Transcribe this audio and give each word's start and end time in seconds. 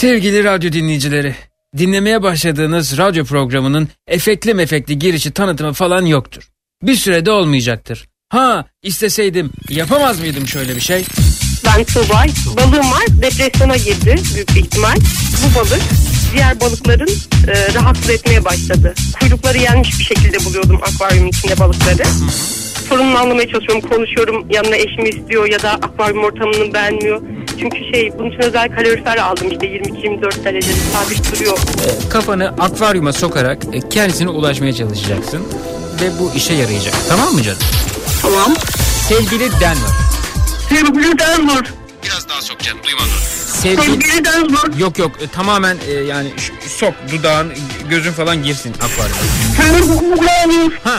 Sevgili 0.00 0.44
radyo 0.44 0.72
dinleyicileri, 0.72 1.34
dinlemeye 1.78 2.22
başladığınız 2.22 2.98
radyo 2.98 3.24
programının 3.24 3.88
efekli 4.06 4.54
mefekli 4.54 4.98
girişi 4.98 5.30
tanıtımı 5.30 5.72
falan 5.72 6.06
yoktur. 6.06 6.48
Bir 6.82 6.94
sürede 6.94 7.30
olmayacaktır. 7.30 8.08
Ha 8.28 8.64
isteseydim 8.82 9.50
yapamaz 9.68 10.20
mıydım 10.20 10.48
şöyle 10.48 10.76
bir 10.76 10.80
şey? 10.80 11.04
Ben 11.66 11.84
Tuğbay. 11.84 12.30
Balığım 12.56 12.90
var. 12.90 13.06
Depresyona 13.22 13.76
girdi 13.76 14.16
büyük 14.34 14.48
bir 14.48 14.60
ihtimal. 14.60 14.96
Bu 14.96 15.58
balık 15.58 15.82
diğer 16.34 16.60
balıkların 16.60 17.10
e, 17.48 17.74
rahatsız 17.74 18.10
etmeye 18.10 18.44
başladı. 18.44 18.94
Kuyrukları 19.20 19.58
yenmiş 19.58 19.98
bir 19.98 20.04
şekilde 20.04 20.44
buluyordum 20.44 20.80
akvaryumun 20.82 21.28
içinde 21.28 21.58
balıkları. 21.58 22.02
Sorununu 22.88 23.18
anlamaya 23.18 23.48
çalışıyorum, 23.48 23.80
konuşuyorum. 23.80 24.46
Yanına 24.50 24.76
eşimi 24.76 25.08
istiyor 25.08 25.46
ya 25.46 25.62
da 25.62 25.70
akvaryum 25.70 26.24
ortamını 26.24 26.74
beğenmiyor. 26.74 27.22
Çünkü 27.60 27.78
şey 27.92 28.18
bunun 28.18 28.30
için 28.30 28.42
özel 28.42 28.68
kalorifer 28.68 29.16
aldım 29.16 29.48
işte 29.50 29.66
22-24 29.66 30.44
derecede 30.44 30.72
sabit 30.92 31.32
duruyor. 31.32 31.58
E, 31.58 32.08
kafanı 32.08 32.48
akvaryuma 32.58 33.12
sokarak 33.12 33.58
e, 33.72 33.88
kendisine 33.88 34.28
ulaşmaya 34.28 34.72
çalışacaksın. 34.72 35.42
Ve 36.00 36.18
bu 36.18 36.32
işe 36.36 36.54
yarayacak. 36.54 36.94
Tamam 37.08 37.34
mı 37.34 37.42
canım? 37.42 37.58
Tamam. 38.22 38.54
Sevgili 39.08 39.50
Denver. 39.60 39.94
Sevgili 40.68 41.18
Denver. 41.18 41.64
Biraz 42.04 42.28
daha 42.28 42.42
sok 42.42 42.58
canım 42.60 42.78
duymadım. 42.86 43.10
Sevgili... 43.46 43.82
Sevgili 43.82 44.24
Denver. 44.24 44.78
Yok 44.78 44.98
yok 44.98 45.10
e, 45.20 45.26
tamamen 45.26 45.76
e, 45.88 45.92
yani 45.92 46.28
sok 46.78 46.94
dudağın 47.12 47.52
gözün 47.90 48.12
falan 48.12 48.42
girsin 48.42 48.74
akvaryuma. 48.74 49.20
Ha. 50.84 50.98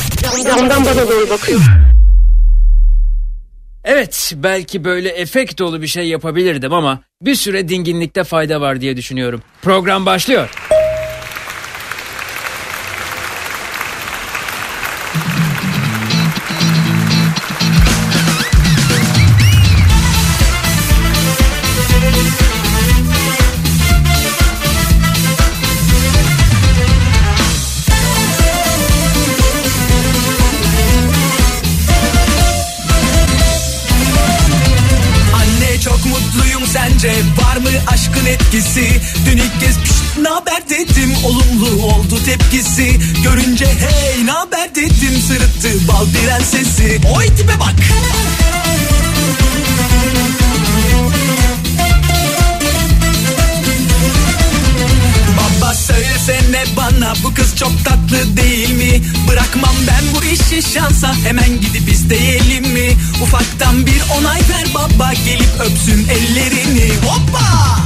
Camdan 0.21 0.85
bana 0.85 1.09
doğru 1.09 1.29
bakıyor. 1.29 1.61
Evet, 3.83 4.33
belki 4.35 4.83
böyle 4.83 5.09
efekt 5.09 5.59
dolu 5.59 5.81
bir 5.81 5.87
şey 5.87 6.07
yapabilirdim 6.07 6.73
ama 6.73 6.99
bir 7.21 7.35
süre 7.35 7.69
dinginlikte 7.69 8.23
fayda 8.23 8.61
var 8.61 8.81
diye 8.81 8.97
düşünüyorum. 8.97 9.41
Program 9.61 10.05
başlıyor. 10.05 10.49
Bal 45.87 46.05
prensesi 46.13 46.99
Oy 47.15 47.25
tipe 47.35 47.59
bak 47.59 47.75
Baba 55.37 55.73
söylesene 55.73 56.63
bana 56.77 57.13
bu 57.23 57.33
kız 57.33 57.55
çok 57.55 57.85
tatlı 57.85 58.37
değil 58.37 58.73
mi? 58.73 59.01
Bırakmam 59.27 59.75
ben 59.87 60.03
bu 60.15 60.23
işi 60.23 60.71
şansa 60.73 61.15
hemen 61.23 61.61
gidip 61.61 61.89
isteyelim 61.89 62.67
mi? 62.73 62.97
Ufaktan 63.23 63.85
bir 63.85 64.01
onay 64.19 64.39
ver 64.39 64.67
baba 64.75 65.13
gelip 65.25 65.61
öpsün 65.61 66.07
ellerini 66.07 66.91
Hoppa! 67.05 67.81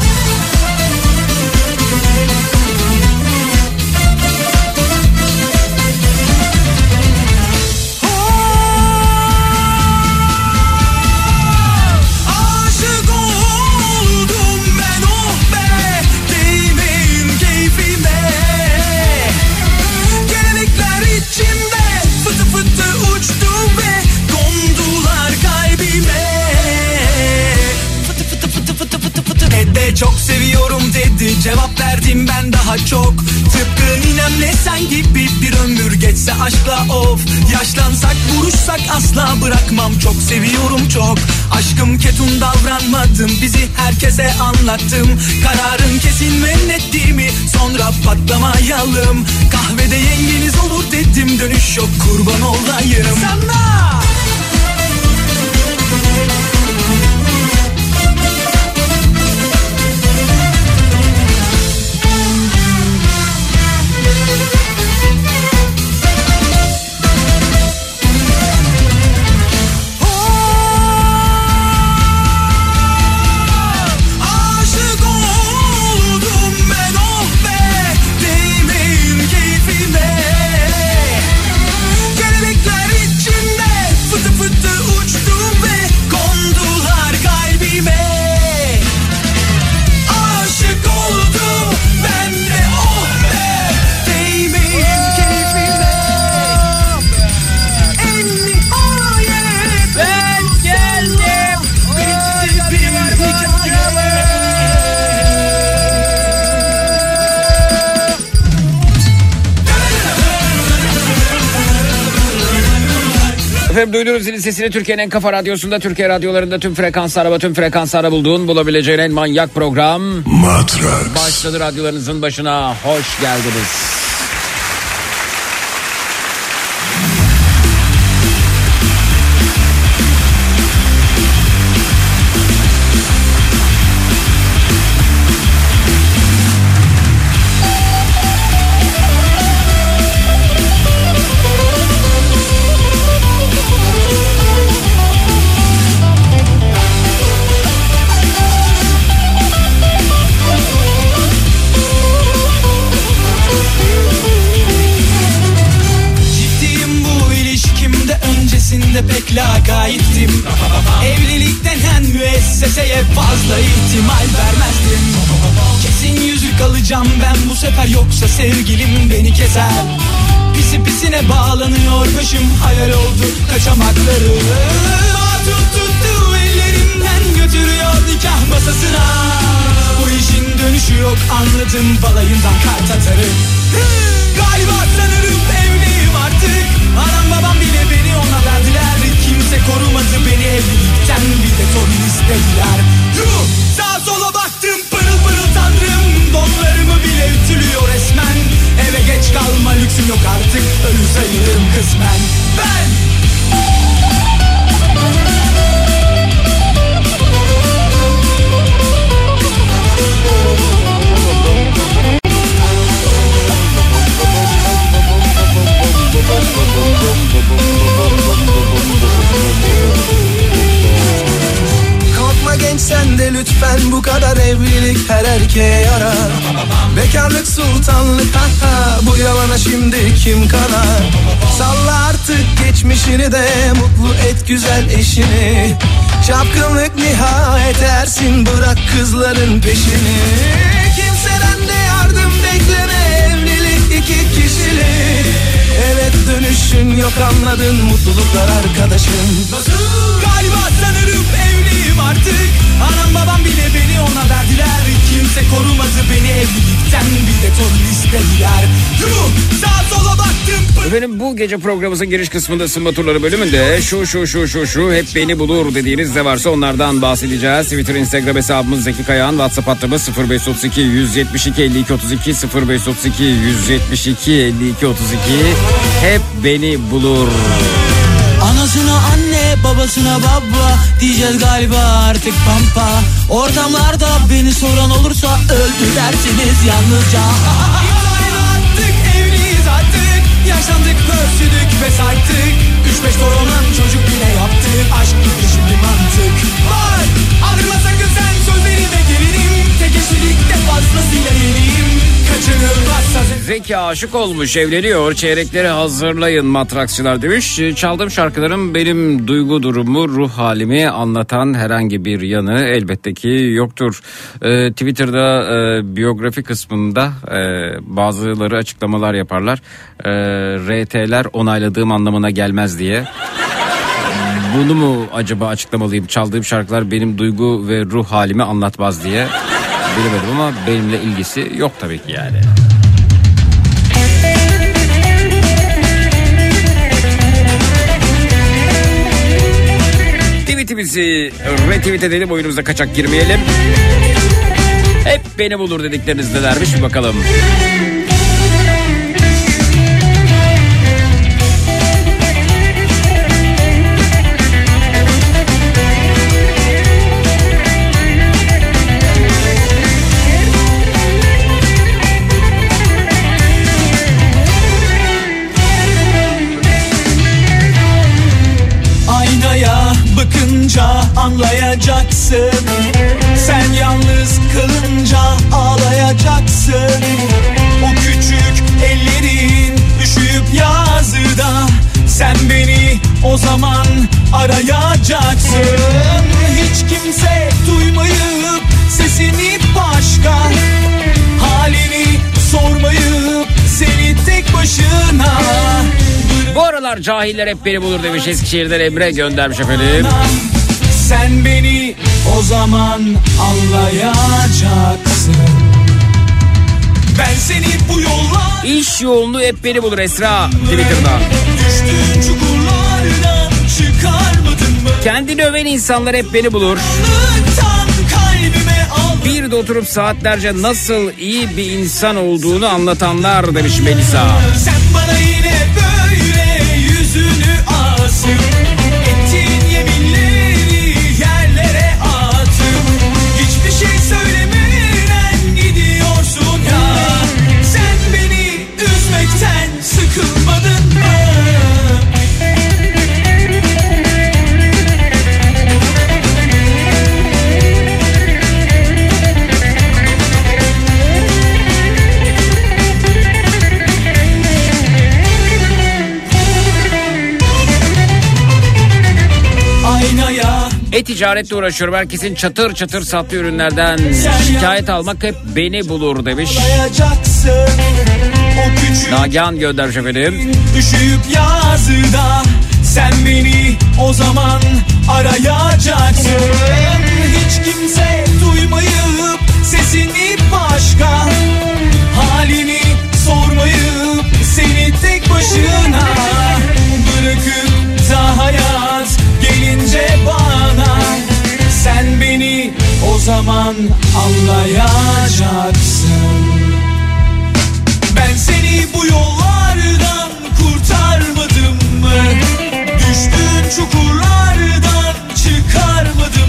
Cevap 31.46 31.80
verdim 31.80 32.28
ben 32.28 32.54
daha 32.54 32.78
çok. 32.78 33.14
Tıpkı 33.54 34.08
ninemle 34.08 34.54
sen 34.64 34.90
gibi 34.90 35.28
Bir 35.42 35.54
ömür 35.54 35.94
geçse 35.94 36.34
aşkla 36.34 36.96
of. 36.96 37.22
Yaşlansak 37.54 38.16
vuruşsak 38.36 38.80
asla 38.92 39.36
bırakmam. 39.42 40.00
Çok 40.00 40.16
seviyorum 40.16 40.90
çok. 40.90 41.18
Aşkım 41.52 41.98
ketum 41.98 42.42
davranmadım. 42.42 43.32
Bizi 43.42 43.68
herkese 43.76 44.34
anlattım. 44.34 45.22
Kararın 45.44 46.00
kesin 46.00 46.44
ve 46.44 46.68
netti 46.68 47.14
mi? 47.14 47.30
Sonra 47.58 47.92
patlamayalım. 48.06 49.26
Kahvede 49.52 49.96
yengeniz 49.96 50.60
olur 50.60 50.84
dedim. 50.92 51.40
Dönüş 51.40 51.78
yok 51.78 51.90
kurban 52.04 52.42
olayım. 52.42 53.18
Sana 53.22 53.76
Efendim 113.76 113.94
duydunuz 113.94 114.24
zilin 114.24 114.38
sesini 114.38 114.70
Türkiye'nin 114.70 115.04
en 115.04 115.10
kafa 115.10 115.34
radyosunda, 115.34 115.80
Türkiye 115.80 116.10
radyolarında 116.10 116.60
tüm 116.60 116.76
frekanslara, 116.76 117.40
tüm 117.40 117.54
frekanslara 117.54 118.12
bulduğun 118.12 118.48
bulabileceğin 118.48 119.00
en 119.00 119.12
manyak 119.12 119.54
program. 119.54 120.02
Matrax. 120.26 121.16
Başladı 121.26 121.60
radyolarınızın 121.60 122.22
başına. 122.22 122.76
Hoş 122.84 123.22
geldiniz. 123.22 123.95
Gece 261.38 261.58
programımızın 261.58 262.10
giriş 262.10 262.30
kısmında 262.30 262.64
ısınma 262.64 262.92
turları 262.92 263.24
bölümünde 263.24 263.82
şu 263.82 264.06
şu 264.06 264.28
şu 264.28 264.48
şu 264.48 264.68
şu 264.68 264.94
hep 264.94 265.06
beni 265.16 265.40
bulur 265.40 265.76
dediğiniz 265.76 266.16
ne 266.16 266.26
varsa 266.26 266.50
onlardan 266.50 267.02
bahsedeceğiz. 267.02 267.68
Twitter, 267.70 267.96
Instagram 267.96 268.36
hesabımız 268.36 268.84
Zeki 268.84 269.04
Kayağan, 269.04 269.32
WhatsApp 269.32 269.68
hattımız 269.68 270.10
0532 270.18 270.82
172 270.82 271.64
52 271.64 271.94
32 271.94 272.34
0532 272.68 273.24
172 273.24 274.32
52 274.34 274.88
32 274.88 275.18
hep 276.02 276.22
beni 276.44 276.92
bulur. 276.92 277.28
Anasına 278.44 278.94
anne 278.94 279.64
babasına 279.64 280.18
baba 280.18 280.78
Diyeceğiz 281.00 281.38
galiba 281.38 281.78
artık 282.10 282.34
pampa 282.46 282.90
Ortamlarda 283.30 284.10
beni 284.32 284.52
soran 284.52 284.92
olursa 284.92 285.40
Öldü 285.52 285.96
dersiniz 285.96 286.66
yalnızca 286.68 287.20
artık 290.66 290.76
Yaşlandık 290.76 290.98
pörsüdük 291.08 291.82
ve 291.82 291.92
saytık 291.92 292.56
Üç 292.90 293.04
beş 293.06 293.16
torunan 293.16 293.66
çocuk 293.78 294.08
bile 294.08 294.30
yaptık 294.40 294.86
Aşk 295.02 295.16
gibi 295.24 295.48
şimdi 295.54 295.76
mantık. 295.82 296.36
Var 296.70 297.06
aldırma 297.48 297.74
sakın 297.74 298.12
sen 298.16 298.34
sözlerime 298.46 299.02
gelinim. 299.10 299.68
Tek 299.80 299.96
eşlilikte 299.96 300.56
fazlasıyla 300.68 301.32
Kaçınılmazsa 301.32 301.65
Zeki 303.46 303.78
aşık 303.78 304.16
olmuş 304.16 304.58
evleniyor 304.58 305.14
çeyrekleri 305.14 305.68
hazırlayın 305.68 306.46
matraksçılar 306.46 307.22
demiş. 307.22 307.60
Çaldığım 307.76 308.12
şarkılarım 308.12 308.76
benim 308.76 309.28
duygu 309.28 309.64
durumu 309.64 310.10
ruh 310.10 310.32
halimi 310.32 310.90
anlatan 310.90 311.54
herhangi 311.54 312.06
bir 312.06 312.22
yanı 312.22 312.60
elbette 312.60 313.14
ki 313.14 313.50
yoktur. 313.54 314.02
Ee, 314.42 314.72
Twitter'da 314.72 315.44
e, 315.44 315.96
biyografi 315.96 316.44
kısmında 316.44 317.12
e, 317.28 317.40
bazıları 317.82 318.58
açıklamalar 318.58 319.14
yaparlar. 319.14 319.62
E, 320.06 320.12
RT'ler 320.58 321.26
onayladığım 321.34 321.92
anlamına 321.92 322.30
gelmez 322.30 322.80
diye. 322.80 323.04
Bunu 324.58 324.76
mu 324.76 325.06
acaba 325.14 325.48
açıklamalıyım? 325.48 326.06
Çaldığım 326.06 326.44
şarkılar 326.44 326.92
benim 326.92 327.18
duygu 327.18 327.68
ve 327.68 327.82
ruh 327.82 328.06
halimi 328.08 328.44
anlatmaz 328.44 329.04
diye. 329.04 329.28
Bilemedim 329.98 330.30
ama 330.32 330.54
benimle 330.68 331.02
ilgisi 331.02 331.52
yok 331.58 331.72
tabii 331.80 332.00
ki 332.00 332.12
yani. 332.12 332.38
Tweetimizi 340.48 341.32
retweet 341.70 342.04
edelim 342.04 342.32
oyunumuza 342.32 342.64
kaçak 342.64 342.96
girmeyelim. 342.96 343.40
Hep 345.04 345.22
beni 345.40 345.60
bulur 345.60 345.84
dedikleriniz 345.84 346.34
nelermiş 346.34 346.76
bir 346.78 346.82
bakalım. 346.82 347.16
Anlayacaksın 371.76 372.68
Sen 373.38 373.74
yalnız 373.74 374.40
kalınca 374.54 375.20
ağlayacaksın. 375.54 377.04
O 377.84 377.90
küçük 377.96 378.64
ellerin 378.86 379.76
üşüyüp 380.04 380.44
yazıda. 380.54 381.68
Sen 382.08 382.36
beni 382.50 383.00
o 383.24 383.38
zaman 383.38 383.86
arayacaksın. 384.34 385.66
Hiç 386.56 386.80
kimse 386.80 387.50
duymayıp 387.68 388.64
sesini 388.90 389.60
başka 389.76 390.36
Halini 391.40 392.06
sormayıp 392.52 393.48
seni 393.68 394.26
tek 394.26 394.54
başına. 394.54 395.42
Bu 396.56 396.64
aralar 396.64 396.98
cahiller 396.98 397.48
hep 397.48 397.66
beni 397.66 397.82
bulur 397.82 398.04
demiş 398.04 398.28
Eskişehir'den 398.28 398.80
Emre 398.80 399.12
göndermiş 399.12 399.60
efendim. 399.60 400.08
Sen 401.10 401.46
beni 401.46 401.96
o 402.38 402.42
zaman 402.42 403.02
anlayacaksın 403.42 405.36
Ben 407.20 407.36
seni 407.40 407.66
bu 407.90 408.02
yollar 408.02 408.64
İş 408.64 409.02
yoğunluğu 409.02 409.42
hep 409.42 409.64
beni 409.64 409.84
bulur 409.84 409.98
Esra 409.98 410.50
Twitter'da. 410.50 411.20
düştüğün 411.58 412.22
çukurlardan 412.22 413.52
çıkarmadın 413.78 414.84
mı? 414.84 414.90
Kendini 415.04 415.46
öven 415.46 415.66
insanlar 415.66 416.16
hep 416.16 416.34
beni 416.34 416.54
bulur. 416.54 416.78
Bir 419.26 419.52
de 419.52 419.56
oturup 419.56 419.88
saatlerce 419.88 420.54
nasıl 420.62 421.12
iyi 421.20 421.58
bir 421.58 421.72
insan 421.72 422.16
olduğunu 422.16 422.68
anlatanlar 422.68 423.56
demiş 423.56 423.80
Melisa. 423.80 424.28
Sen 424.66 424.74
bana 424.94 425.18
yine 425.20 425.35
E-ticaretle 460.96 461.56
uğraşıyorum. 461.56 461.96
Herkesin 461.96 462.36
çatır 462.36 462.74
çatır 462.74 463.02
sattığı 463.02 463.36
ürünlerden 463.36 464.00
şikayet 464.48 464.90
almak 464.90 465.24
hep 465.24 465.36
beni 465.56 465.90
bulur 465.90 466.26
demiş. 466.26 466.58
Nagihan 469.12 469.60
göndermiş 469.60 469.98
efendim. 469.98 470.52
Üşüyüp 470.78 471.20
yazıda 471.34 472.44
sen 472.84 473.12
beni 473.26 473.78
o 474.02 474.14
zaman 474.14 474.62
arayacaksın 475.12 476.40
Hiç 477.28 477.66
kimse 477.66 478.26
duymayıp 478.42 479.40
sesini 479.64 480.38
başka 480.52 481.10
Halini 482.16 482.82
sormayıp 483.26 484.26
seni 484.56 484.92
tek 485.02 485.30
başına 485.30 486.08
Bırakıp 487.08 488.12
da 488.12 488.44
hayat 488.44 489.08
gelince 489.42 490.08
bana 490.28 490.45
o 493.04 493.20
zaman 493.20 493.76
anlayacaksın 494.26 496.10
ben 498.16 498.36
seni 498.36 498.88
bu 498.94 499.06
yollardan 499.06 500.30
kurtarmadım 500.58 501.76
mı? 502.02 502.24
Düştüğün 502.98 503.70
çukurlardan 503.76 505.16
çıkarmadım 505.36 506.45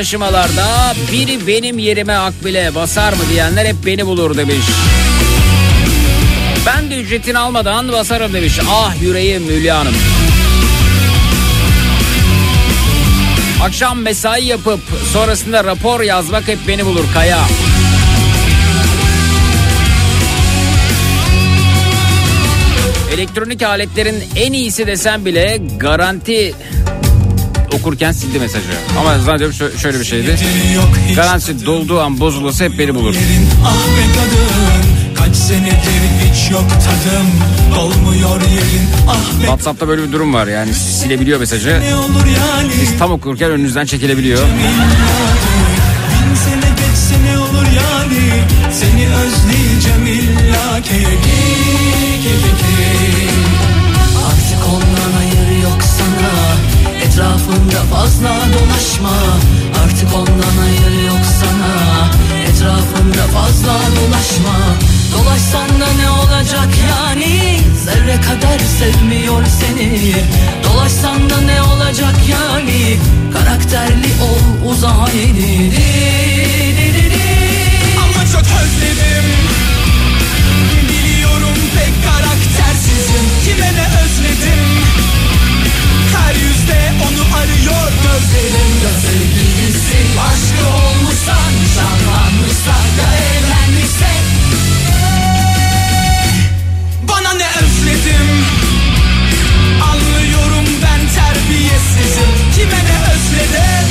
taşımalarda 0.00 0.94
biri 1.12 1.46
benim 1.46 1.78
yerime 1.78 2.12
akbile 2.12 2.74
basar 2.74 3.12
mı 3.12 3.18
diyenler 3.32 3.66
hep 3.66 3.76
beni 3.86 4.06
bulur 4.06 4.36
demiş. 4.36 4.66
Ben 6.66 6.90
de 6.90 6.96
ücretini 6.96 7.38
almadan 7.38 7.92
basarım 7.92 8.32
demiş. 8.32 8.58
Ah 8.70 9.02
yüreğim 9.02 9.48
Hülya 9.48 9.78
Hanım. 9.78 9.94
Akşam 13.62 14.00
mesai 14.00 14.44
yapıp 14.44 14.80
sonrasında 15.12 15.64
rapor 15.64 16.00
yazmak 16.00 16.48
hep 16.48 16.58
beni 16.68 16.86
bulur 16.86 17.04
Kaya. 17.14 17.38
Elektronik 23.14 23.62
aletlerin 23.62 24.24
en 24.36 24.52
iyisi 24.52 24.86
desem 24.86 25.24
bile 25.24 25.60
garanti 25.76 26.54
okurken 27.74 28.12
sildi 28.12 28.38
mesajı. 28.38 28.64
Ama 29.00 29.18
zannediyorum 29.18 29.56
şö- 29.56 29.78
şöyle 29.78 30.00
bir 30.00 30.04
şeydi. 30.04 30.36
Garanti 31.16 31.66
dolduğu 31.66 32.00
an 32.00 32.20
bozulursa 32.20 32.64
hep 32.64 32.78
beni 32.78 32.94
bulur. 32.94 33.14
Ah 33.66 33.74
be 33.96 34.02
kadın 34.14 34.90
Kaç 35.14 35.36
senedir 35.36 36.02
hiç 36.24 36.50
yok 36.50 36.64
tadım 36.70 37.26
Dolmuyor 37.76 38.40
yerin 38.40 38.86
ah 39.08 39.14
be 39.40 39.40
WhatsApp'ta 39.40 39.88
böyle 39.88 40.02
bir 40.02 40.12
durum 40.12 40.34
var 40.34 40.46
yani 40.46 40.74
silebiliyor 40.74 41.40
mesajı. 41.40 41.80
ne 41.80 41.94
olur 41.96 42.26
yani 42.26 42.72
Siz 42.72 42.98
tam 42.98 43.12
okurken 43.12 43.50
önünüzden 43.50 43.86
çekilebiliyor. 43.86 44.38
Bin 44.42 46.34
sene 46.34 46.70
geçse 46.76 47.14
ne 47.32 47.38
olur 47.38 47.66
yani 47.66 48.42
Seni 48.72 49.06
özleyeceğim 49.14 50.06
illa 50.06 50.80
ki 50.82 51.06
fazla 58.00 58.28
dolaşma. 58.28 59.16
Artık 59.84 60.08
ondan 60.14 60.56
hayır 60.60 61.06
yok 61.06 61.24
sana. 61.40 61.72
Etrafında 62.48 63.22
fazla 63.34 63.72
dolaşma. 63.72 64.56
Dolaşsan 65.12 65.80
da 65.80 65.86
ne 66.02 66.10
olacak 66.10 66.68
yani? 66.90 67.60
Zerre 67.84 68.16
kadar 68.20 68.58
sevmiyor 68.78 69.42
seni. 69.60 70.14
Dolaşsan 70.64 71.30
da 71.30 71.40
ne 71.40 71.62
olacak 71.62 72.14
yani? 72.30 72.98
Karakterli 73.32 74.12
ol 74.22 74.70
uza 74.70 74.94
yeni 75.14 75.72
gözlerim 88.30 88.70
Ya 88.84 88.90
sevgilisi 89.00 89.98
aşkı 90.28 90.66
olmuşsa 90.68 91.36
Nişanlanmışsa 91.62 92.76
ya 92.98 93.08
evlenmişse 93.30 94.10
Bana 97.08 97.32
ne 97.32 97.46
özledim? 97.46 98.44
Anlıyorum 99.90 100.66
ben 100.82 101.00
terbiyesizim. 101.16 102.32
Kime 102.54 102.80
ne 102.88 102.98
özledim? 103.12 103.86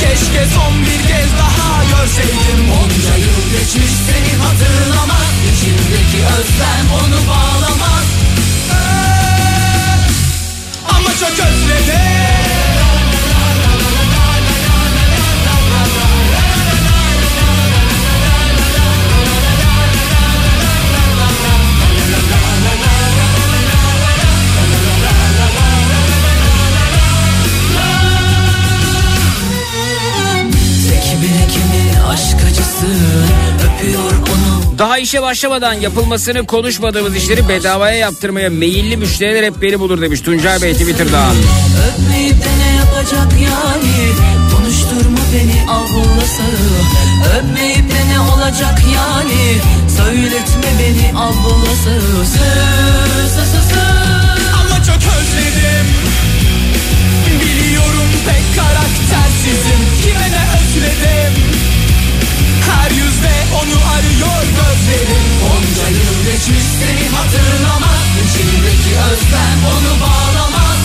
Keşke 0.00 0.46
son 0.54 0.74
bir 0.80 1.08
kez 1.08 1.30
daha 1.38 1.84
görseydim. 1.84 2.70
Onca 2.72 3.16
yıl 3.16 3.58
geçmiş 3.58 3.92
seni 4.06 4.42
hatırlamaz 4.42 5.34
İçimdeki 5.52 6.20
özlem 6.38 6.86
onu 7.04 7.28
bağlamaz 7.28 8.06
Ama 10.88 11.10
çok 11.20 11.46
özledim 11.46 12.23
Daha 34.78 34.98
işe 34.98 35.22
başlamadan 35.22 35.72
yapılmasını 35.72 36.46
konuşmadığımız 36.46 37.16
işleri 37.16 37.48
bedavaya 37.48 37.96
yaptırmaya 37.96 38.50
meyilli 38.50 38.96
müşteriler 38.96 39.44
hep 39.44 39.62
beni 39.62 39.80
bulur 39.80 40.00
demiş 40.00 40.20
Tuncay 40.20 40.62
Bey 40.62 40.72
Twitter'dan. 40.72 41.34
Öpmeyip 41.86 42.44
de 42.44 42.52
ne 42.58 42.76
yapacak 42.76 43.32
yani. 43.32 44.12
Konuşturma 44.56 45.18
beni 45.34 45.70
ablası 45.70 46.42
Öpmeyip 47.38 47.90
de 47.90 48.12
ne 48.12 48.20
olacak 48.20 48.78
yani. 48.94 49.58
Söyletme 49.96 50.70
beni 50.80 51.18
ablası 51.18 52.00
Sı 52.24 52.50
sı 53.28 53.44
sı 53.46 53.74
sı 53.74 53.80
Ama 54.60 54.84
çok 54.84 55.02
özledim. 55.18 55.86
Biliyorum 57.40 58.08
pek 58.26 58.56
karaktersizim. 58.56 59.80
Kime 60.02 60.30
ne 60.30 60.44
özledim 60.58 61.53
Her 62.70 62.90
yüzde 62.90 63.34
onu 63.54 63.76
arıyor 63.94 64.42
gözlerim 64.58 65.24
Onca 65.50 65.88
yıl 65.88 66.16
geçmiş 66.24 66.64
seni 66.80 67.08
hatırlamaz. 67.16 68.04
İçimdeki 68.24 68.92
özlem 69.12 69.58
onu 69.74 70.00
bağlamaz. 70.00 70.78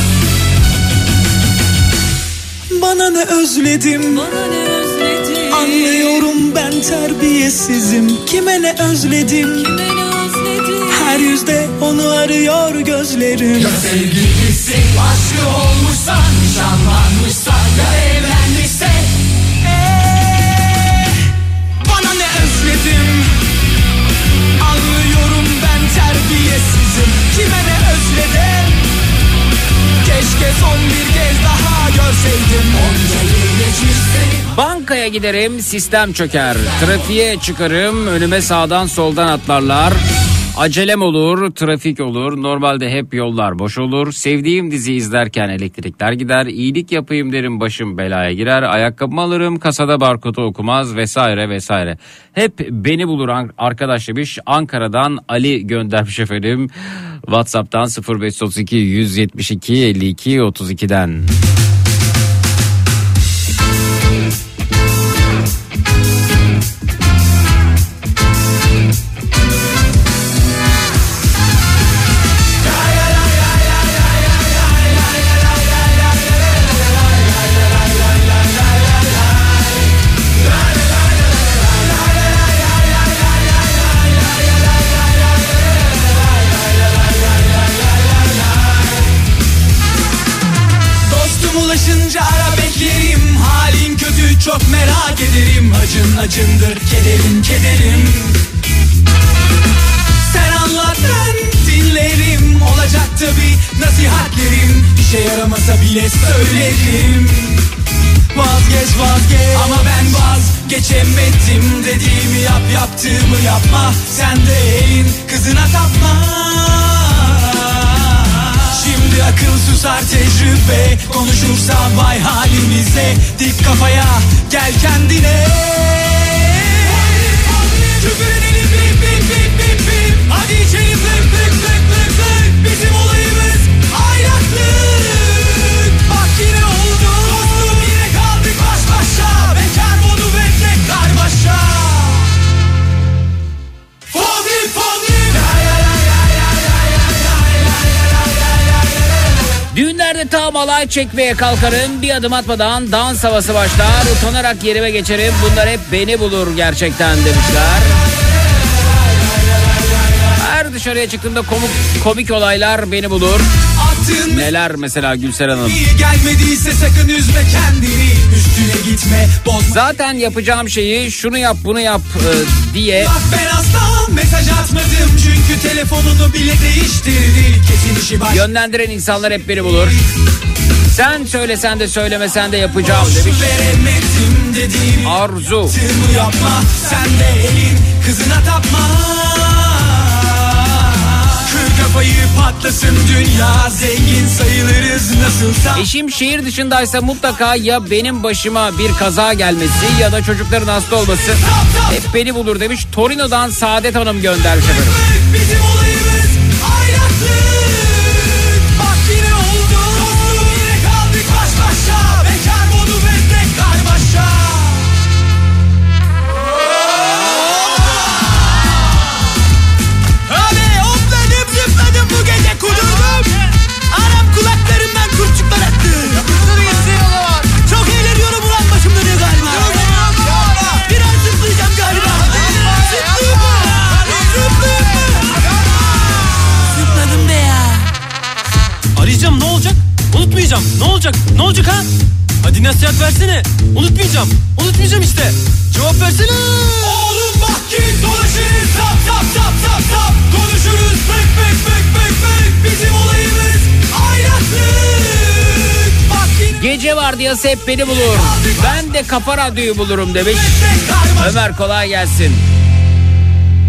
Bana 2.81 3.09
ne 3.09 3.23
özledim? 3.23 4.17
Bana 4.17 4.45
ne 4.47 4.69
özledin 4.69 5.51
Anlıyorum 5.51 6.55
ben 6.55 6.81
terbiyesizim. 6.81 8.25
Kime 8.25 8.61
ne 8.61 8.75
özledim? 8.91 9.63
Beni 9.65 10.03
özledin 10.03 10.83
Her 11.05 11.19
yüzde 11.19 11.67
onu 11.81 12.07
arıyor 12.09 12.75
gözlerim. 12.75 13.67
Sevgilisi 13.81 14.73
aşkı 15.11 15.47
olmuşsa 15.49 16.17
Nişanlanmışsa 16.43 17.51
ya 17.51 18.03
evlenmişse 18.05 18.38
ne 28.19 28.25
özledim 28.25 28.73
Keşke 30.05 30.51
son 30.61 30.79
bir 30.89 31.13
kez 31.13 31.43
daha 31.45 31.89
görseydim 31.89 32.69
Bankaya 34.57 35.07
giderim 35.07 35.59
sistem 35.59 36.13
çöker. 36.13 36.57
Trafiğe 36.79 37.37
çıkarım 37.39 38.07
önüme 38.07 38.41
sağdan 38.41 38.85
soldan 38.85 39.27
atlarlar. 39.27 39.93
Acelem 40.57 41.01
olur, 41.01 41.51
trafik 41.51 41.99
olur. 41.99 42.43
Normalde 42.43 42.89
hep 42.89 43.13
yollar 43.13 43.59
boş 43.59 43.77
olur. 43.77 44.11
Sevdiğim 44.11 44.71
dizi 44.71 44.93
izlerken 44.93 45.49
elektrikler 45.49 46.11
gider. 46.11 46.45
İyilik 46.45 46.91
yapayım 46.91 47.33
derim 47.33 47.59
başım 47.59 47.97
belaya 47.97 48.33
girer. 48.33 48.63
Ayakkabımı 48.63 49.21
alırım 49.21 49.59
kasada 49.59 50.01
barkodu 50.01 50.41
okumaz 50.41 50.95
vesaire 50.95 51.49
vesaire. 51.49 51.97
Hep 52.33 52.59
beni 52.59 53.07
bulur 53.07 53.29
arkadaş 53.57 54.07
demiş. 54.07 54.39
Ankara'dan 54.45 55.19
Ali 55.27 55.67
göndermiş 55.67 56.19
efendim. 56.19 56.69
Whatsapp'tan 57.27 57.87
0532 57.89 58.77
172 58.77 59.93
52 59.93 60.39
32'den. 60.39 61.48
Acın 95.73 96.17
acındır 96.17 96.79
kederin 96.79 97.41
kederim 97.43 98.09
Sen 100.33 100.51
anlat 100.51 100.97
ben 101.03 101.35
dinlerim. 101.71 102.61
Olacak 102.61 103.09
tabi 103.19 103.55
nasihatlerim. 103.79 104.85
İşe 105.01 105.19
yaramasa 105.19 105.81
bile 105.81 106.09
söylerim. 106.09 107.29
Vazgeç 108.35 108.89
vazgeç. 108.99 109.57
Ama 109.65 109.75
ben 109.85 110.05
vazgeçemedim. 110.13 111.83
Dediğimi 111.85 112.39
yap 112.39 112.61
yaptığımı 112.73 113.39
yapma. 113.45 113.93
Sen 114.17 114.37
de 114.37 114.77
elin 114.77 115.07
kızına 115.27 115.65
tapma 115.65 116.39
Şimdi 119.19 119.31
akıl 119.31 119.59
susar 119.71 120.01
tecrübe. 120.01 120.97
Konuşursa 121.13 121.73
vay 121.95 122.19
halimize. 122.19 123.13
Dik 123.39 123.65
kafaya 123.65 124.05
gel 124.51 124.73
kendine. 124.81 125.45
Küfür 128.01 128.48
Düğünlerde 149.79 150.27
tam 150.27 150.55
alay 150.55 150.87
çekmeye 150.87 151.33
kalkarım. 151.33 152.01
Bir 152.01 152.15
adım 152.15 152.33
atmadan 152.33 152.91
dans 152.91 153.23
havası 153.23 153.53
başlar. 153.53 154.17
Utanarak 154.17 154.63
yerime 154.63 154.91
geçerim. 154.91 155.33
Bunlar 155.43 155.69
hep 155.69 155.79
beni 155.91 156.19
bulur 156.19 156.55
gerçekten 156.55 157.17
demişler. 157.17 157.79
Her 160.51 160.73
dışarıya 160.73 161.09
çıktığımda 161.09 161.41
komik, 161.41 161.69
komik 162.03 162.31
olaylar 162.31 162.91
beni 162.91 163.09
bulur. 163.09 163.39
Neler 164.37 164.75
mesela 164.75 165.15
Gülser 165.15 165.49
Hanım? 165.49 165.71
gelmediyse 165.97 166.71
sakın 166.71 167.09
üzme 167.09 167.41
kendini 167.51 168.09
gitme 168.99 169.27
bozma 169.45 169.73
Zaten 169.73 170.13
yapacağım 170.13 170.69
şeyi 170.69 171.11
şunu 171.11 171.37
yap 171.37 171.57
bunu 171.63 171.79
yap 171.79 172.01
e, 172.15 172.73
diye 172.73 173.05
Bak 173.05 173.21
ben 173.31 173.55
asla 173.55 174.13
mesaj 174.13 174.47
atmadım 174.49 175.17
Çünkü 175.23 175.61
telefonunu 175.61 176.33
bile 176.33 176.53
değiştirdi 176.61 177.61
Kesin 177.67 178.01
işi 178.01 178.21
baş 178.21 178.35
yönlendiren 178.35 178.89
insanlar 178.89 179.33
hep 179.33 179.47
beni 179.47 179.63
bulur. 179.63 179.87
Sen 180.95 181.25
söylesen 181.25 181.79
de 181.79 181.87
söylemesen 181.87 182.51
de 182.51 182.57
yapacağım 182.57 183.07
demiş. 183.15 183.41
veremedim 183.41 184.55
dediğimi 184.55 185.09
Arzu. 185.09 185.69
Yapma 186.15 186.61
sen 186.89 187.19
de 187.19 187.47
elin 187.47 187.77
kızına 188.05 188.43
tapma 188.45 188.79
kafayı 191.99 192.13
patlasın 192.39 192.95
dünya 193.07 193.69
Zengin 193.69 194.27
sayılırız 194.27 195.15
nasılsa 195.15 195.79
Eşim 195.79 196.11
şehir 196.11 196.45
dışındaysa 196.45 197.01
mutlaka 197.01 197.55
ya 197.55 197.91
benim 197.91 198.23
başıma 198.23 198.77
bir 198.77 198.93
kaza 198.93 199.33
gelmesi 199.33 200.01
ya 200.01 200.11
da 200.11 200.23
çocukların 200.23 200.67
hasta 200.67 200.95
olması 200.95 201.31
hep 201.91 202.03
beni 202.13 202.35
bulur 202.35 202.59
demiş. 202.59 202.87
Torino'dan 202.91 203.49
Saadet 203.49 203.95
Hanım 203.95 204.21
göndermiş 204.21 204.65
efendim. 204.65 204.93
Bizim 205.33 205.78
Unutmayacağım. 240.49 240.79
Ne 240.79 240.93
olacak? 240.93 241.15
Ne 241.35 241.41
olacak 241.41 241.67
ha? 241.67 241.81
Hadi 242.43 242.63
nasihat 242.63 243.01
versene. 243.01 243.43
Unutmayacağım. 243.75 244.29
Unutmayacağım 244.63 245.03
işte. 245.03 245.31
Cevap 245.73 246.01
versene. 246.01 246.27
Oğlum 246.87 247.41
bak 247.41 247.69
ki 247.69 247.83
dolaşırız 248.03 248.73
tap 248.77 249.05
tap 249.07 249.25
tap 249.35 249.53
tap 249.65 249.81
tap 249.91 250.13
Konuşuruz 250.35 250.99
pık 251.07 251.27
pık 251.35 251.65
pık 251.65 251.93
pık 251.93 252.21
pık 252.21 252.71
Bizim 252.71 252.93
olayımız 252.95 253.61
aylaklık 254.11 255.91
Bak 256.09 256.29
yine 256.41 256.73
Gece 256.75 256.95
vardiyası 256.95 257.47
hep 257.47 257.67
beni 257.67 257.87
bulur. 257.87 258.17
Ben 258.63 258.93
de 258.93 259.03
kafa 259.03 259.37
radyoyu 259.37 259.77
bulurum 259.77 260.13
demiş. 260.13 260.37
Ömer 261.29 261.57
kolay 261.57 261.87
gelsin. 261.87 262.35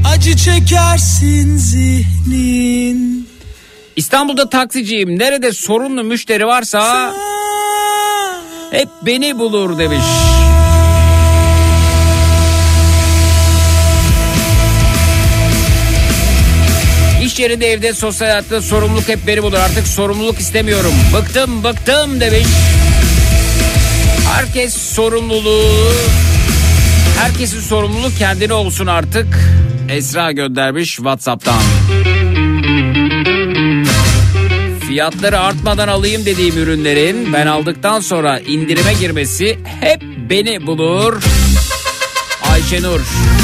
Acı 0.05 0.37
çekersin 0.37 1.57
zihnin 1.57 3.30
İstanbul'da 4.01 4.49
taksiciyim. 4.49 5.19
Nerede 5.19 5.53
sorunlu 5.53 6.05
müşteri 6.05 6.47
varsa 6.47 7.13
hep 8.71 8.89
beni 9.03 9.39
bulur 9.39 9.79
demiş. 9.79 10.05
İş 17.25 17.39
yerinde 17.39 17.67
evde 17.67 17.93
sosyal 17.93 18.29
hayatta 18.29 18.63
sorumluluk 18.63 19.09
hep 19.09 19.27
beni 19.27 19.43
bulur. 19.43 19.59
Artık 19.59 19.87
sorumluluk 19.87 20.39
istemiyorum. 20.39 20.93
Bıktım 21.15 21.65
bıktım 21.65 22.21
demiş. 22.21 22.47
Herkes 24.35 24.75
sorumluluğu 24.75 25.93
herkesin 27.19 27.61
sorumluluğu 27.61 28.11
kendine 28.19 28.53
olsun 28.53 28.87
artık. 28.87 29.27
Esra 29.89 30.33
göndermiş 30.33 30.97
Whatsapp'tan. 30.97 31.63
Fiyatları 34.91 35.41
artmadan 35.41 35.89
alayım 35.89 36.25
dediğim 36.25 36.59
ürünlerin 36.59 37.33
ben 37.33 37.47
aldıktan 37.47 38.01
sonra 38.01 38.39
indirime 38.39 38.93
girmesi 39.01 39.59
hep 39.81 40.03
beni 40.31 40.67
bulur. 40.67 41.23
Ayşenur. 42.53 43.01
Benim 43.01 43.40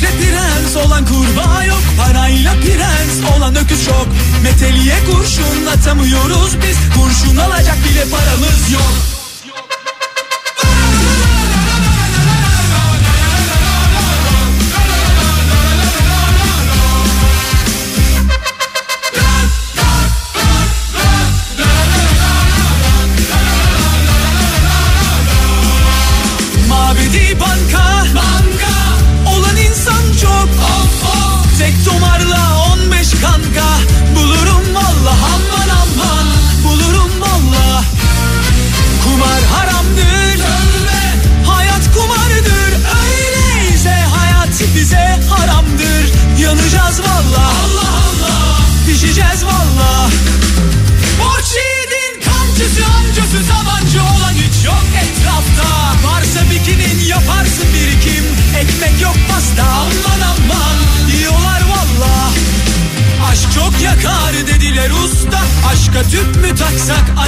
Gökle 0.00 0.16
prens 0.16 0.76
olan 0.76 1.04
kurbağa 1.04 1.64
yok. 1.64 1.82
Parayla 1.96 2.52
prens 2.52 3.36
olan 3.36 3.56
öküz 3.56 3.84
çok. 3.84 4.06
Meteliye 4.42 4.94
kurşun 5.06 5.66
atamıyoruz 5.66 6.56
biz. 6.62 6.76
Kurşun 6.96 7.36
alacak 7.36 7.76
bile 7.84 8.04
paramız 8.10 8.72
yok. 8.72 9.17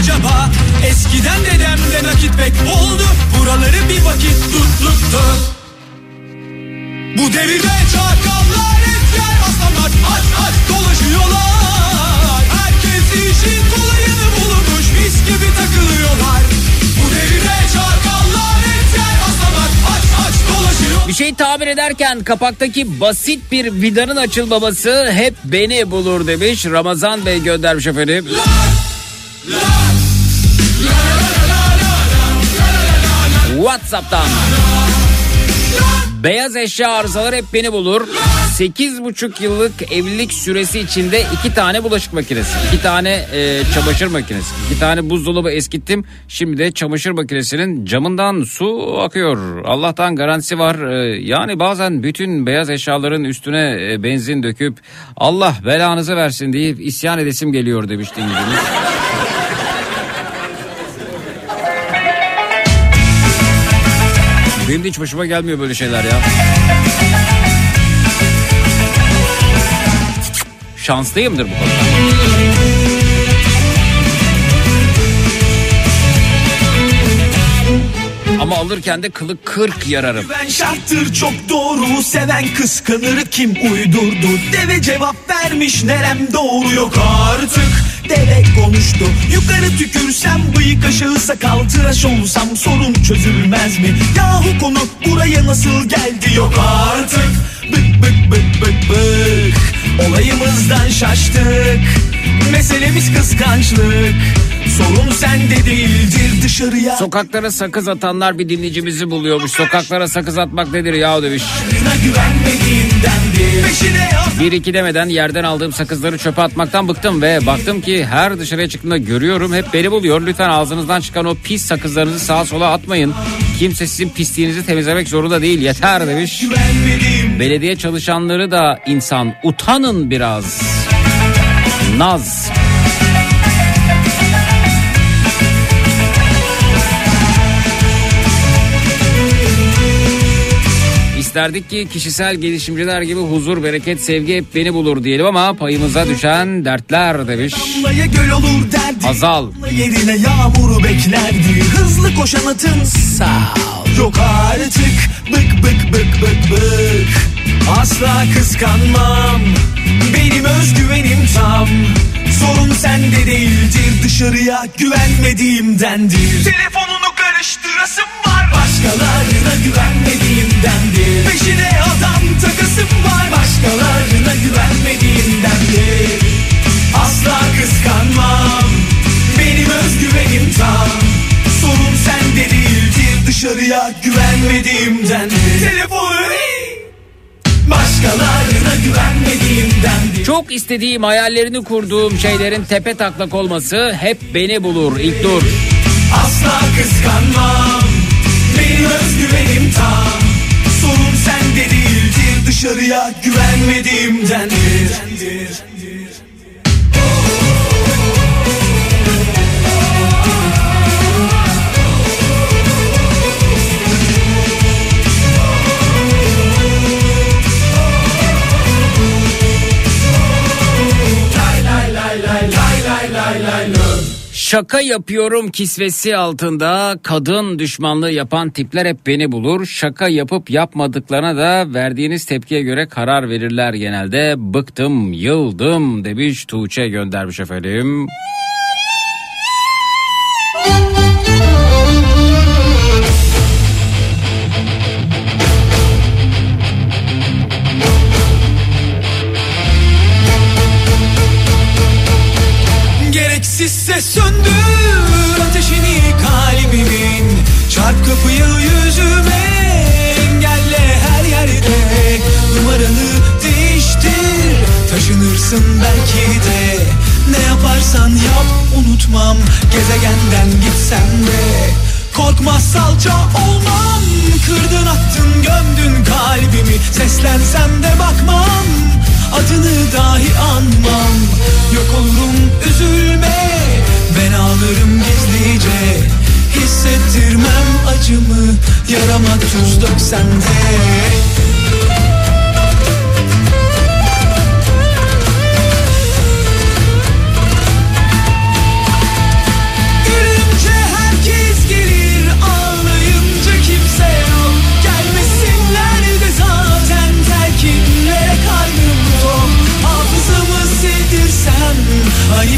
Acaba? 0.00 0.50
Eskiden 0.86 1.40
dedemde 1.44 2.08
nakit 2.08 2.32
pek 2.36 2.52
oldu. 2.76 3.02
Buraları 3.38 3.88
bir 3.88 4.02
vakit 4.02 4.36
tutluktu 4.52 5.22
Bu 7.18 7.32
devirde 7.32 7.74
çakallar 7.92 8.80
etler 8.94 9.34
aslanlar. 9.48 9.90
Aç 10.14 10.24
aç 10.46 10.54
dolaşıyorlar. 10.68 12.42
Herkes 12.60 13.06
işin 13.12 13.62
kolayını 13.74 14.26
bulmuş. 14.36 14.86
Mis 14.98 15.16
gibi 15.26 15.48
takılıyorlar. 15.58 16.42
Bu 16.98 17.10
devirde 17.14 17.56
çakallar 17.74 18.58
etler 18.60 19.16
aslanlar. 19.28 19.70
Aç 19.92 20.04
aç 20.26 20.34
dolaşıyorlar 20.48 21.08
Bir 21.08 21.14
şey 21.14 21.34
tamir 21.34 21.66
ederken 21.66 22.24
kapaktaki 22.24 23.00
basit 23.00 23.52
bir 23.52 23.72
vidanın 23.72 24.16
açılmaması 24.16 25.10
hep 25.12 25.34
beni 25.44 25.90
bulur 25.90 26.26
demiş. 26.26 26.66
Ramazan 26.66 27.26
Bey 27.26 27.42
göndermiş 27.42 27.86
efendim. 27.86 28.26
Whatsapp'tan. 33.90 34.26
Beyaz 36.22 36.57
eşya 36.57 36.90
arızalar 36.90 37.35
hep 37.35 37.44
beni 37.55 37.72
bulur. 37.72 38.09
8,5 38.59 39.42
yıllık 39.42 39.92
evlilik 39.92 40.33
süresi 40.33 40.81
içinde 40.81 41.22
iki 41.35 41.55
tane 41.55 41.85
bulaşık 41.85 42.12
makinesi, 42.12 42.59
iki 42.68 42.83
tane 42.83 43.24
e, 43.33 43.62
çamaşır 43.74 44.07
makinesi, 44.07 44.55
iki 44.66 44.81
tane 44.81 45.11
buzdolabı 45.11 45.50
eskittim. 45.50 46.05
Şimdi 46.29 46.59
de 46.59 46.72
çamaşır 46.72 47.11
makinesinin 47.11 47.85
camından 47.85 48.42
su 48.42 48.98
akıyor. 49.00 49.64
Allah'tan 49.64 50.16
garantisi 50.16 50.59
var. 50.59 50.92
E, 50.92 51.20
yani 51.20 51.59
bazen 51.59 52.03
bütün 52.03 52.46
beyaz 52.46 52.70
eşyaların 52.70 53.24
üstüne 53.24 53.92
e, 53.92 54.03
benzin 54.03 54.42
döküp 54.42 54.79
Allah 55.16 55.55
belanızı 55.66 56.16
versin 56.16 56.53
deyip 56.53 56.81
isyan 56.81 57.18
edesim 57.18 57.53
geliyor 57.53 57.88
demiş. 57.88 58.09
Benim 64.70 64.85
de 64.85 64.88
hiç 64.88 65.00
başıma 65.00 65.26
gelmiyor 65.26 65.59
böyle 65.59 65.74
şeyler 65.74 66.04
ya. 66.04 66.20
Şanslıyımdır 70.76 71.44
bu 71.44 71.48
konuda. 71.48 71.74
Ama 78.40 78.56
alırken 78.56 79.02
de 79.02 79.11
kılık 79.11 79.46
kırk 79.46 79.88
yararım. 79.88 80.26
Ben 80.28 80.48
şarttır 80.48 81.14
çok 81.14 81.33
doğru 81.48 82.02
seven 82.02 82.54
kıskanır 82.54 83.24
kim 83.30 83.50
uydurdu 83.50 84.28
Deve 84.52 84.83
cevap 84.83 85.16
vermiş 85.30 85.85
nerem 85.85 86.18
doğru 86.33 86.74
yok 86.74 86.94
artık 87.33 87.79
Deve 88.10 88.42
konuştu. 88.60 89.04
Yukarı 89.32 89.76
tükürsem 89.78 90.40
bıyık 90.56 90.84
aşağı 90.84 91.18
sakal 91.18 91.68
tıraş 91.68 92.04
olsam 92.04 92.56
sorun 92.56 92.92
çözülmez 92.92 93.78
mi? 93.78 93.94
Yahu 94.16 94.58
konu 94.60 94.78
buraya 95.06 95.46
nasıl 95.46 95.88
geldi? 95.88 96.34
Yok 96.36 96.54
artık. 96.58 97.30
Bık 97.72 98.02
bık 98.02 98.30
bık 98.30 98.62
bık 98.62 98.90
bık. 98.90 99.58
Olayımızdan 100.08 100.88
şaştık. 100.88 101.80
Meselemiz 102.52 103.14
kıskançlık 103.14 104.14
sorun 104.68 105.10
sende 105.10 105.66
değildir 105.66 106.42
dışarıya 106.42 106.96
Sokaklara 106.96 107.50
sakız 107.50 107.88
atanlar 107.88 108.38
bir 108.38 108.48
dinleyicimizi 108.48 109.10
buluyormuş. 109.10 109.50
Sokaklara 109.52 110.08
sakız 110.08 110.38
atmak 110.38 110.72
nedir 110.72 110.92
ya 110.92 111.22
demiş. 111.22 111.42
Bir 114.40 114.52
iki 114.52 114.74
demeden 114.74 115.08
yerden 115.08 115.44
aldığım 115.44 115.72
sakızları 115.72 116.18
çöpe 116.18 116.42
atmaktan 116.42 116.88
bıktım 116.88 117.22
ve 117.22 117.46
baktım 117.46 117.80
ki 117.80 118.06
her 118.06 118.38
dışarıya 118.38 118.68
çıktığımda 118.68 118.96
görüyorum 118.96 119.54
hep 119.54 119.74
beni 119.74 119.90
buluyor. 119.90 120.26
Lütfen 120.26 120.48
ağzınızdan 120.48 121.00
çıkan 121.00 121.24
o 121.24 121.34
pis 121.34 121.62
sakızlarınızı 121.62 122.18
sağa 122.18 122.44
sola 122.44 122.72
atmayın. 122.72 123.14
Kimse 123.58 123.86
sizin 123.86 124.08
pisliğinizi 124.08 124.66
temizlemek 124.66 125.08
zorunda 125.08 125.42
değil 125.42 125.60
yeter 125.60 126.06
demiş. 126.06 126.44
Belediye 127.40 127.76
çalışanları 127.76 128.50
da 128.50 128.78
insan 128.86 129.34
utanın 129.44 130.10
biraz. 130.10 130.62
Naz. 131.96 132.50
İsterdik 141.30 141.70
ki 141.70 141.88
kişisel 141.92 142.34
gelişimciler 142.36 143.02
gibi 143.02 143.20
huzur, 143.20 143.62
bereket, 143.62 144.00
sevgi 144.00 144.36
hep 144.36 144.54
beni 144.54 144.74
bulur 144.74 145.04
diyelim 145.04 145.26
ama 145.26 145.54
payımıza 145.54 146.08
düşen 146.08 146.64
dertler 146.64 147.28
demiş. 147.28 147.54
Göl 148.14 148.30
olur 148.30 148.72
derdi. 148.72 149.06
Azal. 149.08 149.52
Yerine 149.72 150.16
yağmuru 150.16 150.84
beklerdi. 150.84 151.62
Hızlı 151.76 152.14
koşan 152.14 152.46
atın 152.46 152.84
sağ. 152.84 153.54
Yok 153.98 154.14
artık. 154.18 155.10
Bık 155.32 155.62
bık 155.62 155.92
bık 155.92 156.22
bık 156.22 156.50
bık. 156.50 157.08
Asla 157.80 158.24
kıskanmam. 158.38 159.40
Benim 160.14 160.44
özgüvenim 160.44 161.26
tam. 161.34 161.68
Sorun 162.40 162.72
sende 162.72 163.26
değildir. 163.26 164.02
Dışarıya 164.04 164.66
güvenmediğimdendir. 164.78 166.44
Telefonunu 166.44 167.10
karıştırasım 167.40 168.05
var. 168.26 168.46
Başkalarına 168.53 169.55
güvenmediğimdendir 169.64 171.31
Peşine 171.31 171.70
adam 171.83 172.40
takasım 172.40 172.88
var. 173.05 173.26
Başkalarına 173.33 174.35
güvenmediğimdendir 174.44 176.20
Asla 176.94 177.40
kıskanmam. 177.61 178.64
Benim 179.38 179.70
özgüvenim 179.70 180.55
tam. 180.59 180.88
Sorun 181.61 181.96
sende 182.05 182.50
değildir. 182.50 183.26
Dışarıya 183.26 183.94
güvenmediğimdendir 184.05 185.70
Telefonu 185.70 186.20
Başkalarına 187.70 188.74
güvenmediğimdendir 188.85 190.24
Çok 190.24 190.53
istediğim 190.53 191.03
hayallerini 191.03 191.64
kurduğum 191.64 192.18
şeylerin 192.18 192.64
tepe 192.64 192.94
taklak 192.94 193.35
olması 193.35 193.96
hep 194.00 194.18
beni 194.35 194.62
bulur. 194.62 194.98
İlk 194.98 195.22
dur. 195.22 195.42
Asla 196.12 196.60
kıskanmam. 196.76 197.82
Benim 198.58 198.84
özgüvenim 198.84 199.72
tam. 199.72 200.20
Sorun 200.80 201.14
sende 201.24 201.70
değildir. 201.70 202.46
Dışarıya 202.46 203.12
güvenmediğimdendir 203.24 204.90
Şaka 224.50 224.80
yapıyorum 224.80 225.50
kisvesi 225.50 226.16
altında 226.16 226.98
kadın 227.02 227.58
düşmanlığı 227.58 228.10
yapan 228.10 228.50
tipler 228.50 228.86
hep 228.86 229.06
beni 229.06 229.32
bulur. 229.32 229.66
Şaka 229.66 230.08
yapıp 230.08 230.50
yapmadıklarına 230.50 231.36
da 231.36 231.74
verdiğiniz 231.74 232.26
tepkiye 232.26 232.62
göre 232.62 232.88
karar 232.88 233.28
verirler 233.28 233.74
genelde. 233.74 234.34
Bıktım, 234.38 235.12
yıldım 235.12 236.04
demiş 236.04 236.44
Tuğçe 236.44 236.88
göndermiş 236.88 237.40
efendim. 237.40 238.06
Gereksizse 253.60 254.00
söndür 254.00 255.40
ateşini 255.48 256.00
kalbimin. 256.22 257.38
Çarp 257.70 258.06
kapıyı 258.06 258.46
yüzüme 258.60 259.86
engelle 260.18 260.98
her 261.08 261.24
yerde. 261.24 262.20
Numaranı 262.56 263.10
değiştir 263.42 264.56
taşınırsın 264.90 265.64
belki 265.82 266.40
de. 266.40 266.78
Ne 267.30 267.44
yaparsan 267.46 268.08
yap 268.08 268.46
unutmam 268.76 269.36
gezegenden 269.72 270.60
gitsem 270.60 271.26
de. 271.26 271.70
Korkmaz 272.16 272.64
salça 272.72 273.14
olmam 273.14 274.02
Kırdın 274.46 274.86
attın 274.86 275.32
gömdün 275.42 276.04
kalbimi. 276.04 276.76
Seslensem 276.92 277.82
de 277.82 277.98
bakmam 277.98 278.66
Adını 279.32 279.92
dahi 279.92 280.38
anmam. 280.38 281.16
Yok 281.74 281.86
olurum 281.98 282.50
üzülme 282.70 283.49
Ben 284.30 284.34
ağlarım 284.34 284.98
gizlice. 284.98 286.08
Hissettirmem 286.54 287.66
acımı 287.86 288.54
Yarama 288.88 289.40
tuz 289.40 289.82
döksen 289.82 290.26
de 290.26 291.10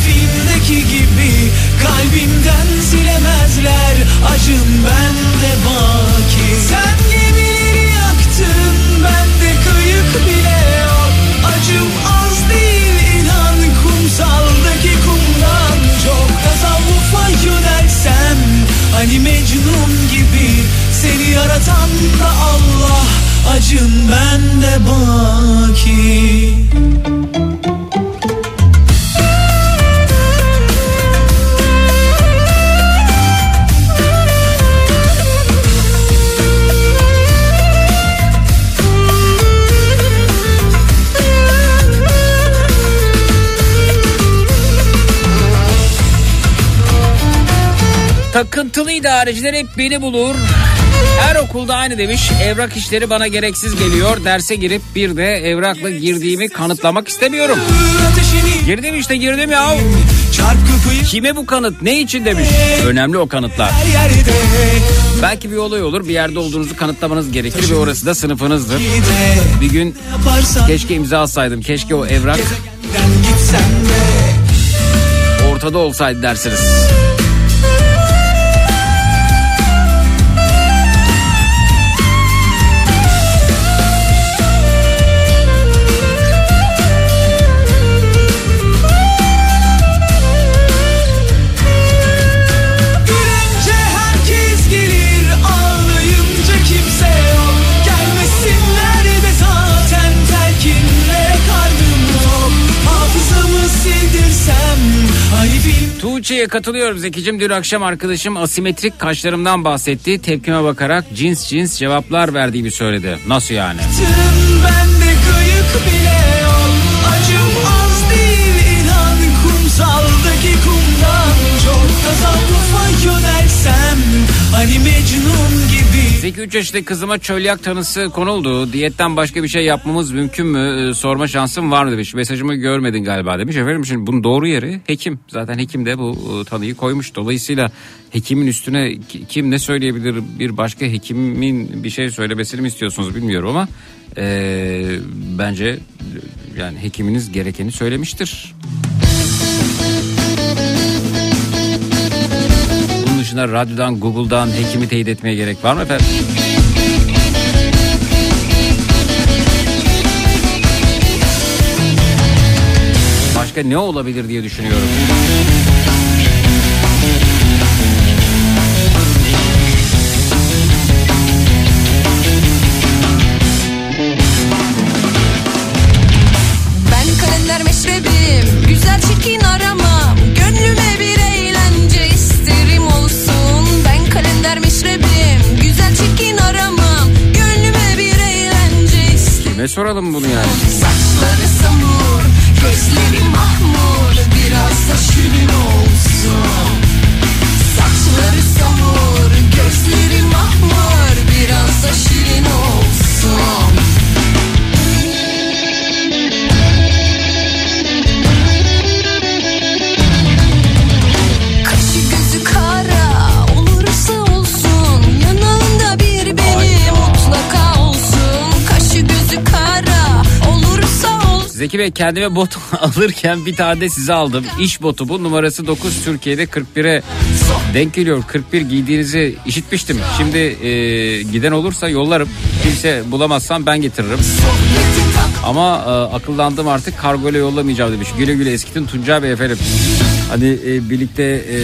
filmdeki 0.03 0.89
gibi 0.89 1.42
Kalbimden 2.03 2.81
silemezler 2.91 3.97
Acım 4.35 4.69
bende 4.85 5.53
baki. 5.65 6.61
Sen 6.69 6.99
gemileri 7.11 7.91
yaktın 7.95 9.05
Bende 9.05 9.51
kayık 9.65 10.27
bile 10.27 10.81
yok. 10.83 11.13
Acım 11.45 11.89
az 12.23 12.51
değil 12.51 13.23
inan 13.23 13.57
Kumsaldaki 13.83 14.93
kumdan 15.05 15.79
çok. 16.05 16.29
Tasavvufa 16.45 17.29
yönelsem 17.45 18.39
Hani 18.95 19.21
Mecnun 19.21 19.93
gibi 20.11 20.51
Seni 21.03 21.31
yaratan 21.31 21.91
da 22.21 22.29
Allah. 22.29 23.03
Acın 23.57 23.93
bende 24.11 24.79
baki 24.87 26.55
Takıntılı 48.33 48.93
idareciler 48.93 49.55
hep 49.55 49.67
beni 49.79 50.03
bulur. 50.03 50.35
Her 51.21 51.37
okulda 51.37 51.75
aynı 51.75 51.99
demiş. 51.99 52.31
Evrak 52.43 52.77
işleri 52.77 53.11
bana 53.11 53.27
gereksiz 53.27 53.77
geliyor. 53.77 54.25
Derse 54.25 54.55
girip 54.55 54.83
bir 54.95 55.17
de 55.17 55.25
evrakla 55.25 55.91
girdiğimi 55.91 56.49
kanıtlamak 56.49 57.09
istemiyorum. 57.09 57.59
Girdim 58.67 59.01
işte 59.01 59.17
girdim 59.17 59.51
ya. 59.51 59.75
Kime 61.07 61.37
bu 61.37 61.47
kanıt 61.47 61.83
ne 61.83 62.01
için 62.01 62.25
demiş. 62.25 62.49
Önemli 62.87 63.19
o 63.19 63.29
kanıtlar. 63.29 63.71
Belki 65.23 65.51
bir 65.51 65.57
olay 65.57 65.83
olur 65.83 66.09
bir 66.09 66.13
yerde 66.13 66.39
olduğunuzu 66.39 66.77
kanıtlamanız 66.77 67.33
gerekir 67.33 67.71
ve 67.71 67.75
orası 67.75 68.07
da 68.07 68.15
sınıfınızdır. 68.15 68.81
Bir 69.61 69.71
gün 69.71 69.97
keşke 70.67 70.95
imza 70.95 71.21
atsaydım. 71.21 71.63
Keşke 71.63 71.95
o 71.95 72.07
evrak 72.07 72.39
ortada 75.53 75.79
olsaydı 75.79 76.23
dersiniz. 76.23 76.61
Tuğçe'ye 106.23 106.49
katılıyorum 106.49 106.99
Zekicim. 106.99 107.41
Dün 107.41 107.51
akşam 107.51 107.83
arkadaşım 107.83 108.37
asimetrik 108.37 108.99
kaşlarımdan 108.99 109.65
bahsetti. 109.65 110.23
Tepkime 110.23 110.65
bakarak 110.65 111.05
cins 111.15 111.49
cins 111.49 111.79
cevaplar 111.79 112.35
verdiğimi 112.35 112.71
söyledi. 112.71 113.19
Nasıl 113.27 113.55
yani? 113.55 113.81
Hani 124.53 124.79
Mecnun 124.79 125.22
Zeki 126.23 126.41
3 126.41 126.55
yaşındaki 126.55 126.85
kızıma 126.85 127.19
çölyak 127.19 127.63
tanısı 127.63 128.09
konuldu. 128.11 128.73
Diyetten 128.73 129.17
başka 129.17 129.43
bir 129.43 129.49
şey 129.49 129.65
yapmamız 129.65 130.13
mümkün 130.13 130.47
mü? 130.47 130.89
Ee, 130.91 130.95
sorma 130.95 131.29
şansım 131.29 131.71
var 131.71 131.85
mı 131.85 131.93
demiş. 131.93 132.15
Mesajımı 132.15 132.55
görmedin 132.55 133.05
galiba 133.05 133.39
demiş. 133.39 133.57
Efendim 133.57 133.87
şimdi 133.87 134.07
bunun 134.07 134.25
doğru 134.25 134.47
yeri 134.47 134.81
hekim. 134.87 135.21
Zaten 135.29 135.59
hekim 135.59 135.87
de 135.87 135.99
bu 135.99 136.41
e, 136.41 136.45
tanıyı 136.45 136.75
koymuş. 136.75 137.15
Dolayısıyla 137.15 137.73
hekimin 138.11 138.47
üstüne 138.47 139.01
ki- 139.09 139.27
kim 139.29 139.51
ne 139.51 139.59
söyleyebilir? 139.59 140.15
Bir 140.39 140.57
başka 140.57 140.87
hekimin 140.87 141.85
bir 141.85 141.91
şey 141.91 142.11
söylemesini 142.11 142.61
mi 142.61 142.69
istiyorsunuz 142.69 143.15
bilmiyorum 143.15 143.49
ama 143.49 143.69
e, 144.17 144.85
bence 145.39 145.65
e, 145.67 145.79
yani 146.61 146.79
hekiminiz 146.83 147.33
gerekeni 147.33 147.73
söylemiştir. 147.73 148.55
Bunun 153.33 153.45
dışında 153.45 153.61
radyodan, 153.61 154.01
Google'dan 154.01 154.47
hekimi 154.47 154.89
teyit 154.89 155.09
etmeye 155.09 155.35
gerek 155.35 155.65
var 155.65 155.75
mı 155.75 155.83
efendim? 155.83 156.07
Başka 163.37 163.63
ne 163.63 163.79
olabilir 163.79 164.29
diye 164.29 164.43
düşünüyorum. 164.43 164.89
Soralım 189.93 190.15
bunu 190.15 190.27
yani? 190.29 190.62
Zeki 221.63 221.79
Bey 221.79 221.91
kendime 221.91 222.35
bot 222.35 222.57
alırken 222.81 223.47
bir 223.47 223.57
tane 223.57 223.81
de 223.81 223.89
size 223.89 224.13
aldım. 224.13 224.45
İş 224.61 224.83
botu 224.83 225.09
bu 225.09 225.23
numarası 225.23 225.67
9 225.67 226.05
Türkiye'de 226.05 226.45
41'e 226.45 227.03
denk 227.75 227.95
geliyor. 227.95 228.23
41 228.27 228.61
giydiğinizi 228.61 229.37
işitmiştim. 229.47 229.99
Şimdi 230.17 230.39
e, 230.39 231.23
giden 231.23 231.53
olursa 231.53 231.89
yollarım. 231.89 232.29
Kimse 232.63 233.03
bulamazsam 233.11 233.67
ben 233.67 233.83
getiririm. 233.83 234.19
Ama 235.45 235.85
e, 235.87 235.91
akıllandım 236.17 236.69
artık 236.69 236.99
kargo 236.99 237.31
ile 237.31 237.39
yollamayacağım 237.39 237.93
demiş. 237.93 238.09
Güle 238.19 238.35
güle 238.35 238.53
eskitin 238.53 238.87
Tuncay 238.87 239.23
Bey 239.23 239.33
efendim. 239.33 239.59
Hani 240.29 240.59
e, 240.67 240.91
birlikte 240.91 241.23
e, 241.23 241.57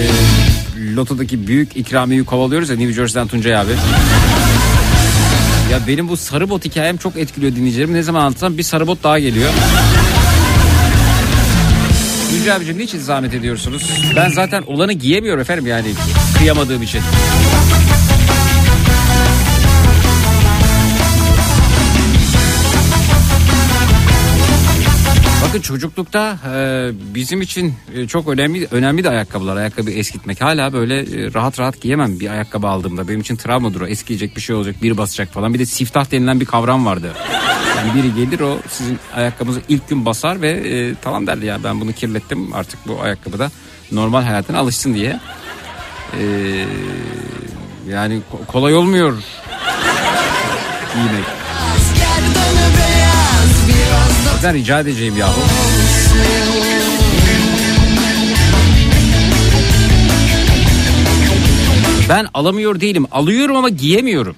Loto'daki 0.97 1.47
büyük 1.47 1.77
ikramiyeyi 1.77 2.25
kovalıyoruz 2.25 2.71
ya 2.71 2.77
New 2.77 2.93
Jersey'den 2.93 3.29
Tuncay 3.29 3.57
abi. 3.57 3.73
Ya 5.71 5.81
benim 5.87 6.09
bu 6.09 6.17
sarı 6.17 6.51
bot 6.51 6.65
hikayem 6.65 6.97
çok 6.97 7.17
etkiliyor 7.17 7.57
dinleyicilerim. 7.57 7.95
Ne 7.95 8.03
zaman 8.03 8.21
anlatsam 8.21 8.59
bir 8.59 8.63
sarı 8.63 8.87
bot 8.87 9.03
daha 9.03 9.19
geliyor. 9.19 9.51
Tuncay 12.31 12.57
abicim 12.57 12.79
niçin 12.79 12.99
zahmet 12.99 13.35
ediyorsunuz? 13.35 13.91
Ben 14.17 14.29
zaten 14.29 14.63
olanı 14.67 14.93
giyemiyorum 14.93 15.41
efendim 15.41 15.67
yani 15.67 15.87
kıyamadığım 16.39 16.83
için. 16.83 17.01
Bakın 25.49 25.61
çocuklukta 25.61 26.39
e, 26.55 26.91
bizim 27.15 27.43
için 27.43 27.75
e, 27.95 28.07
çok 28.07 28.29
önemli 28.29 28.69
önemli 28.71 29.05
de 29.05 29.09
ayakkabılar, 29.11 29.57
ayakkabı 29.57 29.91
eskitmek. 29.91 30.41
Hala 30.41 30.73
böyle 30.73 30.99
e, 31.01 31.35
rahat 31.35 31.61
rahat 31.61 31.81
giyemem 31.81 32.21
bir 32.21 32.31
ayakkabı 32.31 32.67
aldığımda. 32.69 33.09
Benim 33.09 33.21
için 33.21 33.37
travmadır 33.37 33.81
o. 33.81 33.87
Eskiyecek 33.87 34.37
bir 34.37 34.41
şey 34.41 34.57
olacak, 34.57 34.83
bir 34.83 34.97
basacak 34.99 35.33
falan. 35.33 35.55
Bir 35.55 35.59
de 35.59 35.67
siftah 35.67 36.11
denilen 36.11 36.41
bir 36.41 36.45
kavram 36.47 36.87
vardı. 36.87 37.13
Yani 37.77 37.95
biri 37.95 38.15
gelir 38.15 38.41
o 38.41 38.59
sizin 38.69 38.99
ayakkabınızı 39.15 39.61
ilk 39.69 39.89
gün 39.89 40.07
basar 40.07 40.43
ve 40.43 40.51
e, 40.51 40.95
tamam 41.03 41.27
derdi 41.27 41.47
ya 41.47 41.65
ben 41.65 41.81
bunu 41.81 41.93
kirlettim 41.93 42.55
artık 42.55 42.89
bu 42.89 43.03
ayakkabıda 43.03 43.51
normal 43.93 44.23
hayatına 44.23 44.59
alışsın 44.59 44.95
diye. 44.95 45.21
E, 46.21 46.23
yani 47.91 48.15
ko- 48.33 48.47
kolay 48.47 48.75
olmuyor 48.75 49.17
giymek. 50.95 51.25
Ben 54.45 54.55
rica 54.55 54.81
edeceğim 54.81 55.17
yahu. 55.17 55.41
Ben 62.09 62.27
alamıyor 62.35 62.81
değilim. 62.81 63.07
Alıyorum 63.13 63.57
ama 63.57 63.69
giyemiyorum. 63.69 64.37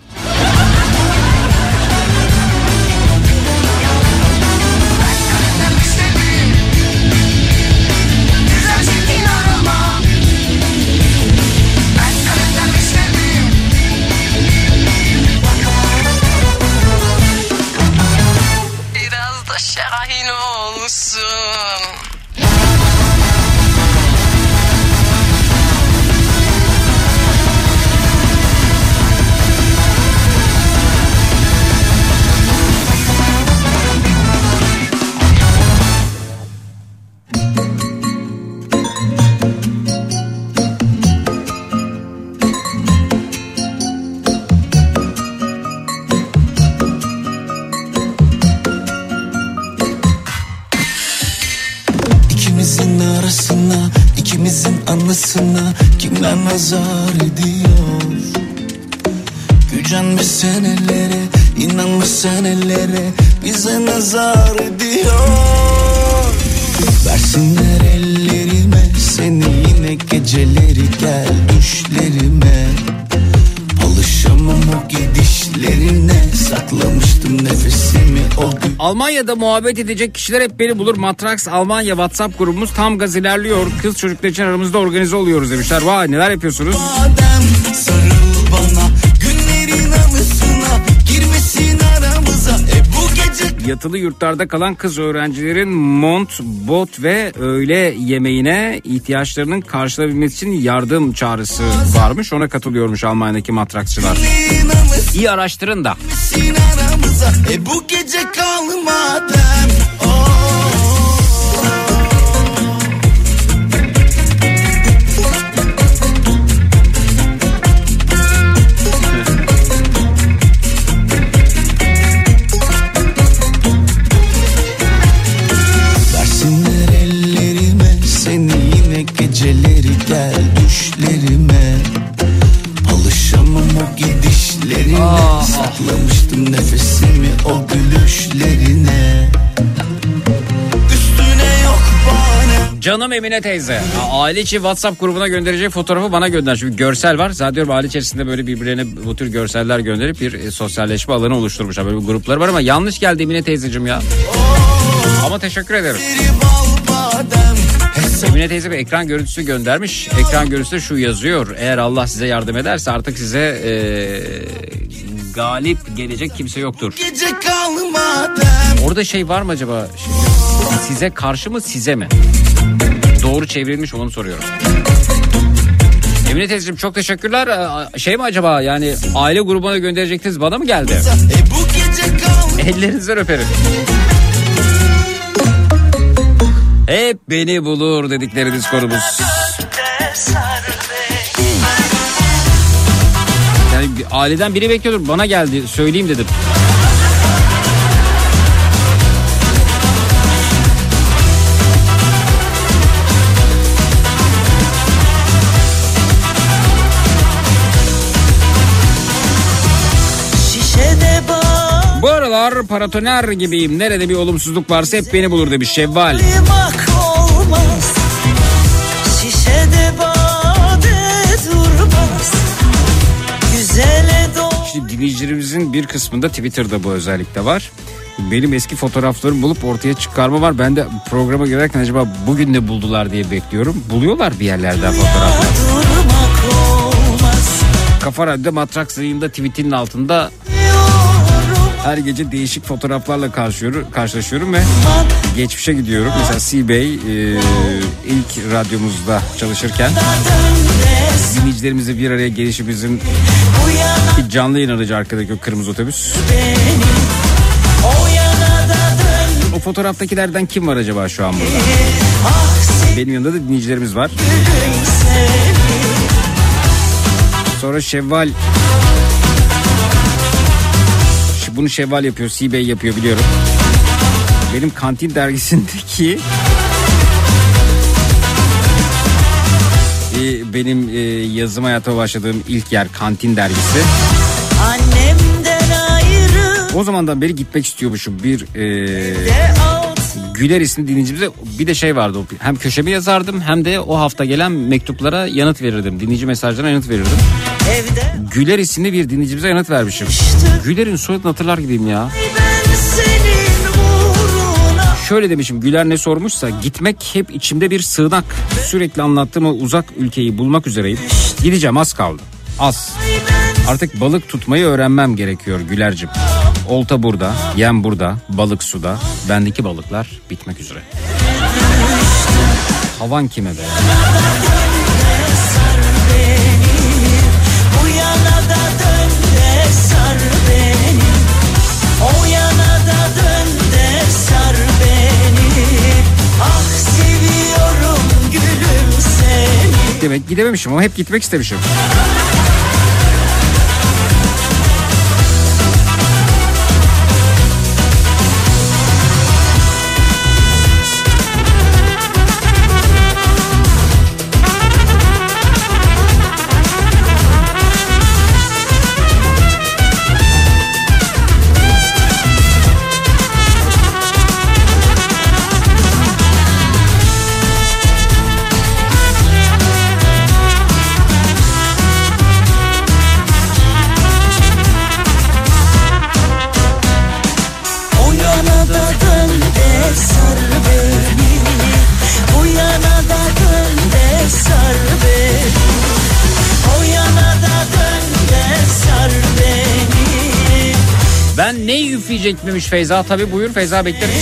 İnanmış 62.24 62.61
senelere 62.64 63.11
bize 63.44 63.87
nazar 63.87 64.56
ediyor. 64.56 65.28
Versinler 67.06 67.80
ellerime 67.94 68.83
seni 68.98 69.44
yine 69.68 69.94
geceleri 69.94 70.85
gel 71.00 71.33
düşlerime. 71.48 72.66
Alışamam 73.87 74.61
o 74.61 74.88
gidişlerine 74.88 76.24
saklamıştım 76.48 77.44
nefesimi 77.44 78.22
o 78.37 78.50
gün. 78.50 78.74
Almanya'da 78.78 79.37
muhabbet 79.37 79.78
edecek 79.78 80.14
kişiler 80.14 80.40
hep 80.40 80.59
beni 80.59 80.78
bulur. 80.78 80.96
Matrax 80.96 81.48
Almanya 81.48 81.94
WhatsApp 81.94 82.38
grubumuz 82.38 82.70
tam 82.74 82.98
gaz 82.98 83.16
ilerliyor. 83.16 83.66
Kız 83.83 83.96
çocuklar 83.98 84.28
için 84.28 84.42
aramızda 84.42 84.78
organize 84.78 85.16
oluyoruz 85.16 85.50
demişler. 85.50 85.83
Vay 85.83 86.11
neler 86.11 86.30
yapıyorsunuz? 86.30 86.76
Adem 86.76 87.74
sarıl 87.74 88.19
Yatılı 93.70 93.98
yurtlarda 93.98 94.48
kalan 94.48 94.74
kız 94.74 94.98
öğrencilerin 94.98 95.68
mont, 95.68 96.40
bot 96.42 97.02
ve 97.02 97.33
öğle 97.40 97.94
yemeğine 97.98 98.80
ihtiyaçlarının 98.85 99.61
karşılayabilmesi 99.61 100.35
için 100.35 100.52
yardım 100.52 101.12
çağrısı 101.12 101.62
varmış. 101.96 102.33
Ona 102.33 102.48
katılıyormuş 102.48 103.04
Almanya'daki 103.04 103.52
anısına 103.52 104.14
İyi 105.14 105.30
araştırın 105.30 105.85
da. 105.85 105.96
e 107.52 107.66
bu 107.66 107.85
gece 107.88 108.18
kalma 108.37 109.28
gel 130.11 130.34
düşlerime 130.66 131.76
Alışamam 132.94 133.62
o 133.62 133.96
gidişlerine 133.96 134.96
Saklamıştım 135.42 136.52
nefesimi 136.52 137.28
o 137.44 137.66
gülüşlerine 137.68 139.30
Üstüne 140.94 141.62
yok 141.64 141.82
bahane 142.06 142.80
Canım 142.80 143.12
Emine 143.12 143.40
teyze. 143.40 143.82
Aile 144.11 144.40
içi 144.40 144.56
WhatsApp 144.56 145.00
grubuna 145.00 145.28
göndereceği 145.28 145.70
fotoğrafı 145.70 146.12
bana 146.12 146.28
gönder. 146.28 146.56
Çünkü 146.56 146.76
görsel 146.76 147.18
var. 147.18 147.30
Zaten 147.30 147.54
diyorum 147.54 147.72
aile 147.72 147.86
içerisinde 147.86 148.26
böyle 148.26 148.46
birbirlerine 148.46 148.84
bu 149.04 149.16
tür 149.16 149.26
görseller 149.26 149.78
gönderip 149.78 150.20
bir 150.20 150.32
e, 150.32 150.50
sosyalleşme 150.50 151.14
alanı 151.14 151.36
oluşturmuşlar. 151.36 151.86
Böyle 151.86 151.96
bir 151.96 152.06
grupları 152.06 152.40
var 152.40 152.48
ama 152.48 152.61
yanlış 152.61 152.98
geldi 152.98 153.22
Emine 153.22 153.42
teyzeciğim 153.42 153.86
ya. 153.86 154.02
Ama 155.26 155.38
teşekkür 155.38 155.74
ederim. 155.74 156.00
Bal 156.42 156.94
badem 156.94 157.70
Emine 158.27 158.49
teyze 158.49 158.71
bir 158.71 158.77
ekran 158.79 159.07
görüntüsü 159.09 159.43
göndermiş. 159.43 160.09
Ekran 160.21 160.51
görüntüsü 160.51 160.81
şu 160.81 160.97
yazıyor. 160.99 161.55
Eğer 161.59 161.79
Allah 161.79 162.07
size 162.07 162.27
yardım 162.27 162.57
ederse 162.57 162.91
artık 162.91 163.18
size 163.18 163.39
e, 163.64 163.73
galip 165.35 165.79
gelecek 165.97 166.37
kimse 166.37 166.61
yoktur. 166.61 166.93
Orada 168.87 169.05
şey 169.05 169.29
var 169.29 169.43
mı 169.43 169.53
acaba? 169.53 169.87
Şimdi 170.05 170.83
size 170.89 171.11
karşı 171.11 171.51
mı 171.51 171.61
size 171.61 171.95
mi? 171.95 172.09
Doğru 173.23 173.47
çevrilmiş 173.47 173.95
onu 173.95 174.11
soruyorum. 174.11 174.45
Emine 176.31 176.49
teyzeciğim 176.49 176.77
çok 176.77 176.95
teşekkürler. 176.95 177.47
Ee, 177.95 177.99
Şey 177.99 178.16
mi 178.16 178.23
acaba 178.23 178.62
yani 178.62 178.95
aile 179.14 179.41
grubuna 179.41 179.79
gönderecektiniz 179.79 180.41
bana 180.41 180.59
mı 180.59 180.66
geldi? 180.66 180.93
E 182.59 182.71
Ellerinizden 182.71 183.18
öperim. 183.18 183.47
Hep 186.91 187.18
beni 187.30 187.64
bulur 187.64 188.11
dedikleriniz 188.11 188.70
konumuz. 188.70 189.20
Yani 193.74 193.88
aileden 194.11 194.55
biri 194.55 194.70
bekliyordur 194.70 195.09
bana 195.09 195.26
geldi 195.26 195.68
söyleyeyim 195.68 196.09
dedim. 196.09 196.26
Aralar 212.31 212.66
paratoner 212.66 213.24
gibiyim. 213.24 213.78
Nerede 213.78 214.09
bir 214.09 214.14
olumsuzluk 214.14 214.70
varsa 214.70 214.97
hep 214.97 215.12
beni 215.12 215.31
bulur 215.31 215.51
demiş 215.51 215.68
Şevval. 215.70 216.14
Uyumak 216.14 216.89
olmaz 217.09 217.95
Şişede 219.22 219.93
bade 219.99 221.24
durmaz 221.47 222.33
Güzele 223.53 224.28
doğ 224.37 224.51
Şimdi 224.72 224.93
dinleyicilerimizin 224.93 225.72
bir 225.72 225.87
kısmında 225.87 226.28
Twitter'da 226.28 226.85
bu 226.85 226.93
özellikle 226.93 227.45
var. 227.45 227.72
Benim 228.18 228.55
eski 228.55 228.76
fotoğraflarımı 228.76 229.43
bulup 229.43 229.64
ortaya 229.64 229.95
çıkarma 229.95 230.41
var. 230.41 230.59
Ben 230.59 230.76
de 230.76 230.87
programa 231.11 231.47
girerken 231.47 231.81
acaba 231.81 232.09
bugün 232.26 232.53
ne 232.53 232.68
buldular 232.68 233.12
diye 233.12 233.31
bekliyorum. 233.31 233.85
Buluyorlar 233.91 234.41
bir 234.41 234.45
yerlerden 234.45 234.93
fotoğraflar. 234.93 235.47
Kafa 238.01 238.26
Radyo 238.26 238.53
Matraks 238.53 238.99
yayında 238.99 239.28
tweetinin 239.28 239.70
altında 239.70 240.31
her 241.85 241.99
gece 241.99 242.33
değişik 242.33 242.64
fotoğraflarla 242.64 243.33
karşılaşıyorum 243.93 244.53
ve 244.53 244.62
geçmişe 245.37 245.72
gidiyorum. 245.72 246.12
Mesela 246.18 246.41
C-Bey 246.41 246.95
e, 246.95 246.99
ilk 248.07 248.53
radyomuzda 248.53 249.22
çalışırken 249.39 249.91
dönmez 249.91 251.37
dinleyicilerimizle 251.37 251.99
bir 251.99 252.11
araya 252.11 252.28
gelişimizin 252.28 252.99
ki 254.16 254.31
canlı 254.31 254.59
yayın 254.59 254.76
aracı 254.76 254.97
arkadaki 254.97 255.33
o 255.33 255.39
kırmızı 255.39 255.70
otobüs. 255.70 256.14
O 259.57 259.59
fotoğraftakilerden 259.59 260.47
kim 260.47 260.66
var 260.66 260.76
acaba 260.76 261.09
şu 261.09 261.26
an 261.26 261.35
burada? 261.35 261.64
Benim 262.97 263.14
yanımda 263.14 263.33
da 263.33 263.37
dinleyicilerimiz 263.37 263.97
var. 263.97 264.11
Sonra 267.61 267.81
Şevval 267.81 268.28
bunu 271.57 271.68
Şevval 271.68 272.05
yapıyor, 272.05 272.28
C-Bey 272.28 272.62
yapıyor 272.62 272.96
biliyorum. 272.96 273.22
Benim 274.55 274.74
kantin 274.74 275.14
dergisindeki 275.14 276.18
e, 280.20 280.55
benim 280.55 280.88
e, 280.88 280.98
yazım 281.38 281.64
hayatıma 281.64 281.96
başladığım 281.96 282.42
ilk 282.48 282.72
yer 282.72 282.92
kantin 282.92 283.36
dergisi. 283.36 283.78
Annemden 284.62 285.70
ayrı 285.70 286.68
O 286.74 286.84
zamandan 286.84 287.22
beri 287.22 287.34
gitmek 287.34 287.66
istiyormuşum. 287.66 288.22
Bir 288.22 288.46
e, 288.55 289.14
Güler 290.41 290.61
isimli 290.61 290.88
dinleyicimize 290.88 291.30
bir 291.59 291.66
de 291.66 291.74
şey 291.74 291.97
vardı. 291.97 292.18
Hem 292.38 292.57
köşemi 292.57 292.91
yazardım 292.91 293.41
hem 293.41 293.64
de 293.64 293.80
o 293.80 293.99
hafta 293.99 294.24
gelen 294.24 294.53
mektuplara 294.53 295.26
yanıt 295.26 295.62
verirdim. 295.62 296.01
Dinleyici 296.01 296.26
mesajlarına 296.26 296.70
yanıt 296.70 296.88
verirdim. 296.88 297.18
evde 297.70 298.03
Güler 298.34 298.59
isimli 298.59 298.93
bir 298.93 299.09
dinleyicimize 299.09 299.49
yanıt 299.49 299.70
vermişim. 299.70 300.07
Güler'in 300.64 300.97
soyadını 300.97 301.26
hatırlar 301.26 301.59
gibiyim 301.59 301.88
ya. 301.88 302.09
Şöyle 305.09 305.30
demişim 305.30 305.61
Güler 305.61 305.88
ne 305.88 305.99
sormuşsa 305.99 306.51
gitmek 306.51 307.11
hep 307.12 307.30
içimde 307.30 307.70
bir 307.70 307.80
sığınak. 307.82 308.24
Sürekli 308.66 309.03
anlattığım 309.03 309.47
o 309.47 309.51
uzak 309.51 309.84
ülkeyi 309.97 310.38
bulmak 310.38 310.66
üzereyim. 310.66 310.99
Gideceğim 311.43 311.76
az 311.76 311.93
kaldı. 311.93 312.22
Az. 312.59 312.93
Artık 313.68 314.01
balık 314.01 314.28
tutmayı 314.28 314.64
öğrenmem 314.64 315.16
gerekiyor 315.16 315.61
Güler'cim. 315.61 316.09
Olta 316.71 317.03
burada, 317.03 317.33
yem 317.57 317.85
burada, 317.85 318.16
balık 318.29 318.62
suda. 318.62 318.99
Bendeki 319.29 319.64
balıklar 319.64 320.11
bitmek 320.31 320.61
üzere. 320.61 320.79
Havan 322.99 323.29
kime 323.29 323.51
be? 323.51 323.62
Ah 336.43 336.62
Demek 340.03 340.29
gidememişim 340.29 340.73
ama 340.73 340.83
hep 340.83 340.97
gitmek 340.97 341.23
istemişim. 341.23 341.59
Üfleyecekmiş 392.31 392.66
Feyza? 392.66 393.03
Tabi 393.03 393.33
buyur 393.33 393.53
Feyza 393.53 393.85
beklerim. 393.85 394.14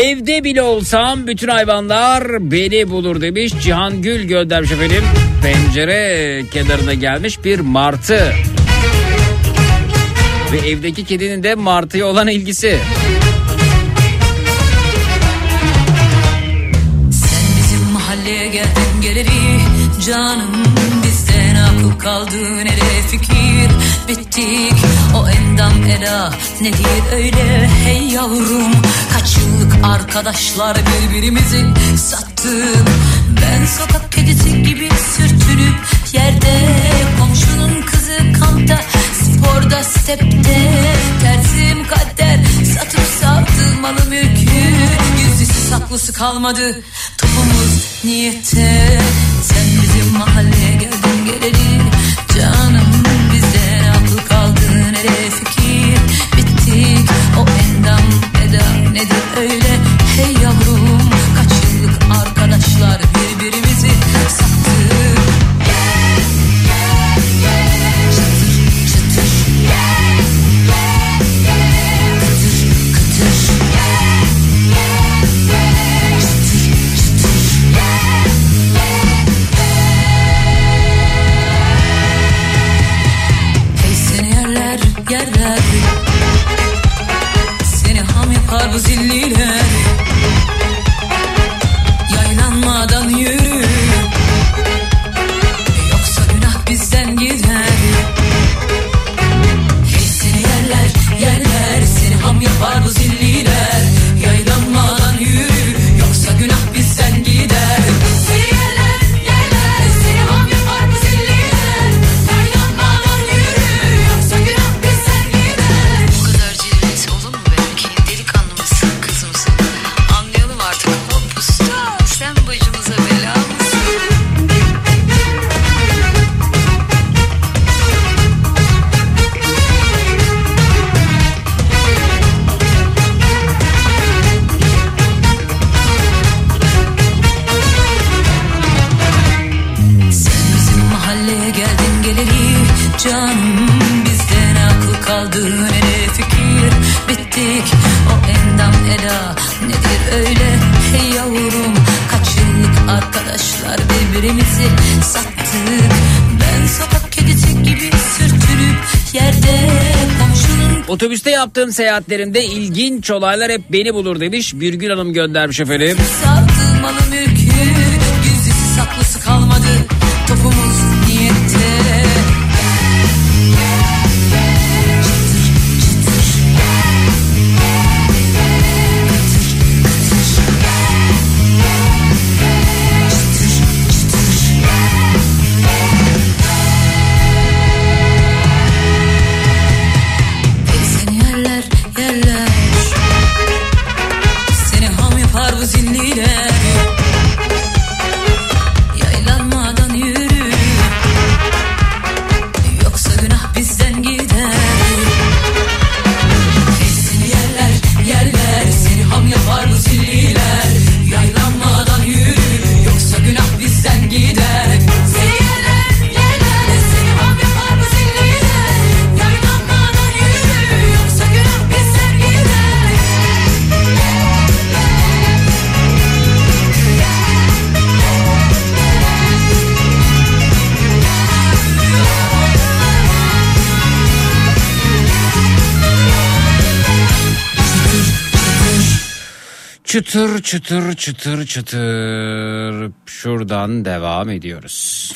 Evde 0.00 0.44
bile 0.44 0.62
olsam 0.62 1.26
bütün 1.26 1.48
hayvanlar 1.48 2.50
beni 2.50 2.90
bulur 2.90 3.20
demiş 3.20 3.52
Cihan 3.62 4.02
Gül 4.02 4.24
göndermiş 4.24 4.72
efendim. 4.72 5.04
Pencere 5.42 6.42
kenarına 6.52 6.94
gelmiş 6.94 7.44
bir 7.44 7.60
martı. 7.60 8.32
Ve 10.52 10.68
evdeki 10.68 11.04
kedinin 11.04 11.42
de 11.42 11.54
martıya 11.54 12.06
olan 12.06 12.28
ilgisi. 12.28 12.78
Sen 17.10 17.44
bizim 17.58 17.92
mahalleye 17.92 18.48
geldin 18.48 19.00
geleli 19.02 19.30
Canım 20.06 20.64
bizden 21.04 21.54
akıl 21.54 21.98
kaldı 21.98 22.56
nereye 22.56 23.02
fikir 23.10 23.39
Bittik. 24.10 24.74
O 25.14 25.28
endam 25.28 25.82
eda 25.84 26.32
nedir 26.60 27.12
öyle? 27.12 27.68
Hey 27.84 28.08
yavrum 28.08 28.72
kaç 29.12 29.36
yıllık 29.36 29.84
arkadaşlar 29.84 30.76
birbirimizi 30.76 31.64
sattık 31.96 32.86
Ben 33.42 33.66
sokak 33.66 34.12
kedisi 34.12 34.62
gibi 34.62 34.88
sürtünüp 35.16 35.74
yerde 36.12 36.66
Komşunun 37.18 37.82
kızı 37.82 38.18
kampta 38.40 38.80
sporda 39.12 39.84
stepte 39.84 40.70
Tersim 41.22 41.86
kader 41.88 42.40
satıp 42.74 43.06
sattım 43.20 43.80
malı 43.80 44.06
mülkü. 44.08 44.56
Yüzlüsü 45.22 45.70
saklısı 45.70 46.12
kalmadı 46.12 46.82
topumuz 47.18 48.04
niyette 48.04 49.00
Sen 49.42 49.66
bizim 49.82 50.18
mahalleye 50.18 50.72
geldin 50.72 51.24
geleli 51.24 51.79
arkadaşlar 62.82 63.09
Otobüste 161.00 161.30
yaptığım 161.30 161.72
seyahatlerimde 161.72 162.44
ilginç 162.44 163.10
olaylar 163.10 163.52
hep 163.52 163.60
beni 163.72 163.94
bulur 163.94 164.20
demiş. 164.20 164.52
Birgül 164.54 164.90
Hanım 164.90 165.12
göndermiş 165.12 165.60
efendim. 165.60 165.96
Mülkü 167.10 167.89
Çıtır 240.10 240.42
çıtır 240.42 240.94
çıtır 240.94 241.46
çıtır. 241.46 242.92
Şuradan 243.06 243.84
devam 243.84 244.30
ediyoruz. 244.30 245.12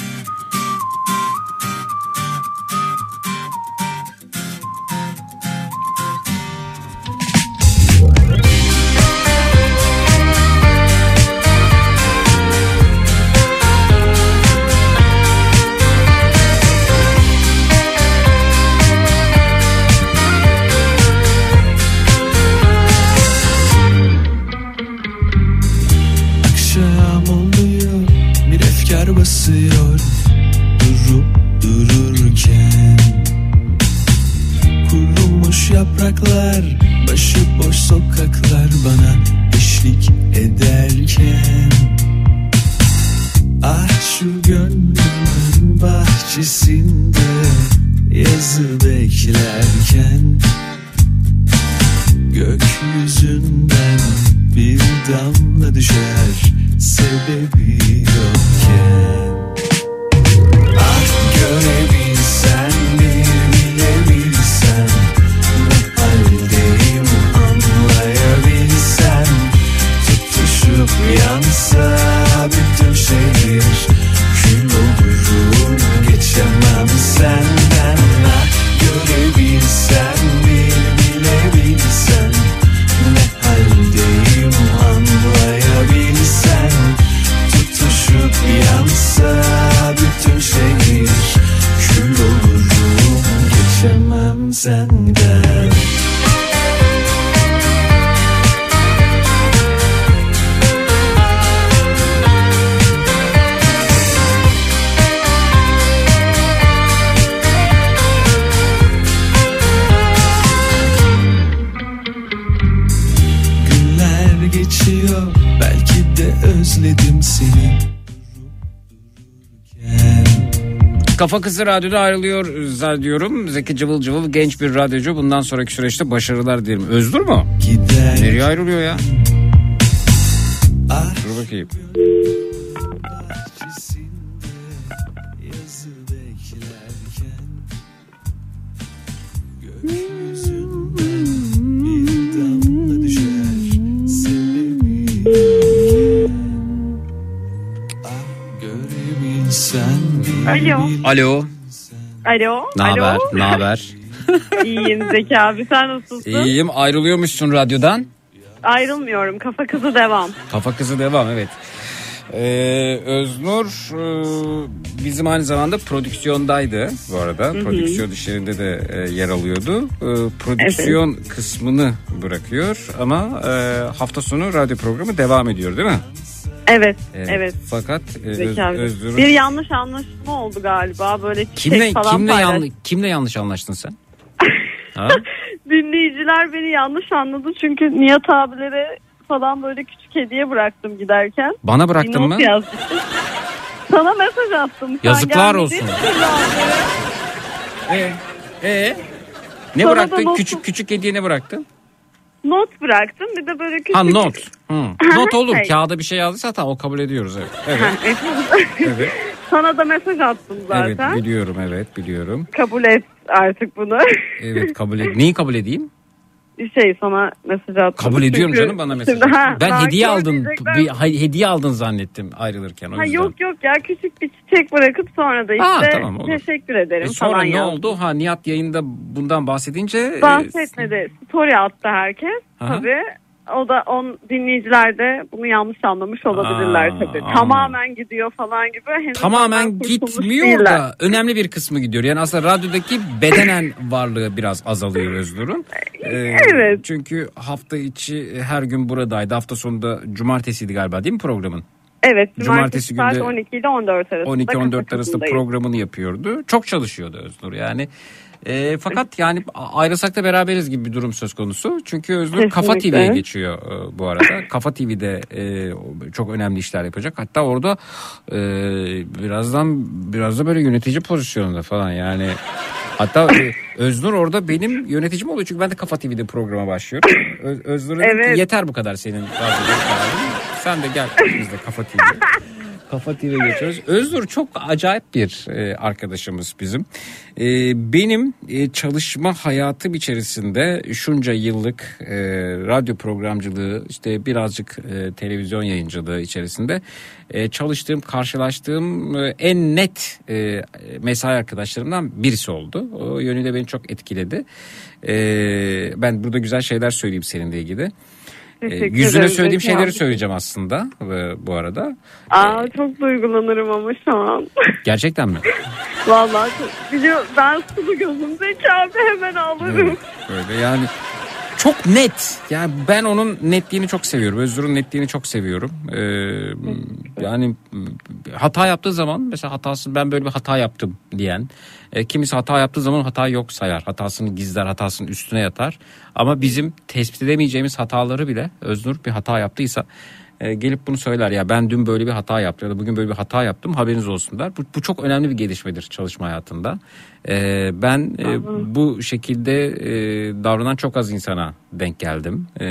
Kafa 121.35 121.45
Kızı 121.45 121.67
Radyo'da 121.67 122.01
ayrılıyor 122.01 122.67
zannediyorum. 122.67 123.49
Zeki 123.49 123.77
Cıvıl 123.77 124.01
Cıvıl 124.01 124.33
genç 124.33 124.61
bir 124.61 124.75
radyocu. 124.75 125.17
Bundan 125.17 125.41
sonraki 125.41 125.75
süreçte 125.75 126.11
başarılar 126.11 126.65
dilerim. 126.65 126.87
Özgür 126.89 127.21
mü? 127.21 127.43
Gider 127.61 128.17
Nereye 128.21 128.45
ayrılıyor 128.45 128.83
ya? 128.83 128.97
Dur 130.89 131.43
bakayım. 131.43 131.69
Alo. 150.49 150.89
Alo. 151.05 151.45
Alo. 152.27 152.65
Ne 152.77 152.83
haber? 152.83 153.19
Ne 153.33 153.43
haber? 153.43 153.89
İyiyim 154.65 155.11
Zeki 155.11 155.39
abi 155.41 155.67
sen 155.69 155.89
nasılsın? 155.89 156.31
İyiyim. 156.31 156.69
Ayrılıyormuşsun 156.75 157.53
radyodan. 157.53 158.07
Ayrılmıyorum 158.63 159.39
kafa 159.39 159.67
kızı 159.67 159.95
devam. 159.95 160.31
Kafa 160.53 160.77
Kızı 160.77 160.99
devam 160.99 161.31
evet. 161.31 161.49
Ee, 162.33 163.01
Öznur 163.07 163.67
e, 163.95 164.05
bizim 165.05 165.27
aynı 165.27 165.43
zamanda 165.45 165.79
prodüksiyondaydı 165.79 166.89
bu 167.13 167.19
arada. 167.19 167.53
Prodüksiyon 167.53 168.11
işlerinde 168.11 168.59
de 168.59 168.81
e, 168.93 169.11
yer 169.15 169.29
alıyordu. 169.29 169.85
E, 169.85 170.09
prodüksiyon 170.45 171.19
kısmını 171.29 171.93
bırakıyor 172.23 172.89
ama 173.01 173.41
e, 173.47 173.51
hafta 173.99 174.23
sonu 174.23 174.55
radyo 174.55 174.77
programı 174.77 175.19
devam 175.19 175.49
ediyor 175.49 175.77
değil 175.77 175.89
mi? 175.89 176.01
Evet 176.67 176.97
evet. 177.15 177.55
Fakat 177.71 178.03
e, 178.25 178.29
Öz. 178.29 178.59
Öznur'un 178.59 179.17
Bir 179.17 179.29
yanlış 179.29 179.73
anlaşılma 179.73 180.43
oldu 180.45 180.63
galiba 180.63 181.23
böyle 181.23 181.45
kimle 181.57 181.93
falan 181.93 182.17
kimle 182.17 182.33
paylaş- 182.33 182.41
yanlış 182.41 182.71
kimle 182.85 183.09
yanlış 183.09 183.37
anlaştın 183.37 183.73
sen? 183.75 183.93
ha? 184.95 185.09
Dinleyiciler 185.71 186.53
beni 186.53 186.71
yanlış 186.71 187.13
anladı 187.13 187.49
çünkü 187.61 187.85
Nihat 187.85 188.29
abilere 188.29 188.99
falan 189.29 189.63
böyle 189.63 189.85
küçük 189.85 190.15
hediye 190.15 190.51
bıraktım 190.51 190.99
giderken. 190.99 191.55
Bana 191.63 191.89
bıraktın 191.89 192.23
mı? 192.23 192.43
yazmıştım. 192.43 192.99
Sana 193.91 194.15
mesaj 194.15 194.53
attım. 194.53 194.99
Sen 195.03 195.09
Yazıklar 195.09 195.55
olsun. 195.55 195.89
Ee, 197.93 198.13
ee? 198.63 198.97
Ne 199.77 199.83
Sana 199.83 199.93
bıraktın? 199.93 200.25
not- 200.25 200.37
Küçük 200.37 200.65
küçük 200.65 200.91
hediye 200.91 201.15
ne 201.15 201.23
bıraktın? 201.23 201.67
not 202.45 202.81
bıraktım. 202.81 203.27
Bir 203.37 203.47
de 203.47 203.59
böyle 203.59 203.77
küçük... 203.77 203.97
Ha 203.97 204.05
not. 204.05 204.37
Hı. 204.71 204.75
Not 205.17 205.35
olur. 205.35 205.57
Şey. 205.57 205.69
Kağıda 205.69 205.99
bir 205.99 206.05
şey 206.05 206.19
yazdıysa 206.19 206.53
tamam 206.53 206.73
o 206.73 206.79
kabul 206.79 206.99
ediyoruz. 206.99 207.37
Evet. 207.37 207.81
Evet. 208.05 208.17
evet. 208.79 209.13
Sana 209.51 209.79
da 209.79 209.85
mesaj 209.85 210.21
attım 210.21 210.57
evet 210.75 210.97
zaten. 210.97 211.17
biliyorum 211.17 211.57
evet 211.61 211.97
biliyorum. 211.97 212.47
Kabul 212.57 212.85
et 212.85 213.05
artık 213.29 213.77
bunu. 213.77 213.99
Evet 214.41 214.73
kabul 214.73 214.99
et. 214.99 215.17
Neyi 215.17 215.35
kabul 215.35 215.55
edeyim? 215.55 215.91
Şey 216.59 216.97
sana 217.01 217.31
mesaj 217.45 217.77
attım. 217.77 218.11
Kabul 218.11 218.23
ediyorum 218.23 218.53
Çünkü 218.55 218.65
canım 218.67 218.79
bana 218.79 218.95
mesaj. 218.95 219.21
ha, 219.21 219.57
ben 219.61 219.71
hediye 219.87 220.09
aldın. 220.09 220.47
Bir, 220.77 220.89
hediye 221.21 221.47
aldın 221.47 221.71
zannettim 221.71 222.31
ayrılırken 222.39 222.91
o 222.93 222.97
Ha, 222.99 223.05
yüzden. 223.05 223.19
yok 223.19 223.41
yok 223.41 223.57
ya 223.65 223.73
küçük 223.73 224.23
bir 224.23 224.29
çiçek 224.29 224.73
bırakıp 224.73 225.09
sonra 225.17 225.49
da 225.49 225.53
işte 225.55 225.65
Ha, 225.67 225.83
tamam, 225.93 226.19
olur. 226.21 226.39
teşekkür 226.39 226.75
ederim 226.75 227.03
E 227.07 227.09
sonra 227.09 227.31
falan 227.33 227.45
ne 227.45 227.49
yazdım. 227.51 227.75
oldu? 227.75 227.97
Ha 228.01 228.11
Nihat 228.11 228.47
yayında 228.47 228.81
bundan 228.85 229.47
bahsedince 229.47 229.99
e, 230.19 230.23
Bahsetmedi. 230.23 231.13
Story 231.29 231.57
attı 231.57 231.89
herkes 231.89 232.41
Aha. 232.61 232.77
tabii. 232.77 233.03
O 233.53 233.69
da 233.69 233.83
on 233.87 234.19
dinleyiciler 234.31 234.99
de 234.99 235.25
bunu 235.33 235.47
yanlış 235.47 235.85
anlamış 235.85 236.27
olabilirler 236.27 236.87
Aa, 236.89 236.99
tabii. 236.99 237.19
anladım. 237.19 237.35
Tamamen 237.35 237.95
gidiyor 237.95 238.31
falan 238.31 238.67
gibi. 238.73 238.91
Henüz 239.05 239.21
tamamen 239.21 239.79
gitmiyor 239.79 240.47
değiller. 240.47 240.65
da 240.65 240.95
önemli 241.01 241.37
bir 241.37 241.49
kısmı 241.49 241.81
gidiyor. 241.81 242.05
Yani 242.05 242.21
aslında 242.21 242.49
radyodaki 242.49 243.01
bedenen 243.23 243.73
varlığı 243.91 244.37
biraz 244.37 244.63
azalıyor 244.67 245.13
Öznur'un. 245.13 245.65
Ee, 246.01 246.37
Evet. 246.55 246.81
Çünkü 246.85 247.29
hafta 247.35 247.77
içi 247.77 248.43
her 248.43 248.63
gün 248.63 248.89
buradaydı. 248.89 249.35
Hafta 249.35 249.57
sonunda 249.57 250.01
cumartesiydi 250.13 250.75
galiba 250.75 251.05
değil 251.05 251.13
mi 251.13 251.19
programın? 251.19 251.65
Evet 252.03 252.31
Cumartesi 252.41 252.95
cumartesi, 252.95 253.21
günde 253.21 253.29
12 253.29 253.57
ile 253.57 253.69
14 253.69 254.13
arasında. 254.13 254.35
12-14 254.53 254.95
arasında 254.95 255.25
programını 255.31 255.77
yapıyordu. 255.77 256.43
Çok 256.47 256.67
çalışıyordu 256.67 257.17
Öznur 257.25 257.53
yani. 257.53 257.89
E, 258.47 258.79
fakat 258.79 259.19
yani 259.19 259.45
ayrılsak 259.55 260.17
da 260.17 260.25
beraberiz 260.25 260.71
gibi 260.71 260.85
bir 260.85 260.93
durum 260.93 261.13
söz 261.13 261.35
konusu. 261.35 261.79
Çünkü 261.85 262.29
Kafa 262.51 262.75
Kesinlikle. 262.75 262.91
TV'ye 262.91 263.15
geçiyor 263.15 263.59
e, 263.59 263.99
bu 263.99 264.07
arada. 264.09 264.49
Kafa 264.51 264.75
TV'de 264.75 265.21
e, 265.37 265.73
çok 266.13 266.31
önemli 266.31 266.59
işler 266.59 266.85
yapacak. 266.85 267.15
Hatta 267.17 267.41
orada 267.41 267.77
e, 268.33 268.37
birazdan 269.23 269.87
biraz 270.13 270.39
da 270.39 270.47
böyle 270.47 270.61
yönetici 270.63 271.01
pozisyonunda 271.01 271.63
falan 271.63 271.91
yani. 271.93 272.29
Hatta 272.99 273.35
e, 273.35 273.53
Öznur 273.79 274.13
orada 274.13 274.49
benim 274.49 274.87
yöneticim 274.87 275.29
oluyor. 275.31 275.47
Çünkü 275.47 275.61
ben 275.61 275.71
de 275.71 275.75
Kafa 275.75 275.97
TV'de 275.97 276.25
programa 276.25 276.67
başlıyorum. 276.67 277.11
Ö- 277.43 277.61
Öznur'a 277.65 278.01
dedim 278.05 278.17
ki 278.19 278.25
Evet. 278.27 278.39
yeter 278.39 278.69
bu 278.69 278.73
kadar 278.73 278.95
senin. 278.95 279.25
Sen 280.65 280.83
de 280.83 280.87
gel 280.95 281.09
biz 281.39 281.53
de 281.53 281.57
Kafa 281.65 281.83
TV'ye. 281.83 282.21
Kafa 282.91 283.17
TV'ye 283.17 283.51
geçiyoruz. 283.51 283.81
Öznur 283.87 284.27
çok 284.27 284.49
acayip 284.55 285.15
bir 285.15 285.47
e, 285.49 285.77
arkadaşımız 285.77 286.55
bizim. 286.61 286.87
E, 287.41 287.45
benim 287.93 288.35
e, 288.49 288.69
çalışma 288.69 289.35
hayatım 289.35 289.95
içerisinde 289.95 290.83
şunca 290.93 291.33
yıllık 291.33 291.99
e, 292.01 292.17
radyo 292.67 292.97
programcılığı 292.97 293.85
işte 293.89 294.27
birazcık 294.27 294.79
e, 294.79 295.13
televizyon 295.13 295.63
yayıncılığı 295.63 296.21
içerisinde 296.21 296.81
e, 297.31 297.49
çalıştığım 297.49 298.01
karşılaştığım 298.01 299.17
e, 299.17 299.35
en 299.39 299.77
net 299.77 300.21
e, 300.29 300.63
mesai 301.03 301.35
arkadaşlarımdan 301.35 302.23
birisi 302.23 302.51
oldu. 302.51 302.89
O 302.93 303.19
yönüyle 303.19 303.55
beni 303.55 303.67
çok 303.67 303.93
etkiledi. 303.93 304.45
E, 305.09 305.15
ben 305.97 306.25
burada 306.25 306.39
güzel 306.39 306.61
şeyler 306.61 306.91
söyleyeyim 306.91 307.23
seninle 307.23 307.61
ilgili. 307.61 307.91
Teşekkür 308.71 308.97
yüzüne 308.97 309.21
ederim. 309.21 309.35
söylediğim 309.35 309.61
Zeki 309.61 309.73
şeyleri 309.73 309.93
söyleyeceğim 309.93 310.35
aslında 310.35 310.87
bu 311.39 311.55
arada. 311.55 311.97
Aa 312.31 312.65
çok 312.77 313.01
duygulanırım 313.01 313.71
ama 313.71 313.91
şu 314.05 314.17
an. 314.17 314.47
Gerçekten 314.85 315.29
mi? 315.29 315.39
Vallahi 316.07 316.51
biliyor 316.93 317.27
ben 317.37 317.63
sulu 317.75 317.99
gözüm 317.99 318.37
Zeki 318.37 318.73
abi 318.73 318.99
hemen 319.11 319.35
ağlarım. 319.35 319.77
Evet, 319.89 319.99
öyle 320.49 320.61
yani 320.61 320.85
çok 321.59 321.87
net. 321.87 322.39
Yani 322.51 322.73
ben 322.89 323.05
onun 323.05 323.39
netliğini 323.43 323.89
çok 323.89 324.07
seviyorum. 324.07 324.39
Özgür'ün 324.39 324.75
netliğini 324.75 325.09
çok 325.09 325.27
seviyorum. 325.27 325.71
Ee, 325.93 326.01
yani 327.25 327.57
hata 328.33 328.67
yaptığı 328.67 328.93
zaman 328.93 329.21
mesela 329.21 329.53
hatasını 329.53 329.95
ben 329.95 330.13
böyle 330.13 330.25
bir 330.25 330.31
hata 330.31 330.57
yaptım 330.57 330.97
diyen. 331.19 331.49
E, 331.93 332.05
kimisi 332.05 332.37
hata 332.37 332.59
yaptığı 332.59 332.83
zaman 332.83 333.03
hata 333.03 333.29
yok 333.29 333.53
sayar. 333.53 333.83
Hatasını 333.83 334.35
gizler, 334.35 334.67
hatasının 334.67 335.09
üstüne 335.09 335.41
yatar. 335.41 335.79
Ama 336.15 336.41
bizim 336.41 336.73
tespit 336.89 337.23
edemeyeceğimiz 337.23 337.79
hataları 337.79 338.29
bile 338.29 338.51
Öznur 338.61 339.05
bir 339.05 339.11
hata 339.11 339.39
yaptıysa 339.39 339.85
e, 340.41 340.55
gelip 340.55 340.87
bunu 340.87 340.97
söyler 340.97 341.31
ya 341.31 341.49
ben 341.49 341.71
dün 341.71 341.87
böyle 341.87 342.07
bir 342.07 342.11
hata 342.11 342.41
yaptım 342.41 342.69
ya 342.69 342.75
da 342.75 342.79
bugün 342.79 342.97
böyle 342.97 343.09
bir 343.09 343.15
hata 343.15 343.43
yaptım 343.45 343.75
haberiniz 343.75 344.09
olsun 344.09 344.39
der. 344.39 344.57
Bu, 344.57 344.63
bu 344.77 344.83
çok 344.83 345.05
önemli 345.05 345.31
bir 345.31 345.35
gelişmedir 345.35 345.83
çalışma 345.83 346.27
hayatında. 346.27 346.79
E, 347.29 347.71
ben 347.83 348.17
e, 348.19 348.43
bu 348.75 349.03
şekilde 349.03 349.67
e, 349.67 349.95
davranan 350.45 350.77
çok 350.77 350.97
az 350.97 351.11
insana 351.11 351.55
denk 351.73 351.99
geldim 351.99 352.47
E, 352.61 352.67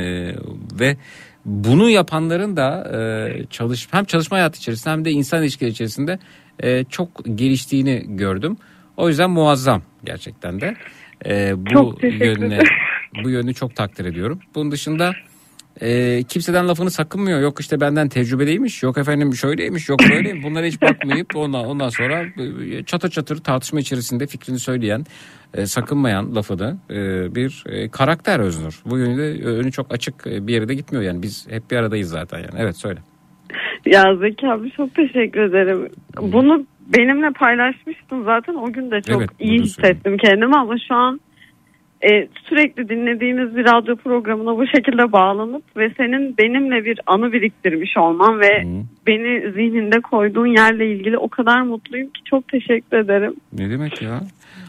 ve 0.79 0.97
bunu 1.45 1.89
yapanların 1.89 2.57
da 2.57 2.91
e, 2.97 3.45
çalış 3.49 3.87
hem 3.91 4.05
çalışma 4.05 4.37
hayatı 4.37 4.57
içerisinde 4.57 4.93
hem 4.93 5.05
de 5.05 5.11
insan 5.11 5.43
ilişkileri 5.43 5.71
içerisinde 5.71 6.19
e, 6.59 6.83
çok 6.83 7.25
geliştiğini 7.35 8.05
gördüm. 8.07 8.57
O 8.97 9.07
yüzden 9.09 9.29
muazzam 9.29 9.81
gerçekten 10.03 10.61
de. 10.61 10.75
E, 11.25 11.53
bu 11.57 11.69
Çok 11.69 12.03
yönüne 12.03 12.59
bu 13.23 13.29
yönünü 13.29 13.53
çok 13.53 13.75
takdir 13.75 14.05
ediyorum. 14.05 14.39
Bunun 14.55 14.71
dışında 14.71 15.13
e, 15.81 16.23
kimseden 16.23 16.67
lafını 16.67 16.91
sakınmıyor. 16.91 17.41
Yok 17.41 17.59
işte 17.59 17.81
benden 17.81 18.09
tecrübeliymiş. 18.09 18.83
Yok 18.83 18.97
efendim 18.97 19.33
şöyleymiş. 19.33 19.89
Yok 19.89 19.99
böyleymiş. 20.09 20.43
Bunlara 20.43 20.65
hiç 20.65 20.81
bakmayıp 20.81 21.35
ondan 21.35 21.65
ondan 21.65 21.89
sonra 21.89 22.21
e, 22.21 22.83
çatır 22.83 23.09
çatır 23.09 23.37
tartışma 23.37 23.79
içerisinde 23.79 24.27
fikrini 24.27 24.59
söyleyen, 24.59 25.05
e, 25.53 25.65
sakınmayan 25.65 26.35
lafını 26.35 26.77
e, 26.89 26.95
bir 27.35 27.63
e, 27.65 27.89
karakter 27.89 28.39
Öznur. 28.39 28.81
Bu 28.85 28.97
yönüyle 28.97 29.45
önü 29.45 29.71
çok 29.71 29.93
açık 29.93 30.27
e, 30.27 30.47
bir 30.47 30.53
yere 30.53 30.67
de 30.67 30.73
gitmiyor 30.75 31.03
yani. 31.03 31.23
Biz 31.23 31.47
hep 31.49 31.71
bir 31.71 31.77
aradayız 31.77 32.09
zaten 32.09 32.37
yani. 32.37 32.55
Evet 32.57 32.77
söyle. 32.77 32.99
Ya 33.85 34.03
Zeki 34.15 34.47
abi 34.47 34.71
çok 34.71 34.95
teşekkür 34.95 35.41
ederim. 35.41 35.89
Bunu 36.21 36.65
benimle 36.97 37.29
paylaşmıştın 37.31 38.23
zaten 38.23 38.55
o 38.55 38.73
gün 38.73 38.91
de 38.91 39.01
çok 39.01 39.21
Evet, 39.21 39.29
iyi 39.39 39.59
hissettim 39.59 40.17
kendimi 40.17 40.55
ama 40.55 40.75
şu 40.87 40.95
an 40.95 41.19
e, 42.11 42.27
sürekli 42.49 42.89
dinlediğimiz 42.89 43.55
bir 43.55 43.65
radyo 43.65 43.95
programına 43.95 44.57
bu 44.57 44.67
şekilde 44.67 45.11
bağlanıp 45.11 45.63
ve 45.77 45.89
senin 45.97 46.37
benimle 46.37 46.85
bir 46.85 46.99
anı 47.05 47.31
biriktirmiş 47.33 47.97
olman 47.97 48.39
ve 48.39 48.63
Hı. 48.63 48.67
beni 49.07 49.51
zihninde 49.51 49.99
koyduğun 50.01 50.47
yerle 50.47 50.91
ilgili 50.91 51.17
o 51.17 51.29
kadar 51.29 51.61
mutluyum 51.61 52.07
ki 52.09 52.21
çok 52.29 52.47
teşekkür 52.47 52.97
ederim. 52.97 53.35
Ne 53.53 53.69
demek 53.69 54.01
ya? 54.01 54.21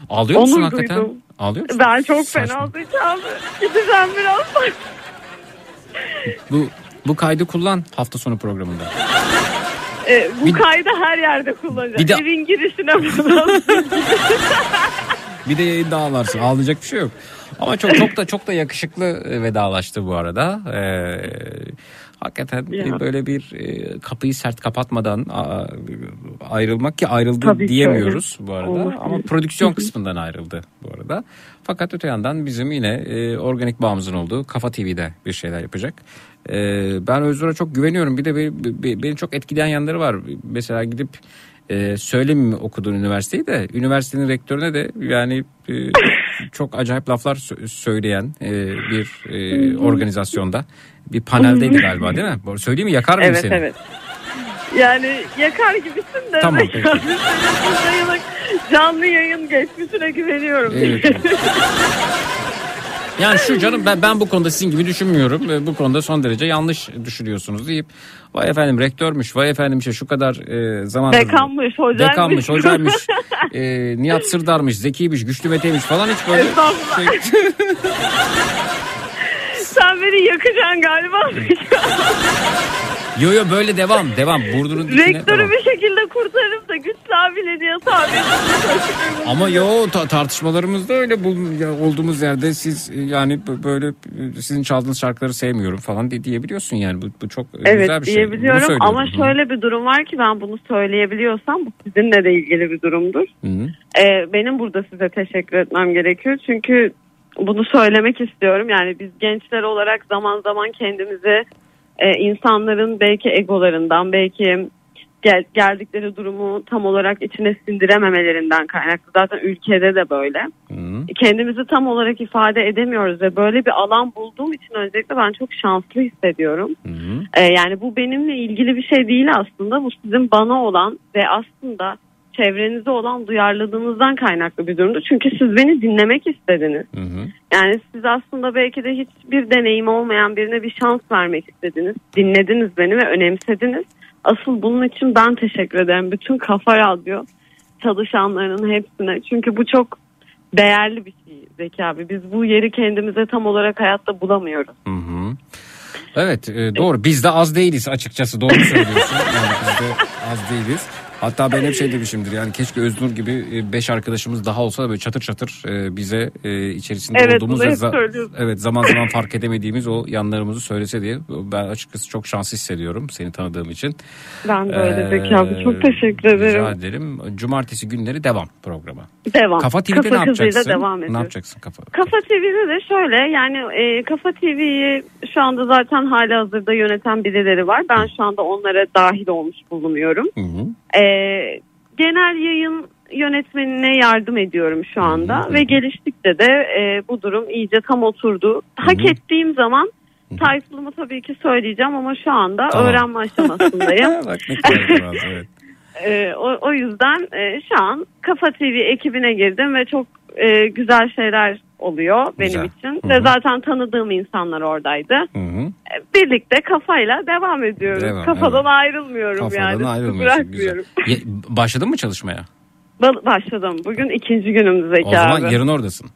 Ağlıyor 0.09 0.41
musun 0.41 0.53
Onur 0.61 0.63
hakikaten? 0.63 0.97
duydum. 0.97 1.17
Ağlıyor 1.39 1.65
musun? 1.65 1.79
Ben 1.85 2.01
çok 2.01 2.25
Saçma. 2.25 2.55
fena 2.55 2.63
abi. 2.63 3.19
Gideceğim 3.61 4.09
birazdan. 4.19 4.63
Bu, 6.51 6.67
bu 7.07 7.15
kaydı 7.15 7.45
kullan 7.45 7.83
hafta 7.95 8.19
sonu 8.19 8.37
programında. 8.37 8.83
E, 10.09 10.29
bu 10.41 10.45
Bir- 10.45 10.53
kaydı 10.53 10.89
her 11.03 11.17
yerde 11.17 11.53
kullanacağım. 11.53 11.97
Bir 11.99 12.07
de- 12.07 12.13
Evin 12.21 12.45
girişine 12.45 12.93
buradan. 12.93 13.61
Bir 15.49 15.57
de 15.57 15.63
yayında 15.63 15.97
ağlarsın. 15.97 16.39
Ağlayacak 16.39 16.81
bir 16.81 16.87
şey 16.87 16.99
yok. 16.99 17.11
Ama 17.59 17.77
çok 17.77 17.95
çok 17.95 18.17
da 18.17 18.25
çok 18.25 18.47
da 18.47 18.53
yakışıklı 18.53 19.05
e, 19.05 19.41
vedalaştı 19.41 20.05
bu 20.05 20.15
arada. 20.15 20.59
Ee, 20.73 21.21
hakikaten 22.19 22.65
Ya. 22.71 22.99
böyle 22.99 23.25
bir 23.25 23.51
e, 23.53 23.99
kapıyı 23.99 24.33
sert 24.35 24.59
kapatmadan 24.61 25.25
ayrılmak 26.49 26.97
ki 26.97 27.07
ayrıldı 27.07 27.39
Tabii 27.45 27.67
diyemiyoruz 27.67 28.37
bu 28.39 28.53
arada. 28.53 28.71
Olur. 28.71 28.93
Ama 28.99 29.17
prodüksiyon 29.21 29.73
kısmından 29.73 30.15
ayrıldı 30.15 30.61
bu 30.83 30.89
arada. 30.93 31.23
Fakat 31.63 31.93
öte 31.93 32.07
yandan 32.07 32.45
bizim 32.45 32.71
yine 32.71 32.93
e, 32.93 33.37
organik 33.37 33.81
bağımızın 33.81 34.13
olduğu 34.13 34.43
Kafa 34.43 34.71
TV'de 34.71 35.13
bir 35.25 35.33
şeyler 35.33 35.61
yapacak. 35.61 35.93
E, 36.49 36.53
ben 37.07 37.23
Özgür'e 37.23 37.53
çok 37.53 37.75
güveniyorum. 37.75 38.17
Bir 38.17 38.25
de 38.25 38.35
be- 38.35 38.83
be- 38.83 39.03
beni 39.03 39.15
çok 39.15 39.33
etkileyen 39.35 39.67
yanları 39.67 39.99
var. 39.99 40.15
Mesela 40.43 40.83
gidip 40.83 41.09
e, 41.69 41.97
söylemeyeyim 41.97 42.49
mi 42.49 42.55
okuduğun 42.55 42.93
üniversiteyi 42.93 43.47
de 43.47 43.67
üniversitenin 43.73 44.29
rektörüne 44.29 44.73
de 44.73 44.91
yani 44.99 45.43
e, 45.69 45.73
çok 46.51 46.79
acayip 46.79 47.09
laflar 47.09 47.35
sö- 47.35 47.67
söyleyen 47.67 48.35
e, 48.41 48.51
bir 48.91 49.23
e, 49.29 49.77
organizasyonda 49.77 50.65
bir 51.11 51.21
paneldeydi 51.21 51.77
galiba 51.77 52.15
değil 52.15 52.27
mi? 52.27 52.59
Söyleyeyim 52.59 52.89
mi 52.89 52.93
yakar 52.95 53.17
mıyım 53.17 53.31
evet 53.33 53.41
seni? 53.41 53.53
evet. 53.53 53.75
Yani 54.77 55.21
yakar 55.39 55.75
gibisin 55.75 56.33
de. 56.33 56.39
Tamam, 56.41 56.61
peki. 56.73 56.83
canlı 58.71 59.05
yayın 59.05 59.49
geçmişine 59.49 60.11
güveniyorum. 60.11 60.73
Evet. 60.77 61.05
Yani 63.21 63.39
şu 63.39 63.59
canım 63.59 63.85
ben 63.85 64.01
ben 64.01 64.19
bu 64.19 64.29
konuda 64.29 64.51
sizin 64.51 64.71
gibi 64.71 64.85
düşünmüyorum. 64.85 65.49
ve 65.49 65.65
Bu 65.65 65.75
konuda 65.75 66.01
son 66.01 66.23
derece 66.23 66.45
yanlış 66.45 66.89
düşünüyorsunuz 67.05 67.67
deyip 67.67 67.85
vay 68.35 68.49
efendim 68.49 68.79
rektörmüş, 68.79 69.35
vay 69.35 69.49
efendim 69.49 69.79
işte 69.79 69.93
şu 69.93 70.07
kadar 70.07 70.35
e, 70.47 70.85
zamandır 70.85 71.17
Dekanmış, 71.17 71.79
hocaymış. 71.79 72.11
dekanmış, 72.11 72.49
hocaymış, 72.49 72.93
e, 73.53 73.61
Nihat 73.97 74.25
Sırdar'mış, 74.25 74.77
Zeki'ymiş, 74.77 75.25
Güçlü 75.25 75.49
Mete'ymiş 75.49 75.83
falan 75.83 76.07
hiç 76.07 76.17
böyle 76.27 76.43
şey, 76.43 76.51
Sen 79.55 80.01
beni 80.01 80.23
yakacaksın 80.27 80.81
galiba. 80.81 81.29
Yo 83.21 83.31
yo 83.33 83.43
böyle 83.51 83.77
devam 83.77 84.07
devam. 84.17 84.41
Burnunun 84.41 84.87
dikine 84.87 85.05
Rektörü 85.13 85.37
devam. 85.39 85.49
bir 85.51 85.63
şekilde 85.71 86.05
kurtarıp 86.09 86.69
da 86.69 86.75
güçlü 86.75 87.15
abiyle 87.15 87.59
diye 87.59 87.71
tabi. 87.85 88.11
Ama 89.27 89.49
yo 89.49 89.87
ta- 89.91 90.07
tartışmalarımızda 90.07 90.93
öyle 90.93 91.23
bul- 91.23 91.59
ya 91.61 91.71
olduğumuz 91.73 92.21
yerde 92.21 92.53
siz 92.53 92.91
e, 92.95 93.01
yani 93.01 93.39
b- 93.47 93.63
böyle 93.63 93.87
e, 93.87 94.41
sizin 94.41 94.63
çaldığınız 94.63 94.99
şarkıları 94.99 95.33
sevmiyorum 95.33 95.77
falan 95.79 96.11
di- 96.11 96.23
diyebiliyorsun 96.23 96.77
yani 96.77 97.01
bu, 97.01 97.05
bu 97.21 97.29
çok 97.29 97.45
e, 97.45 97.57
Evet 97.65 97.79
güzel 97.79 98.01
bir 98.01 98.05
şey. 98.05 98.15
Bunu 98.15 98.31
diyebiliyorum 98.31 98.77
ama 98.81 99.05
şöyle 99.07 99.49
bir 99.49 99.61
durum 99.61 99.85
var 99.85 100.05
ki 100.05 100.17
ben 100.19 100.41
bunu 100.41 100.57
söyleyebiliyorsam 100.67 101.65
bu 101.65 101.71
sizinle 101.83 102.23
de 102.23 102.33
ilgili 102.33 102.71
bir 102.71 102.81
durumdur. 102.81 103.25
Hı. 103.43 103.47
Ee, 104.03 104.33
benim 104.33 104.59
burada 104.59 104.83
size 104.91 105.09
teşekkür 105.09 105.57
etmem 105.57 105.93
gerekiyor 105.93 106.37
çünkü 106.45 106.91
bunu 107.39 107.65
söylemek 107.65 108.21
istiyorum. 108.21 108.69
Yani 108.69 108.99
biz 108.99 109.09
gençler 109.19 109.63
olarak 109.63 110.05
zaman 110.09 110.41
zaman 110.41 110.71
kendimizi 110.71 111.43
e, 111.99 112.11
insanların 112.11 112.99
belki 112.99 113.29
egolarından 113.29 114.11
belki 114.11 114.67
gel- 115.25 115.43
geldikleri 115.53 116.15
durumu 116.15 116.63
tam 116.65 116.85
olarak 116.85 117.21
içine 117.21 117.55
sindirememelerinden 117.65 118.67
kaynaklı. 118.67 119.11
Zaten 119.17 119.39
ülkede 119.43 119.95
de 119.95 120.09
böyle. 120.09 120.39
Hı. 120.71 121.05
Kendimizi 121.15 121.65
tam 121.65 121.87
olarak 121.87 122.21
ifade 122.21 122.67
edemiyoruz 122.67 123.21
ve 123.21 123.35
böyle 123.35 123.65
bir 123.65 123.71
alan 123.71 124.13
bulduğum 124.15 124.53
için 124.53 124.73
öncelikle 124.73 125.17
ben 125.17 125.31
çok 125.31 125.53
şanslı 125.53 126.01
hissediyorum. 126.01 126.75
Ee, 127.37 127.43
yani 127.43 127.81
bu 127.81 127.95
benimle 127.95 128.35
ilgili 128.37 128.75
bir 128.75 128.83
şey 128.83 129.07
değil 129.07 129.27
aslında. 129.35 129.83
Bu 129.83 129.89
sizin 130.03 130.31
bana 130.31 130.63
olan 130.63 130.99
ve 131.15 131.21
aslında 131.29 131.97
çevrenize 132.37 132.89
olan 132.89 133.27
duyarlılığınızdan 133.27 134.15
kaynaklı 134.15 134.67
bir 134.67 134.77
durumdu. 134.77 135.01
Çünkü 135.09 135.29
siz 135.29 135.55
beni 135.55 135.81
dinlemek 135.81 136.27
istediniz. 136.27 136.85
Hı 136.95 137.01
hı. 137.01 137.27
Yani 137.53 137.79
siz 137.91 138.05
aslında 138.05 138.55
belki 138.55 138.83
de 138.83 138.91
hiçbir 138.91 139.51
deneyimi 139.51 139.89
olmayan 139.89 140.35
birine 140.35 140.63
bir 140.63 140.75
şans 140.81 141.01
vermek 141.11 141.49
istediniz. 141.49 141.95
Dinlediniz 142.15 142.77
beni 142.77 142.97
ve 142.97 143.09
önemsediniz. 143.09 143.85
Asıl 144.23 144.61
bunun 144.61 144.87
için 144.87 145.15
ben 145.15 145.35
teşekkür 145.35 145.79
ederim. 145.79 146.11
Bütün 146.11 146.37
Kafa 146.37 146.77
Radyo 146.77 147.23
çalışanlarının 147.83 148.71
hepsine. 148.71 149.21
Çünkü 149.29 149.57
bu 149.57 149.65
çok 149.65 149.97
değerli 150.57 151.05
bir 151.05 151.13
şey 151.25 151.47
Zeki 151.57 151.83
abi. 151.83 152.09
Biz 152.09 152.31
bu 152.31 152.45
yeri 152.45 152.71
kendimize 152.71 153.25
tam 153.25 153.45
olarak 153.45 153.79
hayatta 153.79 154.21
bulamıyoruz. 154.21 154.75
Hı 154.87 154.93
hı. 154.93 155.35
Evet 156.15 156.49
e, 156.49 156.75
doğru 156.75 157.03
biz 157.03 157.23
de 157.23 157.29
az 157.29 157.55
değiliz 157.55 157.87
açıkçası 157.87 158.41
doğru 158.41 158.53
söylüyorsun. 158.53 159.15
Yani 159.35 159.55
biz 159.61 159.87
de 159.87 159.93
az 160.31 160.49
değiliz. 160.51 160.89
Hatta 161.21 161.51
ben 161.51 161.61
hep 161.61 161.73
şey 161.73 161.91
demişimdir 161.91 162.31
yani 162.31 162.51
keşke 162.51 162.81
Öznur 162.81 163.11
gibi 163.11 163.45
e, 163.53 163.71
beş 163.73 163.89
arkadaşımız 163.89 164.45
daha 164.45 164.61
olsa 164.63 164.83
da 164.83 164.89
böyle 164.89 164.99
çatır 164.99 165.21
çatır 165.21 165.63
e, 165.67 165.95
bize 165.95 166.29
e, 166.43 166.69
içerisinde 166.69 167.19
Evet, 167.21 167.35
olduğumuz 167.43 167.61
ve 167.61 167.67
za- 167.67 168.29
evet 168.37 168.59
zaman 168.59 168.83
zaman 168.83 169.07
fark 169.07 169.35
edemediğimiz 169.35 169.87
o 169.87 170.03
yanlarımızı 170.07 170.59
söylese 170.61 171.01
diye 171.01 171.17
ben 171.29 171.67
açıkçası 171.67 172.09
çok 172.09 172.27
şanslı 172.27 172.55
hissediyorum 172.55 173.09
seni 173.09 173.31
tanıdığım 173.31 173.69
için. 173.69 173.95
Ben 174.47 174.69
de 174.69 174.75
öyle 174.75 175.01
Ee, 175.01 175.09
Zeki 175.09 175.35
abi. 175.35 175.63
Çok 175.63 175.81
teşekkür 175.81 176.29
ederim. 176.29 176.61
Rica 176.61 176.71
ederim. 176.71 177.19
Cumartesi 177.35 177.87
günleri 177.89 178.23
devam 178.23 178.47
programa. 178.63 179.01
Devam. 179.33 179.59
Kafa 179.59 179.81
TV'de 179.83 179.95
Kafa 180.01 180.09
ne 180.09 180.15
yapacaksın? 180.19 180.69
devam 180.69 181.01
ne 181.01 181.17
yapacaksın 181.17 181.59
kafa? 181.59 181.83
Kafa 181.83 182.17
TV'de 182.27 182.67
de 182.69 182.79
şöyle 182.87 183.15
yani 183.31 183.57
e, 183.57 184.03
Kafa 184.03 184.31
TV'yi 184.31 185.03
şu 185.33 185.41
anda 185.41 185.65
zaten 185.65 186.05
hali 186.05 186.33
hazırda 186.33 186.73
yöneten 186.73 187.23
birileri 187.23 187.67
var. 187.67 187.83
Ben 187.89 188.07
şu 188.17 188.23
anda 188.23 188.41
onlara 188.41 188.85
dahil 188.95 189.27
olmuş 189.29 189.55
bulunuyorum. 189.71 190.25
Hı 190.35 190.41
hı. 190.41 190.65
E, 191.01 191.04
genel 191.97 192.35
yayın 192.45 192.87
yönetmenine 193.11 193.97
yardım 193.97 194.37
ediyorum 194.37 194.81
şu 194.93 195.01
anda 195.01 195.39
Hı 195.39 195.49
hı. 195.49 195.53
ve 195.53 195.63
geliştikçe 195.63 196.39
de 196.39 196.51
e, 196.79 197.03
bu 197.07 197.21
durum 197.21 197.49
iyice 197.49 197.77
tam 197.81 198.03
oturdu. 198.03 198.61
Hak 198.75 199.03
hı. 199.03 199.07
ettiğim 199.07 199.53
zaman 199.53 199.91
title'ımı 200.29 200.91
tabii 200.91 201.21
ki 201.21 201.35
söyleyeceğim 201.41 201.95
ama 201.95 202.15
şu 202.15 202.31
anda 202.31 202.67
Tamam. 202.71 202.87
öğrenme 202.87 203.19
aşamasındayım. 203.19 204.11
Bak 204.25 204.39
evet. 205.25 205.47
Ee, 206.03 206.33
o, 206.37 206.57
o 206.61 206.73
yüzden 206.73 207.27
e, 207.37 207.61
şu 207.61 207.83
an 207.83 208.05
Kafa 208.21 208.51
TV 208.51 208.63
ekibine 208.63 209.33
girdim 209.33 209.75
ve 209.75 209.85
çok 209.85 210.07
e, 210.35 210.67
güzel 210.67 211.09
şeyler 211.15 211.57
oluyor 211.79 212.25
benim 212.39 212.51
Güzel. 212.51 212.65
için. 212.77 213.01
Hı 213.05 213.09
Ve 213.09 213.21
zaten 213.21 213.61
tanıdığım 213.61 214.11
insanlar 214.11 214.61
oradaydı. 214.61 215.13
Hı 215.33 215.39
hı. 215.39 215.61
E, 215.61 215.95
Birlikte 216.15 216.61
kafayla 216.61 217.27
devam 217.27 217.63
ediyoruz. 217.63 218.01
Devam, 218.03 218.25
Kafadan 218.25 218.55
evet. 218.65 218.65
ayrılmıyorum 218.67 219.39
Kafadan 219.39 219.71
yani. 219.71 219.87
ayrılmıyorsun 219.87 220.51
güzel. 220.51 220.83
Başladın 221.49 221.89
mı 221.89 221.97
çalışmaya? 221.97 222.39
Ba- 223.01 223.25
Başladım. 223.25 223.75
Bugün 223.85 224.09
ikinci 224.09 224.53
günüm 224.53 224.89
Zeki 224.95 225.07
O 225.07 225.11
zaman 225.11 225.41
abi. 225.41 225.53
yarın 225.53 225.67
oradasın. 225.67 226.09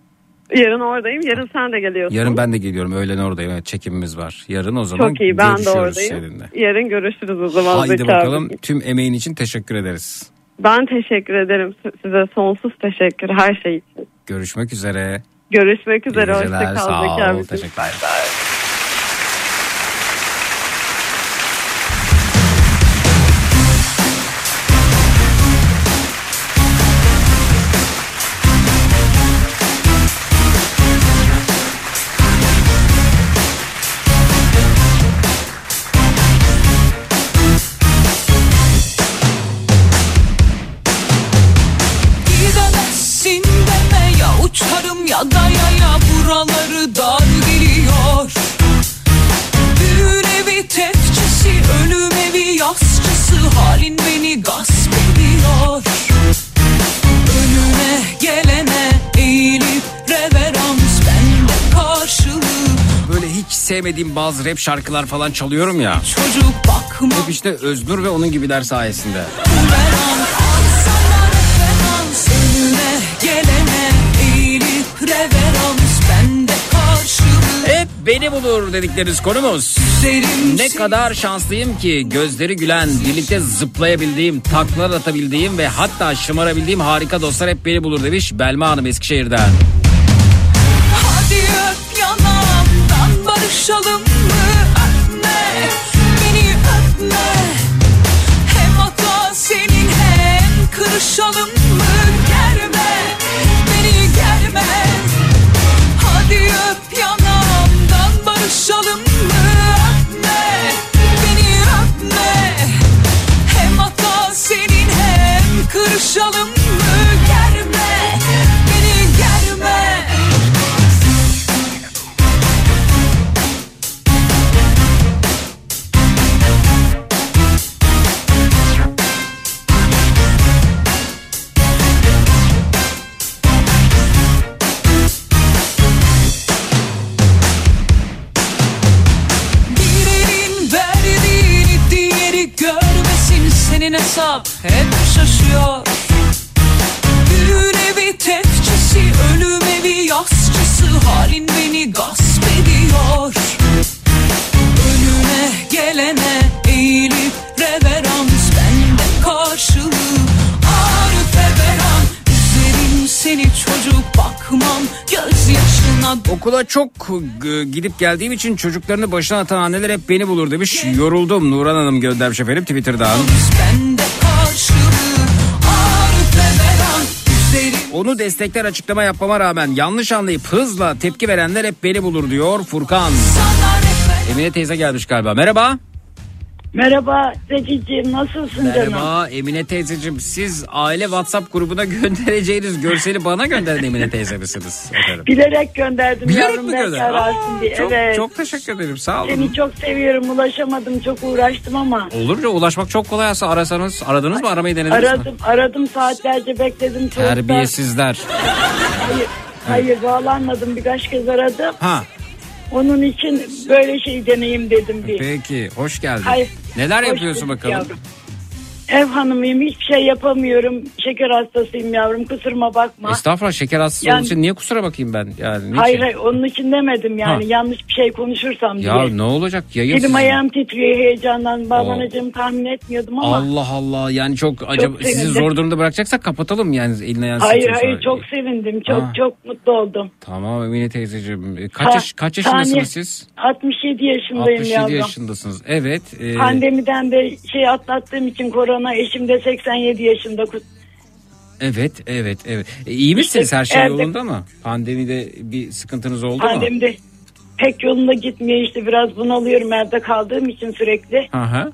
Yarın 0.55 0.79
oradayım. 0.79 1.21
Yarın 1.27 1.49
sen 1.53 1.71
de 1.71 1.79
geliyorsun. 1.79 2.15
Yarın 2.17 2.37
ben 2.37 2.53
de 2.53 2.57
geliyorum. 2.57 2.91
Öğlen 2.93 3.17
oradayım. 3.17 3.51
Evet, 3.51 3.65
çekimimiz 3.65 4.17
var. 4.17 4.45
Yarın 4.47 4.75
o 4.75 4.83
zaman 4.83 5.07
Çok 5.07 5.21
iyi 5.21 5.37
ben 5.37 5.57
de 5.65 5.69
oradayım. 5.69 5.93
seninle. 6.21 6.49
Yarın 6.55 6.89
görüşürüz 6.89 7.41
o 7.41 7.47
zaman 7.47 7.77
Haydi 7.77 7.89
Zeki 7.97 8.07
bakalım. 8.07 8.45
abi. 8.45 8.57
Tüm 8.57 8.81
emeğin 8.85 9.13
için 9.13 9.33
teşekkür 9.33 9.75
ederiz. 9.75 10.31
Ben 10.59 10.85
teşekkür 10.85 11.33
ederim. 11.33 11.75
Size 12.05 12.23
sonsuz 12.35 12.71
teşekkür 12.81 13.29
her 13.29 13.59
şey 13.63 13.75
için. 13.75 14.07
Görüşmek 14.27 14.73
üzere. 14.73 15.21
Görüşmek 15.51 16.07
üzere. 16.07 16.31
İyi 16.31 16.41
geceler. 16.41 16.59
Hoşça 16.59 16.73
kal 16.73 16.75
Sağ 16.75 17.01
Zeki 17.01 17.23
abi. 17.23 17.47
Teşekkürler. 17.47 17.91
Sevmediğim 63.79 64.15
bazı 64.15 64.45
rap 64.45 64.59
şarkılar 64.59 65.05
falan 65.05 65.31
çalıyorum 65.31 65.81
ya. 65.81 66.01
Çocuk 66.15 66.53
bakma 66.67 67.23
Hep 67.23 67.29
işte 67.29 67.49
Öznur 67.49 68.03
ve 68.03 68.09
onun 68.09 68.31
gibiler 68.31 68.61
sayesinde. 68.61 69.23
Hep 77.65 77.87
beni 78.05 78.31
bulur 78.31 78.73
dedikleriniz 78.73 79.21
konumuz. 79.21 79.77
Ne 80.55 80.69
kadar 80.69 81.13
şanslıyım 81.13 81.77
ki 81.77 82.09
gözleri 82.09 82.55
gülen, 82.55 82.89
birlikte 83.07 83.39
zıplayabildiğim, 83.39 84.41
taklalar 84.41 84.89
atabildiğim 84.97 85.57
ve 85.57 85.67
hatta 85.67 86.15
şımarabildiğim 86.15 86.79
harika 86.79 87.21
dostlar 87.21 87.49
hep 87.49 87.65
beni 87.65 87.83
bulur 87.83 88.03
demiş 88.03 88.33
Belma 88.33 88.69
Hanım 88.69 88.85
Eskişehir'den. 88.85 89.49
Barışalım 93.69 94.01
mı? 94.01 94.07
Öpme, 94.75 95.69
beni 96.21 96.49
öpme 96.49 97.15
Hem 98.57 98.71
hata 98.71 99.33
senin 99.35 99.89
hem 99.89 100.67
kırışalım 100.71 101.49
mı? 101.49 101.85
Germe, 102.27 103.17
beni 103.67 104.13
germe 104.13 104.63
Hadi 106.03 106.35
öp 106.35 106.99
yanağımdan 106.99 108.25
barışalım 108.25 108.99
mı? 108.99 109.39
Öpme, 110.11 110.73
beni 111.23 111.61
öpme 111.61 112.55
Hem 113.57 113.77
hata 113.77 114.33
senin 114.33 114.89
hem 114.89 115.67
kırışalım 115.71 116.58
Okula 166.29 166.63
çok 166.63 166.89
e, 167.45 167.63
gidip 167.63 167.99
geldiğim 167.99 168.31
için 168.31 168.55
çocuklarını 168.55 169.11
başına 169.11 169.39
atan 169.39 169.61
anneler 169.61 169.89
hep 169.89 170.09
beni 170.09 170.27
bulur 170.27 170.51
demiş. 170.51 170.85
Yoruldum 170.97 171.51
Nuran 171.51 171.75
Hanım 171.75 172.01
göndermiş 172.01 172.39
efendim 172.39 172.63
Twitter'dan. 172.63 173.17
Onu 177.93 178.19
destekler 178.19 178.65
açıklama 178.65 179.03
yapmama 179.03 179.39
rağmen 179.39 179.71
yanlış 179.75 180.11
anlayıp 180.11 180.47
hızla 180.47 180.95
tepki 180.99 181.27
verenler 181.27 181.65
hep 181.65 181.83
beni 181.83 182.03
bulur 182.03 182.29
diyor 182.29 182.63
Furkan. 182.63 183.11
Emine 184.31 184.51
teyze 184.51 184.75
gelmiş 184.75 185.05
galiba. 185.05 185.33
Merhaba. 185.33 185.77
Merhaba 186.73 187.33
Zekiciğim 187.49 188.11
nasılsın 188.11 188.73
canım? 188.73 188.91
Merhaba 188.91 189.29
Emine 189.29 189.65
teyzeciğim. 189.65 190.19
Siz 190.19 190.65
aile 190.67 191.03
WhatsApp 191.03 191.53
grubuna 191.53 191.85
göndereceğiniz 192.01 192.81
görseli 192.81 193.25
bana 193.25 193.45
gönderin 193.45 193.83
Emine 193.83 194.09
teyze 194.09 194.37
misiniz? 194.37 194.91
Efendim. 194.93 195.25
Bilerek 195.27 195.75
gönderdim 195.75 196.29
Bilerek 196.29 196.49
yavrum 196.49 196.65
mi 196.65 196.71
gönderdin? 196.77 197.61
diye. 197.61 197.75
Çok, 197.75 197.91
evet. 197.91 198.15
çok 198.15 198.35
teşekkür 198.35 198.75
ederim 198.75 198.97
sağ 198.97 199.23
olun. 199.23 199.29
Seni 199.35 199.53
çok 199.53 199.73
seviyorum 199.75 200.29
ulaşamadım 200.29 200.99
çok 200.99 201.23
uğraştım 201.23 201.75
ama. 201.75 202.09
Olur 202.15 202.43
ya 202.43 202.49
ulaşmak 202.49 202.89
çok 202.89 203.09
kolay 203.09 203.27
aslında 203.27 203.51
arasanız. 203.51 204.03
Aradınız 204.07 204.41
mı 204.41 204.49
aramayı 204.49 204.75
denediniz 204.75 205.01
mi? 205.03 205.07
Aradım 205.09 205.37
aradım 205.43 205.87
saatlerce 205.87 206.59
bekledim. 206.59 207.09
Terbiyesizler. 207.09 208.17
Hayır, 209.07 209.27
hayır 209.67 210.03
bağlanmadım 210.03 210.75
birkaç 210.75 211.07
kez 211.07 211.29
aradım. 211.29 211.75
Ha 211.79 212.03
Onun 212.71 213.01
için 213.01 213.41
böyle 213.69 213.99
şey 213.99 214.25
deneyim 214.25 214.69
dedim 214.69 215.03
bir. 215.07 215.17
peki 215.17 215.69
hoş 215.75 216.01
geldin. 216.01 216.23
Hayır. 216.23 216.49
Neler 216.77 217.01
Hoş 217.03 217.07
yapıyorsun 217.09 217.49
bakalım? 217.49 217.73
yavrum. 217.73 217.97
Ev 218.91 219.05
hanımıyım 219.05 219.61
hiçbir 219.61 219.85
şey 219.85 220.05
yapamıyorum. 220.05 220.83
Şeker 221.03 221.29
hastasıyım 221.29 221.93
yavrum 221.93 222.23
kusuruma 222.25 222.73
bakma. 222.73 223.11
Estağfurullah 223.11 223.51
şeker 223.51 223.79
hastası 223.79 224.07
Yani- 224.07 224.17
olduğu 224.17 224.25
için 224.25 224.41
niye 224.41 224.53
kusura 224.53 224.83
bakayım 224.83 225.13
ben? 225.13 225.27
Yani 225.37 225.63
niçin? 225.65 225.75
Hayır 225.75 225.99
hayır 225.99 226.15
onun 226.15 226.43
için 226.43 226.71
demedim 226.71 227.17
yani 227.17 227.43
Ha. 227.43 227.49
yanlış 227.49 227.87
bir 227.87 227.93
şey 227.93 228.11
konuşursam 228.11 228.77
diye. 228.77 228.87
Ya 228.87 229.07
ne 229.09 229.21
olacak 229.23 229.63
yayın 229.75 229.91
Elim 229.91 230.01
sizin. 230.01 230.13
ayağım 230.13 230.49
titriyor 230.49 230.95
heyecandan 230.97 231.69
bağlanacağımı 231.69 232.31
tahmin 232.31 232.65
etmiyordum 232.65 233.19
ama. 233.19 233.37
Allah 233.37 233.67
Allah 233.71 234.11
yani 234.11 234.35
çok 234.35 234.55
acaba 234.67 234.97
sizi 235.01 235.27
zor 235.27 235.55
durumda 235.55 235.77
bırakacaksak 235.77 236.23
kapatalım 236.23 236.73
yani 236.73 236.95
eline 237.05 237.25
ayağını 237.25 237.43
Hayır 237.43 237.69
hayır 237.69 238.01
çok 238.01 238.25
sevindim 238.25 238.81
çok 238.87 239.01
Ha. 239.01 239.13
çok 239.17 239.45
mutlu 239.45 239.71
oldum. 239.71 240.11
Tamam 240.21 240.63
Emine 240.63 240.89
teyzeciğim. 240.89 241.57
E, 241.57 241.69
Kaç, 241.69 241.87
Ha, 241.87 241.91
yaş, 241.93 242.13
kaç 242.13 242.37
yaşındasınız 242.37 242.69
saniye. 242.69 242.85
siz? 242.85 243.27
67 243.37 244.05
yaşındayım 244.05 244.41
67 244.59 244.69
yavrum. 244.69 244.95
yaşındasınız. 244.95 245.61
Evet. 245.67 246.01
e, 246.19 246.35
Pandemiden 246.37 247.11
de 247.11 247.29
şey 247.51 247.69
atlattığım 247.69 248.27
için 248.27 248.49
korona 248.49 248.78
eşim 248.87 249.27
de 249.27 249.39
87 249.39 250.03
yaşında. 250.03 250.45
evet, 251.61 251.91
evet, 252.07 252.39
evet. 252.47 252.67
E, 252.87 252.91
iyi 252.91 253.15
misiniz? 253.15 253.45
İşte 253.45 253.57
Her 253.57 253.65
şey 253.65 253.81
evde- 253.81 253.87
yolunda 253.89 254.23
mı? 254.23 254.43
Pandemide 254.63 255.29
bir 255.37 255.71
sıkıntınız 255.71 256.23
oldu 256.23 256.33
mu? 256.33 256.39
Pandemide 256.39 256.95
pek 257.57 257.83
yolunda 257.83 258.13
gitmiyor 258.13 258.67
işte 258.67 258.87
biraz 258.87 259.15
bunalıyorum 259.15 259.73
evde 259.73 259.99
kaldığım 259.99 260.49
için 260.49 260.71
sürekli. 260.71 261.27
Hı 261.31 261.41
hı. 261.43 261.71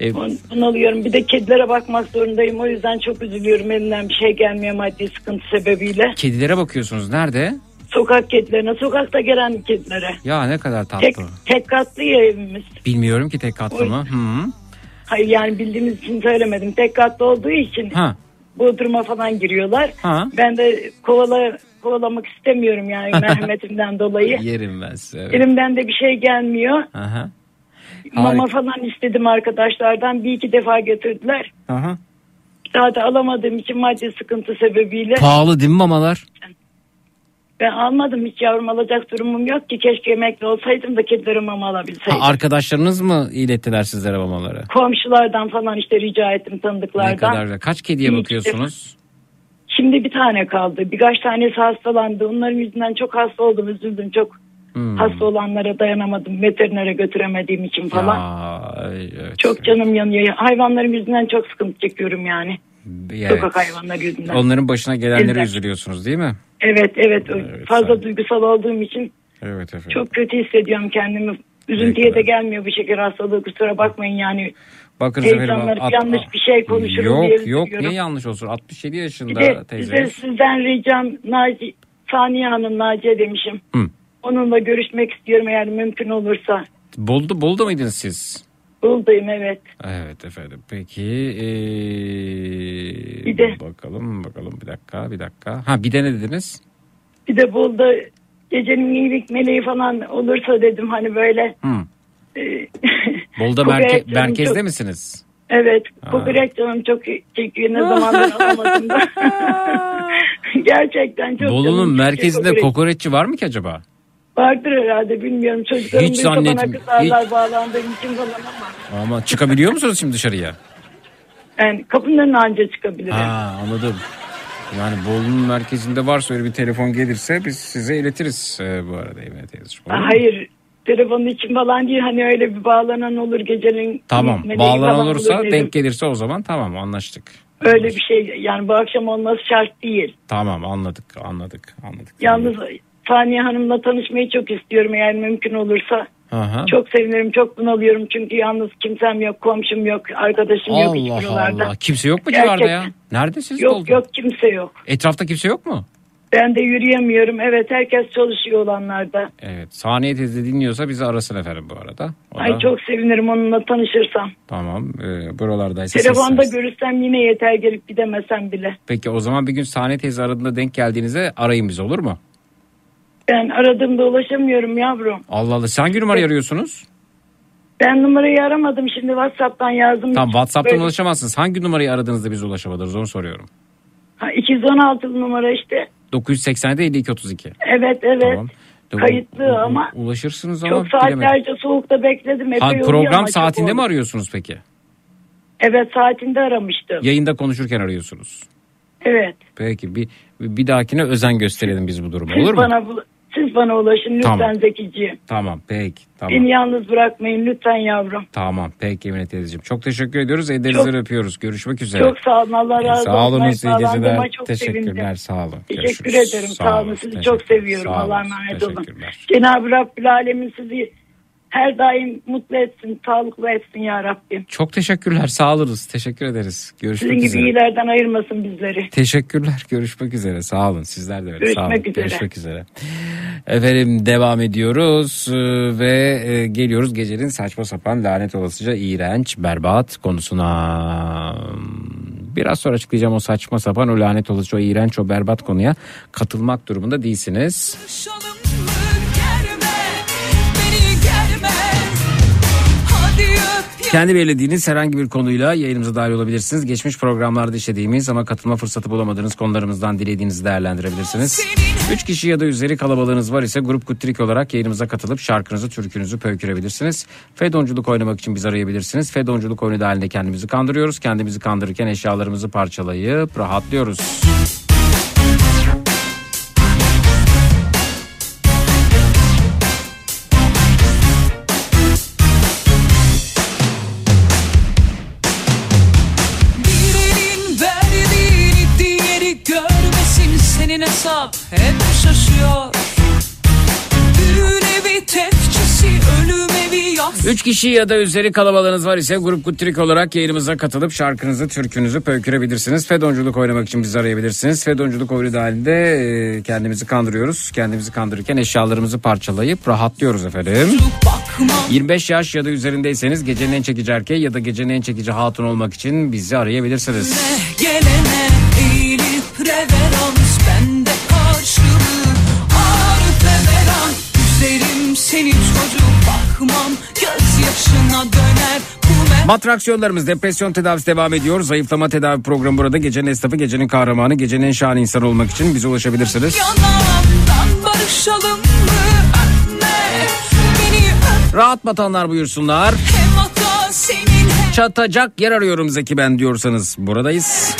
E, 0.00 0.08
Bun- 0.10 0.50
Bunalıyorum 0.50 1.04
bir 1.04 1.12
de 1.12 1.22
kedilere 1.22 1.68
bakmak 1.68 2.08
zorundayım 2.08 2.60
o 2.60 2.66
yüzden 2.66 2.98
çok 2.98 3.22
üzülüyorum 3.22 3.70
elimden 3.70 4.08
bir 4.08 4.14
şey 4.14 4.36
gelmiyor 4.36 4.74
maddi 4.74 5.08
sıkıntı 5.18 5.44
sebebiyle. 5.58 6.02
kedilere 6.16 6.56
bakıyorsunuz. 6.56 7.08
Nerede? 7.10 7.54
Sokak 7.90 8.30
kedilerine 8.30 8.74
sokakta 8.74 9.20
gelen 9.20 9.62
kedilere. 9.62 10.16
Ya 10.24 10.44
ne 10.46 10.58
kadar 10.58 10.84
tatlı. 10.84 11.06
Tek, 11.06 11.16
tek 11.46 11.68
katlı 11.68 12.02
ya 12.02 12.24
evimiz. 12.24 12.62
Bilmiyorum 12.86 13.28
ki 13.28 13.38
tek 13.38 13.56
katlı 13.56 13.76
Oy. 13.78 13.88
mı? 13.88 14.06
Hı. 14.10 14.50
Hayır 15.06 15.28
yani 15.28 15.58
bildiğimiz 15.58 15.98
için 16.02 16.20
söylemedim. 16.20 16.72
Tek 16.72 16.94
katlı 16.94 17.24
olduğu 17.26 17.50
için 17.50 17.90
Ha. 17.90 18.16
bodruma 18.56 19.02
falan 19.02 19.38
giriyorlar. 19.38 19.90
Ha. 20.02 20.24
Ben 20.36 20.56
de 20.56 20.90
kovala, 21.02 21.58
kovalamak 21.82 22.26
istemiyorum 22.26 22.90
yani 22.90 23.10
merhametimden 23.20 23.98
dolayı. 23.98 24.38
Yerim 24.42 24.82
ben 24.82 24.94
size. 24.94 25.18
Evet. 25.22 25.34
Elimden 25.34 25.76
de 25.76 25.88
bir 25.88 25.92
şey 25.92 26.14
gelmiyor. 26.16 26.82
Aha. 26.94 27.30
Mama 28.12 28.28
Harika. 28.42 28.46
falan 28.46 28.84
istedim 28.94 29.26
arkadaşlardan. 29.26 30.24
Bir 30.24 30.32
iki 30.32 30.52
defa 30.52 30.80
götürdüler. 30.80 31.52
Aha. 31.68 31.98
Daha 32.74 32.94
da 32.94 33.04
alamadığım 33.04 33.58
için 33.58 33.78
maddi 33.78 34.12
sıkıntı 34.18 34.54
sebebiyle. 34.60 35.14
Pahalı 35.14 35.60
değil 35.60 35.70
mi 35.70 35.76
mamalar? 35.76 36.24
Ben 37.60 37.72
almadım 37.72 38.26
hiç 38.26 38.42
yavrum 38.42 38.68
alacak 38.68 39.10
durumum 39.10 39.46
yok 39.46 39.68
ki. 39.70 39.78
Keşke 39.78 40.12
emekli 40.12 40.46
olsaydım 40.46 40.96
da 40.96 41.02
kedilere 41.02 41.40
mama 41.40 41.68
alabilseydim. 41.68 42.20
Ha, 42.20 42.26
arkadaşlarınız 42.28 43.00
mı 43.00 43.28
ilettiler 43.32 43.82
sizlere 43.82 44.16
mamaları? 44.16 44.62
Komşulardan 44.74 45.48
falan 45.48 45.78
işte 45.78 46.00
rica 46.00 46.32
ettim 46.32 46.58
tanıdıklardan. 46.58 47.12
Ne 47.12 47.16
kadar 47.16 47.42
güzel. 47.42 47.58
Kaç 47.58 47.82
kediye 47.82 48.10
ki 48.10 48.16
bakıyorsunuz? 48.16 48.96
Şimdi 49.68 50.04
bir 50.04 50.10
tane 50.10 50.46
kaldı. 50.46 50.90
Birkaç 50.92 51.18
tanesi 51.18 51.54
hastalandı. 51.54 52.26
Onların 52.26 52.56
yüzünden 52.56 52.94
çok 52.94 53.14
hasta 53.14 53.42
oldum. 53.42 53.68
Üzüldüm 53.68 54.10
çok. 54.10 54.36
Hmm. 54.72 54.96
Hasta 54.96 55.24
olanlara 55.24 55.78
dayanamadım. 55.78 56.42
Veterinere 56.42 56.92
götüremediğim 56.92 57.64
için 57.64 57.88
falan. 57.88 58.16
Ya, 58.16 58.72
evet. 58.90 59.38
Çok 59.38 59.64
canım 59.64 59.94
yanıyor. 59.94 60.34
Hayvanlarım 60.36 60.92
yüzünden 60.92 61.26
çok 61.26 61.46
sıkıntı 61.46 61.78
çekiyorum 61.78 62.26
yani. 62.26 62.58
Evet. 63.12 63.28
Sokak 63.28 63.56
hayvanları 63.56 64.02
yüzünden. 64.04 64.34
Onların 64.34 64.68
başına 64.68 64.96
gelenlere 64.96 65.28
Bizden. 65.28 65.42
üzülüyorsunuz 65.42 66.06
değil 66.06 66.16
mi? 66.16 66.32
Evet 66.60 66.92
evet. 66.96 67.22
Evet, 67.28 67.66
Fazla 67.66 67.94
sen- 67.94 68.02
duygusal 68.02 68.42
olduğum 68.42 68.82
için 68.82 69.12
Evet 69.42 69.74
efendim. 69.74 69.90
çok 69.90 70.10
kötü 70.14 70.44
hissediyorum 70.44 70.88
kendimi. 70.88 71.38
Üzüntüye 71.68 72.14
de 72.14 72.22
gelmiyor 72.22 72.64
bu 72.66 72.70
şeker 72.70 72.98
hastalığı. 72.98 73.42
Kusura 73.42 73.78
bakmayın 73.78 74.16
yani. 74.16 74.54
Efendim. 75.00 75.22
Heyecanlanıp 75.38 75.82
at- 75.82 75.92
yanlış 75.92 76.20
bir 76.34 76.38
şey 76.38 76.64
konuşurum 76.64 77.22
diye 77.22 77.36
Yok 77.46 77.72
yok 77.72 77.80
niye 77.80 77.92
yanlış 77.92 78.26
olsun? 78.26 78.46
67 78.46 78.96
yaşında 78.96 79.30
Bir 79.30 79.36
de, 79.36 79.40
bir 79.50 79.56
de 79.56 79.64
teyze. 79.64 80.06
sizden 80.06 80.58
ricam 80.64 81.06
Naci, 81.24 81.74
Saniye 82.10 82.48
Hanım 82.48 82.78
Naciye 82.78 83.18
demişim. 83.18 83.60
Hı. 83.74 83.80
Onunla 84.22 84.58
görüşmek 84.58 85.12
istiyorum 85.12 85.48
eğer 85.48 85.68
mümkün 85.68 86.10
olursa. 86.10 86.64
Boldu, 86.98 87.40
Bolda 87.40 87.64
mıydınız 87.64 87.94
siz? 87.94 88.45
Buradayım 88.90 89.28
evet. 89.28 89.60
Evet 89.84 90.24
efendim. 90.24 90.60
Peki 90.70 91.02
ee, 91.40 93.24
Bir 93.26 93.38
de- 93.38 93.56
bakalım 93.60 94.24
bakalım 94.24 94.52
bir 94.62 94.66
dakika 94.66 95.10
bir 95.10 95.18
dakika. 95.18 95.62
Ha 95.66 95.82
bir 95.82 95.92
de 95.92 96.04
ne 96.04 96.12
dediniz? 96.12 96.60
Bir 97.28 97.36
de 97.36 97.52
Bolu'da 97.52 97.92
gecenin 98.50 98.94
iyilik 98.94 99.30
meleği 99.30 99.62
falan 99.62 100.00
olursa 100.00 100.62
dedim 100.62 100.88
hani 100.90 101.14
böyle. 101.14 101.54
Hı. 101.62 101.68
e, 102.40 102.66
kokoreç 103.38 103.66
merke- 103.68 104.14
merkezde 104.14 104.54
çok- 104.54 104.62
misiniz? 104.64 105.26
Evet. 105.50 105.82
Kokoreç 106.10 106.56
canım 106.56 106.82
çok 106.82 107.02
çekiyor 107.36 107.70
ne 107.74 107.80
zamandır 107.88 108.32
alamadım 108.40 108.88
da. 108.88 108.98
Gerçekten 110.64 111.36
çok 111.36 111.48
Bolu'nun 111.48 111.92
merkezinde 111.96 112.42
kokoreç. 112.48 112.62
kokoreççi 112.62 113.12
var 113.12 113.24
mı 113.24 113.36
ki 113.36 113.46
acaba? 113.46 113.82
Vardır 114.38 114.70
herhalde 114.70 115.22
bilmiyorum. 115.22 115.64
Çocuklarım 115.68 116.06
Hiç 116.06 116.24
bana 116.24 116.34
zannetmiyorum. 116.34 116.72
kızarlar 116.72 117.30
bağlandığım 117.30 117.92
için 117.98 118.14
falan 118.14 118.28
ama. 118.92 119.02
Ama 119.02 119.24
çıkabiliyor 119.24 119.72
musunuz 119.72 119.98
şimdi 120.00 120.12
dışarıya? 120.12 120.52
Yani 121.58 121.84
kapının 121.88 122.18
önüne 122.18 122.38
anca 122.38 122.68
çıkabilirim. 122.70 123.12
Ha 123.12 123.54
anladım. 123.62 123.96
Yani 124.78 124.96
Bolu'nun 125.08 125.46
merkezinde 125.48 126.06
varsa 126.06 126.34
öyle 126.34 126.44
bir 126.44 126.52
telefon 126.52 126.92
gelirse 126.92 127.40
biz 127.44 127.58
size 127.58 127.96
iletiriz 127.96 128.58
e, 128.62 128.88
bu 128.88 128.96
arada 128.96 129.20
Emine 129.20 129.46
teyzeciğim. 129.46 129.84
Hayır 129.88 130.48
telefonun 130.84 131.26
için 131.26 131.54
falan 131.54 131.88
değil 131.88 132.00
hani 132.00 132.24
öyle 132.24 132.54
bir 132.56 132.64
bağlanan 132.64 133.16
olur 133.16 133.40
gecenin. 133.40 134.02
Tamam 134.08 134.42
bağlanan 134.58 135.06
olursa 135.06 135.40
olur 135.40 135.50
denk 135.50 135.72
gelirse 135.72 136.06
o 136.06 136.14
zaman 136.14 136.42
tamam 136.42 136.76
anlaştık. 136.76 137.22
Öyle 137.60 137.84
bir 137.86 138.00
şey 138.08 138.36
yani 138.40 138.68
bu 138.68 138.74
akşam 138.74 139.08
olması 139.08 139.38
şart 139.48 139.82
değil. 139.82 140.16
Tamam 140.28 140.64
anladık 140.64 141.04
anladık 141.24 141.74
anladık. 141.84 142.14
Yalnız 142.20 142.56
Saniye 143.08 143.40
Hanım'la 143.42 143.80
tanışmayı 143.80 144.30
çok 144.30 144.50
istiyorum 144.50 144.94
eğer 144.94 145.14
mümkün 145.14 145.54
olursa. 145.54 146.06
Aha. 146.32 146.64
Çok 146.70 146.88
sevinirim 146.88 147.30
çok 147.32 147.58
bunalıyorum 147.58 148.06
çünkü 148.12 148.36
yalnız 148.36 148.70
kimsem 148.82 149.20
yok 149.20 149.40
komşum 149.40 149.86
yok 149.86 150.02
arkadaşım 150.14 150.74
yok 150.74 150.96
hiç 150.96 151.10
Allah 151.10 151.20
buralarda. 151.22 151.64
Allah. 151.66 151.74
Kimse 151.80 152.08
yok 152.08 152.26
mu 152.26 152.32
civarda 152.32 152.68
ya? 152.68 152.78
Gerçekten. 152.78 153.18
Nerede 153.20 153.40
siz 153.42 153.62
Yok 153.62 153.72
oldunuz? 153.72 153.88
yok 153.88 154.04
kimse 154.14 154.48
yok. 154.48 154.72
Etrafta 154.86 155.26
kimse 155.26 155.48
yok 155.48 155.66
mu? 155.66 155.84
Ben 156.32 156.54
de 156.54 156.60
yürüyemiyorum 156.60 157.40
evet 157.40 157.70
herkes 157.70 158.10
çalışıyor 158.10 158.60
olanlarda. 158.62 159.30
Evet. 159.42 159.74
Saniye 159.74 160.14
teyze 160.16 160.44
dinliyorsa 160.44 160.88
bizi 160.88 161.04
arasın 161.04 161.36
efendim 161.36 161.64
bu 161.70 161.74
arada. 161.78 162.14
O 162.34 162.38
Ay 162.38 162.52
da- 162.52 162.58
çok 162.58 162.80
sevinirim 162.80 163.28
onunla 163.28 163.64
tanışırsam. 163.64 164.30
Tamam. 164.48 164.88
E, 165.04 165.38
buralardaysa 165.38 166.00
Telefonda 166.00 166.42
sesiniz. 166.42 166.50
görürsem 166.62 167.02
yine 167.02 167.18
yeter 167.20 167.54
gelip 167.54 167.88
gidemesem 167.88 168.52
bile. 168.52 168.76
Peki 168.86 169.10
o 169.10 169.20
zaman 169.20 169.46
bir 169.46 169.52
gün 169.52 169.62
Saniye 169.62 169.98
teyze 169.98 170.22
aradığında 170.22 170.56
denk 170.56 170.74
geldiğinizde 170.74 171.32
arayın 171.36 171.68
bizi 171.68 171.82
olur 171.82 171.98
mu? 171.98 172.18
Ben 173.28 173.48
aradığımda 173.48 174.04
ulaşamıyorum 174.04 174.78
yavrum. 174.78 175.20
Allah 175.28 175.54
Allah. 175.54 175.68
Sen 175.68 175.82
hangi 175.82 176.00
numarayı 176.00 176.26
arıyorsunuz? 176.26 176.84
Ben 177.80 178.02
numarayı 178.02 178.42
aramadım 178.42 178.86
şimdi 178.94 179.06
WhatsApp'tan 179.06 179.70
yazdım. 179.70 180.14
Tamam 180.14 180.28
WhatsApp'tan 180.30 180.72
Böyle- 180.72 180.82
ulaşamazsınız. 180.82 181.38
Hangi 181.38 181.62
numarayı 181.62 181.92
aradığınızda 181.92 182.30
biz 182.30 182.42
ulaşamadınız 182.42 182.96
onu 182.96 183.06
soruyorum. 183.06 183.46
Ha, 184.16 184.32
216 184.32 185.20
numara 185.20 185.50
işte. 185.52 185.88
987 186.12 186.82
52 186.82 187.12
32. 187.12 187.52
Evet 187.78 187.98
evet. 188.02 188.22
Tamam. 188.22 188.48
Kayıtlı 189.06 189.44
U- 189.44 189.58
ama 189.58 189.90
Ulaşırsınız 189.94 190.64
ama 190.64 190.70
Çok 190.76 190.84
bilemedim. 190.84 191.20
saatlerce 191.20 191.50
soğukta 191.62 192.02
bekledim. 192.02 192.52
Epey 192.52 192.60
Ha, 192.60 192.72
program 192.86 193.28
saatinde 193.28 193.72
mi 193.72 193.82
arıyorsunuz 193.82 194.30
peki? 194.32 194.56
Evet 195.60 195.88
saatinde 195.94 196.40
aramıştım. 196.40 196.98
Yayında 197.02 197.34
konuşurken 197.36 197.80
arıyorsunuz. 197.80 198.42
Evet. 199.04 199.36
Peki 199.56 199.94
bir 199.94 200.08
bir 200.40 200.66
dahakine 200.66 201.02
özen 201.02 201.38
gösterelim 201.38 201.86
biz 201.86 202.04
bu 202.04 202.12
duruma 202.12 202.34
olur 202.42 202.50
mu? 202.54 202.56
bana 202.56 202.86
bu, 202.88 203.02
Siz 203.36 203.54
bana 203.54 203.76
ulaşın 203.76 204.16
lütfen 204.16 204.38
Tamam. 204.38 204.54
Zekiciğim. 204.54 205.18
Tamam 205.26 205.60
peki 205.68 206.02
tamam. 206.18 206.34
Beni 206.34 206.50
yalnız 206.50 206.88
bırakmayın 206.88 207.46
lütfen 207.46 207.76
yavrum. 207.76 208.24
Tamam 208.32 208.72
peki 208.80 209.08
Emine 209.08 209.26
teyzeciğim. 209.26 209.60
Çok 209.62 209.82
teşekkür 209.82 210.18
ediyoruz. 210.18 210.50
Ellerinizden 210.50 210.94
öpüyoruz. 210.96 211.38
Görüşmek 211.38 211.82
üzere. 211.82 212.02
Çok 212.02 212.18
sağ 212.18 212.42
olun 212.42 212.52
Allah 212.52 212.84
razı 212.84 212.90
olsun. 213.00 213.04
Sağ 213.04 213.28
olun 213.28 213.40
iyi 213.40 213.50
geceler. 213.78 214.30
Teşekkürler 214.46 214.84
sevindim. 214.84 215.16
sağ 215.16 215.46
olun. 215.46 215.58
Teşekkür 215.68 216.04
Görüşürüz. 216.12 216.34
ederim. 216.34 216.48
Sağ 216.48 216.64
Sağ 216.64 216.82
olun. 216.82 216.94
Sizi 216.94 217.22
çok 217.22 217.42
seviyorum. 217.42 217.92
Allah'a 217.92 218.20
emanet 218.24 218.62
olun. 218.62 218.84
Cenab-ı 219.32 219.70
Rabbül 219.70 220.12
Alemin 220.12 220.52
sizi 220.56 220.92
her 221.56 221.78
daim 221.78 222.22
mutlu 222.26 222.56
etsin, 222.56 223.00
sağlıklı 223.06 223.50
etsin 223.50 223.80
ya 223.80 224.04
Rabbim. 224.04 224.44
Çok 224.48 224.72
teşekkürler. 224.72 225.26
Sağ 225.26 225.54
olunuz. 225.54 225.86
Teşekkür 225.86 226.26
ederiz. 226.26 226.72
Görüşmek 226.80 227.10
Sizin 227.10 227.16
gibi 227.16 227.26
üzere. 227.26 227.42
iyilerden 227.42 227.86
ayırmasın 227.86 228.44
bizleri. 228.44 228.90
Teşekkürler. 228.90 229.66
Görüşmek 229.70 230.14
üzere. 230.14 230.42
Sağ 230.42 230.70
olun. 230.70 230.82
Sizler 230.82 231.26
de 231.26 231.32
öyle. 231.32 231.54
Sağ 231.54 231.66
olun. 231.66 231.70
Görüşmek 231.70 231.88
üzere. 231.96 232.04
Görüşmek 232.08 232.36
üzere. 232.36 232.66
Efendim 233.46 234.06
devam 234.06 234.40
ediyoruz 234.40 235.28
e, 235.28 235.34
ve 235.78 236.22
e, 236.26 236.46
geliyoruz 236.46 236.94
gecenin 236.94 237.28
saçma 237.28 237.64
sapan 237.64 238.04
lanet 238.04 238.34
olasıca 238.34 238.74
iğrenç 238.74 239.38
berbat 239.38 239.96
konusuna. 239.96 241.36
Biraz 242.36 242.60
sonra 242.60 242.74
açıklayacağım 242.74 243.14
o 243.14 243.20
saçma 243.20 243.58
sapan 243.58 243.88
o 243.88 244.00
lanet 244.00 244.30
olasıca 244.30 244.58
o 244.58 244.60
iğrenç 244.60 244.98
o 244.98 245.08
berbat 245.08 245.42
konuya 245.42 245.74
katılmak 246.12 246.68
durumunda 246.68 247.02
değilsiniz. 247.02 247.78
Konuşalım 247.78 248.75
Kendi 253.96 254.14
belirlediğiniz 254.14 254.68
herhangi 254.68 254.98
bir 254.98 255.08
konuyla 255.08 255.54
yayınımıza 255.54 255.94
dahil 255.94 256.12
olabilirsiniz. 256.12 256.66
Geçmiş 256.66 256.98
programlarda 256.98 257.56
işlediğimiz 257.56 258.08
ama 258.08 258.24
katılma 258.24 258.56
fırsatı 258.56 258.90
bulamadığınız 258.90 259.34
konularımızdan 259.34 259.98
dilediğinizi 259.98 260.44
değerlendirebilirsiniz. 260.44 261.40
Üç 261.92 262.04
kişi 262.04 262.28
ya 262.28 262.40
da 262.40 262.44
üzeri 262.44 262.76
kalabalığınız 262.76 263.32
var 263.32 263.42
ise 263.42 263.60
grup 263.60 263.86
kutrik 263.86 264.20
olarak 264.20 264.54
yayınımıza 264.54 264.88
katılıp 264.88 265.20
şarkınızı, 265.20 265.68
türkünüzü 265.68 266.18
pöykürebilirsiniz. 266.18 267.06
Fedonculuk 267.34 267.88
oynamak 267.88 268.20
için 268.20 268.34
bizi 268.34 268.48
arayabilirsiniz. 268.48 269.12
Fedonculuk 269.12 269.62
oyunu 269.62 269.80
dahilinde 269.80 270.08
kendimizi 270.08 270.46
kandırıyoruz. 270.46 270.98
Kendimizi 270.98 271.40
kandırırken 271.40 271.86
eşyalarımızı 271.86 272.48
parçalayıp 272.48 273.38
rahatlıyoruz. 273.38 273.98
3 297.26 297.42
kişi 297.42 297.68
ya 297.68 297.88
da 297.88 297.96
üzeri 297.96 298.32
kalabalığınız 298.32 298.86
var 298.86 298.98
ise 298.98 299.16
Grup 299.16 299.44
Kutrik 299.44 299.78
olarak 299.78 300.14
yayınımıza 300.14 300.56
katılıp 300.56 300.92
şarkınızı, 300.92 301.48
türkünüzü 301.48 302.00
pöykürebilirsiniz. 302.00 302.86
Fedonculuk 302.86 303.36
oynamak 303.36 303.68
için 303.68 303.82
bizi 303.82 304.00
arayabilirsiniz. 304.00 304.64
Fedonculuk 304.64 305.12
oyunu 305.12 305.32
dahilinde 305.32 306.42
kendimizi 306.44 306.86
kandırıyoruz. 306.86 307.50
Kendimizi 307.50 307.92
kandırırken 307.92 308.36
eşyalarımızı 308.36 308.98
parçalayıp 308.98 309.68
rahatlıyoruz 309.68 310.26
efendim. 310.26 310.68
25 311.70 312.10
yaş 312.10 312.34
ya 312.34 312.44
da 312.44 312.50
üzerindeyseniz 312.50 313.24
gecenin 313.24 313.52
en 313.52 313.62
çekici 313.62 313.92
erkeği 313.92 314.20
ya 314.20 314.34
da 314.34 314.38
gecenin 314.38 314.68
en 314.68 314.80
çekici 314.80 315.12
hatun 315.12 315.44
olmak 315.44 315.74
için 315.74 316.12
bizi 316.12 316.36
arayabilirsiniz. 316.36 317.14
Gelene 317.60 318.28
eğilip 318.74 319.40
Matraksiyonlarımız 329.26 330.06
depresyon 330.06 330.52
tedavisi 330.52 330.86
devam 330.86 331.14
ediyor. 331.14 331.40
Zayıflama 331.40 331.88
tedavi 331.88 332.22
programı 332.22 332.58
burada. 332.58 332.78
Gecenin 332.78 333.06
esnafı, 333.06 333.36
gecenin 333.36 333.68
kahramanı, 333.68 334.14
gecenin 334.14 334.46
en 334.46 334.52
şahane 334.52 334.80
insanı 334.80 335.06
olmak 335.06 335.30
için 335.30 335.54
bize 335.54 335.68
ulaşabilirsiniz. 335.68 336.38
Rahat 341.34 341.66
batanlar 341.66 342.08
buyursunlar. 342.08 342.74
Çatacak 344.52 345.20
yer 345.20 345.32
arıyorum 345.32 345.70
Zeki 345.70 345.96
ben 345.96 346.18
diyorsanız 346.18 346.76
buradayız. 346.78 347.56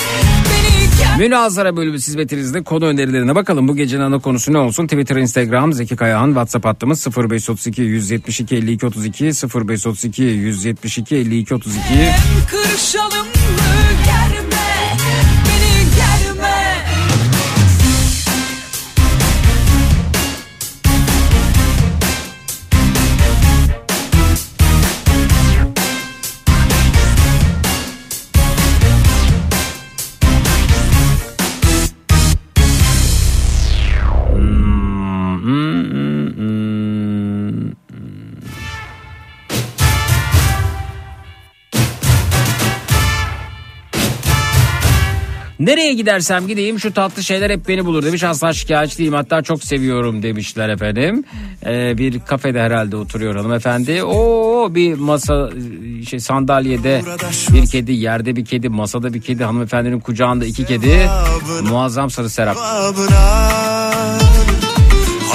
Münazara 1.18 1.76
bölümü 1.76 1.97
hizmetinizde 1.97 2.62
konu 2.62 2.86
önerilerine 2.86 3.34
bakalım. 3.34 3.68
Bu 3.68 3.76
gecenin 3.76 4.03
ana 4.03 4.18
konusu 4.18 4.53
ne 4.53 4.59
olsun? 4.59 4.86
Twitter, 4.86 5.16
Instagram, 5.16 5.72
Zeki 5.72 5.97
Kayahan, 5.97 6.26
WhatsApp 6.28 6.64
hattımız 6.64 7.07
0532 7.16 7.82
172 7.82 8.57
52 8.57 8.86
32 8.86 9.24
0532 9.24 10.22
172 10.22 11.16
52 11.16 11.55
32. 11.55 11.80
hem 11.88 12.14
kırışalım 12.51 13.26
Nereye 45.66 45.94
gidersem 45.94 46.46
gideyim 46.46 46.80
şu 46.80 46.92
tatlı 46.94 47.22
şeyler 47.22 47.50
hep 47.50 47.68
beni 47.68 47.84
bulur 47.84 48.02
demiş. 48.02 48.24
Asla 48.24 48.52
şikayetçi 48.52 48.98
değilim 48.98 49.12
hatta 49.12 49.42
çok 49.42 49.64
seviyorum 49.64 50.22
demişler 50.22 50.68
efendim. 50.68 51.24
Ee, 51.66 51.98
bir 51.98 52.20
kafede 52.20 52.60
herhalde 52.60 52.96
oturuyor 52.96 53.36
hanımefendi. 53.36 54.02
Oo 54.02 54.74
bir 54.74 54.94
masa 54.94 55.50
şey 56.08 56.20
sandalyede 56.20 57.02
bir 57.52 57.66
kedi, 57.66 57.92
yerde 57.92 58.36
bir 58.36 58.44
kedi, 58.44 58.68
masada 58.68 59.14
bir 59.14 59.20
kedi, 59.20 59.44
hanımefendinin 59.44 60.00
kucağında 60.00 60.44
iki 60.44 60.64
kedi. 60.64 61.08
Muazzam 61.62 62.10
sarı 62.10 62.30
serap. 62.30 62.56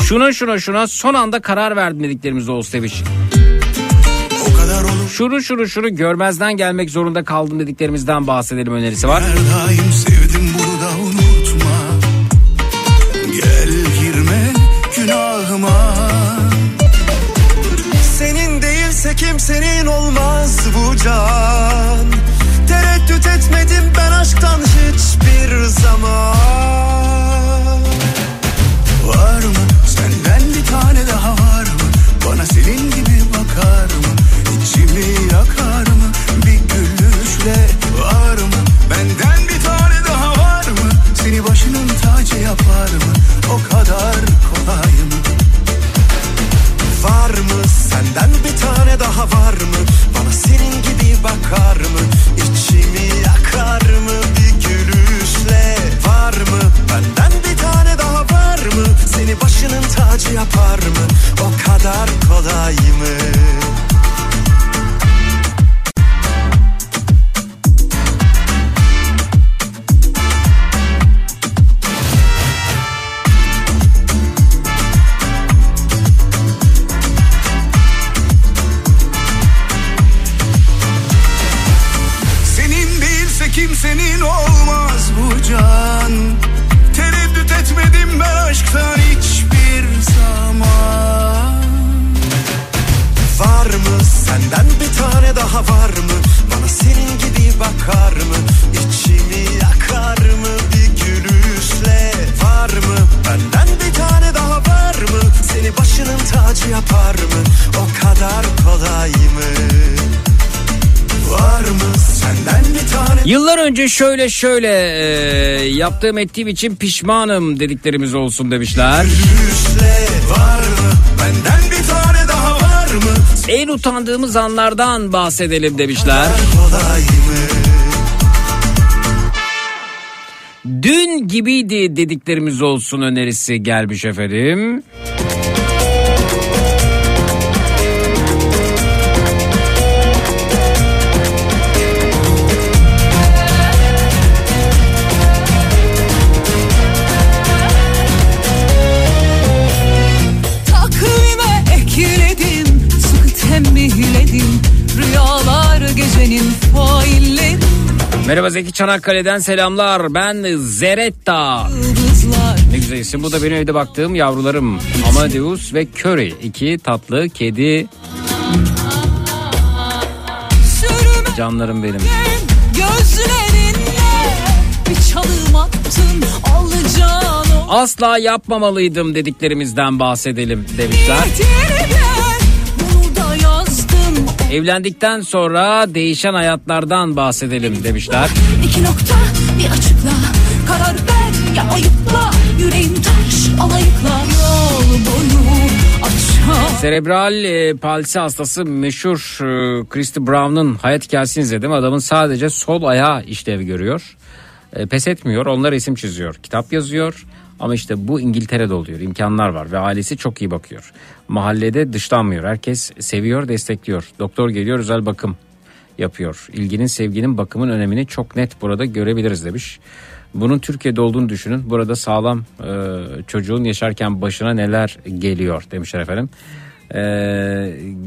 Şuna 0.04 0.32
şuna 0.32 0.60
şuna 0.60 0.88
son 0.88 1.14
anda 1.14 1.42
karar 1.42 1.76
verdim 1.76 2.04
dediklerimiz 2.04 2.50
olsun 2.50 2.74
demiş. 2.74 3.04
Şunu 5.12 5.42
şunu 5.42 5.68
şunu 5.68 5.96
görmezden 5.96 6.58
gelmek 6.58 6.90
zorunda 6.90 7.24
kaldım 7.24 7.60
dediklerimizden 7.60 8.28
bahsedelim 8.28 8.74
önerisi 8.74 9.08
var. 9.08 9.24
her 9.24 9.36
daim 9.36 9.92
kimsenin 19.42 19.86
olmaz 19.86 20.60
bu 20.76 20.96
can. 20.96 22.12
Tereddüt 22.68 23.28
etmedim 23.28 23.94
ben 23.98 24.12
aşktan 24.12 24.60
hiçbir 24.60 25.64
zaman 25.64 26.51
başının 59.62 59.82
tacı 59.82 60.34
yapar 60.34 60.78
mı? 60.78 61.08
O 61.42 61.66
kadar 61.66 62.10
kolay 62.28 62.74
mı? 62.74 63.18
kimsenin 83.56 84.22
olmaz 84.22 85.12
bu 85.18 85.44
can 85.44 86.12
Tereddüt 86.96 87.52
etmedim 87.52 88.20
ben 88.20 88.36
aşktan 88.36 89.01
Senden 94.42 94.66
bir 94.80 94.98
tane 94.98 95.36
daha 95.36 95.60
var 95.60 95.90
mı? 95.90 96.18
Bana 96.52 96.68
senin 96.68 97.18
gibi 97.20 97.60
bakar 97.60 98.14
mı? 98.14 98.36
İçimi 98.74 99.56
yakar 99.56 100.18
mı 100.18 100.54
bir 100.74 101.04
gülüşle? 101.06 102.12
Var 102.44 102.70
mı? 102.70 102.96
Benden 103.26 103.68
bir 103.80 103.94
tane 103.94 104.34
daha 104.36 104.58
var 104.58 104.96
mı? 104.96 105.22
Seni 105.44 105.78
başının 105.78 106.18
tacı 106.34 106.70
yapar 106.70 107.14
mı? 107.14 107.44
O 107.78 108.06
kadar 108.06 108.46
kolay 108.66 109.10
mı? 109.10 109.52
Var 111.30 111.60
mı? 111.62 111.98
Senden 112.20 112.66
bir 112.74 112.92
tane 112.94 113.22
Yıllar 113.26 113.58
önce 113.58 113.90
şöyle 113.90 114.30
şöyle 114.30 114.68
e, 114.68 115.66
yaptığım 115.70 116.18
ettiğim 116.18 116.48
için 116.48 116.76
pişmanım 116.76 117.60
dediklerimiz 117.60 118.14
olsun 118.14 118.52
demişler. 118.52 119.04
gülüşle 119.04 120.08
var 120.30 120.60
mı? 120.60 120.71
En 123.48 123.68
utandığımız 123.68 124.36
anlardan 124.36 125.14
bahsedelim 125.14 125.78
demişler. 125.78 126.28
Dün 130.82 131.28
gibiydi 131.28 131.96
dediklerimiz 131.96 132.62
olsun 132.62 133.02
önerisi 133.02 133.64
gelmiş 133.64 134.06
efendim. 134.06 134.84
Takvime 135.18 135.21
Merhaba 158.32 158.50
Zeki 158.50 158.74
Çanakkale'den 158.74 159.40
selamlar. 159.40 160.14
Ben 160.14 160.46
Zeretta. 160.58 161.70
Ne 162.72 162.78
güzel 162.78 162.98
isim. 162.98 163.24
Bu 163.24 163.32
da 163.32 163.44
benim 163.44 163.54
evde 163.54 163.74
baktığım 163.74 164.16
yavrularım. 164.16 164.80
Amadeus 165.10 165.74
ve 165.74 165.88
Curry. 166.00 166.34
iki 166.44 166.78
tatlı 166.84 167.30
kedi 167.30 167.88
canlarım 171.38 171.84
benim. 171.84 172.02
Asla 177.70 178.18
yapmamalıydım 178.18 179.16
dediklerimizden 179.16 180.00
bahsedelim 180.00 180.66
demişler. 180.78 181.18
Evlendikten 184.52 185.22
sonra 185.22 185.86
değişen 185.94 186.34
hayatlardan 186.34 187.16
bahsedelim 187.16 187.84
demişler. 187.84 188.30
İki 188.66 188.84
nokta 188.84 189.16
bir 189.60 189.72
açıkla 189.72 190.12
Karar 190.68 190.96
ver 190.96 191.56
ya 191.58 191.64
ayıpla 191.74 192.32
Yüreğim 192.60 192.96
taş 192.96 193.60
alayıkla 193.62 194.22
Yol 194.32 194.90
boyu 194.92 195.42
Serebral 196.82 197.44
e, 197.44 197.74
palsi 197.74 198.20
hastası 198.20 198.66
meşhur 198.66 199.38
e, 199.42 199.86
Christy 199.90 200.20
Brown'un 200.20 200.76
hayat 200.76 201.08
hikayesini 201.08 201.42
izledim. 201.42 201.72
Adamın 201.72 202.00
sadece 202.00 202.50
sol 202.50 202.84
ayağı 202.84 203.24
işlev 203.24 203.62
görüyor. 203.62 204.18
E, 204.76 204.86
pes 204.86 205.08
etmiyor. 205.08 205.46
Onlar 205.46 205.72
resim 205.72 205.96
çiziyor. 205.96 206.36
Kitap 206.36 206.74
yazıyor. 206.74 207.26
Ama 207.62 207.76
işte 207.76 208.08
bu 208.08 208.22
İngiltere'de 208.22 208.74
oluyor. 208.74 209.00
İmkanlar 209.00 209.50
var 209.50 209.72
ve 209.72 209.78
ailesi 209.78 210.18
çok 210.18 210.42
iyi 210.42 210.52
bakıyor. 210.52 210.94
Mahallede 211.28 211.94
dışlanmıyor. 211.94 212.44
Herkes 212.44 212.92
seviyor, 213.00 213.48
destekliyor. 213.48 214.10
Doktor 214.20 214.50
geliyor, 214.50 214.80
özel 214.80 215.06
bakım 215.06 215.38
yapıyor. 215.98 216.48
İlginin, 216.54 216.86
sevginin, 216.86 217.38
bakımın 217.38 217.70
önemini 217.70 218.08
çok 218.08 218.36
net 218.36 218.62
burada 218.62 218.86
görebiliriz 218.86 219.46
demiş. 219.46 219.80
Bunun 220.34 220.60
Türkiye'de 220.60 221.02
olduğunu 221.02 221.30
düşünün. 221.30 221.70
Burada 221.70 221.96
sağlam 221.96 222.44
e, 222.64 222.74
çocuğun 223.28 223.64
yaşarken 223.64 224.22
başına 224.22 224.54
neler 224.54 224.98
geliyor 225.18 225.64
demişler 225.72 226.00
efendim. 226.00 226.30
E, 226.94 227.02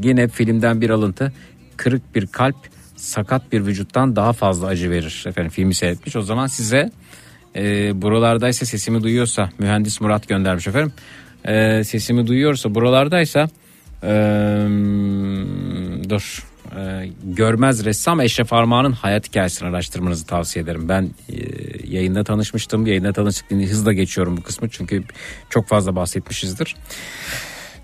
yine 0.03 0.27
filmden 0.27 0.81
bir 0.81 0.89
alıntı. 0.89 1.33
Kırık 1.77 2.15
bir 2.15 2.27
kalp 2.27 2.55
sakat 2.95 3.51
bir 3.51 3.65
vücuttan 3.65 4.15
daha 4.15 4.33
fazla 4.33 4.67
acı 4.67 4.89
verir. 4.89 5.23
Efendim 5.27 5.51
filmi 5.51 5.73
seyretmiş. 5.73 6.15
O 6.15 6.21
zaman 6.21 6.47
size 6.47 6.91
e, 7.55 8.01
buralardaysa 8.01 8.65
sesimi 8.65 9.03
duyuyorsa 9.03 9.49
mühendis 9.59 10.01
Murat 10.01 10.27
göndermiş 10.27 10.67
efendim. 10.67 10.93
E, 11.47 11.83
sesimi 11.83 12.27
duyuyorsa 12.27 12.75
buralardaysa 12.75 13.49
e, 14.03 14.13
dur 16.09 16.43
e, 16.77 17.09
görmez 17.23 17.85
ressam 17.85 18.21
Eşref 18.21 18.53
Armağan'ın 18.53 18.91
hayat 18.91 19.27
hikayesini 19.27 19.69
araştırmanızı 19.69 20.25
tavsiye 20.25 20.63
ederim. 20.63 20.89
Ben 20.89 21.09
e, 21.29 21.35
yayında 21.87 22.23
tanışmıştım. 22.23 22.85
Yayında 22.85 23.13
tanıştık 23.13 23.49
diye 23.49 23.67
hızla 23.67 23.93
geçiyorum 23.93 24.37
bu 24.37 24.41
kısmı 24.41 24.69
çünkü 24.69 25.03
çok 25.49 25.67
fazla 25.67 25.95
bahsetmişizdir. 25.95 26.75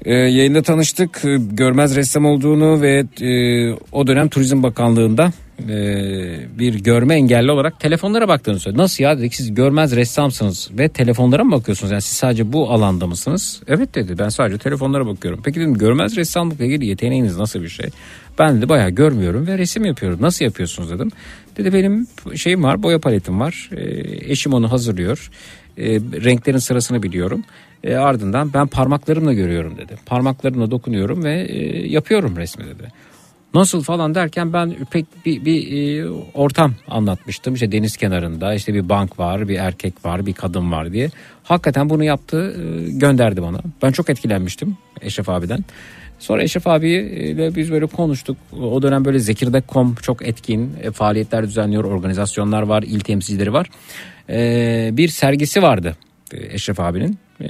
E, 0.05 0.13
yayında 0.13 0.61
tanıştık. 0.61 1.21
Görmez 1.51 1.95
ressam 1.95 2.25
olduğunu 2.25 2.81
ve 2.81 3.05
e, 3.21 3.73
o 3.91 4.07
dönem 4.07 4.29
Turizm 4.29 4.63
Bakanlığı'nda 4.63 5.31
e, 5.69 6.59
bir 6.59 6.73
görme 6.73 7.15
engelli 7.15 7.51
olarak 7.51 7.79
telefonlara 7.79 8.27
baktığını 8.27 8.59
söyledi. 8.59 8.81
Nasıl 8.81 9.03
ya 9.03 9.17
dedik 9.17 9.35
siz 9.35 9.53
görmez 9.53 9.95
ressamsınız 9.95 10.69
ve 10.77 10.89
telefonlara 10.89 11.43
mı 11.43 11.51
bakıyorsunuz? 11.51 11.91
Yani 11.91 12.01
siz 12.01 12.17
sadece 12.17 12.53
bu 12.53 12.71
alanda 12.71 13.07
mısınız? 13.07 13.61
Evet 13.67 13.95
dedi 13.95 14.19
ben 14.19 14.29
sadece 14.29 14.57
telefonlara 14.57 15.05
bakıyorum. 15.05 15.41
Peki 15.43 15.59
dedim 15.59 15.73
görmez 15.73 16.15
ressamlıkla 16.15 16.65
ilgili 16.65 16.85
yeteneğiniz 16.85 17.37
nasıl 17.37 17.61
bir 17.61 17.69
şey? 17.69 17.89
Ben 18.39 18.61
de 18.61 18.69
bayağı 18.69 18.89
görmüyorum 18.89 19.47
ve 19.47 19.57
resim 19.57 19.85
yapıyorum. 19.85 20.17
Nasıl 20.21 20.45
yapıyorsunuz 20.45 20.91
dedim. 20.91 21.11
Dedi 21.57 21.73
benim 21.73 22.07
şeyim 22.35 22.63
var 22.63 22.83
boya 22.83 22.99
paletim 22.99 23.39
var. 23.39 23.69
E, 23.71 24.31
eşim 24.31 24.53
onu 24.53 24.71
hazırlıyor. 24.71 25.29
E, 25.77 25.85
renklerin 25.99 26.57
sırasını 26.57 27.03
biliyorum. 27.03 27.43
E, 27.83 27.95
ardından 27.95 28.53
ben 28.53 28.67
parmaklarımla 28.67 29.33
görüyorum 29.33 29.77
dedi. 29.77 29.95
Parmaklarımla 30.05 30.71
dokunuyorum 30.71 31.23
ve 31.23 31.41
e, 31.41 31.87
yapıyorum 31.87 32.37
resmi 32.37 32.65
dedi. 32.65 32.91
Nasıl 33.53 33.83
falan 33.83 34.15
derken 34.15 34.53
ben 34.53 34.75
pek 34.91 35.05
bir, 35.25 35.45
bir 35.45 35.71
e, 35.71 36.09
ortam 36.33 36.73
anlatmıştım. 36.87 37.53
İşte 37.53 37.71
deniz 37.71 37.97
kenarında 37.97 38.53
işte 38.53 38.73
bir 38.73 38.89
bank 38.89 39.19
var, 39.19 39.47
bir 39.47 39.55
erkek 39.55 40.05
var, 40.05 40.25
bir 40.25 40.33
kadın 40.33 40.71
var 40.71 40.93
diye. 40.93 41.09
Hakikaten 41.43 41.89
bunu 41.89 42.03
yaptı, 42.03 42.55
e, 42.57 42.91
gönderdi 42.91 43.41
bana. 43.41 43.59
Ben 43.83 43.91
çok 43.91 44.09
etkilenmiştim 44.09 44.77
Eşref 45.01 45.29
abiden. 45.29 45.65
Sonra 46.19 46.43
Eşref 46.43 46.67
abiyle 46.67 47.55
biz 47.55 47.71
böyle 47.71 47.85
konuştuk. 47.85 48.37
O 48.61 48.81
dönem 48.81 49.05
böyle 49.05 49.19
Zekirdek.com 49.19 49.95
çok 49.95 50.27
etkin 50.27 50.73
e, 50.83 50.91
faaliyetler 50.91 51.43
düzenliyor, 51.43 51.83
organizasyonlar 51.83 52.61
var, 52.61 52.83
il 52.83 52.99
temsilcileri 52.99 53.53
var. 53.53 53.69
E, 54.29 54.89
bir 54.93 55.07
sergisi 55.07 55.61
vardı 55.61 55.97
e, 56.33 56.53
Eşref 56.55 56.79
abinin. 56.79 57.17
E, 57.41 57.47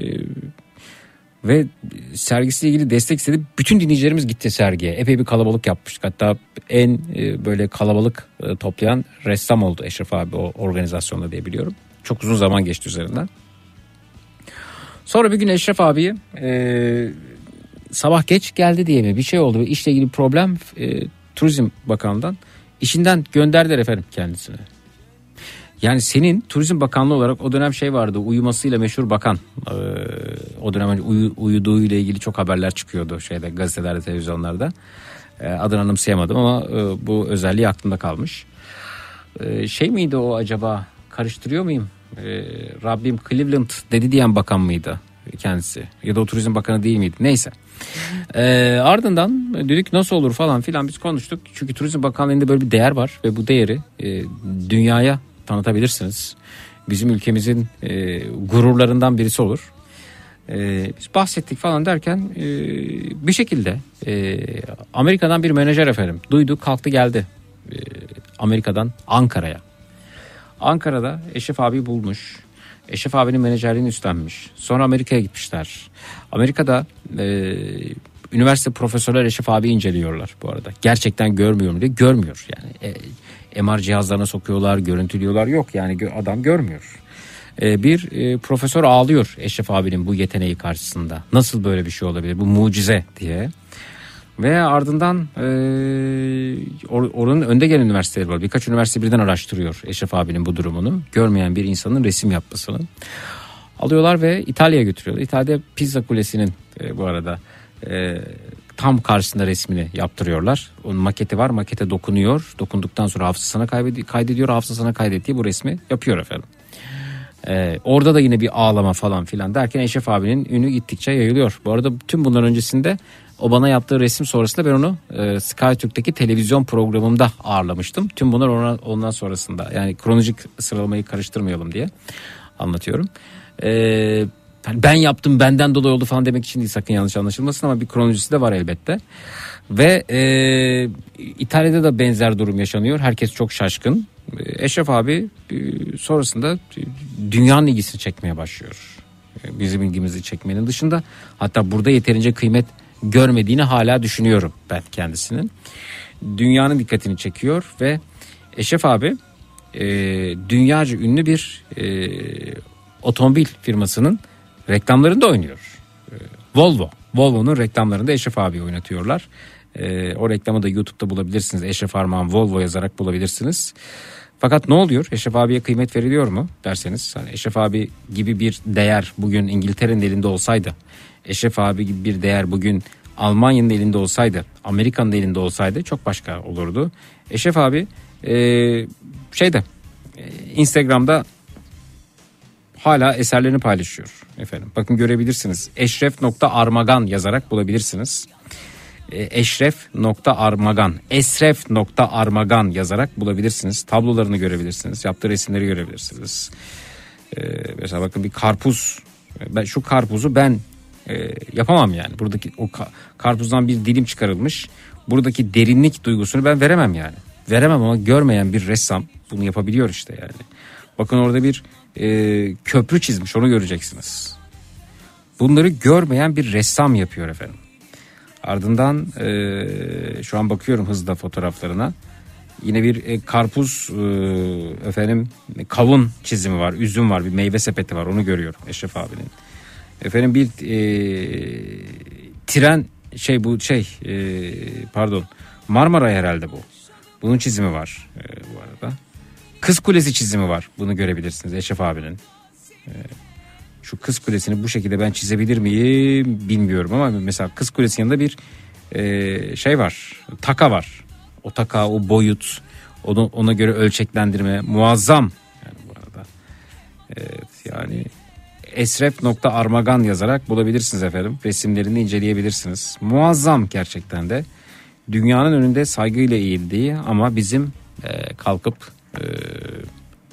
ve 1.45 1.65
sergisiyle 2.13 2.73
ilgili 2.73 2.89
destek 2.89 3.19
istedi. 3.19 3.41
Bütün 3.59 3.79
dinleyicilerimiz 3.79 4.27
gitti 4.27 4.51
sergiye. 4.51 4.93
Epey 4.93 5.19
bir 5.19 5.25
kalabalık 5.25 5.67
yapmıştık. 5.67 6.03
Hatta 6.03 6.37
en 6.69 6.99
e, 7.15 7.45
böyle 7.45 7.67
kalabalık 7.67 8.27
e, 8.43 8.55
toplayan 8.55 9.05
ressam 9.25 9.63
oldu 9.63 9.85
Eşref 9.85 10.13
abi 10.13 10.35
o 10.35 10.51
organizasyonda 10.55 11.31
diye 11.31 11.45
biliyorum. 11.45 11.75
Çok 12.03 12.23
uzun 12.23 12.35
zaman 12.35 12.65
geçti 12.65 12.89
üzerinden. 12.89 13.29
Sonra 15.05 15.31
bir 15.31 15.37
gün 15.37 15.47
Eşref 15.47 15.81
abiyi 15.81 16.15
e, 16.41 17.09
sabah 17.91 18.27
geç 18.27 18.55
geldi 18.55 18.87
diye 18.87 19.01
mi 19.01 19.17
bir 19.17 19.23
şey 19.23 19.39
oldu. 19.39 19.63
İşle 19.63 19.91
ilgili 19.91 20.09
problem 20.09 20.57
e, 20.77 21.01
Turizm 21.35 21.67
Bakanlığı'ndan 21.85 22.37
işinden 22.81 23.25
gönderdiler 23.31 23.79
efendim 23.79 24.05
kendisine. 24.11 24.57
Yani 25.81 26.01
senin 26.01 26.41
Turizm 26.49 26.81
Bakanlığı 26.81 27.13
olarak 27.13 27.41
o 27.41 27.51
dönem 27.51 27.73
şey 27.73 27.93
vardı 27.93 28.17
uyumasıyla 28.19 28.79
meşhur 28.79 29.09
bakan. 29.09 29.39
Ee, 29.67 29.73
o 30.61 30.73
dönem 30.73 30.89
önce 30.89 31.01
uyu, 31.01 31.33
uyuduğuyla 31.37 31.97
ilgili 31.97 32.19
çok 32.19 32.37
haberler 32.37 32.71
çıkıyordu 32.71 33.19
şeyde 33.19 33.49
gazetelerde 33.49 34.01
televizyonlarda. 34.01 34.69
Ee, 35.39 35.47
adını 35.47 35.79
anımsayamadım 35.79 36.37
ama 36.37 36.65
e, 36.65 37.07
bu 37.07 37.27
özelliği 37.29 37.67
aklımda 37.67 37.97
kalmış. 37.97 38.45
Ee, 39.39 39.67
şey 39.67 39.89
miydi 39.89 40.17
o 40.17 40.35
acaba 40.35 40.85
karıştırıyor 41.09 41.63
muyum? 41.63 41.89
Ee, 42.17 42.21
Rabbim 42.83 43.19
Cleveland 43.29 43.69
dedi 43.91 44.11
diyen 44.11 44.35
bakan 44.35 44.59
mıydı 44.59 44.99
kendisi? 45.37 45.83
Ya 46.03 46.15
da 46.15 46.21
o 46.21 46.25
Turizm 46.25 46.55
Bakanı 46.55 46.83
değil 46.83 46.97
miydi? 46.97 47.15
Neyse. 47.19 47.51
Ee, 48.35 48.79
ardından 48.83 49.53
dedik 49.69 49.93
nasıl 49.93 50.15
olur 50.15 50.33
falan 50.33 50.61
filan 50.61 50.87
biz 50.87 50.97
konuştuk. 50.97 51.39
Çünkü 51.53 51.73
Turizm 51.73 52.03
Bakanlığı'nda 52.03 52.47
böyle 52.47 52.61
bir 52.61 52.71
değer 52.71 52.91
var 52.91 53.19
ve 53.25 53.35
bu 53.35 53.47
değeri 53.47 53.79
e, 54.03 54.23
dünyaya 54.69 55.19
tanıtabilirsiniz. 55.51 56.35
Bizim 56.89 57.09
ülkemizin 57.09 57.67
e, 57.83 58.19
gururlarından 58.19 59.17
birisi 59.17 59.41
olur. 59.41 59.71
E, 60.49 60.55
biz 60.99 61.15
bahsettik 61.15 61.57
falan 61.57 61.85
derken 61.85 62.17
e, 62.35 62.43
bir 63.27 63.33
şekilde 63.33 63.77
e, 64.07 64.39
Amerika'dan 64.93 65.43
bir 65.43 65.51
menajer 65.51 65.87
efendim 65.87 66.21
duydu 66.31 66.59
kalktı 66.59 66.89
geldi 66.89 67.25
e, 67.71 67.75
Amerika'dan 68.39 68.91
Ankara'ya. 69.07 69.61
Ankara'da 70.59 71.21
Eşref 71.33 71.59
abi 71.59 71.85
bulmuş. 71.85 72.39
Eşref 72.89 73.15
abinin 73.15 73.41
menajerliğini 73.41 73.89
üstlenmiş. 73.89 74.49
Sonra 74.55 74.83
Amerika'ya 74.83 75.21
gitmişler. 75.21 75.89
Amerika'da 76.31 76.85
e, 77.19 77.55
Üniversite 78.31 78.71
profesörler 78.71 79.25
Eşref 79.25 79.49
abi 79.49 79.69
inceliyorlar 79.69 80.35
bu 80.41 80.49
arada. 80.49 80.69
Gerçekten 80.81 81.35
görmüyorum 81.35 81.81
diye 81.81 81.91
görmüyor 81.91 82.47
yani. 82.57 82.93
E, 82.93 82.97
MR 83.61 83.79
cihazlarına 83.79 84.25
sokuyorlar, 84.25 84.77
görüntülüyorlar. 84.77 85.47
Yok 85.47 85.75
yani 85.75 85.97
adam 86.19 86.43
görmüyor. 86.43 86.99
E, 87.61 87.83
bir 87.83 88.11
e, 88.11 88.37
profesör 88.37 88.83
ağlıyor 88.83 89.35
Eşref 89.37 89.71
abinin 89.71 90.05
bu 90.05 90.15
yeteneği 90.15 90.55
karşısında. 90.55 91.23
Nasıl 91.33 91.63
böyle 91.63 91.85
bir 91.85 91.91
şey 91.91 92.07
olabilir? 92.07 92.39
Bu 92.39 92.45
mucize 92.45 93.05
diye. 93.19 93.49
Ve 94.39 94.61
ardından 94.61 95.27
e, 95.37 95.41
or- 96.87 97.11
oranın 97.11 97.41
önde 97.41 97.67
gelen 97.67 97.85
üniversiteleri 97.85 98.29
var. 98.29 98.41
Birkaç 98.41 98.67
üniversite 98.67 99.01
birden 99.01 99.19
araştırıyor 99.19 99.81
Eşref 99.85 100.13
abinin 100.13 100.45
bu 100.45 100.55
durumunu. 100.55 101.01
Görmeyen 101.11 101.55
bir 101.55 101.65
insanın 101.65 102.03
resim 102.03 102.31
yapmasını. 102.31 102.79
Alıyorlar 103.79 104.21
ve 104.21 104.41
İtalya'ya 104.41 104.83
götürüyorlar. 104.83 105.23
İtalya'da 105.23 105.61
Pizza 105.75 106.01
Kulesi'nin 106.01 106.53
e, 106.81 106.97
bu 106.97 107.05
arada 107.05 107.39
e, 107.89 108.21
tam 108.81 109.01
karşısında 109.01 109.47
resmini 109.47 109.87
yaptırıyorlar. 109.93 110.71
Onun 110.83 110.97
maketi 110.97 111.37
var. 111.37 111.49
Makete 111.49 111.89
dokunuyor. 111.89 112.53
Dokunduktan 112.59 113.07
sonra 113.07 113.27
hafızasına 113.27 113.67
kaydediyor. 114.07 114.49
Hafızasına 114.49 114.93
kaydettiği 114.93 115.37
bu 115.37 115.45
resmi 115.45 115.79
yapıyor 115.89 116.17
efendim. 116.17 116.49
Ee, 117.47 117.79
orada 117.83 118.15
da 118.15 118.19
yine 118.19 118.39
bir 118.39 118.61
ağlama 118.61 118.93
falan 118.93 119.25
filan 119.25 119.55
derken 119.55 119.79
Eşref 119.79 120.09
abinin 120.09 120.47
ünü 120.49 120.69
gittikçe 120.69 121.11
yayılıyor. 121.11 121.59
Bu 121.65 121.71
arada 121.71 121.91
tüm 122.07 122.25
bunların 122.25 122.49
öncesinde 122.49 122.97
o 123.39 123.51
bana 123.51 123.69
yaptığı 123.69 123.99
resim 123.99 124.25
sonrasında 124.25 124.65
ben 124.65 124.73
onu 124.73 124.97
e, 125.13 125.39
Sky 125.39 125.73
Türk'teki 125.73 126.11
televizyon 126.11 126.63
programımda 126.63 127.31
ağırlamıştım. 127.43 128.07
Tüm 128.07 128.31
bunlar 128.31 128.47
ona, 128.47 128.75
ondan 128.85 129.11
sonrasında 129.11 129.71
yani 129.75 129.95
kronolojik 129.95 130.35
sıralamayı 130.59 131.03
karıştırmayalım 131.05 131.71
diye 131.71 131.89
anlatıyorum. 132.59 133.09
Ee, 133.63 134.25
hani 134.65 134.83
ben 134.83 134.93
yaptım 134.93 135.39
benden 135.39 135.75
dolayı 135.75 135.95
oldu 135.95 136.05
falan 136.05 136.25
demek 136.25 136.45
için 136.45 136.59
değil 136.59 136.69
sakın 136.69 136.93
yanlış 136.93 137.17
anlaşılmasın 137.17 137.67
ama 137.67 137.81
bir 137.81 137.85
kronolojisi 137.85 138.31
de 138.31 138.41
var 138.41 138.53
elbette. 138.53 138.97
Ve 139.71 140.03
e, 140.09 140.19
İtalya'da 141.39 141.83
da 141.83 141.99
benzer 141.99 142.39
durum 142.39 142.59
yaşanıyor. 142.59 142.99
Herkes 142.99 143.33
çok 143.33 143.51
şaşkın. 143.51 144.07
E, 144.39 144.65
Eşref 144.65 144.89
abi 144.89 145.27
e, 145.51 145.57
sonrasında 145.97 146.59
dünyanın 147.31 147.67
ilgisini 147.67 147.99
çekmeye 147.99 148.37
başlıyor. 148.37 148.97
E, 149.45 149.59
Bizim 149.59 149.83
ilgimizi 149.83 150.23
çekmenin 150.23 150.67
dışında 150.67 151.03
hatta 151.39 151.71
burada 151.71 151.89
yeterince 151.89 152.31
kıymet 152.31 152.65
görmediğini 153.03 153.61
hala 153.61 154.03
düşünüyorum 154.03 154.53
ben 154.69 154.81
kendisinin. 154.91 155.51
Dünyanın 156.37 156.79
dikkatini 156.79 157.17
çekiyor 157.17 157.73
ve 157.81 157.99
Eşref 158.57 158.85
abi 158.85 159.17
e, 159.73 159.85
dünyaca 160.49 160.97
ünlü 160.97 161.25
bir 161.25 161.63
e, 161.77 162.07
otomobil 163.01 163.45
firmasının 163.61 164.19
reklamlarında 164.69 165.27
oynuyor. 165.27 165.79
E, 166.11 166.15
Volvo. 166.55 166.89
Volvo'nun 167.15 167.57
reklamlarında 167.57 168.11
Eşref 168.11 168.37
abi 168.37 168.61
oynatıyorlar. 168.61 169.27
E, 169.75 170.15
o 170.15 170.29
reklamı 170.29 170.63
da 170.63 170.69
YouTube'da 170.69 171.09
bulabilirsiniz. 171.09 171.63
Eşref 171.63 171.95
Armağan 171.95 172.33
Volvo 172.33 172.59
yazarak 172.59 172.99
bulabilirsiniz. 172.99 173.73
Fakat 174.39 174.69
ne 174.69 174.73
oluyor? 174.73 175.07
Eşref 175.11 175.35
abiye 175.35 175.59
kıymet 175.59 175.95
veriliyor 175.95 176.27
mu 176.27 176.47
derseniz. 176.63 177.15
Hani 177.15 177.29
Eşref 177.29 177.57
abi 177.57 177.89
gibi 178.13 178.39
bir 178.39 178.59
değer 178.65 179.13
bugün 179.17 179.47
İngiltere'nin 179.47 180.01
elinde 180.01 180.27
olsaydı. 180.27 180.75
Eşref 181.25 181.59
abi 181.59 181.85
gibi 181.85 182.03
bir 182.03 182.21
değer 182.21 182.51
bugün 182.51 182.83
Almanya'nın 183.17 183.69
elinde 183.69 183.97
olsaydı. 183.97 184.45
Amerika'nın 184.63 185.11
elinde 185.11 185.39
olsaydı 185.39 185.83
çok 185.83 186.05
başka 186.05 186.41
olurdu. 186.41 186.91
Eşref 187.31 187.57
abi 187.57 187.87
e, 188.23 188.33
şeyde 189.31 189.63
e, 190.17 190.23
Instagram'da 190.55 191.23
hala 192.83 193.13
eserlerini 193.13 193.59
paylaşıyor 193.59 194.09
efendim. 194.37 194.71
Bakın 194.75 194.97
görebilirsiniz. 194.97 195.69
Eşref.armagan 195.75 197.05
yazarak 197.05 197.51
bulabilirsiniz. 197.51 198.27
E, 199.11 199.39
Eşref.armagan 199.39 200.95
Esref.armagan 201.09 202.71
yazarak 202.71 203.19
bulabilirsiniz. 203.19 203.83
Tablolarını 203.83 204.37
görebilirsiniz. 204.37 205.05
Yaptığı 205.05 205.29
resimleri 205.29 205.65
görebilirsiniz. 205.65 206.51
E, 207.37 207.41
mesela 207.81 208.01
bakın 208.01 208.23
bir 208.23 208.29
karpuz. 208.29 208.99
Ben 209.49 209.63
şu 209.63 209.81
karpuzu 209.81 210.35
ben 210.35 210.59
e, 211.09 211.33
yapamam 211.53 211.93
yani. 211.93 212.19
Buradaki 212.19 212.51
o 212.57 212.65
ka- 212.65 212.89
karpuzdan 213.17 213.67
bir 213.67 213.85
dilim 213.85 214.05
çıkarılmış. 214.05 214.69
Buradaki 215.07 215.53
derinlik 215.53 216.03
duygusunu 216.03 216.45
ben 216.45 216.61
veremem 216.61 216.93
yani. 216.93 217.15
Veremem 217.51 217.81
ama 217.81 217.97
görmeyen 217.97 218.53
bir 218.53 218.67
ressam 218.67 219.05
bunu 219.31 219.43
yapabiliyor 219.43 219.89
işte 219.89 220.17
yani. 220.21 220.31
Bakın 220.99 221.17
orada 221.17 221.43
bir 221.43 221.63
e, 221.99 222.55
köprü 222.65 223.01
çizmiş 223.01 223.35
onu 223.35 223.49
göreceksiniz. 223.49 224.35
Bunları 225.39 225.67
görmeyen 225.67 226.35
bir 226.35 226.53
ressam 226.53 226.95
yapıyor 226.95 227.27
efendim. 227.27 227.55
Ardından 228.43 229.07
e, 229.19 230.23
şu 230.23 230.39
an 230.39 230.49
bakıyorum 230.49 230.87
hızla 230.87 231.15
fotoğraflarına. 231.15 231.93
Yine 232.63 232.83
bir 232.83 233.05
e, 233.05 233.19
karpuz 233.19 233.89
e, 233.89 234.03
efendim 234.87 235.29
kavun 235.67 236.11
çizimi 236.23 236.59
var, 236.59 236.73
üzüm 236.73 237.11
var, 237.11 237.25
bir 237.25 237.29
meyve 237.29 237.59
sepeti 237.59 237.95
var 237.95 238.05
onu 238.05 238.25
görüyorum 238.25 238.61
Eşref 238.67 238.97
abinin. 238.97 239.27
Efendim 240.01 240.35
bir 240.35 240.47
e, 240.47 240.75
tren 242.47 242.85
şey 243.15 243.43
bu 243.43 243.59
şey 243.59 243.87
e, 244.05 244.53
pardon 244.93 245.23
Marmara 245.67 246.09
herhalde 246.09 246.51
bu. 246.51 246.59
Bunun 247.21 247.37
çizimi 247.37 247.71
var 247.71 248.09
e, 248.17 248.21
bu 248.21 248.59
arada. 248.61 248.95
Kız 249.61 249.79
Kulesi 249.79 250.13
çizimi 250.13 250.49
var. 250.49 250.69
Bunu 250.77 250.95
görebilirsiniz 250.95 251.53
Eşref 251.53 251.81
abinin. 251.81 252.17
E, 252.87 252.93
şu 253.81 253.99
Kız 253.99 254.19
Kulesi'ni 254.19 254.63
bu 254.63 254.69
şekilde 254.69 254.99
ben 254.99 255.11
çizebilir 255.11 255.57
miyim 255.57 256.39
bilmiyorum 256.49 256.93
ama 256.93 257.09
mesela 257.09 257.49
Kız 257.55 257.69
Kulesi'nin 257.69 258.07
yanında 258.07 258.19
bir 258.19 258.37
e, 258.91 259.55
şey 259.55 259.79
var. 259.79 260.23
Taka 260.41 260.71
var. 260.71 261.05
O 261.43 261.51
taka, 261.51 261.89
o 261.89 262.09
boyut, 262.09 262.61
onu, 263.03 263.25
ona 263.25 263.53
göre 263.53 263.71
ölçeklendirme 263.71 264.61
muazzam. 264.61 265.31
Yani 265.65 265.75
bu 265.87 265.91
arada. 265.99 266.27
Evet 267.17 267.49
yani 267.65 268.05
esref.armagan 268.71 270.03
yazarak 270.03 270.49
bulabilirsiniz 270.49 271.03
efendim. 271.03 271.39
Resimlerini 271.45 272.01
inceleyebilirsiniz. 272.01 272.97
Muazzam 273.01 273.67
gerçekten 273.67 274.29
de. 274.29 274.45
Dünyanın 275.11 275.53
önünde 275.53 275.85
saygıyla 275.85 276.37
eğildiği 276.37 276.95
ama 276.95 277.35
bizim 277.35 277.73
e, 278.03 278.33
kalkıp 278.33 278.75
e, 279.15 279.21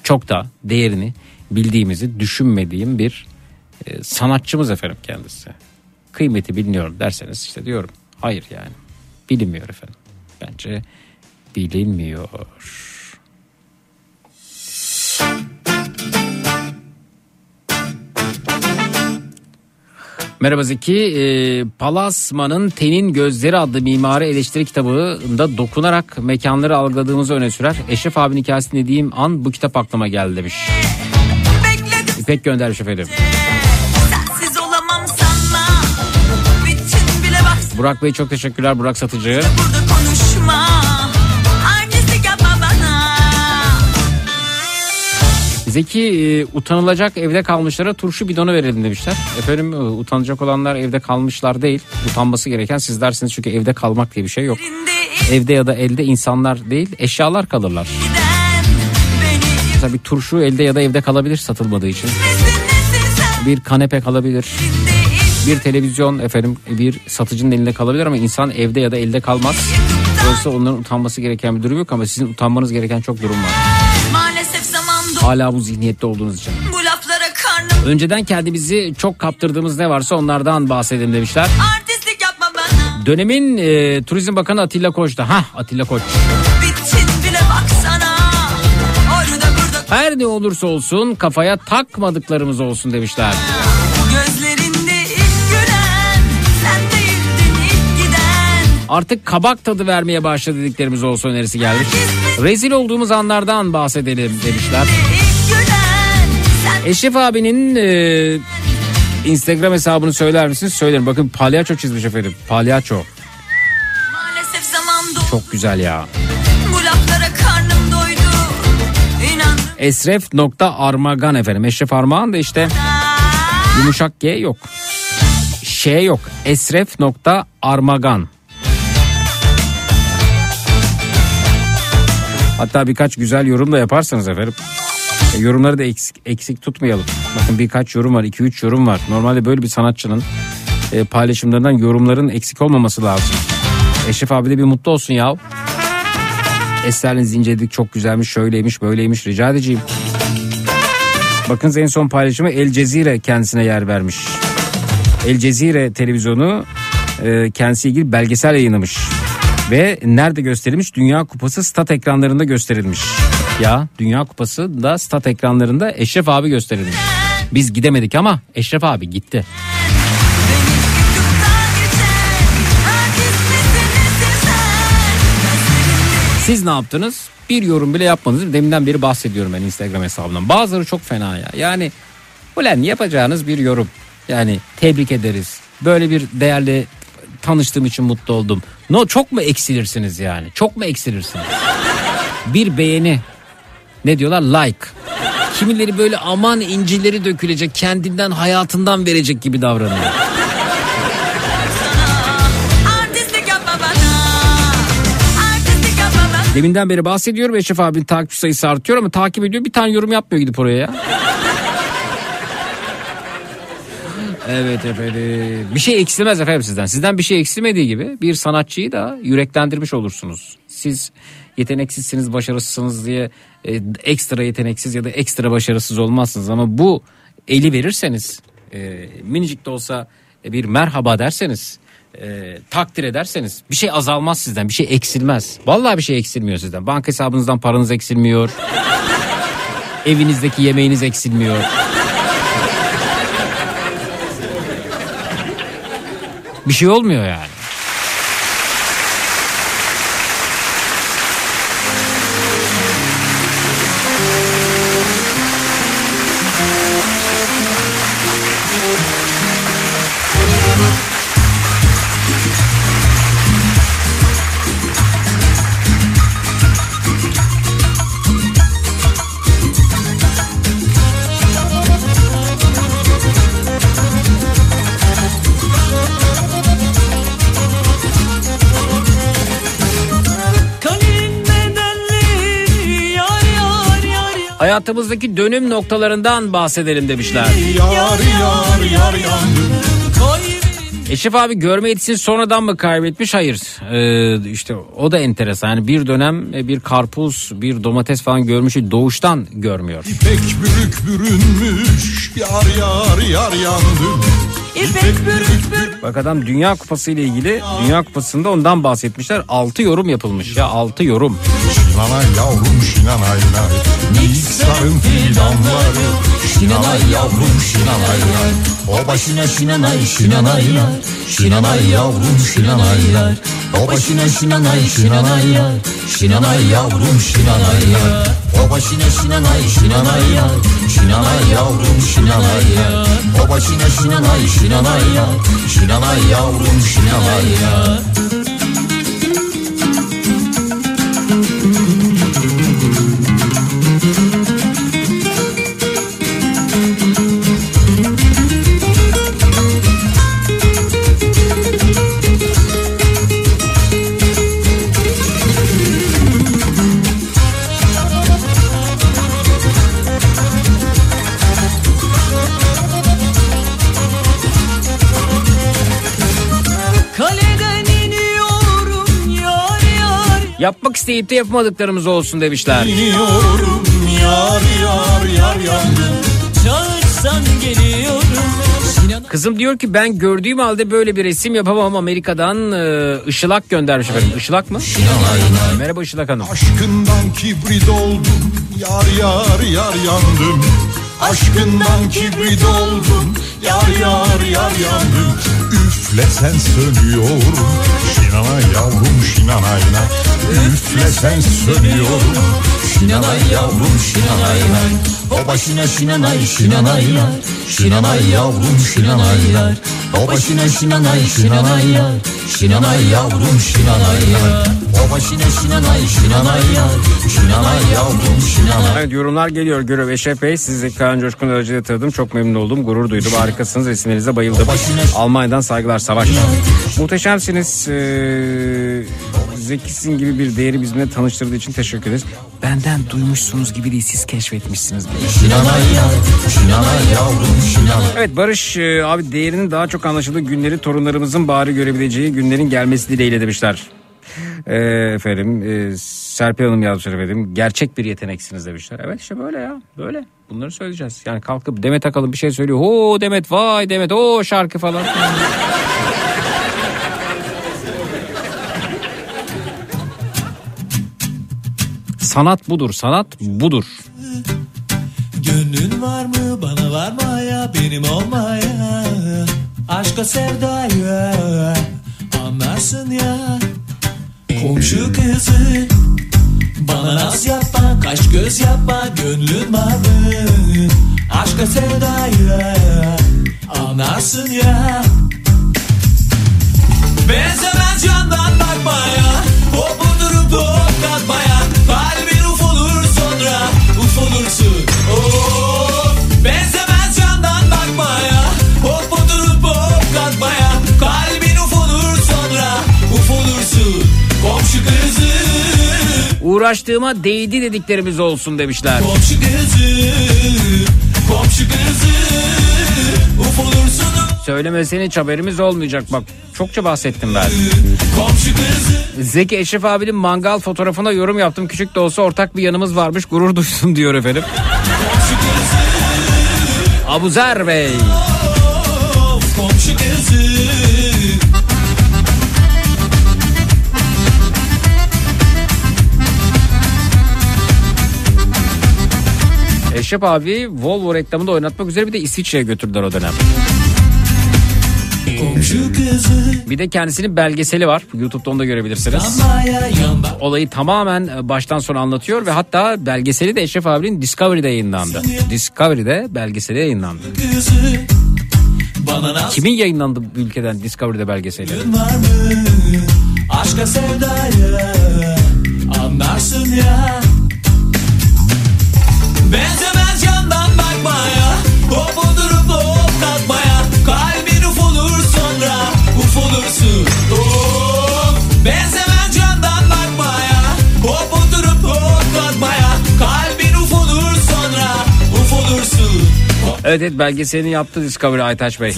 çok 0.02 0.28
da 0.28 0.46
değerini 0.64 1.14
bildiğimizi 1.50 2.20
düşünmediğim 2.20 2.98
bir 2.98 3.26
e, 3.86 4.02
sanatçımız 4.02 4.70
efendim 4.70 4.96
kendisi. 5.02 5.50
Kıymeti 6.12 6.56
biliniyorum 6.56 6.96
derseniz 7.00 7.42
işte 7.42 7.64
diyorum. 7.64 7.90
Hayır 8.20 8.44
yani. 8.50 8.72
Bilinmiyor 9.30 9.68
efendim. 9.68 9.96
Bence 10.40 10.82
bilinmiyor. 11.56 12.28
Merhaba 20.40 20.62
Zeki. 20.62 20.94
Ee, 20.94 21.64
Palasma'nın 21.78 22.68
Tenin 22.68 23.12
Gözleri 23.12 23.58
adlı 23.58 23.82
mimari 23.82 24.24
eleştiri 24.24 24.64
kitabında 24.64 25.58
dokunarak 25.58 26.18
mekanları 26.18 26.76
algıladığımızı 26.76 27.34
öne 27.34 27.50
sürer. 27.50 27.76
Eşref 27.88 28.18
abinin 28.18 28.40
hikayesini 28.40 28.84
dediğim 28.84 29.10
an 29.18 29.44
bu 29.44 29.50
kitap 29.50 29.76
aklıma 29.76 30.08
geldi 30.08 30.36
demiş. 30.36 30.54
İpek 32.20 32.44
göndermiş 32.44 32.80
efendim. 32.80 33.08
Burak 37.78 38.02
Bey 38.02 38.12
çok 38.12 38.30
teşekkürler 38.30 38.78
Burak 38.78 38.98
Satıcı. 38.98 39.40
burada 39.58 39.94
konuşma 39.94 40.77
Zeki 45.78 46.00
e, 46.00 46.44
utanılacak 46.58 47.16
evde 47.16 47.42
kalmışlara 47.42 47.94
turşu 47.94 48.28
bidonu 48.28 48.52
verelim 48.52 48.84
demişler. 48.84 49.14
Efendim 49.38 49.72
e, 49.72 49.76
utanacak 49.76 50.42
olanlar 50.42 50.76
evde 50.76 51.00
kalmışlar 51.00 51.62
değil. 51.62 51.80
Utanması 52.10 52.48
gereken 52.48 52.78
sizlersiniz 52.78 53.32
çünkü 53.32 53.50
evde 53.50 53.72
kalmak 53.72 54.14
diye 54.14 54.24
bir 54.24 54.30
şey 54.30 54.44
yok. 54.44 54.58
Evde 55.32 55.52
ya 55.52 55.66
da 55.66 55.74
elde 55.74 56.04
insanlar 56.04 56.70
değil 56.70 56.88
eşyalar 56.98 57.46
kalırlar. 57.46 57.88
Mesela 59.74 59.92
bir 59.92 59.98
turşu 59.98 60.40
elde 60.40 60.62
ya 60.62 60.74
da 60.74 60.80
evde 60.80 61.00
kalabilir 61.00 61.36
satılmadığı 61.36 61.88
için. 61.88 62.10
Bir 63.46 63.60
kanepe 63.60 64.00
kalabilir. 64.00 64.46
Bir 65.46 65.58
televizyon 65.58 66.18
efendim 66.18 66.56
bir 66.70 67.00
satıcının 67.06 67.52
elinde 67.52 67.72
kalabilir 67.72 68.06
ama 68.06 68.16
insan 68.16 68.50
evde 68.50 68.80
ya 68.80 68.90
da 68.90 68.96
elde 68.96 69.20
kalmaz. 69.20 69.56
Dolayısıyla 70.24 70.58
onların 70.58 70.78
utanması 70.78 71.20
gereken 71.20 71.56
bir 71.56 71.62
durum 71.62 71.78
yok 71.78 71.92
ama 71.92 72.06
sizin 72.06 72.26
utanmanız 72.26 72.72
gereken 72.72 73.00
çok 73.00 73.22
durum 73.22 73.36
var. 73.36 73.50
Maalesef 74.12 74.64
Hala 75.28 75.54
bu 75.54 75.60
zihniyette 75.60 76.06
olduğunuz 76.06 76.40
için. 76.40 76.52
bu 76.72 76.76
laflara 76.84 77.32
karnım 77.34 77.86
Önceden 77.86 78.24
kendimizi 78.24 78.94
çok 78.98 79.18
kaptırdığımız 79.18 79.78
ne 79.78 79.90
varsa 79.90 80.16
onlardan 80.16 80.68
bahsedelim 80.68 81.12
demişler. 81.12 81.48
Artistlik 81.76 82.22
yapma 82.22 82.46
bana 82.54 83.06
Dönemin 83.06 83.56
e, 83.56 84.02
Turizm 84.02 84.36
Bakanı 84.36 84.60
Atilla 84.60 84.90
Koç'ta. 84.90 85.28
Hah 85.28 85.44
Atilla 85.54 85.84
Koç. 85.84 86.02
Her 89.88 90.18
ne 90.18 90.26
olursa 90.26 90.66
olsun 90.66 91.14
kafaya 91.14 91.56
takmadıklarımız 91.56 92.60
olsun 92.60 92.92
demişler. 92.92 93.34
Artık 98.88 99.26
kabak 99.26 99.64
tadı 99.64 99.86
vermeye 99.86 100.24
başladı 100.24 100.60
dediklerimiz 100.60 101.04
olsa 101.04 101.28
önerisi 101.28 101.58
gelmiş. 101.58 101.88
Rezil 102.42 102.70
olduğumuz 102.70 103.10
anlardan 103.10 103.72
bahsedelim 103.72 104.40
demişler. 104.46 104.86
Eşref 106.86 107.16
abinin 107.16 107.76
e, 107.76 108.38
Instagram 109.24 109.72
hesabını 109.72 110.12
söyler 110.12 110.48
misiniz? 110.48 110.74
Söylerim. 110.74 111.06
Bakın 111.06 111.28
palyaço 111.28 111.76
çizmiş 111.76 112.04
efendim. 112.04 112.34
Palyaço. 112.48 113.02
Çok 115.30 115.52
güzel 115.52 115.80
ya. 115.80 116.06
Esref 119.78 120.34
nokta 120.34 120.78
Armagan 120.78 121.34
efendim. 121.34 121.64
Eşref 121.64 121.92
Armağan 121.92 122.32
da 122.32 122.36
işte 122.36 122.68
yumuşak 123.78 124.20
G 124.20 124.28
yok. 124.28 124.56
Ş 125.64 125.90
yok. 125.90 126.20
Esref 126.44 127.00
nokta 127.00 127.46
Armagan. 127.62 128.28
Hatta 132.58 132.86
birkaç 132.86 133.16
güzel 133.16 133.46
yorum 133.46 133.72
da 133.72 133.78
yaparsanız 133.78 134.28
efendim. 134.28 134.54
E, 135.36 135.38
yorumları 135.38 135.78
da 135.78 135.82
eksik, 135.82 136.16
eksik 136.26 136.62
tutmayalım. 136.62 137.04
Bakın 137.36 137.58
birkaç 137.58 137.94
yorum 137.94 138.14
var. 138.14 138.24
2-3 138.24 138.66
yorum 138.66 138.86
var. 138.86 139.00
Normalde 139.08 139.44
böyle 139.44 139.62
bir 139.62 139.68
sanatçının 139.68 140.22
e, 140.92 141.04
paylaşımlarından 141.04 141.70
yorumların 141.70 142.28
eksik 142.28 142.62
olmaması 142.62 143.02
lazım. 143.02 143.36
Eşref 144.08 144.32
abi 144.32 144.50
de 144.50 144.58
bir 144.58 144.64
mutlu 144.64 144.92
olsun 144.92 145.14
ya. 145.14 145.34
Eserlerinizi 146.86 147.36
inceledik 147.36 147.72
çok 147.72 147.92
güzelmiş 147.92 148.30
şöyleymiş 148.30 148.82
böyleymiş 148.82 149.26
rica 149.26 149.50
edeceğim. 149.50 149.80
Bakın 151.48 151.80
en 151.80 151.86
son 151.86 152.08
paylaşımı 152.08 152.50
El 152.50 152.72
Cezire 152.72 153.18
kendisine 153.18 153.64
yer 153.64 153.88
vermiş. 153.88 154.16
El 155.26 155.38
Cezire 155.38 155.92
televizyonu 155.92 156.64
e, 157.24 157.50
kendisi 157.50 157.88
ilgili 157.88 158.12
belgesel 158.12 158.54
yayınlamış. 158.54 158.98
Ve 159.70 159.98
nerede 160.04 160.40
gösterilmiş? 160.40 160.96
Dünya 160.96 161.24
Kupası 161.24 161.64
stat 161.64 161.90
ekranlarında 161.90 162.44
gösterilmiş. 162.44 163.00
Ya 163.60 163.88
Dünya 163.98 164.24
Kupası 164.24 164.82
da 164.82 164.98
stat 164.98 165.26
ekranlarında 165.26 165.92
Eşref 165.96 166.28
abi 166.28 166.48
gösterilmiş. 166.48 166.94
Biz 167.52 167.72
gidemedik 167.72 168.14
ama 168.14 168.40
Eşref 168.54 168.84
abi 168.84 169.10
gitti. 169.10 169.44
Siz 176.46 176.64
ne 176.64 176.70
yaptınız? 176.70 177.28
Bir 177.50 177.62
yorum 177.62 177.94
bile 177.94 178.04
yapmadınız. 178.04 178.52
Deminden 178.52 178.86
beri 178.86 179.02
bahsediyorum 179.02 179.52
ben 179.52 179.62
Instagram 179.62 180.02
hesabından. 180.02 180.48
Bazıları 180.48 180.84
çok 180.84 181.00
fena 181.00 181.38
ya. 181.38 181.48
Yani 181.56 181.92
ulan 182.56 182.82
yapacağınız 182.82 183.46
bir 183.46 183.58
yorum. 183.58 183.88
Yani 184.28 184.58
tebrik 184.76 185.12
ederiz. 185.12 185.60
Böyle 185.80 186.10
bir 186.10 186.22
değerli 186.32 186.86
tanıştığım 187.42 187.86
için 187.86 188.04
mutlu 188.04 188.34
oldum. 188.34 188.62
No 188.90 189.06
çok 189.06 189.32
mu 189.32 189.40
eksilirsiniz 189.40 190.18
yani? 190.18 190.48
Çok 190.54 190.76
mu 190.76 190.84
eksilirsiniz? 190.84 191.46
Bir 192.46 192.78
beğeni. 192.78 193.20
Ne 194.04 194.18
diyorlar? 194.18 194.40
Like. 194.42 194.78
Kimileri 195.54 195.98
böyle 195.98 196.18
aman 196.18 196.60
incileri 196.60 197.24
dökülecek, 197.24 197.74
kendinden 197.74 198.30
hayatından 198.30 199.06
verecek 199.06 199.42
gibi 199.42 199.62
davranıyor. 199.62 200.12
Deminden 206.54 206.90
beri 206.90 207.04
bahsediyorum 207.04 207.56
Eşref 207.56 207.80
abinin 207.80 208.04
takip 208.04 208.32
sayısı 208.32 208.68
artıyor 208.68 208.98
ama 208.98 209.10
takip 209.10 209.44
ediyor 209.44 209.64
bir 209.64 209.72
tane 209.72 209.90
yorum 209.92 210.12
yapmıyor 210.12 210.40
gidip 210.40 210.58
oraya 210.58 210.76
ya. 210.78 210.94
Evet 214.48 214.84
efendim. 214.84 215.66
Bir 215.74 215.80
şey 215.80 216.00
eksilmez 216.00 216.40
efendim 216.40 216.62
sizden. 216.62 216.86
Sizden 216.86 217.18
bir 217.18 217.22
şey 217.22 217.40
eksilmediği 217.40 217.86
gibi 217.86 218.18
bir 218.22 218.34
sanatçıyı 218.34 218.92
da 218.92 219.18
yüreklendirmiş 219.22 219.94
olursunuz. 219.94 220.56
Siz 220.68 221.12
yeteneksizsiniz, 221.58 222.32
başarısızsınız 222.32 223.06
diye 223.06 223.30
e, 223.64 223.80
ekstra 224.04 224.42
yeteneksiz 224.42 224.94
ya 224.94 225.04
da 225.04 225.10
ekstra 225.10 225.50
başarısız 225.50 225.98
olmazsınız. 225.98 226.50
Ama 226.50 226.78
bu 226.78 227.02
eli 227.48 227.72
verirseniz 227.72 228.40
e, 228.72 229.08
minicik 229.22 229.66
de 229.66 229.70
olsa 229.70 230.08
e, 230.44 230.52
bir 230.52 230.64
merhaba 230.64 231.18
derseniz 231.18 231.78
e, 232.20 232.58
takdir 232.70 233.04
ederseniz 233.04 233.62
bir 233.70 233.76
şey 233.76 233.90
azalmaz 233.90 234.38
sizden 234.38 234.68
bir 234.68 234.74
şey 234.74 234.86
eksilmez. 234.90 235.58
Vallahi 235.66 235.96
bir 235.96 236.02
şey 236.02 236.18
eksilmiyor 236.18 236.58
sizden. 236.58 236.86
Banka 236.86 237.08
hesabınızdan 237.08 237.60
paranız 237.60 237.90
eksilmiyor. 237.90 238.50
Evinizdeki 240.06 240.62
yemeğiniz 240.62 241.02
eksilmiyor. 241.02 241.56
Bir 246.66 246.72
şey 246.72 246.88
olmuyor 246.88 247.26
yani. 247.26 247.57
Hayatımızdaki 284.78 285.36
dönüm 285.36 285.70
noktalarından 285.70 286.52
bahsedelim 286.52 287.08
demişler. 287.08 287.46
Yar 287.78 288.18
yar 288.40 288.90
yar 288.92 289.14
yandım 289.14 289.97
Eşref 291.10 291.34
abi 291.34 291.54
görme 291.54 291.88
yetisini 291.88 292.18
sonradan 292.18 292.64
mı 292.64 292.76
kaybetmiş? 292.76 293.34
Hayır. 293.34 293.60
Ee, 293.92 294.50
işte 294.50 294.74
o 294.96 295.12
da 295.12 295.18
enteresan. 295.18 295.68
Yani 295.68 295.86
bir 295.88 296.06
dönem 296.06 296.54
e, 296.54 296.68
bir 296.68 296.80
karpuz, 296.80 297.52
bir 297.54 297.84
domates 297.84 298.22
falan 298.22 298.46
görmüş 298.46 298.76
doğuştan 298.76 299.46
görmüyor. 299.52 300.04
İpek 300.04 300.40
bürük 300.62 301.06
bürünmüş 301.06 302.32
yar 302.36 302.66
yar 302.78 303.28
yar 303.28 303.52
yandım. 303.52 304.20
İpek 304.74 305.26
bürük 305.26 305.72
bürük 305.72 306.02
Bak 306.02 306.16
adam 306.16 306.46
Dünya 306.46 306.74
Kupası 306.74 307.10
ile 307.10 307.22
ilgili 307.22 307.62
Dünya 307.82 308.02
Kupası'nda 308.02 308.50
ondan 308.50 308.84
bahsetmişler. 308.84 309.42
6 309.48 309.82
yorum 309.82 310.08
yapılmış 310.08 310.56
ya 310.56 310.66
6 310.66 311.04
yorum. 311.04 311.38
Şinanay 311.74 312.24
yavrum 312.36 312.82
şinanay 312.94 313.38
nay. 313.38 313.72
Niksarın 314.12 314.98
fidanları. 314.98 316.06
Şinanay 316.54 317.10
yavrum 317.12 317.60
şinanay 317.72 318.18
nay. 318.18 318.52
O 318.88 319.08
başına 319.08 319.46
şinanay 319.46 320.06
şinanay 320.06 320.74
nay. 320.74 320.97
Şinanay 321.28 321.88
yavrum 321.88 322.38
şinanay 322.54 323.14
nay. 323.14 323.34
O 323.82 323.88
başına 323.88 324.28
şinanay 324.28 324.88
şinanay 324.96 325.54
nay. 325.54 325.78
Şinanay 326.18 326.66
yavrum 326.66 327.20
şinanay 327.20 327.80
nay. 327.92 328.24
O 328.66 328.70
başına 328.70 329.10
şinanay 329.10 329.68
şinanay 329.68 330.36
nay. 330.36 330.56
Şinanay 330.94 331.48
yavrum 331.54 332.00
şinanay 332.14 332.64
nay. 332.76 333.06
O 333.44 333.48
başına 333.48 333.90
şinanay 333.90 334.48
şinanay 334.48 335.14
nay. 335.14 335.68
Şinanay 335.74 336.28
yavrum 336.30 336.80
şinanay 336.94 337.44
nay. 337.62 338.37
Yapmak 370.58 370.96
isteyip 370.96 371.30
de 371.30 371.34
yapamadıklarımız 371.34 372.06
olsun 372.06 372.40
demişler. 372.40 372.84
İniyorum 372.86 373.82
yar 374.22 374.62
yar 374.82 375.26
yar 375.38 375.56
yandım. 375.56 376.14
Çağırsan 376.64 377.42
geliyorum 377.62 378.18
Kızım 379.28 379.58
diyor 379.58 379.78
ki 379.78 379.94
ben 379.94 380.18
gördüğüm 380.18 380.58
halde 380.58 380.90
böyle 380.90 381.16
bir 381.16 381.24
resim 381.24 381.54
yapamam 381.54 381.96
Amerika'dan 381.96 382.72
e, 382.72 383.16
Işılak 383.26 383.70
göndermiş 383.70 384.10
efendim. 384.10 384.32
Işılak 384.36 384.70
mı? 384.70 384.78
Merhaba 385.78 386.02
Işılak 386.02 386.28
Hanım. 386.28 386.46
Aşkından 386.50 387.32
kibrit 387.38 387.88
oldum 387.88 388.52
yar 388.78 389.06
yar 389.20 389.60
yar 389.60 389.94
yandım. 389.94 390.64
Aşkından 391.20 392.10
kibrit 392.12 392.64
oldum 392.64 393.34
yar 393.62 394.00
yar 394.00 394.40
yar 394.52 394.70
yandım. 394.70 395.38
Üf 396.08 396.14
Üflesen 396.14 396.58
sönüyorum 396.58 397.42
Şinanay 398.14 398.62
yavrum 398.74 399.22
şinanayna 399.34 400.02
Üflesen 400.72 401.40
sönüyorum 401.40 402.34
Şinanay 402.94 403.38
yavrum 403.52 403.98
şinanayna 404.04 404.80
O 405.30 405.48
başına 405.48 405.86
şinanay 405.86 406.46
şinanayna 406.46 407.30
Şinanay 407.68 408.28
yavrum 408.30 408.78
şinanayna 408.94 409.74
O 410.24 410.28
başına 410.28 410.68
şinanay 410.68 411.26
şinanayna 411.26 412.10
Şinanay 412.58 413.08
yavrum 413.12 413.60
şinanayna 413.60 414.64
O 415.06 415.10
başına 415.10 415.50
şinanay 415.62 416.06
şinanayna 416.06 416.88
Şinanay 417.28 417.92
yavrum 417.94 418.40
şinanay 418.56 418.98
Evet 418.98 419.12
yorumlar 419.12 419.48
geliyor 419.48 419.80
Görev 419.80 420.08
Eşref 420.08 420.42
Bey. 420.42 420.56
Sizi 420.56 420.94
Kaan 420.94 421.20
Coşkun 421.20 421.48
aracıyla 421.48 421.82
tanıdım. 421.82 422.10
Çok 422.10 422.34
memnun 422.34 422.54
oldum. 422.60 422.84
Gurur 422.84 423.10
duydum. 423.10 423.32
Harikasınız. 423.36 423.86
Resimlerinize 423.86 424.36
bayıldım. 424.36 424.68
Almanya'dan 425.16 425.60
saygılar 425.60 425.97
Savaş. 425.98 426.28
Muhteşemsiniz. 426.98 427.88
Ee, 427.88 429.02
zekisin 429.56 430.18
gibi 430.18 430.38
bir 430.38 430.56
değeri 430.56 430.82
bizimle 430.82 431.10
tanıştırdığı 431.10 431.56
için 431.56 431.72
teşekkür 431.72 432.10
ederiz. 432.10 432.24
Benden 432.62 433.00
duymuşsunuz 433.10 433.72
gibi 433.72 433.90
değil. 433.90 434.02
Siz 434.02 434.26
keşfetmişsiniz. 434.26 435.06
Evet 438.16 438.36
Barış 438.36 438.76
e, 438.76 439.04
abi 439.04 439.32
değerinin 439.32 439.70
daha 439.70 439.86
çok 439.86 440.06
anlaşıldığı 440.06 440.40
günleri 440.40 440.78
torunlarımızın 440.78 441.48
bari 441.48 441.74
görebileceği 441.74 442.32
günlerin 442.32 442.70
gelmesi 442.70 443.08
dileğiyle 443.08 443.40
demişler. 443.40 443.90
E, 444.66 444.76
efendim 445.14 445.62
e, 445.62 445.96
Serpil 445.96 446.64
Hanım 446.64 446.82
yazmışlar 446.82 447.12
efendim. 447.12 447.54
Gerçek 447.54 447.98
bir 447.98 448.04
yeteneksiniz 448.04 448.66
demişler. 448.66 449.00
Evet 449.04 449.20
işte 449.20 449.38
böyle 449.38 449.58
ya 449.58 449.82
böyle. 449.98 450.24
Bunları 450.50 450.70
söyleyeceğiz. 450.70 451.22
Yani 451.26 451.40
kalkıp 451.40 451.82
Demet 451.82 452.06
Akalın 452.06 452.32
bir 452.32 452.36
şey 452.36 452.50
söylüyor. 452.50 452.78
Ho 452.78 453.20
Demet 453.20 453.52
vay 453.52 453.88
Demet 453.88 454.12
o 454.12 454.44
şarkı 454.44 454.78
falan. 454.78 455.04
sanat 462.20 462.68
budur 462.68 462.92
sanat 462.92 463.40
budur. 463.40 463.84
Gönlün 465.36 466.02
var 466.02 466.24
mı 466.24 466.62
bana 466.62 466.92
varmaya 466.92 467.72
benim 467.74 468.04
olmaya 468.04 469.04
Aşka 469.88 470.24
sevdaya 470.24 471.74
anlarsın 472.44 473.10
ya 473.10 473.58
Komşu 474.62 475.12
kızı 475.12 475.88
bana 476.80 477.14
naz 477.14 477.46
yapma 477.46 478.00
kaş 478.00 478.28
göz 478.28 478.60
yapma 478.60 479.02
Gönlün 479.16 479.72
var 479.72 479.96
aşka 481.30 481.66
sevdaya 481.66 482.76
anlarsın 483.68 484.50
ya. 484.50 485.02
Benzemez 487.28 488.04
yandan 488.04 488.52
bakmaya 488.60 489.32
Hop 489.72 490.00
oturup 490.00 490.52
hop 490.52 490.92
kalkmaya 491.02 491.60
Kalbin 491.86 492.52
uf 492.52 492.62
olur 492.62 493.04
sonra 493.04 493.58
uf 494.00 494.18
olursun 494.18 494.86
Uğraştığıma 506.58 507.24
değdi 507.24 507.62
dediklerimiz 507.62 508.20
olsun 508.20 508.58
demişler. 508.58 509.00
Komşu 509.02 509.40
kızı 509.40 509.78
Komşu 511.28 511.68
kızı 511.68 512.08
Uf 513.40 513.60
olursun 513.60 514.06
Söylemesene 514.46 515.04
hiç 515.04 515.16
haberimiz 515.16 515.60
olmayacak 515.60 516.04
bak. 516.12 516.22
Çokça 516.54 516.84
bahsettim 516.84 517.34
ben. 517.34 517.50
Zeki 519.22 519.56
Eşref 519.56 519.84
abinin 519.84 520.14
mangal 520.14 520.58
fotoğrafına 520.58 521.12
yorum 521.12 521.38
yaptım. 521.38 521.68
Küçük 521.68 521.94
de 521.94 522.00
olsa 522.00 522.22
ortak 522.22 522.56
bir 522.56 522.62
yanımız 522.62 522.96
varmış. 522.96 523.24
Gurur 523.24 523.56
duydum 523.56 523.96
diyor 523.96 524.14
efendim. 524.14 524.42
Abuzer 527.08 527.66
Bey. 527.66 527.90
Komşu 529.56 529.96
kızı 529.96 530.47
Eşref 539.98 540.22
abi 540.22 540.68
Volvo 540.72 541.14
reklamında 541.14 541.50
oynatmak 541.50 541.88
üzere 541.88 542.06
bir 542.06 542.12
de 542.12 542.20
İsviçre'ye 542.20 542.64
götürdüler 542.64 543.02
o 543.02 543.12
dönem. 543.12 543.32
Bir 546.70 546.78
de 546.78 546.88
kendisinin 546.88 547.36
belgeseli 547.36 547.86
var. 547.86 548.02
YouTube'da 548.14 548.50
onu 548.50 548.58
da 548.58 548.64
görebilirsiniz. 548.64 549.40
Olayı 550.40 550.70
tamamen 550.70 551.28
e, 551.28 551.48
baştan 551.48 551.78
sona 551.78 552.00
anlatıyor 552.00 552.46
ve 552.46 552.50
hatta 552.50 553.06
belgeseli 553.06 553.56
de 553.56 553.62
Eşref 553.62 553.86
abinin 553.86 554.22
Discovery'de 554.22 554.68
yayınlandı. 554.68 555.22
Discovery'de 555.50 556.26
belgeseli 556.30 556.78
yayınlandı. 556.78 557.22
Kimin 559.50 559.72
yayınlandı 559.72 560.20
bu 560.20 560.40
ülkeden 560.40 560.82
Discovery'de 560.82 561.28
belgeseli? 561.28 561.70
Aşka 563.50 563.86
sevdaya 563.86 565.38
Anlarsın 566.00 566.72
ya 566.72 567.20
Benzemez 569.52 569.87
Evet 586.88 587.02
evet 587.02 587.18
belgeselini 587.18 587.70
yaptı 587.70 588.02
Discovery 588.02 588.42
Aytaç 588.42 588.80
Bey. 588.80 588.94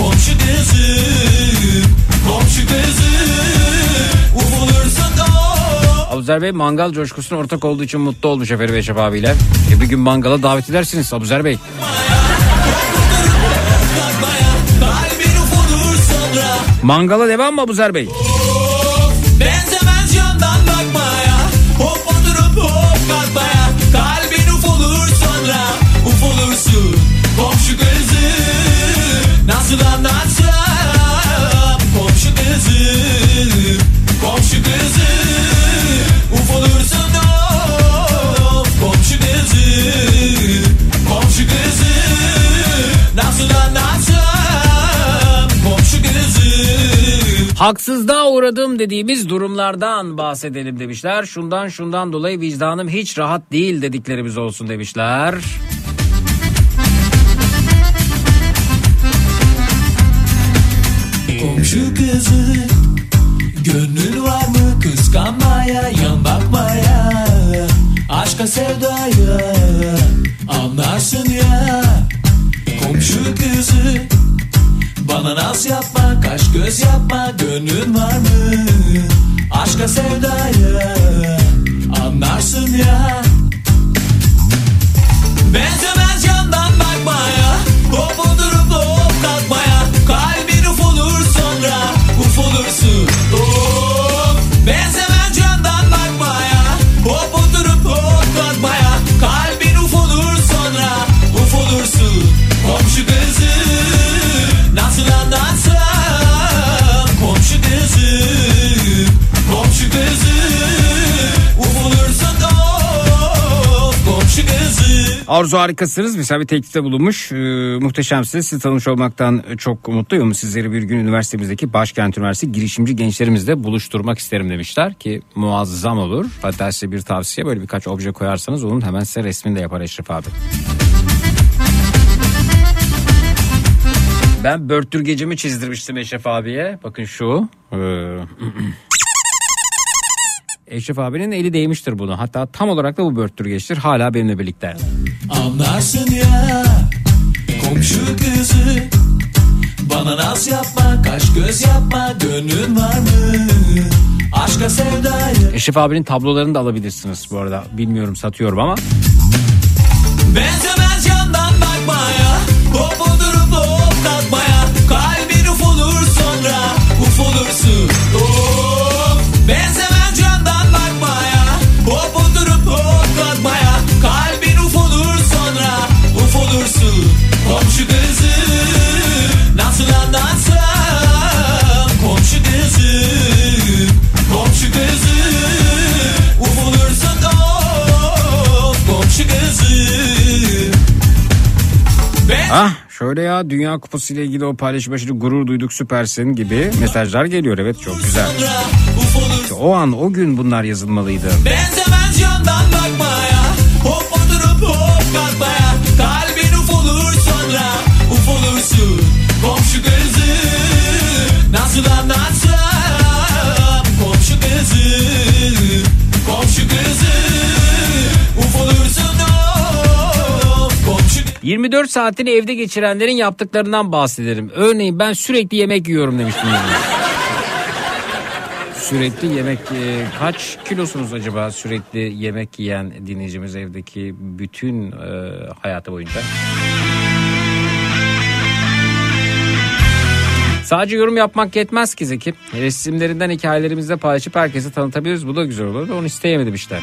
Komşu 0.00 0.32
kızı 0.38 0.86
Komşu 2.28 2.66
kızı 2.66 3.06
Abuzer 6.10 6.42
Bey 6.42 6.52
mangal 6.52 6.92
coşkusuna 6.92 7.38
ortak 7.38 7.64
olduğu 7.64 7.84
için 7.84 8.00
mutlu 8.00 8.28
olmuş 8.28 8.50
efendim 8.50 8.74
Eşref 8.74 8.98
abiyle. 8.98 9.34
E 9.76 9.80
bir 9.80 9.86
gün 9.86 10.00
mangala 10.00 10.42
davet 10.42 10.70
edersiniz 10.70 11.12
Abuzer 11.12 11.44
Bey. 11.44 11.58
Mangala 16.82 17.28
devam 17.28 17.54
mı 17.54 17.60
Abuzer 17.60 17.94
Bey? 17.94 18.08
Olursun 26.56 26.96
Komşu 27.38 27.76
kızı 27.78 28.26
Nasıl 29.46 29.80
anlatsam? 29.80 31.78
Komşu 31.98 32.28
kızı 32.34 32.98
Komşu 34.24 34.62
kızı 34.62 35.06
Uf 36.32 36.50
olursun 36.56 37.14
of. 37.14 38.80
Komşu 38.80 39.18
kızı 39.18 39.64
Komşu 41.08 41.42
kızı 41.46 41.94
Nasıl 43.14 43.50
anlatsam? 43.50 45.48
Komşu 45.64 46.02
kızı. 46.02 46.50
Haksızlığa 47.58 48.30
uğradım 48.30 48.78
dediğimiz 48.78 49.28
durumlardan 49.28 50.18
bahsedelim 50.18 50.80
demişler. 50.80 51.24
Şundan 51.24 51.68
şundan 51.68 52.12
dolayı 52.12 52.40
vicdanım 52.40 52.88
hiç 52.88 53.18
rahat 53.18 53.52
değil 53.52 53.82
dediklerimiz 53.82 54.38
olsun 54.38 54.68
demişler. 54.68 55.34
Komşu 61.46 61.94
kızı 61.94 62.66
Gönlün 63.64 64.22
var 64.24 64.48
mı? 64.48 64.80
Kıskanmaya 64.82 65.88
Yan 65.88 66.24
bakmaya 66.24 67.26
Aşka 68.08 68.46
sevdaya 68.46 69.40
Anlarsın 70.48 71.30
ya. 71.30 71.82
Komşu 72.82 73.34
kızı 73.34 74.02
Bana 75.08 75.34
naz 75.34 75.66
yapma 75.66 76.20
Kaş 76.20 76.52
göz 76.52 76.80
yapma. 76.80 77.30
Gönlün 77.38 77.94
var 77.94 78.18
mı? 78.18 78.66
Aşka 79.50 79.88
sevdaya 79.88 81.38
Anlarsın 82.02 82.72
ya. 82.76 83.22
Benzemez 85.54 86.24
yandan 86.24 86.72
bakmaya. 86.78 87.58
Hop 87.90 88.35
Arzu 115.28 115.58
harikasınız. 115.58 116.16
Mesela 116.16 116.40
bir 116.40 116.46
teklifte 116.46 116.84
bulunmuş. 116.84 117.32
Ee, 117.32 117.36
muhteşemsiniz. 117.80 118.48
Sizi 118.48 118.62
tanımış 118.62 118.88
olmaktan 118.88 119.42
çok 119.58 119.88
mutluyum. 119.88 120.34
Sizleri 120.34 120.72
bir 120.72 120.82
gün 120.82 120.98
üniversitemizdeki 120.98 121.72
Başkent 121.72 122.18
Üniversitesi 122.18 122.52
girişimci 122.52 122.96
gençlerimizle 122.96 123.64
buluşturmak 123.64 124.18
isterim 124.18 124.50
demişler 124.50 124.94
ki 124.94 125.22
muazzam 125.34 125.98
olur. 125.98 126.26
Hatta 126.42 126.72
size 126.72 126.92
bir 126.92 127.00
tavsiye 127.00 127.46
böyle 127.46 127.62
birkaç 127.62 127.88
obje 127.88 128.12
koyarsanız 128.12 128.64
onun 128.64 128.80
hemen 128.80 129.00
size 129.00 129.24
resmini 129.24 129.56
de 129.56 129.60
yapar 129.60 129.80
Eşref 129.80 130.10
abi. 130.10 130.26
Ben 134.44 134.68
börttürgecimi 134.68 135.36
çizdirmiştim 135.36 135.96
Eşref 135.96 136.26
abiye. 136.26 136.78
Bakın 136.84 137.04
şu. 137.04 137.48
Ee, 137.72 137.76
Eşref 140.66 140.98
abinin 140.98 141.32
eli 141.32 141.52
değmiştir 141.52 141.98
bunu. 141.98 142.18
Hatta 142.18 142.46
tam 142.46 142.68
olarak 142.68 142.96
da 142.96 143.04
bu 143.04 143.16
börttürgeçtir. 143.16 143.76
Hala 143.76 144.14
benimle 144.14 144.38
birlikte. 144.38 144.76
Anlarsın 145.30 146.10
ya 146.10 146.64
komşu 147.64 148.16
kızı 148.16 148.82
Bana 149.90 150.16
naz 150.16 150.48
yapma 150.48 151.02
kaş 151.02 151.34
göz 151.34 151.62
yapma 151.62 152.12
gönlün 152.20 152.76
var 152.76 152.98
mı 152.98 153.08
Aşka 154.32 154.70
sevdaya 154.70 155.32
Eşref 155.52 155.76
abinin 155.76 156.02
tablolarını 156.02 156.54
da 156.54 156.60
alabilirsiniz 156.60 157.26
bu 157.30 157.38
arada. 157.38 157.64
Bilmiyorum 157.72 158.16
satıyorum 158.16 158.58
ama. 158.58 158.74
Benzemez 160.36 161.06
yandan 161.06 161.52
bakmaya 161.60 162.40
Hop 162.72 163.00
oturup 163.00 163.52
hop 163.52 163.94
kalkmaya 164.04 164.64
Kalbin 164.88 165.46
uf 165.46 165.62
olur 165.62 166.06
sonra 166.06 166.56
Uf 167.02 167.20
Ah 192.52 192.72
şöyle 192.88 193.22
ya 193.22 193.50
Dünya 193.50 193.78
Kupası 193.78 194.14
ile 194.14 194.24
ilgili 194.24 194.44
o 194.44 194.56
paylaşım 194.56 194.92
başında 194.94 195.12
gurur 195.12 195.46
duyduk 195.46 195.72
süpersin 195.72 196.32
gibi 196.32 196.70
mesajlar 196.80 197.24
geliyor. 197.24 197.58
Evet 197.58 197.80
çok 197.80 198.02
güzel. 198.02 198.26
İşte 199.42 199.54
o 199.54 199.72
an 199.74 199.92
o 200.02 200.12
gün 200.12 200.36
bunlar 200.38 200.64
yazılmalıydı. 200.64 201.28
Benzemez 201.44 202.20
yandan 202.20 202.72
bakmaya 202.72 202.95
24 221.46 221.90
saatini 221.90 222.30
evde 222.30 222.54
geçirenlerin 222.54 223.12
yaptıklarından 223.12 223.92
bahsederim. 223.92 224.50
Örneğin 224.54 224.98
ben 224.98 225.12
sürekli 225.12 225.56
yemek 225.56 225.88
yiyorum 225.88 226.18
demiştim. 226.18 226.48
sürekli 228.74 229.34
yemek 229.34 229.58
e, 229.58 230.06
kaç 230.18 230.58
kilosunuz 230.68 231.12
acaba 231.12 231.50
sürekli 231.50 231.98
yemek 231.98 232.58
yiyen 232.58 233.06
dinleyicimiz 233.06 233.56
evdeki 233.56 234.14
bütün 234.18 234.92
e, 234.92 235.32
hayatı 235.60 235.92
boyunca? 235.92 236.20
Sadece 240.64 240.96
yorum 240.96 241.16
yapmak 241.16 241.56
yetmez 241.56 241.94
ki 241.94 242.06
Zeki. 242.06 242.34
Resimlerinden 242.54 243.30
hikayelerimizde 243.30 243.96
paylaşıp 243.96 244.36
herkese 244.36 244.70
tanıtabiliriz. 244.70 245.26
Bu 245.26 245.36
da 245.36 245.44
güzel 245.44 245.66
olur. 245.66 245.88
Onu 245.88 246.06
isteyemedim 246.06 246.54
işte. 246.54 246.80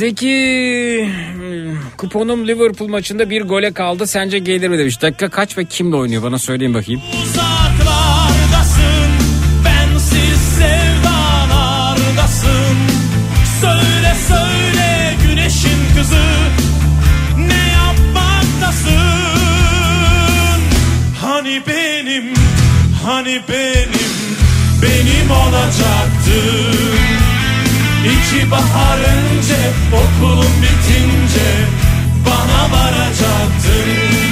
Zeki 0.00 1.10
kuponum 1.96 2.48
Liverpool 2.48 2.88
maçında 2.88 3.30
bir 3.30 3.42
gole 3.42 3.72
kaldı. 3.72 4.06
Sence 4.06 4.38
gelir 4.38 4.68
mi 4.68 4.78
demiş. 4.78 5.02
Dakika 5.02 5.28
kaç 5.28 5.58
ve 5.58 5.64
kimle 5.64 5.96
oynuyor 5.96 6.22
bana 6.22 6.38
söyleyin 6.38 6.74
bakayım. 6.74 7.02
Hani 21.20 21.62
benim 21.66 22.34
Hani 23.04 23.40
benim 23.48 24.10
Benim 24.82 25.30
olacaktın 25.30 27.19
İki 28.04 28.50
bahar 28.50 28.98
önce 28.98 29.56
Okulun 29.92 30.52
bitince 30.62 31.50
Bana 32.26 32.72
varacaktın. 32.72 34.30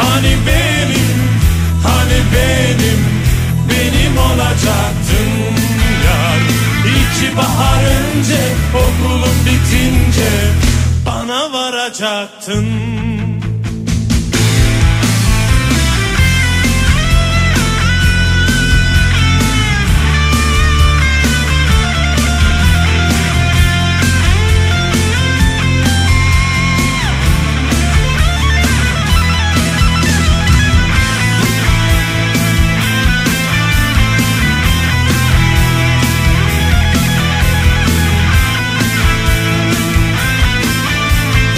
Hani 0.00 0.36
benim, 0.46 1.18
hani 1.82 2.18
benim, 2.34 3.00
benim 3.70 4.18
olacaktın 4.18 5.30
yar. 6.06 6.40
İki 6.86 7.36
bahar 7.36 7.84
önce 7.84 8.40
okulun 8.74 9.36
bitince 9.46 10.30
bana 11.06 11.52
varacaktın 11.52 12.66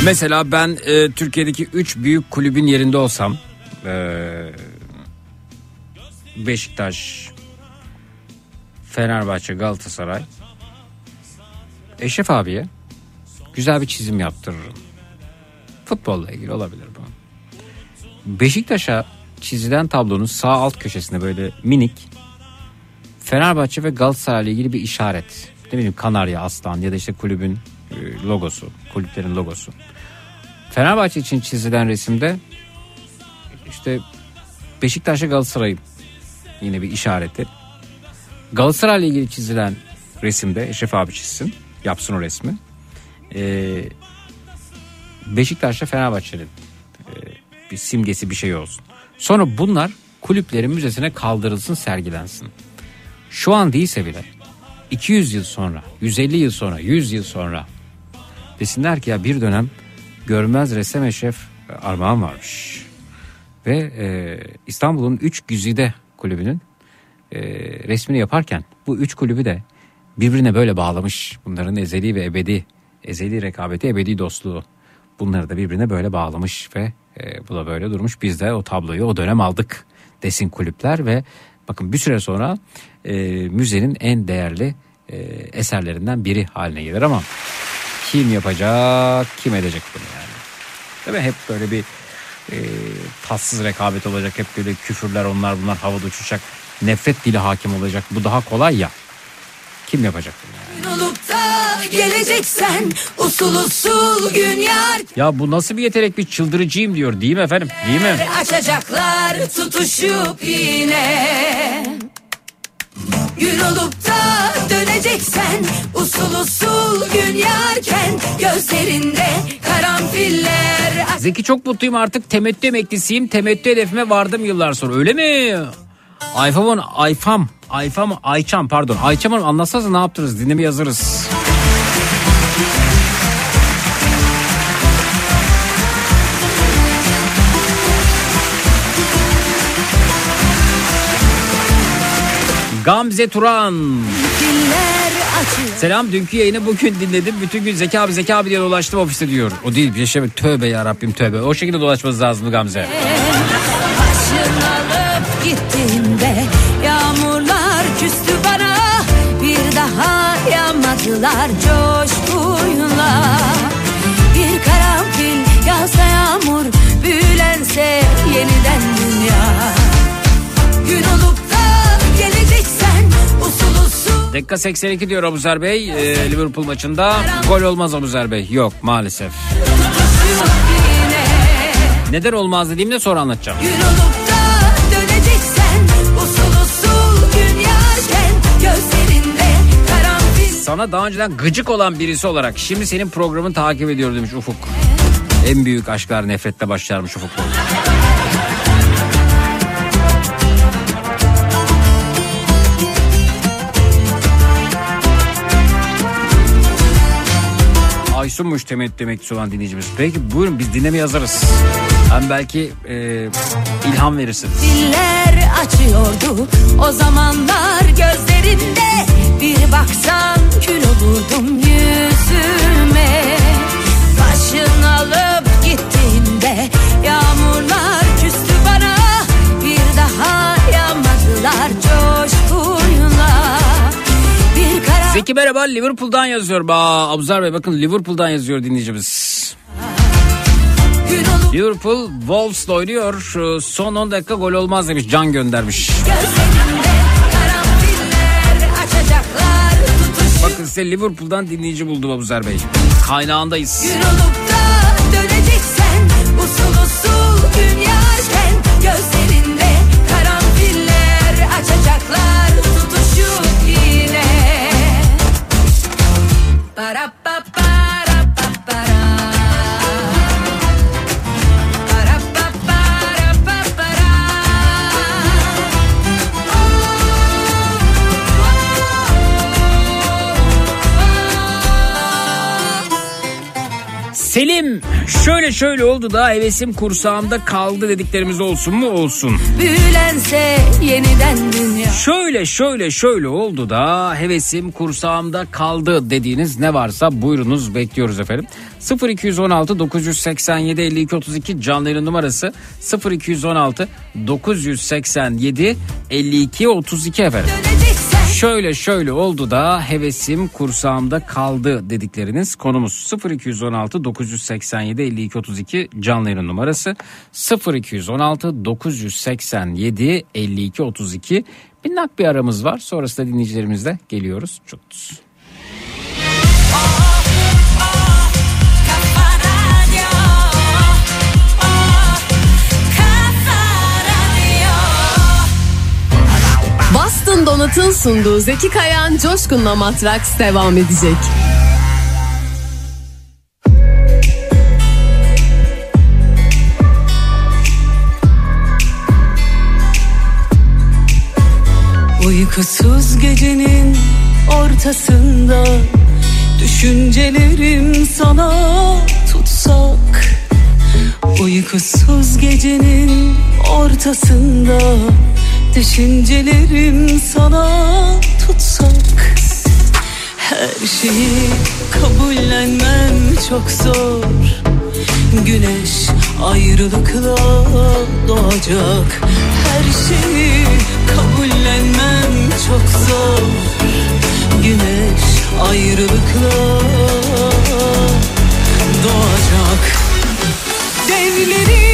Mesela 0.04 0.52
ben 0.52 0.78
e, 0.86 1.10
Türkiye'deki 1.10 1.64
3 1.72 1.96
büyük 1.96 2.30
kulübün 2.30 2.66
yerinde 2.66 2.96
olsam 2.96 3.36
e, 3.84 4.52
Beşiktaş, 6.36 7.28
Fenerbahçe, 8.84 9.54
Galatasaray 9.54 10.22
Eşref 12.00 12.30
abiye 12.30 12.66
güzel 13.54 13.80
bir 13.80 13.86
çizim 13.86 14.20
yaptırırım. 14.20 14.74
Futbolla 15.84 16.30
ilgili 16.30 16.52
olabilir 16.52 16.86
bu. 16.96 17.00
Beşiktaş'a 18.40 19.04
çizilen 19.40 19.86
tablonun 19.86 20.24
sağ 20.24 20.52
alt 20.52 20.78
köşesinde 20.78 21.20
böyle 21.20 21.50
minik 21.62 22.08
Fenerbahçe 23.20 23.82
ve 23.82 23.90
Galatasaray 23.90 24.42
ile 24.42 24.50
ilgili 24.52 24.72
bir 24.72 24.80
işaret. 24.80 25.52
Ne 25.66 25.72
bileyim 25.72 25.94
kanarya, 25.96 26.40
aslan 26.40 26.80
ya 26.80 26.92
da 26.92 26.96
işte 26.96 27.12
kulübün 27.12 27.58
logosu, 28.26 28.68
kulüplerin 28.94 29.36
logosu. 29.36 29.72
Fenerbahçe 30.70 31.20
için 31.20 31.40
çizilen 31.40 31.88
resimde 31.88 32.36
işte 33.68 33.98
Beşiktaş'a 34.82 35.26
Galatasaray'ın 35.26 35.78
yine 36.60 36.82
bir 36.82 36.92
işareti. 36.92 37.46
Galatasaray 38.52 38.98
ile 38.98 39.06
ilgili 39.06 39.28
çizilen 39.28 39.76
resimde 40.22 40.68
Eşref 40.68 40.94
abi 40.94 41.12
çizsin, 41.12 41.54
yapsın 41.84 42.14
o 42.14 42.20
resmi. 42.20 42.56
Ee, 43.34 43.84
Beşiktaş'la 45.26 45.86
Fenerbahçe'nin 45.86 46.48
e, 47.08 47.14
bir 47.70 47.76
simgesi 47.76 48.30
bir 48.30 48.34
şey 48.34 48.54
olsun. 48.54 48.84
Sonra 49.18 49.58
bunlar 49.58 49.90
kulüplerin 50.20 50.70
müzesine 50.70 51.10
kaldırılsın 51.12 51.74
sergilensin. 51.74 52.48
Şu 53.30 53.54
an 53.54 53.72
değilse 53.72 54.06
bile 54.06 54.24
200 54.90 55.34
yıl 55.34 55.44
sonra, 55.44 55.82
150 56.00 56.36
yıl 56.36 56.50
sonra, 56.50 56.78
100 56.78 57.12
yıl 57.12 57.24
sonra 57.24 57.66
desinler 58.60 59.00
ki 59.00 59.10
ya 59.10 59.24
bir 59.24 59.40
dönem 59.40 59.70
görmez 60.26 60.74
ressam 60.74 61.04
eşref 61.04 61.36
Armağan 61.82 62.22
varmış. 62.22 62.82
Ve 63.66 63.76
e, 63.78 64.06
İstanbul'un 64.66 65.18
3 65.22 65.40
güzide 65.40 65.94
kulübünün 66.16 66.60
e, 67.32 67.40
resmini 67.88 68.18
yaparken 68.18 68.64
bu 68.86 68.96
üç 68.96 69.14
kulübü 69.14 69.44
de 69.44 69.62
birbirine 70.18 70.54
böyle 70.54 70.76
bağlamış. 70.76 71.38
Bunların 71.44 71.76
ezeli 71.76 72.14
ve 72.14 72.24
ebedi, 72.24 72.66
ezeli 73.04 73.42
rekabeti, 73.42 73.88
ebedi 73.88 74.18
dostluğu. 74.18 74.64
Bunları 75.18 75.50
da 75.50 75.56
birbirine 75.56 75.90
böyle 75.90 76.12
bağlamış 76.12 76.68
ve 76.76 76.92
e, 77.20 77.48
bu 77.48 77.54
da 77.54 77.66
böyle 77.66 77.90
durmuş. 77.90 78.22
Biz 78.22 78.40
de 78.40 78.52
o 78.52 78.62
tabloyu 78.62 79.04
o 79.04 79.16
dönem 79.16 79.40
aldık 79.40 79.86
desin 80.22 80.48
kulüpler 80.48 81.06
ve 81.06 81.24
bakın 81.68 81.92
bir 81.92 81.98
süre 81.98 82.20
sonra 82.20 82.58
e, 83.04 83.14
müzenin 83.48 83.96
en 84.00 84.28
değerli 84.28 84.74
e, 85.08 85.16
eserlerinden 85.52 86.24
biri 86.24 86.44
haline 86.44 86.82
gelir 86.82 87.02
ama 87.02 87.22
kim 88.12 88.32
yapacak, 88.32 89.26
kim 89.42 89.54
edecek 89.54 89.82
bunu 89.94 90.02
yani. 90.14 90.28
Değil 91.06 91.24
mi? 91.24 91.28
Hep 91.30 91.34
böyle 91.48 91.70
bir 91.70 91.84
e, 92.52 92.56
tatsız 93.28 93.64
rekabet 93.64 94.06
olacak. 94.06 94.32
Hep 94.38 94.46
böyle 94.56 94.74
küfürler 94.74 95.24
onlar 95.24 95.62
bunlar 95.62 95.76
havada 95.78 96.06
uçacak. 96.06 96.40
Nefret 96.82 97.24
dili 97.24 97.38
hakim 97.38 97.74
olacak. 97.74 98.04
Bu 98.10 98.24
daha 98.24 98.40
kolay 98.40 98.78
ya. 98.78 98.90
Kim 99.86 100.04
yapacak 100.04 100.34
bunu 100.42 100.86
yani? 100.88 101.02
Olup 101.02 101.28
da 101.28 101.38
geleceksen 101.92 102.92
usul 103.18 103.54
usul 103.54 104.30
gün 104.34 104.56
yar 104.60 105.00
Ya 105.16 105.38
bu 105.38 105.50
nasıl 105.50 105.76
bir 105.76 105.82
yetenek 105.82 106.18
bir 106.18 106.24
çıldırıcıyım 106.26 106.94
diyor 106.94 107.20
değil 107.20 107.34
mi 107.34 107.40
efendim? 107.40 107.68
Değil 107.88 108.00
mi? 108.00 108.26
açacaklar 108.40 109.36
tutuşup 109.56 110.44
yine. 110.44 111.87
Gün 113.40 113.60
olup 113.60 113.92
da 114.06 114.52
döneceksen 114.70 115.64
usul 115.94 116.34
usul 116.40 117.10
gün 117.12 117.36
yarken 117.36 118.10
gözlerinde 118.40 119.26
karanfiller 119.62 121.06
Zeki 121.18 121.42
çok 121.42 121.66
mutluyum 121.66 121.94
artık 121.94 122.30
temettü 122.30 122.66
emeklisiyim. 122.66 123.28
Temettü 123.28 123.70
hedefime 123.70 124.10
vardım 124.10 124.44
yıllar 124.44 124.72
sonra. 124.72 124.94
Öyle 124.94 125.12
mi? 125.12 125.56
Ayfam'ın 126.34 126.80
Ayfam 126.94 127.48
Ayfam 127.70 128.18
Ayçam 128.22 128.68
pardon 128.68 128.96
Ayçam 129.02 129.32
Hanım 129.32 129.46
anlatsanıza 129.46 129.90
ne 129.90 129.96
yaptınız 129.98 130.40
dinleme 130.40 130.62
yazarız. 130.62 131.28
Gamze 142.88 143.28
Turan. 143.28 143.74
Selam 145.76 146.12
dünkü 146.12 146.36
yayını 146.36 146.66
bugün 146.66 146.94
dinledim. 147.00 147.34
Bütün 147.42 147.64
gün 147.64 147.74
Zeki 147.74 148.00
abi 148.00 148.12
Zeki 148.12 148.34
abi 148.34 148.50
diye 148.50 148.60
dolaştım 148.60 149.00
ofiste 149.00 149.28
diyor. 149.28 149.52
O 149.64 149.74
değil 149.74 149.94
bir 149.94 150.06
şey 150.06 150.28
tövbe 150.28 150.66
ya 150.66 150.84
Rabbim 150.84 151.12
tövbe. 151.12 151.42
O 151.42 151.54
şekilde 151.54 151.80
dolaşmanız 151.80 152.22
lazım 152.22 152.50
Gamze. 152.50 152.86
Başın 153.98 154.52
alıp 154.52 155.44
gittiğinde 155.44 156.44
yağmurlar 156.84 157.84
küstü 158.00 158.32
bana 158.44 158.76
bir 159.42 159.76
daha 159.76 160.36
yağmadılar 160.52 161.48
coşkuyla. 161.48 163.38
Bir 164.34 164.64
karanfil 164.64 165.66
yağsa 165.66 166.04
yağmur 166.04 166.64
büyülense 167.04 168.02
yeniden 168.34 169.17
Dakika 174.38 174.58
82 174.58 175.08
diyor 175.08 175.22
Abuzer 175.22 175.62
Bey. 175.62 175.90
Ee, 175.90 176.30
Liverpool 176.30 176.64
maçında 176.64 177.16
gol 177.48 177.62
olmaz 177.62 177.94
Abuzer 177.94 178.30
Bey. 178.30 178.48
Yok 178.50 178.72
maalesef. 178.82 179.32
Neden 182.10 182.32
olmaz 182.32 182.70
dediğimde 182.70 182.98
sonra 182.98 183.20
anlatacağım. 183.20 183.58
Gün 183.62 183.68
olup 183.68 184.18
Sana 190.62 190.92
daha 190.92 191.06
önceden 191.06 191.36
gıcık 191.36 191.70
olan 191.70 191.98
birisi 191.98 192.26
olarak 192.26 192.58
şimdi 192.58 192.86
senin 192.86 193.08
programını 193.08 193.54
takip 193.54 193.90
ediyor 193.90 194.14
demiş 194.14 194.34
Ufuk. 194.34 194.56
En 195.46 195.64
büyük 195.64 195.88
aşklar 195.88 196.28
nefretle 196.28 196.68
başlarmış 196.68 197.16
Ufuk. 197.16 197.30
Aysunmuş 208.18 208.64
temettü 208.64 209.04
emeklisi 209.04 209.34
olan 209.34 209.50
dinleyicimiz. 209.50 209.86
Peki 209.96 210.32
buyurun 210.32 210.58
biz 210.58 210.74
dinleme 210.74 210.98
yazarız. 210.98 211.44
Hem 212.10 212.30
belki 212.30 212.72
e, 212.88 212.94
ilham 213.92 214.18
verirsiniz. 214.18 214.54
diller 214.62 215.50
açıyordu 215.66 216.48
o 216.88 216.92
zamanlar 216.92 217.80
gözlerinde 217.88 219.06
bir 219.40 219.72
baksan 219.72 220.36
kül 220.66 220.82
olurdum 220.82 221.56
yüzüme 221.56 223.37
Zeki 235.18 235.34
merhaba 235.34 235.60
Liverpool'dan 235.60 236.26
yazıyor. 236.26 236.68
Ba 236.68 237.08
Abuzar 237.08 237.42
Bey 237.42 237.52
bakın 237.52 237.72
Liverpool'dan 237.72 238.28
yazıyor 238.28 238.64
dinleyicimiz. 238.64 239.56
Liverpool 241.52 242.08
Wolves'la 242.20 242.72
oynuyor. 242.72 243.32
Son 243.62 243.94
10 243.94 244.10
dakika 244.10 244.34
gol 244.34 244.52
olmaz 244.52 244.88
demiş. 244.88 245.08
Can 245.10 245.32
göndermiş. 245.32 245.90
Bakın 250.42 250.64
size 250.64 250.90
Liverpool'dan 250.90 251.48
dinleyici 251.48 251.86
buldum 251.86 252.10
Abuzer 252.10 252.46
Bey. 252.46 252.56
Kaynağındayız. 253.06 253.82
Gün 253.82 254.47
Selim 284.38 284.80
şöyle 285.24 285.52
şöyle 285.52 285.84
oldu 285.84 286.10
da 286.10 286.28
hevesim 286.30 286.72
kursağımda 286.72 287.44
kaldı 287.44 287.88
dediklerimiz 287.88 288.40
olsun 288.40 288.74
mu 288.74 288.88
olsun. 288.88 289.36
Büyülense 289.60 290.58
yeniden 290.82 291.52
dünya. 291.52 291.90
Şöyle 291.90 292.46
şöyle 292.46 292.90
şöyle 292.90 293.28
oldu 293.28 293.70
da 293.70 294.14
hevesim 294.14 294.70
kursağımda 294.70 295.46
kaldı 295.50 296.10
dediğiniz 296.10 296.58
ne 296.58 296.74
varsa 296.74 297.22
buyurunuz 297.22 297.74
bekliyoruz 297.74 298.20
efendim. 298.20 298.46
0216 299.08 299.78
987 299.78 300.82
52 300.82 301.16
32 301.16 301.60
canlı 301.60 301.90
yayın 301.90 302.06
numarası 302.06 302.52
0216 303.10 303.88
987 304.26 305.76
52 306.10 306.68
32 306.68 307.22
efendim. 307.22 307.50
Döneceksen 307.64 308.07
Şöyle 308.38 308.74
şöyle 308.74 309.12
oldu 309.12 309.50
da 309.50 309.80
hevesim 309.80 310.48
kursağımda 310.48 311.26
kaldı 311.26 311.90
dedikleriniz 311.90 312.56
konumuz. 312.56 313.12
0216 313.30 314.04
987 314.04 315.02
52 315.02 315.38
32 315.38 315.88
canlı 316.00 316.30
yayın 316.30 316.48
numarası. 316.48 316.96
0216 317.74 318.64
987 318.64 320.24
52 320.34 320.82
32 320.82 321.44
minnak 321.84 322.18
bir 322.18 322.24
aramız 322.24 322.64
var. 322.64 322.78
Sonrasında 322.78 323.26
dinleyicilerimizle 323.26 323.98
geliyoruz. 324.08 324.60
Çutuz. 324.66 325.20
Boston 337.28 337.46
Donut'un 337.46 337.90
sunduğu 337.90 338.40
Zeki 338.40 338.68
Kayan 338.68 339.16
Coşkun'la 339.16 339.74
Matraks 339.74 340.38
devam 340.38 340.76
edecek. 340.76 341.16
Uykusuz 352.26 353.18
gecenin 353.18 353.96
ortasında 354.62 355.64
Düşüncelerim 356.60 358.06
sana 358.06 358.52
tutsak 359.32 360.36
Uykusuz 361.40 362.38
gecenin 362.38 363.36
ortasında 363.70 364.78
Düşüncelerim 365.74 367.20
sana 367.34 367.70
tutsak 368.46 369.34
Her 370.36 370.86
şeyi 370.86 371.50
kabullenmem 371.90 373.14
çok 373.48 373.70
zor. 373.70 374.24
Güneş 375.46 376.08
ayrılıkla 376.44 377.36
doğacak 378.28 379.20
Her 379.64 379.84
şeyi 380.08 380.64
kabullenmem 381.16 382.50
çok 382.66 382.88
zor. 383.08 383.42
Güneş 384.62 385.22
ayrılıkla 385.70 386.80
doğacak. 389.04 389.98
Devlerin 391.08 391.87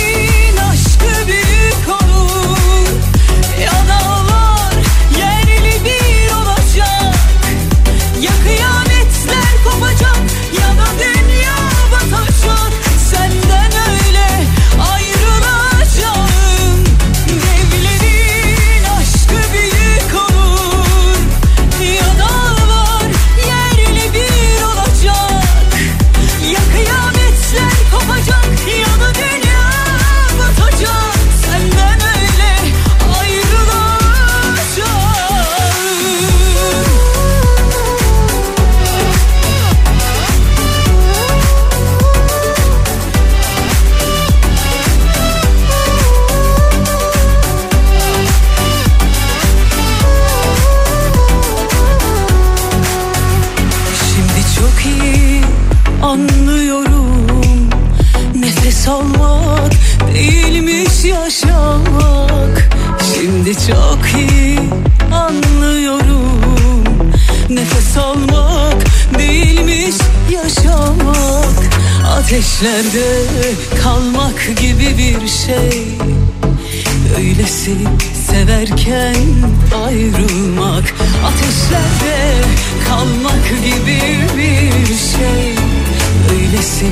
Ateşlerde 72.24 73.06
kalmak 73.82 74.46
gibi 74.60 74.98
bir 74.98 75.28
şey. 75.28 75.82
Öylesi 77.18 77.76
severken 78.30 79.14
ayrılmak 79.86 80.94
Ateşlerde 81.26 82.42
kalmak 82.88 83.48
gibi 83.64 84.01
bir 84.36 84.86
şey. 84.86 85.55
Öylesi 86.30 86.86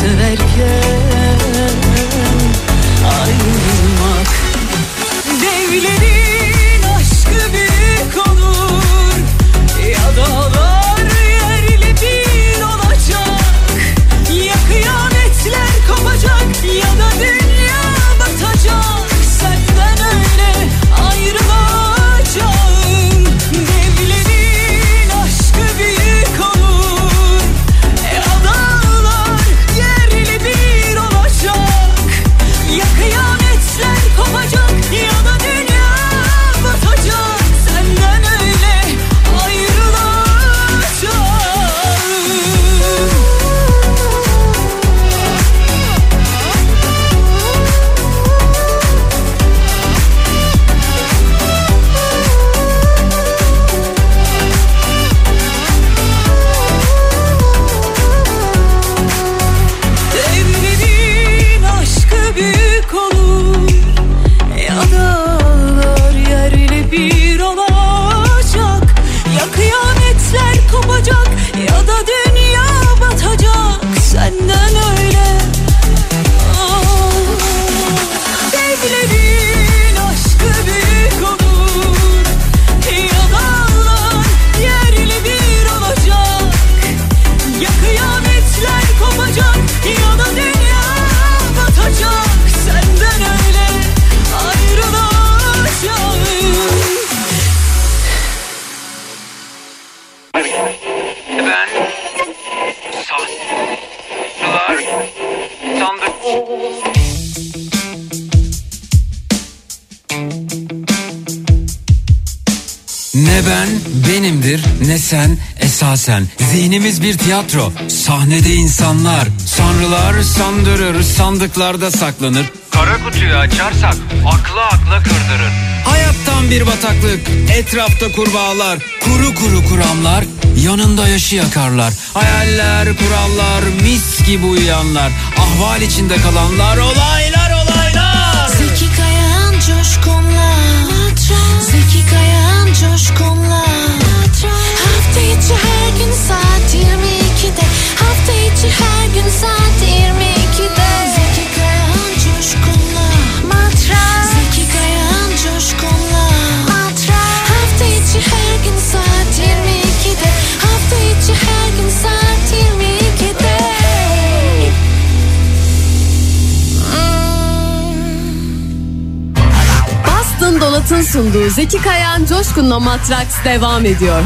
severken 0.00 1.38
ayrılmak 3.04 4.47
bir 117.08 117.18
tiyatro. 117.18 117.72
Sahnede 117.88 118.54
insanlar 118.54 119.28
Sanrılar 119.46 120.22
sandırır 120.22 121.02
sandıklarda 121.02 121.90
saklanır. 121.90 122.46
Kara 122.70 123.04
kutuyu 123.04 123.34
açarsak 123.36 123.94
akla 124.26 124.64
akla 124.64 124.98
kırdırır. 125.02 125.52
Hayattan 125.84 126.50
bir 126.50 126.66
bataklık 126.66 127.20
etrafta 127.56 128.12
kurbağalar 128.12 128.78
Kuru 129.04 129.34
kuru 129.34 129.68
kuramlar 129.68 130.24
yanında 130.64 131.08
yaşı 131.08 131.36
yakarlar. 131.36 131.94
Hayaller 132.14 132.88
kurallar 132.96 133.62
mis 133.82 134.26
gibi 134.26 134.46
uyuyanlar. 134.46 135.12
Ahval 135.38 135.82
içinde 135.82 136.16
kalanlar 136.16 136.76
olaylar 136.76 137.50
olaylar. 137.50 138.48
Zeki 138.48 138.96
Kayan 138.96 139.52
Coşkun'la. 139.52 140.54
Zeki 141.60 142.10
Kayan 142.10 142.66
Coşkun'la. 142.66 143.64
Hafta 144.84 145.20
içi 145.20 145.54
her 145.54 145.98
gün 145.98 146.12
saat 146.28 146.57
Polat'ın 170.88 171.02
sunduğu 171.02 171.50
Zeki 171.50 171.82
Kayan 171.82 172.24
Coşkun'la 172.24 172.80
Matraks 172.80 173.44
devam 173.44 173.86
ediyor. 173.86 174.22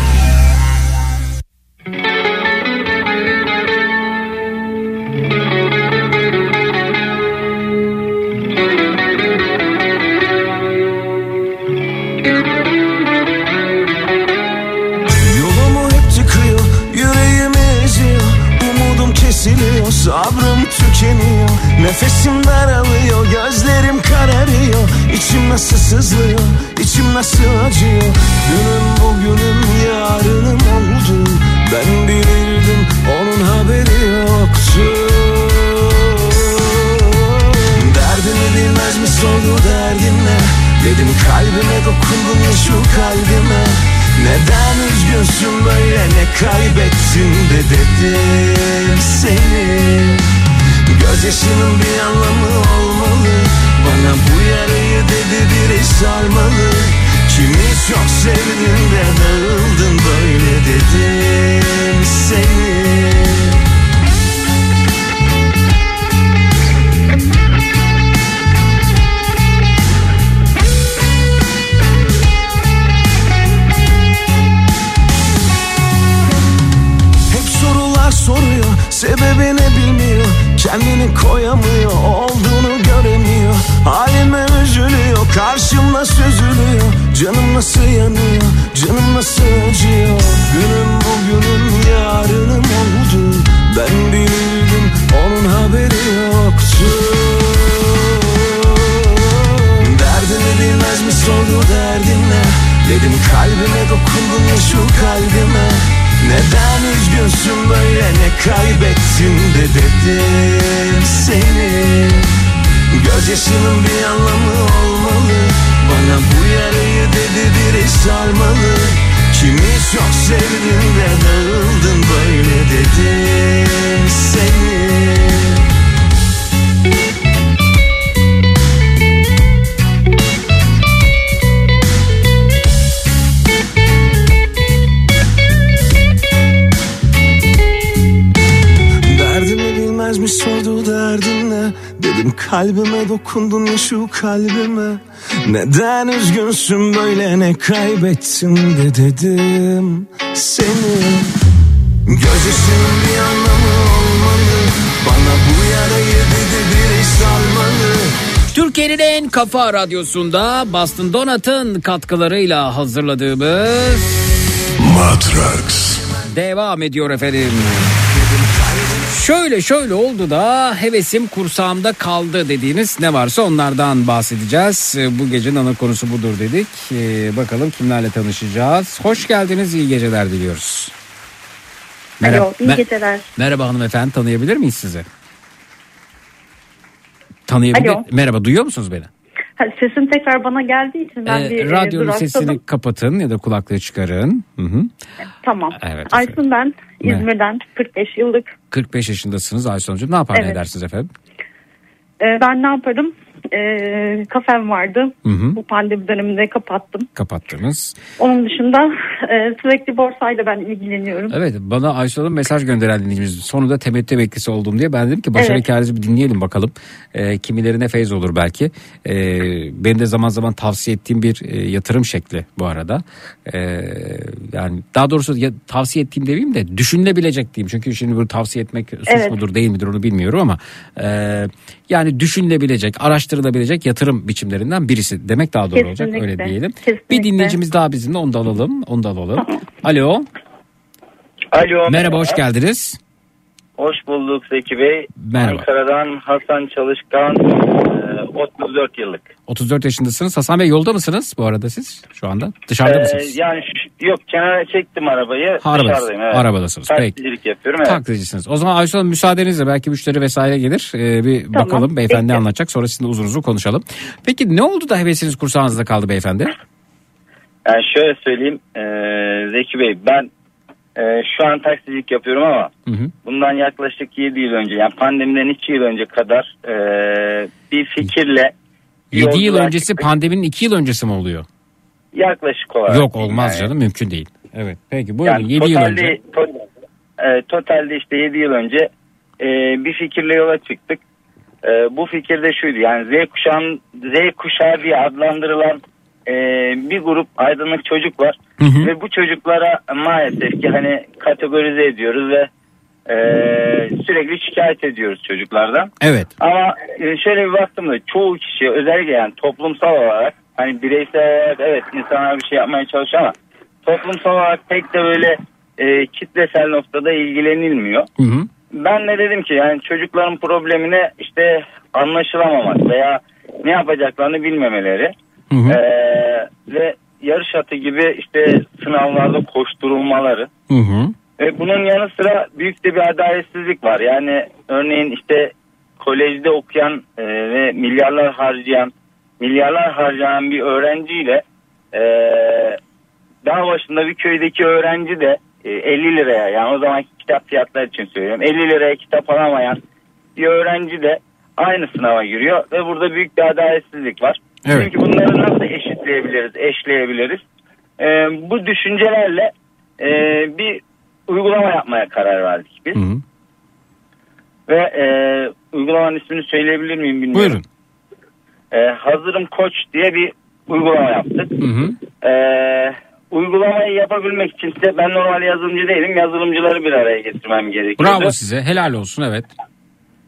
Kalbime 144.23 144.97
Neden 145.49 146.09
üzgünsün 146.09 146.95
böyle 146.95 147.39
ne 147.39 147.55
kaybettin 147.55 148.57
de 148.57 148.95
dedim 148.95 150.07
seni 150.35 150.97
Gözyaşının 152.07 152.97
bir 153.09 153.19
anlamı 153.19 153.73
olmalı 153.97 154.59
Bana 155.07 155.35
bu 155.49 155.65
yarayı 155.73 156.07
dedi 156.07 156.61
biri 156.71 157.05
sarmalı 157.19 157.95
Türkiye'nin 158.55 158.99
en 158.99 159.29
kafa 159.29 159.73
radyosunda 159.73 160.65
Boston 160.73 161.13
Donat'ın 161.13 161.81
katkılarıyla 161.81 162.77
hazırladığımız 162.77 164.01
Matrax. 164.95 165.99
devam 166.37 166.83
ediyor 166.83 167.11
efendim. 167.11 167.51
Şöyle 169.27 169.61
şöyle 169.61 169.95
oldu 169.95 170.31
da 170.31 170.75
hevesim 170.75 171.27
kursağımda 171.27 171.93
kaldı 171.93 172.49
dediğiniz 172.49 173.01
ne 173.01 173.13
varsa 173.13 173.43
onlardan 173.43 174.07
bahsedeceğiz. 174.07 174.95
Ee, 174.99 175.19
Bu 175.19 175.31
gecenin 175.31 175.57
ana 175.57 175.75
konusu 175.75 176.07
budur 176.13 176.39
dedik. 176.39 176.67
Ee, 176.93 177.37
bakalım 177.37 177.71
kimlerle 177.71 178.11
tanışacağız. 178.11 179.01
Hoş 179.05 179.29
geldiniz, 179.29 179.75
iyi 179.75 179.89
geceler 179.89 180.27
diliyoruz. 180.31 180.93
Alo, 182.25 182.53
iyi 182.61 182.69
mer- 182.69 182.77
geceler. 182.77 183.21
Merhaba 183.39 183.69
hanımefendi, 183.69 184.13
tanıyabilir 184.13 184.57
miyiz 184.57 184.75
sizi? 184.75 185.03
Tanıyabilir. 187.47 187.89
Alo. 187.89 188.05
Merhaba, 188.13 188.45
duyuyor 188.45 188.65
musunuz 188.65 188.93
beni? 188.93 189.05
Ha, 189.55 189.65
Sesim 189.81 190.07
tekrar 190.11 190.45
bana 190.45 190.63
geldiği 190.63 191.11
için 191.11 191.27
ben 191.27 191.41
Ee, 191.41 191.51
bir 191.51 191.67
e, 191.67 191.71
radyonun 191.71 192.07
durakladım. 192.07 192.29
sesini 192.29 192.61
kapatın 192.67 193.19
ya 193.19 193.31
da 193.31 193.37
kulaklığı 193.37 193.79
çıkarın. 193.79 194.45
Hı 194.57 194.63
hı. 194.63 194.83
Tamam. 195.43 195.73
Evet, 195.83 196.07
Aysun 196.13 196.51
ben? 196.51 196.75
İzmir'den 197.03 197.59
45 197.75 198.19
yıllık. 198.19 198.47
45 198.71 199.09
yaşındasınız 199.09 199.67
Aysun 199.67 199.93
Hocam. 199.93 200.11
Ne 200.11 200.17
yapar 200.17 200.35
ne 200.37 200.41
Evet. 200.43 200.53
edersiniz 200.53 200.83
efendim? 200.83 201.11
Ee, 202.21 202.39
ben 202.41 202.63
ne 202.63 202.67
yaparım? 202.67 203.15
Ee, 203.55 204.25
kafem 204.29 204.71
vardı. 204.71 205.13
Hı 205.23 205.29
hı. 205.29 205.57
Bu 205.57 205.63
pandemi 205.63 206.09
döneminde 206.09 206.49
kapattım. 206.49 207.09
Kapattınız. 207.15 207.95
Onun 208.19 208.47
dışında 208.47 208.79
e, 209.35 209.55
sürekli 209.63 209.97
borsayla 209.97 210.47
ben 210.47 210.61
ilgileniyorum. 210.61 211.31
Evet 211.35 211.55
bana 211.61 211.95
Ayşe 211.95 212.21
Hanım 212.21 212.35
mesaj 212.35 212.67
gönderen 212.67 213.01
dinleyicimiz. 213.01 213.39
Sonunda 213.39 213.79
temettü 213.79 214.15
emeklisi 214.15 214.51
oldum 214.51 214.79
diye 214.79 214.93
ben 214.93 215.07
dedim 215.07 215.21
ki 215.21 215.35
başarı 215.35 215.53
Evet. 215.53 215.63
hikayenizi 215.65 215.97
bir 215.97 216.03
dinleyelim 216.03 216.41
bakalım. 216.41 216.73
Ee, 217.15 217.39
kimilerine 217.39 217.89
feyz 217.89 218.13
olur 218.13 218.37
belki. 218.37 218.71
Ee, 219.07 219.15
benim 219.85 219.99
de 219.99 220.07
zaman 220.07 220.29
zaman 220.29 220.53
tavsiye 220.53 220.95
ettiğim 220.95 221.23
bir 221.23 221.43
e, 221.45 221.71
yatırım 221.71 222.05
şekli 222.05 222.47
bu 222.59 222.67
arada. 222.67 223.03
Ee, 223.55 223.59
yani 224.53 224.81
daha 224.95 225.11
doğrusu 225.11 225.37
ya, 225.37 225.51
tavsiye 225.67 226.05
ettiğim 226.05 226.27
demeyeyim 226.27 226.55
de 226.55 226.77
düşünülebilecek 226.77 227.55
diyeyim. 227.55 227.69
Çünkü 227.69 227.95
şimdi 227.95 228.17
bunu 228.17 228.29
tavsiye 228.29 228.65
etmek 228.65 228.91
suç 228.91 229.09
Evet. 229.09 229.31
mudur 229.31 229.55
değil 229.55 229.69
midir 229.69 229.87
onu 229.87 230.03
bilmiyorum 230.03 230.41
ama 230.41 230.59
e, 231.03 231.09
yani 231.89 232.21
düşünülebilecek, 232.21 232.95
araştırılabilecek 233.01 233.32
yatırım 233.87 234.29
biçimlerinden 234.29 234.89
birisi 234.89 235.29
demek 235.29 235.55
daha 235.55 235.71
doğru 235.71 235.89
olacak 235.89 236.09
öyle 236.09 236.21
Kesinlikle. 236.21 236.49
diyelim. 236.49 236.73
Kesinlikle. 236.73 237.09
Bir 237.11 237.23
dinleyicimiz 237.23 237.73
daha 237.73 237.93
bizimle 237.93 238.19
onu 238.19 238.33
da 238.33 238.39
alalım. 238.39 238.83
Onu 238.83 239.03
da 239.03 239.09
alalım. 239.09 239.47
Alo. 239.85 240.25
Alo. 241.53 241.91
Merhaba 241.91 242.19
hoş 242.19 242.35
geldiniz. 242.37 243.01
Hoş 243.83 243.97
bulduk 244.07 244.43
Zeki 244.53 244.79
Bey. 244.79 245.07
Merhaba. 245.33 245.59
Ankara'dan 245.59 246.17
Hasan 246.17 246.67
Çalışkan, 246.75 247.35
e, 247.37 248.23
34 248.23 248.99
yıllık. 248.99 249.21
34 249.47 249.85
yaşındasınız. 249.85 250.37
Hasan 250.37 250.61
Bey 250.61 250.69
yolda 250.69 250.93
mısınız 250.93 251.35
bu 251.39 251.45
arada 251.45 251.69
siz 251.71 252.05
şu 252.13 252.29
anda? 252.29 252.53
Dışarıda 252.69 252.99
E, 252.99 253.03
mısınız? 253.03 253.39
yani 253.39 253.61
şu- 253.63 254.07
yok 254.07 254.19
kenara 254.29 254.65
çektim 254.65 255.09
arabayı. 255.09 255.59
Ha, 255.63 255.71
arabadasınız. 255.71 255.99
Dışarıdayım. 256.09 256.23
Evet. 256.23 256.37
Arabadasınız. 256.37 256.89
Peki. 256.89 257.01
Taksicilik 257.15 257.47
yapıyorum. 257.47 257.81
Evet. 257.81 257.91
Taklitçisiniz. 257.91 258.49
O 258.49 258.57
zaman 258.57 258.77
Ayşe 258.77 258.99
Hanım 258.99 259.09
müsaadenizle 259.09 259.67
belki 259.67 259.91
müşteri 259.91 260.21
vesaire 260.21 260.59
gelir. 260.59 260.93
Ee, 260.95 261.25
bir 261.25 261.45
Tamam, 261.53 261.67
bakalım 261.67 261.97
beyefendi 261.97 262.27
peki. 262.27 262.37
anlatacak. 262.39 262.71
Sonra 262.71 262.87
sizinle 262.89 263.11
uzun 263.11 263.25
uzun 263.25 263.43
konuşalım. 263.43 263.83
Peki 264.27 264.57
ne 264.57 264.63
oldu 264.63 264.89
da 264.89 264.99
hevesiniz 264.99 265.37
kursağınızda 265.37 265.85
kaldı 265.85 266.09
beyefendi? 266.09 266.43
Yani 267.69 267.83
şöyle 267.95 268.15
söyleyeyim 268.25 268.61
e, 268.77 268.83
Zeki 269.51 269.79
Bey 269.79 269.99
ben 270.07 270.31
e, 270.97 271.03
şu 271.37 271.47
an 271.47 271.59
taksicilik 271.59 272.11
yapıyorum 272.11 272.43
ama 272.43 272.71
Hı 272.89 272.91
hı. 272.95 273.11
bundan 273.27 273.53
yaklaşık 273.53 274.19
7 274.19 274.41
yıl 274.41 274.53
önce 274.53 274.75
yani 274.75 274.95
pandemiden 274.97 275.49
2 275.49 275.73
yıl 275.73 275.83
önce 275.83 276.05
kadar 276.05 276.57
e, 276.69 276.75
bir 277.73 277.85
fikirle 277.85 278.53
bir 279.13 279.19
7 279.19 279.39
yıl 279.39 279.57
öncesi 279.57 279.87
çıktık. 279.87 280.05
pandeminin 280.07 280.43
2 280.43 280.65
yıl 280.65 280.73
öncesi 280.73 281.07
mi 281.07 281.13
oluyor? 281.13 281.45
yaklaşık 282.15 282.77
olarak. 282.77 282.97
Yok 282.97 283.17
olmaz 283.17 283.61
yani. 283.61 283.61
canım 283.69 283.79
mümkün 283.79 284.11
değil. 284.11 284.29
Evet 284.55 284.79
peki 284.91 285.19
buyurun 285.19 285.35
Yani 285.39 285.53
7 285.53 285.71
yıl 285.71 285.79
totalde, 285.79 285.91
önce. 286.03 286.21
to- 286.33 286.59
e, 287.39 287.43
totalde 287.43 287.97
işte 287.97 288.17
7 288.17 288.39
yıl 288.39 288.51
önce 288.53 288.89
e, 289.41 289.47
bir 289.85 289.93
fikirle 289.93 290.35
yola 290.35 290.59
çıktık. 290.59 290.99
E, 291.65 291.69
bu 291.97 292.07
fikir 292.07 292.43
de 292.43 292.49
şuydu 292.61 292.79
yani 292.79 293.05
Z 293.05 293.31
kuşağın 293.31 293.81
Z 293.95 294.15
kuşağı 294.37 294.83
diye 294.83 294.97
adlandırılan 294.97 295.81
e, 296.29 296.35
bir 296.91 296.99
grup 296.99 297.29
aydınlık 297.37 297.85
çocuk 297.85 298.21
var 298.21 298.39
ve 298.61 299.01
bu 299.01 299.09
çocuklara 299.09 299.81
maalesef 299.95 300.61
ki 300.61 300.69
hani 300.69 301.07
kategorize 301.19 301.85
ediyoruz 301.85 302.31
ve 302.31 302.49
e, 303.11 303.17
sürekli 304.07 304.41
şikayet 304.41 304.85
ediyoruz 304.85 305.23
çocuklardan. 305.23 305.91
Evet. 306.03 306.27
Ama 306.41 306.75
e, 306.99 307.17
şöyle 307.17 307.47
bir 307.49 307.53
baktığımda 307.53 307.99
çoğu 308.07 308.35
kişi 308.37 308.71
özellikle 308.71 309.13
yani 309.13 309.33
toplumsal 309.37 309.93
olarak 309.93 310.35
hani 310.57 310.83
bireysel 310.83 311.21
olarak 311.21 311.61
evet 311.61 311.85
insanlar 311.95 312.39
bir 312.39 312.47
şey 312.49 312.59
yapmaya 312.59 312.87
çalışıyor 312.87 313.23
ama 313.23 313.33
toplumsal 313.87 314.31
olarak 314.31 314.69
pek 314.69 314.95
de 314.95 314.99
böyle 314.99 315.37
e, 315.79 316.07
kitlesel 316.07 316.69
noktada 316.69 317.13
ilgilenilmiyor. 317.13 318.07
Hı 318.17 318.23
hı. 318.23 318.47
Ben 318.73 319.09
de 319.09 319.19
dedim 319.19 319.43
ki 319.43 319.55
yani 319.55 319.81
çocukların 319.81 320.37
problemine 320.37 321.11
işte 321.19 321.65
anlaşılamamak 321.93 322.91
veya 322.91 323.21
ne 323.65 323.71
yapacaklarını 323.71 324.43
bilmemeleri 324.43 325.13
Hı 325.53 325.59
hı. 325.59 325.73
ee, 325.73 326.49
ve 326.69 326.95
yarış 327.23 327.55
atı 327.55 327.75
gibi 327.75 328.17
işte 328.19 328.61
sınavlarda 328.85 329.45
koşturulmaları 329.45 330.49
Hı 330.69 330.75
hı. 330.75 331.09
ve 331.41 331.59
bunun 331.59 331.85
yanı 331.85 332.11
sıra 332.17 332.47
büyük 332.59 332.85
de 332.85 332.95
bir 332.95 333.11
adaletsizlik 333.11 333.85
var. 333.85 334.01
Yani 334.01 334.47
örneğin 334.69 335.11
işte 335.11 335.53
kolejde 335.99 336.51
okuyan 336.51 337.03
e, 337.19 337.25
ve 337.27 337.73
milyarlar 337.73 338.33
harcayan 338.33 338.93
milyarlar 339.41 339.93
harcayan 339.93 340.51
bir 340.51 340.61
öğrenciyle 340.61 341.43
e, 341.95 342.01
dağ 343.47 343.67
başında 343.67 344.07
bir 344.07 344.15
köydeki 344.15 344.65
öğrenci 344.65 345.21
de 345.21 345.37
e, 345.65 345.71
50 345.71 346.17
liraya 346.17 346.49
yani 346.49 346.77
o 346.77 346.79
zamanki 346.79 347.09
kitap 347.19 347.49
fiyatları 347.49 347.87
için 347.87 348.05
söylüyorum 348.05 348.43
50 348.43 348.71
liraya 348.71 348.97
kitap 348.97 349.31
alamayan 349.31 349.83
bir 350.37 350.47
öğrenci 350.47 351.03
de 351.03 351.19
aynı 351.57 351.89
sınava 351.97 352.25
giriyor 352.25 352.65
ve 352.73 352.85
burada 352.87 353.15
büyük 353.15 353.37
bir 353.37 353.43
adaletsizlik 353.43 354.23
var. 354.23 354.39
Evet. 354.67 354.83
Çünkü 354.85 354.99
bunları 354.99 355.43
nasıl 355.43 355.65
eşitleyebiliriz, 355.65 356.57
eşleyebiliriz? 356.57 357.41
E, 358.01 358.07
bu 358.51 358.67
düşüncelerle 358.67 359.53
e, 360.01 360.09
bir 360.59 360.81
uygulama 361.29 361.71
yapmaya 361.71 362.09
karar 362.09 362.43
verdik 362.45 362.81
biz. 362.87 362.95
Hı 362.95 363.01
hı. 363.01 363.17
Ve 364.69 364.81
e, 364.81 365.05
uygulamanın 365.77 366.17
ismini 366.17 366.43
söyleyebilir 366.43 366.97
miyim 366.97 367.23
bilmiyorum. 367.23 367.35
Buyurun. 367.35 367.63
E, 368.73 368.93
Hazırım 368.93 369.47
Koç 369.47 369.73
diye 369.95 370.15
bir 370.15 370.33
uygulama 370.69 371.11
yaptık. 371.11 371.51
Hı 371.51 371.67
hı. 371.67 371.91
E, 372.29 372.33
uygulamayı 373.31 373.93
yapabilmek 373.93 374.55
için 374.55 374.69
ise 374.69 374.97
ben 374.99 375.11
normal 375.11 375.43
yazılımcı 375.43 375.89
değilim. 375.89 376.17
Yazılımcıları 376.17 376.85
bir 376.85 376.93
araya 376.93 377.21
getirmem 377.21 377.73
gerekiyordu. 377.73 378.03
Bravo 378.03 378.31
size. 378.31 378.61
Helal 378.61 378.93
olsun 378.93 379.23
evet. 379.23 379.45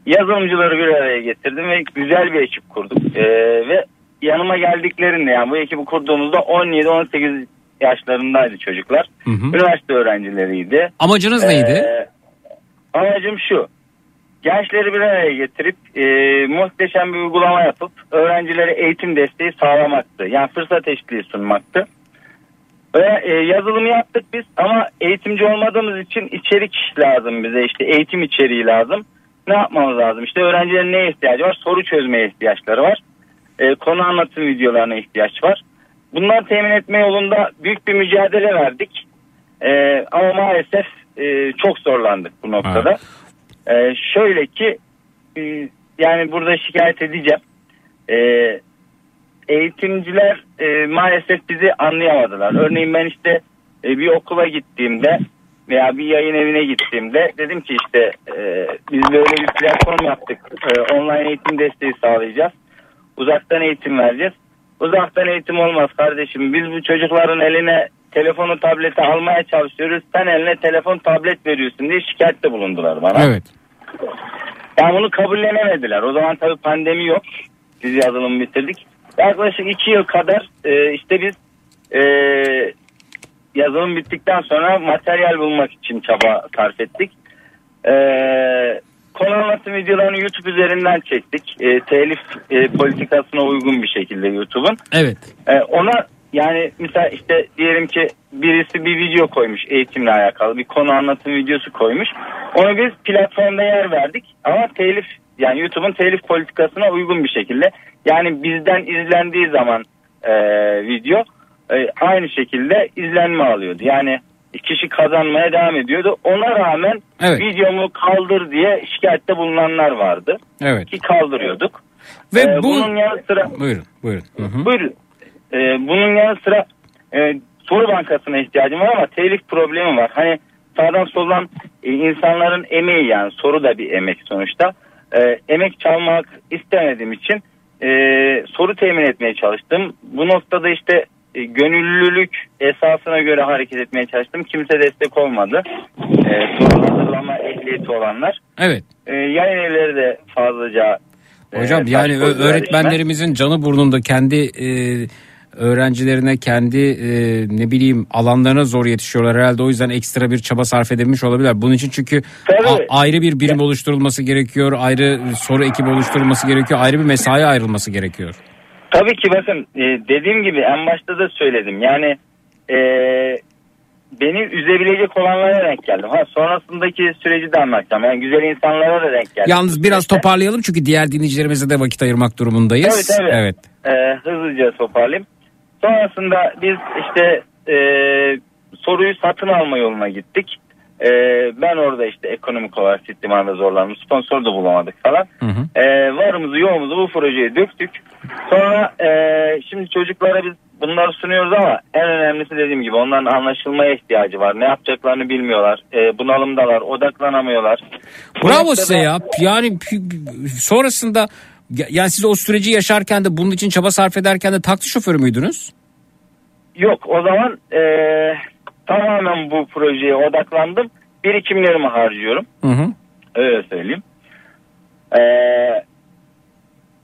Yazılımcıları 0.06 0.78
bir 0.78 0.94
araya 0.94 1.20
getirdim 1.20 1.70
ve 1.70 1.82
güzel 1.94 2.32
bir 2.32 2.40
ekip 2.40 2.68
kurduk. 2.68 3.16
E, 3.16 3.22
ve 3.68 3.84
yanıma 4.24 4.56
geldiklerinde 4.58 5.30
yani 5.30 5.50
bu 5.50 5.56
ekibi 5.56 5.84
kurduğumuzda 5.84 6.36
17-18 6.36 7.46
yaşlarındaydı 7.80 8.58
çocuklar. 8.58 9.06
Hı 9.24 9.30
hı. 9.30 9.46
Üniversite 9.46 9.92
öğrencileriydi. 9.92 10.92
Amacınız 10.98 11.44
neydi? 11.44 11.70
Ee, 11.70 12.06
amacım 12.94 13.38
şu. 13.48 13.66
Gençleri 14.42 14.94
bir 14.94 15.00
araya 15.00 15.32
getirip 15.32 15.76
e, 15.96 16.06
muhteşem 16.46 17.12
bir 17.12 17.18
uygulama 17.18 17.62
yapıp 17.62 17.92
öğrencilere 18.10 18.72
eğitim 18.72 19.16
desteği 19.16 19.52
sağlamaktı. 19.60 20.24
Yani 20.24 20.48
fırsat 20.48 20.88
eşitliği 20.88 21.22
sunmaktı. 21.22 21.86
Ve 22.94 23.20
e, 23.22 23.34
yazılımı 23.34 23.88
yaptık 23.88 24.24
biz 24.32 24.44
ama 24.56 24.88
eğitimci 25.00 25.44
olmadığımız 25.44 26.00
için 26.00 26.28
içerik 26.32 26.76
lazım 26.98 27.44
bize. 27.44 27.64
işte 27.64 27.84
eğitim 27.84 28.22
içeriği 28.22 28.66
lazım. 28.66 29.04
Ne 29.48 29.54
yapmamız 29.54 29.98
lazım? 29.98 30.24
İşte 30.24 30.40
öğrencilerin 30.40 30.92
neye 30.92 31.10
ihtiyacı 31.10 31.42
var? 31.42 31.58
Soru 31.64 31.84
çözmeye 31.84 32.26
ihtiyaçları 32.26 32.82
var. 32.82 32.98
E, 33.58 33.74
konu 33.74 34.02
anlatım 34.02 34.46
videolarına 34.46 34.94
ihtiyaç 34.94 35.42
var. 35.42 35.62
Bunları 36.14 36.44
temin 36.44 36.70
etme 36.70 36.98
yolunda 36.98 37.50
büyük 37.62 37.88
bir 37.88 37.94
mücadele 37.94 38.54
verdik. 38.54 39.06
E, 39.62 40.04
ama 40.12 40.32
maalesef 40.32 40.86
e, 41.16 41.52
çok 41.52 41.78
zorlandık 41.78 42.32
bu 42.42 42.52
noktada. 42.52 42.98
E, 43.66 43.94
şöyle 44.14 44.46
ki 44.46 44.78
e, 45.36 45.68
yani 45.98 46.32
burada 46.32 46.56
şikayet 46.56 47.02
edeceğim. 47.02 47.40
E, 48.10 48.16
eğitimciler 49.48 50.44
e, 50.58 50.86
maalesef 50.86 51.48
bizi 51.48 51.74
anlayamadılar. 51.74 52.54
Örneğin 52.54 52.94
ben 52.94 53.06
işte 53.06 53.40
e, 53.84 53.98
bir 53.98 54.08
okula 54.08 54.48
gittiğimde 54.48 55.18
veya 55.68 55.98
bir 55.98 56.04
yayın 56.04 56.34
evine 56.34 56.64
gittiğimde 56.64 57.32
dedim 57.38 57.60
ki 57.60 57.76
işte 57.84 58.10
e, 58.36 58.66
biz 58.92 59.02
böyle 59.12 59.30
bir 59.30 59.46
platform 59.46 60.06
yaptık. 60.06 60.38
E, 60.76 60.94
online 60.94 61.28
eğitim 61.28 61.58
desteği 61.58 61.92
sağlayacağız. 62.00 62.52
Uzaktan 63.16 63.62
eğitim 63.62 63.98
vereceğiz. 63.98 64.32
Uzaktan 64.80 65.28
eğitim 65.28 65.60
olmaz 65.60 65.90
kardeşim. 65.96 66.52
Biz 66.54 66.70
bu 66.70 66.82
çocukların 66.82 67.40
eline 67.40 67.88
telefonu 68.10 68.60
tableti 68.60 69.02
almaya 69.02 69.42
çalışıyoruz. 69.42 70.02
Sen 70.14 70.26
eline 70.26 70.56
telefon 70.56 70.98
tablet 70.98 71.46
veriyorsun 71.46 71.88
diye 71.88 72.00
şikayette 72.00 72.52
bulundular 72.52 73.02
bana. 73.02 73.24
Evet. 73.24 73.42
Yani 74.80 74.94
bunu 74.94 75.10
kabullenemediler. 75.10 76.02
O 76.02 76.12
zaman 76.12 76.36
tabii 76.36 76.56
pandemi 76.56 77.06
yok. 77.06 77.22
Biz 77.82 77.94
yazılımı 77.94 78.40
bitirdik. 78.40 78.86
Yaklaşık 79.18 79.66
iki 79.66 79.90
yıl 79.90 80.04
kadar 80.04 80.48
e, 80.64 80.92
işte 80.92 81.20
biz 81.20 81.34
e, 81.92 82.02
yazılım 83.54 83.96
bittikten 83.96 84.40
sonra 84.40 84.78
materyal 84.78 85.38
bulmak 85.38 85.72
için 85.72 86.00
çaba 86.00 86.46
sarf 86.56 86.80
ettik. 86.80 87.12
E, 87.86 87.92
konu 89.14 89.34
anlatım 89.34 89.74
videolarını 89.74 90.20
YouTube 90.20 90.50
üzerinden 90.50 91.00
çektik. 91.00 91.56
E, 91.60 91.80
telif 91.80 92.20
e, 92.50 92.68
politikasına 92.68 93.42
uygun 93.42 93.82
bir 93.82 93.88
şekilde 93.88 94.28
YouTube'un. 94.28 94.76
Evet. 94.92 95.18
E, 95.46 95.60
ona 95.60 96.06
yani 96.32 96.70
mesela 96.78 97.08
işte 97.08 97.46
diyelim 97.58 97.86
ki 97.86 98.08
birisi 98.32 98.84
bir 98.84 98.96
video 98.96 99.26
koymuş 99.26 99.60
eğitimle 99.68 100.12
alakalı 100.12 100.56
bir 100.56 100.64
konu 100.64 100.92
anlatım 100.92 101.34
videosu 101.34 101.72
koymuş. 101.72 102.08
Onu 102.54 102.76
biz 102.76 102.92
platformda 103.04 103.62
yer 103.62 103.90
verdik 103.90 104.24
ama 104.44 104.68
telif 104.68 105.06
yani 105.38 105.60
YouTube'un 105.60 105.92
telif 105.92 106.22
politikasına 106.22 106.90
uygun 106.90 107.24
bir 107.24 107.28
şekilde 107.28 107.70
yani 108.04 108.42
bizden 108.42 108.82
izlendiği 108.82 109.48
zaman 109.50 109.84
e, 110.22 110.32
video 110.86 111.24
e, 111.70 111.88
aynı 112.00 112.28
şekilde 112.28 112.88
izlenme 112.96 113.44
alıyordu. 113.44 113.82
Yani 113.84 114.20
kişi 114.58 114.88
kazanmaya 114.88 115.52
devam 115.52 115.76
ediyordu. 115.76 116.16
Ona 116.24 116.50
rağmen 116.50 117.02
Evet. 117.22 117.40
videomu 117.40 117.88
kaldır 117.92 118.50
diye 118.50 118.84
şikayette 118.94 119.36
bulunanlar 119.36 119.90
vardı. 119.90 120.36
Evet. 120.62 120.90
Ki 120.90 120.98
kaldırıyorduk. 120.98 121.82
Ve 122.34 122.40
E, 122.40 122.58
bu- 122.58 122.62
bunun 122.62 122.96
yanı 122.96 123.22
sıra 123.26 123.50
Buyurun. 123.60 123.84
Buyurun. 124.02 124.24
Hı 124.36 124.42
hı. 124.42 124.64
Buyurun. 124.64 124.94
Ee, 125.52 125.56
bunun 125.88 126.16
yanı 126.16 126.36
sıra 126.44 126.64
e, 127.14 127.34
soru 127.62 127.88
bankasına 127.88 128.38
ihtiyacım 128.38 128.80
var 128.80 128.96
ama 128.96 129.06
telif 129.06 129.48
problemi 129.48 129.96
var. 129.96 130.10
Hani 130.14 130.38
sağdan 130.76 131.04
soldan 131.04 131.48
e, 131.82 131.92
insanların 131.92 132.66
emeği 132.70 133.06
yani 133.06 133.30
soru 133.30 133.62
da 133.62 133.78
bir 133.78 133.90
emek 133.90 134.18
sonuçta. 134.24 134.72
E, 135.12 135.38
emek 135.48 135.80
çalmak 135.80 136.26
istemediğim 136.50 137.12
için 137.12 137.42
e, 137.82 137.88
soru 138.48 138.74
temin 138.76 139.04
etmeye 139.04 139.34
çalıştım. 139.34 139.96
Bu 140.02 140.28
noktada 140.28 140.68
işte 140.68 141.04
e, 141.34 141.44
gönüllülük 141.44 142.30
esasına 142.60 143.18
göre 143.20 143.42
hareket 143.42 143.80
etmeye 143.80 144.06
çalıştım. 144.06 144.42
Kimse 144.44 144.80
destek 144.80 145.16
olmadı. 145.18 145.62
E, 146.00 146.34
soru 146.58 146.82
hazırlama 146.82 147.38
ehliyeti 147.38 147.90
olanlar. 147.92 148.38
Evet. 148.58 148.84
E, 149.06 149.14
yayın 149.14 149.58
evleri 149.58 149.96
de 149.96 150.18
fazlaca 150.34 150.98
e, 151.52 151.60
Hocam 151.60 151.86
yani 151.86 152.16
ö- 152.16 152.20
koydular 152.20 152.50
öğretmenlerimizin 152.50 153.34
canı 153.34 153.62
burnunda 153.62 154.00
kendi 154.00 154.36
e, 154.36 154.66
öğrencilerine 155.56 156.36
kendi 156.36 156.78
e, 156.78 157.08
ne 157.58 157.70
bileyim 157.70 158.06
alanlarına 158.10 158.64
zor 158.64 158.86
yetişiyorlar 158.86 159.36
herhalde 159.36 159.62
o 159.62 159.68
yüzden 159.68 159.90
ekstra 159.90 160.30
bir 160.30 160.38
çaba 160.38 160.64
sarf 160.64 160.92
edilmiş 160.92 161.24
olabilir. 161.24 161.52
Bunun 161.54 161.72
için 161.72 161.90
çünkü 161.90 162.22
a- 162.66 162.98
ayrı 163.00 163.22
bir 163.22 163.40
birim 163.40 163.60
oluşturulması 163.60 164.22
gerekiyor, 164.22 164.72
ayrı 164.78 165.20
soru 165.36 165.64
ekibi 165.64 165.88
oluşturulması 165.90 166.46
gerekiyor, 166.46 166.80
ayrı 166.82 166.98
bir 166.98 167.04
mesai 167.04 167.44
ayrılması 167.44 167.90
gerekiyor. 167.90 168.34
Tabii 168.94 169.16
ki 169.16 169.30
bakın 169.30 169.66
e, 169.76 169.82
dediğim 170.08 170.42
gibi 170.42 170.60
en 170.60 170.86
başta 170.86 171.18
da 171.18 171.28
söyledim. 171.28 171.82
Yani 171.82 172.16
e, 172.70 172.78
beni 174.20 174.42
üzebilecek 174.42 175.16
olanlara 175.16 175.68
denk 175.68 175.86
geldim. 175.86 176.08
Ha 176.08 176.24
sonrasındaki 176.34 177.12
süreci 177.22 177.52
de 177.52 177.60
anlatacağım. 177.60 178.04
Yani 178.04 178.20
güzel 178.20 178.42
insanlara 178.42 179.02
da 179.02 179.12
denk 179.12 179.34
geldim. 179.34 179.50
Yalnız 179.50 179.82
biraz 179.82 180.06
toparlayalım 180.06 180.60
çünkü 180.60 180.84
diğer 180.84 181.12
dinleyicilerimize 181.12 181.70
de 181.70 181.80
vakit 181.80 182.02
ayırmak 182.02 182.38
durumundayız. 182.38 183.06
Tabii, 183.06 183.18
tabii. 183.18 183.36
Evet. 183.36 183.56
E, 183.84 183.92
hızlıca 184.24 184.70
toparlayayım. 184.78 185.26
Sonrasında 185.80 186.54
biz 186.62 186.76
işte 187.06 187.42
e, 187.74 187.76
soruyu 188.78 189.14
satın 189.22 189.48
alma 189.48 189.78
yoluna 189.78 190.08
gittik. 190.08 190.56
E, 191.00 191.10
ben 191.62 191.76
orada 191.76 192.06
işte 192.06 192.28
ekonomik 192.28 192.78
olarak 192.78 193.04
ciddi 193.04 193.28
manada 193.28 193.54
zorlandım. 193.54 193.96
Sponsor 193.96 194.40
da 194.44 194.52
bulamadık 194.52 194.94
falan. 195.02 195.26
E, 195.74 195.84
varımızı 196.16 196.58
yoğumuzu 196.58 196.96
bu 196.96 197.08
projeye 197.08 197.56
döktük. 197.56 197.90
Sonra 198.50 198.92
e, 199.00 199.08
şimdi 199.70 199.90
çocuklara 199.90 200.44
biz 200.44 200.52
bunları 200.80 201.12
sunuyoruz 201.12 201.52
ama 201.52 201.80
en 201.94 202.08
önemlisi 202.08 202.50
dediğim 202.56 202.82
gibi 202.82 202.96
onların 202.96 203.26
anlaşılmaya 203.36 203.94
ihtiyacı 203.94 204.38
var. 204.40 204.60
Ne 204.60 204.64
yapacaklarını 204.64 205.28
bilmiyorlar. 205.28 205.80
E, 205.92 206.18
bunalımdalar, 206.18 206.80
odaklanamıyorlar. 206.80 207.80
Bu 208.42 208.48
Bravo 208.48 208.58
noktada- 208.58 208.76
size 208.76 208.98
ya. 208.98 209.18
Yani 209.40 209.78
sonrasında 210.58 211.28
ya- 211.70 211.86
yani 211.90 212.10
siz 212.10 212.24
o 212.24 212.34
süreci 212.34 212.70
yaşarken 212.70 213.24
de 213.24 213.36
bunun 213.36 213.50
için 213.50 213.68
çaba 213.68 213.90
sarf 213.90 214.16
ederken 214.16 214.52
de 214.52 214.60
taksi 214.60 214.88
şoförü 214.90 215.18
müydünüz? 215.18 215.72
yok 216.76 217.08
o 217.08 217.22
zaman 217.22 217.58
e, 217.72 217.80
tamamen 218.86 219.50
bu 219.50 219.66
projeye 219.66 220.14
odaklandım. 220.16 220.90
Birikimlerimi 221.24 221.86
harcıyorum. 221.86 222.46
Hı 222.60 222.66
hı. 222.68 222.86
Öyle 223.34 223.62
söyleyeyim. 223.70 224.02
E, 225.18 225.20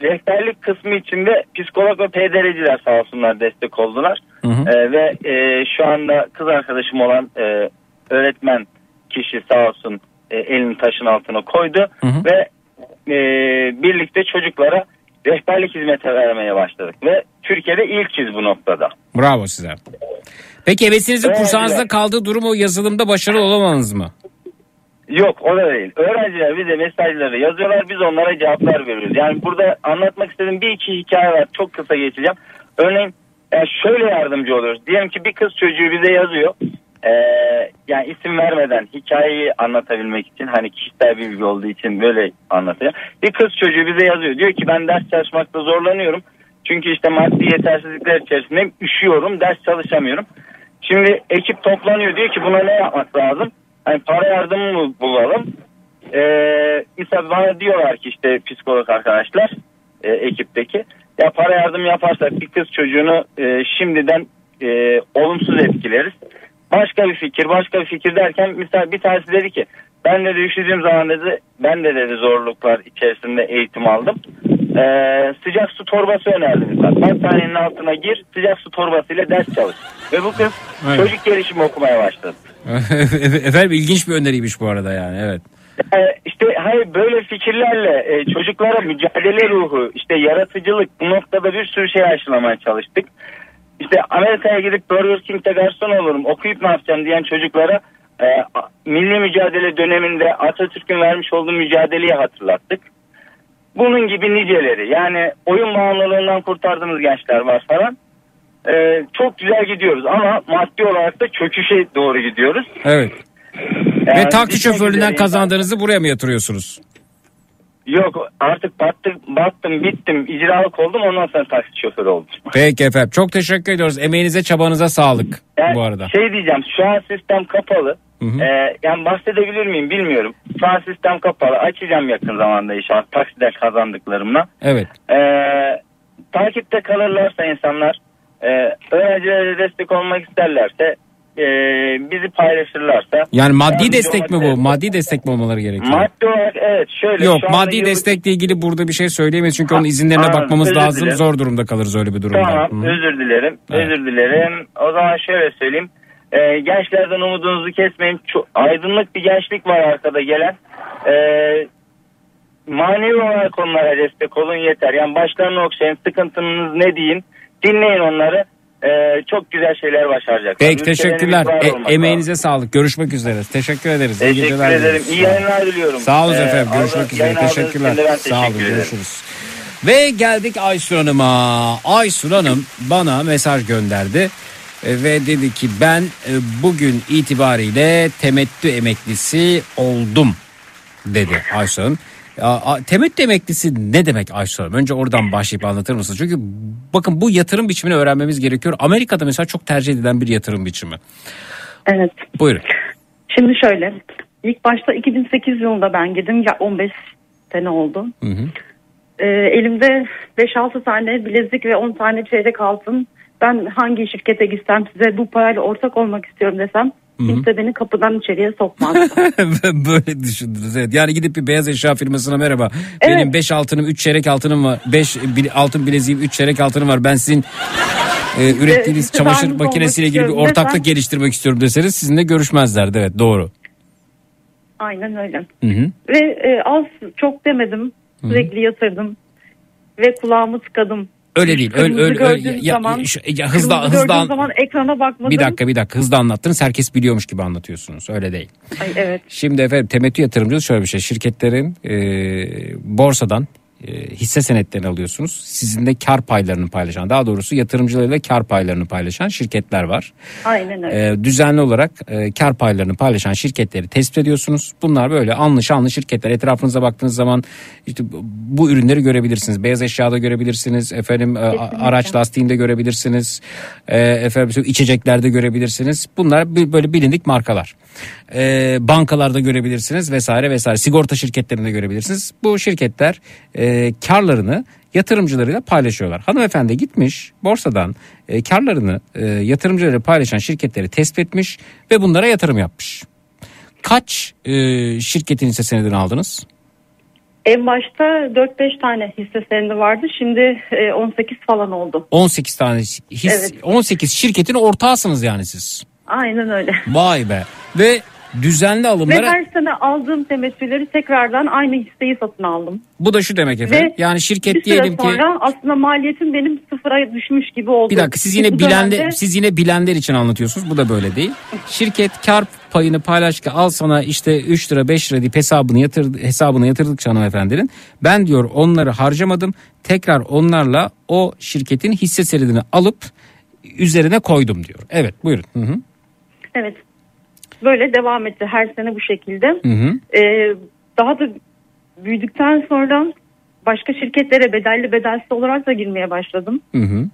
rehberlik 0.02 0.62
kısmı 0.62 0.94
içinde 0.94 1.44
psikolog 1.54 2.00
ve 2.00 2.08
PDR'ciler 2.08 2.80
sağ 2.84 3.00
olsunlar 3.00 3.40
destek 3.40 3.78
oldular. 3.78 4.18
Hı 4.42 4.48
hı. 4.48 4.70
E, 4.70 4.92
ve 4.92 5.04
e, 5.24 5.64
şu 5.76 5.86
anda 5.86 6.26
kız 6.32 6.48
arkadaşım 6.48 7.00
olan 7.00 7.30
e, 7.36 7.70
öğretmen 8.10 8.66
kişi 9.10 9.42
sağ 9.52 9.68
olsun 9.68 10.00
e, 10.30 10.36
elini 10.36 10.76
taşın 10.76 11.06
altına 11.06 11.42
koydu. 11.42 11.86
Hı 12.00 12.06
hı. 12.06 12.24
Ve 12.24 12.48
e, 13.14 13.16
birlikte 13.82 14.24
çocuklara 14.24 14.84
rehberlik 15.26 15.74
hizmeti 15.74 16.08
vermeye 16.08 16.54
başladık. 16.54 16.94
Ve 17.04 17.22
Türkiye'de 17.42 17.84
ilkiz 17.84 18.34
bu 18.34 18.44
noktada. 18.44 18.88
Bravo 19.16 19.46
size. 19.46 19.74
Peki 20.66 20.86
hevesinizin 20.86 21.28
Evet, 21.28 21.38
kursağınızda 21.38 21.80
evet. 21.80 21.88
kaldığı 21.88 22.24
durum 22.24 22.44
o 22.44 22.54
yazılımda 22.54 23.08
başarılı 23.08 23.40
olamadınız 23.40 23.92
mı? 23.92 24.06
Yok 25.10 25.42
o 25.42 25.56
da 25.56 25.74
değil. 25.74 25.92
Öğrenciler 25.96 26.58
bize 26.58 26.76
mesajları 26.76 27.38
yazıyorlar 27.38 27.88
biz 27.88 28.00
onlara 28.00 28.38
cevaplar 28.38 28.86
veriyoruz. 28.86 29.16
Yani 29.16 29.42
burada 29.42 29.76
anlatmak 29.82 30.30
istediğim 30.30 30.60
bir 30.60 30.70
iki 30.70 30.92
hikaye 30.92 31.30
var. 31.30 31.46
Çok 31.52 31.72
kısa 31.72 31.96
geçeceğim. 31.96 32.34
Örneğin 32.78 33.14
yani 33.52 33.66
şöyle 33.82 34.04
yardımcı 34.04 34.56
oluyoruz. 34.56 34.86
Diyelim 34.86 35.08
ki 35.08 35.24
bir 35.24 35.32
kız 35.32 35.56
çocuğu 35.56 35.90
bize 35.90 36.12
yazıyor. 36.12 36.54
Ee, 37.04 37.10
yani 37.88 38.06
isim 38.06 38.38
vermeden 38.38 38.88
hikayeyi 38.94 39.52
anlatabilmek 39.58 40.26
için 40.26 40.46
hani 40.46 40.70
kişisel 40.70 41.18
bilgi 41.18 41.44
olduğu 41.44 41.66
için 41.66 42.00
böyle 42.00 42.30
anlatacağım. 42.50 42.94
Bir 43.22 43.32
kız 43.32 43.48
çocuğu 43.60 43.86
bize 43.86 44.06
yazıyor. 44.06 44.38
Diyor 44.38 44.52
ki 44.52 44.66
ben 44.66 44.88
ders 44.88 45.10
çalışmakta 45.10 45.60
zorlanıyorum. 45.60 46.22
Çünkü 46.64 46.92
işte 46.92 47.08
maddi 47.08 47.44
yetersizlikler 47.44 48.20
içerisindeyim. 48.20 48.72
Üşüyorum. 48.80 49.40
Ders 49.40 49.62
çalışamıyorum. 49.62 50.26
Şimdi 50.80 51.22
ekip 51.30 51.62
toplanıyor. 51.62 52.16
Diyor 52.16 52.28
ki 52.28 52.42
buna 52.42 52.58
ne 52.58 52.72
yapmak 52.72 53.16
lazım? 53.16 53.52
Hani 53.84 53.98
para 53.98 54.28
yardımı 54.28 54.72
mı 54.72 54.94
bulalım? 55.00 55.46
Ee, 56.14 56.84
mesela 56.98 57.30
bana 57.30 57.60
diyorlar 57.60 57.96
ki 57.96 58.08
işte 58.08 58.38
psikolog 58.46 58.90
arkadaşlar 58.90 59.50
e, 60.04 60.12
ekipteki 60.12 60.84
ya 61.22 61.30
para 61.30 61.54
yardım 61.54 61.86
yaparsak 61.86 62.40
bir 62.40 62.46
kız 62.46 62.70
çocuğunu 62.72 63.24
e, 63.38 63.64
şimdiden 63.78 64.26
e, 64.62 65.00
olumsuz 65.14 65.60
etkileriz. 65.64 66.12
Başka 66.72 67.04
bir 67.04 67.14
fikir 67.14 67.48
başka 67.48 67.80
bir 67.80 67.86
fikir 67.86 68.16
derken 68.16 68.54
mesela 68.56 68.92
bir 68.92 68.98
tanesi 68.98 69.32
dedi 69.32 69.50
ki 69.50 69.66
ben 70.04 70.24
de 70.24 70.30
üşüdüğüm 70.30 70.82
zaman 70.82 71.08
dedi 71.08 71.38
ben 71.58 71.84
de 71.84 71.94
dedi 71.94 72.14
zorluklar 72.14 72.80
içerisinde 72.86 73.42
eğitim 73.42 73.86
aldım. 73.86 74.16
Ee, 74.76 75.34
sıcak 75.44 75.70
su 75.70 75.84
torbası 75.84 76.30
önerdi 76.30 76.64
mesela. 76.68 77.00
Battaniyenin 77.00 77.54
altına 77.54 77.94
gir 77.94 78.24
sıcak 78.34 78.58
su 78.58 78.70
torbasıyla 78.70 79.28
ders 79.28 79.54
çalış. 79.54 79.76
Ve 80.12 80.24
bu 80.24 80.32
kız 80.32 80.60
Evet. 80.88 80.98
çocuk 80.98 81.24
gelişimi 81.24 81.62
okumaya 81.62 81.98
başladı. 81.98 82.34
Efendim 83.46 83.72
ilginç 83.72 84.08
bir 84.08 84.14
öneriymiş 84.14 84.60
bu 84.60 84.68
arada 84.68 84.92
yani 84.92 85.18
evet. 85.22 85.42
Ee, 85.94 86.14
işte 86.24 86.46
hayır 86.58 86.94
böyle 86.94 87.22
fikirlerle 87.22 88.14
e, 88.14 88.24
çocuklara 88.24 88.80
mücadele 88.80 89.48
ruhu, 89.48 89.90
işte 89.94 90.14
yaratıcılık 90.14 91.00
bu 91.00 91.10
noktada 91.10 91.52
bir 91.52 91.64
sürü 91.64 91.88
şey 91.88 92.04
aşılamaya 92.04 92.56
çalıştık. 92.56 93.04
İşte 93.80 94.00
Amerika'ya 94.10 94.60
gidip 94.60 94.90
Burger 94.90 95.20
King'de 95.20 95.52
garson 95.52 95.90
olurum, 95.90 96.26
okuyup 96.26 96.62
ne 96.62 96.68
yapacağım 96.68 97.04
diyen 97.04 97.22
çocuklara 97.22 97.80
e, 98.22 98.26
milli 98.86 99.18
mücadele 99.20 99.76
döneminde 99.76 100.34
Atatürk'ün 100.34 101.00
vermiş 101.00 101.32
olduğu 101.32 101.52
mücadeleyi 101.52 102.12
hatırlattık. 102.12 102.80
Bunun 103.76 104.08
gibi 104.08 104.34
niceleri 104.34 104.88
yani 104.88 105.32
oyun 105.46 105.74
bağımlılığından 105.74 106.40
kurtardığımız 106.42 107.00
gençler 107.00 107.40
var 107.40 107.64
falan. 107.68 107.96
E, 108.74 109.04
çok 109.12 109.38
güzel 109.38 109.64
gidiyoruz 109.64 110.06
ama 110.06 110.40
maddi 110.48 110.84
olarak 110.84 111.20
da 111.20 111.28
çöküşe 111.28 111.86
doğru 111.94 112.20
gidiyoruz. 112.20 112.66
Evet. 112.84 113.12
Ve 114.06 114.10
Yani 114.10 114.28
taksi 114.28 114.56
bitmek 114.58 114.74
şoförlüğünden 114.74 114.96
üzereyim. 114.98 115.16
kazandığınızı 115.16 115.80
buraya 115.80 116.00
mı 116.00 116.08
yatırıyorsunuz? 116.08 116.80
Yok 117.86 118.28
artık 118.40 118.80
battık, 118.80 119.28
battım 119.28 119.82
bittim 119.84 120.26
icralık 120.26 120.78
oldum 120.78 121.02
ondan 121.02 121.26
sonra 121.26 121.44
taksi 121.44 121.80
şoförü 121.82 122.08
oldum. 122.08 122.26
Peki 122.54 122.84
efendim 122.84 123.10
çok 123.10 123.32
teşekkür 123.32 123.72
ediyoruz. 123.72 123.98
Emeğinize 123.98 124.42
çabanıza 124.42 124.88
sağlık 124.88 125.40
Yani 125.58 125.74
bu 125.74 125.82
arada. 125.82 126.08
Şey 126.08 126.32
diyeceğim 126.32 126.64
şu 126.76 126.84
an 126.86 127.00
sistem 127.10 127.44
kapalı. 127.44 127.96
Hı 128.22 128.26
hı. 128.26 128.44
Ee, 128.44 128.76
yani 128.82 129.04
bahsedebilir 129.04 129.66
miyim 129.66 129.90
bilmiyorum. 129.90 130.34
Şu 130.60 130.66
an 130.66 130.82
sistem 130.86 131.18
kapalı. 131.18 131.56
Açacağım 131.58 132.08
yakın 132.08 132.36
zamanda 132.36 132.74
inşallah 132.74 133.04
takside 133.10 133.50
kazandıklarımla. 133.60 134.46
Evet. 134.62 134.88
Ee, 135.10 135.16
takipte 136.32 136.80
kalırlarsa 136.80 137.44
insanlar 137.44 137.96
e, 138.42 138.48
öğrencilere 138.96 139.58
destek 139.58 139.92
olmak 139.92 140.28
isterlerse 140.28 140.96
e, 141.38 141.44
bizi 142.10 142.28
paylaşırlarsa. 142.28 143.24
Yani 143.32 143.52
maddi 143.52 143.72
yardımcı 143.72 143.92
destek 143.92 144.30
mi 144.30 144.36
bu? 144.42 144.56
Maddi 144.56 144.92
destek 144.92 145.24
mi 145.24 145.30
olmaları 145.32 145.60
gerekiyor? 145.60 145.92
Maddi 145.92 146.26
olarak 146.26 146.56
evet 146.56 146.88
şöyle. 147.00 147.24
Yok 147.24 147.50
maddi 147.50 147.76
yıllık- 147.76 147.86
destekle 147.86 148.30
ilgili 148.30 148.62
burada 148.62 148.88
bir 148.88 148.92
şey 148.92 149.08
söyleyemeyiz 149.08 149.56
çünkü 149.56 149.74
onun 149.74 149.82
Ha, 149.82 149.88
izinlerine 149.88 150.22
anladım, 150.24 150.40
bakmamız 150.42 150.76
lazım. 150.76 151.02
dilerim. 151.02 151.16
Zor 151.16 151.38
durumda 151.38 151.64
kalırız 151.64 151.96
öyle 151.96 152.14
bir 152.14 152.22
durumda. 152.22 152.42
Tamam 152.42 152.82
Hı. 152.82 152.88
özür 152.90 153.18
dilerim. 153.18 153.58
Evet. 153.72 153.80
Özür 153.90 154.06
dilerim. 154.06 154.66
O 154.80 154.92
zaman 154.92 155.16
şöyle 155.26 155.50
söyleyeyim. 155.50 155.90
Ee, 156.32 156.58
gençlerden 156.60 157.20
umudunuzu 157.20 157.72
kesmeyin. 157.72 158.20
Çok 158.26 158.48
aydınlık 158.54 159.14
bir 159.14 159.22
gençlik 159.22 159.66
var 159.66 159.80
arkada 159.80 160.20
gelen. 160.20 160.56
Ee, 161.06 161.66
manevi 162.68 163.14
olarak 163.16 163.58
onlara 163.58 163.96
destek 163.98 164.36
olun 164.36 164.54
yeter. 164.56 164.94
Yani 164.94 165.14
başlarını 165.14 165.64
okşayın. 165.64 165.98
Sıkıntınız 166.06 166.74
ne 166.74 166.96
deyin. 166.96 167.24
Dinleyin 167.64 168.00
onları. 168.14 168.44
Ee, 168.84 169.22
çok 169.30 169.50
güzel 169.50 169.74
şeyler 169.80 170.08
başaracaklar. 170.08 170.56
Peki 170.58 170.82
teşekkürler. 170.84 171.46
E- 171.62 171.92
emeğinize 171.94 172.36
sağlık. 172.36 172.72
Görüşmek 172.72 173.12
üzere. 173.12 173.38
Teşekkür 173.52 173.90
ederiz. 173.90 174.22
İyi 174.22 174.28
Teşekkür 174.28 174.42
geceler 174.48 174.70
ederim. 174.70 174.82
dileriz. 174.84 175.08
İyi 175.10 175.20
yayınlar 175.22 175.66
diliyorum. 175.66 176.00
Sağ 176.00 176.24
olun 176.26 176.34
Ee, 176.34 176.38
efendim. 176.38 176.72
Görüşmek 176.78 177.12
üzere. 177.12 177.34
Teşekkürler. 177.34 177.94
ben 177.98 178.16
Sağ 178.16 178.34
olun. 178.40 178.44
teşekkür 178.46 178.64
ederim. 178.64 178.76
Görüşürüz. 178.76 179.20
Ve 179.86 180.10
geldik 180.10 180.56
Aysun 180.56 180.96
Hanım'a. 180.96 181.78
Aysun 181.84 182.30
Hanım 182.30 182.66
bana 182.80 183.22
mesaj 183.22 183.66
gönderdi. 183.66 184.30
E, 184.86 185.02
Ve 185.02 185.26
dedi 185.26 185.54
ki 185.54 185.68
ben 185.80 186.02
e, 186.02 186.30
bugün 186.62 187.02
itibariyle 187.08 188.10
temettü 188.20 188.68
emeklisi 188.68 189.62
oldum 189.76 190.36
dedi 191.06 191.42
Aysun 191.54 191.82
Hanım. 191.82 191.98
Temettü 192.86 193.22
emeklisi 193.22 193.92
ne 193.92 194.06
demek 194.06 194.30
Hanım? 194.30 194.72
Önce 194.74 194.94
oradan 194.94 195.32
başlayıp 195.32 195.64
anlatır 195.64 195.94
mısınız? 195.94 196.18
Çünkü 196.18 196.36
bakın 196.94 197.20
bu 197.20 197.30
yatırım 197.30 197.68
biçimini 197.68 197.96
öğrenmemiz 197.96 198.40
gerekiyor. 198.40 198.74
Amerika'da 198.78 199.24
mesela 199.24 199.46
çok 199.46 199.66
tercih 199.66 199.92
edilen 199.92 200.20
bir 200.20 200.28
yatırım 200.28 200.66
biçimi. 200.66 200.96
Evet. 201.86 202.12
Buyurun. 202.38 202.62
Şimdi 203.28 203.52
şöyle. 203.60 203.94
İlk 204.42 204.64
başta 204.64 204.92
2008 204.92 205.60
yılında 205.60 205.92
ben 205.92 206.14
girdim. 206.14 206.42
Ya 206.42 206.56
15 206.60 206.92
sene 207.52 207.68
oldu. 207.68 208.06
Hı 208.22 208.30
hı. 208.30 208.48
Ee, 209.18 209.26
elimde 209.26 210.06
5-6 210.38 210.84
tane 210.84 211.24
bilezik 211.24 211.64
ve 211.64 211.76
10 211.76 211.92
tane 211.92 212.24
çeyrek 212.24 212.60
altın. 212.60 213.06
Ben 213.40 213.66
hangi 213.66 214.08
şirkete 214.08 214.46
gitsem 214.46 214.84
size 214.92 215.16
bu 215.16 215.30
parayla 215.30 215.60
ortak 215.60 215.96
olmak 215.96 216.26
istiyorum 216.26 216.58
desem. 216.58 216.92
Kimse 217.26 217.56
beni 217.56 217.72
kapıdan 217.72 218.18
içeriye 218.18 218.52
sokmaz. 218.58 218.96
Böyle 219.64 220.20
düşündünüz 220.20 220.76
evet. 220.76 220.94
Yani 220.94 221.14
gidip 221.14 221.36
bir 221.36 221.46
beyaz 221.46 221.68
eşya 221.68 221.94
firmasına 221.94 222.36
merhaba. 222.36 222.68
Evet. 223.00 223.16
Benim 223.16 223.32
5 223.32 223.52
altınım 223.52 223.86
3 223.86 223.98
çeyrek 224.00 224.26
altınım 224.26 224.64
var. 224.64 224.78
5 224.92 225.16
altın 225.54 225.86
bileziğim 225.86 226.22
3 226.22 226.32
çeyrek 226.32 226.60
altınım 226.60 226.88
var. 226.88 227.04
Ben 227.04 227.14
sizin 227.14 227.44
e, 228.38 228.54
ürettiğiniz 228.64 229.12
çamaşır 229.12 229.50
makinesiyle 229.50 230.08
ilgili 230.08 230.24
bir 230.24 230.32
ortaklık 230.32 230.80
desem- 230.80 230.84
geliştirmek 230.84 231.32
istiyorum 231.32 231.60
deseniz 231.60 231.94
sizinle 231.94 232.22
görüşmezlerdi. 232.22 232.98
Evet 232.98 233.18
doğru. 233.18 233.50
Aynen 234.78 235.16
öyle. 235.16 235.38
Hı 235.64 235.66
hı. 235.66 235.90
Ve 236.08 236.18
e, 236.18 236.62
az 236.64 236.84
çok 237.16 237.44
demedim. 237.44 237.92
Sürekli 238.20 238.60
yatırdım. 238.60 239.16
Ve 239.98 240.14
kulağımı 240.14 240.60
tıkadım. 240.60 241.08
Öyle 241.40 241.58
değil. 241.58 241.70
Öyle, 241.74 242.02
öyle, 242.02 242.24
öyle- 242.24 242.58
ya, 242.62 242.74
zaman, 242.74 242.98
ya 243.26 243.46
gördüğüm 243.92 244.10
an- 244.10 244.26
zaman 244.26 244.50
ekrana 244.56 245.00
bakmadım. 245.00 245.30
bir 245.30 245.38
dakika 245.38 245.68
bir 245.68 245.74
dakika 245.74 245.98
hızlı 245.98 246.16
anlattınız. 246.16 246.62
Herkes 246.62 246.94
biliyormuş 246.94 247.26
gibi 247.26 247.42
anlatıyorsunuz. 247.42 248.10
Öyle 248.10 248.32
değil. 248.32 248.48
Ay, 248.80 248.88
evet. 248.96 249.22
Şimdi 249.28 249.62
efendim 249.62 249.86
temettü 249.86 250.22
yatırımcılığı 250.22 250.62
şöyle 250.62 250.82
bir 250.82 250.86
şey. 250.86 251.00
Şirketlerin 251.00 251.76
e, 251.84 251.90
borsadan 252.98 253.48
e, 253.86 254.16
hisse 254.16 254.42
senetlerini 254.42 254.88
alıyorsunuz. 254.88 255.40
Sizinle 255.44 255.94
kar 255.94 256.22
paylarını 256.22 256.68
paylaşan 256.68 257.10
daha 257.10 257.26
doğrusu 257.26 257.54
yatırımcılarıyla 257.54 258.20
kar 258.20 258.44
paylarını 258.44 258.86
paylaşan 258.86 259.28
şirketler 259.28 259.82
var. 259.82 260.12
Aynen 260.44 260.82
öyle. 260.82 261.08
E, 261.08 261.24
düzenli 261.24 261.60
olarak 261.60 261.90
e, 262.08 262.32
kar 262.32 262.54
paylarını 262.54 262.94
paylaşan 262.96 263.32
şirketleri 263.32 263.88
tespit 263.88 264.18
ediyorsunuz. 264.18 264.72
Bunlar 264.82 265.10
böyle 265.10 265.34
anlı 265.34 265.62
şanlı 265.62 265.90
şirketler. 265.90 266.30
Etrafınıza 266.30 266.82
baktığınız 266.82 267.14
zaman 267.14 267.44
işte 267.86 268.04
bu 268.48 268.70
ürünleri 268.70 269.00
görebilirsiniz. 269.00 269.62
Beyaz 269.62 269.82
eşyada 269.82 270.18
görebilirsiniz. 270.18 270.92
Efendim 270.92 271.36
e, 271.36 271.40
araç 271.80 272.14
lastiğinde 272.14 272.56
görebilirsiniz. 272.56 273.40
E, 273.88 273.98
efendim 274.00 274.64
içeceklerde 274.66 275.28
görebilirsiniz. 275.28 276.06
Bunlar 276.16 276.56
böyle 276.56 276.92
bilindik 276.92 277.26
markalar. 277.26 277.74
E, 278.34 278.76
bankalarda 278.80 279.40
görebilirsiniz 279.40 280.12
vesaire 280.12 280.50
vesaire. 280.50 280.76
Sigorta 280.76 281.16
şirketlerinde 281.16 281.70
görebilirsiniz. 281.70 282.32
Bu 282.42 282.58
şirketler 282.58 283.20
e, 283.54 283.92
karlarını 284.08 284.64
yatırımcılarıyla 284.94 285.60
paylaşıyorlar. 285.60 286.20
Hanımefendi 286.20 286.76
gitmiş 286.76 287.32
borsadan 287.44 287.94
e, 288.28 288.42
karlarını 288.42 289.00
e, 289.14 289.24
yatırımcılarıyla 289.26 290.00
paylaşan 290.00 290.38
şirketleri 290.38 290.88
tespit 290.88 291.18
etmiş 291.18 291.58
ve 291.90 292.02
bunlara 292.02 292.26
yatırım 292.26 292.58
yapmış. 292.58 293.02
Kaç 293.82 294.34
e, 294.44 294.52
şirketin 295.00 295.46
hisse 295.46 295.62
senedini 295.62 295.96
aldınız? 295.96 296.46
En 297.46 297.66
başta 297.66 298.04
4-5 298.04 298.80
tane 298.80 299.12
hisse 299.18 299.44
senedi 299.50 299.76
vardı. 299.76 300.06
Şimdi 300.18 300.62
e, 300.70 300.92
18 300.92 301.38
falan 301.46 301.72
oldu. 301.72 302.08
18 302.10 302.56
tane 302.56 302.80
his, 303.10 303.50
Evet. 303.52 303.54
18 303.62 304.12
şirketin 304.12 304.54
ortağısınız 304.54 305.22
yani 305.22 305.46
siz. 305.46 305.84
Aynen 306.10 306.50
öyle. 306.50 306.72
Vay 306.88 307.28
be. 307.28 307.42
Ve 307.78 308.00
düzenli 308.42 308.84
Ve 308.84 308.88
alımlara 308.88 309.26
her 309.32 309.44
sene 309.52 309.72
aldığım 309.72 310.24
temettüleri 310.24 310.86
tekrardan 310.86 311.46
aynı 311.46 311.74
hisseyi 311.74 312.16
satın 312.20 312.42
aldım. 312.44 312.80
bu 313.00 313.12
da 313.14 313.22
şu 313.22 313.36
demek 313.36 313.60
efendim. 313.60 313.86
Ve 313.86 313.94
yani 313.98 314.20
şirket 314.20 314.64
diyelim 314.64 314.96
ki 314.96 315.02
sonra 315.02 315.38
aslında 315.40 315.74
maliyetim 315.74 316.34
benim 316.34 316.60
sıfıra 316.70 317.14
düşmüş 317.14 317.50
gibi 317.56 317.70
oldu. 317.70 317.90
bir 317.90 317.96
dakika 317.96 318.18
siz 318.18 318.34
yine 318.34 318.52
Bu 318.52 318.58
bilenler 318.58 318.90
dönemde- 318.98 319.12
siz 319.12 319.36
yine 319.36 319.56
bilenler 319.56 319.96
için 319.96 320.14
anlatıyorsunuz. 320.14 320.70
Bu 320.70 320.76
da 320.76 320.88
böyle 320.88 321.16
değil. 321.16 321.30
Şirket 321.66 322.10
kar 322.26 322.44
payını 322.70 323.00
paylaş 323.00 323.40
ki 323.40 323.50
al 323.50 323.70
sana 323.70 324.02
işte 324.02 324.40
3 324.40 324.72
lira 324.72 324.88
5 324.88 325.12
lira 325.12 325.20
deyip 325.20 325.36
hesabını 325.36 325.78
yatır 325.78 326.22
hesabını 326.22 326.66
yatırdıkça 326.66 327.10
hanımefendinin 327.10 327.70
ben 328.02 328.26
diyor 328.26 328.50
onları 328.54 328.90
harcamadım. 328.90 329.54
Tekrar 329.82 330.20
onlarla 330.20 330.90
o 331.08 331.32
şirketin 331.38 331.92
hisse 331.92 332.24
senedini 332.24 332.60
alıp 332.72 332.96
üzerine 333.78 334.18
koydum 334.18 334.64
diyor. 334.64 334.78
Evet 334.90 335.14
buyurun. 335.24 335.44
Hı 335.52 335.60
hı. 335.60 335.74
Evet. 336.54 336.76
Böyle 337.64 337.94
devam 337.94 338.26
etti 338.26 338.46
her 338.46 338.66
sene 338.76 338.94
bu 338.94 339.00
şekilde. 339.00 339.46
Hı 339.46 339.68
hı. 339.68 340.18
Ee, 340.18 340.54
daha 340.98 341.18
da 341.18 341.28
büyüdükten 342.04 342.66
sonra 342.68 343.12
başka 343.66 343.92
şirketlere 343.92 344.52
bedelli 344.52 344.92
bedelsiz 344.92 345.32
olarak 345.32 345.66
da 345.66 345.72
girmeye 345.72 346.10
başladım. 346.10 346.60
Hı 346.72 346.82
hı. 346.82 347.06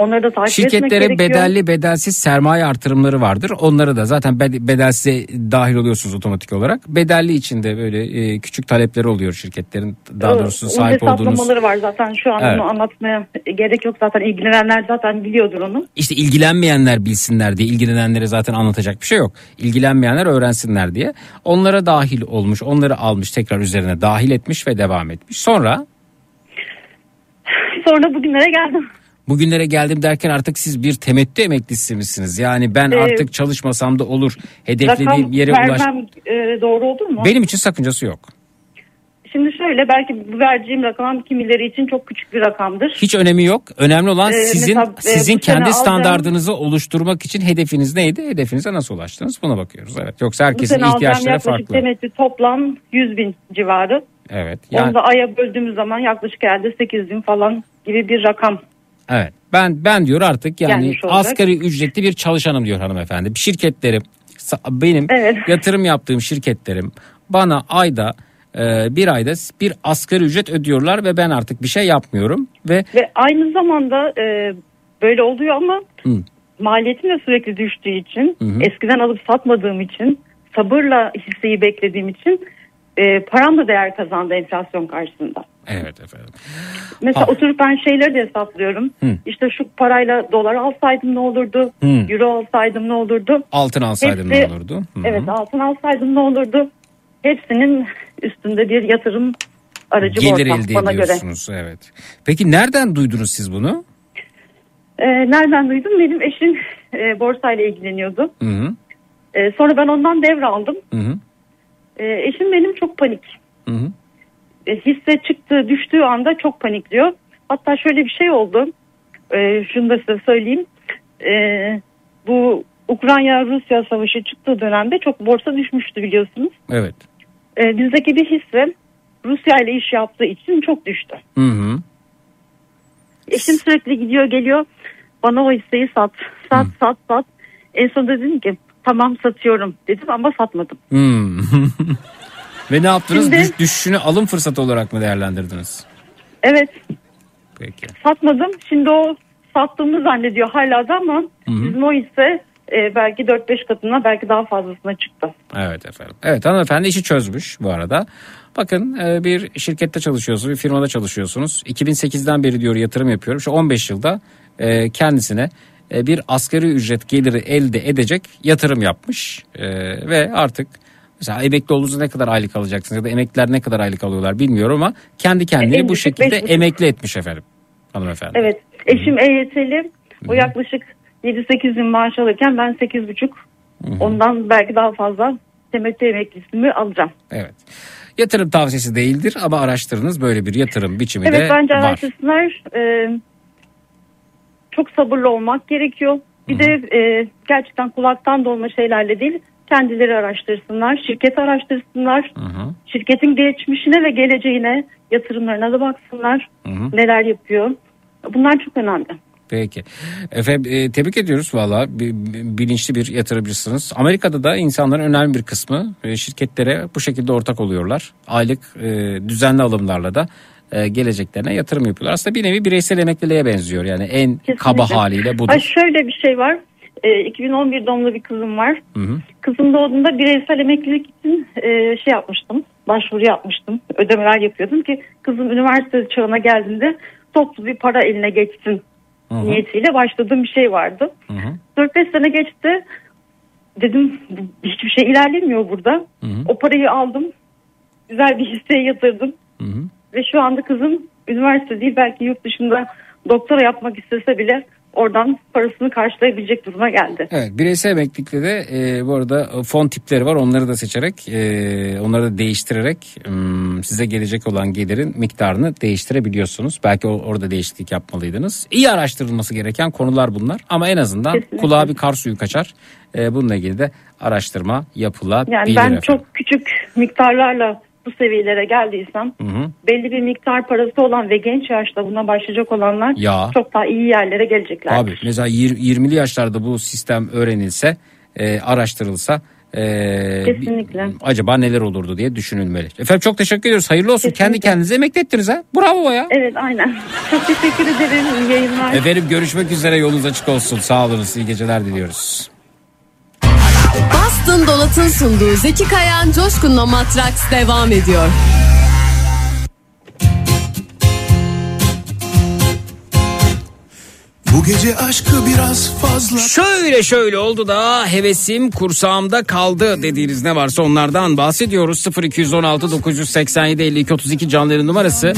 Onları 0.00 0.22
da 0.22 0.30
takip 0.30 0.38
etmek 0.58 0.70
Şirketlere 0.72 1.04
gerekiyor. 1.06 1.18
bedelli 1.30 1.66
bedelsiz 1.66 2.16
sermaye 2.16 2.64
artırımları 2.64 3.20
vardır. 3.20 3.52
Onları 3.60 3.96
da 3.96 4.04
zaten 4.04 4.34
bed- 4.34 4.68
bedelsize 4.68 5.26
dahil 5.50 5.74
oluyorsunuz 5.74 6.14
otomatik 6.14 6.52
olarak. 6.52 6.80
Bedelli 6.88 7.32
içinde 7.32 7.76
böyle 7.76 8.04
e, 8.20 8.38
küçük 8.38 8.68
talepleri 8.68 9.08
oluyor 9.08 9.32
şirketlerin 9.32 9.96
daha 10.20 10.38
doğrusu 10.38 10.66
Onun 10.66 10.72
sahip 10.74 11.02
olduğunuz. 11.02 11.20
hesaplamaları 11.20 11.62
var 11.62 11.76
zaten 11.76 12.12
şu 12.24 12.32
an 12.34 12.40
Evet. 12.42 12.60
onu 12.60 12.70
anlatmaya 12.70 13.26
gerek 13.54 13.84
yok 13.84 13.96
zaten 14.00 14.20
ilgilenenler 14.20 14.84
zaten 14.88 15.24
biliyordur 15.24 15.60
onu. 15.60 15.86
İşte 15.96 16.14
ilgilenmeyenler 16.14 17.04
bilsinler 17.04 17.56
diye 17.56 17.68
ilgilenenlere 17.68 18.26
zaten 18.26 18.54
anlatacak 18.54 19.00
bir 19.00 19.06
şey 19.06 19.18
yok. 19.18 19.32
İlgilenmeyenler 19.58 20.26
öğrensinler 20.26 20.94
diye. 20.94 21.12
Onlara 21.44 21.86
dahil 21.86 22.22
olmuş, 22.22 22.62
onları 22.62 22.98
almış 22.98 23.30
tekrar 23.30 23.58
üzerine 23.58 24.00
dahil 24.00 24.30
etmiş 24.30 24.66
ve 24.66 24.78
devam 24.78 25.10
etmiş. 25.10 25.38
Sonra 25.38 25.86
Sonra 27.84 28.14
bugünlere 28.14 28.50
geldim. 28.50 28.88
Bugünlere 29.30 29.66
geldim 29.66 30.02
derken 30.02 30.30
artık 30.30 30.58
siz 30.58 30.82
bir 30.82 30.94
temettü 30.94 31.42
emeklisi 31.42 31.96
misiniz? 31.96 32.38
Yani 32.38 32.74
ben 32.74 32.90
Ee, 32.90 32.96
artık 32.96 33.32
çalışmasam 33.32 33.98
da 33.98 34.04
olur. 34.04 34.32
Hedeflediğim 34.64 35.10
Rakam 35.10 35.32
yere 35.32 35.52
ulaş. 35.52 35.80
e, 36.26 36.60
doğru 36.60 36.84
olur 36.84 37.06
mu? 37.06 37.22
Benim 37.24 37.42
için 37.42 37.58
sakıncası 37.58 38.06
yok. 38.06 38.18
Şimdi 39.32 39.52
şöyle 39.58 39.88
belki 39.88 40.32
bu 40.32 40.38
vereceğim 40.38 40.82
rakam 40.82 41.22
kimileri 41.22 41.66
için 41.66 41.86
çok 41.86 42.06
küçük 42.06 42.32
bir 42.32 42.40
rakamdır. 42.40 42.92
Hiç 43.02 43.14
önemi 43.14 43.44
yok. 43.44 43.62
Önemli 43.76 44.10
olan 44.10 44.32
Ee, 44.32 44.36
sizin 44.36 44.76
mesela, 44.78 44.94
e, 44.98 45.02
sizin 45.02 45.32
sene 45.32 45.40
kendi 45.40 45.58
alacağım- 45.64 45.72
standardınızı 45.82 46.54
oluşturmak 46.54 47.24
için 47.24 47.40
hedefiniz 47.40 47.96
neydi? 47.96 48.22
Hedefinize 48.28 48.72
nasıl 48.72 48.94
ulaştınız? 48.94 49.42
Buna 49.42 49.56
bakıyoruz. 49.56 49.96
Evet. 50.02 50.20
Yoksa 50.20 50.44
herkesin 50.46 50.74
alacağım 50.74 50.94
ihtiyaçları 50.94 51.38
farklı. 51.38 51.74
temettü 51.74 52.10
toplam 52.10 52.76
100 52.92 53.16
bin 53.16 53.34
civarı. 53.54 54.02
Evet. 54.30 54.58
Onu 54.72 54.80
Yani 54.80 54.94
da 54.94 55.00
aya 55.00 55.36
böldüğümüz 55.36 55.74
zaman 55.74 55.98
yaklaşık 55.98 56.42
herhalde 56.42 56.74
8 56.78 57.10
bin 57.10 57.20
falan 57.20 57.64
gibi 57.86 58.08
bir 58.08 58.22
rakam. 58.28 58.58
Evet. 59.10 59.32
Ben 59.52 59.84
ben 59.84 60.06
diyor 60.06 60.20
artık 60.20 60.60
yani 60.60 60.82
Gelmiş 60.82 61.04
olacak. 61.04 61.20
asgari 61.20 61.56
ücretli 61.58 62.02
bir 62.02 62.12
çalışanım 62.12 62.64
diyor 62.64 62.80
hanımefendi. 62.80 63.30
Şirketlerim 63.34 64.02
benim 64.70 65.06
Evet. 65.10 65.36
yatırım 65.48 65.84
yaptığım 65.84 66.20
şirketlerim 66.20 66.92
bana 67.30 67.62
ayda 67.68 68.12
e, 68.58 68.96
bir 68.96 69.08
ayda 69.08 69.32
bir 69.60 69.72
asgari 69.84 70.24
ücret 70.24 70.50
ödüyorlar 70.50 71.04
ve 71.04 71.16
ben 71.16 71.30
artık 71.30 71.62
bir 71.62 71.68
şey 71.68 71.86
yapmıyorum 71.86 72.48
ve 72.68 72.84
Ve 72.94 73.10
aynı 73.14 73.52
zamanda 73.52 74.12
e, 74.20 74.54
böyle 75.02 75.22
oluyor 75.22 75.56
ama 75.56 75.80
Hı. 76.02 76.10
maliyetim 76.58 77.10
de 77.10 77.18
sürekli 77.24 77.56
düştüğü 77.56 77.90
için 77.90 78.36
Hı 78.38 78.44
hı. 78.44 78.62
eskiden 78.62 78.98
alıp 78.98 79.20
satmadığım 79.30 79.80
için 79.80 80.18
sabırla 80.56 81.12
hisseyi 81.18 81.60
beklediğim 81.60 82.08
için 82.08 82.46
e, 82.96 83.20
param 83.20 83.58
da 83.58 83.68
değer 83.68 83.96
kazandı 83.96 84.34
enflasyon 84.34 84.86
karşısında. 84.86 85.44
Evet 85.70 86.00
efendim. 86.00 86.28
Mesela 87.02 87.26
Ah. 87.26 87.32
oturup 87.32 87.58
ben 87.58 87.76
şeyleri 87.76 88.14
de 88.14 88.18
hesaplıyorum. 88.26 88.90
Hı. 89.00 89.16
İşte 89.26 89.50
şu 89.50 89.64
parayla 89.76 90.32
dolar 90.32 90.54
alsaydım 90.54 91.14
ne 91.14 91.18
olurdu? 91.18 91.72
Hı. 91.82 91.86
Euro 92.08 92.38
alsaydım 92.38 92.88
ne 92.88 92.92
olurdu? 92.92 93.42
Altın 93.52 93.82
alsaydım 93.82 94.30
Hepsi- 94.30 94.48
ne 94.48 94.54
olurdu? 94.54 94.82
Hı. 94.94 95.00
Evet 95.04 95.28
altın 95.28 95.58
alsaydım 95.58 96.14
ne 96.14 96.20
olurdu? 96.20 96.70
Hepsinin 97.22 97.86
üstünde 98.22 98.68
bir 98.68 98.82
yatırım 98.82 99.32
aracı 99.90 100.20
Gelir 100.20 100.30
borsa 100.50 100.62
elde 100.62 100.74
bana 100.74 100.92
göre. 100.92 101.02
ediyorsunuz 101.04 101.48
evet. 101.52 101.92
Peki 102.26 102.50
nereden 102.50 102.96
duydunuz 102.96 103.30
siz 103.30 103.52
bunu? 103.52 103.84
Ee, 104.98 105.06
nereden 105.30 105.68
duydum? 105.68 105.92
Benim 105.98 106.22
eşim 106.22 106.58
e, 106.94 107.20
borsayla 107.20 107.64
ilgileniyordu. 107.64 108.30
Hı 108.42 108.48
hı. 108.48 108.74
Ee, 109.34 109.52
sonra 109.58 109.76
ben 109.76 109.88
ondan 109.88 110.22
devraldım. 110.22 110.76
Hı 110.92 110.96
hı. 111.00 111.14
Ee, 111.98 112.22
eşim 112.28 112.52
benim 112.52 112.74
çok 112.74 112.98
panik. 112.98 113.20
Hı 113.68 113.74
hı. 113.74 113.88
E, 114.66 114.76
hisse 114.76 115.16
çıktı 115.28 115.68
düştüğü 115.68 116.00
anda 116.00 116.38
çok 116.38 116.60
panikliyor. 116.60 117.12
Hatta 117.48 117.76
şöyle 117.76 118.04
bir 118.04 118.10
şey 118.10 118.30
oldu. 118.30 118.66
Ee, 119.34 119.64
şunu 119.72 119.90
da 119.90 119.98
size 119.98 120.20
söyleyeyim. 120.26 120.66
Ee, 121.26 121.80
bu 122.26 122.64
Ukrayna-Rusya 122.88 123.84
savaşı 123.90 124.22
çıktığı 124.22 124.60
dönemde 124.60 124.98
çok 124.98 125.20
borsa 125.20 125.56
düşmüştü 125.56 126.02
biliyorsunuz. 126.02 126.52
Evet. 126.70 126.94
Ee, 127.58 127.78
bizdeki 127.78 128.16
bir 128.16 128.24
hisse 128.24 128.74
Rusya 129.24 129.56
ile 129.62 129.72
iş 129.72 129.92
yaptığı 129.92 130.24
için 130.24 130.60
çok 130.60 130.86
düştü. 130.86 131.16
Hı 131.34 131.44
hı. 131.44 131.78
Eşim 133.28 133.54
sürekli 133.54 133.98
gidiyor 133.98 134.24
geliyor 134.24 134.64
bana 135.22 135.44
o 135.44 135.52
hisseyi 135.52 135.88
sat 135.94 136.10
sat 136.50 136.66
sat 136.80 136.96
sat. 137.08 137.24
En 137.74 137.88
sonunda 137.88 138.18
dedim 138.18 138.40
ki 138.40 138.56
tamam 138.84 139.16
satıyorum 139.22 139.74
dedim 139.88 140.10
ama 140.10 140.32
satmadım. 140.38 140.78
Hmm. 140.88 141.38
Ve 142.72 142.82
ne 142.82 142.86
yaptınız? 142.86 143.24
Şimdi- 143.24 143.36
Düş- 143.36 143.58
düşüşünü 143.58 143.98
alım 143.98 144.26
fırsatı 144.26 144.62
olarak 144.62 144.92
mı 144.92 145.00
değerlendirdiniz? 145.00 145.84
Evet 146.42 146.70
Peki. 147.58 147.86
satmadım. 148.06 148.50
Şimdi 148.68 148.90
o 148.90 149.16
sattığımı 149.54 150.02
zannediyor 150.02 150.50
hala 150.50 150.88
da 150.88 150.94
ama 150.94 151.22
bizim 151.48 151.82
o 151.82 151.92
hisse 151.92 152.44
e, 152.72 152.94
belki 152.94 153.22
4-5 153.22 153.66
katına 153.68 154.04
belki 154.04 154.28
daha 154.28 154.44
fazlasına 154.44 154.94
çıktı. 154.94 155.34
Evet 155.56 155.86
efendim. 155.86 156.16
Evet 156.22 156.44
hanımefendi 156.44 156.88
işi 156.88 157.02
çözmüş 157.02 157.60
bu 157.60 157.70
arada. 157.70 158.06
Bakın 158.56 158.98
e, 158.98 159.24
bir 159.24 159.58
şirkette 159.58 160.00
çalışıyorsunuz, 160.00 160.50
bir 160.50 160.56
firmada 160.56 160.88
çalışıyorsunuz. 160.88 161.62
2008'den 161.66 162.44
beri 162.44 162.60
diyor 162.60 162.76
yatırım 162.76 163.08
yapıyorum. 163.10 163.40
Şu 163.40 163.50
15 163.50 163.90
yılda 163.90 164.20
e, 164.58 164.90
kendisine 164.90 165.48
e, 165.94 166.06
bir 166.06 166.20
asgari 166.28 166.66
ücret 166.66 167.08
geliri 167.08 167.38
elde 167.38 167.88
edecek 167.88 168.22
yatırım 168.44 168.82
yapmış. 168.82 169.44
E, 169.54 169.68
ve 170.08 170.32
artık 170.34 170.68
mesela 171.20 171.42
emekli 171.42 171.74
olduğunuzda 171.74 172.02
ne 172.02 172.08
kadar 172.08 172.28
aylık 172.28 172.56
alacaksınız 172.56 172.96
ya 172.96 173.04
da 173.04 173.08
emekliler 173.08 173.52
ne 173.52 173.60
kadar 173.60 173.80
aylık 173.80 174.04
alıyorlar 174.04 174.38
bilmiyorum 174.38 174.82
ama 174.82 174.94
kendi 175.18 175.46
kendini 175.46 175.76
En 175.76 175.88
bu 175.88 175.96
şekilde 175.96 176.42
beş 176.42 176.50
emekli 176.50 176.86
etmiş 176.86 177.16
efendim 177.16 177.42
hanımefendi. 177.92 178.38
Evet 178.38 178.60
eşim 178.86 179.18
EYT'li 179.18 179.90
o 180.28 180.32
yaklaşık 180.32 180.82
7-8 181.24 181.76
bin 181.76 181.86
maaş 181.86 182.18
alırken 182.18 182.56
ben 182.58 182.72
8,5 182.72 183.30
ondan 184.00 184.50
belki 184.50 184.74
daha 184.74 184.92
fazla 184.92 185.38
temettü 185.72 186.06
emeklisimi 186.06 186.72
alacağım. 186.72 187.10
Evet. 187.30 187.54
Yatırım 188.18 188.50
tavsiyesi 188.50 188.94
değildir 188.94 189.36
ama 189.44 189.60
araştırınız 189.60 190.22
böyle 190.22 190.46
bir 190.46 190.54
yatırım 190.54 191.00
biçimi 191.00 191.24
de 191.26 191.36
Evet 191.36 191.50
bence 191.50 191.74
var. 191.74 191.80
araştırsınlar. 191.80 192.62
Ee, 192.74 193.18
çok 194.70 194.90
sabırlı 194.90 195.28
olmak 195.28 195.68
gerekiyor. 195.68 196.18
Bir 196.48 196.58
de 196.58 196.96
e, 196.96 197.28
gerçekten 197.48 197.90
kulaktan 197.90 198.44
dolma 198.44 198.68
şeylerle 198.68 199.20
değil 199.20 199.38
kendileri 199.70 200.14
araştırsınlar, 200.14 201.02
şirket 201.06 201.38
araştırsınlar. 201.38 202.32
Hı 202.34 202.44
hı. 202.44 202.74
Şirketin 202.86 203.36
geçmişine 203.36 204.04
ve 204.04 204.10
geleceğine 204.10 204.84
yatırımlarına 205.10 205.72
da 205.72 205.80
baksınlar. 205.80 206.48
Hı 206.66 206.72
hı. 206.72 206.96
Neler 206.96 207.24
yapıyor. 207.24 207.70
Bunlar 208.34 208.52
çok 208.64 208.76
önemli. 208.76 209.06
Peki. 209.48 209.82
Efendim 210.32 210.72
e, 210.72 210.90
tebrik 210.90 211.16
ediyoruz 211.16 211.54
valla 211.54 211.86
Bi- 211.88 212.14
bi- 212.14 212.58
bilinçli 212.58 212.94
bir 212.94 213.08
yatırımcısınız. 213.08 213.92
Amerika'da 213.96 214.44
da 214.44 214.56
insanların 214.56 215.02
önemli 215.02 215.34
bir 215.34 215.42
kısmı 215.42 215.94
e, 216.04 216.16
şirketlere 216.16 216.84
bu 216.94 217.00
şekilde 217.00 217.32
ortak 217.32 217.60
oluyorlar. 217.60 218.12
Aylık 218.28 218.58
e, 218.82 218.88
düzenli 219.28 219.62
alımlarla 219.62 220.14
da 220.14 220.26
e, 220.72 220.88
geleceklerine 220.88 221.54
yatırım 221.54 221.86
yapıyorlar. 221.86 222.12
Aslında 222.12 222.34
bir 222.34 222.42
nevi 222.42 222.64
bireysel 222.64 222.98
emekliliğe 222.98 223.46
benziyor. 223.46 223.84
Yani 223.84 224.04
en 224.04 224.40
kaba 224.58 224.90
haliyle 224.90 225.38
budur. 225.38 225.52
Ay 225.52 225.60
şöyle 225.60 226.06
bir 226.06 226.12
şey 226.12 226.38
var. 226.38 226.58
E, 227.02 227.20
2011 227.24 227.86
doğumlu 227.86 228.14
bir 228.14 228.20
kızım 228.20 228.56
var. 228.58 228.82
Hı 228.96 229.00
hı. 229.00 229.18
Kızım 229.40 229.72
doğduğunda 229.74 230.18
bireysel 230.18 230.58
emeklilik 230.58 231.06
için 231.18 231.46
e, 231.56 231.96
şey 231.96 232.12
yapmıştım. 232.12 232.64
Başvuru 232.88 233.26
yapmıştım. 233.26 233.80
Ödemeler 233.96 234.40
yapıyordum 234.40 234.82
ki 234.82 235.02
kızım 235.22 235.50
üniversite 235.52 236.08
çağına 236.08 236.38
geldiğinde 236.38 236.96
toplu 237.34 237.66
bir 237.66 237.74
para 237.74 238.00
eline 238.00 238.30
geçsin 238.30 238.82
Hı 239.28 239.34
hı. 239.34 239.44
niyetiyle 239.46 239.94
başladığım 239.94 240.42
bir 240.42 240.48
şey 240.48 240.72
vardı. 240.72 241.10
Hı 241.26 241.32
hı. 241.34 241.54
4-5 241.86 242.10
sene 242.12 242.28
geçti. 242.28 242.84
Dedim 243.80 244.20
"Bu- 244.30 244.68
hiçbir 244.68 244.90
şey 244.90 245.10
ilerlemiyor 245.10 245.68
burada. 245.68 245.90
Hı 246.20 246.26
hı. 246.26 246.44
O 246.48 246.58
parayı 246.58 246.90
aldım. 246.90 247.24
Güzel 248.08 248.38
bir 248.38 248.46
hisseye 248.46 248.82
yatırdım. 248.84 249.32
Hı 249.60 249.64
hı. 249.64 249.82
Ve 250.14 250.22
şu 250.32 250.40
anda 250.40 250.62
kızım 250.62 251.02
üniversite 251.28 251.80
değil 251.80 251.96
belki 251.96 252.24
yurt 252.24 252.44
dışında 252.44 252.86
doktora 253.28 253.62
yapmak 253.64 253.98
istese 253.98 254.38
bile 254.38 254.66
oradan 254.92 255.38
parasını 255.54 255.90
karşılayabilecek 255.90 256.66
duruma 256.66 256.90
geldi. 256.90 257.28
Evet 257.30 257.50
bireysel 257.58 257.90
emeklilikte 257.90 258.42
de 258.42 258.64
e, 258.72 259.06
bu 259.06 259.14
arada 259.14 259.62
fon 259.62 259.88
tipleri 259.88 260.26
var 260.26 260.34
onları 260.34 260.68
da 260.68 260.76
seçerek 260.76 261.28
e, 261.28 262.00
onları 262.00 262.22
da 262.22 262.38
değiştirerek 262.38 263.16
hmm, 263.26 263.84
size 263.84 264.06
gelecek 264.06 264.46
olan 264.46 264.72
gelirin 264.72 265.14
miktarını 265.16 265.74
değiştirebiliyorsunuz. 265.80 266.80
Belki 266.84 267.06
o- 267.06 267.20
orada 267.22 267.50
değişiklik 267.50 267.92
yapmalıydınız. 267.92 268.66
İyi 268.70 268.90
araştırılması 268.90 269.54
gereken 269.54 269.90
konular 269.90 270.34
bunlar 270.34 270.60
ama 270.68 270.88
en 270.88 270.96
azından 270.96 271.32
Kesinlikle. 271.32 271.56
kulağa 271.56 271.88
bir 271.88 271.94
kar 271.94 272.12
suyu 272.12 272.36
kaçar. 272.36 272.74
E, 273.14 273.34
bununla 273.34 273.54
ilgili 273.54 273.78
de 273.78 273.90
araştırma 274.20 274.84
yapılabilir. 274.94 275.56
Yani 275.56 275.66
ben 275.68 275.72
efendim. 275.72 276.00
çok 276.00 276.34
küçük 276.34 276.68
miktarlarla 276.96 277.82
bu 278.06 278.10
seviyelere 278.18 278.64
geldiysem 278.64 279.32
Hı 279.40 279.44
hı. 279.44 279.70
belli 279.86 280.10
bir 280.12 280.20
miktar 280.20 280.66
parası 280.66 281.02
olan 281.02 281.30
ve 281.30 281.36
genç 281.36 281.70
yaşta 281.70 282.06
buna 282.06 282.26
başlayacak 282.28 282.72
olanlar 282.72 283.12
Ya. 283.16 283.50
çok 283.54 283.74
daha 283.74 283.86
iyi 283.86 284.08
yerlere 284.08 284.44
gelecekler. 284.44 284.96
Abi 284.98 285.14
mesela 285.24 285.46
yir- 285.48 285.76
20'li 285.76 286.14
yaşlarda 286.14 286.64
bu 286.64 286.78
sistem 286.78 287.28
öğrenilse, 287.32 287.96
e, 288.36 288.60
araştırılsa 288.60 289.40
e, 289.76 289.82
Kesinlikle. 290.46 291.06
acaba 291.22 291.56
neler 291.56 291.80
olurdu 291.80 292.18
diye 292.18 292.36
düşünülmeli. 292.36 292.86
Efendim 292.98 293.20
çok 293.20 293.38
teşekkür 293.38 293.68
ediyoruz. 293.68 293.90
Hayırlı 293.90 294.12
olsun. 294.12 294.30
Kendi 294.30 294.60
kendinize 294.60 294.94
emekli 294.94 295.20
ettiniz 295.20 295.48
ha. 295.48 295.62
Bravo 295.76 296.10
ya. 296.10 296.26
Evet 296.30 296.52
aynen. 296.56 296.96
Çok 297.30 297.46
teşekkür 297.46 297.84
ederim. 297.84 298.24
İyi 298.40 298.52
yayınlar. 298.52 298.94
Efendim 298.94 299.24
görüşmek 299.30 299.72
üzere. 299.72 299.96
Yolunuz 299.96 300.26
açık 300.26 300.48
olsun. 300.48 300.78
Sağ 300.78 301.06
olunuz. 301.06 301.36
İyi 301.36 301.46
geceler 301.46 301.84
diliyoruz. 301.84 302.50
Boston 303.94 304.66
Dolat'ın 304.66 305.08
sunduğu 305.08 305.56
Zeki 305.56 305.88
Kayan 305.88 306.32
Coşkun'la 306.32 306.86
Matraks 306.86 307.50
devam 307.50 307.92
ediyor. 307.92 308.28
Bu 314.52 314.64
gece 314.64 314.96
aşkı 314.96 315.46
biraz 315.46 315.92
fazla 316.00 316.38
Şöyle 316.38 317.02
şöyle 317.02 317.38
oldu 317.38 317.68
da 317.68 318.06
hevesim 318.06 318.70
kursağımda 318.70 319.42
kaldı 319.42 320.02
dediğiniz 320.02 320.42
ne 320.42 320.56
varsa 320.56 320.82
onlardan 320.82 321.36
bahsediyoruz. 321.36 322.06
0216 322.22 322.90
987 322.90 323.82
52 323.82 324.14
32 324.14 324.48
canların 324.48 324.86
numarası 324.86 325.34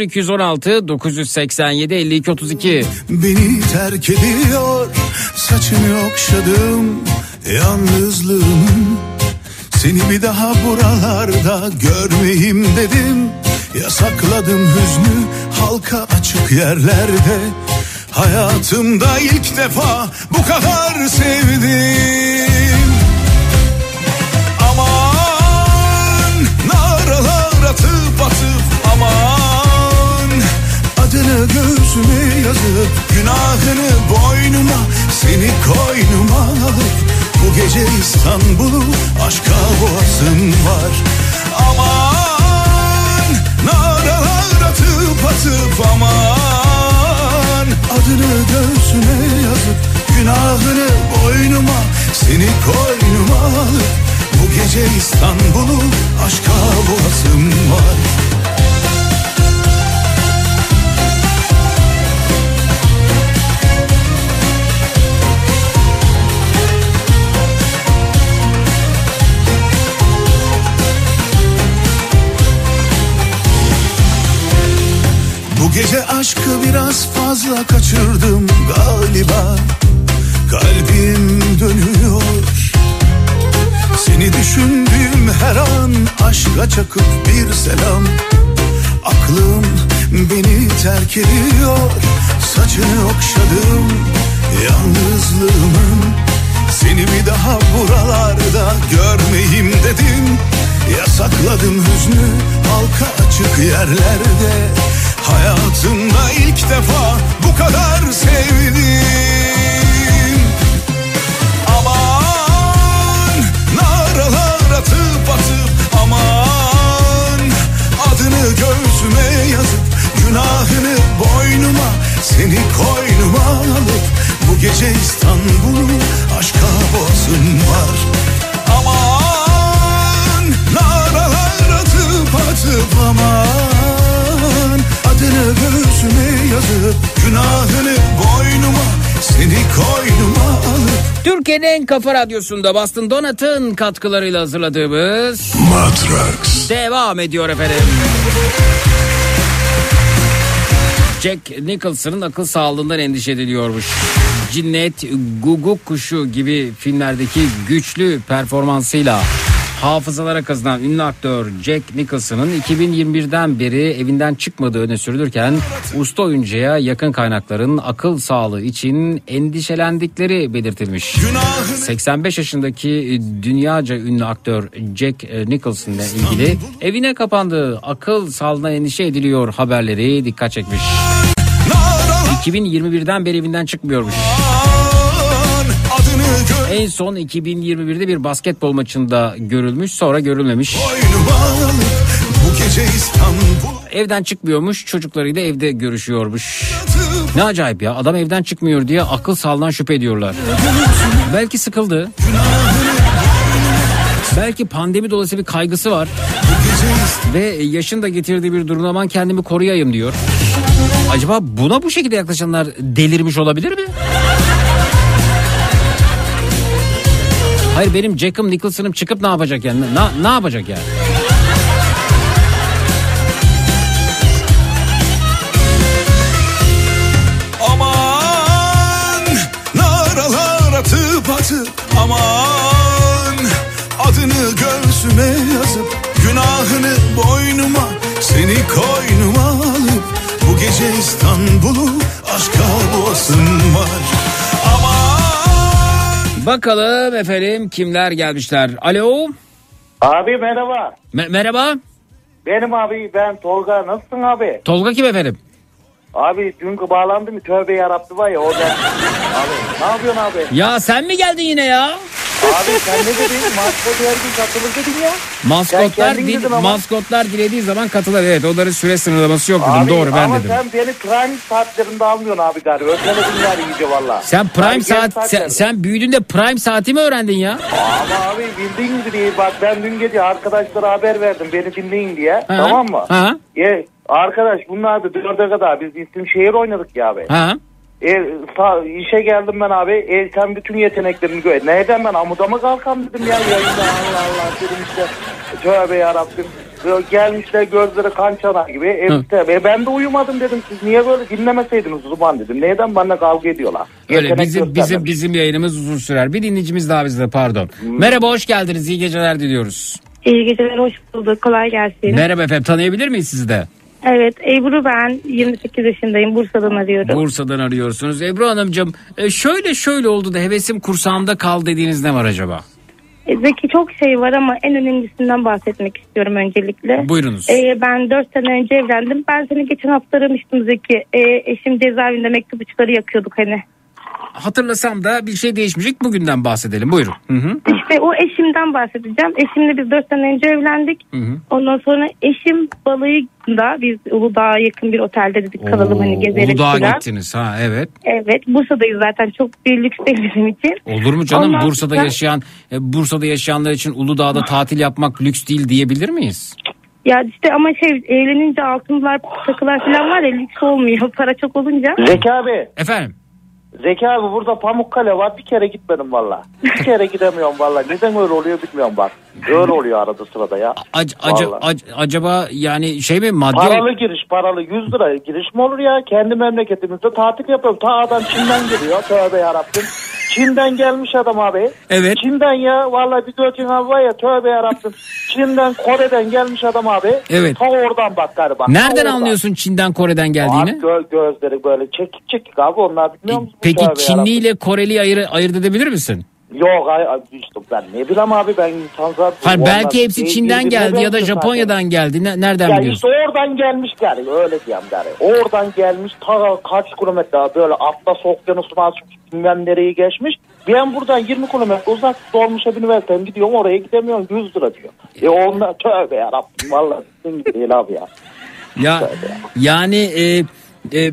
0216 0.00 0.88
987 0.88 1.94
52 1.94 2.30
32. 2.30 2.84
Beni 3.10 3.60
terk 3.72 4.10
ediyor 4.10 4.88
Saçını 5.36 6.06
okşadım 6.06 7.02
Yalnızlığımın 7.46 8.98
Seni 9.76 10.10
bir 10.10 10.22
daha 10.22 10.52
buralarda 10.66 11.70
görmeyeyim 11.80 12.76
dedim. 12.76 13.30
Yasakladım 13.82 14.68
hüznü 14.68 15.26
halka 15.60 16.06
açık 16.18 16.52
yerlerde. 16.52 17.38
Hayatımda 18.10 19.18
ilk 19.18 19.56
defa 19.56 20.06
bu 20.30 20.42
kadar 20.42 21.08
sevdim. 21.08 22.92
Aman 24.70 26.44
naralar 26.66 27.70
atıp 27.70 28.22
atıp 28.24 28.62
aman. 28.92 30.30
Adını 31.06 31.46
göğsüme 31.46 32.46
yazıp 32.46 32.88
günahını 33.14 33.90
boynuma 34.10 34.86
Seni 35.20 35.50
koynuma 35.66 36.40
alıp 36.40 37.12
bu 37.52 37.56
gece 37.56 37.86
İstanbul'u 38.00 38.84
aşka 39.26 39.54
boğasın 39.80 40.48
var. 40.48 40.92
Aman 41.68 43.32
naralar 43.64 44.70
atıp 44.70 45.24
atıp 45.26 45.86
aman. 45.94 47.66
Adını 47.66 48.32
göğsüme 48.52 49.42
yazıp 49.42 49.78
günahını 50.18 50.88
boynuma 51.14 51.80
Seni 52.12 52.48
koynuma 52.66 53.46
alıp 53.46 53.92
bu 54.42 54.50
gece 54.54 54.86
İstanbul'u 54.98 55.82
aşka 56.26 56.52
boğasın 56.88 57.46
var 57.46 58.21
Bu 75.62 75.70
gece 75.70 76.06
aşkı 76.06 76.62
biraz 76.68 77.06
fazla 77.06 77.66
kaçırdım 77.66 78.46
galiba. 78.76 79.56
Kalbim 80.50 81.40
dönüyor. 81.60 82.22
Seni 83.98 84.32
düşündüğüm 84.32 85.32
her 85.40 85.56
an 85.56 85.92
aşka 86.24 86.68
çakıp 86.68 87.04
bir 87.28 87.52
selam. 87.52 88.04
Aklım 89.04 89.64
beni 90.12 90.68
terk 90.82 91.16
ediyor. 91.16 91.90
Saçını 92.54 93.06
okşadım 93.06 93.88
yalnızlığımın 94.64 96.31
Seni 96.82 97.06
bir 97.06 97.26
daha 97.26 97.58
buralarda 97.60 98.74
görmeyeyim 98.90 99.72
dedim. 99.72 100.38
Yasakladım 100.98 101.84
hüznü 101.84 102.26
halka 102.70 103.26
açık 103.26 103.58
yerlerde. 103.58 104.52
Hayatımda 105.22 106.30
ilk 106.32 106.70
defa 106.70 107.16
bu 107.42 107.56
kadar 107.56 108.12
sevdim. 108.12 108.82
Aman 111.78 113.44
naralar 113.76 114.78
atıp 114.78 115.30
atıp 115.34 115.70
aman 116.02 117.40
Adını 118.12 118.48
göğsüme 118.48 119.50
yazıp 119.50 119.80
günahını 120.18 120.96
boynuma 121.18 121.90
Seni 122.22 122.58
koynuma 122.76 123.50
alıp 123.50 124.02
bu 124.52 124.60
gece 124.60 124.92
İstanbul'u 125.02 125.88
aşka 126.38 126.58
boğazın 126.94 127.56
var. 127.56 127.98
Aman 128.78 130.50
naralar 130.74 131.80
atıp 131.80 132.34
atıp 132.34 132.98
aman. 133.08 134.80
Adını 135.04 135.54
göğsüme 135.54 136.52
yazıp 136.52 136.96
günahını 137.26 137.96
boynuma 138.18 138.84
Seni 139.20 139.58
koynuma 139.76 140.50
alıp. 140.50 141.24
Türkiye'nin 141.24 141.66
en 141.66 141.86
kafa 141.86 142.14
radyosunda 142.14 142.74
Boston 142.74 143.10
Donat'ın 143.10 143.74
katkılarıyla 143.74 144.40
hazırladığımız 144.40 145.54
Matrax. 145.70 146.70
Devam 146.70 147.20
ediyor 147.20 147.48
efendim. 147.48 147.76
Jack 151.22 151.62
Nicholson'ın 151.62 152.20
akıl 152.20 152.44
sağlığından 152.44 152.98
endişe 152.98 153.32
ediliyormuş. 153.32 153.86
Cinnet, 154.52 155.04
Guguk 155.42 155.86
Kuşu 155.86 156.26
gibi 156.32 156.72
filmlerdeki 156.78 157.40
güçlü 157.68 158.20
performansıyla 158.28 159.22
hafızalara 159.82 160.42
kazınan 160.42 160.82
ünlü 160.82 161.02
aktör 161.02 161.46
Jack 161.62 161.94
Nicholson'ın 161.94 162.60
2021'den 162.60 163.58
beri 163.58 163.82
evinden 163.82 164.34
çıkmadığı 164.34 164.80
öne 164.80 164.98
sürülürken 164.98 165.54
usta 165.96 166.22
oyuncuya 166.22 166.78
yakın 166.78 167.12
kaynakların 167.12 167.80
akıl 167.84 168.18
sağlığı 168.18 168.62
için 168.62 169.22
endişelendikleri 169.28 170.54
belirtilmiş. 170.54 171.16
85 171.76 172.38
yaşındaki 172.38 173.20
dünyaca 173.42 173.96
ünlü 173.96 174.24
aktör 174.24 174.68
Jack 174.96 175.24
Nicholson 175.48 175.92
ile 175.92 176.04
ilgili 176.06 176.58
evine 176.80 177.14
kapandığı 177.14 177.78
akıl 177.78 178.30
sağlığına 178.30 178.70
endişe 178.70 179.04
ediliyor 179.04 179.54
haberleri 179.54 180.24
dikkat 180.24 180.52
çekmiş. 180.52 180.82
2021'den 182.44 183.26
beri 183.26 183.36
evinden 183.36 183.66
çıkmıyormuş. 183.66 184.14
En 186.72 186.86
son 186.86 187.16
2021'de 187.16 188.08
bir 188.08 188.24
basketbol 188.24 188.72
maçında 188.72 189.34
görülmüş 189.38 189.92
sonra 189.92 190.20
görülmemiş. 190.20 190.76
Evden 193.92 194.22
çıkmıyormuş 194.22 194.86
çocuklarıyla 194.86 195.42
evde 195.42 195.72
görüşüyormuş. 195.72 196.72
Ne 197.36 197.42
acayip 197.42 197.82
ya 197.82 197.94
adam 197.94 198.16
evden 198.16 198.42
çıkmıyor 198.42 198.88
diye 198.88 199.02
akıl 199.02 199.34
sağlığından 199.34 199.70
şüphe 199.70 199.94
ediyorlar. 199.94 200.36
Belki 201.34 201.58
sıkıldı. 201.58 202.10
Belki 204.36 204.64
pandemi 204.66 205.10
dolayısıyla 205.10 205.42
bir 205.44 205.46
kaygısı 205.46 205.90
var. 205.90 206.08
Ve 207.34 207.40
yaşın 207.62 208.02
da 208.02 208.08
getirdiği 208.08 208.52
bir 208.52 208.68
durumda 208.68 208.88
aman 208.88 209.08
kendimi 209.08 209.42
koruyayım 209.42 209.92
diyor. 209.92 210.12
Acaba 211.12 211.38
buna 211.42 211.82
bu 211.82 211.90
şekilde 211.90 212.16
yaklaşanlar 212.16 212.66
delirmiş 212.78 213.38
olabilir 213.38 213.72
mi? 213.72 213.84
Hayır 217.82 217.94
benim 217.94 218.18
Jack'ım 218.18 218.50
Nicholson'ım 218.50 218.92
çıkıp 218.92 219.20
ne 219.20 219.26
yapacak 219.26 219.64
yani? 219.64 219.80
Ne, 219.80 220.22
ne 220.22 220.28
yapacak 220.28 220.68
yani? 220.68 220.82
Aman 227.70 229.24
naralar 229.74 230.72
atıp 230.72 231.30
atıp 231.30 231.68
aman 232.00 233.36
adını 234.00 234.50
göğsüme 234.50 235.26
yazıp 235.54 235.96
günahını 236.22 236.96
boynuma 237.16 237.88
seni 238.20 238.54
koynuma 238.54 239.48
alıp 239.48 240.04
bu 240.42 240.56
gece 240.56 240.98
İstanbul'u 240.98 241.90
aşka 242.34 242.64
boğasın 242.96 243.74
var. 243.74 244.11
Bakalım 246.46 247.14
efendim 247.16 247.68
kimler 247.68 248.10
gelmişler. 248.12 248.70
Alo. 248.80 249.28
Abi 250.00 250.36
merhaba. 250.36 250.94
Me- 251.14 251.28
merhaba. 251.28 251.74
Benim 252.46 252.74
abi 252.74 253.10
ben 253.14 253.36
Tolga. 253.36 253.86
Nasılsın 253.86 254.22
abi? 254.22 254.60
Tolga 254.64 254.92
kim 254.92 255.04
efendim? 255.06 255.38
Abi 256.14 256.54
dünkü 256.60 256.90
bağlandı 256.90 257.32
mı 257.32 257.40
tövbe 257.40 257.72
yarabbim 257.74 258.18
var 258.18 258.30
ya 258.30 258.40
o 258.40 258.50
ben. 258.50 258.70
abi 259.40 259.80
ne 259.80 259.86
yapıyorsun 259.86 260.20
abi? 260.20 260.46
Ya 260.58 260.80
sen 260.80 261.04
mi 261.06 261.16
geldin 261.16 261.42
yine 261.42 261.64
ya? 261.64 261.90
Abi 262.46 262.70
sen 262.78 262.98
ne 263.00 263.06
dedin? 263.06 263.40
Maskot 263.56 264.00
her 264.00 264.12
gün 264.24 264.32
katılır 264.36 264.74
dedin 264.76 265.02
ya. 265.04 265.10
Sen 265.42 265.48
Maskotlar, 265.50 265.90
kendin 266.14 266.26
dil, 266.26 266.38
dedin 266.38 266.46
ama. 266.46 266.60
maskotlar 266.60 267.24
dilediği 267.26 267.62
zaman 267.62 267.88
katılır. 267.88 268.22
Evet 268.24 268.44
onların 268.44 268.70
süre 268.70 268.96
sınırlaması 268.98 269.52
yok 269.52 269.60
dedim. 269.74 269.88
Doğru 269.88 270.10
ben 270.16 270.22
ama 270.22 270.38
dedim. 270.38 270.50
sen 270.50 270.66
beni 270.80 270.92
prime 270.92 271.36
saatlerinde 271.48 272.04
almıyorsun 272.04 272.42
abi 272.42 272.60
galiba. 272.60 272.90
Öteledin 272.90 273.42
yani 273.44 273.72
iyice 273.72 273.90
valla. 273.90 274.20
Sen 274.22 274.48
prime 274.48 274.68
Abi, 274.68 274.84
saat 274.84 275.30
sen, 275.30 275.48
sen 275.48 275.84
büyüdüğünde 275.84 276.20
prime 276.20 276.58
saati 276.58 276.94
mi 276.94 277.00
öğrendin 277.00 277.36
ya? 277.38 277.58
Ama 277.72 278.32
abi 278.34 278.46
bildiğin 278.58 278.98
gibi 279.00 279.12
değil. 279.12 279.32
Bak 279.38 279.52
ben 279.62 279.82
dün 279.82 279.98
gece 279.98 280.22
arkadaşlara 280.22 280.90
haber 280.90 281.20
verdim 281.20 281.46
beni 281.52 281.74
dinleyin 281.74 282.16
diye. 282.16 282.44
Tamam 282.48 282.86
mı? 282.90 283.04
Ha. 283.08 283.36
E, 283.56 283.86
arkadaş 284.08 284.60
bunlar 284.68 285.02
da 285.04 285.14
dörde 285.14 285.48
kadar 285.50 285.80
biz 285.80 285.88
isim 285.96 286.26
şehir 286.26 286.54
oynadık 286.54 286.96
ya 286.96 287.08
abi. 287.08 287.26
Ha. 287.28 287.52
E, 288.02 288.12
sa- 288.56 289.00
işe 289.00 289.20
geldim 289.22 289.60
ben 289.60 289.70
abi. 289.70 289.92
E, 289.92 290.30
sen 290.34 290.56
bütün 290.56 290.76
yeteneklerini 290.76 291.42
gör. 291.42 291.60
Neden 291.66 292.04
ben 292.04 292.14
amuda 292.14 292.46
mı 292.46 292.60
kalkam 292.60 293.06
dedim 293.06 293.26
ya 293.26 293.38
yayında 293.38 293.82
Allah 293.82 294.18
Allah 294.18 294.50
dedim 294.60 294.84
işte. 294.88 295.02
Tövbe 295.62 295.96
yarabbim. 295.96 296.44
Böyle 296.84 297.06
Gelmişler 297.10 297.62
gözleri 297.62 298.10
kan 298.14 298.36
çanar 298.42 298.68
gibi. 298.68 298.86
E, 298.88 299.08
işte, 299.20 299.44
e, 299.48 299.64
ben 299.64 299.86
de 299.86 299.90
uyumadım 299.90 300.40
dedim. 300.40 300.62
Siz 300.68 300.82
niye 300.82 301.06
böyle 301.06 301.28
dinlemeseydiniz 301.28 302.06
o 302.06 302.16
zaman 302.16 302.38
dedim. 302.38 302.60
Neden 302.60 302.94
benimle 302.96 303.16
kavga 303.16 303.48
ediyorlar? 303.48 303.88
Öyle 304.10 304.28
Yetenek 304.28 304.46
bizim 304.46 304.74
bizim 304.74 305.04
bizim 305.04 305.34
yayınımız 305.34 305.76
uzun 305.76 305.96
sürer. 305.96 306.32
Bir 306.32 306.42
dinleyicimiz 306.42 306.88
daha 306.88 307.04
bizde 307.04 307.28
pardon. 307.28 307.68
Hmm. 307.80 308.00
Merhaba 308.00 308.28
hoş 308.28 308.46
geldiniz. 308.46 308.88
İyi 308.88 308.98
geceler 308.98 309.40
diliyoruz. 309.40 309.96
İyi 310.24 310.44
geceler, 310.44 310.78
hoş 310.78 310.92
bulduk. 311.14 311.42
Kolay 311.42 311.70
gelsin. 311.70 312.14
Merhaba 312.14 312.42
efendim 312.42 312.64
tanıyabilir 312.64 313.08
miyiz 313.08 313.28
sizi 313.28 313.48
de? 313.48 313.64
Evet, 314.04 314.34
Ebru 314.46 314.84
ben. 314.84 315.20
28 315.24 315.84
yaşındayım. 315.84 316.34
Bursa'dan 316.34 316.70
arıyorum. 316.76 317.16
Bursa'dan 317.16 317.58
arıyorsunuz. 317.58 318.22
Ebru 318.22 318.46
Hanımcığım 318.46 318.92
e, 319.18 319.30
şöyle 319.30 319.74
şöyle 319.74 320.08
oldu 320.08 320.34
da 320.34 320.38
hevesim 320.38 320.80
kursağımda 320.80 321.36
kaldı 321.36 321.66
dediğiniz 321.66 322.04
ne 322.04 322.14
var 322.14 322.24
acaba? 322.24 322.60
E, 323.26 323.36
Zeki 323.36 323.68
çok 323.68 323.92
şey 323.92 324.20
var 324.20 324.32
ama 324.32 324.56
en 324.62 324.74
önemlisinden 324.76 325.44
bahsetmek 325.44 325.96
istiyorum 325.98 326.36
öncelikle. 326.36 327.08
Buyurunuz. 327.08 327.50
E, 327.50 327.78
ben 327.80 328.10
4 328.10 328.32
sene 328.32 328.60
önce 328.60 328.74
evlendim. 328.74 329.24
Ben 329.28 329.46
seni 329.46 329.66
geçen 329.68 329.88
hafta 329.88 330.18
aramıştım 330.18 330.64
Zeki. 330.64 331.04
E, 331.12 331.20
eşim 331.52 331.78
cezaevinde 331.78 332.28
mektupçuları 332.28 332.92
yakıyorduk 332.92 333.38
hani. 333.38 333.62
Hatırlasam 334.32 335.04
da 335.04 335.26
bir 335.26 335.32
şey 335.32 335.56
değişmeyecek. 335.56 336.02
Bugünden 336.02 336.44
bahsedelim. 336.44 336.92
Buyurun. 336.92 337.12
Hı 337.30 337.34
hı. 337.36 337.48
İşte 337.76 338.00
o 338.00 338.14
eşimden 338.14 338.74
bahsedeceğim. 338.74 339.32
Eşimle 339.36 339.76
biz 339.82 339.90
4 339.90 340.08
sene 340.08 340.34
önce 340.34 340.48
evlendik. 340.48 341.00
Hı 341.10 341.16
hı. 341.16 341.36
Ondan 341.50 341.78
sonra 341.84 342.06
eşim 342.22 342.68
balayında 342.86 343.76
biz 343.82 343.98
Uludağ'a 344.10 344.58
yakın 344.58 344.92
bir 344.92 344.98
otelde 345.00 345.34
dedik 345.46 345.66
kalalım 345.66 345.98
hani 345.98 346.20
gezelim 346.20 346.50
Uludağ'a 346.50 346.74
filan. 346.76 346.92
gittiniz 346.92 347.34
ha 347.34 347.56
evet. 347.60 347.88
Evet 348.04 348.42
Bursa'dayız 348.46 348.98
zaten 349.02 349.30
çok 349.38 349.50
bir 349.66 349.82
lüks 349.84 349.96
değil 350.06 350.18
bizim 350.30 350.48
için. 350.48 350.76
Olur 350.86 351.14
mu 351.14 351.24
canım 351.26 351.54
Ondan 351.54 351.66
Bursa'da 351.66 351.94
sonra- 351.94 352.04
yaşayan 352.04 352.42
e, 352.72 352.76
Bursa'da 352.80 353.26
yaşayanlar 353.26 353.70
için 353.70 353.92
Uludağ'da 353.96 354.40
tatil 354.44 354.80
yapmak 354.80 355.22
lüks 355.22 355.48
değil 355.48 355.68
diyebilir 355.68 356.08
miyiz? 356.08 356.56
Ya 357.04 357.22
işte 357.28 357.54
ama 357.54 357.68
şey 357.80 357.90
evlenince 358.08 358.62
altınlar 358.62 359.20
takılar 359.46 359.78
falan 359.78 360.10
var 360.10 360.22
ya 360.22 360.36
lüks 360.36 360.62
olmuyor 360.62 361.10
para 361.16 361.34
çok 361.34 361.56
olunca. 361.56 361.94
Zeki 362.06 362.32
abi. 362.32 362.68
Efendim? 362.76 363.16
Zeki 363.82 364.08
abi 364.08 364.32
burada 364.32 364.58
Pamukkale 364.58 365.12
var 365.18 365.36
bir 365.38 365.42
kere 365.42 365.66
gitmedim 365.66 366.12
valla. 366.12 366.42
Bir 366.62 366.84
kere 366.84 367.06
gidemiyorum 367.06 367.54
valla. 367.58 367.82
Neden 367.90 368.16
öyle 368.16 368.32
oluyor 368.32 368.58
bilmiyorum 368.62 368.94
bak. 368.96 369.12
Öyle 369.48 369.72
oluyor 369.72 369.98
arada 370.02 370.24
sırada 370.32 370.58
ya. 370.58 370.74
Ac- 370.94 371.16
ac- 371.16 371.60
ac- 371.60 371.94
acaba 371.96 372.44
yani 372.52 373.02
şey 373.02 373.20
mi 373.20 373.30
maddi 373.32 373.56
Paralı 373.56 373.92
giriş 373.92 374.26
paralı 374.30 374.62
100 374.62 374.70
lira 374.94 375.14
giriş 375.14 375.54
mi 375.54 375.62
olur 375.62 375.78
ya? 375.78 376.02
Kendi 376.06 376.34
memleketimizde 376.34 377.14
tatil 377.14 377.48
yapıyorum. 377.48 377.78
Ta 377.78 377.92
adam 377.92 378.22
Çin'den 378.22 378.60
geliyor. 378.68 379.02
Tövbe 379.02 379.38
yarabbim. 379.38 379.82
Çin'den 380.34 380.76
gelmiş 380.76 381.14
adam 381.14 381.38
abi. 381.38 381.70
Evet. 381.90 382.16
Çin'den 382.22 382.54
ya 382.54 382.92
vallahi 382.92 383.26
bir 383.26 383.36
dörtün 383.36 383.64
abi 383.68 383.88
var 383.88 384.00
ya 384.00 384.12
tövbe 384.12 384.48
yarabbim. 384.50 384.92
Çin'den 385.28 385.74
Kore'den 385.74 386.30
gelmiş 386.30 386.64
adam 386.64 386.88
abi. 386.88 387.12
Evet. 387.30 387.58
Ta 387.58 387.64
oradan 387.64 388.16
bak 388.16 388.36
galiba. 388.36 388.64
Nereden 388.68 388.96
oradan. 388.96 389.12
anlıyorsun 389.12 389.54
Çin'den 389.54 389.92
Kore'den 389.92 390.28
geldiğini? 390.32 390.62
Abi 390.62 390.70
gö- 390.70 391.10
gözleri 391.10 391.64
böyle 391.64 391.86
çekik 391.90 392.28
çekik 392.28 392.58
abi 392.58 392.80
onlar 392.80 393.10
bilmiyor 393.14 393.40
musun? 393.40 393.54
Peki 393.62 393.84
Çinli 393.96 394.12
yarabbim. 394.12 394.32
ile 394.32 394.54
Koreli 394.54 395.00
ayır, 395.00 395.26
ayırt 395.32 395.56
edebilir 395.56 395.86
misin? 395.88 396.24
Yok 396.54 396.88
işte 397.32 397.60
ben 397.70 397.84
ne 397.94 398.08
bileyim 398.08 398.32
abi 398.32 398.56
ben 398.58 398.72
insan 398.72 399.12
zaten. 399.16 399.58
Onlar 399.58 399.66
belki 399.66 400.02
hepsi 400.02 400.28
Çin'den 400.28 400.68
geldi 400.70 400.74
ya 400.84 400.90
da 400.90 400.92
benziyor 400.92 401.10
zaten. 401.12 401.24
Japonya'dan 401.26 401.82
geldi. 401.82 402.24
Ne- 402.24 402.40
nereden 402.40 402.68
Ya 402.68 402.78
biliyorsun? 402.78 402.94
işte 402.94 403.08
oradan 403.28 403.56
gelmiş 403.56 403.90
gari 404.00 404.30
öyle 404.30 404.58
diyeyim 404.66 404.86
gari. 404.90 405.08
Oradan 405.20 405.66
gelmiş 405.76 406.12
ta 406.20 406.60
kaç 406.70 406.86
kilometre 407.00 407.32
daha 407.32 407.54
böyle 407.54 407.74
Atlas 407.74 408.18
Okyanusu'na 408.24 408.84
açmış 408.86 409.16
bilmem 409.32 409.66
nereyi 409.66 409.94
geçmiş. 409.94 410.34
Ben 410.68 410.94
buradan 410.94 411.18
20 411.18 411.48
kilometre 411.48 411.92
uzak 411.92 412.16
dolmuşa 412.32 412.70
üniversiteden 412.70 413.24
gidiyorum 413.24 413.54
oraya 413.54 413.76
gidemiyorum 413.76 414.26
100 414.30 414.56
lira 414.56 414.74
diyor. 414.74 414.92
E 415.22 415.28
ondan 415.28 415.74
tövbe 415.82 416.16
yarabbim 416.16 416.70
valla 416.70 417.02
sizin 417.22 417.38
gibi 417.38 417.74
abi 417.74 417.92
ya. 417.92 418.08
Ya 418.80 419.10
yani 419.56 419.96
e, 419.96 420.38
e, 420.98 421.10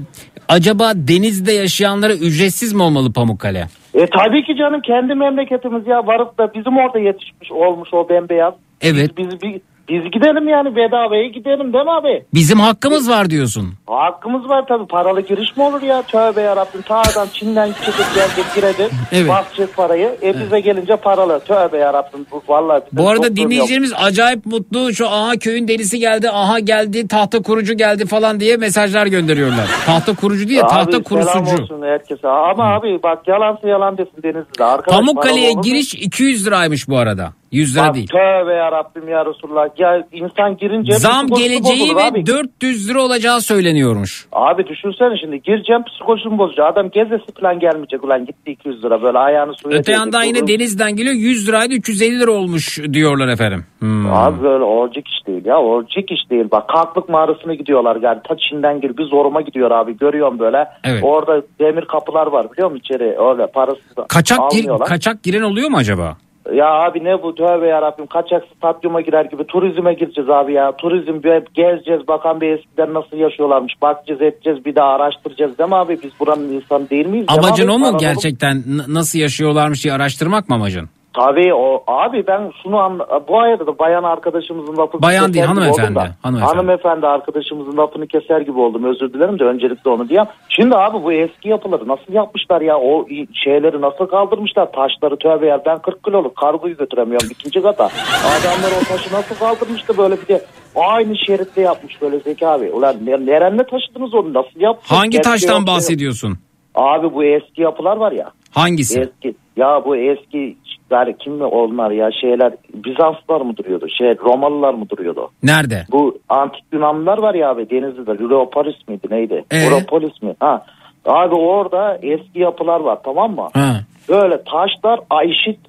acaba 0.47 0.91
denizde 0.95 1.51
yaşayanlara 1.51 2.13
ücretsiz 2.13 2.73
mi 2.73 2.83
olmalı 2.83 3.13
Pamukkale? 3.13 3.67
E 3.93 4.05
tabii 4.05 4.43
ki 4.43 4.55
canım 4.55 4.81
kendi 4.81 5.15
memleketimiz 5.15 5.87
ya 5.87 6.07
varıp 6.07 6.37
da 6.37 6.53
bizim 6.53 6.77
orada 6.77 6.99
yetişmiş 6.99 7.51
olmuş 7.51 7.89
o 7.93 8.09
bembeyaz. 8.09 8.53
Evet. 8.81 9.17
Biz, 9.17 9.41
biz, 9.41 9.61
biz 9.89 10.11
gidelim 10.11 10.47
yani 10.47 10.75
bedavaya 10.75 11.27
gidelim 11.27 11.73
değil 11.73 11.85
mi 11.85 11.91
abi? 11.91 12.23
Bizim 12.33 12.59
hakkımız 12.59 13.09
var 13.09 13.29
diyorsun. 13.29 13.73
Hakkımız 13.87 14.49
var 14.49 14.65
tabii 14.67 14.87
paralı 14.87 15.21
giriş 15.21 15.57
mi 15.57 15.63
olur 15.63 15.81
ya 15.81 16.01
tövbe 16.01 16.41
yarabbim 16.41 16.81
ta 16.81 16.95
adam 17.01 17.27
Çin'den 17.33 17.71
çıkıp 17.85 18.05
gelecek 18.15 18.45
girecek 18.55 18.91
Evet. 19.11 19.29
basacak 19.29 19.75
parayı 19.75 20.17
e 20.23 20.39
bize 20.39 20.59
gelince 20.59 20.95
paralı 20.95 21.39
tövbe 21.39 21.77
yarabbim 21.77 22.25
bu 22.31 22.43
vallahi 22.47 22.81
Bu 22.93 23.09
arada 23.09 23.35
dinleyicilerimiz 23.35 23.93
acayip 23.97 24.45
mutlu. 24.45 24.93
Şu 24.93 25.09
aha 25.09 25.31
köyün 25.37 25.67
delisi 25.67 25.99
geldi, 25.99 26.29
aha 26.29 26.59
geldi, 26.59 27.07
tahta 27.07 27.41
kurucu 27.41 27.73
geldi 27.73 28.05
falan 28.05 28.39
diye 28.39 28.57
mesajlar 28.57 29.05
gönderiyorlar. 29.07 29.67
Tahta 29.85 30.15
kurucu 30.15 30.47
değil, 30.49 30.61
Abi, 30.61 30.69
tahta 30.69 30.91
Selam 30.91 31.03
kurusucu. 31.03 31.63
olsun 31.63 31.81
herkese 31.81 32.27
ama 32.27 32.63
abi 32.63 32.99
bak 33.03 33.27
yalansa 33.27 33.67
yalan 33.67 33.97
desin 33.97 34.23
Denizli'de. 34.23 34.81
Pamukkale'ye 34.91 35.53
giriş 35.63 35.93
200 35.93 36.47
liraymış 36.47 36.87
bu 36.89 36.97
arada. 36.97 37.33
100 37.51 37.77
lira 37.77 37.93
değil. 37.93 38.07
Tövbe 38.07 38.53
yarabbim 38.53 39.07
ya 39.07 39.25
Resulullah. 39.25 39.67
Ya 39.77 40.07
insan 40.11 40.57
girince 40.57 40.91
Zam 40.91 41.27
geleceği 41.27 41.95
ve 41.95 42.03
abi. 42.03 42.25
400 42.25 42.89
lira 42.89 43.01
olacağı 43.01 43.41
söyleniyormuş. 43.41 44.27
Abi 44.31 44.67
düşünsene 44.67 45.17
şimdi 45.21 45.41
gireceğim 45.41 45.83
psikolojisini 45.83 46.37
bozacak. 46.37 46.65
Adam 46.73 46.89
gezesi 46.89 47.25
falan 47.41 47.59
gelmeyecek 47.59 48.03
ulan 48.03 48.25
gitti 48.25 48.51
200 48.51 48.83
lira 48.83 49.01
böyle 49.01 49.17
ayağını 49.17 49.53
suya 49.55 49.77
Öte 49.79 49.91
yandan 49.91 50.23
yine 50.23 50.39
Olur. 50.39 50.47
denizden 50.47 50.95
geliyor 50.95 51.15
100 51.15 51.47
liraydı 51.47 51.73
350 51.73 52.19
lira 52.19 52.31
olmuş 52.31 52.79
diyorlar 52.93 53.27
efendim. 53.27 53.65
Hmm. 53.79 54.13
Abi 54.13 54.43
böyle 54.43 54.63
olacak 54.63 55.03
iş 55.07 55.27
değil 55.27 55.45
ya 55.45 55.57
olacak 55.57 56.11
iş 56.11 56.29
değil. 56.29 56.45
Bak 56.51 56.69
kalklık 56.69 57.09
mağarasına 57.09 57.53
gidiyorlar 57.53 57.97
yani 58.01 58.19
ta 58.27 58.35
Çin'den 58.37 58.81
gir 58.81 58.97
bir 58.97 59.03
zoruma 59.03 59.41
gidiyor 59.41 59.71
abi 59.71 59.97
görüyorum 59.97 60.39
böyle. 60.39 60.65
Evet. 60.83 61.03
Orada 61.03 61.41
demir 61.59 61.85
kapılar 61.85 62.27
var 62.27 62.51
biliyor 62.51 62.71
musun 62.71 62.81
içeri 62.85 63.03
öyle 63.03 63.47
parasız 63.47 63.83
Kaçak, 64.09 64.51
gir- 64.51 64.67
kaçak 64.85 65.23
giren 65.23 65.41
oluyor 65.41 65.69
mu 65.69 65.77
acaba? 65.77 66.17
Ya 66.53 66.67
abi 66.67 67.03
ne 67.03 67.23
bu? 67.23 67.35
Tövbe 67.35 67.67
yarabbim. 67.67 68.07
Kaçak 68.07 68.43
stadyuma 68.57 69.01
girer 69.01 69.25
gibi 69.25 69.43
turizme 69.43 69.93
gireceğiz 69.93 70.29
abi 70.29 70.53
ya. 70.53 70.71
Turizm 70.71 71.23
bir 71.23 71.43
gezeceğiz 71.53 72.07
bakan 72.07 72.41
bir 72.41 72.49
eskiden 72.49 72.93
nasıl 72.93 73.17
yaşıyorlarmış. 73.17 73.73
Bakacağız 73.81 74.21
edeceğiz 74.21 74.65
bir 74.65 74.75
daha 74.75 74.87
araştıracağız 74.87 75.57
değil 75.57 75.69
mi 75.69 75.75
abi? 75.75 75.99
Biz 76.03 76.11
buranın 76.19 76.51
insanı 76.53 76.89
değil 76.89 77.05
miyiz? 77.05 77.25
Amacın 77.27 77.67
o 77.67 77.79
mu 77.79 77.97
gerçekten? 77.99 78.63
Nasıl 78.87 79.19
yaşıyorlarmış 79.19 79.83
diye 79.83 79.93
araştırmak 79.93 80.49
mı 80.49 80.55
amacın? 80.55 80.89
Tabii 81.13 81.53
o 81.53 81.83
abi 81.87 82.27
ben 82.27 82.51
şunu 82.63 82.77
an, 82.77 82.99
bu 83.27 83.39
ayda 83.39 83.67
da 83.67 83.79
bayan 83.79 84.03
arkadaşımızın 84.03 84.77
lafını 84.77 85.01
Bayan 85.01 85.19
keser 85.25 85.33
değil, 85.33 85.45
gibi 85.45 85.53
hanımefendi, 85.59 85.81
oldum 85.91 85.95
da. 85.95 86.15
hanımefendi. 86.21 86.53
Hanımefendi 86.55 87.07
arkadaşımızın 87.07 87.77
lafını 87.77 88.07
keser 88.07 88.41
gibi 88.41 88.59
oldum 88.59 88.83
özür 88.83 89.13
dilerim 89.13 89.39
de 89.39 89.43
öncelikle 89.43 89.89
onu 89.89 90.09
diyeyim. 90.09 90.27
Şimdi 90.49 90.75
abi 90.75 91.03
bu 91.03 91.11
eski 91.13 91.49
yapıları 91.49 91.87
nasıl 91.87 92.13
yapmışlar 92.13 92.61
ya 92.61 92.77
o 92.79 93.05
şeyleri 93.43 93.81
nasıl 93.81 94.05
kaldırmışlar 94.05 94.71
taşları 94.71 95.17
tövbe 95.17 95.45
ya 95.47 95.61
ben 95.65 95.77
40 95.79 96.03
kiloluk 96.03 96.35
kargoyu 96.35 96.77
götüremiyorum 96.77 97.27
ikinci 97.31 97.61
kata. 97.61 97.83
Adamlar 97.85 98.71
o 98.81 98.85
taşı 98.93 99.13
nasıl 99.15 99.35
kaldırmıştı 99.35 99.97
böyle 99.97 100.15
bir 100.21 100.27
de 100.27 100.41
aynı 100.75 101.17
şeritte 101.17 101.61
yapmış 101.61 102.01
böyle 102.01 102.19
Zeki 102.19 102.47
abi. 102.47 102.71
Ulan 102.71 102.95
ne- 103.05 103.25
neremle 103.25 103.63
taşıdınız 103.63 104.13
onu 104.13 104.33
nasıl 104.33 104.59
yaptınız? 104.59 104.99
Hangi 104.99 105.09
Gerçi 105.09 105.29
taştan 105.29 105.67
bahsediyorsun? 105.67 106.37
Abi 106.75 107.13
bu 107.13 107.23
eski 107.23 107.61
yapılar 107.61 107.97
var 107.97 108.11
ya. 108.11 108.31
Hangisi? 108.51 108.99
Eski. 108.99 109.35
Ya 109.57 109.81
bu 109.85 109.95
eski 109.95 110.57
yani 110.91 111.15
kim 111.19 111.33
mi 111.33 111.43
onlar 111.43 111.91
ya 111.91 112.09
şeyler 112.21 112.53
Bizanslar 112.73 113.41
mı 113.41 113.57
duruyordu? 113.57 113.87
Şey 113.97 114.17
Romalılar 114.17 114.73
mı 114.73 114.89
duruyordu? 114.89 115.29
Nerede? 115.43 115.85
Bu 115.91 116.17
antik 116.29 116.63
Yunanlılar 116.73 117.17
var 117.17 117.33
ya 117.33 117.49
abi 117.49 117.69
Denizli'de. 117.69 118.23
Europolis 118.23 118.87
miydi 118.87 119.07
neydi? 119.11 119.43
Ee? 119.51 119.57
Europolis 119.57 120.21
mi? 120.21 120.35
Ha. 120.39 120.65
Abi 121.05 121.35
orada 121.35 121.97
eski 122.01 122.39
yapılar 122.39 122.79
var 122.79 122.97
tamam 123.03 123.35
mı? 123.35 123.49
Ha. 123.53 123.79
Böyle 124.09 124.43
taşlar 124.43 124.99
eşit 125.23 125.59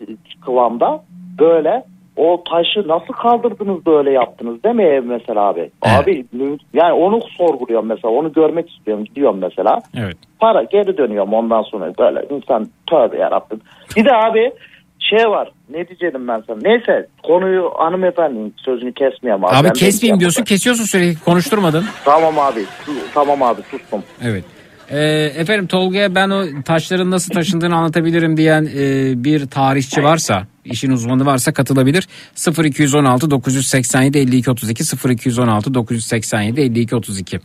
kıvamda 0.44 1.02
böyle 1.38 1.84
o 2.16 2.44
taşı 2.44 2.88
nasıl 2.88 3.12
kaldırdınız 3.12 3.86
böyle 3.86 4.10
yaptınız 4.10 4.64
değil 4.64 4.74
mi 4.74 4.84
ev 4.84 5.05
mesela 5.05 5.40
abi? 5.40 5.70
Abi 5.82 6.24
yani 6.74 6.92
onu 6.92 7.20
sorguluyorum 7.38 7.86
mesela 7.88 8.14
onu 8.14 8.32
görmek 8.32 8.70
istiyorum 8.70 9.05
gidiyorum 9.05 9.38
mesela. 9.38 9.78
Evet. 9.97 10.16
Para 10.40 10.62
geri 10.62 10.98
dönüyorum 10.98 11.32
ondan 11.32 11.62
sonra 11.62 11.92
böyle 11.98 12.26
insan 12.30 12.66
tövbe 12.90 13.16
yarabbim. 13.16 13.60
Bir 13.97 14.05
de 14.05 14.12
abi 14.12 14.52
şey 15.01 15.31
var 15.31 15.52
ne 15.70 15.89
diyeceğim 15.89 16.28
ben 16.28 16.43
sana. 16.47 16.59
Neyse 16.62 17.06
konuyu 17.22 17.70
hanımefendinin 17.77 18.55
sözünü 18.56 18.93
kesmeyeyim 18.93 19.44
abi. 19.44 19.56
Abi 19.56 19.66
Ben 19.66 19.72
kesmeyeyim 19.72 20.20
diyorsun 20.20 20.44
kesiyorsun 20.44 20.85
sürekli 20.85 21.20
konuşturmadın. 21.24 21.85
Tamam 22.05 22.39
abi 22.39 22.64
tamam 23.14 23.43
abi 23.43 23.62
sustum. 23.70 24.02
Evet. 24.24 24.44
Ee, 24.90 25.32
efendim 25.36 25.66
Tolga'ya 25.66 26.14
ben 26.14 26.31
o 26.31 26.44
taşların 26.64 27.10
nasıl 27.10 27.35
taşındığını 27.35 27.77
anlatabilirim 27.77 28.36
diyen 28.36 28.68
e, 28.77 29.12
bir 29.24 29.47
tarihçi 29.47 30.02
varsa 30.05 30.43
işin 30.65 30.91
uzmanı 30.91 31.27
varsa 31.27 31.53
katılabilir. 31.53 32.09
0216 32.65 33.31
987 33.31 34.19
52 34.19 34.51
32 34.51 34.85
0216 35.11 35.74
987 35.74 36.61
52 36.61 36.97
32. 36.97 37.41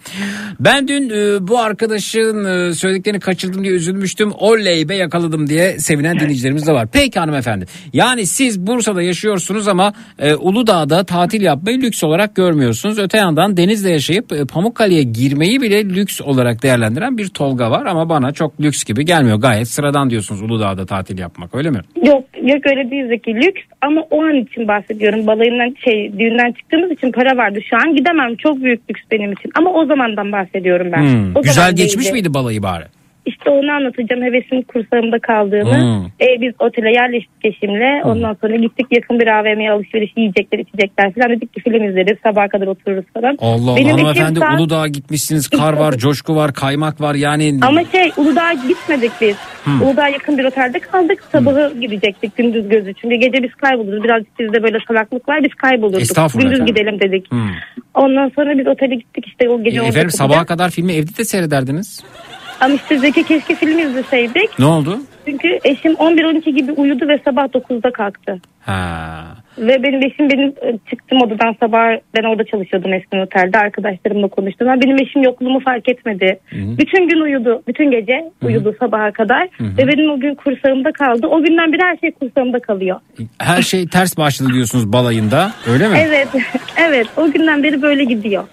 Ben 0.59 0.87
dün 0.87 1.09
e, 1.09 1.47
bu 1.47 1.59
arkadaşın 1.59 2.45
e, 2.45 2.73
söylediklerini 2.73 3.19
kaçırdım 3.19 3.63
diye 3.63 3.73
üzülmüştüm. 3.73 4.31
Oley 4.39 4.89
be 4.89 4.95
yakaladım 4.95 5.49
diye 5.49 5.79
sevinen 5.79 6.19
dinleyicilerimiz 6.19 6.67
de 6.67 6.73
var. 6.73 6.87
Peki 6.93 7.19
hanımefendi. 7.19 7.65
Yani 7.93 8.25
siz 8.25 8.67
Bursa'da 8.67 9.01
yaşıyorsunuz 9.01 9.67
ama 9.67 9.93
e, 10.19 10.35
Uludağ'da 10.35 11.03
tatil 11.03 11.41
yapmayı 11.41 11.81
lüks 11.81 12.03
olarak 12.03 12.35
görmüyorsunuz. 12.35 12.99
Öte 12.99 13.17
yandan 13.17 13.57
denizde 13.57 13.89
yaşayıp 13.89 14.49
Pamukkale'ye 14.49 15.03
girmeyi 15.03 15.61
bile 15.61 15.85
lüks 15.85 16.21
olarak 16.21 16.63
değerlendiren 16.63 17.17
bir 17.17 17.27
Tolga 17.27 17.71
var 17.71 17.85
ama 17.85 18.09
bana 18.09 18.31
çok 18.31 18.61
lüks 18.61 18.83
gibi 18.83 19.05
gelmiyor. 19.05 19.37
Gayet 19.37 19.67
sıradan 19.67 20.09
diyorsunuz 20.09 20.41
Uludağ'da 20.41 20.85
tatil 20.85 21.19
yapmak 21.19 21.55
öyle 21.55 21.69
mi? 21.69 21.79
Yok 21.95 22.23
yok 22.41 22.61
öyle 22.65 22.91
değil 22.91 23.04
Zeki 23.07 23.35
lüks 23.35 23.61
ama 23.81 24.01
o 24.01 24.23
an 24.23 24.35
için 24.35 24.67
bahsediyorum 24.67 25.27
balayından 25.27 25.75
şey 25.85 26.19
düğünden 26.19 26.51
çıktığımız 26.51 26.91
için 26.91 27.11
para 27.11 27.37
vardı 27.37 27.59
şu 27.69 27.75
an 27.77 27.95
gidemem 27.95 28.35
çok 28.35 28.63
büyük 28.63 28.89
lüks 28.89 29.01
benim 29.11 29.31
için 29.31 29.51
ama 29.55 29.73
o 29.73 29.85
zamandan 29.85 30.31
bahsediyorum 30.31 30.87
ben. 30.91 31.01
Hmm. 31.01 31.35
O 31.35 31.41
Güzel 31.41 31.75
geçmiş 31.75 32.05
değildi. 32.05 32.13
miydi 32.13 32.33
balayı 32.33 32.63
bari? 32.63 32.83
İşte 33.25 33.49
onu 33.49 33.71
anlatacağım 33.71 34.21
hevesim 34.23 34.61
kursağımda 34.61 35.19
kaldığını. 35.19 35.77
Hmm. 35.81 36.05
E, 36.05 36.41
biz 36.41 36.53
otele 36.59 36.91
yerleştik 36.91 37.45
eşimle 37.45 38.01
ondan 38.03 38.37
sonra 38.41 38.55
gittik 38.55 38.85
yakın 38.91 39.19
bir 39.19 39.27
AVM'ye 39.27 39.71
alışveriş 39.71 40.11
yiyecekler 40.17 40.59
içecekler 40.59 41.13
falan 41.13 41.29
dedik 41.29 41.53
ki 41.53 41.61
film 41.61 41.83
izleriz 41.89 42.17
sabaha 42.23 42.47
kadar 42.47 42.67
otururuz 42.67 43.05
falan. 43.13 43.37
Allah 43.41 43.71
Allah 43.71 43.75
Benim 43.77 43.89
hanımefendi 43.97 44.39
saat- 44.39 44.59
Uludağ'a 44.59 44.87
gitmişsiniz 44.87 45.47
kar 45.47 45.73
var 45.73 45.91
coşku 45.97 46.35
var 46.35 46.53
kaymak 46.53 47.01
var 47.01 47.15
yani. 47.15 47.59
Ama 47.61 47.81
şey 47.91 48.11
Uludağ'a 48.17 48.53
gitmedik 48.53 49.11
biz. 49.21 49.35
Hmm. 49.63 49.81
Uludağ'a 49.81 50.07
yakın 50.09 50.37
bir 50.37 50.43
otelde 50.45 50.79
kaldık. 50.79 51.23
Sabahı 51.31 51.73
gidecektik 51.81 52.37
gündüz 52.37 52.69
gözü. 52.69 52.93
Çünkü 52.93 53.15
gece 53.15 53.43
biz 53.43 53.53
kayboluruz. 53.55 54.03
Birazcık 54.03 54.39
bizde 54.39 54.63
böyle 54.63 54.77
salaklık 54.87 55.29
var. 55.29 55.43
Biz 55.43 55.53
kaybolurduk. 55.53 56.01
Estağfurullah 56.01 56.43
Gündüz 56.43 56.59
efendim. 56.59 56.75
gidelim 56.75 56.99
dedik. 56.99 57.31
Hmm. 57.31 57.49
Ondan 57.93 58.31
sonra 58.35 58.57
biz 58.57 58.67
otele 58.67 58.95
gittik 58.95 59.27
işte 59.27 59.49
o 59.49 59.63
gece 59.63 59.81
E, 59.81 59.85
efendim 59.85 60.11
sabaha 60.11 60.45
kadar 60.45 60.69
filmi 60.69 60.93
evde 60.93 61.17
de 61.17 61.25
seyrederdiniz. 61.25 62.03
Ama 62.61 62.73
işte 62.73 62.99
Zeki 62.99 63.23
keşke 63.23 63.55
film 63.55 63.79
izleseydik. 63.79 64.59
Ne 64.59 64.65
oldu? 64.65 64.99
Çünkü 65.25 65.59
eşim 65.63 65.93
11-12 65.93 66.49
gibi 66.49 66.71
uyudu 66.71 67.07
ve 67.07 67.19
sabah 67.25 67.43
9'da 67.43 67.91
kalktı. 67.91 68.39
Ha. 68.59 69.25
Ve 69.57 69.83
benim 69.83 70.03
eşim 70.03 70.29
benim 70.29 70.47
e, 70.49 70.77
çıktım 70.89 71.21
odadan 71.21 71.55
sabah 71.59 71.85
ben 72.17 72.23
orada 72.23 72.43
çalışıyordum 72.43 72.93
eskiden 72.93 73.19
otelde 73.19 73.57
arkadaşlarımla 73.57 74.27
konuştum. 74.27 74.69
Ama 74.69 74.81
benim 74.81 75.01
eşim 75.01 75.23
yokluğumu 75.23 75.59
fark 75.59 75.89
etmedi. 75.89 76.39
Bütün 76.51 77.09
gün 77.09 77.21
uyudu. 77.21 77.63
Bütün 77.67 77.91
gece 77.91 78.31
uyudu 78.43 78.75
sabaha 78.79 79.11
kadar. 79.11 79.47
Hı 79.57 79.63
hı. 79.63 79.77
Ve 79.77 79.87
benim 79.87 80.11
o 80.11 80.19
gün 80.19 80.35
kursağımda 80.35 80.91
kaldı. 80.91 81.27
O 81.27 81.43
günden 81.43 81.73
beri 81.73 81.81
her 81.81 81.97
şey 81.97 82.11
kursağımda 82.11 82.59
kalıyor. 82.59 82.99
Her 83.39 83.61
şey 83.61 83.87
ters 83.87 84.17
başladı 84.17 84.49
diyorsunuz 84.53 84.93
balayında 84.93 85.51
öyle 85.67 85.87
mi? 85.87 85.97
Evet. 86.07 86.27
evet. 86.77 87.07
O 87.17 87.31
günden 87.31 87.63
beri 87.63 87.81
böyle 87.81 88.03
gidiyor. 88.03 88.43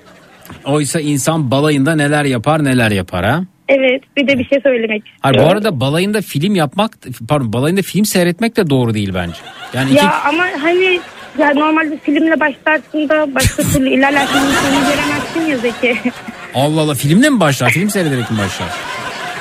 Oysa 0.64 1.00
insan 1.00 1.50
balayında 1.50 1.94
neler 1.94 2.24
yapar 2.24 2.64
neler 2.64 2.90
yapar 2.90 3.24
ha? 3.24 3.40
Evet. 3.78 4.02
Bir 4.16 4.28
de 4.28 4.38
bir 4.38 4.44
şey 4.44 4.60
söylemek 4.60 5.02
Hayır, 5.20 5.34
istiyorum. 5.34 5.48
bu 5.48 5.52
arada 5.52 5.80
balayında 5.80 6.20
film 6.20 6.54
yapmak 6.54 6.92
pardon 7.28 7.52
balayında 7.52 7.82
film 7.82 8.04
seyretmek 8.04 8.56
de 8.56 8.70
doğru 8.70 8.94
değil 8.94 9.10
bence. 9.14 9.36
Yani 9.74 9.90
iki, 9.90 10.04
Ya 10.04 10.22
ama 10.24 10.44
hani 10.62 11.00
ya 11.38 11.54
normalde 11.54 11.98
filmle 11.98 12.40
başlarsın 12.40 13.08
da 13.08 13.34
başka 13.34 13.62
türlü 13.62 13.88
ilerlersin 13.88 14.34
sonu 14.38 14.80
göremezsin 14.90 15.40
ya 15.50 15.58
Zeki. 15.58 15.98
Allah 16.54 16.80
Allah 16.80 16.94
filmle 16.94 17.30
mi 17.30 17.40
başlar? 17.40 17.70
Film 17.70 17.90
seyrederek 17.90 18.30
mi 18.30 18.38
başlar? 18.38 18.68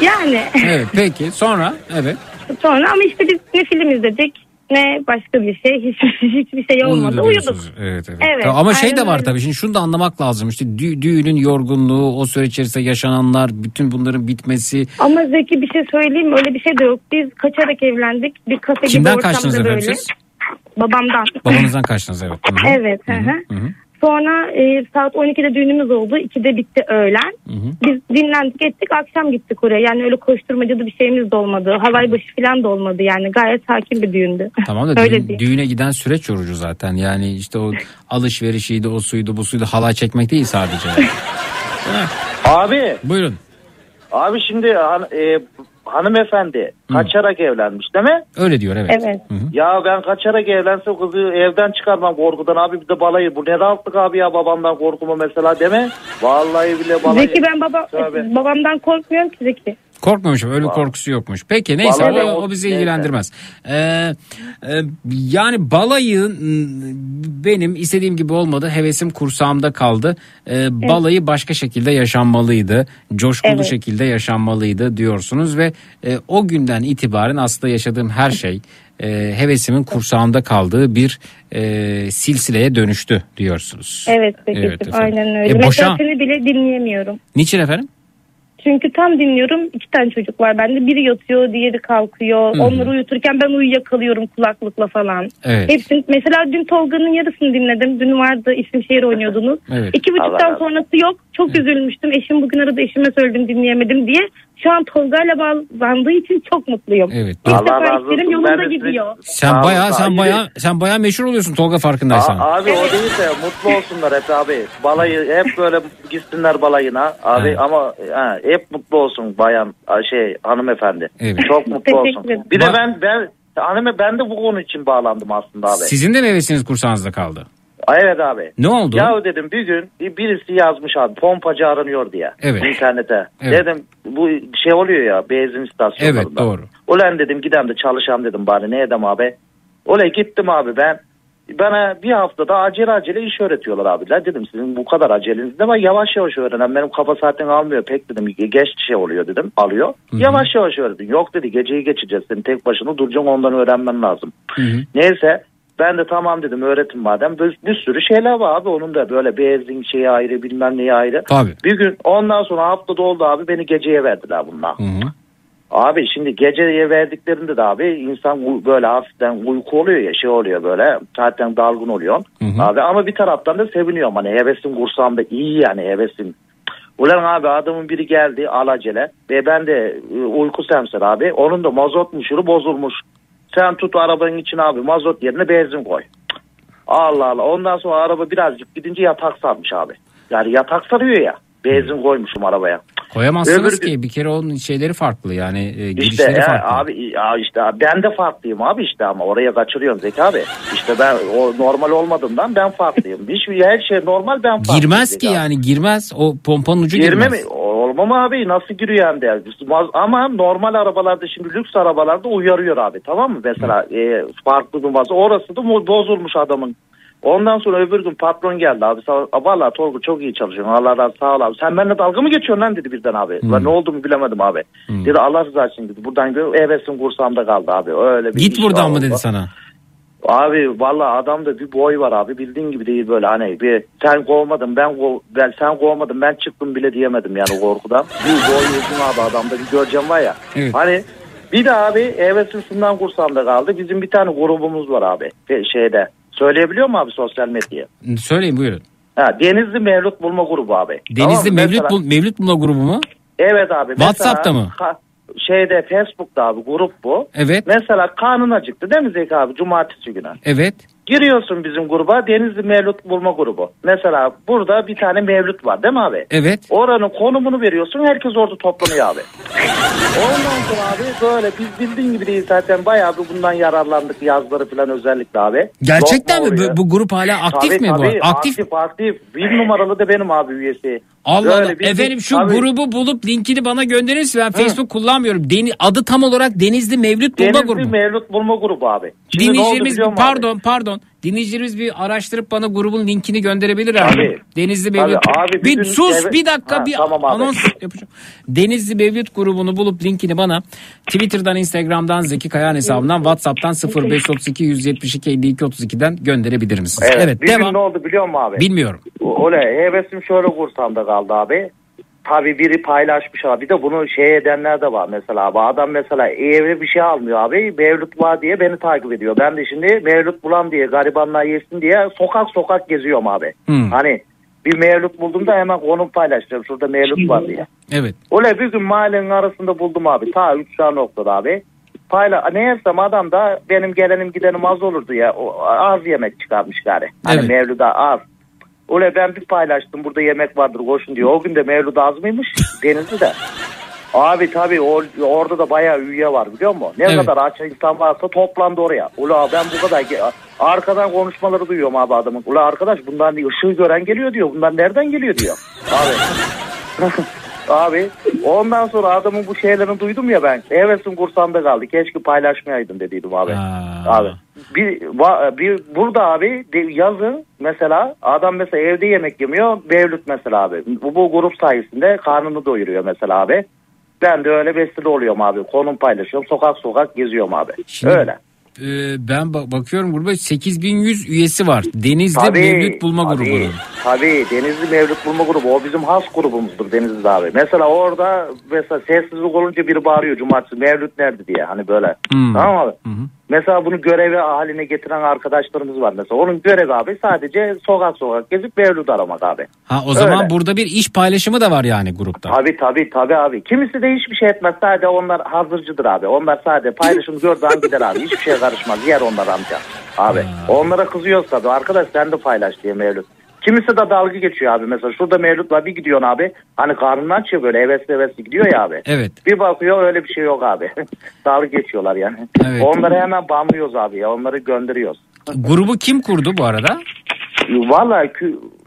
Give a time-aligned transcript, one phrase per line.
[0.01, 0.41] yani.
[0.65, 2.17] Evet peki sonra evet.
[2.61, 4.35] Sonra ama işte biz ne film izledik
[4.71, 5.81] ne başka bir şey.
[5.91, 7.21] Hiç, hiçbir şey olmadı.
[7.21, 7.55] Uyudu Uyuduk.
[7.79, 8.19] Evet, evet.
[8.33, 9.23] Evet, Ama şey de var öyle.
[9.23, 10.49] tabii şimdi şunu da anlamak lazım.
[10.49, 14.87] İşte dü- düğünün yorgunluğu, o süre içerisinde yaşananlar, bütün bunların bitmesi.
[14.99, 16.31] Ama Zeki bir şey söyleyeyim?
[16.37, 16.99] Öyle bir şey de yok.
[17.11, 18.47] Biz kaçarak evlendik.
[18.47, 19.69] Bir kafe Kimden gibi ortamda kaçtınız böyle.
[19.69, 20.07] efendim siz?
[20.77, 21.25] Babamdan.
[21.45, 22.39] Babanızdan kaçtınız evet.
[22.49, 22.73] Hı hı.
[22.79, 23.01] Evet.
[23.05, 23.55] Hı hı.
[24.01, 26.17] Sonra e, saat 12'de düğünümüz oldu.
[26.17, 27.33] 2'de bitti öğlen.
[27.85, 29.79] Biz dinlendik ettik akşam gittik oraya.
[29.79, 31.77] Yani öyle koşturmacada bir şeyimiz de olmadı.
[31.81, 33.31] Havai başı falan da olmadı yani.
[33.31, 34.49] Gayet sakin bir düğündü.
[34.67, 36.93] Tamam da öyle düğün- düğüne giden süreç yorucu zaten.
[36.93, 37.71] Yani işte o
[38.09, 39.65] alışverişiydi, o suydu, bu suydu.
[39.71, 40.89] Halay çekmek değil sadece.
[42.45, 42.95] Abi.
[43.03, 43.35] Buyurun.
[44.11, 45.39] Abi şimdi han- e,
[45.91, 48.23] hanımefendi kaçarak evlenmiş değil mi?
[48.37, 49.01] Öyle diyor evet.
[49.03, 49.21] Evet.
[49.53, 53.35] Ya ben kaçarak evlensem kızı evden çıkarmam korkudan abi bir de balayı.
[53.35, 55.89] Bu ne rahatlık abi ya babamdan korkumu mesela değil mi?
[56.21, 57.27] Vallahi bile balayı.
[57.27, 58.35] Zeki ben baba, Tövbe.
[58.35, 59.75] babamdan korkmuyorum ki Zeki.
[60.01, 61.43] Korkmamışım öyle korkusu yokmuş.
[61.47, 62.77] Peki neyse Vallahi o, o- bizi neyse.
[62.77, 63.31] ilgilendirmez.
[63.67, 64.81] Ee, e,
[65.13, 66.31] yani balayı
[67.45, 68.69] benim istediğim gibi olmadı.
[68.69, 70.15] Hevesim kursağımda kaldı.
[70.49, 72.87] Ee, Balayı başka şekilde yaşanmalıydı.
[73.15, 73.65] Coşkulu Evet.
[73.65, 75.73] şekilde yaşanmalıydı diyorsunuz ve
[76.05, 78.59] e, o günden itibaren aslında yaşadığım her şey
[78.99, 81.19] e, hevesimin kursağımda kaldığı bir
[81.51, 84.05] e, silsileye dönüştü diyorsunuz.
[84.09, 84.35] Evet.
[84.47, 84.93] Evet efendim.
[84.93, 85.49] aynen öyle.
[85.49, 87.19] E, Mesela boşa- seni bile dinleyemiyorum.
[87.35, 87.87] Niçin efendim?
[88.63, 90.87] Çünkü tam dinliyorum iki tane çocuk var bende.
[90.87, 92.55] Biri yatıyor diğeri kalkıyor.
[92.55, 92.63] Hı.
[92.63, 95.27] Onları uyuturken ben uyuyakalıyorum kulaklıkla falan.
[95.43, 95.69] Evet.
[95.69, 97.99] Hepsini, mesela dün Tolga'nın yarısını dinledim.
[97.99, 99.59] Dün vardı isim şehir oynuyordunuz.
[99.71, 99.89] Evet.
[99.93, 101.19] İki Allah buçuktan razı sonrası yok.
[101.33, 102.11] Çok üzülmüştüm.
[102.11, 104.19] Eşim bugün aradı eşime söyledim dinleyemedim diye.
[104.63, 107.09] Şu an Tolga'yla bağlandığı için çok mutluyum.
[107.13, 107.35] Evet.
[107.47, 108.31] İlk Allah defa razı işlerim olsun.
[108.31, 109.15] yolunda Ben de gidiyor.
[109.21, 110.17] Sen Sağ olun, bayağı sağ sen olun.
[110.17, 112.39] bayağı sen bayağı meşhur oluyorsun Tolga farkındaysan.
[112.39, 114.65] A- abi o değil de mutlu olsunlar hep abi.
[114.83, 115.79] Balayı hep böyle
[116.09, 117.59] gitsinler balayına abi Evet.
[117.59, 121.07] ama ha, hep mutlu olsun bayan a, şey hanımefendi.
[121.19, 121.39] Evet.
[121.47, 122.23] Çok mutlu Teşekkür olsun.
[122.25, 122.41] ederim.
[122.51, 125.75] Bir de ben ben hanıme ben de bu konu için bağlandım aslında abi.
[125.77, 127.45] Sizin de mi hevesiniz kursağınızda kaldı?
[127.89, 128.51] Evet abi.
[128.57, 128.97] Ne oldu?
[128.97, 132.65] Ya dedim bir gün birisi yazmış abi pompacı aranıyor diye Evet.
[132.65, 133.27] internete.
[133.41, 133.59] Evet.
[133.59, 134.29] Dedim bu
[134.63, 136.21] şey oluyor ya benzin istasyonlarında.
[136.21, 136.61] Evet doğru.
[136.87, 139.35] Ulan dedim gidem de çalışam dedim bari ne edem abi.
[139.85, 140.99] Olay gittim abi ben.
[141.59, 144.25] Bana bir haftada acele acele iş öğretiyorlar abiler.
[144.25, 148.09] Dedim sizin bu kadar aceleniz ne var yavaş yavaş öğrenen benim kafa zaten almıyor pek
[148.09, 149.93] dedim geç şey oluyor dedim alıyor.
[150.13, 154.33] Yavaş yavaş öğretin yok dedi geceyi geçeceğiz senin tek başına duracaksın ondan öğrenmen lazım.
[154.95, 155.43] Neyse
[155.81, 157.39] ben de tamam dedim öğretin madem.
[157.39, 161.23] Bir, bir sürü şeyler var abi onun da böyle benzin şeyi ayrı bilmem neyi ayrı.
[161.29, 161.53] Tabii.
[161.63, 164.75] Bir gün ondan sonra hafta doldu abi beni geceye verdiler bunlar.
[165.71, 170.99] Abi şimdi geceye verdiklerinde de abi insan böyle hafiften uyku oluyor ya şey oluyor böyle
[171.17, 172.21] zaten dalgın oluyor.
[172.59, 176.33] Abi ama bir taraftan da seviniyorum hani hevesim kursağımda iyi yani hevesim.
[176.97, 181.71] Ulan abi adamın biri geldi alacele ve ben de e, uyku semser abi onun da
[181.71, 182.93] mazot muşuru bozulmuş.
[183.55, 186.03] Sen tut arabanın içine abi mazot yerine benzin koy.
[186.87, 189.93] Allah Allah ondan sonra araba birazcık gidince yatak sarmış abi.
[190.29, 192.81] Yani yatak sarıyor ya benzin koymuşum arabaya.
[193.13, 196.67] Koyamazsınız Öbür- ki bir kere onun şeyleri farklı yani e, İşte girişleri ya, farklı.
[196.77, 200.41] abi ya işte ben de farklıyım abi işte ama oraya kaçırıyorum Zeki abi.
[200.73, 203.19] İşte ben o normal olmadığımdan ben farklıyım.
[203.29, 204.81] Hiçbir her şey normal ben farklıyım.
[204.81, 205.35] Girmez Zeki ki abi.
[205.35, 207.31] yani girmez o pompanın ucu Girme girmez.
[207.45, 207.49] mi?
[207.49, 209.41] Olmam abi nasıl giriyor hem de.
[209.93, 213.39] Ama normal arabalarda şimdi lüks arabalarda uyarıyor abi tamam mı?
[213.43, 216.75] Mesela e, farklı bir orası da bozulmuş adamın.
[217.23, 219.01] Ondan sonra öbür gün patron geldi abi.
[219.33, 220.73] Valla Tolga çok iyi çalışıyorsun.
[220.73, 221.55] Allah razı sağ ol abi.
[221.59, 223.41] Sen benimle dalga mı geçiyorsun lan dedi birden abi.
[223.41, 223.51] Hmm.
[223.51, 224.63] Lan ne oldu mu bilemedim abi.
[224.89, 226.03] Dedi Allah rızası için dedi.
[226.03, 227.93] Buradan gör hevesim kursağımda kaldı abi.
[227.93, 229.45] Öyle bir Git buradan var mı dedi sana?
[230.23, 234.75] Abi valla adamda bir boy var abi bildiğin gibi değil böyle hani bir sen kovmadın
[234.75, 238.05] ben kov, ben sen kovmadın ben çıktım bile diyemedim yani korkudan.
[238.25, 240.35] Bir boy uzun abi adamda bir göreceğim var ya.
[240.55, 240.73] Evet.
[240.73, 241.01] Hani
[241.53, 243.77] bir de abi hevesim şundan kursağımda kaldı.
[243.77, 245.29] Bizim bir tane grubumuz var abi
[245.73, 246.07] şeyde.
[246.45, 247.87] Söyleyebiliyor mu abi sosyal medyayı?
[248.17, 248.81] Söyleyin buyurun.
[249.15, 250.99] Ha, Denizli Mevlüt Bulma grubu abi.
[251.11, 251.55] Denizli Tamam?
[251.55, 253.01] Mevlüt, Mesela- Bul- Mevlüt Bulma grubu mu?
[253.39, 253.95] Evet abi.
[253.95, 254.67] WhatsApp'ta mı?
[255.47, 257.27] şeyde Facebook'ta abi grup bu.
[257.33, 257.63] Evet.
[257.67, 260.31] Mesela kanun acıktı değil mi Zeki abi cumartesi günü?
[260.45, 260.75] Evet.
[261.15, 263.71] Giriyorsun bizim gruba Denizli Mevlüt Bulma grubu.
[263.83, 266.25] Mesela burada bir tane Mevlüt var değil mi abi?
[266.31, 266.59] Evet.
[266.69, 269.19] Oranın konumunu veriyorsun herkes orada toplanıyor abi.
[270.17, 274.89] Ondan sonra abi böyle biz bildiğin gibi değil zaten bayağı bir bundan yararlandık yazları falan
[274.89, 275.69] özellikle abi.
[275.81, 276.69] Gerçekten Lokma mi?
[276.73, 277.97] Bu, bu grup hala aktif Tabii, mi bu?
[277.97, 278.51] tabii, Aktif.
[278.59, 279.35] aktif aktif.
[279.35, 280.99] Bir numaralı da benim abi üyesi.
[281.25, 281.79] Allah Böyle Allah.
[281.79, 282.53] bir- Efendim şu tabii.
[282.59, 285.49] grubu bulup linkini bana gönderirse ben Facebook kullanmıyorum.
[285.49, 287.89] Deni, adı tam olarak Denizli Mevlüt Bulma Denizli grubu.
[287.89, 289.11] Mevlüt Bulma grubu abi.
[289.29, 290.15] Şimdi biliyor musun abi?
[290.61, 291.11] pardon pardon.
[291.23, 294.13] Dinleyicilerimiz bir araştırıp bana grubun linkini gönderebilir abi.
[294.13, 294.37] Tabii.
[294.55, 295.17] Denizli Mevlüt.
[295.37, 297.33] abi, bir gün sus eve- bir dakika Ha, bir tamam abi.
[297.43, 298.07] anons yapacağım.
[298.47, 300.61] Denizli Mevlüt grubunu bulup linkini bana
[301.05, 307.09] Twitter'dan, Instagram'dan, Zeki Kayan hesabından, WhatsApp'tan 0532 172 52 32'den gönderebilir misiniz?
[307.13, 307.73] Evet, Evet, bir gün devam.
[307.73, 308.59] ne oldu biliyor musun abi?
[308.59, 308.99] Bilmiyorum.
[309.19, 311.69] Oley hevesim şöyle kursamda kaldı abi.
[312.23, 313.69] Tabii biri paylaşmış abi.
[313.69, 315.59] De bunu şey edenler de var mesela abi.
[315.59, 317.73] Adam mesela evde bir şey almıyor abi.
[317.77, 319.35] Mevlüt var diye beni takip ediyor.
[319.39, 323.53] Ben de şimdi Mevlüt bulam diye garibanlar yesin diye sokak sokak geziyorum abi.
[323.65, 323.91] Hmm.
[323.91, 324.21] Hani
[324.65, 326.65] bir Mevlüt buldum da hemen konum paylaşacağım.
[326.65, 327.65] Şurada Mevlüt var diye.
[327.91, 328.15] Evet.
[328.31, 330.31] Oley bir gün mahallenin arasında buldum abi.
[330.31, 331.63] Ta 3 tane noktada abi.
[332.09, 335.33] Payla ne yersem adam da benim gelenim gidenim az olurdu ya.
[335.33, 337.07] O, az yemek çıkarmış gari.
[337.25, 337.49] Hani Evet.
[337.49, 338.19] Mevlüt'e az.
[338.91, 341.29] Oley ben bir paylaştım burada yemek vardır koşun diyor.
[341.29, 342.47] O gün de Mevlüt az mıymış
[342.83, 343.33] denizli de.
[344.13, 346.93] Abi tabii o, orada da bayağı üye var biliyor musun?
[346.97, 347.25] Ne Evet.
[347.25, 349.09] kadar aç insan varsa toplandı oraya.
[349.17, 350.03] Ula ben bu kadar
[350.59, 352.43] arkadan konuşmaları duyuyorum abi adamın.
[352.45, 354.49] Ula arkadaş bundan ışığı gören geliyor diyor.
[354.53, 355.57] Bundan nereden geliyor diyor.
[355.91, 356.13] Abi.
[357.71, 358.09] Abi
[358.43, 360.63] ondan sonra adamın bu şeylerini duydum ya ben.
[360.69, 361.87] Hevesim kursağımda kaldı.
[361.87, 363.51] Keşke paylaşmayaydım dediydim abi.
[364.07, 364.29] Abi.
[364.75, 369.77] Bir, va- bir burada abi yazın mesela adam mesela evde yemek yemiyor.
[369.89, 370.83] Mevlüt mesela abi.
[371.01, 373.63] Bu, bu grup sayesinde karnını doyuruyor mesela abi.
[374.21, 375.63] Ben de öyle vesile oluyorum abi.
[375.63, 376.47] Konum paylaşıyorum.
[376.49, 377.71] Sokak sokak geziyorum abi.
[377.87, 378.37] Şimdi- öyle.
[378.81, 381.83] Ee, ben ba- bakıyorum gruba 8100 üyesi var.
[381.93, 383.45] Denizli Tabii, Mevlüt Bulma tabii.
[383.49, 383.71] grubunun.
[384.03, 387.51] Tabii Denizli Mevlüt Bulma Grubu o bizim has grubumuzdur Denizli abi.
[387.53, 392.15] Mesela orada mesela sessizlik olunca biri bağırıyor cumartesi Mevlüt nerede diye hani böyle.
[392.31, 392.53] Hmm.
[392.53, 392.93] Tamam abi.
[393.51, 396.41] Mesela bunu görevi haline getiren arkadaşlarımız var mesela.
[396.41, 399.67] Onun görevi abi sadece sokak sokak gezip Mevlüt aramak abi.
[399.85, 400.49] Ha o zaman Öyle.
[400.49, 402.49] burada bir iş paylaşımı da var yani grupta.
[402.55, 403.63] Tabii tabii tabii abi.
[403.63, 404.75] Kimisi de hiçbir şey etmez.
[404.81, 406.27] Sadece onlar hazırcıdır abi.
[406.27, 408.19] Onlar sadece paylaşım gördüğü an gider abi.
[408.19, 409.07] Hiçbir şeye karışmaz.
[409.07, 409.77] Yer onlar amca.
[410.17, 410.43] Abi.
[410.67, 411.69] Onlara kızıyoruz tabii.
[411.69, 413.25] Arkadaş sen de paylaş diye Mevlüt.
[413.61, 414.85] Kimisi de dalga geçiyor abi.
[414.85, 416.51] Mesela şurada Mevlüt var bir gidiyorsun abi.
[416.77, 419.01] Hani karnını açıyor böyle hevesli hevesli gidiyor ya abi.
[419.05, 419.31] Evet.
[419.45, 420.91] Bir bakıyor öyle bir şey yok abi.
[421.45, 422.37] dalga geçiyorlar yani.
[422.65, 422.83] Evet.
[422.83, 424.31] Onları hemen banlıyoruz abi ya.
[424.31, 425.19] Onları gönderiyoruz.
[425.55, 426.99] Grubu kim kurdu bu arada?
[427.69, 428.23] Valla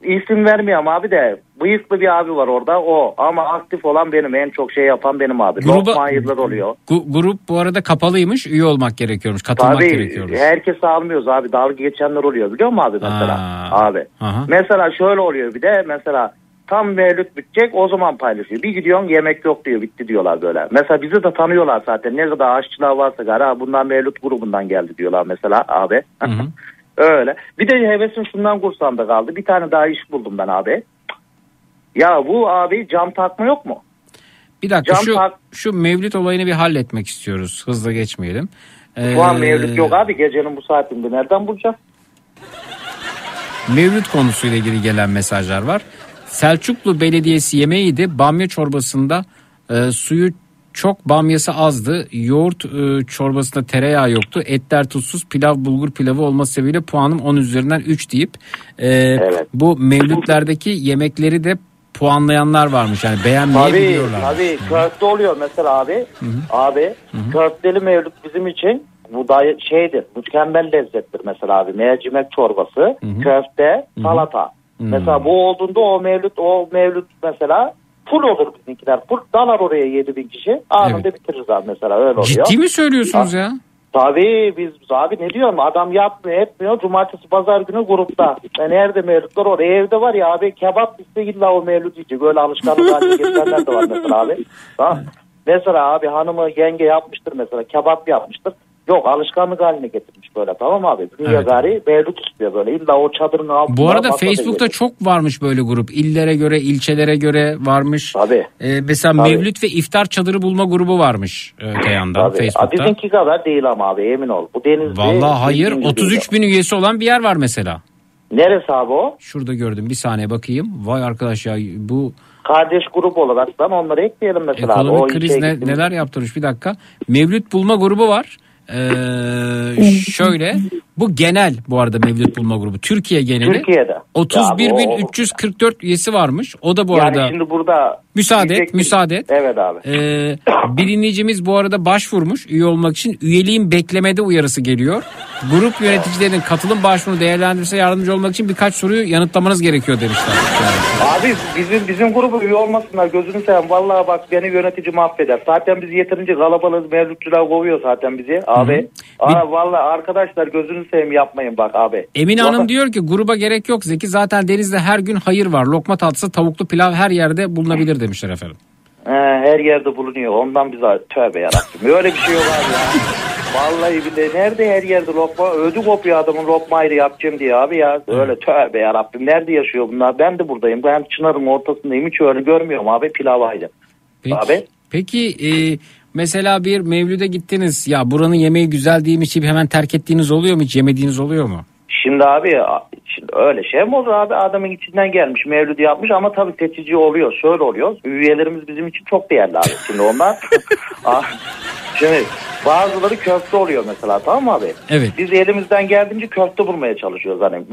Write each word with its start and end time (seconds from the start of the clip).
isim 0.03 0.44
vermiyorum 0.44 0.89
abi 0.89 1.11
de 1.11 1.41
bıyıklı 1.61 2.01
bir 2.01 2.19
abi 2.19 2.36
var 2.36 2.49
orada 2.49 2.81
o 2.83 3.15
ama 3.19 3.43
aktif 3.49 3.85
olan 3.85 4.12
benim 4.12 4.35
en 4.35 4.51
çok 4.51 4.73
şey 4.73 4.85
yapan 4.85 5.20
benim 5.20 5.41
abi. 5.41 5.61
Gruba- 5.61 6.12
yıllar 6.15 6.36
oluyor. 6.36 6.75
Gu- 6.89 7.12
grup 7.12 7.41
bu 7.49 7.59
arada 7.59 7.83
kapalıymış. 7.83 8.47
Üye 8.47 8.65
olmak 8.65 8.97
gerekiyormuş. 8.97 9.43
Katılmak 9.43 9.75
Tabii 9.75 9.89
gerekiyormuş. 9.91 10.39
herkes 10.39 10.85
almıyoruz 10.85 11.28
abi 11.28 11.53
dalga 11.53 11.73
geçenler 11.75 12.25
oluyor 12.25 12.53
biliyor 12.53 12.70
musun 12.70 12.89
abi 12.91 12.99
mesela 13.03 13.39
Aa. 13.70 13.85
abi. 13.86 14.05
Aha. 14.20 14.44
Mesela 14.49 14.91
şöyle 14.91 15.20
oluyor 15.20 15.55
bir 15.55 15.62
de 15.62 15.85
mesela 15.89 16.35
tam 16.67 16.89
mevlüt 16.93 17.36
bitecek 17.36 17.70
o 17.75 17.89
zaman 17.89 18.17
paylaşıyor. 18.17 18.62
Bir 18.62 18.69
gidiyorsun 18.69 19.09
yemek 19.09 19.44
yok 19.44 19.65
diyor 19.65 19.83
bitti 19.83 20.09
diyorlar 20.09 20.43
böyle. 20.43 20.69
Mesela 20.70 21.03
bizi 21.03 21.23
de 21.23 21.33
tanıyorlar 21.33 21.83
zaten 21.86 22.17
ne 22.17 22.28
kadar 22.28 22.59
aşçılar 22.59 22.91
varsa 22.91 23.23
gara 23.23 23.61
bundan 23.61 23.86
mevlüt 23.86 24.23
grubundan 24.23 24.69
geldi 24.69 24.99
diyorlar 24.99 25.25
mesela 25.27 25.65
abi. 25.69 26.03
Öyle. 26.97 27.36
Bir 27.58 27.68
de 27.68 27.74
hevesim 27.76 28.24
şundan 28.32 28.60
kursamda 28.60 29.06
kaldı. 29.06 29.36
Bir 29.36 29.44
tane 29.44 29.70
daha 29.70 29.86
iş 29.86 29.98
buldum 30.10 30.39
ben 30.39 30.48
abi. 30.48 30.82
Ya 31.94 32.23
bu 32.26 32.50
abi 32.50 32.89
cam 32.89 33.10
takma 33.10 33.47
yok 33.47 33.66
mu? 33.66 33.82
Bir 34.62 34.70
dakika 34.70 34.94
Cam 34.94 35.05
şu 35.05 35.14
tak- 35.14 35.39
şu 35.52 35.73
mevlüt 35.73 36.16
olayını 36.16 36.47
bir 36.47 36.52
halletmek 36.52 37.06
istiyoruz. 37.06 37.62
Hızla 37.66 37.92
geçmeyelim. 37.92 38.48
Şu 39.14 39.23
an 39.23 39.36
Ee, 39.36 39.39
mevlüt 39.39 39.78
yok 39.78 39.92
abi 39.92 40.16
gecenin 40.16 40.56
bu 40.56 40.62
saatinde 40.62 41.10
nereden 41.10 41.47
bulacağız? 41.47 41.76
Mevlüt 43.76 44.08
konusuyla 44.08 44.56
ilgili 44.56 44.82
gelen 44.82 45.10
mesajlar 45.10 45.62
var. 45.62 45.82
Selçuklu 46.26 47.00
Belediyesi 47.00 47.56
yemeğiydi. 47.56 48.18
Bamya 48.18 48.48
çorbasında 48.48 49.24
e, 49.70 49.90
suyu 49.90 50.31
çok 50.75 51.09
bamyası 51.09 51.53
azdı. 51.53 52.07
Yoğurt 52.12 52.65
e, 52.65 53.05
çorbasında 53.07 53.67
tereyağı 53.67 54.11
yoktu. 54.11 54.43
Etler 54.47 54.89
tuzsuz. 54.89 55.25
Pilav 55.28 55.55
bulgur 55.57 55.91
pilavı 55.91 56.23
olması 56.23 56.53
sebebiyle 56.53 56.81
puanım 56.81 57.20
10 57.20 57.36
üzerinden 57.36 57.81
3 57.81 58.12
deyip 58.12 58.31
e, 58.83 59.17
bu 59.55 59.77
mevlütlerdeki 59.77 60.70
yemekleri 60.70 61.44
de 61.44 61.55
puanlayanlar 61.94 62.73
varmış. 62.73 63.05
Yani 63.05 63.17
Tabii 63.17 63.25
beğenmeyebiliyorlar. 63.25 64.20
tabii 64.20 64.59
köfte 64.69 65.05
oluyor 65.05 65.36
mesela 65.41 65.78
abi. 65.78 66.07
Abi 66.51 66.94
köfteli 67.33 67.81
mevlüt 67.81 68.12
bizim 68.25 68.47
için 68.47 68.86
bu 69.12 69.28
da 69.28 69.41
şeydir 69.59 70.05
mükemmel 70.17 70.70
lezzettir 70.73 71.20
mesela 71.25 71.59
abi. 71.59 71.73
Mercimek 71.73 72.33
çorbası, 72.33 72.97
köfte, 73.23 73.86
salata. 74.03 74.51
Mesela 74.78 75.25
bu 75.25 75.49
olduğunda 75.49 75.81
o 75.81 76.01
mevlüt 76.01 76.39
o 76.39 76.69
mevlüt 76.73 77.07
mesela 77.23 77.75
full 78.05 78.23
olur 78.23 78.52
bizimkiler. 78.58 79.00
Full 79.08 79.18
dalar 79.34 79.60
oraya 79.60 79.86
7 79.86 80.16
bin 80.16 80.28
kişi. 80.28 80.62
Anında 80.70 81.05
bitiririz 81.05 81.50
abi 81.50 81.65
mesela 81.66 81.94
öyle 81.97 82.20
oluyor. 82.20 82.44
Ciddi 82.47 82.58
mi 82.58 82.68
söylüyorsunuz 82.68 83.33
ya? 83.34 83.52
Tabii 83.92 84.55
biz 84.57 84.70
abi 84.91 85.16
ne 85.20 85.31
diyorum 85.31 85.60
adam 85.60 85.92
yapmıyor 85.92 86.41
etmiyor 86.41 86.81
cumartesi 86.81 87.28
pazar 87.28 87.60
günü 87.60 87.86
grupta. 87.86 88.36
E 88.58 88.70
nerede 88.70 89.00
mevlütler 89.00 89.47
orada 89.47 89.62
evde 89.62 90.00
var 90.00 90.15
ya 90.15 90.33
abi 90.33 90.55
kebap 90.55 91.00
iste 91.00 91.23
illa 91.24 91.52
o 91.55 91.62
mevlüt 91.62 91.97
yiyecek 91.97 92.20
böyle 92.20 92.41
alışkanlık 92.41 92.92
haline 92.92 93.16
getirenler 93.16 93.66
de 93.66 93.74
var 93.74 93.84
mesela 93.91 94.20
abi. 94.20 94.44
Tamam. 94.76 94.99
Mesela 95.47 95.92
abi 95.92 96.07
hanımı 96.07 96.49
yenge 96.57 96.84
yapmıştır 96.84 97.33
mesela 97.36 97.65
kebap 97.65 98.08
yapmıştır. 98.08 98.52
Yok 98.88 99.06
alışkanlık 99.06 99.60
haline 99.60 99.86
getirmiş 99.86 100.36
böyle 100.36 100.54
tamam 100.58 100.84
abi. 100.86 101.08
Dünya 101.18 101.30
Evet. 101.30 101.46
gari 101.46 101.82
mevlüt 101.86 102.18
istiyor 102.30 102.54
böyle 102.54 102.76
illa 102.76 102.98
o 102.98 103.12
çadırın 103.12 103.48
altında. 103.48 103.76
Bu 103.76 103.90
arada 103.90 104.12
Facebook'ta 104.12 104.68
çok 104.68 104.92
varmış 105.02 105.42
böyle 105.42 105.62
grup. 105.62 105.90
İllere 105.90 106.36
göre, 106.36 106.60
ilçelere 106.60 107.16
göre 107.16 107.56
varmış. 107.60 108.12
Tabii. 108.12 108.46
Ee, 108.60 108.80
mesela 108.80 109.14
Tabii. 109.16 109.30
Mevlüt 109.36 109.62
ve 109.62 109.68
iftar 109.68 110.04
çadırı 110.04 110.42
bulma 110.42 110.64
grubu 110.64 110.98
varmış 110.98 111.54
öte 111.60 111.90
yandan 111.90 112.30
Tabii. 112.30 112.38
Facebook'ta. 112.38 112.72
Bizimki 112.72 113.08
kadar 113.08 113.44
değil 113.44 113.70
ama 113.70 113.88
abi 113.88 114.02
emin 114.02 114.28
ol. 114.28 114.46
Bu 114.54 114.64
denizde. 114.64 115.00
Vallahi 115.02 115.38
hayır 115.42 115.66
bildiğin 115.70 115.80
gibi 115.80 115.88
33 115.88 116.32
bin 116.32 116.42
üyesi 116.42 116.74
olan 116.74 117.00
bir 117.00 117.06
yer 117.06 117.22
var 117.22 117.36
mesela. 117.36 117.82
Neresi 118.32 118.72
abi 118.72 118.92
o? 118.92 119.16
Şurada 119.18 119.54
gördüm 119.54 119.86
bir 119.88 119.94
saniye 119.94 120.30
bakayım. 120.30 120.86
Vay 120.86 121.02
arkadaş 121.04 121.46
ya 121.46 121.56
bu 121.76 122.12
Kardeş 122.42 122.84
grubu 122.94 123.22
olarak 123.22 123.58
da 123.58 123.66
onları 123.66 124.00
ekleyelim 124.00 124.42
mesela. 124.46 124.74
abi. 124.74 124.80
O 124.90 124.94
ekonomik 124.94 125.12
kriz 125.12 125.36
ne- 125.36 125.60
neler 125.60 125.90
yaptırmış 125.90 126.36
bir 126.36 126.42
dakika. 126.42 126.72
Mevlüt 127.08 127.52
bulma 127.52 127.74
grubu 127.74 128.08
var. 128.08 128.36
Ee, 128.68 129.93
şöyle 130.10 130.57
bu 130.99 131.15
genel 131.15 131.55
bu 131.68 131.81
arada 131.81 131.99
Mevlüt 131.99 132.36
bulma 132.36 132.57
grubu 132.57 132.78
Türkiye 132.78 133.23
geneli. 133.23 133.52
Türkiye'de. 133.52 133.99
31.344 134.15 135.75
üyesi 135.83 136.12
varmış. 136.12 136.55
O 136.62 136.76
da 136.76 136.89
bu 136.89 136.97
yani 136.97 137.02
arada 137.02 137.28
şimdi 137.28 137.51
burada 137.51 138.05
Müsaade 138.15 138.55
et, 138.55 138.75
müsaade 138.75 139.17
et. 139.17 139.26
Evet 139.28 139.59
abi. 139.59 139.78
Ee, 139.86 140.36
bir 140.76 140.89
dinleyicimiz 140.89 141.47
bu 141.47 141.57
arada 141.57 141.84
başvurmuş 141.84 142.47
üye 142.51 142.65
olmak 142.65 142.97
için. 142.97 143.18
Üyeliğin 143.23 143.70
beklemede 143.70 144.23
uyarısı 144.23 144.60
geliyor. 144.60 145.02
Grup 145.51 145.81
yöneticilerinin 145.81 146.41
katılım 146.41 146.83
başvuru 146.83 147.20
değerlendirse 147.20 147.76
yardımcı 147.76 148.15
olmak 148.15 148.31
için 148.31 148.49
birkaç 148.49 148.75
soruyu 148.75 149.10
yanıtlamanız 149.10 149.62
gerekiyor 149.62 150.01
demişler. 150.01 150.34
Abi 151.18 151.34
bizim 151.57 151.89
bizim 151.89 152.12
grubu 152.12 152.43
üye 152.43 152.55
olmasınlar 152.55 153.07
gözünü 153.07 153.43
seveyim. 153.43 153.70
Vallahi 153.70 154.07
bak 154.07 154.33
beni 154.33 154.47
yönetici 154.47 154.94
mahveder. 154.94 155.41
Zaten 155.47 155.83
biz 155.83 155.93
yeterince 155.93 156.34
kalabalığız. 156.34 156.93
Mevlütçüler 156.93 157.49
kovuyor 157.49 157.81
zaten 157.83 158.18
bizi 158.18 158.43
abi. 158.60 158.89
Aa, 159.18 159.50
vallahi 159.50 159.83
arkadaşlar 159.83 160.47
gözünü 160.47 160.84
seveyim 160.91 161.12
yapmayın 161.12 161.57
bak 161.57 161.74
abi. 161.74 162.07
Emine 162.15 162.42
Hanım 162.42 162.68
diyor 162.68 162.92
ki 162.92 163.00
gruba 163.00 163.36
gerek 163.36 163.68
yok 163.68 163.84
Zeki. 163.84 164.08
Zaten 164.08 164.49
denizde 164.49 164.78
her 164.78 164.99
gün 164.99 165.16
hayır 165.16 165.47
var. 165.47 165.65
Lokma 165.66 165.97
tatlısı, 165.97 166.33
tavuklu 166.33 166.66
pilav 166.66 166.92
her 166.92 167.10
yerde 167.10 167.57
bulunabilir 167.57 168.00
demişler 168.00 168.31
efendim. 168.31 168.57
He, 169.05 169.12
her 169.50 169.58
yerde 169.58 169.97
bulunuyor. 169.97 170.33
Ondan 170.33 170.73
bize 170.73 170.99
tövbe 171.10 171.41
yarabbim. 171.41 171.94
Öyle 171.97 172.08
bir 172.08 172.18
şey 172.18 172.34
yok 172.34 172.42
abi 172.42 172.73
ya. 172.73 172.78
Vallahi 173.55 173.94
billahi 174.05 174.34
nerede 174.34 174.70
her 174.70 174.83
yerde 174.83 175.12
lokma? 175.12 175.50
Ödü 175.50 175.84
kopuyor 175.84 176.18
adamın 176.18 176.47
lokma 176.47 176.76
ayrı 176.76 176.94
yapacağım 176.94 177.39
diye 177.39 177.57
abi 177.57 177.76
ya. 177.76 178.02
Öyle 178.08 178.39
tövbe 178.39 178.78
yarabbim. 178.78 179.26
Nerede 179.26 179.52
yaşıyor 179.52 179.89
bunlar? 179.89 180.18
Ben 180.18 180.39
de 180.39 180.49
buradayım. 180.49 180.83
Ben 180.83 181.05
Çınar'ın 181.16 181.47
ortasındayım. 181.47 182.07
Hiç 182.07 182.20
öyle 182.20 182.41
görmüyorum 182.41 182.89
abi 182.89 183.12
pilav 183.12 183.41
ayrı. 183.41 183.68
Peki, 184.23 184.36
Abi. 184.36 184.65
peki 184.91 185.28
e, 185.28 185.50
mesela 186.15 186.65
bir 186.65 186.81
mevlüde 186.81 187.26
gittiniz. 187.26 187.89
Ya 187.89 188.10
buranın 188.10 188.34
yemeği 188.34 188.70
güzel 188.70 189.05
değil 189.05 189.18
mi? 189.18 189.25
Hiç 189.25 189.36
hemen 189.36 189.67
terk 189.67 189.94
ettiğiniz 189.94 190.31
oluyor 190.31 190.57
mu? 190.57 190.62
Hiç 190.62 190.76
yemediğiniz 190.76 191.18
oluyor 191.20 191.44
mu? 191.44 191.65
Şimdi 192.05 192.24
abi 192.24 192.50
şimdi 193.07 193.33
öyle 193.33 193.62
şey 193.62 193.84
mi 193.84 193.97
olur 193.97 194.12
abi? 194.12 194.34
Adamın 194.34 194.70
içinden 194.70 195.12
gelmiş 195.12 195.47
mevlüdü 195.47 195.83
yapmış 195.83 196.10
ama 196.10 196.33
tabii 196.33 196.52
seçici 196.58 196.97
oluyor 196.97 197.33
şöyle 197.42 197.62
oluyor. 197.62 197.97
Üyelerimiz 198.05 198.68
bizim 198.68 198.86
için 198.86 199.05
çok 199.05 199.31
değerli 199.31 199.58
abi. 199.58 199.74
Şimdi 199.86 200.02
onlar 200.02 200.36
şimdi 201.99 202.23
bazıları 202.66 203.16
köfte 203.16 203.57
oluyor 203.57 203.84
mesela 203.86 204.18
tamam 204.18 204.44
mı 204.44 204.52
abi? 204.52 204.73
Evet. 204.91 205.12
biz 205.18 205.33
elimizden 205.33 205.89
geldiğince 205.89 206.26
köfte 206.26 206.66
bulmaya 206.66 206.97
çalışıyoruz. 206.97 207.42
Hani 207.42 207.65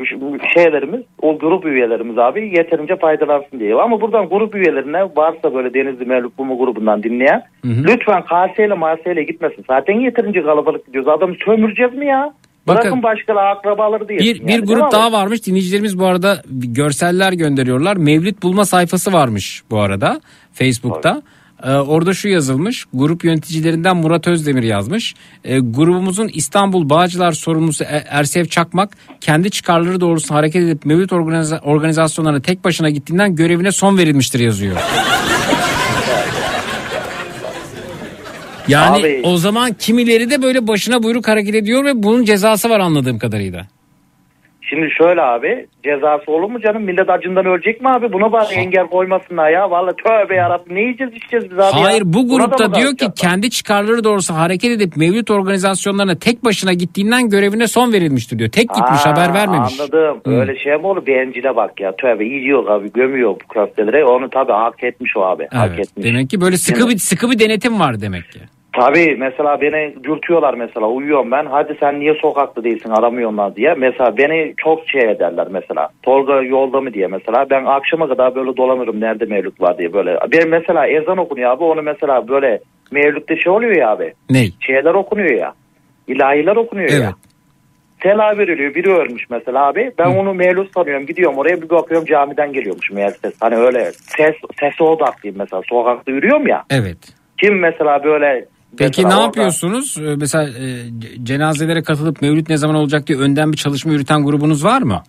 şeylerimiz 0.53 1.01
o 1.22 1.38
grup 1.38 1.66
üyelerimiz 1.66 2.18
abi 2.18 2.58
yeterince 2.58 2.95
faydalansın 2.95 3.60
diye. 3.60 3.76
Ama 3.76 4.01
buradan 4.01 4.30
grup 4.30 4.56
üyelerine 4.56 5.03
varsa 5.16 5.53
böyle 5.53 5.74
Denizli 5.74 6.06
Mevlüt 6.06 6.38
Bulma 6.38 6.56
grubundan 6.56 7.03
dinleyen 7.03 7.43
lütfen 7.66 8.26
kaseyle 8.26 8.74
maseyle 8.74 9.24
gitmesin. 9.24 9.66
Zaten 9.68 10.00
yeterince 10.00 10.43
kalabalık 10.43 10.85
gidiyoruz. 10.85 11.10
Adamı 11.10 11.35
sömüreceğiz 11.45 11.93
mi 11.93 12.06
ya 12.06 12.34
Bakın, 12.67 12.81
Bırakın 12.83 13.03
başkaları 13.03 13.48
akrabaları 13.49 14.09
diye. 14.09 14.19
Bir, 14.19 14.48
bir 14.48 14.59
grup 14.59 14.91
daha 14.91 15.11
varmış. 15.11 15.45
Dinleyicilerimiz 15.45 15.99
bu 15.99 16.06
arada 16.06 16.41
görseller 16.49 17.33
gönderiyorlar. 17.33 17.98
Mevlüt 17.98 18.43
bulma 18.43 18.65
sayfası 18.65 19.14
varmış 19.14 19.64
bu 19.72 19.80
arada 19.80 20.22
Facebook'ta. 20.53 21.22
Ee, 21.64 21.72
orada 21.72 22.14
şu 22.14 22.27
yazılmış. 22.30 22.85
Grup 22.93 23.23
yöneticilerinden 23.23 23.98
Murat 23.98 24.27
Özdemir 24.27 24.64
yazmış. 24.64 25.14
Ee, 25.43 25.59
grubumuzun 25.59 26.30
İstanbul 26.33 26.90
Bağcılar 26.90 27.31
sorumlusu 27.31 27.83
E- 27.83 28.03
Ersev 28.09 28.45
Çakmak 28.45 28.90
kendi 29.22 29.51
çıkarları 29.51 30.01
doğrultusunda 30.01 30.40
hareket 30.40 30.64
edip 30.64 30.85
Mevlüt 30.85 31.11
organiza- 31.11 31.59
organizasyonlarına 31.61 32.41
tek 32.41 32.64
başına 32.64 32.90
gittiğinden 32.90 33.35
görevine 33.35 33.72
son 33.72 33.98
verilmiştir 33.98 34.40
yazıyor. 34.40 34.77
Yani 38.72 39.00
Abi- 39.00 39.22
o 39.24 39.38
zaman 39.38 39.74
kimileri 39.74 40.30
de 40.30 40.41
böyle 40.41 40.67
başına 40.67 41.03
buyruk 41.03 41.27
hareket 41.27 41.56
ediyor 41.56 41.85
ve 41.85 42.03
bunun 42.03 42.24
cezası 42.24 42.69
var 42.69 42.80
anladığım 42.80 43.19
kadarıyla. 43.19 43.67
Şimdi 44.74 44.90
şöyle 44.98 45.22
abi 45.22 45.67
cezası 45.83 46.32
olur 46.32 46.50
mu 46.50 46.61
canım? 46.61 46.83
Millet 46.83 47.09
acından 47.09 47.45
ölecek 47.45 47.82
mi 47.82 47.90
abi? 47.90 48.14
Buna 48.14 48.32
bari 48.32 48.53
engel 48.53 48.88
koymasınlar 48.88 49.50
ya. 49.50 49.72
Vallahi 49.72 49.95
tövbe 49.95 50.35
yarabbim 50.35 50.75
ne 50.75 50.82
yiyeceğiz 50.82 51.14
içeceğiz 51.14 51.45
biz 51.51 51.59
abi 51.59 51.77
ya? 51.80 51.83
Hayır 51.83 52.01
bu 52.06 52.30
Buna 52.30 52.43
da 52.43 52.45
grupta 52.45 52.75
diyor 52.75 52.98
ki 52.98 53.06
kendi 53.16 53.50
çıkarları 53.50 54.03
doğrusu 54.03 54.33
hareket 54.33 54.72
edip 54.72 54.98
mevcut 54.98 55.32
organizasyonlarına 55.32 56.16
tek 56.16 56.43
başına 56.43 56.74
gittiğinden 56.74 57.30
görevine 57.30 57.67
son 57.67 57.93
verilmiştir 57.93 58.40
diyor. 58.40 58.50
Tek 58.50 58.69
gitmiş 58.69 59.06
Aa, 59.06 59.11
haber 59.11 59.33
vermemiş. 59.33 59.80
Anladım. 59.80 60.22
Hı. 60.25 60.40
Öyle 60.40 60.59
şey 60.59 60.74
mi 60.74 60.88
olur? 60.88 61.06
Bencile 61.08 61.56
bak 61.56 61.80
ya. 61.80 61.95
Tövbe 61.95 62.25
yiyor 62.25 62.67
abi 62.67 62.91
gömüyor 62.93 63.30
bu 63.32 63.53
köfteleri. 63.53 64.06
Onu 64.06 64.30
tabii 64.30 64.51
hak 64.51 64.83
etmiş 64.83 65.17
o 65.17 65.22
abi. 65.22 65.48
Hak 65.51 65.69
Evet. 65.75 65.80
etmiş. 65.80 66.06
Demek 66.06 66.30
ki 66.30 66.41
böyle 66.41 66.58
sıkı 66.58 66.90
bir 66.90 66.98
sıkı 66.98 67.32
bir 67.32 67.40
denetim 67.40 67.80
var 67.80 68.01
demek 68.01 68.32
ki. 68.32 68.40
Tabii 68.74 69.16
mesela 69.19 69.61
beni 69.61 70.03
dürtüyorlar 70.03 70.53
mesela 70.53 70.88
uyuyorum 70.88 71.32
ben. 71.32 71.45
Hadi 71.45 71.77
sen 71.80 72.00
niye 72.00 72.14
sokakta 72.14 72.64
değilsin 72.64 72.90
aramıyorlar 72.90 73.56
diye. 73.56 73.74
Mesela 73.74 74.17
beni 74.17 74.53
çok 74.58 74.90
şey 74.90 75.11
ederler 75.11 75.48
mesela. 75.51 75.90
Tolga 76.03 76.41
yolda 76.41 76.82
mı 76.82 76.93
diye 76.93 77.08
mesela. 77.08 77.45
Ben 77.50 77.66
akşama 77.66 78.08
kadar 78.08 78.35
böyle 78.35 78.58
dolanırım 78.58 79.01
nerede 79.01 79.25
mevlüt 79.25 79.61
var 79.61 79.77
diye 79.77 79.93
böyle. 79.93 80.17
Ben 80.32 80.50
mesela 80.50 80.88
ezan 80.88 81.17
okunuyor 81.17 81.51
abi 81.51 81.64
onu 81.64 81.82
mesela 81.82 82.27
böyle 82.27 82.59
mevlütte 82.91 83.38
şey 83.38 83.51
oluyor 83.51 83.75
ya 83.75 83.91
abi. 83.91 84.14
Ney? 84.30 84.53
Şeyler 84.59 84.93
okunuyor 84.93 85.32
ya. 85.32 85.53
İlahiler 86.08 86.56
okunuyor 86.56 86.90
ya. 86.90 87.14
Tela 88.00 88.38
veriliyor 88.38 88.75
biri 88.75 88.93
ölmüş 88.93 89.30
mesela 89.30 89.67
abi. 89.67 89.91
Ben 89.98 90.06
onu 90.06 90.33
mevlüt 90.33 90.74
sanıyorum 90.74 91.06
gidiyorum 91.06 91.38
oraya 91.38 91.61
bir 91.61 91.69
bakıyorum 91.69 92.06
camiden 92.06 92.53
geliyormuş 92.53 92.91
meğer 92.91 93.09
ses. 93.09 93.33
Hani 93.40 93.56
öyle 93.56 93.91
ses, 93.91 94.35
sese 94.59 94.83
odaklıyım 94.83 95.38
mesela 95.38 95.61
sokakta 95.69 96.11
yürüyorum 96.11 96.48
ya. 96.48 96.64
Evet. 96.69 96.98
Kim 97.38 97.59
mesela 97.59 98.03
böyle 98.03 98.45
Peki 98.77 99.09
ne 99.09 99.14
yapıyorsunuz? 99.22 99.98
Ee, 100.01 100.16
Mesela 100.17 100.43
e, 100.43 100.66
cenazelere 101.24 101.83
katılıp 101.83 102.22
mevlüt 102.22 102.50
ne 102.50 102.58
zaman 102.58 102.75
olacak 102.75 103.08
diye 103.08 103.17
önden 103.19 103.51
bir 103.51 103.58
çalışma 103.58 103.91
yürüten 103.91 104.24
grubunuz 104.24 104.66
var 104.66 104.82
mı? 104.82 105.03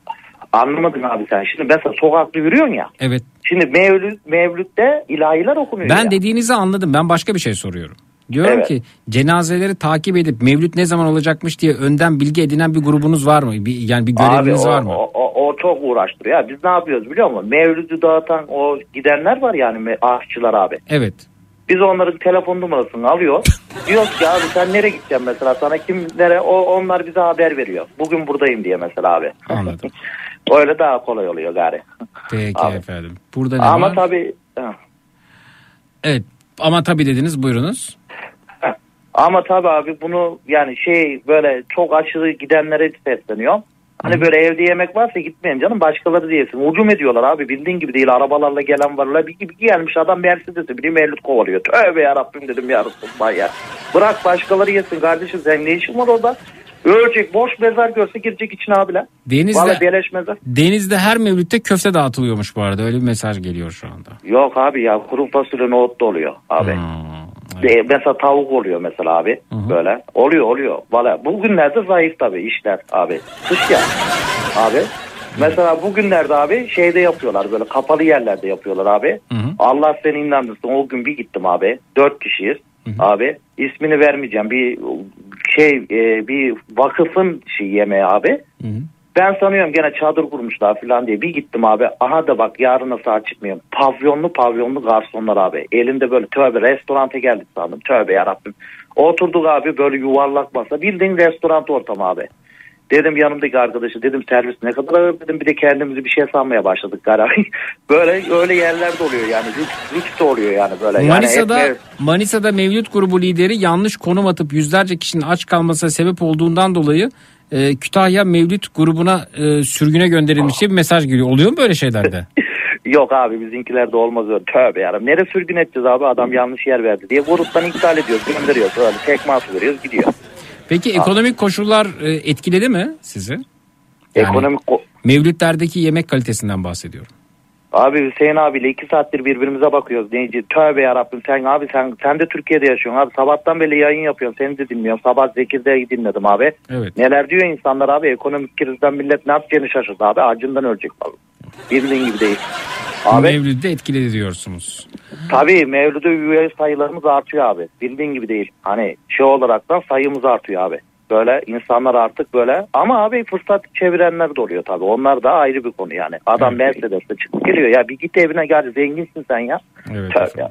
Anlamadın 0.52 1.02
abi 1.02 1.26
sen. 1.30 1.44
Şimdi 1.56 1.74
mesela 1.74 1.94
sokakta 2.00 2.38
yürüyorsun 2.40 2.74
ya. 2.74 2.88
Evet. 3.00 3.22
Şimdi 3.44 3.66
mevlüt, 3.66 4.26
mevlütte 4.26 5.04
ilahiler 5.08 5.56
okunuyor 5.56 5.88
Ben 5.90 6.04
ya. 6.04 6.10
dediğinizi 6.10 6.54
anladım. 6.54 6.94
Ben 6.94 7.08
başka 7.08 7.34
bir 7.34 7.38
şey 7.38 7.54
soruyorum. 7.54 7.96
Diyorum 8.32 8.52
Evet. 8.54 8.68
ki 8.68 8.82
cenazeleri 9.08 9.74
takip 9.74 10.16
edip 10.16 10.42
mevlüt 10.42 10.76
ne 10.76 10.86
zaman 10.86 11.06
olacakmış 11.06 11.60
diye 11.60 11.74
önden 11.74 12.20
bilgi 12.20 12.42
edinen 12.42 12.74
bir 12.74 12.80
grubunuz 12.80 13.26
var 13.26 13.42
mı? 13.42 13.52
Bir, 13.52 13.76
yani 13.88 14.06
bir 14.06 14.12
göreviniz 14.12 14.66
Abi 14.66 14.68
o, 14.70 14.72
var 14.72 14.82
mı? 14.82 14.92
O, 14.96 15.10
o, 15.14 15.46
o 15.48 15.56
çok 15.56 15.78
uğraştırıyor. 15.82 16.36
Ya. 16.40 16.48
Biz 16.48 16.64
ne 16.64 16.70
yapıyoruz 16.70 17.10
biliyor 17.10 17.30
musun? 17.30 17.48
Mevlütü 17.50 18.02
dağıtan 18.02 18.44
o 18.48 18.78
gidenler 18.94 19.42
var 19.42 19.54
yani 19.54 19.96
aşçılar 20.02 20.54
abi. 20.54 20.78
Evet. 20.88 21.14
Biz 21.72 21.80
onların 21.80 22.18
telefon 22.18 22.60
numarasını 22.60 23.08
alıyor. 23.10 23.44
Diyoruz 23.86 24.18
ki 24.18 24.28
abi 24.28 24.40
sen 24.40 24.72
nereye 24.72 24.88
gideceksin 24.88 25.22
mesela 25.26 25.54
sana 25.54 25.78
kim 25.78 26.06
nere 26.18 26.40
o 26.40 26.60
onlar 26.60 27.06
bize 27.06 27.20
haber 27.20 27.56
veriyor. 27.56 27.86
Bugün 27.98 28.26
buradayım 28.26 28.64
diye 28.64 28.76
mesela 28.76 29.14
abi. 29.14 29.32
Anladım. 29.48 29.90
Öyle 30.52 30.78
daha 30.78 31.04
kolay 31.04 31.28
oluyor 31.28 31.54
gari. 31.54 31.82
Peki 32.30 32.58
Abi. 32.60 32.76
efendim. 32.76 33.14
Burada 33.34 33.56
ne 33.56 33.62
Ama 33.62 33.86
var? 33.86 33.94
tabii. 33.94 34.34
Evet. 36.04 36.22
Ama 36.60 36.82
tabii 36.82 37.06
dediniz 37.06 37.42
buyurunuz. 37.42 37.98
Ama 39.14 39.42
tabii 39.42 39.68
abi 39.68 40.00
bunu 40.00 40.38
yani 40.48 40.76
şey 40.76 41.22
böyle 41.26 41.62
çok 41.68 41.94
aşırı 41.94 42.30
gidenlere 42.30 42.92
sesleniyor. 43.06 43.62
Hani 44.02 44.20
böyle 44.20 44.36
evde 44.36 44.62
yemek 44.62 44.96
varsa 44.96 45.20
gitmeyin 45.20 45.60
canım 45.60 45.80
başkaları 45.80 46.28
diyesin. 46.28 46.70
Ucum 46.70 46.90
ediyorlar 46.90 47.22
abi 47.22 47.48
bildiğin 47.48 47.78
gibi 47.78 47.94
değil. 47.94 48.08
Arabalarla 48.12 48.60
gelen 48.60 48.98
varlar. 48.98 49.26
Bir, 49.26 49.38
bir 49.40 49.48
gelmiş 49.68 49.96
adam 49.96 50.20
Mercedes'i 50.20 50.78
bir 50.78 50.88
mevlüt 50.90 51.20
kovalıyor. 51.20 51.60
Tövbe 51.60 52.02
yarabbim 52.02 52.48
dedim 52.48 52.70
ya 52.70 52.84
Resulullah 52.84 53.36
ya. 53.36 53.48
Bırak 53.94 54.24
başkaları 54.24 54.70
yesin 54.70 55.00
kardeşim 55.00 55.40
sen 55.44 55.64
ne 55.64 55.72
işin 55.72 55.98
var 55.98 56.08
orada? 56.08 56.36
Ölecek 56.84 57.34
boş 57.34 57.58
mezar 57.58 57.90
görse 57.90 58.18
girecek 58.18 58.52
içine 58.52 58.74
abiler. 58.74 59.06
Denizde- 59.30 59.58
Vallahi 59.60 59.80
beleş 59.80 60.12
mezar. 60.12 60.38
Denizde 60.46 60.96
her 60.98 61.16
mevlütte 61.18 61.60
köfte 61.60 61.94
dağıtılıyormuş 61.94 62.56
bu 62.56 62.62
arada. 62.62 62.82
Öyle 62.82 62.96
bir 62.96 63.02
mesaj 63.02 63.42
geliyor 63.42 63.70
şu 63.70 63.86
anda. 63.86 64.10
Yok 64.24 64.52
abi 64.56 64.82
ya 64.82 64.98
kuru 65.10 65.30
fasulye 65.30 65.70
nohut 65.70 66.00
da 66.00 66.04
oluyor 66.04 66.34
abi. 66.48 66.72
Hmm, 66.72 66.80
E, 67.64 67.82
mesela 67.82 68.16
tavuk 68.18 68.52
oluyor 68.52 68.80
mesela 68.80 69.16
abi 69.16 69.40
böyle. 69.70 70.02
Oluyor 70.14 70.44
oluyor. 70.46 70.78
Valla 70.92 71.24
bugünlerde 71.24 71.82
zayıf 71.82 72.18
tabii 72.18 72.42
işler 72.42 72.78
abi. 72.92 73.20
Kış 73.48 73.70
ya 73.70 73.78
abi. 74.56 74.78
Mesela 75.40 75.82
bugünlerde 75.82 76.34
abi 76.34 76.68
şeyde 76.68 77.00
yapıyorlar 77.00 77.52
böyle 77.52 77.64
kapalı 77.64 78.02
yerlerde 78.04 78.48
yapıyorlar 78.48 78.86
abi. 78.86 79.20
Allah 79.58 79.96
seni 80.02 80.18
inandırsın 80.18 80.68
o 80.68 80.88
gün 80.88 81.06
bir 81.06 81.16
gittim 81.16 81.46
abi. 81.46 81.78
Dört 81.96 82.18
kişiyiz 82.24 82.56
abi. 82.98 83.38
İsmini 83.58 84.00
vermeyeceğim 84.00 84.50
bir 84.50 84.78
şey 85.56 85.70
e, 85.90 86.28
bir 86.28 86.54
vakıfın 86.76 87.42
şey 87.58 87.66
yemeği 87.68 88.04
abi. 88.04 88.40
Ben 89.18 89.36
sanıyorum 89.40 89.72
gene 89.72 89.92
çadır 90.00 90.30
kurmuşlar 90.30 90.80
falan 90.80 91.06
diye 91.06 91.20
bir 91.22 91.28
gittim 91.28 91.64
abi. 91.64 91.88
Aha 92.00 92.26
da 92.26 92.38
bak 92.38 92.60
yarına 92.60 92.98
saat 93.04 93.26
çıkmıyor. 93.26 93.60
Pavyonlu 93.72 94.32
pavyonlu 94.32 94.82
garsonlar 94.82 95.36
abi. 95.36 95.66
Elinde 95.72 96.10
böyle 96.10 96.26
tövbe 96.26 96.60
restoranta 96.60 97.18
geldik 97.18 97.46
sandım. 97.54 97.80
Tövbe 97.80 98.12
yarabbim. 98.12 98.54
Oturduk 98.96 99.46
abi 99.46 99.78
böyle 99.78 99.96
yuvarlak 99.96 100.54
masa. 100.54 100.82
Bildiğin 100.82 101.16
restoran 101.16 101.64
ortamı 101.68 102.04
abi. 102.04 102.28
Dedim 102.90 103.16
yanımdaki 103.16 103.58
arkadaşı 103.58 104.02
dedim 104.02 104.24
servis 104.28 104.56
ne 104.62 104.72
kadar 104.72 105.00
ağır 105.00 105.20
dedim 105.20 105.40
bir 105.40 105.46
de 105.46 105.54
kendimizi 105.54 106.04
bir 106.04 106.10
şey 106.10 106.24
sanmaya 106.32 106.64
başladık 106.64 107.00
galiba. 107.04 107.28
böyle 107.90 108.22
öyle 108.34 108.54
yerlerde 108.54 109.02
oluyor 109.04 109.26
yani 109.28 109.46
lüks, 109.46 109.94
lüks 109.96 110.18
de 110.20 110.24
oluyor 110.24 110.52
yani 110.52 110.72
böyle. 110.82 110.98
Yani 110.98 111.08
Manisa'da 111.08 111.60
ekmeği- 111.60 111.76
Manisa'da 111.98 112.52
Mevlüt 112.52 112.92
grubu 112.92 113.20
lideri 113.20 113.56
yanlış 113.56 113.96
konum 113.96 114.26
atıp 114.26 114.52
yüzlerce 114.52 114.96
kişinin 114.96 115.22
aç 115.22 115.46
kalmasına 115.46 115.90
sebep 115.90 116.22
olduğundan 116.22 116.74
dolayı 116.74 117.10
e, 117.52 117.76
Kütahya 117.76 118.24
Mevlüt 118.24 118.74
grubuna 118.74 119.26
e, 119.36 119.62
sürgüne 119.62 120.08
gönderilmiş 120.08 120.60
diye 120.60 120.70
bir 120.70 120.74
mesaj 120.74 121.06
geliyor. 121.06 121.28
Oluyor 121.30 121.50
mu 121.50 121.56
böyle 121.56 121.74
şeylerde? 121.74 122.26
Yok 122.84 123.12
abi 123.12 123.40
bizimkilerde 123.40 123.96
olmaz 123.96 124.26
öyle. 124.28 124.44
Tövbe 124.44 124.80
yarabbim. 124.80 125.06
Nereye 125.06 125.26
sürgün 125.32 125.56
edeceğiz 125.56 125.86
abi 125.86 126.06
adam 126.06 126.32
yanlış 126.32 126.66
yer 126.66 126.84
verdi 126.84 127.06
diye 127.10 127.20
gruptan 127.20 127.64
iptal 127.66 127.98
ediyoruz 127.98 128.24
gönderiyoruz. 128.38 128.78
Öyle 128.78 128.96
tekme 129.06 129.34
veriyoruz 129.54 129.82
gidiyor. 129.82 130.12
Peki 130.68 130.90
ekonomik 130.92 131.36
koşullar 131.36 131.86
e, 132.02 132.12
etkiledi 132.12 132.68
mi 132.68 132.90
sizi? 133.00 133.38
Ekonomik 134.14 134.60
ko- 134.60 134.80
Mevlütlerdeki 135.04 135.80
yemek 135.80 136.08
kalitesinden 136.08 136.64
bahsediyorum. 136.64 137.12
Abi 137.72 138.10
Hüseyin 138.10 138.36
abiyle 138.36 138.68
iki 138.68 138.86
saattir 138.86 139.24
birbirimize 139.24 139.72
bakıyoruz. 139.72 140.12
Neyci 140.12 140.42
tövbe 140.42 140.82
yarabbim 140.82 141.20
sen 141.26 141.44
abi 141.44 141.66
sen 141.72 141.96
sen 142.02 142.18
de 142.18 142.26
Türkiye'de 142.26 142.66
yaşıyorsun 142.66 143.00
abi. 143.00 143.10
Sabahtan 143.16 143.60
beri 143.60 143.78
yayın 143.78 144.00
yapıyorsun 144.02 144.38
seni 144.38 144.58
de 144.58 144.68
dinliyorum. 144.68 145.00
Sabah 145.04 145.34
Zekir'de 145.34 145.90
dinledim 145.90 146.26
abi. 146.26 146.52
Evet. 146.70 146.96
Neler 146.96 147.30
diyor 147.30 147.42
insanlar 147.42 147.88
abi 147.88 148.08
ekonomik 148.08 148.56
krizden 148.56 148.94
millet 148.94 149.26
ne 149.26 149.32
yapacağını 149.32 149.68
şaşırdı 149.68 150.04
abi. 150.04 150.20
Acından 150.20 150.64
ölecek 150.64 150.90
falan. 151.00 151.16
Bildiğin 151.70 152.06
gibi 152.06 152.20
değil. 152.20 152.38
Abi 153.06 153.22
Mevlüt'de 153.22 153.70
etkiledi 153.70 154.12
diyorsunuz. 154.12 154.88
tabii 155.30 155.66
Mevlüt'e 155.66 156.08
üye 156.08 156.50
sayılarımız 156.58 157.06
artıyor 157.06 157.44
abi. 157.44 157.68
Bildiğin 157.80 158.14
gibi 158.14 158.28
değil. 158.28 158.50
Hani 158.62 158.96
şey 159.08 159.26
olarak 159.26 159.68
da 159.68 159.82
sayımız 159.88 160.24
artıyor 160.24 160.62
abi. 160.62 160.78
Böyle 161.12 161.42
insanlar 161.46 161.94
artık 161.94 162.34
böyle 162.34 162.66
ama 162.72 163.04
abi 163.04 163.24
fırsat 163.24 163.74
çevirenler 163.74 164.36
de 164.36 164.40
oluyor 164.40 164.62
tabii. 164.62 164.84
Onlar 164.84 165.22
da 165.22 165.30
ayrı 165.30 165.64
bir 165.64 165.72
konu 165.72 165.94
yani. 165.94 166.16
Adam 166.26 166.54
Mercedes'te 166.54 167.14
çıkıp 167.16 167.46
geliyor 167.46 167.68
ya 167.68 167.88
bir 167.88 167.98
git 167.98 168.16
evine 168.16 168.46
gel 168.46 168.72
zenginsin 168.72 169.24
sen 169.28 169.38
ya. 169.38 169.58
Evet 169.90 170.12
Tövbe. 170.12 170.48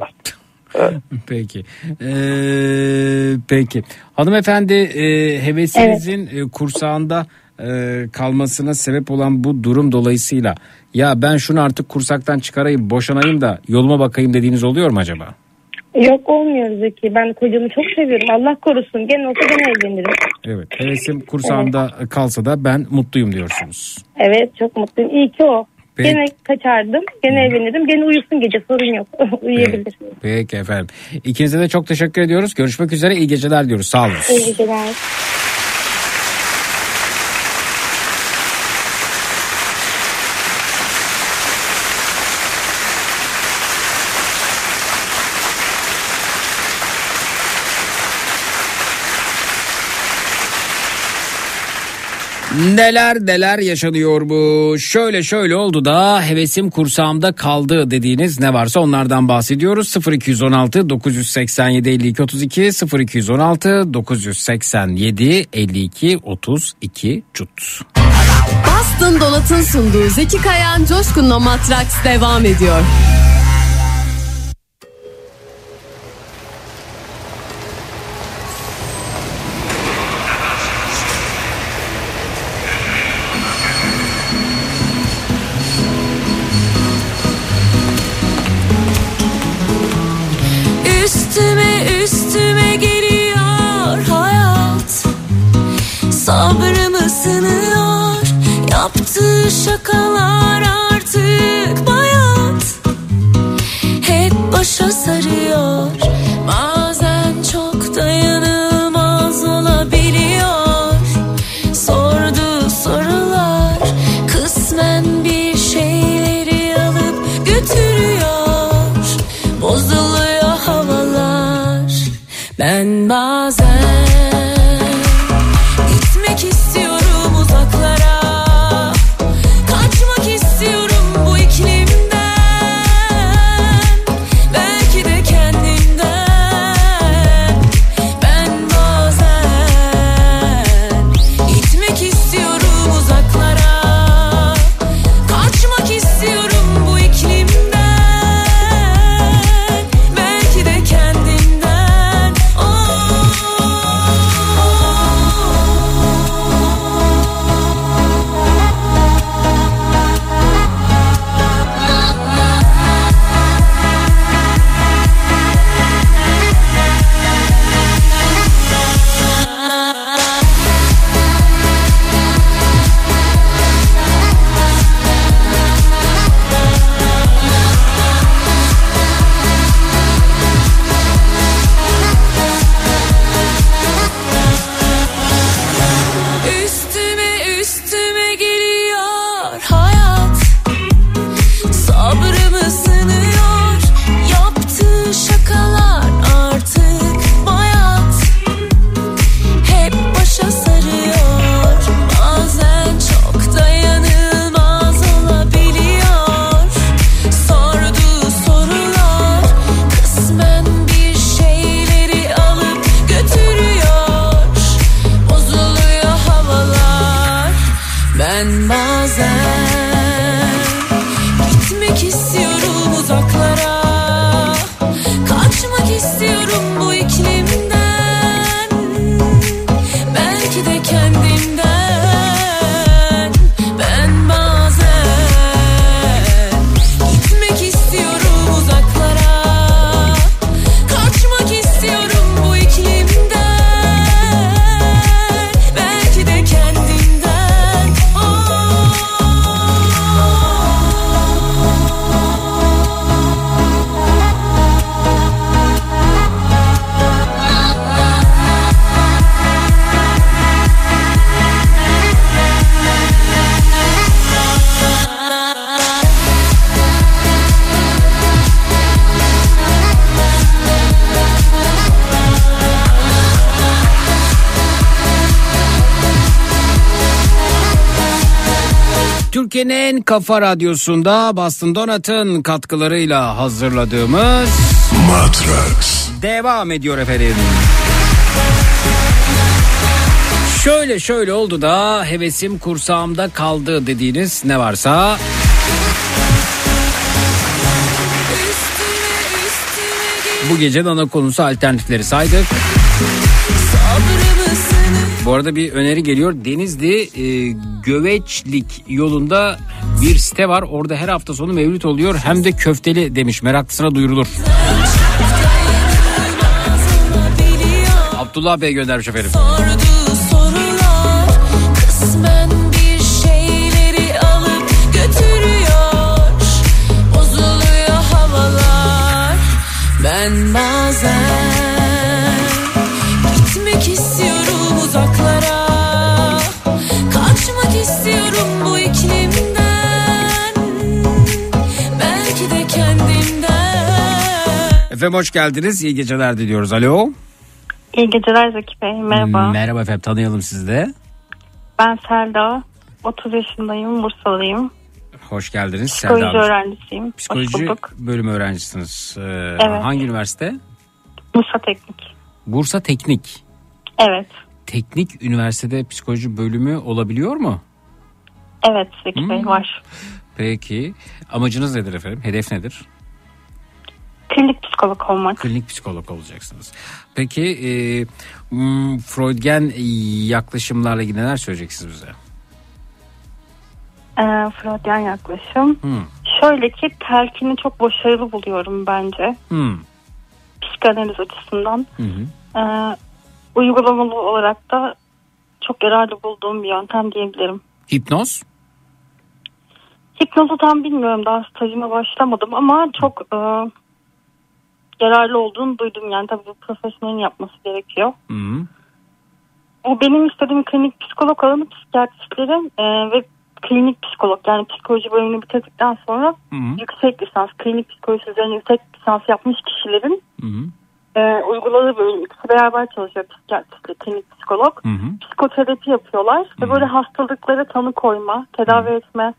Peki. 1.28 1.64
Ee, 2.02 3.34
peki. 3.50 3.84
Hanımefendi 4.14 4.74
e, 4.74 5.40
hevesinizin 5.46 6.28
e, 6.28 6.50
kursağında 6.52 7.26
e, 7.60 7.68
kalmasına 8.14 8.74
sebep 8.74 9.12
olan 9.12 9.44
bu 9.44 9.64
durum 9.64 9.92
dolayısıyla 9.92 10.56
ya 10.94 11.22
ben 11.22 11.38
şunu 11.38 11.62
artık 11.62 11.90
kursaktan 11.90 12.40
çıkarayım 12.40 12.90
boşanayım 12.90 13.42
da 13.42 13.60
yoluma 13.68 14.00
bakayım 14.00 14.34
dediğiniz 14.34 14.64
oluyor 14.64 14.92
mu 14.92 15.00
acaba? 15.00 15.36
Yok 15.96 16.30
olmuyor 16.30 16.80
Zeki. 16.80 17.16
Ben 17.16 17.34
kocamı 17.34 17.70
çok 17.70 17.86
seviyorum. 17.96 18.28
Allah 18.32 18.56
korusun. 18.62 19.08
Gene 19.08 19.28
olsa 19.28 19.42
gene 19.50 19.72
evlenirim. 19.72 20.14
Evet. 20.46 20.68
Hevesim 20.78 21.20
kursağımda 21.20 21.90
kalsa 22.10 22.46
da 22.46 22.64
ben 22.64 22.86
mutluyum 22.90 23.32
diyorsunuz. 23.32 23.98
Evet 24.20 24.56
çok 24.60 24.78
mutluyum. 24.78 25.16
İyi 25.16 25.32
ki 25.32 25.44
o. 25.44 25.66
Peki. 25.96 26.10
Gene 26.10 26.26
kaçardım. 26.44 27.04
Gene 27.24 27.46
evlenirim. 27.46 27.88
Gene 27.88 28.06
uyusun 28.06 28.40
gece 28.40 28.62
sorun 28.68 28.94
yok. 28.94 29.08
Uyuyabilir. 29.42 29.94
Peki 30.22 30.58
efendim. 30.58 30.88
İkinize 31.24 31.60
de 31.60 31.68
çok 31.68 31.88
teşekkür 31.88 32.22
ediyoruz. 32.22 32.54
Görüşmek 32.54 32.94
üzere. 32.94 33.16
İyi 33.16 33.28
geceler 33.28 33.68
diyoruz. 33.68 33.88
Sağ 33.88 34.04
olun. 34.06 34.14
İyi 34.30 34.46
geceler. 34.46 34.88
Neler 52.60 53.18
neler 53.26 53.60
yaşanıyor 53.60 54.30
bu. 54.30 54.76
Şöyle 54.80 55.24
şöyle 55.24 55.56
oldu 55.56 55.86
da 55.86 56.22
hevesim 56.22 56.70
kursağımda 56.70 57.32
kaldı 57.32 57.92
dediğiniz 57.92 58.40
ne 58.40 58.54
varsa 58.54 58.80
onlardan 58.80 59.28
bahsediyoruz. 59.28 59.96
0216 60.12 60.90
987 60.90 61.90
52 61.90 62.24
32 62.24 62.72
0216 63.00 63.94
987 63.94 65.46
52 65.54 66.20
32 66.24 67.24
çut. 67.34 67.50
Boston 68.66 69.20
Donat'ın 69.20 69.62
sunduğu 69.62 70.10
Zeki 70.10 70.38
Kayan 70.38 70.86
Coşkun'la 70.86 71.40
Matraks 71.40 72.04
devam 72.04 72.46
ediyor. 72.46 72.82
Şakalar 99.52 100.61
Türkiye'nin 279.72 279.96
en 279.96 280.02
kafa 280.02 280.42
radyosunda 280.42 281.38
Boston 281.38 281.76
Donat'ın 281.76 282.42
katkılarıyla 282.42 283.38
hazırladığımız 283.38 284.50
Matrax. 285.08 286.10
devam 286.22 286.72
ediyor 286.72 286.98
efendim. 286.98 287.36
Şöyle 290.64 291.00
şöyle 291.00 291.34
oldu 291.34 291.62
da 291.62 292.06
hevesim 292.06 292.58
kursağımda 292.58 293.30
kaldı 293.30 293.88
dediğiniz 293.88 294.46
ne 294.46 294.60
varsa 294.60 295.18
bu 300.52 300.58
gece 300.60 300.82
ana 300.84 301.06
konusu 301.06 301.44
alternatifleri 301.44 302.04
saydık. 302.04 302.46
Bu 305.26 305.34
arada 305.34 305.56
bir 305.56 305.74
öneri 305.74 306.04
geliyor. 306.04 306.34
Denizli 306.46 307.02
e, 307.02 307.56
Göveçlik 307.84 308.84
yolunda 308.88 309.60
bir 310.02 310.16
site 310.18 310.50
var. 310.50 310.62
Orada 310.62 310.96
her 310.96 311.10
hafta 311.10 311.34
sonu 311.34 311.54
mevlüt 311.54 311.86
oluyor. 311.86 312.16
Hem 312.16 312.44
de 312.44 312.52
köfteli 312.52 313.16
demiş. 313.16 313.44
Meraklısına 313.44 313.96
duyurulur. 313.96 314.28
Abdullah 318.18 318.62
Bey 318.62 318.74
göndermiş 318.74 319.08
efendim. 319.08 319.32
Sorduğu 319.34 319.91
Efendim 345.02 345.20
hoş 345.20 345.32
geldiniz. 345.32 345.84
İyi 345.84 345.96
geceler 345.96 346.38
diliyoruz. 346.38 346.74
Alo. 346.74 347.10
İyi 347.94 348.10
geceler 348.10 348.52
Zeki 348.52 348.82
Bey. 348.82 348.94
Merhaba. 348.94 349.52
Merhaba 349.52 349.82
efendim 349.82 350.02
tanıyalım 350.02 350.42
sizi 350.42 350.68
de. 350.68 350.94
Ben 351.80 351.98
Selda. 352.08 352.64
30 353.04 353.34
yaşındayım. 353.34 354.04
Bursalıyım. 354.04 354.72
Hoş 355.30 355.50
geldiniz 355.52 355.92
Psikoloji 355.94 356.24
Selda 356.26 356.46
öğrencisiyim. 356.46 357.12
Psikoloji 357.12 357.70
bölümü 358.00 358.32
öğrencisiniz. 358.32 359.16
Ee, 359.18 359.22
Evet. 359.60 359.84
Hangi 359.84 360.06
üniversite? 360.06 360.54
Bursa 361.36 361.60
Teknik. 361.66 362.16
Bursa 362.48 362.80
Teknik. 362.80 363.44
Evet. 364.00 364.28
Teknik 364.66 365.24
üniversitede 365.24 365.84
psikoloji 365.84 366.38
bölümü 366.38 366.78
olabiliyor 366.78 367.36
mu? 367.36 367.62
Evet 368.72 368.88
Zeki 369.04 369.30
Bey 369.30 369.40
Hmm. 369.40 369.46
var. 369.48 369.84
Peki 370.38 370.94
amacınız 371.32 371.76
nedir 371.76 371.94
efendim? 371.94 372.20
Hedef 372.24 372.52
nedir? 372.52 372.82
Klinik 374.36 374.64
psikolog 374.64 375.10
olmak. 375.10 375.38
Klinik 375.38 375.70
psikolog 375.70 376.12
olacaksınız. 376.12 376.74
Peki 377.16 377.42
e, 377.42 377.72
Freudgen 378.98 379.72
yaklaşımlarla 380.28 381.02
ilgili 381.04 381.18
neler 381.18 381.38
söyleyeceksiniz 381.38 381.94
bize? 381.94 382.12
Ee, 384.20 384.50
Freudian 384.50 385.00
yaklaşım. 385.00 385.78
Hmm. 385.82 386.04
Şöyle 386.42 386.70
ki 386.70 386.90
telkini 387.10 387.56
çok 387.58 387.80
başarılı 387.80 388.32
buluyorum 388.32 388.88
bence. 388.88 389.36
Hmm. 389.48 389.78
Psikanaliz 390.62 391.20
açısından. 391.20 391.86
Hı 391.98 392.04
hı. 392.04 392.60
Ee, 392.60 392.96
uygulamalı 393.56 394.16
olarak 394.16 394.72
da 394.72 394.96
çok 395.62 395.84
yararlı 395.84 396.24
bulduğum 396.24 396.64
bir 396.64 396.70
yöntem 396.70 397.12
diyebilirim. 397.12 397.62
Hipnoz? 397.92 398.44
Hipnozu 400.24 400.58
tam 400.58 400.84
bilmiyorum 400.84 401.26
daha 401.26 401.44
stajıma 401.44 401.90
başlamadım 401.90 402.54
ama 402.54 402.88
çok 403.02 403.22
e, 403.22 403.38
yararlı 405.02 405.40
olduğunu 405.40 405.78
duydum. 405.78 406.10
Yani 406.10 406.28
tabii 406.28 406.46
bu 406.46 406.54
profesyonelin 406.54 407.20
yapması 407.20 407.54
gerekiyor. 407.64 408.14
Hı 408.28 408.34
hı. 408.34 408.66
Bu 409.86 410.02
benim 410.02 410.28
istediğim 410.28 410.64
klinik 410.64 411.00
psikolog 411.00 411.44
alanı 411.44 411.70
psikiyatristlerin 411.70 412.72
e, 412.78 413.12
ve 413.12 413.24
klinik 413.62 414.02
psikolog 414.02 414.40
yani 414.48 414.66
psikoloji 414.66 415.12
bölümünü 415.12 415.42
bitirdikten 415.42 415.98
sonra 416.08 416.28
Hı 416.50 416.56
hı. 416.56 416.80
yüksek 416.80 417.22
lisans, 417.22 417.50
klinik 417.58 417.90
psikoloji 417.90 418.30
üzerine 418.30 418.56
yüksek 418.56 418.82
lisans 418.96 419.22
yapmış 419.30 419.58
kişilerin 419.62 420.24
Hı 420.42 420.48
hı. 420.48 420.62
e, 421.20 421.44
uyguladığı 421.44 421.98
bölüm 421.98 422.26
ikisi 422.26 422.50
beraber 422.50 422.88
çalışıyor 422.96 423.26
psikiyatrist 423.26 424.00
klinik 424.00 424.32
psikolog. 424.32 424.84
Hı 424.84 424.90
hı. 424.90 425.20
Psikoterapi 425.22 425.90
yapıyorlar 425.90 426.48
ve 426.62 426.70
böyle 426.70 426.86
hastalıklara 426.86 427.64
tanı 427.64 427.92
koyma, 427.92 428.46
tedavi 428.54 428.90
etme 428.90 429.34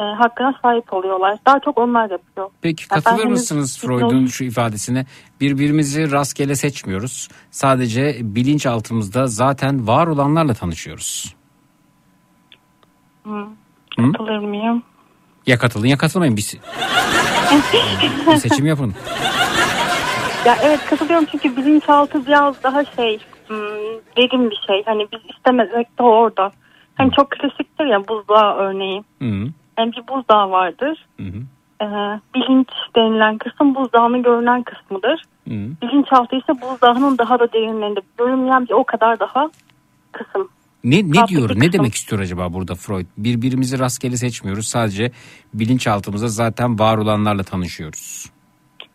e, 0.00 0.02
hakkına 0.02 0.54
sahip 0.62 0.92
oluyorlar. 0.92 1.38
Daha 1.46 1.60
çok 1.60 1.78
onlar 1.78 2.10
yapıyor. 2.10 2.50
Peki 2.62 2.88
katılır 2.88 3.18
henüz 3.18 3.30
mısınız 3.30 3.78
Freud'un 3.78 4.26
şu 4.26 4.44
ifadesine? 4.44 5.06
Birbirimizi 5.40 6.12
rastgele 6.12 6.54
seçmiyoruz. 6.54 7.28
Sadece 7.50 8.16
bilinçaltımızda 8.22 9.26
zaten 9.26 9.86
var 9.86 10.06
olanlarla 10.06 10.54
tanışıyoruz. 10.54 11.34
Hı? 13.24 13.46
Katılır 13.96 14.38
mıyım? 14.38 14.82
Ya 15.46 15.58
katılın 15.58 15.86
ya 15.86 15.96
katılmayın. 15.96 16.36
Bir, 16.36 16.42
bir 18.32 18.36
seçim 18.36 18.66
yapın. 18.66 18.94
Ya 20.46 20.56
evet 20.62 20.80
katılıyorum 20.90 21.26
çünkü 21.32 21.56
bilinçaltı 21.56 22.26
biraz 22.26 22.62
daha 22.62 22.84
şey 22.84 23.18
hmm, 23.48 23.56
derin 24.16 24.50
bir 24.50 24.60
şey. 24.66 24.82
Hani 24.84 25.06
biz 25.12 25.20
istemesek 25.36 25.98
de 25.98 26.02
orada. 26.02 26.52
Hani 26.94 27.10
çok 27.16 27.30
klasiktir 27.30 27.84
ya 27.84 28.08
buzdağı 28.08 28.54
örneği. 28.54 29.04
Hı. 29.18 29.24
Yani 29.24 29.52
bir 29.78 30.08
buzdağı 30.08 30.50
vardır. 30.50 31.06
Hı 31.16 31.22
hı. 31.26 31.38
Ee, 31.82 31.86
bilinç 32.34 32.68
denilen 32.96 33.38
kısım 33.38 33.74
buzdağının 33.74 34.22
görünen 34.22 34.62
kısmıdır. 34.62 35.22
Hı 35.48 35.54
hı. 35.54 35.68
Bilinçaltı 35.82 36.36
ise 36.36 36.52
buzdağının 36.62 37.18
daha 37.18 37.38
da 37.38 37.52
derinlerinde. 37.52 38.00
Görünmeyen 38.18 38.66
bir 38.68 38.72
o 38.72 38.84
kadar 38.84 39.20
daha 39.20 39.50
kısım. 40.12 40.48
Ne, 40.84 40.96
ne 41.08 41.12
Tatlı 41.12 41.28
diyor, 41.28 41.50
ne 41.50 41.54
kısım. 41.54 41.72
demek 41.72 41.94
istiyor 41.94 42.22
acaba 42.22 42.52
burada 42.52 42.74
Freud? 42.74 43.06
Birbirimizi 43.18 43.78
rastgele 43.78 44.16
seçmiyoruz. 44.16 44.66
Sadece 44.68 45.10
bilinçaltımızda 45.54 46.28
zaten 46.28 46.78
var 46.78 46.98
olanlarla 46.98 47.42
tanışıyoruz. 47.42 48.26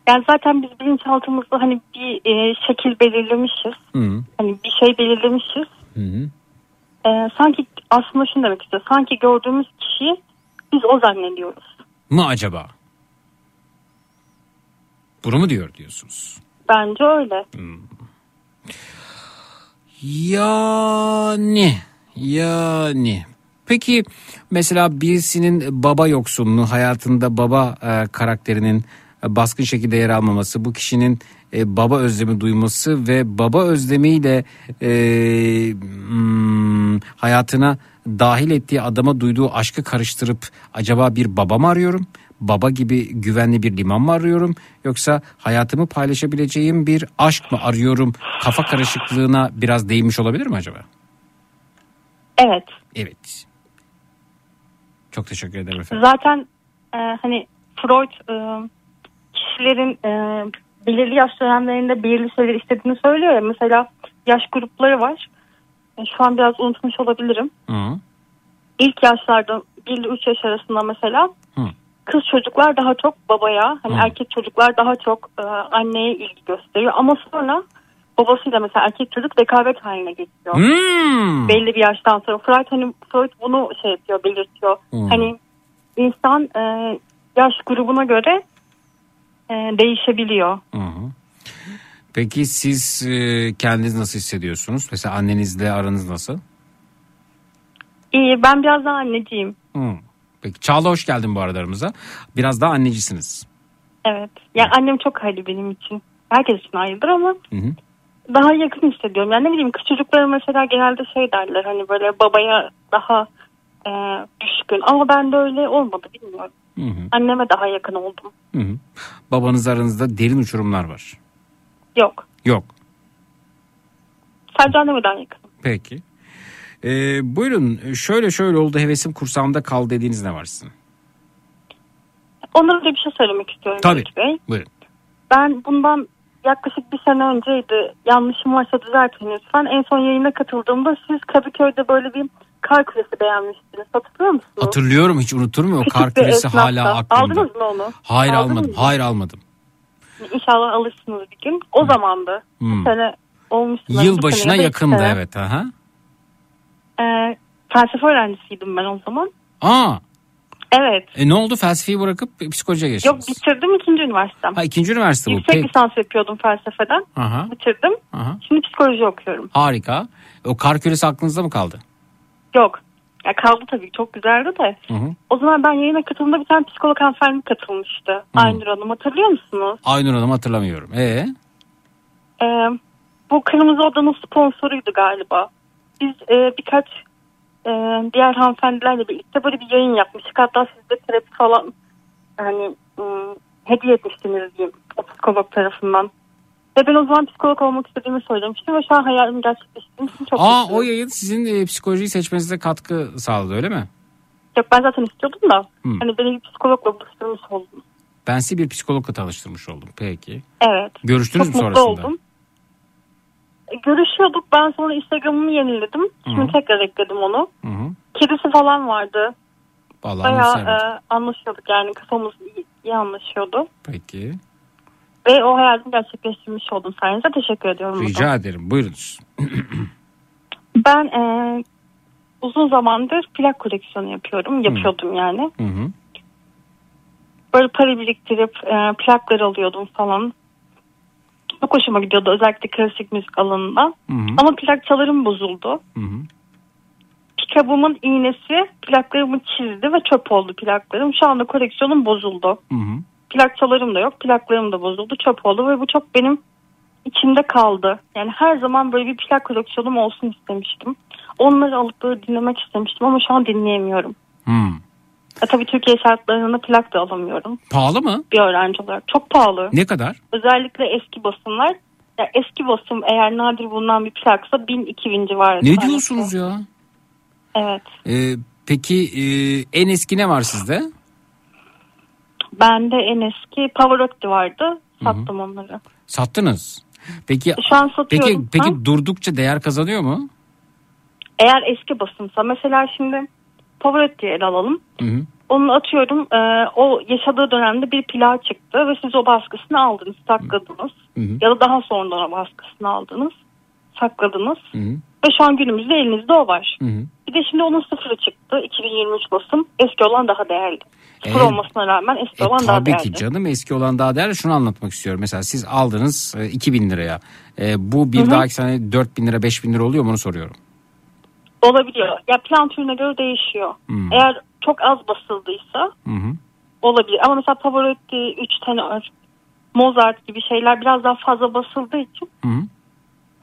Yani 0.08 0.24
zaten 0.30 0.62
biz 0.62 0.70
bilinçaltımızda 0.80 1.62
hani 1.62 1.82
bir 1.96 2.32
e, 2.32 2.56
şekil 2.68 3.00
belirlemişiz. 3.00 3.74
Hı 3.94 4.00
hı. 4.00 4.24
Hani 4.38 4.58
bir 4.64 4.72
şey 4.80 4.98
belirlemişiz. 4.98 5.68
Hı 5.94 6.02
hı. 6.02 6.30
Ee, 7.06 7.30
sanki 7.38 7.66
aslında 7.90 8.26
şunu 8.34 8.44
demek 8.44 8.64
istiyor. 8.64 8.82
Sanki 8.90 9.20
gördüğümüz 9.20 9.68
kişiyi 9.80 10.22
biz 10.74 10.82
o 10.94 11.00
zannediyoruz. 11.00 11.78
Mı 12.10 12.28
acaba? 12.28 12.68
Bunu 15.24 15.40
mu 15.40 15.50
diyor 15.50 15.74
diyorsunuz? 15.74 16.38
Bence 16.70 17.04
öyle. 17.04 17.46
Yani 20.02 21.78
yani 22.16 23.26
peki 23.66 24.04
mesela 24.52 25.02
birisinin 25.02 25.84
baba 25.84 26.08
yoksunluğu 26.08 26.66
hayatında 26.66 27.38
baba 27.38 27.76
e, 27.82 28.08
karakterinin 28.12 28.84
e, 29.24 29.36
baskın 29.36 29.64
şekilde 29.64 29.96
yer 29.96 30.10
almaması 30.10 30.66
bu 30.66 30.74
kişinin 30.74 31.20
e, 31.54 31.78
baba 31.78 31.98
özlemi 31.98 32.42
duyması 32.42 33.08
ve 33.08 33.38
baba 33.38 33.64
özlemiyle 33.64 34.44
e, 34.82 34.90
hmm, 35.72 37.00
hayatına 37.00 37.78
dahil 38.08 38.52
ettiği 38.52 38.82
adama 38.82 39.20
duyduğu 39.20 39.54
aşkı 39.54 39.84
karıştırıp 39.84 40.48
acaba 40.74 41.16
bir 41.16 41.38
baba 41.38 41.58
mı 41.58 41.68
arıyorum? 41.68 42.08
Baba 42.42 42.70
gibi 42.70 43.14
güvenli 43.14 43.64
bir 43.64 43.78
liman 43.78 44.02
mı 44.02 44.12
arıyorum? 44.12 44.56
Yoksa 44.84 45.22
hayatımı 45.38 45.88
paylaşabileceğim 45.88 46.88
bir 46.88 47.06
aşk 47.18 47.52
mı 47.52 47.58
arıyorum? 47.62 48.14
Kafa 48.44 48.64
karışıklığına 48.64 49.50
biraz 49.54 49.90
değinmiş 49.90 50.20
olabilir 50.20 50.48
mi 50.48 50.56
acaba? 50.56 50.78
Evet. 52.38 52.64
Evet. 52.96 53.46
Çok 55.12 55.28
teşekkür 55.28 55.60
ederim 55.60 55.82
efendim. 55.82 56.06
Zaten 56.06 56.48
e, 56.94 56.98
hani 57.22 57.48
Freud 57.76 58.12
e, 58.12 58.70
kişilerin 59.34 60.00
e, 60.06 60.52
belirli 60.90 61.16
yaş 61.16 61.32
dönemlerinde 61.42 62.04
belirli 62.04 62.30
şeyler 62.36 62.56
istediğini 62.56 62.98
söylüyor 63.06 63.34
ya. 63.34 63.42
Mesela 63.42 63.88
yaş 64.28 64.42
grupları 64.52 65.00
var. 65.00 65.28
E, 65.98 66.04
şu 66.18 66.24
an 66.24 66.38
biraz 66.38 66.60
unutmuş 66.60 67.00
olabilirim. 67.00 67.50
Hı. 67.70 67.98
İlk 68.80 69.04
yaşlarda 69.04 69.62
1 69.88 69.92
ile 69.92 70.08
3 70.08 70.28
yaş 70.28 70.46
arasında 70.46 70.82
mesela 70.82 71.30
Hı. 71.56 71.62
kız 72.06 72.22
çocuklar 72.32 72.78
daha 72.78 72.94
çok 72.94 73.30
babaya, 73.30 73.78
hani 73.84 73.96
Hı. 73.96 74.00
erkek 74.06 74.32
çocuklar 74.32 74.78
daha 74.78 74.96
çok 74.96 75.30
e, 75.40 75.44
anneye 75.48 76.14
ilgi 76.14 76.46
gösteriyor. 76.46 76.94
Ama 76.96 77.16
sonra 77.32 77.64
babasıyla 78.18 78.60
mesela 78.60 78.86
erkek 78.86 79.12
çocuk 79.12 79.40
rekabet 79.40 79.80
haline 79.80 80.12
geçiyor. 80.12 80.56
Hmm. 80.56 81.48
Belli 81.48 81.76
bir 81.76 81.84
yaştan 81.84 82.22
sonra 82.26 82.38
Freud 82.38 82.66
hani 82.70 82.94
Freud 83.12 83.32
bunu 83.42 83.70
şey 83.82 83.92
yapıyor, 83.92 84.24
belirtiyor. 84.24 84.78
Hmm. 84.90 85.10
Hani 85.10 85.40
insan 85.98 86.50
e, 86.56 86.62
yaş 87.36 87.54
grubuna 87.66 88.04
göre 88.04 88.44
e, 89.50 89.54
değişebiliyor. 89.54 90.60
Hı 90.74 90.78
hı. 90.82 91.12
Peki 92.14 92.46
siz 92.46 93.08
e, 93.08 93.54
kendiniz 93.60 93.98
nasıl 94.00 94.20
hissediyorsunuz? 94.20 94.88
Mesela 94.92 95.16
annenizle 95.16 95.72
aranız 95.72 96.10
nasıl? 96.10 96.38
İyi, 98.14 98.44
ben 98.44 98.64
biraz 98.64 98.86
daha 98.86 98.96
anneciyim. 98.96 99.56
Hı. 99.76 99.92
Peki 100.42 100.60
Çağla 100.60 100.90
hoş 100.90 101.06
geldin 101.06 101.36
bu 101.36 101.40
arada 101.42 101.60
aramıza. 101.60 101.88
Biraz 102.38 102.62
daha 102.62 102.72
annecisiniz. 102.72 103.48
Evet. 104.06 104.30
Yani 104.56 104.70
annem 104.78 104.98
çok 104.98 105.24
ayrı 105.24 105.46
benim 105.46 105.72
için. 105.72 106.02
Herkes 106.30 106.60
için 106.60 106.78
ayrıdır 106.78 107.08
ama 107.08 107.30
Hı 107.30 107.56
hı. 107.56 107.74
daha 108.34 108.54
yakın 108.54 108.92
hissediyorum. 108.92 109.32
Yani 109.32 109.44
ne 109.48 109.52
bileyim 109.52 109.72
kız 109.72 109.84
çocukları 109.90 110.28
mesela 110.28 110.66
genelde 110.66 111.02
şey 111.14 111.32
derler 111.32 111.64
hani 111.64 111.90
böyle 111.90 112.20
babaya 112.20 112.70
daha 112.92 113.28
e, 113.88 113.92
düşkün. 114.42 114.82
Ama 114.88 115.10
ben 115.10 115.32
de 115.32 115.36
öyle 115.38 115.68
olmadı 115.68 116.08
bilmiyorum. 116.14 116.52
Hı 116.80 116.86
hı. 116.86 117.08
Anneme 117.12 117.50
daha 117.50 117.68
yakın 117.68 117.94
oldum. 117.94 118.32
Hı 118.56 118.62
hı. 118.62 118.78
Babanız 119.32 119.68
aranızda 119.68 120.18
derin 120.18 120.40
uçurumlar 120.40 120.84
var. 120.84 121.18
Yok. 121.98 122.28
Yok. 122.46 122.64
Sadece 124.60 124.78
anneme 124.80 125.04
daha 125.04 125.14
yakın. 125.14 125.40
Peki. 125.64 125.98
Ee, 126.84 127.20
buyurun 127.36 127.94
şöyle 127.94 128.32
şöyle 128.32 128.58
oldu 128.58 128.80
hevesim 128.80 129.14
kursağımda 129.14 129.64
kal 129.64 129.90
dediğiniz 129.90 130.24
ne 130.24 130.34
var 130.34 130.46
sizin? 130.46 130.72
Onlara 132.54 132.82
da 132.82 132.86
bir 132.86 132.98
şey 132.98 133.12
söylemek 133.18 133.50
istiyorum. 133.50 133.82
Tabii. 133.84 134.04
Bey. 134.18 134.38
Buyurun. 134.50 134.72
Ben 135.32 135.64
bundan 135.66 136.08
yaklaşık 136.46 136.92
bir 136.94 137.00
sene 137.06 137.24
önceydi. 137.24 137.94
Yanlışım 138.06 138.54
varsa 138.54 138.82
düzeltin 138.82 139.32
lütfen. 139.32 139.66
En 139.66 139.84
son 139.90 140.00
yayına 140.00 140.32
katıldığımda 140.34 140.98
siz 141.08 141.20
Kadıköy'de 141.20 141.88
böyle 141.88 142.14
bir 142.14 142.30
kar 142.62 142.86
küresi 142.86 143.20
beğenmiştiniz. 143.22 143.88
Hatırlıyor 143.94 144.32
musunuz? 144.32 144.54
Hatırlıyorum 144.62 145.20
hiç 145.20 145.34
unutur 145.34 145.64
muyum 145.64 145.78
o 145.80 145.84
Küçük 145.84 145.94
kar 146.00 146.16
bir 146.16 146.28
esnafta. 146.28 146.64
hala 146.64 146.96
aklımda. 146.98 147.24
Aldınız 147.42 147.56
mı 147.56 147.64
onu? 147.64 147.92
Hayır 148.04 148.34
Aldınız 148.34 148.52
almadım. 148.58 148.72
mı? 148.72 148.78
Hayır 148.78 149.00
almadım. 149.00 149.40
İnşallah 150.34 150.74
alırsınız 150.74 151.22
bir 151.32 151.38
gün. 151.44 151.60
O 151.72 151.86
zamandı. 151.86 152.44
Hmm. 152.60 152.86
Bir 152.86 152.92
sene 152.92 153.16
olmuş. 153.50 153.82
sanırım. 153.88 154.04
Bir 154.04 154.08
Yılbaşına 154.08 154.42
sene 154.42 154.52
ya 154.52 154.58
da 154.58 154.62
iki 154.62 154.64
yakındı 154.64 154.98
sene. 154.98 155.08
evet. 155.16 155.38
Aha. 155.38 155.66
Ee, 157.02 157.38
felsefe 157.74 158.08
öğrencisiydim 158.08 158.78
ben 158.78 158.86
o 158.86 159.00
zaman. 159.06 159.32
Aa, 159.62 159.96
Evet. 160.72 161.08
e 161.16 161.30
ne 161.30 161.34
oldu 161.34 161.56
felsefeyi 161.56 162.00
bırakıp 162.00 162.30
psikolojiye 162.52 162.92
Yok 162.92 163.02
geçtiniz? 163.02 163.28
bitirdim 163.30 163.76
ikinci 163.76 164.02
üniversitem. 164.04 164.56
Ha 164.56 164.64
ikinci 164.64 164.92
üniversite 164.94 165.32
bu. 165.32 165.36
Yüksek 165.36 165.56
Peki. 165.56 165.68
lisans 165.68 165.92
yapıyordum 165.98 166.38
felsefeden. 166.38 167.06
Aha, 167.16 167.48
Bitirdim. 167.52 167.94
aha. 168.14 168.38
Şimdi 168.48 168.62
psikoloji 168.62 169.06
okuyorum. 169.06 169.50
Harika. 169.54 170.08
O 170.46 170.58
kar 170.58 170.80
küresi 170.80 171.08
aklınızda 171.08 171.44
mı 171.44 171.50
kaldı? 171.50 171.80
Yok. 172.56 172.80
Ya 173.26 173.34
kaldı 173.34 173.64
tabii 173.68 173.92
çok 173.92 174.14
güzeldi 174.14 174.50
de. 174.60 174.76
Hı 174.88 174.94
hı. 174.94 175.16
O 175.30 175.38
zaman 175.38 175.64
ben 175.64 175.74
yayına 175.74 176.02
katıldığımda 176.02 176.40
bir 176.40 176.46
tane 176.46 176.64
psikolog 176.64 177.00
hanımefendi 177.00 177.42
katılmıştı. 177.42 178.24
Aynur 178.36 178.68
Hanım 178.68 178.90
hatırlıyor 178.90 179.28
musunuz? 179.28 179.80
Aynur 179.86 180.14
Hanım 180.14 180.32
hatırlamıyorum. 180.32 180.90
Ee? 180.94 181.26
Ee, 182.42 182.70
bu 183.32 183.42
Kırmızı 183.42 183.84
Oda'nın 183.84 184.16
sponsoruydu 184.26 184.92
galiba. 184.94 185.50
Biz 186.02 186.14
e, 186.30 186.54
birkaç 186.58 186.88
e, 187.66 187.72
diğer 188.14 188.34
hanımefendilerle 188.34 189.08
birlikte 189.08 189.44
böyle 189.44 189.60
bir 189.60 189.72
yayın 189.72 189.94
yapmıştık. 189.94 190.40
Hatta 190.40 190.68
siz 190.76 190.90
de 190.90 190.96
terapi 191.08 191.32
falan 191.32 191.74
hani 192.38 192.76
ım, 193.00 193.36
hediye 193.64 193.94
etmiştiniz 193.94 194.58
diyeyim 194.58 194.76
o 194.98 195.02
psikolog 195.02 195.52
tarafından. 195.52 196.12
Ve 196.80 196.88
ben 196.88 196.96
o 196.96 197.06
zaman 197.06 197.26
psikolog 197.26 197.62
olmak 197.62 197.88
istediğimi 197.88 198.22
söylemiştim 198.28 198.76
ve 198.76 198.80
şu 198.90 198.96
an 198.96 199.04
hayalimi 199.04 199.42
gerçekleştirdiğim 199.42 200.12
için 200.16 200.26
çok 200.26 200.40
Aa 200.40 200.62
mutluyum. 200.62 200.80
o 200.80 200.82
yayın 200.82 201.08
sizin 201.08 201.46
e, 201.46 201.66
psikolojiyi 201.66 202.10
seçmenize 202.10 202.60
katkı 202.60 203.08
sağladı 203.18 203.54
öyle 203.54 203.70
mi? 203.70 203.84
Yok 204.58 204.66
ben 204.72 204.82
zaten 204.82 205.04
istiyordum 205.04 205.50
da 205.52 205.68
Hmm. 205.82 206.00
hani 206.00 206.18
beni 206.18 206.36
bir 206.36 206.40
psikologla 206.40 207.00
buluşturmuş 207.00 207.40
oldum. 207.50 207.84
Ben 208.28 208.40
sizi 208.40 208.58
bir 208.58 208.70
psikologla 208.70 209.14
tanıştırmış 209.14 209.70
oldum. 209.70 209.90
Peki. 209.98 210.42
Evet. 210.62 210.92
Görüştünüz 211.04 211.48
Çok 211.48 211.56
mü 211.56 211.62
mutlu 211.62 211.80
sonrasında? 211.82 212.08
oldum. 212.08 212.18
E, 213.72 213.76
Görüşüyorduk. 213.76 214.46
Ben 214.54 214.72
sonra 214.78 214.94
Instagram'ımı 214.94 215.52
yeniledim. 215.52 216.10
Şimdi 216.24 216.42
Hı. 216.42 216.52
tekrar 216.54 216.80
ekledim 216.80 217.18
onu. 217.18 217.48
Hı 217.66 217.68
hı. 217.68 217.92
Kedisi 218.14 218.52
falan 218.54 218.88
vardı. 218.88 219.34
Vallahi 220.04 220.24
Bayağı 220.34 220.60
e, 220.80 221.00
anlaşıyorduk 221.10 221.70
yani 221.70 221.94
kafamız 221.94 222.34
iyi, 222.42 222.66
iyi 222.84 222.96
anlaşıyordu. 222.96 223.68
Peki. 223.84 224.32
Ve 225.28 225.44
o 225.44 225.58
hayalimi 225.58 225.92
gerçekleştirmiş 225.92 226.74
oldum 226.74 226.94
sayenizde. 227.02 227.28
Teşekkür 227.32 227.70
ediyorum. 227.70 228.02
Rica 228.02 228.36
ederim. 228.36 228.72
Buyurunuz. 228.72 229.20
Ben 230.86 231.06
e, 231.06 231.64
uzun 232.42 232.70
zamandır 232.70 233.30
plak 233.34 233.60
koleksiyonu 233.60 234.12
yapıyorum. 234.12 234.62
Yapıyordum 234.62 235.14
yani. 235.14 235.52
Hı 235.58 235.64
hı. 235.64 235.92
Böyle 237.54 237.68
para 237.68 238.00
biriktirip 238.00 238.58
e, 238.64 238.94
plaklar 239.06 239.40
alıyordum 239.40 239.86
falan. 239.86 240.34
Çok 241.62 241.76
hoşuma 241.76 242.00
gidiyordu 242.00 242.32
özellikle 242.32 242.70
klasik 242.70 243.12
müzik 243.12 243.38
alanında. 243.38 243.94
Hı 244.10 244.14
hı. 244.14 244.28
Ama 244.38 244.56
plakçalarım 244.56 245.26
bozuldu. 245.26 245.80
Hı 245.98 246.02
hı. 246.02 246.20
Pikabımın 247.38 248.00
iğnesi 248.02 248.70
plaklarımı 248.82 249.40
çizdi 249.40 249.94
ve 249.94 249.98
çöp 250.12 250.32
oldu 250.32 250.54
plaklarım. 250.54 251.12
Şu 251.20 251.30
anda 251.30 251.44
koleksiyonum 251.44 252.06
bozuldu. 252.06 252.60
Hı 252.72 252.76
hı. 252.76 253.00
Plakçalarım 253.30 253.96
da 253.96 254.00
yok. 254.00 254.20
Plaklarım 254.20 254.72
da 254.72 254.82
bozuldu. 254.82 255.16
Çöp 255.26 255.46
oldu 255.46 255.68
ve 255.68 255.80
bu 255.80 255.88
çok 255.88 256.16
benim 256.16 256.42
içimde 257.06 257.42
kaldı. 257.42 258.00
Yani 258.16 258.32
her 258.36 258.58
zaman 258.58 258.92
böyle 258.92 259.06
bir 259.06 259.18
plak 259.18 259.46
koleksiyonum 259.46 259.98
olsun 259.98 260.36
istemiştim. 260.40 260.96
Onları 261.38 261.78
alıp 261.78 262.04
böyle 262.04 262.24
dinlemek 262.24 262.60
istemiştim 262.60 263.08
ama 263.08 263.20
şu 263.28 263.34
an 263.34 263.46
dinleyemiyorum. 263.46 264.16
Hmm. 264.44 264.74
E 265.42 265.46
tabii 265.46 265.66
Türkiye 265.66 265.98
şartlarında 266.08 266.58
plak 266.58 266.94
da 266.94 267.00
alamıyorum. 267.00 267.60
Pahalı 267.72 268.02
mı? 268.02 268.24
Bir 268.32 268.40
öğrenci 268.40 268.82
olarak. 268.82 269.04
Çok 269.08 269.30
pahalı. 269.30 269.70
Ne 269.74 269.86
kadar? 269.86 270.18
Özellikle 270.34 270.86
eski 270.86 271.24
basımlar. 271.24 271.76
Ya 272.20 272.30
eski 272.34 272.68
basım 272.68 273.02
eğer 273.12 273.38
nadir 273.38 273.72
bulunan 273.72 274.06
bir 274.06 274.12
plaksa 274.12 274.58
1000-2000 274.58 275.28
civarı. 275.28 275.66
Ne 275.66 275.82
diyorsunuz 275.82 276.34
ya? 276.34 276.60
Evet. 277.56 277.82
Ee, 278.08 278.36
peki 278.68 278.96
e, 278.96 279.24
en 279.82 279.88
eski 279.88 280.18
ne 280.18 280.30
var 280.30 280.42
sizde? 280.42 280.82
Bende 282.54 282.96
en 282.96 283.22
eski 283.22 283.74
Pavarotti 283.76 284.30
vardı. 284.30 284.80
Sattım 285.04 285.40
onları. 285.40 285.80
Sattınız. 286.08 286.86
Peki 287.28 287.54
Şu 287.70 287.76
an 287.76 287.92
satıyorum. 287.96 288.48
peki 288.52 288.64
peki 288.66 288.86
durdukça 288.86 289.36
değer 289.36 289.62
kazanıyor 289.62 290.02
mu? 290.02 290.30
Eğer 291.40 291.64
eski 291.68 292.00
basımsa 292.00 292.44
mesela 292.44 292.88
şimdi 292.98 293.28
Pavarotti'yi 293.80 294.32
ele 294.32 294.46
alalım. 294.46 294.82
Hı 295.00 295.06
hı. 295.06 295.22
Onu 295.50 295.74
atıyorum 295.74 296.28
e, 296.32 296.70
o 296.76 297.02
yaşadığı 297.08 297.52
dönemde 297.52 297.92
bir 297.92 298.04
plağı 298.04 298.38
çıktı 298.38 298.88
ve 298.88 298.94
siz 299.02 299.16
o 299.16 299.26
baskısını 299.26 299.82
aldınız 299.82 300.16
sakladınız. 300.28 300.92
Hı 301.18 301.22
hı. 301.22 301.38
Ya 301.42 301.50
da 301.50 301.60
daha 301.60 301.82
sonradan 301.82 302.20
o 302.28 302.32
baskısını 302.32 302.90
aldınız 302.90 303.34
sakladınız. 304.00 304.58
Hı. 304.72 304.80
Ve 305.26 305.30
şu 305.38 305.44
an 305.44 305.58
günümüzde 305.58 305.96
elinizde 305.96 306.34
o 306.34 306.48
var. 306.48 306.78
Hı 306.82 306.86
hı. 306.86 307.04
Bir 307.28 307.34
de 307.34 307.44
şimdi 307.50 307.64
onun 307.64 307.82
sıfırı 307.82 308.16
çıktı. 308.16 308.60
2023 308.64 309.22
basım. 309.32 309.68
Eski 309.80 310.04
olan 310.04 310.28
daha 310.28 310.50
değerli. 310.50 310.80
Sıfır 311.24 311.40
Evet. 311.40 311.52
olmasına 311.52 311.88
rağmen 311.88 312.18
eski 312.26 312.44
E, 312.44 312.48
olan 312.48 312.60
daha 312.68 312.78
tabii 312.80 312.86
değerli. 312.86 313.02
ki 313.04 313.14
canım 313.14 313.46
eski 313.46 313.74
olan 313.74 314.00
daha 314.00 314.16
değerli. 314.16 314.36
Şunu 314.36 314.54
anlatmak 314.54 314.92
istiyorum. 314.92 315.22
Mesela 315.22 315.44
siz 315.44 315.66
aldınız 315.66 316.36
e, 316.38 316.46
2000 316.46 316.90
liraya. 316.90 317.20
E, 317.60 317.92
bu 317.92 318.12
bir 318.14 318.18
Hı 318.20 318.24
hı. 318.24 318.32
dahaki 318.32 318.54
sene 318.54 318.92
4000 318.92 319.28
lira 319.28 319.44
5000 319.44 319.74
lira 319.74 319.84
oluyor 319.84 320.04
mu 320.04 320.10
onu 320.10 320.18
soruyorum. 320.18 320.56
Olabiliyor. 321.62 322.18
Ya 322.28 322.38
plan 322.38 322.68
türüne 322.70 322.96
göre 322.96 323.18
değişiyor. 323.18 323.74
Hmm. 323.88 324.14
Eğer 324.14 324.42
çok 324.62 324.82
az 324.82 324.98
basıldıysa 325.08 325.92
Hı 326.06 326.12
hı. 326.12 326.34
olabilir. 326.82 327.20
Ama 327.26 327.36
mesela 327.36 327.56
Pavarotti, 327.56 328.36
3 328.42 328.50
tenor, 328.66 329.02
Mozart 329.74 330.28
gibi 330.28 330.42
şeyler 330.42 330.82
biraz 330.82 331.04
daha 331.04 331.16
fazla 331.16 331.54
basıldığı 331.54 331.98
için 331.98 332.30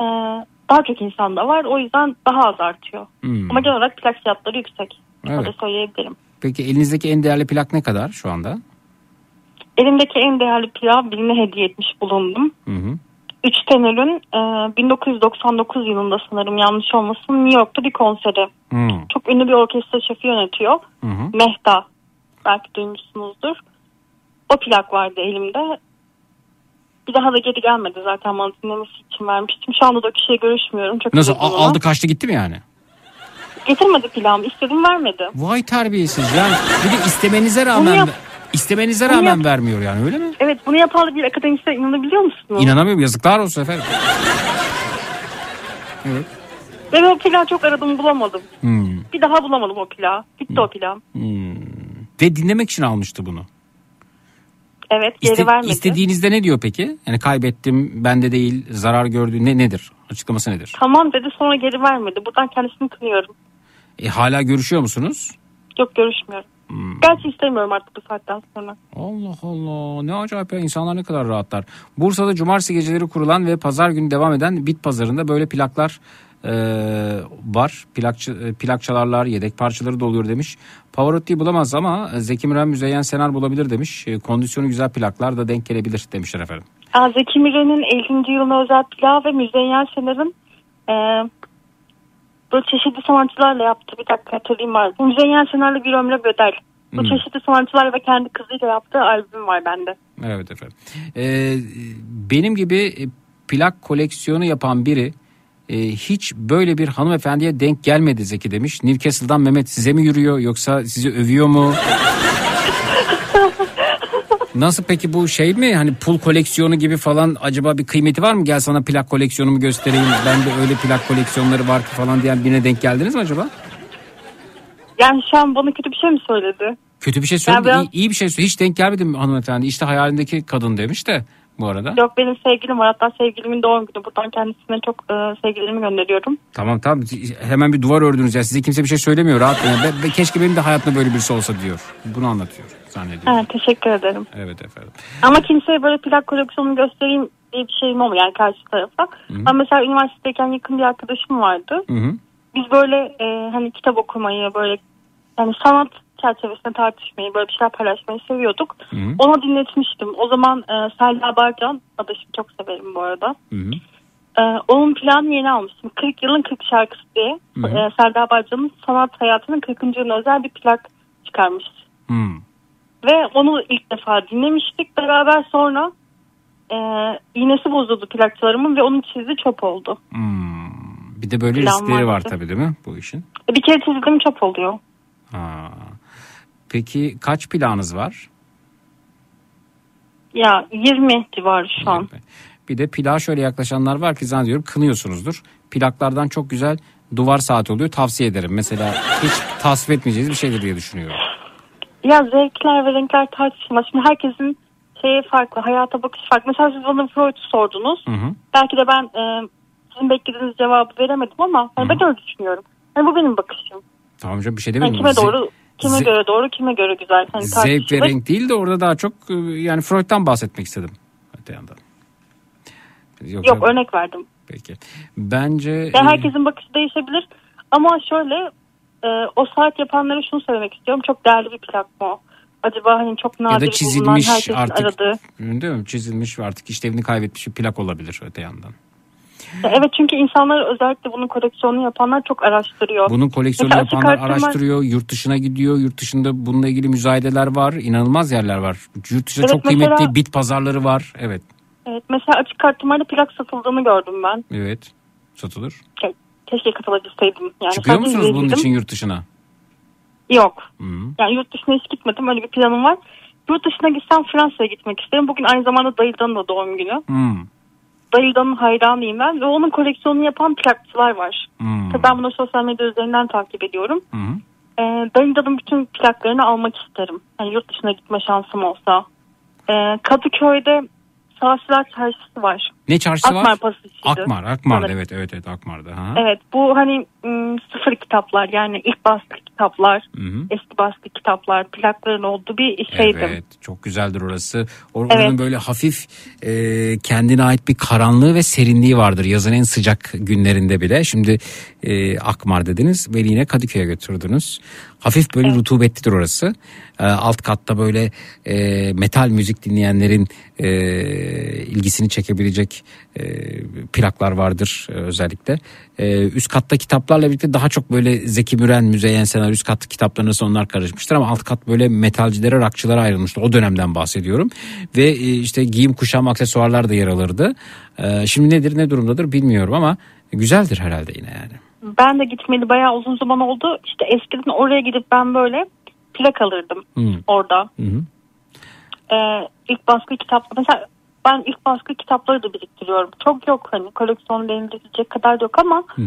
e, 0.01 0.05
daha 0.71 0.83
çok 0.87 1.03
insan 1.03 1.37
da 1.37 1.49
var. 1.49 1.65
O 1.65 1.79
yüzden 1.79 2.17
daha 2.29 2.41
az 2.41 2.61
artıyor. 2.61 3.07
Hmm. 3.21 3.51
Ama 3.51 3.61
genel 3.61 3.77
olarak 3.77 3.97
plak 3.97 4.17
fiyatları 4.23 4.57
yüksek. 4.57 5.01
Evet. 5.27 5.39
Öyle 5.39 5.53
söyleyebilirim. 5.61 6.17
Peki 6.41 6.63
elinizdeki 6.63 7.11
en 7.11 7.23
değerli 7.23 7.47
plak 7.47 7.73
ne 7.73 7.83
kadar 7.83 8.09
şu 8.09 8.31
anda? 8.31 8.59
Elimdeki 9.79 10.19
en 10.19 10.41
değerli 10.41 10.71
plak 10.71 11.11
birine 11.11 11.43
hediye 11.47 11.67
etmiş 11.67 11.87
bulundum. 12.01 12.51
Hı 12.65 12.71
hı. 12.75 12.97
3 13.45 13.55
tenorun 13.71 14.21
e, 14.71 14.77
1999 14.77 15.87
yılında 15.89 16.17
sanırım 16.31 16.59
yanlış 16.59 16.95
olmasın 16.95 17.45
New 17.45 17.59
York'ta 17.59 17.85
bir 17.85 17.91
konseri. 17.93 18.49
Hı. 18.73 18.89
Çok 19.09 19.29
ünlü 19.29 19.47
bir 19.49 19.53
orkestra 19.53 20.01
şefi 20.01 20.27
yönetiyor. 20.27 20.79
Hı 21.01 21.07
hı. 21.07 21.31
Mehta. 21.37 21.85
Belki 22.45 22.75
duymuşsunuzdur. 22.75 23.57
O 24.55 24.57
plak 24.57 24.93
vardı 24.93 25.21
elimde. 25.21 25.79
Bir 27.09 27.15
daha 27.15 27.33
da 27.33 27.39
geri 27.39 27.61
gelmedi 27.61 28.01
zaten 28.05 28.39
bana 28.39 28.53
dinlemesi 28.63 28.91
için 29.13 29.27
vermiştim. 29.27 29.75
Şu 29.81 29.87
anda 29.87 30.03
da 30.03 30.09
o 30.09 30.11
kişiye 30.11 30.37
görüşmüyorum. 30.39 30.99
Çok 30.99 31.15
Nasıl 31.15 31.33
üzüldüm 31.33 31.49
a- 31.51 31.57
ona. 31.59 31.67
aldı 31.67 31.81
kaçtı 31.81 32.07
gitti 32.07 32.27
mi 32.27 32.33
yani? 32.35 32.57
Getirmedi 33.67 34.09
plağımı. 34.09 34.47
İstedim 34.47 34.85
vermedi. 34.85 35.29
Vay 35.35 35.63
terbiyesiz 35.63 36.35
yani 36.37 36.55
bir 36.85 36.91
de 36.99 37.05
istemenize 37.07 37.61
Bunu 37.61 37.67
rağmen 37.71 37.95
yap- 37.95 38.09
istemenize 38.53 39.09
Bunu 39.09 39.17
rağmen 39.17 39.37
yap- 39.37 39.45
vermiyor 39.45 39.81
yani 39.83 40.05
öyle 40.05 40.19
mi? 40.19 40.33
Evet 40.41 40.59
bunu 40.67 40.77
yapan 40.79 41.15
bir 41.17 41.25
akademisyen 41.25 41.73
inanabiliyor 41.75 42.23
musunuz? 42.23 42.65
İnanamıyorum 42.65 43.01
yazıklar 43.03 43.39
olsun 43.39 43.63
efendim. 43.63 43.85
Evet. 46.07 46.25
Ve 46.93 47.07
o 47.09 47.19
plağı 47.19 47.47
çok 47.47 47.65
aradım 47.65 47.99
bulamadım. 47.99 48.41
Hmm. 48.61 48.87
Bir 49.13 49.21
daha 49.21 49.43
bulamadım 49.43 49.77
o 49.79 49.87
plağı. 49.89 50.25
Gitti 50.39 50.61
o 50.61 50.69
plağım. 50.71 51.03
Hmm. 51.13 51.55
Ve 52.23 52.37
dinlemek 52.37 52.71
için 52.71 52.83
almıştı 52.83 53.27
bunu. 53.27 53.41
Evet 54.91 55.21
geri 55.21 55.33
İste- 55.33 55.47
vermedi. 55.47 55.73
istediğinizde 55.73 56.31
ne 56.31 56.43
diyor 56.43 56.59
peki? 56.63 56.99
Yani 57.07 57.19
kaybettim 57.19 58.05
bende 58.05 58.33
değil 58.33 58.67
zarar 58.71 59.07
gördü 59.07 59.45
ne 59.45 59.59
nedir? 59.59 59.93
Açıklaması 60.11 60.51
nedir? 60.51 60.73
Tamam 60.81 61.13
dedi 61.13 61.29
sonra 61.39 61.57
geri 61.57 61.83
vermedi. 61.83 62.21
Buradan 62.27 62.47
kendisini 62.49 62.89
kınıyorum. 62.89 63.35
E, 63.99 64.09
hala 64.09 64.43
görüşüyor 64.43 64.83
musunuz? 64.83 65.31
Yok 65.79 65.95
görüşmüyorum. 65.95 66.49
Hmm. 66.69 67.01
Gerçi 67.01 67.29
istemiyorum 67.29 67.73
artık 67.73 67.97
bu 67.97 68.01
saatten 68.09 68.43
sonra. 68.55 68.77
Allah 68.97 69.35
Allah 69.43 70.03
ne 70.03 70.15
acayip 70.15 70.53
ya 70.53 70.59
insanlar 70.59 70.97
ne 70.97 71.03
kadar 71.03 71.29
rahatlar. 71.29 71.65
Bursa'da 71.99 72.35
cumartesi 72.35 72.75
geceleri 72.75 73.09
kurulan 73.09 73.47
ve 73.47 73.57
pazar 73.57 73.91
günü 73.91 74.11
devam 74.11 74.33
eden 74.33 74.67
bit 74.67 74.83
pazarında 74.83 75.29
böyle 75.29 75.47
plaklar 75.47 76.01
e, 76.45 76.53
var. 77.55 77.85
Plakçı, 77.95 78.33
e, 78.33 78.53
plak 78.53 78.83
çalarlar 78.83 79.27
yedek 79.27 79.59
parçaları 79.59 80.01
da 80.01 80.05
oluyor 80.05 80.29
demiş. 80.29 80.57
Pavarotti'yi 80.93 81.39
bulamaz 81.39 81.75
ama 81.75 82.11
Zeki 82.15 82.49
Müren 82.49 82.69
Müzeyyen 82.69 83.03
Senar 83.03 83.35
bulabilir 83.35 83.71
demiş. 83.71 84.09
E, 84.09 84.19
kondisyonu 84.19 84.67
güzel 84.67 84.91
plaklar 84.91 85.37
da 85.37 85.49
denk 85.49 85.67
gelebilir 85.67 86.07
demişler 86.13 86.41
efendim. 86.41 86.65
Aa, 86.93 87.09
Zeki 87.09 87.39
Müren'in 87.39 87.83
50. 88.27 88.33
yılına 88.33 88.63
özel 88.63 88.83
plağı 88.83 89.25
ve 89.25 89.33
Müzeyyen 89.33 89.87
Senar'ın 89.95 90.35
e, 90.89 90.95
böyle 92.53 92.65
çeşitli 92.71 93.03
sanatçılarla 93.07 93.65
yaptığı 93.65 93.97
bir 93.99 94.07
dakika 94.07 94.33
hatırlayayım 94.37 94.75
var. 94.75 94.93
Müzeyyen 95.01 95.47
Senar'la 95.53 95.85
bir 95.85 95.93
ömre 95.93 96.25
bedel. 96.25 96.53
Bu 96.93 97.03
Hmm. 97.03 97.09
çeşitli 97.09 97.41
sanatçılar 97.47 97.93
ve 97.93 98.01
kendi 98.01 98.29
kızıyla 98.29 98.67
yaptığı 98.69 99.01
albüm 99.01 99.47
var 99.47 99.65
bende. 99.65 99.95
Evet 100.25 100.51
efendim. 100.51 100.77
E, 101.17 101.25
benim 102.31 102.55
gibi 102.57 102.77
e, 102.87 103.03
plak 103.49 103.83
koleksiyonu 103.83 104.45
yapan 104.45 104.87
biri 104.87 105.13
e, 105.69 105.77
hiç 105.79 106.35
böyle 106.35 106.79
bir 106.79 106.89
hanımefendiye 106.89 107.61
denk 107.61 107.85
gelmedi 107.85 108.25
Zeki 108.25 108.51
demiş. 108.51 108.83
Newcastle'dan 108.83 109.41
Mehmet 109.41 109.69
size 109.69 109.93
mi 109.93 110.03
yürüyor 110.03 110.39
yoksa 110.39 110.85
sizi 110.85 111.11
övüyor 111.11 111.47
mu? 111.47 111.73
Nasıl 114.57 114.83
peki 114.85 115.13
bu 115.13 115.29
şey 115.29 115.55
mi 115.55 115.75
hani 115.77 115.95
pul 115.95 116.19
koleksiyonu 116.19 116.75
gibi 116.75 116.97
falan 116.97 117.37
acaba 117.41 117.79
bir 117.79 117.87
kıymeti 117.87 118.23
var 118.23 118.35
mı? 118.35 118.45
Gel 118.45 118.61
sana 118.61 118.83
plak 118.83 119.11
koleksiyonumu 119.11 119.61
göstereyim. 119.61 120.05
Ben 120.27 120.39
de 120.41 120.61
öyle 120.61 120.75
plak 120.75 121.09
koleksiyonları 121.09 121.69
var 121.69 121.83
ki 121.83 121.89
falan 121.89 122.23
diyen 122.23 122.45
birine 122.45 122.65
denk 122.65 122.81
geldiniz 122.81 123.15
mi 123.15 123.21
acaba? 123.21 123.49
Yani 125.01 125.23
şu 125.31 125.37
an 125.39 125.55
bana 125.55 125.71
kötü 125.71 125.91
bir 125.91 125.97
şey 125.97 126.11
mi 126.11 126.19
söyledi? 126.29 126.77
Kötü 127.01 127.23
bir 127.23 127.27
şey 127.27 127.39
söyledi. 127.39 127.69
Ya 127.69 127.75
biraz- 127.75 127.85
iyi, 127.85 127.91
iyi 127.93 128.11
bir 128.11 128.15
şey 128.15 128.29
söyledi. 128.29 128.47
Hiç 128.47 128.61
denk 128.61 128.77
gelmedim 128.77 129.15
hanımefendi. 129.15 129.67
İşte 129.67 129.85
hayalindeki 129.85 130.43
kadın 130.47 130.77
demiş 130.77 131.07
de 131.07 131.25
bu 131.61 131.67
arada? 131.69 131.95
Yok 131.99 132.13
benim 132.17 132.37
sevgilim 132.47 132.79
var. 132.79 132.87
Hatta 132.87 133.17
sevgilimin 133.19 133.63
doğum 133.63 133.87
günü. 133.87 134.05
Buradan 134.05 134.31
kendisine 134.31 134.81
çok 134.87 135.05
e, 135.11 135.15
sevgilerimi 135.43 135.81
gönderiyorum. 135.81 136.37
Tamam 136.53 136.81
tamam 136.81 137.05
hemen 137.49 137.73
bir 137.73 137.83
duvar 137.83 138.03
ördünüz 138.03 138.35
ya 138.35 138.45
size 138.45 138.63
kimse 138.63 138.83
bir 138.83 138.89
şey 138.89 138.99
söylemiyor 138.99 139.41
rahat 139.41 139.57
olun. 139.65 139.79
Be- 139.85 140.07
be- 140.07 140.11
keşke 140.13 140.41
benim 140.41 140.57
de 140.57 140.61
hayatımda 140.61 140.99
böyle 140.99 141.11
birisi 141.11 141.33
olsa 141.33 141.55
diyor. 141.65 141.81
Bunu 142.05 142.27
anlatıyor 142.27 142.69
zannediyorum. 142.89 143.33
Ha, 143.33 143.45
teşekkür 143.49 143.91
ederim. 143.91 144.27
Evet 144.37 144.63
efendim. 144.65 144.93
Ama 145.23 145.41
kimseye 145.41 145.83
böyle 145.83 145.99
plak 145.99 146.27
koleksiyonumu 146.27 146.77
göstereyim 146.77 147.29
diye 147.53 147.67
bir 147.69 147.77
şeyim 147.81 148.01
olmuyor 148.01 148.23
yani 148.25 148.33
karşı 148.33 148.65
tarafa. 148.71 149.07
Ama 149.47 149.53
mesela 149.53 149.85
üniversitedeyken 149.85 150.47
yakın 150.47 150.79
bir 150.79 150.83
arkadaşım 150.83 151.41
vardı. 151.41 151.85
Hı 151.89 151.95
hı. 151.95 152.13
Biz 152.55 152.65
böyle 152.73 152.97
e, 152.97 153.51
hani 153.53 153.71
kitap 153.71 153.99
okumayı 153.99 154.55
böyle 154.55 154.79
yani 155.39 155.53
sanat 155.65 155.89
çerçevesinde 156.23 156.73
tartışmayı 156.73 157.35
böyle 157.35 157.49
bir 157.49 157.53
şeyler 157.53 157.73
paylaşmayı 157.73 158.21
seviyorduk. 158.29 158.77
Hı 158.91 158.97
hı. 158.97 159.15
Ona 159.19 159.43
dinletmiştim. 159.43 160.09
O 160.17 160.29
zaman 160.29 160.59
e, 160.59 160.75
Selda 160.99 161.37
Barcan 161.37 161.81
adaşım 161.99 162.31
çok 162.37 162.47
severim 162.53 162.95
bu 162.95 163.01
arada. 163.01 163.35
Hı 163.51 163.57
hı. 163.57 163.71
E, 164.39 164.43
onun 164.69 164.95
planını 164.95 165.35
yeni 165.35 165.51
almıştım. 165.51 165.91
40 165.95 166.23
yılın 166.23 166.43
40 166.43 166.65
şarkısı 166.65 167.03
diye. 167.17 167.39
Hı 167.55 167.67
hı. 167.67 167.79
E, 167.79 167.91
Selda 168.01 168.31
Barcan'ın 168.31 168.73
sanat 168.87 169.11
hayatının 169.21 169.61
40. 169.61 169.97
yılına 169.97 170.17
özel 170.17 170.43
bir 170.43 170.49
plak 170.49 170.89
çıkarmış. 171.25 171.65
Hmm. 172.07 172.37
Ve 173.05 173.27
onu 173.35 173.63
ilk 173.69 173.93
defa 173.93 174.29
dinlemiştik 174.29 174.97
beraber 174.97 175.45
sonra 175.53 175.93
e, 176.71 176.77
iğnesi 177.35 177.71
bozuldu 177.71 178.07
plakçılarımın 178.07 178.77
ve 178.77 178.83
onun 178.83 179.01
çizdiği 179.01 179.37
çöp 179.37 179.65
oldu. 179.65 179.99
Bir 181.17 181.31
de 181.31 181.41
böyle 181.41 181.61
Plan 181.61 181.73
riskleri 181.73 182.07
var 182.07 182.21
tabii 182.21 182.49
değil 182.49 182.61
mi 182.61 182.77
bu 182.87 182.99
işin? 182.99 183.25
E, 183.51 183.55
bir 183.55 183.63
kere 183.63 183.81
çizdiğim 183.81 184.19
çöp 184.19 184.43
oluyor. 184.43 184.79
Ha. 185.33 185.71
Peki 186.77 187.17
kaç 187.21 187.49
planınız 187.49 187.97
var? 187.97 188.29
Ya 190.35 190.67
20 190.73 191.27
civarı 191.37 191.67
şu 191.85 191.91
an. 191.91 192.09
Bir 192.69 192.79
de 192.79 192.87
plağa 192.87 193.19
şöyle 193.19 193.41
yaklaşanlar 193.41 193.97
var 193.97 194.15
ki 194.15 194.27
zannediyorum 194.27 194.65
kınıyorsunuzdur. 194.67 195.43
Plaklardan 195.71 196.29
çok 196.29 196.51
güzel 196.51 196.79
duvar 197.17 197.39
saati 197.39 197.73
oluyor 197.73 197.91
tavsiye 197.91 198.29
ederim. 198.29 198.51
Mesela 198.55 198.95
hiç 199.23 199.33
tasvip 199.63 199.99
etmeyeceğiniz 199.99 200.31
bir 200.31 200.37
şeydir 200.37 200.63
diye 200.63 200.77
düşünüyorum. 200.77 201.17
Ya 202.05 202.19
zevkler 202.25 202.85
ve 202.87 202.93
renkler 202.93 203.27
tartışılmaz. 203.31 203.85
Şimdi 203.91 204.05
herkesin 204.09 204.59
şeyi 205.03 205.23
farklı, 205.23 205.61
hayata 205.61 206.03
bakış 206.03 206.21
farklı. 206.31 206.53
Mesela 206.59 206.71
siz 206.71 206.85
bana 206.85 207.07
Freud'u 207.07 207.41
sordunuz. 207.51 208.01
Hı 208.07 208.13
hı. 208.13 208.35
Belki 208.55 208.77
de 208.77 208.87
ben 208.89 209.21
e, 209.21 209.49
sizin 209.95 210.11
beklediğiniz 210.11 210.57
cevabı 210.57 210.91
veremedim 210.99 211.37
ama 211.39 211.71
hani 211.77 211.89
ben 211.89 212.03
öyle 212.03 212.17
düşünüyorum. 212.27 212.65
Yani 212.97 213.07
bu 213.07 213.17
benim 213.17 213.37
bakışım. 213.37 213.83
Tamam 214.19 214.41
canım 214.41 214.57
bir 214.57 214.63
şey 214.63 214.75
Yani 214.75 214.81
demedim. 214.81 214.99
kime 214.99 215.11
Ze- 215.11 215.27
doğru, 215.27 215.49
kime 215.79 215.97
ze- 215.99 216.05
göre 216.05 216.27
doğru, 216.27 216.49
kime 216.49 216.75
göre 216.75 216.95
güzel. 216.95 217.27
Hani 217.33 217.45
Zevk 217.45 217.93
ve 217.93 218.01
renk 218.01 218.29
değil 218.29 218.49
de 218.49 218.55
orada 218.55 218.81
daha 218.81 218.95
çok 218.97 219.13
e, 219.31 219.35
yani 219.61 219.81
Freud'dan 219.83 220.27
bahsetmek 220.27 220.67
istedim. 220.67 220.91
Öte 221.41 221.53
yandan. 221.53 221.77
Yoksa- 223.25 223.49
Yok 223.55 223.69
örnek 223.71 223.95
verdim. 223.95 224.27
Peki. 224.49 224.75
Bence 225.17 225.71
Yani 225.71 226.09
herkesin 226.09 226.45
bakışı 226.45 226.75
değişebilir. 226.75 227.29
Ama 227.71 227.99
şöyle 228.09 228.35
e, 229.05 229.09
o 229.37 229.47
saat 229.57 229.79
yapanlara 229.79 230.21
şunu 230.31 230.41
söylemek 230.41 230.75
istiyorum. 230.75 231.03
Çok 231.07 231.27
değerli 231.27 231.51
bir 231.53 231.59
plak 231.59 231.87
o? 232.01 232.21
Acaba 232.63 232.99
hani 232.99 233.17
çok 233.17 233.41
nadir 233.41 233.55
ya 233.55 233.61
da 233.61 233.61
bulunan 233.61 233.71
çizilmiş 233.71 234.29
herkesin 234.29 234.53
artık 234.55 234.81
aradığı. 234.87 235.13
değil 235.39 235.73
mi? 235.73 235.87
Çizilmiş 235.87 236.39
ve 236.39 236.45
artık 236.45 236.71
işlevini 236.71 237.03
kaybetmiş 237.03 237.47
bir 237.47 237.53
plak 237.53 237.79
olabilir 237.79 238.21
öte 238.25 238.41
yandan. 238.41 238.73
Evet 239.65 239.91
çünkü 239.97 240.17
insanlar 240.17 240.75
özellikle 240.75 241.13
bunun 241.13 241.27
koleksiyonunu 241.27 241.83
yapanlar 241.83 242.23
çok 242.29 242.43
araştırıyor. 242.45 243.11
Bunun 243.11 243.29
koleksiyonu 243.29 243.69
Mesela 243.75 243.85
yapanlar 243.93 244.15
arttırma- 244.19 244.45
araştırıyor, 244.47 244.83
yurt 244.83 245.09
dışına 245.11 245.37
gidiyor. 245.37 245.79
Yurt 245.79 246.01
dışında 246.01 246.47
bununla 246.47 246.69
ilgili 246.69 246.89
müzayedeler 246.89 247.57
var. 247.57 247.73
inanılmaz 247.73 248.33
yerler 248.33 248.57
var. 248.59 248.77
Yurt 249.11 249.27
dışında 249.27 249.47
Evet, 249.47 249.53
çok 249.55 249.65
kıymetli 249.65 249.91
mesela- 249.91 250.15
bit 250.15 250.33
pazarları 250.33 250.85
var. 250.85 251.13
Evet. 251.19 251.43
Evet, 251.87 252.03
mesela 252.11 252.39
açık 252.39 252.65
arttırmayla 252.65 253.05
plak 253.05 253.33
satıldığını 253.33 253.85
gördüm 253.85 254.23
ben. 254.23 254.45
Evet. 254.57 254.93
Satılır. 255.35 255.75
Ke- 256.03 256.15
Keşke 256.47 256.71
katılabilseydim. 256.71 257.53
Yani 257.63 257.73
Çıkıyor 257.73 257.99
musunuz 257.99 258.35
bunun 258.35 258.49
için 258.49 258.69
yurt 258.69 258.91
dışına? 258.91 259.23
Yok. 260.31 260.63
Hı. 260.81 260.85
Yani 261.19 261.35
yurt 261.35 261.55
dışına 261.55 261.75
hiç 261.75 261.91
gitmedim. 261.91 262.29
Öyle 262.29 262.43
bir 262.43 262.49
planım 262.49 262.85
var. 262.85 262.97
Yurt 263.51 263.67
dışına 263.67 263.89
gitsem 263.89 264.23
Fransa'ya 264.33 264.67
gitmek 264.67 265.01
isterim. 265.01 265.29
Bugün 265.29 265.45
aynı 265.45 265.63
zamanda 265.63 265.99
Dayılda'nın 265.99 266.37
da 266.37 266.49
doğum 266.49 266.77
günü. 266.79 267.03
Hmm. 267.07 267.37
Dayılda'nın 268.15 268.57
hayranıyım 268.57 269.19
ben. 269.19 269.41
Ve 269.41 269.45
onun 269.45 269.71
koleksiyonunu 269.71 270.25
yapan 270.25 270.55
plakçılar 270.55 271.11
var. 271.11 271.47
Hmm. 271.59 271.91
Tabii 271.93 272.03
ben 272.03 272.19
bunu 272.19 272.31
sosyal 272.33 272.65
medya 272.65 272.87
üzerinden 272.87 273.27
takip 273.27 273.65
ediyorum. 273.65 274.01
Hı 274.11 274.17
hı. 274.17 274.37
Ee, 274.79 275.11
Dayılda'nın 275.17 275.59
bütün 275.59 275.85
plaklarını 275.85 276.47
almak 276.47 276.77
isterim. 276.77 277.21
Yani 277.41 277.55
yurt 277.55 277.69
dışına 277.71 277.93
gitme 277.93 278.21
şansım 278.21 278.65
olsa. 278.65 279.05
Ee, 279.71 279.99
Kadıköy'de 280.03 280.83
Savaşçılar 281.41 281.85
Çarşısı 281.97 282.43
var. 282.43 282.71
Ne 282.89 282.99
çarşısı 282.99 283.29
Akmar 283.29 283.45
var? 283.45 283.57
Pasajı'ydı. 283.59 284.23
Akmar, 284.23 284.45
Akmar'da 284.45 284.93
evet 284.93 285.13
evet 285.13 285.35
evet 285.35 285.49
Akmar'da. 285.49 285.97
Ha. 285.97 286.15
Evet 286.17 286.39
bu 286.53 286.77
hani 286.77 287.07
ım, 287.25 287.59
sıfır 287.59 287.97
kitaplar 287.97 288.49
yani 288.53 288.81
ilk 288.85 289.05
baskı 289.05 289.37
kitaplar, 289.47 290.03
Hı 290.17 290.23
hı. 290.23 290.43
eski 290.51 290.79
baskı 290.79 291.09
kitaplar, 291.09 291.71
plakların 291.71 292.23
olduğu 292.23 292.59
bir 292.59 292.87
şeydim. 292.97 293.21
Evet 293.29 293.45
çok 293.61 293.83
güzeldir 293.83 294.21
orası. 294.21 294.67
Or- 294.95 295.07
Evet. 295.11 295.21
Oranın 295.21 295.39
böyle 295.39 295.57
hafif 295.57 296.07
e, 296.43 296.53
kendine 296.99 297.43
ait 297.43 297.69
bir 297.69 297.75
karanlığı 297.75 298.35
ve 298.35 298.43
serinliği 298.43 298.97
vardır. 298.97 299.25
Yazın 299.25 299.53
en 299.53 299.63
sıcak 299.63 300.11
günlerinde 300.15 300.81
bile. 300.81 301.05
Şimdi 301.05 301.39
e, 301.83 302.19
Akmar 302.19 302.67
dediniz 302.67 303.15
beni 303.15 303.29
yine 303.29 303.45
Kadıköy'e 303.47 303.85
götürdünüz. 303.85 304.61
Hafif 305.07 305.35
böyle 305.35 305.55
rutubetlidir 305.55 306.13
orası. 306.13 306.55
E, 307.01 307.05
alt 307.05 307.43
katta 307.43 307.79
böyle 307.79 308.11
e, 308.47 308.93
metal 308.93 309.29
müzik 309.29 309.65
dinleyenlerin 309.65 310.29
e, 310.59 310.69
ilgisini 311.63 312.09
çekebilecek 312.09 312.85
e, 313.17 313.23
plaklar 313.93 314.33
vardır 314.33 314.87
e, 314.91 314.93
özellikle. 314.93 315.59
E, 315.99 316.29
üst 316.29 316.49
katta 316.49 316.77
kitaplarla 316.77 317.27
birlikte 317.27 317.53
daha 317.53 317.69
çok 317.69 317.93
böyle 317.93 318.29
Zeki 318.29 318.57
Müren, 318.57 318.85
Müzeyyen 318.85 319.25
Senar 319.25 319.51
üst 319.51 319.65
katta 319.65 319.87
kitaplarına 319.89 320.31
onlar 320.43 320.69
karışmıştır 320.69 321.17
ama 321.17 321.29
alt 321.29 321.45
kat 321.45 321.69
böyle 321.69 321.89
metalcilere, 321.89 322.57
rockçılara 322.57 323.01
ayrılmıştır. 323.01 323.43
O 323.43 323.53
dönemden 323.53 323.95
bahsediyorum. 323.95 324.51
Ve 324.97 325.05
e, 325.05 325.35
işte 325.35 325.65
giyim, 325.65 325.93
kuşam, 325.93 326.29
aksesuarlar 326.29 326.89
da 326.89 326.95
yer 326.95 327.07
alırdı. 327.07 327.55
E, 327.99 328.27
şimdi 328.27 328.51
nedir, 328.51 328.77
ne 328.77 328.91
durumdadır 328.91 329.33
bilmiyorum 329.33 329.75
ama 329.75 329.97
güzeldir 330.33 330.79
herhalde 330.79 331.13
yine 331.17 331.29
yani. 331.29 331.66
Ben 331.99 332.19
de 332.19 332.25
gitmeli 332.25 332.69
bayağı 332.69 332.95
uzun 332.95 333.17
zaman 333.17 333.41
oldu. 333.41 333.79
İşte 333.85 334.05
eskiden 334.05 334.51
oraya 334.51 334.81
gidip 334.81 335.07
ben 335.13 335.35
böyle 335.35 335.67
plak 336.15 336.43
alırdım 336.43 336.85
Hı. 336.95 337.23
orada. 337.27 337.69
Hı. 337.77 338.03
Ee, 339.15 339.49
ilk 339.69 339.89
baskı 339.89 340.17
kitap 340.17 340.47
mesela 340.57 340.87
ben 341.27 341.43
ilk 341.47 341.67
baskı 341.67 341.95
kitapları 341.95 342.43
da 342.43 342.53
biriktiriyorum. 342.53 343.11
Çok 343.25 343.49
yok 343.49 343.69
hani 343.71 343.91
koleksiyon 343.91 344.49
denilecek 344.49 345.11
kadar 345.11 345.41
yok 345.41 345.59
ama 345.59 345.83
hı. 345.95 346.03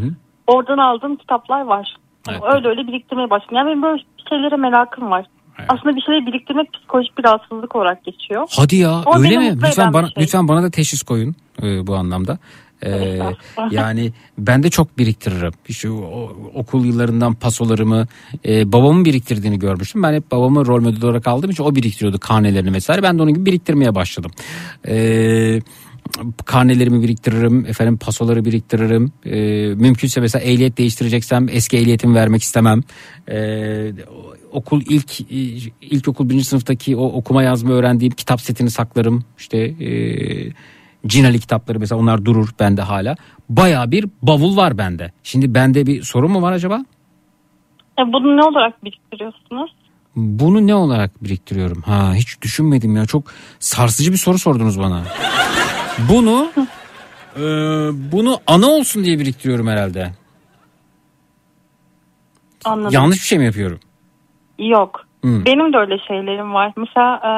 oradan 0.48 0.78
aldığım 0.78 1.16
kitaplar 1.16 1.62
var. 1.62 1.96
Evet. 2.30 2.42
öyle 2.54 2.68
öyle 2.68 2.88
biriktirmeye 2.88 3.30
başladım. 3.30 3.58
Yani 3.58 3.68
benim 3.68 3.84
böyle 3.84 4.04
şeylere 4.30 4.56
merakım 4.56 5.12
var. 5.12 5.26
Aslında 5.68 5.96
bir 5.96 6.02
şeyleri 6.02 6.26
biriktirmek 6.26 6.74
psikolojik 6.74 7.18
bir 7.18 7.24
rahatsızlık 7.24 7.76
olarak 7.76 8.04
geçiyor. 8.04 8.48
Hadi 8.58 8.76
ya 8.76 8.92
Ama 9.06 9.20
öyle 9.20 9.38
mi? 9.38 9.56
Lütfen 9.56 9.94
bana 9.94 10.08
şey. 10.08 10.24
lütfen 10.24 10.48
bana 10.48 10.64
da 10.64 10.72
teşhis 10.72 11.04
koyun 11.04 11.36
e, 11.64 11.88
bu 11.88 11.96
anlamda. 11.96 12.38
E, 12.86 13.20
yani 13.72 14.12
ben 14.38 14.64
de 14.64 14.70
çok 14.70 14.98
biriktiririm. 14.98 15.52
İşte 15.68 15.90
o- 15.90 16.52
okul 16.54 16.86
yıllarından 16.86 17.34
pasolarımı 17.34 18.08
e, 18.46 18.72
babamın 18.72 19.06
biriktirdiğini 19.06 19.60
görmüştüm. 19.60 20.04
Ben 20.04 20.14
hep 20.14 20.32
babamı 20.32 20.66
rol 20.66 20.82
model 20.82 21.04
olarak 21.04 21.28
aldığım 21.28 21.52
için 21.52 21.64
o 21.64 21.76
biriktiriyordu 21.76 22.20
karnelerini 22.20 22.74
vesaire. 22.74 23.04
Ben 23.04 23.18
de 23.18 23.22
onun 23.22 23.34
gibi 23.34 23.46
biriktirmeye 23.46 23.96
başladım. 23.96 24.32
E, 24.88 25.62
karnelerimi 26.46 27.04
biriktiririm, 27.04 27.66
efendim 27.66 27.98
pasoları 27.98 28.46
biriktiririm. 28.46 29.12
E, 29.26 29.40
mümkünse 29.76 30.22
mesela 30.22 30.46
ehliyet 30.46 30.78
değiştireceksem 30.78 31.48
eski 31.52 31.78
ehliyetimi 31.78 32.16
vermek 32.16 32.44
istemem. 32.44 32.82
E, 33.32 33.38
okul 34.52 34.82
ilk 34.90 35.22
ilkokul 35.82 36.30
birinci 36.30 36.46
sınıftaki 36.46 36.96
o 36.96 37.06
okuma 37.06 37.44
yazma 37.44 37.72
öğrendiğim 37.74 38.14
kitap 38.14 38.42
setini 38.42 38.72
saklarım. 38.72 39.24
İşte 39.40 39.58
e, 39.58 39.90
Cinali 41.08 41.40
kitapları 41.40 41.80
mesela 41.80 42.02
onlar 42.02 42.26
durur 42.26 42.50
bende 42.60 42.82
hala. 42.82 43.16
Baya 43.50 43.92
bir 43.92 44.06
bavul 44.22 44.58
var 44.58 44.78
bende. 44.78 45.12
Şimdi 45.24 45.54
bende 45.54 45.86
bir 45.86 46.04
sorun 46.04 46.32
mu 46.32 46.42
var 46.42 46.52
acaba? 46.52 46.86
E, 48.00 48.14
bunu 48.14 48.38
ne 48.38 48.44
olarak 48.44 48.84
biriktiriyorsunuz? 48.84 49.72
Bunu 50.16 50.68
ne 50.68 50.76
olarak 50.76 51.24
biriktiriyorum? 51.24 51.82
Ha 51.82 52.14
hiç 52.14 52.42
düşünmedim 52.42 52.96
ya. 52.96 53.06
Çok 53.06 53.24
sarsıcı 53.60 54.12
bir 54.12 54.18
soru 54.18 54.40
sordunuz 54.40 54.80
bana. 54.80 55.04
Bunu 56.10 56.52
e, 57.36 57.42
bunu 58.12 58.38
ana 58.48 58.68
olsun 58.68 59.04
diye 59.04 59.20
biriktiriyorum 59.20 59.68
herhalde. 59.68 60.12
Anladım. 62.66 62.92
Yanlış 62.94 63.18
bir 63.18 63.26
şey 63.26 63.40
mi 63.40 63.46
yapıyorum? 63.46 63.80
Yok. 64.60 65.06
Hı. 65.26 65.46
Benim 65.46 65.74
de 65.74 65.78
öyle 65.78 65.98
şeylerim 66.08 66.54
var. 66.54 66.74
Mesela 66.78 67.16
e, 67.16 67.32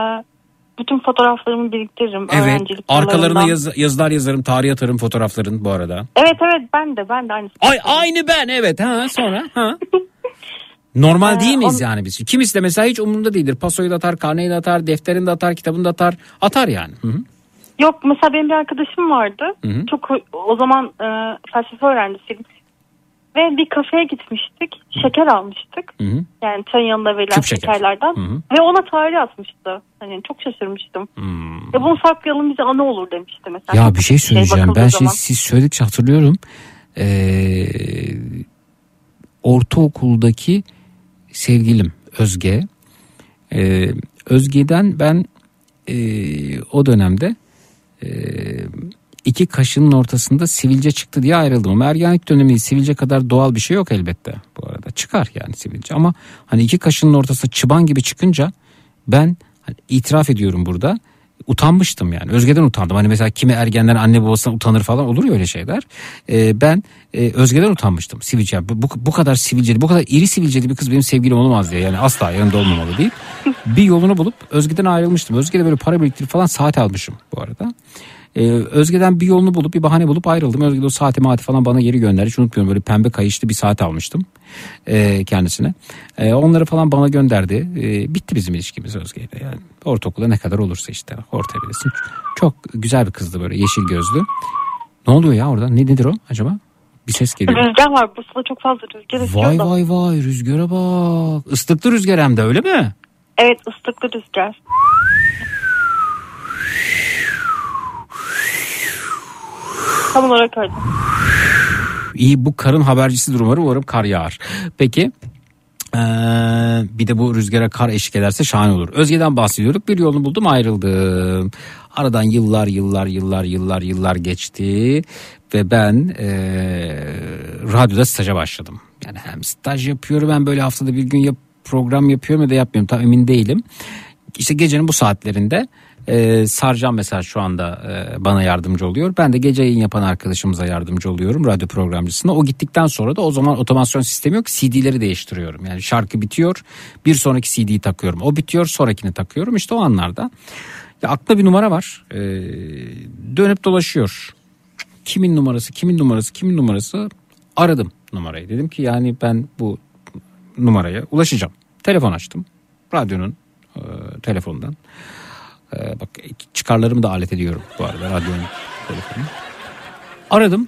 bütün 0.79 0.99
fotoğraflarımı 0.99 1.71
biriktiririm. 1.71 2.27
Evet. 2.33 2.43
öğrencilik 2.43 2.85
Arkalarına 2.87 3.47
yaz- 3.47 3.77
yazılar 3.77 4.11
yazarım, 4.11 4.43
tarih 4.43 4.71
atarım 4.71 4.97
fotoğrafların 4.97 5.65
bu 5.65 5.71
arada. 5.71 6.05
Evet 6.15 6.35
evet 6.41 6.69
ben 6.73 6.97
de 6.97 7.09
ben 7.09 7.29
de 7.29 7.33
aynı. 7.33 7.49
Ay 7.61 7.77
aynı 7.83 8.27
ben 8.27 8.47
evet 8.47 8.79
ha 8.79 9.09
sonra 9.09 9.43
ha. 9.53 9.77
Normal 10.95 11.39
değil 11.39 11.57
miyiz 11.57 11.81
yani 11.81 12.05
biz? 12.05 12.17
Kimisi 12.25 12.55
de 12.55 12.59
mesela 12.59 12.87
hiç 12.87 12.99
umurunda 12.99 13.33
değildir. 13.33 13.55
Pasoyu 13.55 13.91
da 13.91 13.95
atar, 13.95 14.17
karneyi 14.17 14.49
de 14.49 14.55
atar, 14.55 14.87
defterini 14.87 15.25
de 15.27 15.31
atar, 15.31 15.55
kitabını 15.55 15.85
da 15.85 15.89
atar. 15.89 16.13
Atar 16.41 16.67
yani. 16.67 16.93
Hı 17.01 17.07
hı. 17.07 17.17
Yok 17.79 17.99
mesela 18.03 18.33
benim 18.33 18.49
bir 18.49 18.53
arkadaşım 18.53 19.09
vardı. 19.09 19.43
Hı 19.61 19.67
hı. 19.67 19.85
Çok 19.85 20.09
o 20.33 20.55
zaman 20.55 20.85
e, 20.85 21.37
felsefe 21.53 21.85
öğrencisiydim. 21.85 22.45
Ve 23.35 23.57
bir 23.57 23.69
kafeye 23.69 24.03
gitmiştik. 24.03 24.81
Şeker 25.01 25.27
almıştık. 25.27 25.93
Hı 26.01 26.07
hı. 26.07 26.23
Yani 26.43 26.63
çayın 26.71 26.85
yanında 26.85 27.17
verilen 27.17 27.35
Küp 27.35 27.45
şeker. 27.45 27.73
şekerlerden. 27.73 28.15
Hı 28.15 28.21
hı. 28.21 28.41
Ve 28.51 28.61
ona 28.61 28.85
tarih 28.85 29.21
atmıştı. 29.21 29.81
Hani 29.99 30.21
çok 30.27 30.41
şaşırmıştım. 30.41 31.07
Ya 31.73 31.81
bunu 31.81 31.97
saklayalım 32.05 32.51
bize 32.51 32.63
ana 32.63 32.83
olur 32.83 33.11
demişti 33.11 33.49
mesela. 33.49 33.73
Hmm. 33.73 33.79
Ya 33.79 33.95
bir 33.95 34.01
şey 34.01 34.17
söyleyeceğim. 34.17 34.67
bakıldığı 34.67 34.83
ben 34.83 34.87
şey, 34.87 35.07
siz 35.07 35.39
söyledikçe 35.39 35.83
hatırlıyorum. 35.83 36.35
Ee, 36.97 37.65
ortaokuldaki 39.43 40.63
sevgilim 41.31 41.93
Özge. 42.17 42.61
Ee, 43.53 43.89
Özge'den 44.25 44.99
ben 44.99 45.25
ee, 45.87 46.61
o 46.61 46.85
dönemde 46.85 47.35
ee, 48.03 48.07
iki 49.25 49.45
kaşının 49.45 49.91
ortasında 49.91 50.47
sivilce 50.47 50.91
çıktı 50.91 51.23
diye 51.23 51.35
ayrıldım. 51.35 51.71
Ama 51.71 51.85
ergenlik 51.85 52.29
dönemi 52.29 52.59
sivilce 52.59 52.93
kadar 52.93 53.29
doğal 53.29 53.55
bir 53.55 53.59
şey 53.59 53.75
yok 53.75 53.91
elbette 53.91 54.35
bu 54.57 54.67
arada. 54.67 54.91
Çıkar 54.91 55.31
yani 55.35 55.53
sivilce 55.55 55.95
ama 55.95 56.13
hani 56.45 56.63
iki 56.63 56.77
kaşının 56.77 57.13
ortasında 57.13 57.51
çıban 57.51 57.85
gibi 57.85 58.03
çıkınca 58.03 58.51
ben 59.07 59.37
hani 59.61 59.75
itiraf 59.89 60.29
ediyorum 60.29 60.65
burada 60.65 60.99
utanmıştım 61.47 62.13
yani. 62.13 62.31
Özge'den 62.31 62.63
utandım. 62.63 62.97
Hani 62.97 63.07
mesela 63.07 63.29
kimi 63.29 63.51
ergenler 63.51 63.95
anne 63.95 64.23
babasından 64.23 64.55
utanır 64.55 64.83
falan 64.83 65.05
olur 65.05 65.23
ya 65.23 65.33
öyle 65.33 65.45
şeyler. 65.45 65.83
Ee, 66.29 66.61
ben 66.61 66.83
e, 67.13 67.31
Özge'den 67.31 67.71
utanmıştım. 67.71 68.21
Sivilce. 68.21 68.69
Bu, 68.69 68.89
bu, 68.95 69.11
kadar 69.11 69.35
sivilceli, 69.35 69.81
bu 69.81 69.87
kadar 69.87 70.03
iri 70.07 70.27
sivilceli 70.27 70.69
bir 70.69 70.75
kız 70.75 70.91
benim 70.91 71.03
sevgilim 71.03 71.37
olamaz 71.37 71.71
diye. 71.71 71.81
Yani 71.81 71.97
asla 71.97 72.31
yanında 72.31 72.57
olmamalı 72.57 72.97
değil. 72.97 73.11
Bir 73.65 73.83
yolunu 73.83 74.17
bulup 74.17 74.33
Özge'den 74.51 74.85
ayrılmıştım. 74.85 75.37
Özge'de 75.37 75.63
böyle 75.63 75.75
para 75.75 76.01
biriktirip 76.01 76.29
falan 76.29 76.45
saat 76.45 76.77
almışım 76.77 77.15
bu 77.35 77.41
arada. 77.41 77.73
Ee, 78.35 78.51
Özge'den 78.51 79.19
bir 79.19 79.25
yolunu 79.25 79.53
bulup 79.53 79.73
bir 79.73 79.83
bahane 79.83 80.07
bulup 80.07 80.27
ayrıldım. 80.27 80.61
Özge 80.61 80.81
de 80.81 80.85
o 80.85 80.89
saati 80.89 81.21
maati 81.21 81.43
falan 81.43 81.65
bana 81.65 81.81
geri 81.81 81.99
gönderdi. 81.99 82.27
Hiç 82.29 82.39
unutmuyorum 82.39 82.69
böyle 82.69 82.79
pembe 82.79 83.09
kayışlı 83.09 83.49
bir 83.49 83.53
saat 83.53 83.81
almıştım 83.81 84.21
e, 84.87 85.25
kendisine. 85.25 85.73
E, 86.17 86.33
onları 86.33 86.65
falan 86.65 86.91
bana 86.91 87.07
gönderdi. 87.07 87.69
E, 87.77 88.13
bitti 88.13 88.35
bizim 88.35 88.53
ilişkimiz 88.55 88.95
Özge'yle 88.95 89.43
yani. 89.43 89.55
Ortaokulda 89.85 90.27
ne 90.27 90.37
kadar 90.37 90.57
olursa 90.59 90.91
işte 90.91 91.15
ortayabilirsin. 91.31 91.91
Çok 92.35 92.53
güzel 92.73 93.05
bir 93.07 93.11
kızdı 93.11 93.41
böyle 93.41 93.57
yeşil 93.57 93.81
gözlü. 93.89 94.19
Ne 95.07 95.13
oluyor 95.13 95.33
ya 95.33 95.49
orada? 95.49 95.67
Ne 95.67 95.81
nedir 95.85 96.05
o 96.05 96.13
acaba? 96.29 96.57
Bir 97.07 97.13
ses 97.13 97.33
geliyor. 97.35 97.57
Rüzgar 97.57 97.91
var. 97.91 98.15
Bursa'da 98.17 98.43
çok 98.49 98.61
fazla 98.61 98.81
rüzgar 98.95 99.19
esiyor 99.21 99.45
Vay 99.45 99.59
da. 99.59 99.69
vay 99.69 99.85
vay 99.89 100.17
rüzgara 100.17 100.69
bak. 100.69 101.53
Islıklı 101.53 101.91
rüzgar 101.91 102.19
hem 102.19 102.37
de 102.37 102.41
öyle 102.41 102.61
mi? 102.61 102.95
Evet 103.37 103.59
ıslıklı 103.67 104.09
rüzgar. 104.13 104.61
Tam 110.13 110.25
olarak 110.25 110.57
öyle. 110.57 110.71
İyi 112.15 112.45
bu 112.45 112.55
karın 112.55 112.81
habercisidir 112.81 113.39
umarım. 113.39 113.63
Umarım 113.63 113.83
kar 113.83 114.03
yağar. 114.03 114.39
Peki. 114.77 115.11
Ee, 115.95 115.99
bir 116.91 117.07
de 117.07 117.17
bu 117.17 117.35
rüzgara 117.35 117.69
kar 117.69 117.89
eşlik 117.89 118.15
ederse 118.15 118.43
şahane 118.43 118.71
olur. 118.71 118.89
Özge'den 118.89 119.37
bahsediyorduk. 119.37 119.87
Bir 119.87 119.97
yolunu 119.97 120.25
buldum 120.25 120.47
ayrıldım. 120.47 121.51
Aradan 121.95 122.23
yıllar 122.23 122.67
yıllar 122.67 123.05
yıllar 123.05 123.43
yıllar 123.43 123.81
yıllar 123.81 124.15
geçti. 124.15 125.01
Ve 125.53 125.71
ben 125.71 126.15
ee, 126.19 126.27
radyoda 127.73 128.05
staja 128.05 128.35
başladım. 128.35 128.81
Yani 129.05 129.17
hem 129.17 129.43
staj 129.43 129.87
yapıyorum 129.87 130.29
hem 130.29 130.45
böyle 130.45 130.61
haftada 130.61 130.93
bir 130.93 131.03
gün 131.03 131.19
yap, 131.19 131.35
program 131.63 132.09
yapıyorum 132.09 132.43
ya 132.43 132.49
da 132.49 132.53
yapmıyorum. 132.53 132.87
Tam 132.87 133.01
emin 133.01 133.27
değilim. 133.27 133.63
İşte 134.37 134.53
gecenin 134.53 134.87
bu 134.87 134.93
saatlerinde 134.93 135.67
e, 136.07 136.47
Sarcan 136.47 136.93
mesela 136.95 137.21
şu 137.23 137.41
anda 137.41 137.81
e, 137.87 138.25
bana 138.25 138.43
yardımcı 138.43 138.87
oluyor. 138.87 139.13
Ben 139.17 139.33
de 139.33 139.37
gece 139.37 139.63
yayın 139.63 139.79
yapan 139.79 140.01
arkadaşımıza 140.01 140.65
yardımcı 140.65 141.11
oluyorum 141.11 141.45
radyo 141.45 141.67
programcısına. 141.67 142.35
O 142.35 142.45
gittikten 142.45 142.87
sonra 142.87 143.15
da 143.15 143.21
o 143.21 143.31
zaman 143.31 143.57
otomasyon 143.57 144.01
sistemi 144.01 144.35
yok 144.35 144.45
CD'leri 144.45 145.01
değiştiriyorum. 145.01 145.65
Yani 145.65 145.81
şarkı 145.81 146.21
bitiyor 146.21 146.63
bir 147.05 147.15
sonraki 147.15 147.51
CD'yi 147.51 147.79
takıyorum. 147.79 148.21
O 148.21 148.35
bitiyor 148.35 148.65
sonrakini 148.65 149.13
takıyorum 149.13 149.55
işte 149.55 149.75
o 149.75 149.81
anlarda. 149.81 150.31
Ya 151.01 151.09
aklımda 151.09 151.39
bir 151.39 151.45
numara 151.45 151.71
var 151.71 152.05
e, 152.11 152.19
dönüp 153.37 153.63
dolaşıyor. 153.63 154.29
Kimin 155.05 155.35
numarası 155.35 155.71
kimin 155.73 155.97
numarası 155.97 156.33
kimin 156.33 156.57
numarası 156.57 157.09
aradım 157.55 157.91
numarayı. 158.13 158.49
Dedim 158.49 158.67
ki 158.67 158.81
yani 158.81 159.15
ben 159.21 159.47
bu 159.59 159.77
numaraya 160.57 161.03
ulaşacağım. 161.11 161.53
Telefon 161.83 162.11
açtım 162.11 162.45
radyonun 162.93 163.35
e, 163.75 163.81
telefondan. 164.23 164.75
Ee, 165.75 165.99
bak 165.99 166.09
çıkarlarımı 166.53 167.03
da 167.03 167.09
alet 167.09 167.33
ediyorum 167.33 167.61
bu 167.79 167.85
arada 167.85 168.05
radyonun 168.05 168.43
telefonu. 168.87 169.23
Aradım. 170.29 170.67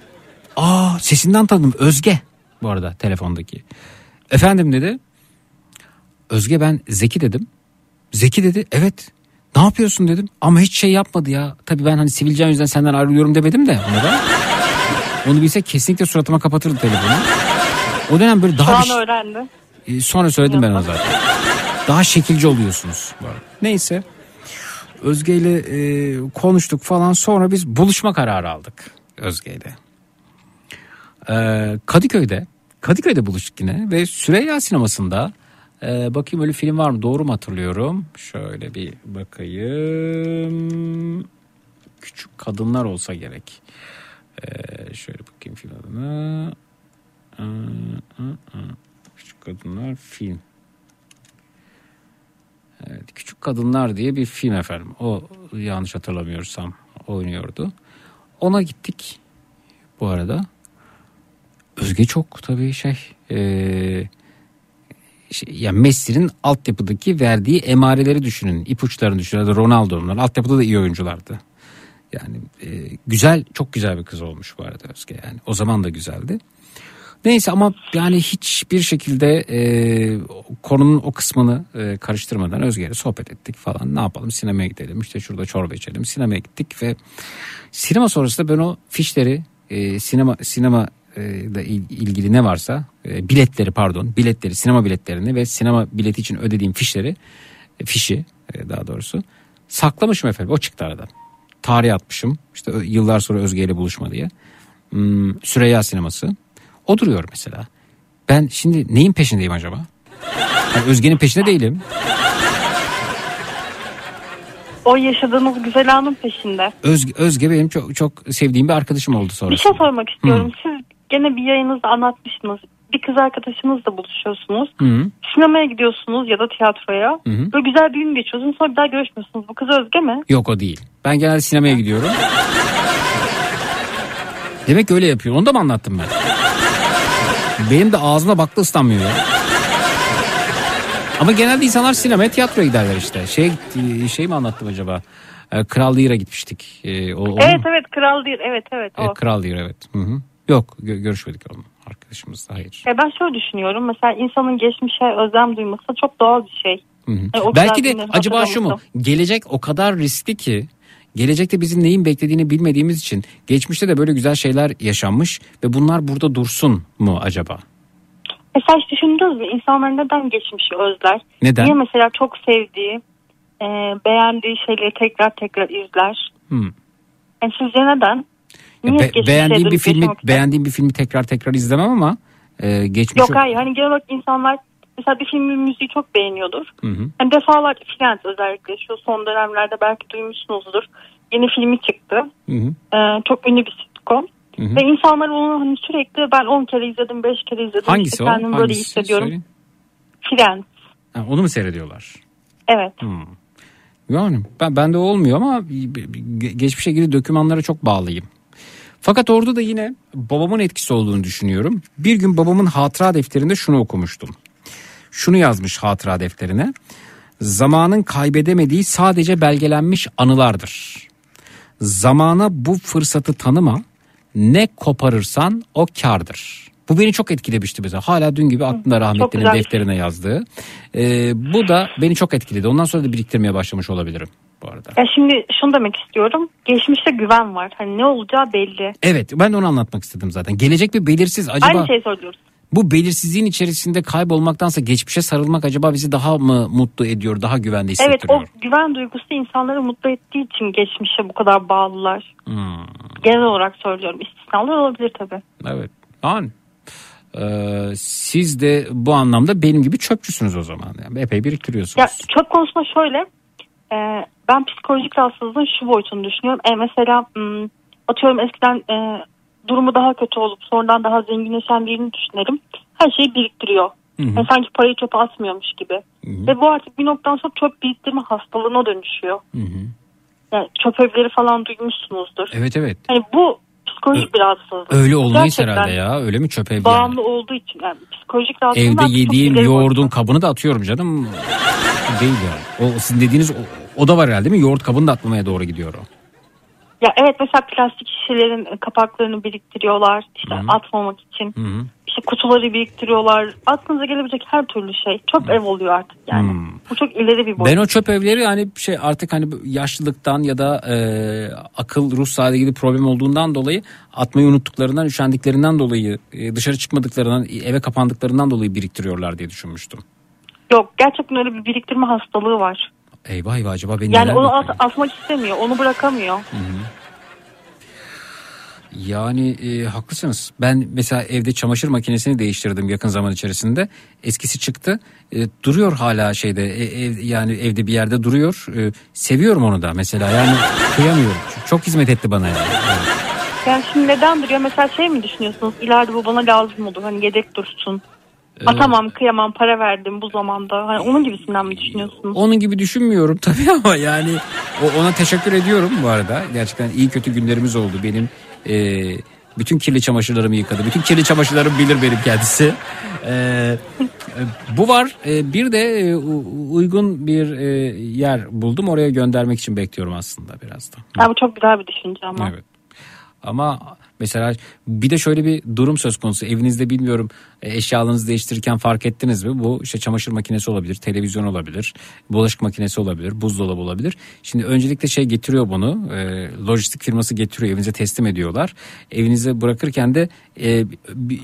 Aa 0.56 0.98
sesinden 1.00 1.46
tanıdım 1.46 1.74
Özge 1.78 2.18
bu 2.62 2.68
arada 2.70 2.94
telefondaki. 2.94 3.64
Efendim 4.30 4.72
dedi. 4.72 4.98
Özge 6.30 6.60
ben 6.60 6.80
Zeki 6.88 7.20
dedim. 7.20 7.46
Zeki 8.12 8.44
dedi 8.44 8.66
evet. 8.72 9.10
Ne 9.56 9.62
yapıyorsun 9.62 10.08
dedim. 10.08 10.28
Ama 10.40 10.60
hiç 10.60 10.78
şey 10.78 10.90
yapmadı 10.92 11.30
ya. 11.30 11.56
Tabii 11.66 11.84
ben 11.84 11.98
hani 11.98 12.10
sivilcem 12.10 12.48
yüzünden 12.48 12.66
senden 12.66 12.94
ayrılıyorum 12.94 13.34
demedim 13.34 13.66
de 13.66 13.78
ona 13.90 14.02
da. 14.02 14.20
Onu 15.28 15.42
bilse 15.42 15.62
kesinlikle 15.62 16.06
suratıma 16.06 16.38
kapatırdı 16.38 16.76
telefonu. 16.76 17.12
O 18.12 18.20
dönem 18.20 18.42
böyle 18.42 18.58
daha 18.58 18.82
bir 18.84 18.90
an 18.90 19.02
öğrendi. 19.02 19.38
ee, 19.86 20.00
Sonra 20.00 20.30
söyledim 20.30 20.62
ben 20.62 20.70
ona 20.70 20.82
zaten. 20.82 21.06
Daha 21.88 22.04
şekilci 22.04 22.46
oluyorsunuz. 22.46 23.12
bu 23.22 23.26
arada. 23.26 23.38
Neyse. 23.62 24.02
Özge 25.04 25.36
ile 25.36 25.58
e, 25.58 26.20
konuştuk 26.30 26.82
falan 26.82 27.12
sonra 27.12 27.50
biz 27.50 27.66
buluşma 27.66 28.12
kararı 28.12 28.50
aldık 28.50 28.90
Özge 29.16 29.54
ile. 29.54 29.76
Ee, 31.30 31.78
Kadıköy'de 31.86 32.46
Kadıköy'de 32.80 33.26
buluştuk 33.26 33.60
yine 33.60 33.88
ve 33.90 34.06
Süreyya 34.06 34.60
sinemasında 34.60 35.32
e, 35.82 36.14
bakayım 36.14 36.42
öyle 36.42 36.52
film 36.52 36.78
var 36.78 36.90
mı 36.90 37.02
doğru 37.02 37.24
mu 37.24 37.32
hatırlıyorum 37.32 38.06
şöyle 38.16 38.74
bir 38.74 38.94
bakayım 39.04 40.54
küçük 42.00 42.38
kadınlar 42.38 42.84
olsa 42.84 43.14
gerek 43.14 43.62
Ee, 44.42 44.94
şöyle 44.94 45.18
bakayım 45.18 45.54
film 45.54 45.72
adına 45.80 46.52
Aa, 47.38 47.42
aa, 48.18 48.58
aa. 48.58 48.58
Küçük 49.16 49.40
Kadınlar 49.40 49.96
film. 49.96 50.38
Evet, 52.86 53.14
Küçük 53.14 53.40
Kadınlar 53.40 53.96
diye 53.96 54.16
bir 54.16 54.26
film 54.26 54.54
efendim. 54.54 54.94
O 55.00 55.22
yanlış 55.56 55.94
hatırlamıyorsam 55.94 56.74
oynuyordu. 57.06 57.72
Ona 58.40 58.62
gittik 58.62 59.20
bu 60.00 60.06
arada. 60.06 60.46
Özge 61.76 62.04
çok 62.04 62.42
tabii 62.42 62.72
şey, 62.72 62.98
eee 63.30 64.10
şey 65.30 65.54
yani 65.54 65.78
Messi'nin 65.78 66.30
altyapıdaki 66.42 67.20
verdiği 67.20 67.58
emareleri 67.58 68.22
düşünün. 68.22 68.64
ipuçlarını 68.66 69.18
düşünün. 69.18 69.46
Da 69.46 69.54
Ronaldo'nun 69.54 70.16
altyapıda 70.16 70.58
da 70.58 70.62
iyi 70.62 70.78
oyunculardı. 70.78 71.40
Yani 72.12 72.36
e, 72.62 72.98
güzel 73.06 73.44
çok 73.54 73.72
güzel 73.72 73.98
bir 73.98 74.04
kız 74.04 74.22
olmuş 74.22 74.54
bu 74.58 74.62
arada 74.62 74.88
Özge 74.88 75.20
yani. 75.24 75.40
O 75.46 75.54
zaman 75.54 75.84
da 75.84 75.88
güzeldi. 75.88 76.38
Neyse 77.24 77.50
ama 77.50 77.74
yani 77.94 78.16
hiçbir 78.16 78.80
şekilde 78.80 79.44
e, 79.50 79.58
konunun 80.62 81.00
o 81.04 81.12
kısmını 81.12 81.64
e, 81.74 81.96
karıştırmadan 81.96 82.62
Özge'yle 82.62 82.94
sohbet 82.94 83.32
ettik 83.32 83.56
falan. 83.56 83.94
Ne 83.94 84.00
yapalım 84.00 84.30
sinemaya 84.30 84.68
gidelim 84.68 85.00
işte 85.00 85.20
şurada 85.20 85.46
çorba 85.46 85.74
içelim. 85.74 86.04
Sinemaya 86.04 86.38
gittik 86.38 86.82
ve 86.82 86.96
sinema 87.72 88.08
sonrasında 88.08 88.48
ben 88.52 88.58
o 88.58 88.76
fişleri 88.88 89.42
e, 89.70 90.00
sinema 90.00 90.36
sinema 90.42 90.88
e, 91.16 91.22
ile 91.34 91.64
il- 91.64 91.90
ilgili 91.90 92.32
ne 92.32 92.44
varsa 92.44 92.84
e, 93.06 93.28
biletleri 93.28 93.70
pardon 93.70 94.16
biletleri 94.16 94.54
sinema 94.54 94.84
biletlerini 94.84 95.34
ve 95.34 95.46
sinema 95.46 95.86
bileti 95.92 96.20
için 96.20 96.36
ödediğim 96.36 96.72
fişleri 96.72 97.16
e, 97.80 97.84
fişi 97.84 98.24
e, 98.54 98.68
daha 98.68 98.86
doğrusu 98.86 99.22
saklamışım 99.68 100.30
efendim 100.30 100.52
o 100.54 100.58
çıktı 100.58 100.84
aradan. 100.84 101.08
Tarih 101.62 101.94
atmışım 101.94 102.38
işte 102.54 102.72
yıllar 102.84 103.20
sonra 103.20 103.38
Özge 103.38 103.64
ile 103.64 103.76
buluşma 103.76 104.10
diye. 104.10 104.28
Hmm, 104.90 105.40
Süreyya 105.42 105.82
sineması. 105.82 106.28
O 106.86 106.98
duruyor 106.98 107.24
mesela. 107.30 107.66
Ben 108.28 108.48
şimdi 108.50 108.94
neyin 108.94 109.12
peşindeyim 109.12 109.52
acaba? 109.52 109.76
Yani 110.76 110.86
Özge'nin 110.86 111.16
peşinde 111.16 111.46
değilim. 111.46 111.80
O 114.84 114.96
yaşadığınız 114.96 115.62
güzel 115.62 115.96
anın 115.96 116.14
peşinde. 116.14 116.72
Özge, 116.82 117.12
Özge 117.16 117.50
benim 117.50 117.68
çok 117.68 117.94
çok 117.94 118.12
sevdiğim 118.30 118.68
bir 118.68 118.72
arkadaşım 118.72 119.14
oldu 119.16 119.24
Bir 119.28 119.30
sonrasında. 119.30 119.56
şey 119.56 119.72
sormak 119.78 120.10
istiyorum. 120.10 120.52
Siz 120.62 120.72
gene 121.08 121.36
bir 121.36 121.42
yayınızda 121.42 121.88
anlatmıştınız. 121.88 122.58
Bir 122.92 123.00
kız 123.00 123.14
arkadaşınızla 123.18 123.96
buluşuyorsunuz. 123.96 124.68
Hı 124.78 124.84
hı. 124.84 125.10
Sinemaya 125.34 125.64
gidiyorsunuz 125.64 126.28
ya 126.30 126.38
da 126.38 126.48
tiyatroya. 126.58 127.10
Hı 127.26 127.30
hı. 127.30 127.52
Böyle 127.52 127.70
güzel 127.70 127.92
bir 127.94 127.98
gün 128.04 128.14
geçiyorsunuz. 128.14 128.56
Sonra 128.58 128.70
bir 128.70 128.76
daha 128.76 128.86
görüşmüyorsunuz. 128.86 129.48
Bu 129.48 129.54
kız 129.54 129.68
Özge 129.68 130.00
mi? 130.00 130.20
Yok 130.28 130.48
o 130.48 130.60
değil. 130.60 130.80
Ben 131.04 131.18
genelde 131.18 131.40
sinemaya 131.40 131.74
gidiyorum. 131.74 132.08
Demek 134.66 134.90
öyle 134.90 135.06
yapıyor. 135.06 135.34
Onu 135.36 135.46
da 135.46 135.52
mı 135.52 135.58
anlattım 135.58 135.98
ben? 135.98 136.23
Benim 137.70 137.92
de 137.92 137.98
ağzına 137.98 138.38
baktı 138.38 138.60
ıslanmıyor 138.60 139.00
ya. 139.00 139.10
Ama 141.20 141.32
genelde 141.32 141.64
insanlar 141.64 141.92
sinemaya 141.92 142.30
tiyatroya 142.30 142.66
giderler 142.68 142.96
işte. 142.96 143.26
Şey, 143.26 143.52
şey 144.08 144.26
mi 144.26 144.34
anlattım 144.34 144.68
acaba? 144.68 145.02
E, 145.52 145.64
Kral 145.64 145.96
Lira 145.96 146.14
gitmiştik. 146.14 146.80
E, 146.84 147.14
o, 147.14 147.38
evet 147.40 147.64
mu? 147.64 147.70
evet 147.70 147.84
kral 147.90 148.24
değil 148.24 148.38
evet 148.48 148.64
evet 148.72 148.92
o. 148.98 149.02
E, 149.02 149.14
Kral 149.14 149.42
Lira 149.42 149.60
evet. 149.60 149.76
Hı 149.92 149.98
hı. 149.98 150.22
Yok 150.48 150.76
gö- 150.82 151.02
görüşmedik 151.02 151.42
onunla. 151.52 151.64
Arkadaşımızla 151.86 152.54
hayır. 152.54 152.82
Ya 152.86 152.94
ben 153.02 153.12
şöyle 153.18 153.34
düşünüyorum 153.34 153.86
mesela 153.86 154.12
insanın 154.12 154.58
geçmişe 154.58 155.04
özlem 155.04 155.56
duyması 155.56 155.84
çok 156.00 156.20
doğal 156.20 156.44
bir 156.44 156.60
şey. 156.62 156.84
Hı 157.06 157.12
hı. 157.12 157.30
Yani 157.34 157.44
o 157.44 157.54
Belki 157.54 157.84
de 157.84 158.06
acaba 158.10 158.46
şu 158.46 158.60
mu? 158.60 158.78
Gelecek 158.96 159.42
o 159.48 159.60
kadar 159.60 159.96
riskli 159.96 160.36
ki 160.36 160.66
gelecekte 161.16 161.60
bizim 161.60 161.82
neyin 161.82 162.04
beklediğini 162.04 162.50
bilmediğimiz 162.50 163.00
için 163.00 163.22
geçmişte 163.46 163.88
de 163.88 163.96
böyle 163.96 164.12
güzel 164.12 164.34
şeyler 164.34 164.70
yaşanmış 164.80 165.40
ve 165.64 165.72
bunlar 165.72 166.08
burada 166.08 166.34
dursun 166.34 166.82
mu 166.98 167.18
acaba? 167.22 167.58
Mesela 168.56 168.78
hiç 168.78 168.90
düşündünüz 168.90 169.38
mü 169.38 169.46
insanlar 169.46 169.96
neden 169.96 170.30
geçmişi 170.30 170.74
özler? 170.74 171.20
Neden? 171.42 171.64
Niye 171.64 171.74
mesela 171.74 172.10
çok 172.18 172.38
sevdiği, 172.38 173.00
e, 173.62 173.66
beğendiği 174.06 174.56
şeyleri 174.66 174.90
tekrar 174.94 175.30
tekrar 175.30 175.68
izler? 175.68 176.32
Hmm. 176.48 176.70
Yani 177.42 177.52
sizce 177.58 177.80
neden? 177.80 178.24
Niye 178.84 178.98
Be- 178.98 179.26
beğendiğim 179.26 179.70
bir 179.70 179.78
filmi 179.78 180.06
beğendiğim 180.24 180.64
bir 180.64 180.70
filmi 180.70 180.92
tekrar 180.92 181.22
tekrar 181.22 181.54
izlemem 181.54 181.90
ama 181.90 182.16
e, 182.60 182.86
geçmiş 182.86 183.20
Yok 183.20 183.30
hayır 183.34 183.54
hani 183.54 183.74
genel 183.74 183.88
olarak 183.88 184.04
insanlar 184.08 184.56
mesela 184.98 185.18
bir 185.20 185.24
filmin 185.24 185.58
müziği 185.58 185.88
çok 185.94 186.14
beğeniyordur. 186.14 186.66
Hı 186.80 186.86
hı. 186.86 187.10
Hani 187.18 187.30
defalarca 187.32 187.80
Friends 187.98 188.24
özellikle 188.24 188.74
şu 188.86 188.96
son 188.96 189.26
dönemlerde 189.26 189.74
belki 189.80 190.10
duymuşsunuzdur. 190.10 190.82
Yeni 191.32 191.46
filmi 191.54 191.80
çıktı. 191.80 192.16
Hı 192.48 192.52
hı. 192.56 192.96
Ee, 192.96 193.22
çok 193.28 193.48
ünlü 193.48 193.66
bir 193.66 193.76
sitcom. 193.86 194.26
Hı 194.56 194.62
hı. 194.62 194.76
Ve 194.76 194.80
insanlar 194.92 195.28
onu 195.28 195.60
hani 195.60 195.76
sürekli 195.86 196.20
ben 196.32 196.44
10 196.46 196.64
kere 196.64 196.88
izledim 196.88 197.22
5 197.22 197.38
kere 197.50 197.62
izledim. 197.64 197.86
Hangisi 197.86 198.14
İşte 198.14 198.24
o? 198.24 198.26
Kendimi 198.26 198.52
böyle 198.52 198.60
Hangisi? 198.62 198.80
hissediyorum. 198.80 199.24
Söyleyin. 199.26 199.44
Friends. 200.20 200.64
Ha, 201.12 201.24
onu 201.30 201.42
mu 201.42 201.48
seyrediyorlar? 201.48 202.14
Evet. 202.68 202.92
Hmm. 203.02 203.24
Yani 204.08 204.40
ben 204.60 204.76
bende 204.76 204.98
olmuyor 204.98 205.36
ama 205.36 205.58
ge- 205.58 206.56
geçmişe 206.56 206.90
ilgili 206.90 207.12
dokümanlara 207.12 207.62
çok 207.62 207.84
bağlıyım. 207.84 208.24
Fakat 209.00 209.30
orada 209.30 209.56
da 209.56 209.60
yine 209.60 209.94
babamın 210.14 210.58
etkisi 210.58 210.94
olduğunu 210.94 211.24
düşünüyorum. 211.24 211.82
Bir 211.98 212.14
gün 212.14 212.36
babamın 212.36 212.66
hatıra 212.66 213.14
defterinde 213.14 213.54
şunu 213.54 213.78
okumuştum. 213.78 214.28
Şunu 215.14 215.36
yazmış 215.36 215.78
hatıra 215.78 216.20
defterine. 216.20 216.72
Zamanın 217.40 218.02
kaybedemediği 218.02 218.84
sadece 218.84 219.40
belgelenmiş 219.40 220.08
anılardır. 220.18 220.96
Zamana 221.80 222.48
bu 222.50 222.74
fırsatı 222.78 223.34
tanıma. 223.34 223.82
Ne 224.34 224.68
koparırsan 224.76 225.62
o 225.74 225.86
kardır. 226.02 226.68
Bu 226.88 226.98
beni 226.98 227.12
çok 227.12 227.30
etkilemişti 227.30 227.82
mesela. 227.82 228.00
Hala 228.00 228.36
dün 228.36 228.48
gibi 228.48 228.64
aklımda 228.64 229.00
rahmetlinin 229.00 229.44
güzel. 229.44 229.58
defterine 229.58 229.94
yazdığı. 229.96 230.44
Ee, 230.94 231.32
bu 231.34 231.68
da 231.68 231.88
beni 232.00 232.14
çok 232.14 232.34
etkiledi. 232.34 232.68
Ondan 232.68 232.84
sonra 232.84 233.04
da 233.04 233.12
biriktirmeye 233.12 233.54
başlamış 233.54 233.90
olabilirim 233.90 234.28
bu 234.62 234.68
arada. 234.68 234.90
Ya 234.96 235.04
şimdi 235.14 235.46
şunu 235.60 235.74
demek 235.74 235.96
istiyorum. 235.96 236.48
Geçmişte 236.64 237.10
güven 237.10 237.54
var. 237.54 237.72
Hani 237.78 237.98
ne 237.98 238.06
olacağı 238.06 238.52
belli. 238.52 238.92
Evet 239.02 239.32
ben 239.34 239.52
de 239.52 239.56
onu 239.56 239.66
anlatmak 239.66 240.02
istedim 240.02 240.30
zaten. 240.30 240.58
Gelecek 240.58 240.94
bir 240.94 241.06
belirsiz. 241.06 241.48
Acaba 241.48 241.78
Aynı 241.78 241.86
şey 241.86 242.00
söylüyoruz. 242.00 242.40
Bu 242.72 242.90
belirsizliğin 242.90 243.46
içerisinde 243.46 244.02
kaybolmaktansa 244.02 244.80
geçmişe 244.80 245.22
sarılmak 245.22 245.64
acaba 245.64 245.92
bizi 245.92 246.12
daha 246.12 246.38
mı 246.38 246.68
mutlu 246.68 247.06
ediyor, 247.06 247.42
daha 247.42 247.58
güvende 247.58 247.92
Evet 247.92 247.98
hissettiriyor? 247.98 248.40
o 248.42 248.60
güven 248.60 248.94
duygusu 248.94 249.24
insanları 249.30 249.82
mutlu 249.82 250.10
ettiği 250.10 250.44
için 250.44 250.64
geçmişe 250.72 251.28
bu 251.28 251.32
kadar 251.32 251.68
bağlılar. 251.68 252.34
Hmm, 252.44 252.86
Genel 253.22 253.42
olarak 253.42 253.76
söylüyorum. 253.76 254.20
İstisnalar 254.20 254.76
olabilir 254.76 255.12
tabii. 255.18 255.42
evet. 255.66 255.90
Yani 256.24 256.48
ee, 257.38 257.90
siz 257.96 258.60
de 258.60 258.86
bu 258.90 259.14
anlamda 259.14 259.62
benim 259.62 259.82
gibi 259.82 259.98
çöpçüsünüz 259.98 260.56
o 260.56 260.62
zaman. 260.62 260.94
Yani 261.04 261.20
epey 261.20 261.44
biriktiriyorsunuz. 261.44 261.98
Ya 261.98 262.06
çöp 262.38 262.50
konusunda 262.50 262.84
şöyle. 262.94 263.18
e, 263.92 264.26
ben 264.48 264.64
psikolojik 264.64 265.18
rahatsızlığın 265.18 265.66
şu 265.80 265.86
boyutunu 265.86 266.24
düşünüyorum. 266.24 266.60
E, 266.72 266.74
mesela 266.76 267.26
m, 267.36 267.68
atıyorum 268.08 268.40
eskiden 268.40 268.76
e, 268.94 269.24
durumu 269.68 269.94
daha 269.94 270.14
kötü 270.14 270.40
olup 270.40 270.58
sonradan 270.70 271.04
daha 271.04 271.22
zenginleşen 271.22 271.86
birini 271.86 272.10
düşünelim. 272.12 272.58
Her 272.94 273.10
şeyi 273.10 273.34
biriktiriyor. 273.34 273.90
Hı 274.16 274.22
hı. 274.22 274.26
Yani 274.36 274.46
sanki 274.50 274.68
parayı 274.74 274.94
çöpe 274.94 275.18
atmıyormuş 275.18 275.66
gibi. 275.76 276.00
Ve 276.26 276.60
bu 276.60 276.70
artık 276.70 276.98
bir 276.98 277.04
noktadan 277.04 277.36
sonra 277.36 277.52
çöp 277.60 277.82
biriktirme 277.82 278.20
hastalığına 278.20 278.86
dönüşüyor. 278.86 279.40
Hı 279.54 279.60
hı. 279.60 279.80
Yani 280.52 280.68
çöp 280.82 281.00
evleri 281.00 281.28
falan 281.28 281.64
duymuşsunuzdur. 281.64 282.48
Evet 282.52 282.76
evet. 282.76 282.98
Hani 283.08 283.22
bu 283.34 283.58
psikolojik 283.86 284.34
bir 284.34 284.40
rahatsızlık. 284.40 284.92
Öyle 284.92 285.16
olmayız 285.16 285.56
Gerçekten 285.56 285.72
herhalde 285.72 285.92
ya. 285.92 286.18
Öyle 286.18 286.38
mi 286.38 286.48
çöp 286.48 286.72
ev 286.72 286.74
yani? 286.74 286.84
Bağımlı 286.84 287.22
olduğu 287.22 287.54
için 287.54 287.80
yani 287.82 287.98
psikolojik 288.12 288.62
rahatsızlık. 288.62 289.02
Evde 289.02 289.18
yediğim 289.18 289.54
yoğurdun 289.54 290.08
kabını 290.08 290.42
da 290.42 290.48
atıyorum 290.48 290.82
canım. 290.82 291.28
Değil 292.20 292.34
yani. 292.50 292.90
O 292.90 292.98
sizin 292.98 293.20
dediğiniz 293.20 293.50
o, 293.50 293.54
o 293.96 294.08
da 294.08 294.16
var 294.16 294.28
herhalde 294.28 294.44
değil 294.44 294.56
mi? 294.56 294.68
Yoğurt 294.68 294.82
kabını 294.82 295.06
da 295.06 295.12
atmamaya 295.12 295.46
doğru 295.46 295.64
gidiyor 295.64 295.94
o. 295.94 296.13
Ya 297.04 297.12
evet 297.16 297.36
mesela 297.40 297.66
plastik 297.66 298.08
şişelerin 298.08 298.76
kapaklarını 298.76 299.44
biriktiriyorlar 299.44 300.24
işte 300.36 300.54
atmamak 300.68 301.20
için. 301.20 301.52
Hı 301.56 301.60
hı. 301.60 301.86
İşte 302.06 302.22
kutuları 302.26 302.72
biriktiriyorlar. 302.72 303.54
Aklınıza 303.66 304.04
gelebilecek 304.04 304.42
her 304.46 304.66
türlü 304.66 304.92
şey. 304.94 305.20
Çöp 305.32 305.50
ev 305.50 305.62
oluyor 305.62 305.94
artık 305.94 306.18
yani. 306.26 306.52
Bu 306.90 306.94
çok 306.94 307.16
ileri 307.16 307.46
bir 307.46 307.58
boyut. 307.58 307.72
Ben 307.72 307.76
o 307.76 307.86
çöp 307.86 308.08
evleri 308.08 308.46
hani 308.46 308.68
şey 308.76 308.96
artık 309.02 309.32
hani 309.32 309.46
yaşlılıktan 309.64 310.42
ya 310.42 310.58
da 310.58 310.80
e, 310.88 310.96
akıl 311.76 312.16
ruh 312.16 312.26
sağlığı 312.26 312.56
ilgili 312.56 312.74
problem 312.74 313.06
olduğundan 313.06 313.54
dolayı 313.54 313.82
atmayı 314.12 314.48
unuttuklarından, 314.48 315.06
üşendiklerinden 315.06 315.78
dolayı, 315.78 316.18
e, 316.32 316.56
dışarı 316.56 316.76
çıkmadıklarından, 316.76 317.46
eve 317.64 317.80
kapandıklarından 317.80 318.50
dolayı 318.50 318.74
biriktiriyorlar 318.74 319.38
diye 319.38 319.50
düşünmüştüm. 319.50 320.00
Yok 320.72 320.92
gerçekten 320.98 321.38
öyle 321.38 321.54
bir 321.54 321.64
biriktirme 321.64 322.06
hastalığı 322.06 322.60
var. 322.60 322.92
Eyvah 323.28 323.56
eyvah 323.56 323.70
acaba 323.70 324.00
beni 324.00 324.14
Yani 324.14 324.32
onu 324.32 324.54
at- 324.54 324.76
atmak 324.78 325.12
istemiyor. 325.14 325.56
Onu 325.56 325.78
bırakamıyor. 325.78 326.38
Yani 328.96 329.50
e, 329.50 329.84
haklısınız. 329.84 330.50
Ben 330.60 330.88
mesela 330.92 331.22
evde 331.22 331.52
çamaşır 331.52 331.88
makinesini 331.88 332.38
değiştirdim 332.38 332.88
yakın 332.88 333.08
zaman 333.08 333.32
içerisinde. 333.32 333.88
Eskisi 334.24 334.58
çıktı. 334.58 335.00
E, 335.32 335.38
duruyor 335.62 335.92
hala 335.92 336.34
şeyde 336.34 336.64
e, 336.66 337.04
ev, 337.04 337.18
yani 337.18 337.52
evde 337.52 337.86
bir 337.86 337.92
yerde 337.92 338.22
duruyor. 338.22 338.66
E, 338.76 338.92
seviyorum 339.12 339.64
onu 339.64 339.82
da 339.82 339.92
mesela 339.94 340.30
yani 340.30 340.56
kıyamıyorum. 340.96 341.36
Çok 341.66 341.86
hizmet 341.86 342.08
etti 342.08 342.30
bana 342.30 342.48
yani. 342.48 342.58
Yani 343.66 343.84
şimdi 343.92 344.06
neden 344.08 344.42
duruyor? 344.42 344.60
Mesela 344.60 344.88
şey 344.88 345.08
mi 345.08 345.22
düşünüyorsunuz? 345.22 345.74
İleride 345.80 346.14
bu 346.14 346.24
bana 346.24 346.46
lazım 346.46 346.86
olur. 346.86 347.02
Hani 347.02 347.24
yedek 347.24 347.54
dursun. 347.54 348.02
Atamam 348.66 349.10
kıyamam 349.10 349.52
para 349.52 349.78
verdim 349.78 350.20
bu 350.20 350.28
zamanda. 350.30 350.86
Hani 350.86 351.00
onun 351.00 351.24
gibisinden 351.24 351.66
mi 351.66 351.78
düşünüyorsunuz? 351.78 352.36
Onun 352.36 352.58
gibi 352.58 352.78
düşünmüyorum 352.78 353.36
tabii 353.36 353.70
ama 353.84 353.96
yani 353.96 354.30
ona 355.00 355.12
teşekkür 355.12 355.52
ediyorum 355.52 355.90
bu 356.02 356.08
arada. 356.08 356.42
Gerçekten 356.52 356.90
iyi 356.90 357.08
kötü 357.08 357.34
günlerimiz 357.34 357.76
oldu. 357.76 357.92
Benim 358.02 358.28
e, 358.68 358.74
bütün 359.58 359.78
kirli 359.78 360.00
çamaşırlarımı 360.00 360.56
yıkadı. 360.56 360.86
Bütün 360.86 361.00
kirli 361.00 361.24
çamaşırlarımı 361.24 361.78
bilir 361.78 362.02
benim 362.02 362.18
kendisi. 362.24 362.72
E, 363.26 363.76
bu 364.76 364.88
var. 364.88 365.16
E, 365.26 365.52
bir 365.52 365.72
de 365.72 366.00
e, 366.00 366.16
uygun 366.70 367.26
bir 367.26 367.50
e, 367.58 367.64
yer 368.00 368.40
buldum. 368.62 368.88
Oraya 368.88 369.10
göndermek 369.10 369.58
için 369.58 369.76
bekliyorum 369.76 370.14
aslında 370.14 370.52
biraz 370.62 370.92
da. 370.92 370.96
Ya 371.22 371.28
bu 371.30 371.34
çok 371.34 371.56
güzel 371.56 371.78
bir 371.78 371.86
düşünce 371.86 372.26
ama. 372.26 372.48
Evet. 372.52 372.73
Ama 373.44 373.96
mesela 374.20 374.52
bir 374.88 375.10
de 375.10 375.18
şöyle 375.18 375.44
bir 375.44 375.62
durum 375.76 375.98
söz 375.98 376.16
konusu. 376.16 376.46
Evinizde 376.46 376.90
bilmiyorum 376.90 377.28
e, 377.62 377.76
eşyalarınızı 377.76 378.28
değiştirirken 378.28 378.78
fark 378.78 379.06
ettiniz 379.06 379.44
mi? 379.44 379.58
Bu 379.58 379.80
işte 379.82 379.98
çamaşır 379.98 380.32
makinesi 380.32 380.70
olabilir, 380.70 380.94
televizyon 380.94 381.44
olabilir, 381.44 381.94
bulaşık 382.30 382.62
makinesi 382.62 383.00
olabilir, 383.00 383.40
buzdolabı 383.40 383.80
olabilir. 383.80 384.16
Şimdi 384.42 384.64
öncelikle 384.64 385.08
şey 385.08 385.24
getiriyor 385.24 385.68
bunu. 385.68 386.14
e, 386.14 386.50
lojistik 386.66 387.02
firması 387.02 387.34
getiriyor, 387.34 387.72
evinize 387.72 387.92
teslim 387.92 388.26
ediyorlar. 388.26 388.74
Evinize 389.10 389.60
bırakırken 389.60 390.14
de 390.14 390.28
e, 390.60 390.84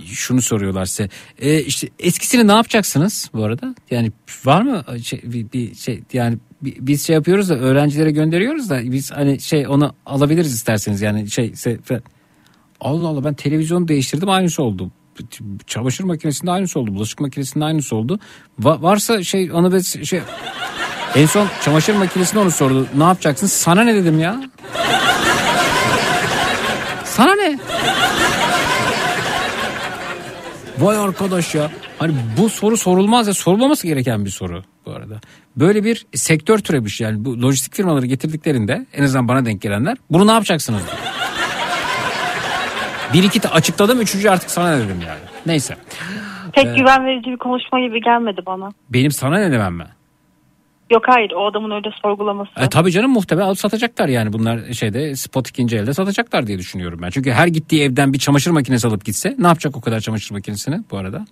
şunu 0.06 0.42
soruyorlar 0.42 0.84
size. 0.84 1.08
E, 1.38 1.60
işte 1.62 1.88
eskisini 1.98 2.46
ne 2.46 2.52
yapacaksınız 2.52 3.30
bu 3.34 3.44
arada? 3.44 3.74
Yani 3.90 4.12
var 4.44 4.62
mı 4.62 4.84
şey, 5.02 5.20
bir, 5.24 5.52
bir 5.52 5.74
şey 5.74 6.02
yani 6.12 6.38
biz 6.62 7.06
şey 7.06 7.14
yapıyoruz 7.14 7.48
da 7.48 7.55
öğrencilere 7.58 8.10
gönderiyoruz 8.10 8.70
da 8.70 8.80
biz 8.92 9.10
hani 9.12 9.40
şey 9.40 9.68
onu 9.68 9.94
alabiliriz 10.06 10.55
isterseniz 10.55 11.00
yani 11.02 11.30
şey 11.30 11.52
Allah 12.80 13.08
Allah 13.08 13.24
ben 13.24 13.34
televizyonu 13.34 13.89
değiştirdim 13.89 14.28
aynısı 14.30 14.62
oldu. 14.62 14.90
Çamaşır 15.66 16.05
makinesinde 16.05 16.50
aynısı 16.50 16.80
oldu. 16.80 16.94
Bulaşık 16.94 17.20
makinesinde 17.20 17.64
aynısı 17.64 17.97
oldu. 17.97 18.20
Va- 18.62 18.82
varsa 18.82 19.22
şey 19.22 19.52
onu 19.52 19.72
ben 19.72 19.78
şey 19.80 20.20
en 21.14 21.26
son 21.26 21.48
çamaşır 21.64 21.94
makinesinde 21.94 22.40
onu 22.40 22.50
sordu. 22.50 22.86
Ne 22.97 23.05
yapacaksın? 23.05 23.47
Sana 23.47 23.82
ne 23.82 23.94
dedim 23.94 24.20
ya? 24.20 24.42
Sana 27.05 27.34
ne? 27.34 27.58
Vay 30.81 30.97
arkadaş 30.99 31.55
ya. 31.55 31.70
Hani 31.99 32.12
bu 32.39 32.49
soru 32.49 32.76
sorulmaz 32.76 33.26
ya 33.26 33.34
sorulmaması 33.34 33.86
gereken 33.86 34.25
bir 34.25 34.31
soru 34.31 34.62
bu 34.86 34.91
arada. 34.91 35.20
Böyle 35.57 35.84
bir 35.84 36.07
sektör 36.15 36.59
türemiş 36.59 37.00
yani 37.00 37.25
bu 37.25 37.42
lojistik 37.42 37.75
firmaları 37.75 38.07
getirdiklerinde 38.07 38.86
en 38.92 39.02
azından 39.05 39.28
bana 39.28 39.44
denk 39.44 39.62
gelenler 39.62 39.97
bunu 40.10 40.26
ne 40.26 40.33
yapacaksınız? 40.33 40.83
Bir 43.15 43.23
iki 43.23 43.49
açıkladım 43.49 44.00
üçüncü 44.00 44.28
artık 44.28 44.50
sana 44.50 44.78
dedim 44.78 45.00
yani. 45.07 45.20
Neyse. 45.47 45.76
Pek 46.52 46.67
Ee, 46.67 46.75
güven 46.76 47.07
verici 47.07 47.31
bir 47.31 47.36
konuşma 47.36 47.81
gibi 47.81 48.00
gelmedi 48.00 48.41
bana. 48.47 48.68
Benim 48.91 49.10
sana 49.10 49.39
ne 49.39 49.52
demem 49.52 49.75
mi? 49.75 49.86
Yok 50.90 51.02
hayır 51.06 51.32
o 51.32 51.46
adamın 51.46 51.70
öyle 51.70 51.90
sorgulaması. 52.02 52.50
E, 52.56 52.68
tabii 52.68 52.90
canım 52.90 53.10
muhtemelen 53.10 53.46
alıp 53.46 53.58
satacaklar 53.58 54.08
yani 54.08 54.32
bunlar 54.32 54.72
şeyde 54.72 55.16
spot 55.16 55.48
ikinci 55.48 55.76
elde 55.76 55.94
satacaklar 55.94 56.46
diye 56.46 56.58
düşünüyorum 56.58 56.98
ben. 57.02 57.10
Çünkü 57.10 57.30
her 57.30 57.46
gittiği 57.46 57.82
evden 57.82 58.12
bir 58.12 58.18
çamaşır 58.18 58.50
makinesi 58.50 58.88
alıp 58.88 59.04
gitse 59.04 59.34
ne 59.38 59.46
yapacak 59.46 59.76
o 59.76 59.80
kadar 59.80 60.00
çamaşır 60.00 60.34
makinesini 60.34 60.76
bu 60.90 60.96
arada? 60.98 61.24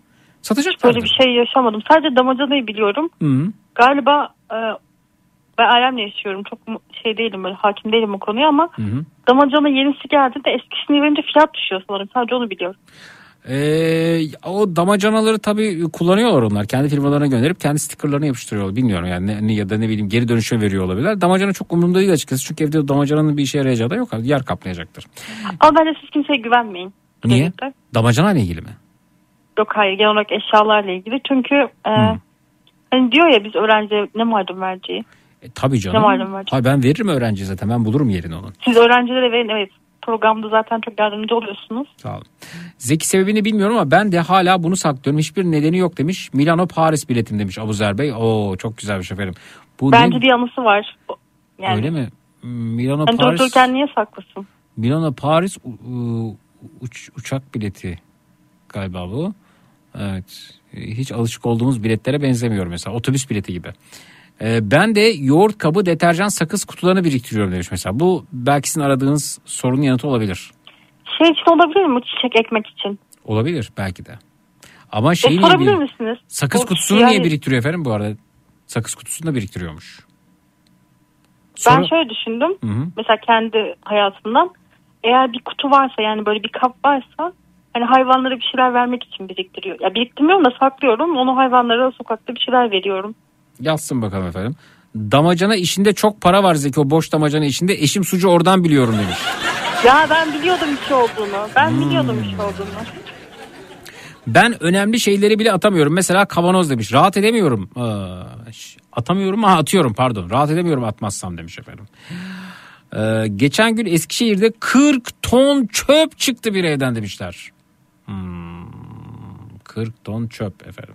Satacaklar. 0.42 0.94
Böyle 0.94 1.04
bir 1.04 1.14
şey 1.22 1.34
yaşamadım. 1.34 1.82
Sadece 1.88 2.16
damacanayı 2.16 2.66
biliyorum. 2.66 3.10
Hı. 3.22 3.52
Galiba 3.74 4.28
e, 4.52 4.56
ben 5.58 5.68
ailemle 5.74 6.02
yaşıyorum. 6.02 6.42
Çok 6.50 6.58
şey 7.02 7.16
değilim 7.16 7.44
böyle 7.44 7.54
hakim 7.54 7.92
değilim 7.92 8.14
o 8.14 8.18
konuya 8.18 8.48
ama 8.48 8.68
Hı 8.72 8.82
hı. 8.82 9.04
damacana 9.28 9.68
yenisi 9.68 10.08
geldiğinde 10.08 10.50
eskisini 10.50 11.02
verince 11.02 11.22
fiyat 11.22 11.54
düşüyor 11.54 11.82
sanırım. 11.88 12.08
Sadece 12.14 12.34
onu 12.34 12.50
biliyorum. 12.50 12.80
Ee, 13.50 14.20
o 14.46 14.76
damacanaları 14.76 15.38
tabii 15.38 15.82
kullanıyorlar 15.92 16.42
onlar. 16.42 16.66
Kendi 16.66 16.88
firmalarına 16.88 17.26
gönderip 17.26 17.60
kendi 17.60 17.78
stickerlarını 17.78 18.26
yapıştırıyorlar. 18.26 18.76
Bilmiyorum 18.76 19.08
yani 19.08 19.46
ne, 19.46 19.54
ya 19.54 19.68
da 19.68 19.78
ne 19.78 19.88
bileyim 19.88 20.08
geri 20.08 20.28
dönüşe 20.28 20.60
veriyor 20.60 20.84
olabilirler. 20.84 21.20
Damacana 21.20 21.52
çok 21.52 21.72
umurumda 21.72 21.98
değil 21.98 22.12
açıkçası. 22.12 22.44
Çünkü 22.44 22.64
evde 22.64 22.88
damacananın 22.88 23.36
bir 23.36 23.42
işe 23.42 23.58
yarayacağı 23.58 23.90
da 23.90 23.96
yok. 23.96 24.08
Yer 24.22 24.44
kaplayacaktır. 24.44 25.04
Ama 25.60 25.78
bence 25.80 25.98
siz 26.00 26.10
kimseye 26.10 26.36
güvenmeyin. 26.36 26.92
Niye? 27.24 27.38
Gerçekten. 27.38 27.74
Damacana 27.94 28.32
ile 28.32 28.40
ilgili 28.40 28.60
mi? 28.60 28.70
Yok 29.58 29.68
hayır 29.74 29.98
genel 29.98 30.10
olarak 30.10 30.32
eşyalarla 30.32 30.90
ilgili. 30.90 31.20
Çünkü 31.28 31.54
e, 31.86 31.92
hani 32.90 33.12
diyor 33.12 33.28
ya 33.28 33.44
biz 33.44 33.54
öğrenciye 33.54 34.06
ne 34.14 34.24
malum 34.24 34.60
vereceği. 34.60 35.04
E, 35.42 35.50
tabii 35.54 35.80
canım. 35.80 35.96
Ne 35.96 36.00
malum 36.02 36.32
var? 36.32 36.46
Hayır, 36.50 36.64
ben 36.64 36.82
veririm 36.82 37.08
öğrenciye 37.08 37.46
zaten. 37.46 37.70
Ben 37.70 37.84
bulurum 37.84 38.10
yerini 38.10 38.34
onun. 38.36 38.52
Siz 38.64 38.76
öğrencilere 38.76 39.32
verin 39.32 39.48
evet 39.48 39.70
programda 40.12 40.48
zaten 40.48 40.80
çok 40.80 41.00
yardımcı 41.00 41.34
oluyorsunuz. 41.36 41.88
Sağ 41.96 42.14
olun. 42.14 42.24
Zeki 42.78 43.08
sebebini 43.08 43.44
bilmiyorum 43.44 43.76
ama 43.76 43.90
ben 43.90 44.12
de 44.12 44.20
hala 44.20 44.62
bunu 44.62 44.76
saklıyorum. 44.76 45.18
Hiçbir 45.18 45.44
nedeni 45.44 45.78
yok 45.78 45.98
demiş. 45.98 46.30
Milano 46.32 46.66
Paris 46.66 47.08
biletim 47.08 47.38
demiş 47.38 47.58
Abuzer 47.58 47.98
Bey. 47.98 48.12
Oo 48.12 48.56
çok 48.56 48.78
güzelmiş 48.78 49.12
efendim. 49.12 49.34
Bu 49.80 49.92
Bence 49.92 50.16
ne- 50.18 50.22
bir 50.22 50.30
anısı 50.30 50.64
var. 50.64 50.96
Yani, 51.58 51.76
Öyle 51.76 51.90
mi? 51.90 52.08
Milano 52.42 53.06
Hani 53.06 53.16
Paris. 53.16 53.40
dururken 53.40 53.74
niye 53.74 53.86
saklasın? 53.94 54.46
Milano 54.76 55.12
Paris 55.12 55.58
uç- 56.80 57.10
uçak 57.18 57.54
bileti 57.54 57.98
galiba 58.68 59.08
bu. 59.10 59.32
Evet. 59.98 60.54
Hiç 60.72 61.12
alışık 61.12 61.46
olduğumuz 61.46 61.84
biletlere 61.84 62.22
benzemiyor 62.22 62.66
mesela. 62.66 62.96
Otobüs 62.96 63.30
bileti 63.30 63.52
gibi. 63.52 63.68
Ee, 64.42 64.70
ben 64.70 64.94
de 64.94 65.00
yoğurt 65.00 65.58
kabı, 65.58 65.86
deterjan, 65.86 66.28
sakız 66.28 66.64
kutularını 66.64 67.04
biriktiriyorum 67.04 67.52
demiş 67.52 67.70
mesela. 67.70 68.00
Bu 68.00 68.24
belki 68.32 68.68
sizin 68.70 68.80
aradığınız 68.86 69.38
sorunun 69.44 69.82
yanıtı 69.82 70.08
olabilir. 70.08 70.50
Şey 71.18 71.30
için 71.30 71.50
olabilir 71.52 71.84
mi? 71.84 72.00
Çiçek 72.02 72.40
ekmek 72.40 72.66
için. 72.66 72.98
Olabilir 73.24 73.70
belki 73.78 74.06
de. 74.06 74.18
Ama 74.92 75.12
E, 75.12 75.16
şeyi 75.16 75.40
niye 75.40 75.58
bir- 75.58 75.74
misiniz? 75.74 76.18
Sakız 76.28 76.62
O 76.62 76.66
kutusunu 76.66 77.00
yani- 77.00 77.10
niye 77.10 77.24
biriktiriyor 77.24 77.58
efendim 77.60 77.84
bu 77.84 77.92
arada? 77.92 78.08
Sakız 78.66 78.94
kutusunu 78.94 79.30
da 79.30 79.34
biriktiriyormuş. 79.34 80.00
Ben 81.66 81.72
Sonra- 81.72 81.86
şöyle 81.88 82.08
düşündüm. 82.10 82.50
Hı 82.64 82.66
hı. 82.70 82.86
Mesela 82.96 83.16
kendi 83.26 83.74
hayatımdan. 83.84 84.50
Eğer 85.04 85.32
bir 85.32 85.40
kutu 85.40 85.70
varsa 85.70 86.02
yani 86.02 86.26
böyle 86.26 86.42
bir 86.42 86.48
kap 86.48 86.76
varsa 86.84 87.32
hani 87.74 87.84
hayvanlara 87.84 88.36
bir 88.36 88.42
şeyler 88.52 88.74
vermek 88.74 89.04
için 89.04 89.28
biriktiriyor. 89.28 89.80
Ya 89.80 89.94
biriktirmiyorum 89.94 90.44
da 90.44 90.50
saklıyorum. 90.60 91.16
Onu 91.16 91.36
hayvanlara 91.36 91.90
sokakta 91.92 92.34
bir 92.34 92.40
şeyler 92.40 92.70
veriyorum. 92.70 93.14
Yazsın 93.60 94.02
bakalım 94.02 94.26
efendim. 94.26 94.56
Damacana 94.96 95.56
işinde 95.56 95.92
çok 95.92 96.20
para 96.20 96.42
var 96.42 96.54
Zeki 96.54 96.80
o 96.80 96.90
boş 96.90 97.12
damacana 97.12 97.44
işinde. 97.44 97.74
Eşim 97.74 98.04
sucu 98.04 98.28
oradan 98.28 98.64
biliyorum 98.64 98.94
demiş. 98.98 99.18
Ya 99.86 100.06
ben 100.10 100.32
biliyordum 100.34 100.68
bir 100.80 100.86
şey 100.86 100.96
olduğunu. 100.96 101.48
Ben 101.56 101.70
Hmm. 101.70 101.80
biliyordum 101.86 102.16
bir 102.22 102.28
şey 102.28 102.34
olduğunu. 102.34 102.66
Ben 104.26 104.62
önemli 104.62 105.00
şeyleri 105.00 105.38
bile 105.38 105.52
atamıyorum. 105.52 105.92
Mesela 105.94 106.24
kavanoz 106.24 106.70
demiş. 106.70 106.92
Rahat 106.92 107.16
edemiyorum. 107.16 107.70
Ş- 108.52 108.78
atamıyorum 108.92 109.42
ha 109.42 109.56
atıyorum 109.56 109.94
pardon. 109.94 110.30
Rahat 110.30 110.50
edemiyorum 110.50 110.84
atmazsam 110.84 111.38
demiş 111.38 111.58
efendim. 111.58 111.84
Ee, 112.96 113.28
geçen 113.36 113.76
gün 113.76 113.86
Eskişehir'de 113.86 114.52
40 114.60 115.22
ton 115.22 115.66
çöp 115.66 116.18
çıktı 116.18 116.54
bir 116.54 116.64
evden 116.64 116.94
demişler. 116.94 117.50
Hmm, 118.04 118.70
40 119.64 120.04
ton 120.04 120.26
çöp 120.28 120.66
efendim. 120.68 120.94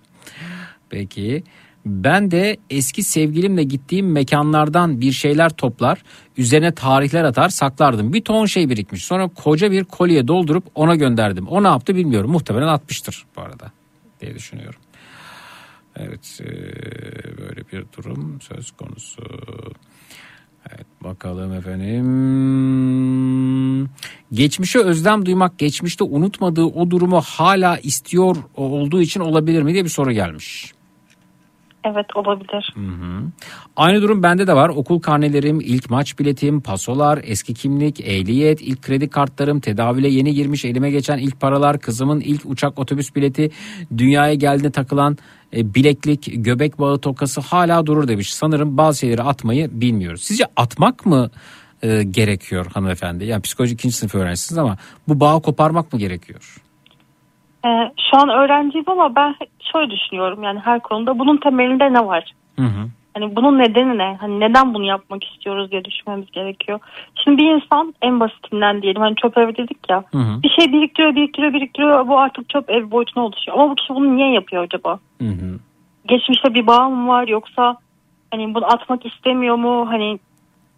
Peki 0.89 1.43
ben 1.85 2.31
de 2.31 2.57
eski 2.69 3.03
sevgilimle 3.03 3.63
gittiğim 3.63 4.11
mekanlardan 4.11 5.01
bir 5.01 5.11
şeyler 5.11 5.49
toplar, 5.49 6.03
üzerine 6.37 6.71
tarihler 6.75 7.23
atar, 7.23 7.49
saklardım. 7.49 8.13
Bir 8.13 8.21
ton 8.21 8.45
şey 8.45 8.69
birikmiş. 8.69 9.05
Sonra 9.05 9.27
koca 9.27 9.71
bir 9.71 9.83
kolye 9.83 10.27
doldurup 10.27 10.63
ona 10.75 10.95
gönderdim. 10.95 11.47
O 11.47 11.63
ne 11.63 11.67
yaptı 11.67 11.95
bilmiyorum. 11.95 12.31
Muhtemelen 12.31 12.67
atmıştır 12.67 13.25
bu 13.35 13.41
arada 13.41 13.71
diye 14.21 14.35
düşünüyorum. 14.35 14.79
Evet 15.95 16.39
eee, 16.39 16.47
böyle 17.37 17.61
bir 17.71 17.85
durum 17.97 18.39
söz 18.41 18.71
konusu. 18.71 19.23
Evet 20.69 20.85
bakalım 21.03 21.53
efendim. 21.53 22.03
Geçmişe 24.31 24.79
özlem 24.79 25.25
duymak, 25.25 25.59
geçmişte 25.59 26.03
unutmadığı 26.03 26.63
o 26.63 26.91
durumu 26.91 27.21
hala 27.21 27.77
istiyor 27.77 28.35
olduğu 28.55 29.01
için 29.01 29.19
olabilir 29.19 29.61
mi 29.61 29.73
diye 29.73 29.83
bir 29.83 29.89
soru 29.89 30.11
gelmiş. 30.11 30.73
Evet 31.85 32.05
olabilir. 32.15 32.73
Hı 32.75 32.79
hı. 32.79 33.23
Aynı 33.75 34.01
durum 34.01 34.23
bende 34.23 34.47
de 34.47 34.53
var. 34.55 34.69
Okul 34.69 34.99
karnelerim, 34.99 35.61
ilk 35.61 35.89
maç 35.89 36.19
biletim, 36.19 36.61
pasolar, 36.61 37.19
eski 37.23 37.53
kimlik, 37.53 38.01
ehliyet, 38.01 38.61
ilk 38.61 38.81
kredi 38.81 39.09
kartlarım, 39.09 39.59
tedavüle 39.59 40.07
yeni 40.07 40.33
girmiş 40.33 40.65
elime 40.65 40.91
geçen 40.91 41.17
ilk 41.17 41.39
paralar, 41.39 41.79
kızımın 41.79 42.19
ilk 42.19 42.41
uçak 42.45 42.79
otobüs 42.79 43.15
bileti, 43.15 43.51
dünyaya 43.97 44.33
geldiğinde 44.33 44.71
takılan 44.71 45.17
e, 45.55 45.73
bileklik, 45.73 46.29
göbek 46.33 46.79
bağı 46.79 46.99
tokası 46.99 47.41
hala 47.41 47.85
durur 47.85 48.07
demiş. 48.07 48.33
Sanırım 48.33 48.77
bazı 48.77 48.99
şeyleri 48.99 49.21
atmayı 49.21 49.69
bilmiyoruz. 49.81 50.23
Sizce 50.23 50.45
atmak 50.55 51.05
mı 51.05 51.29
e, 51.83 52.03
gerekiyor 52.03 52.65
hanımefendi? 52.73 53.25
Yani 53.25 53.41
psikoloji 53.41 53.73
ikinci 53.73 53.95
sınıf 53.95 54.15
öğrencisiniz 54.15 54.57
ama 54.57 54.77
bu 55.07 55.19
bağı 55.19 55.41
koparmak 55.41 55.93
mı 55.93 55.99
gerekiyor? 55.99 56.62
Ee, 57.65 57.91
şu 58.11 58.17
an 58.17 58.29
öğrenciyim 58.29 58.89
ama 58.89 59.15
ben 59.15 59.35
şöyle 59.71 59.91
düşünüyorum. 59.91 60.43
Yani 60.43 60.59
her 60.59 60.79
konuda 60.79 61.19
bunun 61.19 61.37
temelinde 61.37 61.93
ne 61.93 62.05
var? 62.05 62.31
Hı 62.59 62.65
hı. 62.65 62.89
Hani 63.13 63.35
bunun 63.35 63.59
nedeni 63.59 63.97
ne? 63.97 64.17
Hani 64.21 64.39
neden 64.39 64.73
bunu 64.73 64.85
yapmak 64.85 65.23
istiyoruz 65.23 65.71
diye 65.71 65.85
düşünmemiz 65.85 66.31
gerekiyor. 66.31 66.79
Şimdi 67.23 67.37
bir 67.37 67.51
insan 67.51 67.93
en 68.01 68.19
basitinden 68.19 68.81
diyelim 68.81 69.01
hani 69.01 69.15
çöp 69.15 69.37
ev 69.37 69.55
dedik 69.55 69.89
ya. 69.89 70.03
Hı 70.11 70.17
hı. 70.17 70.43
Bir 70.43 70.49
şey 70.49 70.73
biriktiriyor, 70.73 71.15
biriktiriyor, 71.15 71.53
biriktiriyor. 71.53 72.07
Bu 72.07 72.19
artık 72.19 72.49
çöp 72.49 72.69
ev 72.69 72.91
boyutuna 72.91 73.23
oluşuyor. 73.25 73.57
Ama 73.57 73.69
bu 73.69 73.75
kişi 73.75 73.95
bunu 73.95 74.15
niye 74.15 74.31
yapıyor 74.31 74.63
acaba? 74.63 74.99
Hı 75.21 75.27
hı. 75.27 75.59
Geçmişte 76.05 76.53
bir 76.53 76.67
bağ 76.67 76.89
mı 76.89 77.07
var 77.07 77.27
yoksa 77.27 77.77
hani 78.31 78.53
bunu 78.53 78.65
atmak 78.65 79.05
istemiyor 79.05 79.55
mu? 79.55 79.87
Hani 79.89 80.19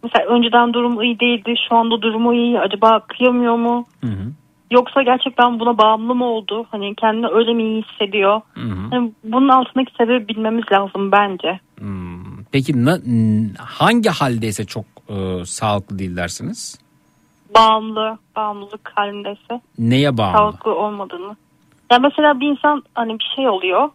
mesela 0.02 0.26
önceden 0.26 0.72
durum 0.72 1.02
iyi 1.02 1.20
değildi, 1.20 1.54
şu 1.68 1.76
anda 1.76 2.02
durumu 2.02 2.34
iyi. 2.34 2.60
Acaba 2.60 3.00
kıyamıyor 3.00 3.56
mu? 3.56 3.84
Hı 4.00 4.06
hı. 4.06 4.32
Yoksa 4.70 5.02
gerçekten 5.02 5.60
buna 5.60 5.78
bağımlı 5.78 6.14
mı 6.14 6.24
oldu? 6.24 6.66
Hani 6.70 6.94
kendini 6.94 7.26
öyle 7.26 7.54
mi 7.54 7.62
iyi 7.62 7.82
hissediyor? 7.82 8.40
Hı 8.54 8.60
hı. 8.60 8.88
Hani 8.90 9.12
bunun 9.24 9.48
altındaki 9.48 9.92
sebebi 9.98 10.28
bilmemiz 10.28 10.64
lazım 10.72 11.12
bence. 11.12 11.60
Peki 12.52 12.84
na- 12.84 12.98
hangi 13.58 14.08
haldeyse 14.08 14.64
çok 14.66 14.84
e, 15.08 15.44
sağlıklı 15.44 15.98
değil 15.98 16.16
dersiniz? 16.16 16.80
Bağımlı, 17.54 18.18
bağımlılık 18.36 18.92
halindeyse 18.94 19.60
Neye 19.78 20.18
bağımlı? 20.18 20.36
sağlıklı 20.38 20.74
olmadığını. 20.74 21.36
Ya 21.92 21.98
mesela 21.98 22.40
bir 22.40 22.46
insan 22.48 22.82
hani 22.94 23.18
bir 23.18 23.32
şey 23.36 23.48
oluyor. 23.48 23.88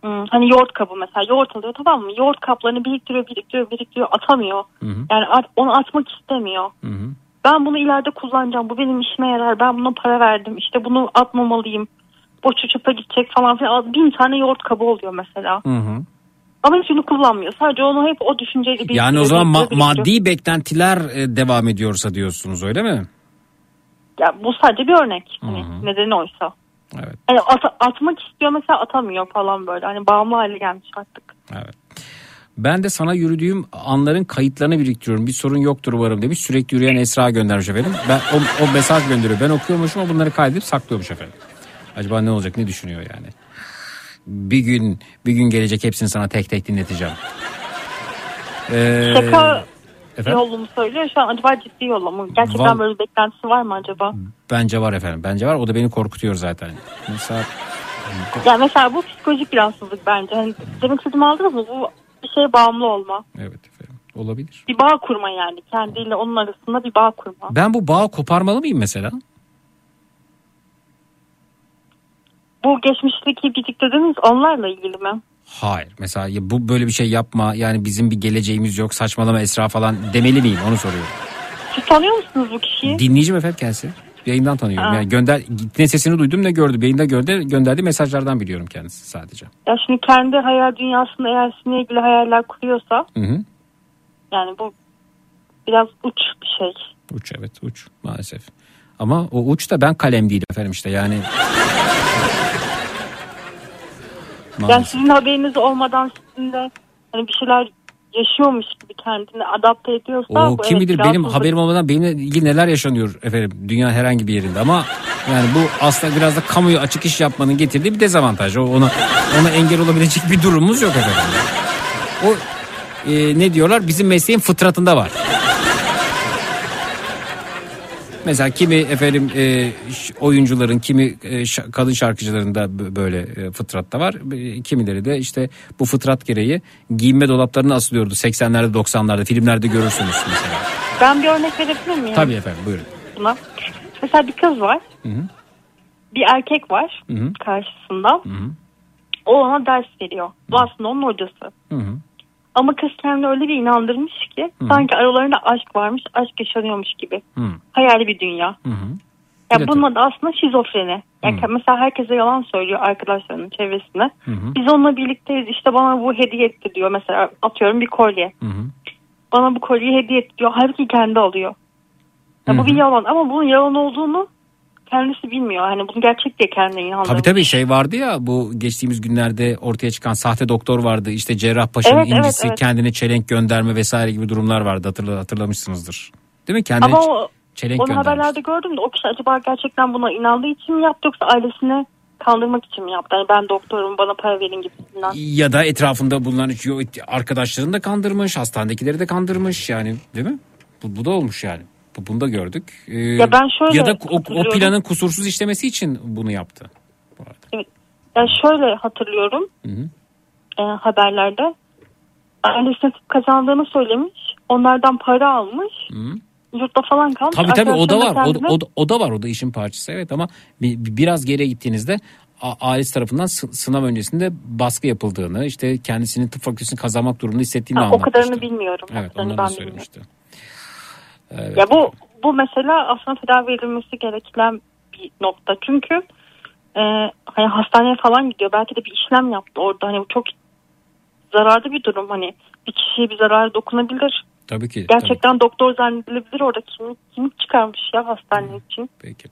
Hmm, 0.00 0.26
hani 0.26 0.50
yoğurt 0.50 0.72
kabı 0.72 0.94
mesela 0.96 1.24
yoğurt 1.28 1.56
alıyor 1.56 1.74
tamam 1.84 2.02
mı? 2.04 2.10
Yoğurt 2.18 2.40
kaplarını 2.40 2.84
biriktiriyor, 2.84 3.26
biriktiriyor, 3.26 3.70
biriktiriyor, 3.70 4.08
atamıyor. 4.10 4.64
Hı 4.80 4.86
hı. 4.86 4.98
Yani 5.10 5.26
at- 5.26 5.50
onu 5.56 5.78
atmak 5.78 6.08
istemiyor. 6.08 6.70
Hı 6.80 6.86
hı. 6.90 7.10
Ben 7.52 7.66
bunu 7.66 7.78
ileride 7.78 8.10
kullanacağım. 8.10 8.68
Bu 8.70 8.78
benim 8.78 9.00
işime 9.00 9.28
yarar. 9.28 9.60
Ben 9.60 9.76
buna 9.78 9.90
para 10.02 10.20
verdim. 10.20 10.56
İşte 10.56 10.84
bunu 10.84 11.10
atmamalıyım. 11.14 11.88
Boşu 12.44 12.68
çöpe 12.68 12.92
gidecek 12.92 13.30
falan 13.36 13.56
filan. 13.56 13.92
Bin 13.92 14.10
tane 14.10 14.36
yoğurt 14.38 14.62
kabı 14.62 14.84
oluyor 14.84 15.14
mesela. 15.14 15.60
Hı 15.66 15.76
hı. 15.76 16.02
Ama 16.62 16.76
hiç 16.76 16.90
bunu 16.90 17.02
kullanmıyor. 17.02 17.52
Sadece 17.58 17.82
onu 17.82 18.08
hep 18.08 18.16
o 18.20 18.38
düşünceyle 18.38 18.78
biriktiriyor. 18.78 19.04
Yani 19.04 19.20
o 19.20 19.24
zaman 19.24 19.46
ma- 19.46 19.76
maddi 19.76 20.24
beklentiler 20.24 20.96
e, 20.96 21.36
devam 21.36 21.68
ediyorsa 21.68 22.14
diyorsunuz 22.14 22.64
öyle 22.64 22.82
mi? 22.82 23.02
Ya 24.20 24.34
bu 24.44 24.52
sadece 24.62 24.86
bir 24.86 25.02
örnek. 25.04 25.38
Hani 25.40 25.64
nedeni 25.86 26.14
oysa. 26.14 26.50
Evet. 26.94 27.14
Yani 27.30 27.40
at- 27.40 27.76
atmak 27.80 28.20
istiyor 28.22 28.52
mesela 28.52 28.80
atamıyor 28.80 29.26
falan 29.32 29.66
böyle. 29.66 29.86
Hani 29.86 30.06
bağımlı 30.06 30.34
hale 30.34 30.58
gelmiş 30.58 30.88
artık. 30.96 31.34
Evet. 31.52 31.74
Ben 32.58 32.82
de 32.82 32.90
sana 32.90 33.14
yürüdüğüm 33.14 33.66
anların 33.72 34.24
kayıtlarını 34.24 34.78
biriktiriyorum. 34.78 35.26
Bir 35.26 35.32
sorun 35.32 35.58
yoktur 35.58 35.92
umarım 35.92 36.22
demiş. 36.22 36.38
Sürekli 36.38 36.74
yürüyen 36.74 36.96
Esra 36.96 37.30
göndermiş 37.30 37.68
efendim. 37.68 37.92
Ben 38.08 38.18
o, 38.18 38.64
o 38.64 38.72
mesaj 38.72 39.08
gönderiyor. 39.08 39.40
Ben 39.40 39.50
okuyormuşum 39.50 40.02
ama 40.02 40.14
bunları 40.14 40.30
kaydedip 40.30 40.64
saklıyormuş 40.64 41.10
efendim. 41.10 41.34
Acaba 41.96 42.20
ne 42.20 42.30
olacak 42.30 42.56
ne 42.56 42.66
düşünüyor 42.66 43.00
yani? 43.00 43.26
Bir 44.26 44.58
gün 44.58 44.98
bir 45.26 45.32
gün 45.32 45.50
gelecek 45.50 45.84
hepsini 45.84 46.08
sana 46.08 46.28
tek 46.28 46.50
tek 46.50 46.68
dinleteceğim. 46.68 47.14
Ee, 48.72 49.12
Şaka 49.16 49.64
efendim? 50.18 50.38
yollu 50.38 50.58
mu 50.58 50.66
söylüyor 50.74 51.08
şu 51.14 51.20
an 51.20 51.28
acaba 51.28 51.60
ciddi 51.60 51.84
yolla 51.84 52.10
mı? 52.10 52.28
Gerçekten 52.36 52.66
Val- 52.66 52.78
böyle 52.78 52.98
beklentisi 52.98 53.46
var 53.48 53.62
mı 53.62 53.74
acaba? 53.74 54.12
Bence 54.50 54.80
var 54.80 54.92
efendim. 54.92 55.20
Bence 55.24 55.46
var. 55.46 55.54
O 55.54 55.66
da 55.66 55.74
beni 55.74 55.90
korkutuyor 55.90 56.34
zaten. 56.34 56.70
Mesela 57.08 57.40
Yani 58.46 58.58
mesela 58.60 58.94
bu 58.94 59.02
psikolojik 59.02 59.52
bir 59.52 59.56
rahatsızlık 59.56 60.06
bence. 60.06 60.34
Hani 60.34 60.54
demek 60.82 60.98
istediğimi 61.00 61.26
aldınız 61.26 61.54
mı? 61.54 61.64
Bu 61.68 61.88
bir 62.22 62.28
şeye 62.34 62.52
bağımlı 62.52 62.86
olma. 62.86 63.24
Evet 63.38 63.66
efendim 63.66 63.96
olabilir. 64.14 64.64
Bir 64.68 64.78
bağ 64.78 64.98
kurma 65.02 65.30
yani. 65.30 65.60
Kendiyle 65.70 66.14
onun 66.14 66.36
arasında 66.36 66.84
bir 66.84 66.94
bağ 66.94 67.10
kurma. 67.10 67.48
Ben 67.50 67.74
bu 67.74 67.88
bağı 67.88 68.10
koparmalı 68.10 68.60
mıyım 68.60 68.78
mesela? 68.78 69.10
Bu 72.64 72.80
geçmişteki 72.80 73.54
bildikleriniz 73.54 74.16
onlarla 74.22 74.68
ilgili 74.68 74.96
mi? 74.96 75.20
Hayır. 75.44 75.92
Mesela 75.98 76.28
ya 76.28 76.50
bu 76.50 76.68
böyle 76.68 76.86
bir 76.86 76.92
şey 76.92 77.10
yapma 77.10 77.54
yani 77.54 77.84
bizim 77.84 78.10
bir 78.10 78.20
geleceğimiz 78.20 78.78
yok 78.78 78.94
saçmalama 78.94 79.40
Esra 79.40 79.68
falan 79.68 79.96
demeli 80.12 80.42
miyim 80.42 80.58
onu 80.68 80.76
soruyorum. 80.76 81.08
Siz 81.74 81.84
tanıyor 81.84 82.16
musunuz 82.16 82.48
bu 82.52 82.58
kişiyi? 82.58 82.98
Dinleyicim 82.98 83.36
efendim 83.36 83.56
kendisi. 83.60 83.90
Yayından 84.28 84.56
tanıyorum. 84.56 84.90
Aa. 84.90 84.94
Yani 84.94 85.08
gönder 85.08 85.42
ne 85.78 85.88
sesini 85.88 86.18
duydum 86.18 86.42
ne 86.42 86.50
gördüm. 86.50 86.82
Yayında 86.82 87.04
gördü 87.04 87.42
gönderdiği 87.42 87.82
mesajlardan 87.82 88.40
biliyorum 88.40 88.66
kendisi 88.66 89.08
sadece. 89.08 89.46
Ya 89.68 89.76
şimdi 89.86 90.00
kendi 90.00 90.36
hayal 90.36 90.76
dünyasında 90.76 91.28
eğer 91.28 91.52
sizinle 91.58 91.80
ilgili 91.82 91.98
hayaller 92.00 92.42
kuruyorsa 92.42 93.06
Hı 93.14 93.20
hı. 93.20 93.38
yani 94.32 94.58
bu 94.58 94.72
biraz 95.66 95.88
uç 96.02 96.18
bir 96.42 96.48
şey. 96.58 96.72
Uç 97.12 97.32
evet 97.38 97.52
uç 97.62 97.86
maalesef. 98.02 98.42
Ama 98.98 99.26
o 99.32 99.44
uç 99.44 99.70
da 99.70 99.80
ben 99.80 99.94
kalem 99.94 100.30
değil 100.30 100.42
efendim 100.50 100.72
işte 100.72 100.90
yani. 100.90 101.18
Yani 104.58 104.68
Maalesef. 104.70 104.88
sizin 104.92 105.08
haberiniz 105.08 105.56
olmadan 105.56 106.10
sizinle 106.36 106.70
hani 107.12 107.28
bir 107.28 107.32
şeyler 107.32 107.68
yaşıyormuş 108.14 108.66
gibi 108.82 108.94
kendini 109.04 109.44
adapte 109.44 109.94
ediyorsa 109.94 110.50
O 110.50 110.56
kim 110.56 110.76
evet 110.76 110.88
bilir 110.88 110.98
benim 110.98 111.24
haberim 111.24 111.58
olmadan 111.58 111.88
benimle 111.88 112.10
ilgili 112.12 112.44
neler 112.44 112.68
yaşanıyor 112.68 113.14
efendim 113.22 113.50
dünya 113.68 113.90
herhangi 113.90 114.26
bir 114.26 114.34
yerinde 114.34 114.60
ama 114.60 114.84
yani 115.30 115.46
bu 115.54 115.84
aslında 115.86 116.16
biraz 116.16 116.36
da 116.36 116.40
kamuya 116.40 116.80
açık 116.80 117.04
iş 117.04 117.20
yapmanın 117.20 117.56
getirdiği 117.56 117.94
bir 117.94 118.00
dezavantaj. 118.00 118.56
O 118.56 118.62
ona 118.62 118.90
ona 119.40 119.50
engel 119.50 119.80
olabilecek 119.80 120.22
bir 120.30 120.42
durumumuz 120.42 120.82
yok 120.82 120.90
efendim. 120.90 121.22
O 122.26 122.28
e, 123.10 123.38
ne 123.38 123.54
diyorlar 123.54 123.86
bizim 123.86 124.06
mesleğin 124.06 124.40
fıtratında 124.40 124.96
var. 124.96 125.10
Mesela 128.28 128.50
kimi 128.50 128.74
efendim 128.74 129.30
e, 129.36 129.70
oyuncuların 130.20 130.78
kimi 130.78 131.04
e, 131.22 131.42
kadın 131.72 131.92
şarkıcıların 131.92 132.54
da 132.54 132.96
böyle 132.96 133.18
e, 133.18 133.50
fıtratta 133.50 134.00
var. 134.00 134.14
E, 134.32 134.62
Kimileri 134.62 135.04
de 135.04 135.18
işte 135.18 135.48
bu 135.78 135.84
fıtrat 135.84 136.26
gereği 136.26 136.62
giyinme 136.96 137.28
dolaplarına 137.28 137.74
asılıyordu 137.74 138.14
80'lerde 138.14 138.72
90'larda 138.72 139.24
filmlerde 139.24 139.66
görürsünüz 139.66 140.16
mesela. 140.28 140.54
Ben 141.00 141.22
bir 141.22 141.28
örnek 141.28 141.60
verebilir 141.60 142.02
miyim? 142.02 142.14
Tabii 142.14 142.34
efendim 142.34 142.60
buyurun. 142.66 142.84
Buna. 143.16 143.36
Mesela 144.02 144.26
bir 144.26 144.32
kız 144.32 144.60
var. 144.60 144.80
Hı 145.02 145.08
hı. 145.08 145.22
Bir 146.14 146.22
erkek 146.34 146.70
var 146.70 147.02
Hı 147.06 147.12
hı. 147.16 147.32
karşısında. 147.44 148.08
Hı 148.08 148.28
hı. 148.28 148.50
O 149.26 149.32
ona 149.32 149.66
ders 149.66 149.86
veriyor. 150.02 150.30
Bu 150.50 150.56
aslında 150.60 150.88
onun 150.88 151.02
hocası. 151.02 151.44
Hı 151.68 151.76
hı. 151.76 151.98
Ama 152.58 152.74
kız 152.76 152.90
kendini 153.02 153.26
öyle 153.26 153.48
bir 153.48 153.54
inandırmış 153.54 154.12
ki 154.36 154.50
Hı. 154.62 154.66
sanki 154.66 154.96
aralarında 154.96 155.36
aşk 155.42 155.76
varmış, 155.76 156.02
aşk 156.14 156.40
yaşanıyormuş 156.40 156.88
gibi. 156.98 157.22
Hı. 157.34 157.44
Hayali 157.72 158.06
bir 158.06 158.18
dünya. 158.18 158.56
Ya 159.52 159.56
Evet. 159.58 159.68
bunun 159.68 159.82
adı 159.82 160.00
aslında 160.00 160.32
şizofreni. 160.32 161.02
Yani 161.22 161.40
mesela 161.48 161.78
herkese 161.78 162.14
yalan 162.14 162.42
söylüyor 162.42 162.80
arkadaşlarının 162.82 163.50
çevresine. 163.50 164.10
Hı 164.24 164.30
hı. 164.30 164.54
Biz 164.56 164.72
onunla 164.72 164.96
birlikteyiz 164.96 165.48
işte 165.48 165.74
bana 165.74 166.00
bu 166.00 166.14
hediye 166.14 166.46
etti 166.46 166.74
diyor. 166.74 166.90
Mesela 166.90 167.30
atıyorum 167.42 167.80
bir 167.80 167.86
kolye. 167.86 168.32
Hı 168.40 168.46
hı. 168.46 168.62
Bana 169.32 169.54
bu 169.54 169.60
kolyeyi 169.60 169.96
hediye 169.96 170.18
etti 170.18 170.38
diyor. 170.38 170.52
Halbuki 170.54 170.88
kendi 170.88 171.20
alıyor. 171.20 171.54
Ya 172.48 172.58
bu 172.58 172.66
bir 172.66 172.74
yalan 172.76 173.04
ama 173.04 173.30
bunun 173.30 173.42
yalan 173.42 173.74
olduğunu 173.74 174.28
kendisi 174.90 175.30
bilmiyor. 175.30 175.64
Hani 175.64 175.88
bunu 175.88 176.00
gerçek 176.00 176.38
diye 176.38 176.50
kendine 176.50 176.82
inandırmış. 176.82 177.08
Tabii 177.08 177.22
tabii 177.22 177.44
şey 177.44 177.68
vardı 177.68 177.96
ya 177.96 178.16
bu 178.20 178.50
geçtiğimiz 178.58 179.00
günlerde 179.00 179.56
ortaya 179.60 179.90
çıkan 179.90 180.12
sahte 180.12 180.48
doktor 180.48 180.84
vardı. 180.84 181.10
İşte 181.10 181.36
Cerrahpaşa'nın 181.36 181.98
Evet, 181.98 182.08
evet, 182.12 182.24
incisi 182.24 182.46
evet. 182.46 182.58
kendine 182.58 182.92
çelenk 182.92 183.28
gönderme 183.28 183.74
vesaire 183.74 184.10
gibi 184.10 184.28
durumlar 184.28 184.60
vardı 184.60 184.88
hatırla, 184.88 185.18
hatırlamışsınızdır. 185.18 186.10
Değil 186.48 186.58
mi? 186.58 186.62
Kendine 186.62 186.94
Ama 186.94 187.06
o, 187.06 187.28
çelenk 187.54 187.80
onu 187.80 187.96
haberlerde 187.96 188.40
gördüm 188.40 188.76
de 188.76 188.80
o 188.80 188.90
kişi 188.90 189.08
acaba 189.08 189.38
gerçekten 189.38 189.94
buna 189.94 190.12
inandığı 190.12 190.46
için 190.46 190.74
mi 190.74 190.82
yaptı 190.82 191.08
yoksa 191.08 191.26
ailesine 191.26 191.86
kandırmak 192.18 192.64
için 192.64 192.84
mi 192.84 192.92
yaptı? 192.92 193.16
Yani 193.16 193.26
ben 193.28 193.48
doktorum 193.48 193.98
bana 193.98 194.14
para 194.14 194.40
verin 194.40 194.62
gibisinden. 194.62 195.12
Ya 195.14 195.52
da 195.52 195.64
etrafında 195.64 196.24
bulunan 196.24 196.50
arkadaşlarını 197.08 197.72
da 197.72 197.80
kandırmış, 197.80 198.36
hastanedekileri 198.36 198.98
de 198.98 199.06
kandırmış 199.06 199.70
yani 199.70 199.96
değil 200.14 200.26
mi? 200.26 200.38
Bu, 200.82 200.96
bu 200.96 201.04
da 201.04 201.10
olmuş 201.10 201.44
yani. 201.44 201.62
Bu, 201.98 202.06
bunu 202.06 202.20
da 202.20 202.28
gördük. 202.28 202.84
Ee, 202.88 202.98
Ya 202.98 203.32
ben 203.32 203.48
şöyle 203.58 203.78
ya 203.78 203.86
da 203.86 203.98
o, 204.10 204.16
o 204.16 204.48
planın 204.52 204.80
kusursuz 204.80 205.26
işlemesi 205.26 205.66
için 205.66 205.98
bunu 206.04 206.30
yaptı. 206.32 206.70
Evet. 207.52 207.66
Yani 208.16 208.28
şöyle 208.42 208.74
hatırlıyorum 208.74 209.48
Hı 209.66 209.72
hı. 209.72 209.88
e, 210.58 210.62
haberlerde. 210.62 211.54
Ailesine 212.42 212.92
kazandığını 213.08 213.66
söylemiş. 213.66 214.20
Onlardan 214.48 214.98
para 214.98 215.34
almış. 215.34 215.72
Hı. 215.90 216.14
Yurtta 216.58 216.82
falan 216.90 217.12
kalmış. 217.12 217.36
Tabii 217.36 217.52
tabii 217.52 217.70
o 217.70 217.88
da 217.88 217.98
var. 217.98 218.10
O, 218.10 218.14
kendine- 218.32 218.48
o, 218.48 218.60
da- 218.60 218.66
o 218.76 218.88
da 218.88 219.00
var. 219.00 219.10
O 219.10 219.22
da 219.22 219.28
işin 219.28 219.52
parçası 219.52 219.92
evet 219.92 220.12
ama 220.12 220.28
bir, 220.62 220.84
bir- 220.84 220.96
biraz 220.96 221.24
geriye 221.24 221.48
gittiğinizde 221.48 221.96
ailesi 222.60 222.94
tarafından 222.94 223.26
sı- 223.26 223.52
sınav 223.52 223.84
öncesinde 223.84 224.30
baskı 224.44 224.86
yapıldığını, 224.86 225.44
işte 225.44 225.78
kendisinin 225.78 226.28
tıp 226.28 226.42
fakültesini 226.42 226.78
kazanmak 226.78 227.20
durumunda 227.20 227.42
hissettiğini 227.42 227.78
Ha, 227.80 227.84
o 227.84 227.88
anlatmıştı. 227.88 228.12
kadarını 228.20 228.40
bilmiyorum. 228.40 228.88
Evet, 228.92 229.10
O 229.10 229.12
kadarını 229.12 229.32
onları 229.32 229.38
da 229.38 229.42
ben 229.60 229.66
bilmiyorum. 229.66 229.82
Evet. 231.30 231.58
Ya 231.58 231.70
bu 231.70 231.92
bu 232.22 232.32
mesela 232.32 232.88
aslında 232.88 233.20
tedavi 233.20 233.52
edilmesi 233.52 233.98
gereken 233.98 234.60
bir 234.92 235.10
nokta. 235.20 235.56
Çünkü 235.66 235.94
e, 236.76 236.82
hani 237.24 237.46
hastaneye 237.46 237.96
falan 238.02 238.30
gidiyor. 238.30 238.52
Belki 238.52 238.76
de 238.76 238.84
bir 238.84 238.92
işlem 238.92 239.32
yaptı 239.32 239.60
orada. 239.60 239.86
Hani 239.86 239.98
bu 239.98 240.06
çok 240.08 240.24
zararlı 241.32 241.72
bir 241.72 241.82
durum. 241.82 242.08
Hani 242.08 242.34
bir 242.66 242.72
kişiye 242.72 243.10
bir 243.10 243.16
zarar 243.16 243.54
dokunabilir. 243.54 244.24
Tabii 244.46 244.68
ki. 244.68 244.86
Gerçekten 244.88 245.40
doktor 245.40 245.74
zannedilebilir 245.74 246.40
orada 246.40 246.60
kimlik, 246.60 246.98
kimlik 247.14 247.38
çıkarmış 247.38 247.80
ya 247.94 248.06
hastane 248.06 248.60
için. 248.70 248.90
Peki. 248.98 249.28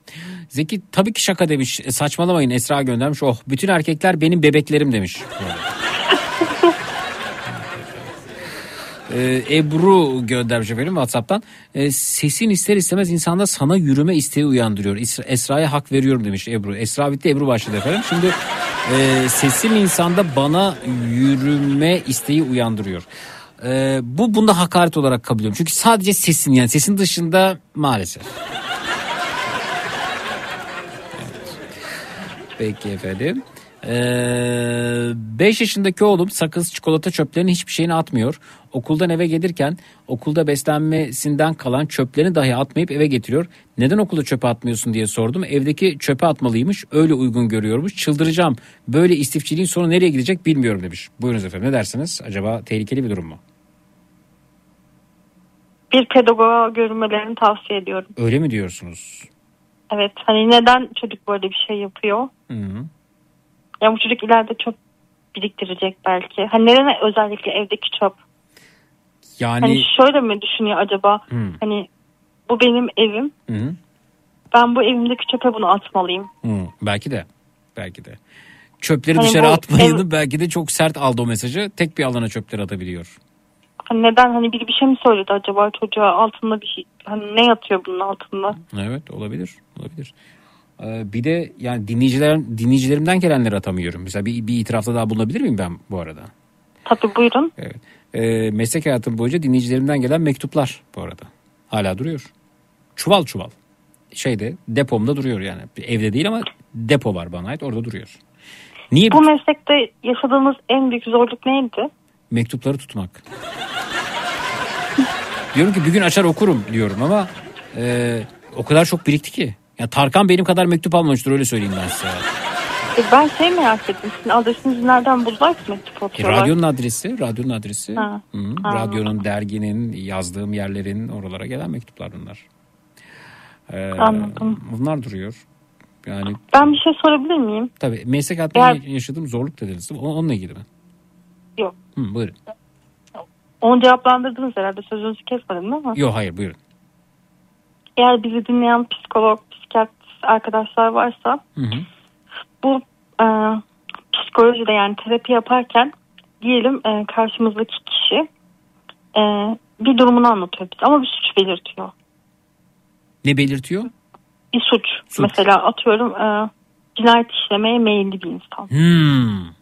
Zeki 0.49 0.81
tabii 0.91 1.13
ki 1.13 1.23
şaka 1.23 1.49
demiş. 1.49 1.79
E, 1.79 1.91
saçmalamayın 1.91 2.49
Esra 2.49 2.81
göndermiş. 2.81 3.23
Oh 3.23 3.35
bütün 3.47 3.67
erkekler 3.67 4.21
benim 4.21 4.43
bebeklerim 4.43 4.91
demiş. 4.91 5.21
Ee, 9.13 9.43
Ebru 9.49 10.25
göndermiş 10.27 10.71
efendim 10.71 10.93
Whatsapp'tan. 10.93 11.43
Ee, 11.75 11.91
sesin 11.91 12.49
ister 12.49 12.77
istemez 12.77 13.11
insanda 13.11 13.47
sana 13.47 13.75
yürüme 13.75 14.15
isteği 14.15 14.45
uyandırıyor. 14.45 14.97
Esra'ya 15.25 15.71
hak 15.71 15.91
veriyorum 15.91 16.23
demiş 16.25 16.47
Ebru. 16.47 16.75
Esra 16.75 17.11
bitti 17.11 17.29
Ebru 17.29 17.47
başladı 17.47 17.77
efendim. 17.77 18.01
Şimdi 18.09 18.31
e, 18.95 19.29
sesim 19.29 19.75
insanda 19.75 20.25
bana 20.35 20.75
yürüme 21.11 22.01
isteği 22.07 22.43
uyandırıyor. 22.43 23.03
Ee, 23.63 23.99
bu 24.03 24.33
bunda 24.33 24.59
hakaret 24.59 24.97
olarak 24.97 25.23
kabul 25.23 25.39
ediyorum. 25.39 25.55
Çünkü 25.57 25.71
sadece 25.73 26.13
sesin 26.13 26.51
yani 26.53 26.69
sesin 26.69 26.97
dışında 26.97 27.59
maalesef. 27.75 28.23
Peki 32.57 32.89
efendim. 32.89 33.43
5 33.83 35.61
yaşındaki 35.61 36.03
oğlum 36.03 36.29
sakız 36.29 36.73
çikolata 36.73 37.11
çöplerini 37.11 37.51
hiçbir 37.51 37.71
şeyini 37.71 37.93
atmıyor. 37.93 38.39
Okuldan 38.73 39.09
eve 39.09 39.27
gelirken 39.27 39.77
okulda 40.07 40.47
beslenmesinden 40.47 41.53
kalan 41.53 41.85
çöplerini 41.85 42.35
dahi 42.35 42.55
atmayıp 42.55 42.91
eve 42.91 43.07
getiriyor. 43.07 43.45
Neden 43.77 43.97
okulda 43.97 44.23
çöpe 44.23 44.47
atmıyorsun 44.47 44.93
diye 44.93 45.07
sordum. 45.07 45.43
Evdeki 45.43 45.97
çöpe 45.99 46.27
atmalıymış 46.27 46.85
öyle 46.91 47.13
uygun 47.13 47.49
görüyormuş. 47.49 47.95
Çıldıracağım 47.95 48.55
böyle 48.87 49.15
istifçiliğin 49.15 49.67
sonu 49.67 49.89
nereye 49.89 50.09
gidecek 50.09 50.45
bilmiyorum 50.45 50.83
demiş. 50.83 51.09
Buyurunuz 51.21 51.45
efendim 51.45 51.69
ne 51.69 51.73
dersiniz? 51.73 52.21
Acaba 52.25 52.61
tehlikeli 52.65 53.03
bir 53.03 53.09
durum 53.09 53.25
mu? 53.25 53.37
Bir 55.93 56.05
pedagoga 56.05 56.69
görünmelerini 56.69 57.35
tavsiye 57.35 57.79
ediyorum. 57.79 58.09
Öyle 58.17 58.39
mi 58.39 58.51
diyorsunuz? 58.51 59.23
Evet 59.91 60.11
hani 60.15 60.49
neden 60.49 60.89
çocuk 61.01 61.27
böyle 61.27 61.49
bir 61.49 61.65
şey 61.67 61.77
yapıyor? 61.77 62.27
Hı 62.51 62.53
hı. 62.53 62.85
Ya 63.81 63.93
bu 63.93 63.99
çocuk 63.99 64.23
ileride 64.23 64.53
çöp 64.53 64.75
biriktirecek 65.35 65.97
belki. 66.05 66.45
Hani 66.45 66.65
neden 66.65 66.87
özellikle 67.01 67.51
evdeki 67.51 67.89
çöp? 67.99 68.13
Yani 69.39 69.61
Hani 69.61 69.83
şöyle 69.97 70.21
mi 70.21 70.41
düşünüyor 70.41 70.77
acaba? 70.77 71.19
Hı. 71.29 71.35
Hani 71.59 71.87
bu 72.49 72.59
benim 72.59 72.87
evim. 72.97 73.31
Hı. 73.49 73.73
Ben 74.53 74.75
bu 74.75 74.83
evimdeki 74.83 75.23
çöpe 75.31 75.53
bunu 75.53 75.67
atmalıyım. 75.71 76.27
Hı, 76.41 76.67
belki 76.81 77.11
de. 77.11 77.25
Belki 77.77 78.05
de. 78.05 78.15
Çöpleri 78.81 79.17
Hani 79.17 79.27
dışarı 79.27 79.43
bu 79.45 79.49
atmayını 79.49 80.01
ev- 80.01 80.11
belki 80.11 80.39
de 80.39 80.49
çok 80.49 80.71
sert 80.71 80.97
aldı 80.97 81.21
o 81.21 81.25
mesajı. 81.25 81.69
Tek 81.77 81.97
bir 81.97 82.03
alana 82.03 82.27
çöpleri 82.27 82.61
atabiliyor. 82.61 83.17
Hani 83.89 84.03
neden 84.03 84.33
hani 84.33 84.51
biri 84.51 84.67
bir 84.67 84.73
şey 84.73 84.87
mi 84.87 84.97
söyledi 85.05 85.33
acaba 85.33 85.69
çocuğa 85.79 86.11
altında 86.11 86.61
bir 86.61 86.67
şey 86.67 86.83
hani 87.03 87.35
ne 87.35 87.45
yatıyor 87.45 87.81
bunun 87.85 87.99
altında? 87.99 88.55
Evet 88.79 89.11
olabilir. 89.11 89.55
Olabilir. 89.79 90.13
Ee, 90.83 91.13
bir 91.13 91.23
de 91.23 91.53
yani 91.59 91.87
dinleyiciler 91.87 92.39
dinleyicilerimden 92.57 93.19
gelenleri 93.19 93.55
atamıyorum. 93.55 94.01
Mesela 94.01 94.25
bir, 94.25 94.47
bir 94.47 94.59
itirafta 94.59 94.95
daha 94.95 95.09
bulunabilir 95.09 95.41
miyim 95.41 95.57
ben 95.57 95.77
bu 95.91 95.99
arada? 95.99 96.21
Tabii 96.85 97.15
buyurun. 97.15 97.51
Evet. 97.57 97.75
Ee, 98.13 98.51
meslek 98.51 98.85
hayatım 98.85 99.17
boyunca 99.17 99.43
dinleyicilerimden 99.43 100.01
gelen 100.01 100.21
mektuplar 100.21 100.81
bu 100.95 101.01
arada. 101.01 101.23
Hala 101.67 101.97
duruyor. 101.97 102.33
Çuval 102.95 103.23
çuval. 103.23 103.49
Şeyde 104.13 104.53
depomda 104.67 105.15
duruyor 105.15 105.39
yani. 105.39 105.61
Evde 105.87 106.13
değil 106.13 106.27
ama 106.27 106.41
depo 106.73 107.15
var 107.15 107.31
bana 107.31 107.47
ait 107.47 107.63
orada 107.63 107.83
duruyor. 107.83 108.15
Niye? 108.91 109.11
Bu 109.11 109.21
meslekte 109.21 109.73
yaşadığınız 110.03 110.55
en 110.69 110.91
büyük 110.91 111.03
zorluk 111.03 111.45
neydi? 111.45 111.89
Mektupları 112.31 112.77
tutmak. 112.77 113.23
diyorum 115.55 115.73
ki 115.73 115.85
bir 115.85 115.93
gün 115.93 116.01
açar 116.01 116.23
okurum 116.23 116.63
diyorum 116.73 117.03
ama 117.03 117.27
e, 117.77 118.19
o 118.55 118.63
kadar 118.65 118.85
çok 118.85 119.07
birikti 119.07 119.31
ki. 119.31 119.55
Ya 119.79 119.87
Tarkan 119.87 120.29
benim 120.29 120.45
kadar 120.45 120.65
mektup 120.65 120.95
almamıştır 120.95 121.31
öyle 121.31 121.45
söyleyeyim 121.45 121.73
ben 121.83 121.87
size. 121.87 122.07
E, 122.97 123.01
ben 123.11 123.27
şey 123.27 123.51
merak 123.51 123.89
ettim. 123.89 124.11
Sizin 124.17 124.29
adresinizi 124.29 124.87
nereden 124.87 125.25
buldular 125.25 125.53
ki 125.53 125.71
mektup 125.71 126.03
E, 126.03 126.05
atıyorlar? 126.05 126.41
radyonun 126.41 126.63
adresi, 126.63 127.19
radyonun 127.19 127.49
adresi. 127.49 127.95
Ha, 127.95 128.21
Hı, 128.31 128.37
anladım. 128.37 128.63
radyonun, 128.65 129.23
derginin, 129.23 129.91
yazdığım 129.93 130.53
yerlerin 130.53 131.07
oralara 131.07 131.45
gelen 131.45 131.69
mektuplar 131.71 132.11
bunlar. 132.21 132.45
Ee, 133.73 133.91
Anladım. 133.91 134.59
Bunlar 134.71 135.03
duruyor. 135.03 135.45
Yani 136.05 136.33
Ben 136.53 136.71
bir 136.71 136.77
şey 136.77 136.93
sorabilir 137.05 137.37
miyim? 137.37 137.69
tabii 137.79 138.03
meslek 138.05 138.37
hayatımda 138.39 138.67
Eğer- 138.71 138.81
yaşadığım 138.83 139.27
zorluk 139.27 139.61
dediniz. 139.61 139.91
Onunla 139.91 140.33
ilgili 140.33 140.53
mi? 140.53 140.59
Yok. 141.57 141.75
Hı, 141.97 142.13
buyurun. 142.13 142.35
Onu 143.61 143.81
cevaplandırdınız 143.81 144.57
herhalde. 144.57 144.81
Sözünüzü 144.89 145.23
kesmedim 145.25 145.71
değil 145.71 145.83
mi? 145.85 145.93
Yok 145.95 146.13
hayır 146.15 146.37
buyurun. 146.37 146.55
Eğer 147.97 148.23
bizi 148.23 148.45
dinleyen 148.45 148.85
psikolog, 148.89 149.39
arkadaşlar 150.21 150.87
varsa 150.87 151.39
Hı 151.55 151.61
hı. 151.61 151.79
bu 152.63 152.81
e, 153.21 153.25
psikolojide 154.13 154.71
yani 154.71 154.95
terapi 154.95 155.31
yaparken 155.31 155.93
diyelim 156.41 156.81
e, 156.85 157.05
karşımızdaki 157.05 157.75
kişi 157.85 158.27
e, 159.17 159.21
bir 159.79 159.97
durumunu 159.97 160.31
anlatıyor 160.31 160.69
bize 160.71 160.85
ama 160.85 161.01
bir 161.01 161.07
suç 161.07 161.37
belirtiyor. 161.37 161.89
Ne 163.25 163.37
belirtiyor? 163.37 163.83
Bir 164.53 164.61
suç. 164.61 164.85
Mesela 165.19 165.63
atıyorum 165.63 166.15
e, 166.15 166.49
cinayet 166.95 167.31
işlemeye 167.31 167.79
meyilli 167.79 168.21
bir 168.21 168.29
insan. 168.29 168.69
Hmm. 168.69 169.57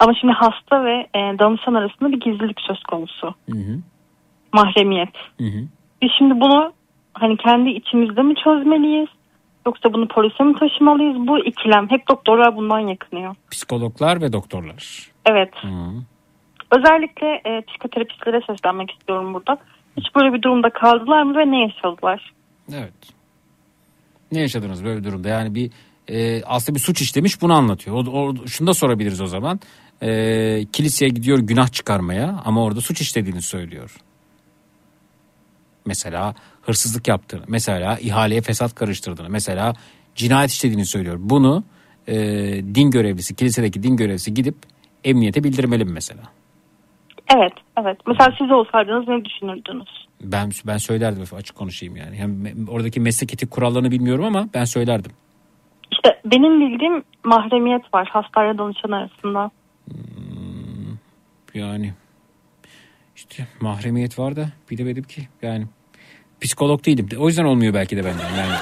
Ama 0.00 0.14
şimdi 0.20 0.32
hasta 0.32 0.84
ve 0.84 1.06
e, 1.14 1.38
danışan 1.38 1.74
arasında 1.74 2.12
bir 2.12 2.20
gizlilik 2.20 2.60
söz 2.60 2.82
konusu. 2.82 3.34
Hı 3.50 3.58
hı. 3.58 3.78
Mahremiyet. 4.52 5.14
Hı 5.38 5.44
hı. 5.44 5.64
Biz 6.02 6.10
şimdi 6.18 6.40
bunu 6.40 6.72
hani 7.20 7.36
kendi 7.36 7.70
içimizde 7.70 8.22
mi 8.22 8.34
çözmeliyiz? 8.44 9.08
Yoksa 9.66 9.92
bunu 9.92 10.08
polise 10.08 10.44
mi 10.44 10.54
taşımalıyız? 10.58 11.16
Bu 11.28 11.38
ikilem. 11.38 11.90
Hep 11.90 12.08
doktorlar 12.08 12.56
bundan 12.56 12.80
yakınıyor. 12.80 13.34
Psikologlar 13.50 14.20
ve 14.20 14.32
doktorlar. 14.32 15.10
Evet. 15.26 15.50
Hı. 15.62 15.68
Özellikle 16.76 17.26
e, 17.26 17.62
psikoterapistlere 17.68 18.40
seslenmek 18.46 18.90
istiyorum 18.90 19.34
burada. 19.34 19.58
Hiç 19.96 20.06
böyle 20.16 20.32
bir 20.32 20.42
durumda 20.42 20.70
kaldılar 20.70 21.22
mı 21.22 21.38
ve 21.38 21.50
ne 21.50 21.60
yaşadılar? 21.62 22.32
Evet. 22.72 22.94
Ne 24.32 24.40
yaşadınız 24.40 24.84
böyle 24.84 24.98
bir 24.98 25.04
durumda? 25.04 25.28
Yani 25.28 25.54
bir 25.54 25.70
e, 26.08 26.42
aslında 26.44 26.76
bir 26.76 26.80
suç 26.80 27.00
işlemiş 27.00 27.42
bunu 27.42 27.52
anlatıyor. 27.52 27.96
O, 27.96 28.10
o, 28.10 28.46
şunu 28.46 28.66
da 28.66 28.74
sorabiliriz 28.74 29.20
o 29.20 29.26
zaman. 29.26 29.60
E, 30.02 30.10
kiliseye 30.72 31.08
gidiyor 31.08 31.38
günah 31.38 31.68
çıkarmaya 31.68 32.42
ama 32.44 32.64
orada 32.64 32.80
suç 32.80 33.00
işlediğini 33.00 33.42
söylüyor. 33.42 33.96
Mesela 35.88 36.34
hırsızlık 36.62 37.08
yaptığını, 37.08 37.44
mesela 37.48 37.98
ihaleye 37.98 38.40
fesat 38.40 38.74
karıştırdığını, 38.74 39.28
mesela 39.28 39.72
cinayet 40.14 40.50
işlediğini 40.50 40.86
söylüyor. 40.86 41.16
Bunu 41.20 41.64
e, 42.08 42.16
din 42.74 42.90
görevlisi, 42.90 43.36
kilisedeki 43.36 43.82
din 43.82 43.96
görevlisi 43.96 44.34
gidip 44.34 44.56
emniyete 45.04 45.44
bildirmeli 45.44 45.84
mi 45.84 45.92
mesela? 45.92 46.22
Evet, 47.36 47.52
evet. 47.80 47.98
Mesela 48.06 48.34
siz 48.38 48.50
olsaydınız 48.50 49.08
ne 49.08 49.24
düşünürdünüz? 49.24 49.88
Ben 50.22 50.50
ben 50.66 50.76
söylerdim 50.76 51.24
açık 51.36 51.56
konuşayım 51.56 51.96
yani. 51.96 52.16
Hem 52.16 52.30
me- 52.30 52.70
oradaki 52.70 53.00
meslek 53.00 53.34
etik 53.34 53.50
kurallarını 53.50 53.90
bilmiyorum 53.90 54.24
ama 54.24 54.48
ben 54.54 54.64
söylerdim. 54.64 55.12
İşte 55.92 56.20
benim 56.24 56.60
bildiğim 56.60 57.02
mahremiyet 57.24 57.94
var 57.94 58.08
hastayla 58.12 58.58
danışan 58.58 58.90
arasında. 58.90 59.50
Yani 61.54 61.92
işte 63.16 63.46
mahremiyet 63.60 64.18
var 64.18 64.36
da 64.36 64.48
bilemedim 64.70 65.04
ki 65.04 65.28
yani 65.42 65.66
psikolog 66.40 66.84
değilim. 66.86 67.08
O 67.18 67.28
yüzden 67.28 67.44
olmuyor 67.44 67.74
belki 67.74 67.96
de 67.96 68.04
benden 68.04 68.28
yani. 68.38 68.56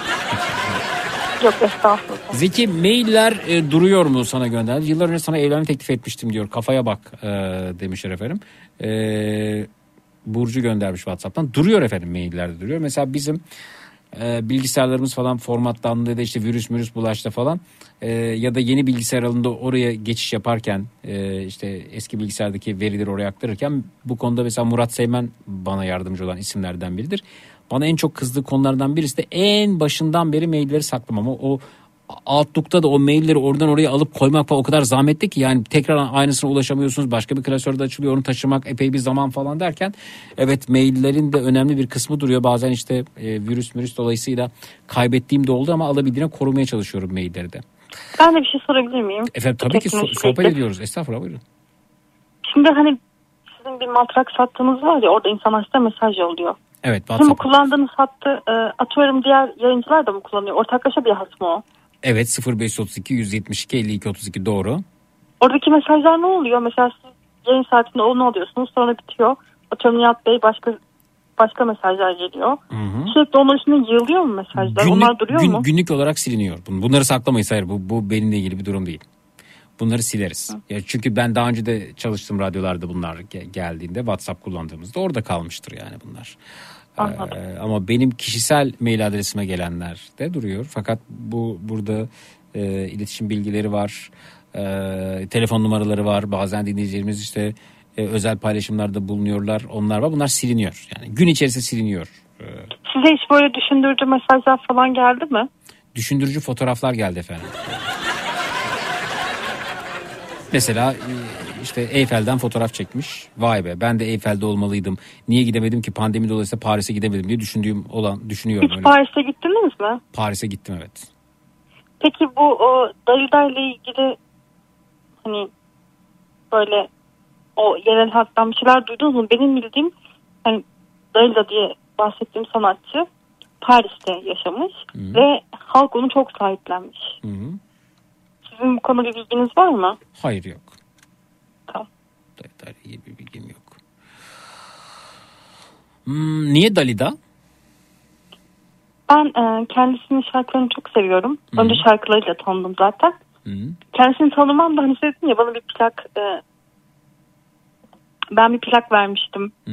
Yok 1.44 1.54
estağfurullah. 1.62 2.32
Zeki 2.32 2.66
mailler 2.66 3.40
e, 3.48 3.70
duruyor 3.70 4.06
mu 4.06 4.24
sana 4.24 4.46
gönderdi? 4.46 4.90
Yıllar 4.90 5.08
önce 5.08 5.18
sana 5.18 5.38
evlenme 5.38 5.64
teklif 5.64 5.90
etmiştim 5.90 6.32
diyor. 6.32 6.50
Kafaya 6.50 6.86
bak 6.86 6.98
e, 7.22 7.26
demişler 7.80 8.10
efendim. 8.10 8.40
E, 8.82 8.88
Burcu 10.26 10.60
göndermiş 10.60 11.00
WhatsApp'tan. 11.00 11.54
Duruyor 11.54 11.82
efendim 11.82 12.10
maillerde 12.10 12.60
duruyor. 12.60 12.78
Mesela 12.78 13.12
bizim 13.14 13.40
e, 14.20 14.48
bilgisayarlarımız 14.48 15.14
falan 15.14 15.38
formatlandığında 15.38 16.22
işte 16.22 16.42
virüs 16.42 16.70
virüs 16.70 16.94
bulaştı 16.94 17.30
falan 17.30 17.60
E, 18.02 18.10
ya 18.12 18.54
da 18.54 18.60
yeni 18.60 18.86
bilgisayar 18.86 19.22
alında 19.22 19.50
oraya 19.54 19.94
geçiş 19.94 20.32
yaparken 20.32 20.86
e, 21.04 21.42
işte 21.42 21.66
eski 21.92 22.18
bilgisayardaki 22.18 22.80
verileri 22.80 23.10
oraya 23.10 23.28
aktarırken 23.28 23.84
bu 24.04 24.16
konuda 24.16 24.42
mesela 24.42 24.64
Murat 24.64 24.92
Seymen 24.92 25.30
bana 25.46 25.84
yardımcı 25.84 26.24
olan 26.24 26.36
isimlerden 26.36 26.98
biridir. 26.98 27.22
Bana 27.70 27.86
en 27.86 27.96
çok 27.96 28.14
kızdığı 28.14 28.42
konulardan 28.42 28.96
birisi 28.96 29.16
de 29.16 29.24
en 29.30 29.80
başından 29.80 30.32
beri 30.32 30.46
mailleri 30.46 30.82
saklamam. 30.82 31.28
O, 31.28 31.38
o 31.42 31.58
Outlook'ta 32.26 32.82
da 32.82 32.88
o 32.88 32.98
mailleri 32.98 33.38
oradan 33.38 33.68
oraya 33.68 33.90
alıp 33.90 34.14
koymak 34.14 34.48
falan 34.48 34.60
o 34.60 34.62
kadar 34.62 34.80
zahmetli 34.80 35.30
ki 35.30 35.40
yani 35.40 35.64
tekrar 35.64 36.08
aynısına 36.12 36.50
ulaşamıyorsunuz. 36.50 37.10
Başka 37.10 37.36
bir 37.36 37.42
klasörde 37.42 37.82
açılıyor 37.82 38.14
onu 38.14 38.22
taşımak 38.22 38.66
epey 38.66 38.92
bir 38.92 38.98
zaman 38.98 39.30
falan 39.30 39.60
derken 39.60 39.94
evet 40.38 40.68
maillerin 40.68 41.32
de 41.32 41.36
önemli 41.36 41.76
bir 41.76 41.86
kısmı 41.86 42.20
duruyor. 42.20 42.44
Bazen 42.44 42.70
işte 42.70 42.94
e, 42.94 43.24
virüs 43.24 43.76
virüs 43.76 43.96
dolayısıyla 43.96 44.50
kaybettiğim 44.86 45.46
de 45.46 45.52
oldu 45.52 45.72
ama 45.72 45.86
alabildiğine 45.86 46.30
korumaya 46.30 46.66
çalışıyorum 46.66 47.12
mailleri 47.12 47.52
de. 47.52 47.60
Ben 48.20 48.34
de 48.34 48.40
bir 48.40 48.46
şey 48.46 48.60
sorabilir 48.66 49.02
miyim? 49.02 49.24
Efendim 49.34 49.56
tabii 49.56 49.78
ki 49.78 49.88
so- 49.88 50.20
sohbet 50.20 50.46
ediyoruz. 50.46 50.80
Estağfurullah 50.80 51.22
buyurun. 51.22 51.40
Şimdi 52.52 52.68
hani 52.68 52.98
sizin 53.56 53.80
bir 53.80 53.86
matrak 53.86 54.30
sattığınız 54.36 54.82
var 54.82 55.02
ya 55.02 55.10
orada 55.10 55.28
insanlar 55.28 55.64
size 55.64 55.78
mesaj 55.78 56.18
yolluyor. 56.18 56.54
Evet 56.88 57.02
Sizin 57.08 57.18
bu 57.18 57.24
WhatsApp. 57.34 57.40
kullandığınız 57.42 57.90
hattı 57.96 58.30
e, 58.48 58.52
atıyorum 58.78 59.24
diğer 59.24 59.50
yayıncılar 59.62 60.06
da 60.06 60.12
mı 60.12 60.20
kullanıyor? 60.20 60.56
Ortaklaşa 60.56 61.04
bir 61.04 61.10
hat 61.10 61.40
mı 61.40 61.46
o? 61.46 61.62
Evet 62.02 62.38
0532 62.46 63.14
172 63.14 63.76
52 63.76 64.08
32 64.08 64.46
doğru. 64.46 64.78
Oradaki 65.40 65.70
mesajlar 65.70 66.22
ne 66.22 66.26
oluyor? 66.26 66.58
Mesela 66.58 66.90
siz 67.02 67.10
yayın 67.46 67.64
saatinde 67.70 68.02
onu 68.02 68.26
alıyorsunuz 68.26 68.70
sonra 68.74 68.94
bitiyor. 68.98 69.36
Atıyorum 69.70 70.00
Nihat 70.00 70.26
Bey 70.26 70.38
başka 70.42 70.78
başka 71.38 71.64
mesajlar 71.64 72.10
geliyor. 72.10 72.56
Hı 72.68 72.76
hı. 72.76 73.08
Sürekli 73.14 73.38
onun 73.38 73.56
üstüne 73.56 73.74
yığılıyor 73.76 74.22
mu 74.22 74.34
mesajlar? 74.34 74.86
Onlar 74.92 75.18
duruyor 75.18 75.40
gün- 75.40 75.52
mu? 75.52 75.62
günlük 75.62 75.90
olarak 75.90 76.18
siliniyor. 76.18 76.58
Bun- 76.58 76.82
Bunları 76.82 77.04
saklamayız 77.04 77.50
hayır 77.50 77.68
bu, 77.68 77.90
bu 77.90 78.10
benimle 78.10 78.36
ilgili 78.36 78.58
bir 78.58 78.64
durum 78.64 78.86
değil. 78.86 79.00
Bunları 79.80 80.02
sileriz. 80.02 80.56
Ya 80.70 80.80
çünkü 80.86 81.16
ben 81.16 81.34
daha 81.34 81.48
önce 81.48 81.66
de 81.66 81.94
çalıştım 81.96 82.38
radyolarda 82.40 82.88
bunlar 82.88 83.16
ge- 83.16 83.50
geldiğinde 83.50 83.98
WhatsApp 83.98 84.44
kullandığımızda 84.44 85.00
orada 85.00 85.22
kalmıştır 85.22 85.72
yani 85.78 85.96
bunlar. 86.04 86.36
Ee, 86.98 87.58
ama 87.60 87.88
benim 87.88 88.10
kişisel 88.10 88.72
mail 88.80 89.06
adresime 89.06 89.46
gelenler 89.46 90.00
de 90.18 90.34
duruyor. 90.34 90.66
Fakat 90.70 90.98
bu 91.08 91.58
burada 91.62 92.08
e, 92.54 92.88
iletişim 92.88 93.30
bilgileri 93.30 93.72
var, 93.72 94.10
e, 94.54 94.60
telefon 95.30 95.64
numaraları 95.64 96.04
var. 96.04 96.32
Bazen 96.32 96.66
dinleyicilerimiz 96.66 97.22
işte 97.22 97.54
e, 97.96 98.06
özel 98.06 98.38
paylaşımlarda 98.38 99.08
bulunuyorlar. 99.08 99.62
Onlar 99.72 99.98
var. 99.98 100.12
Bunlar 100.12 100.26
siliniyor. 100.26 100.86
Yani 100.96 101.14
gün 101.14 101.26
içerisinde 101.26 101.62
siliniyor. 101.64 102.08
Ee, 102.40 102.44
Size 102.92 103.14
hiç 103.14 103.30
böyle 103.30 103.54
düşündürdüğü 103.54 104.04
mesajlar 104.04 104.58
falan 104.68 104.94
geldi 104.94 105.24
mi? 105.24 105.48
düşündürücü 105.94 106.40
fotoğraflar 106.40 106.92
geldi 106.92 107.18
efendim. 107.18 107.46
Mesela 110.52 110.92
e, 110.92 110.96
işte 111.66 111.80
Eyfel'den 111.80 112.38
fotoğraf 112.38 112.74
çekmiş. 112.74 113.28
Vay 113.38 113.64
be 113.64 113.80
ben 113.80 113.98
de 113.98 114.04
Eyfel'de 114.04 114.46
olmalıydım. 114.46 114.96
Niye 115.28 115.42
gidemedim 115.42 115.82
ki 115.82 115.90
pandemi 115.90 116.28
dolayısıyla 116.28 116.60
Paris'e 116.60 116.92
gidemedim 116.92 117.28
diye 117.28 117.40
düşündüğüm 117.40 117.84
olan 117.92 118.30
düşünüyorum. 118.30 118.68
Hiç 118.68 118.76
öyle. 118.76 118.82
Paris'e 118.82 119.22
gittiniz 119.22 119.80
mi? 119.80 120.00
Paris'e 120.12 120.46
gittim 120.46 120.74
evet. 120.78 121.08
Peki 122.00 122.24
bu 122.36 122.42
o 122.42 122.92
Dalida 123.08 123.42
ile 123.50 123.60
ilgili 123.60 124.16
hani 125.24 125.48
böyle 126.52 126.88
o 127.56 127.76
yerel 127.86 128.10
halktan 128.10 128.50
bir 128.50 128.56
şeyler 128.56 128.86
duydunuz 128.86 129.14
mu? 129.14 129.26
Benim 129.30 129.56
bildiğim 129.56 129.90
hani 130.44 130.64
Dalida 131.14 131.48
diye 131.48 131.74
bahsettiğim 131.98 132.46
sanatçı 132.52 133.06
Paris'te 133.60 134.12
yaşamış 134.24 134.72
ve 134.94 135.40
halk 135.50 135.96
onu 135.96 136.08
çok 136.08 136.32
sahiplenmiş. 136.38 136.98
Hı 137.22 137.28
hı. 137.28 137.52
Sizin 138.50 138.76
bu 138.76 138.80
konuda 138.80 139.08
bilginiz 139.08 139.48
var 139.58 139.68
mı? 139.68 139.98
Hayır 140.22 140.44
yok. 140.44 140.60
İle 142.66 142.74
ilgili 142.84 143.06
bir 143.06 143.18
bilgim 143.18 143.42
yok. 143.42 143.76
Hmm, 146.04 146.54
niye 146.54 146.76
Dalida? 146.76 147.12
Ben 149.10 149.24
e, 149.24 149.66
kendisinin 149.66 150.24
şarkılarını 150.32 150.68
çok 150.68 150.90
seviyorum. 150.90 151.38
Önce 151.58 151.74
şarkılarıyla 151.88 152.34
tanıdım 152.34 152.74
zaten. 152.78 153.12
Hı. 153.44 153.50
Kendisini 153.92 154.30
tanımam 154.30 154.76
da 154.76 154.82
hani 154.82 154.96
dedim 155.02 155.28
ya 155.28 155.38
bana 155.38 155.54
bir 155.54 155.60
plak 155.60 156.06
e, 156.18 156.42
ben 158.30 158.52
bir 158.52 158.58
plak 158.58 158.92
vermiştim. 158.92 159.52
Hı. 159.68 159.72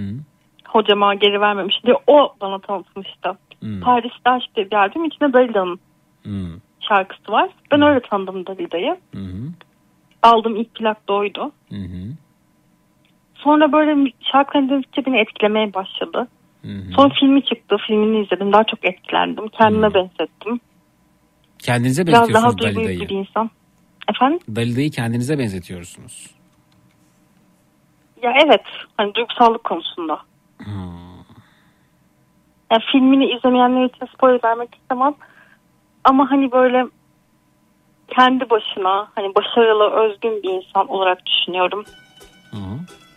Hocama 0.68 1.16
geri 1.16 1.42
vermemiş 1.42 1.76
diye 1.86 1.96
o 2.08 2.36
bana 2.42 2.60
tanıtmıştı. 2.60 3.38
Hı. 3.64 3.80
Paris'te 3.82 4.30
Aşk 4.30 4.56
diye 4.56 4.72
bir 4.72 4.76
albüm 4.76 5.06
içinde 5.06 5.34
Dalida'nın 5.34 5.80
şarkısı 6.80 7.32
var. 7.32 7.50
Ben 7.72 7.82
öyle 7.82 8.00
tanıdım 8.00 8.46
Dalida'yı. 8.46 8.98
Aldığım 10.24 10.56
ilk 10.56 10.76
plak 10.76 11.08
da 11.08 11.14
oydu. 11.14 11.52
Hı 11.70 11.76
hı. 11.76 12.14
Sonra 13.44 13.72
böyle 13.72 14.12
şarkılarını 14.32 14.70
dinledikçe 14.70 15.06
beni 15.06 15.20
etkilemeye 15.20 15.74
başladı. 15.74 16.28
Sonra 16.96 17.14
filmi 17.20 17.46
çıktı. 17.46 17.76
Filmini 17.88 18.24
izledim. 18.24 18.54
Daha 18.54 18.64
çok 18.64 18.86
etkilendim. 18.86 19.48
Kendime 19.48 19.94
benzettim. 19.94 20.60
Kendinize 21.60 22.08
Biraz 22.08 22.34
daha 22.34 22.44
benzetiyorsunuz 22.44 22.58
duygu 22.58 22.76
Dalida'yı. 22.76 23.00
yüklü 23.00 23.10
bir 23.10 23.20
insan. 23.20 23.50
Efendim? 24.10 24.40
Dalida'yı 24.56 24.92
kendinize 24.92 25.40
benzetiyorsunuz. 25.40 26.36
Ya 28.24 28.34
evet. 28.46 28.64
Hani 28.98 29.16
duygusallık 29.16 29.64
konusunda. 29.64 30.20
Hmm. 30.58 31.14
Ya 32.72 32.80
filmini 32.92 33.26
izlemeyenler 33.26 33.86
için 33.86 34.06
spoiler 34.16 34.40
vermek 34.44 34.76
istemem. 34.76 35.14
Ama 36.04 36.32
hani 36.32 36.52
böyle 36.52 36.86
kendi 38.08 38.50
başına 38.50 39.08
hani 39.16 39.36
başarılı, 39.36 39.90
özgün 39.92 40.44
bir 40.44 40.50
insan 40.50 40.88
olarak 40.88 41.20
düşünüyorum. 41.26 41.84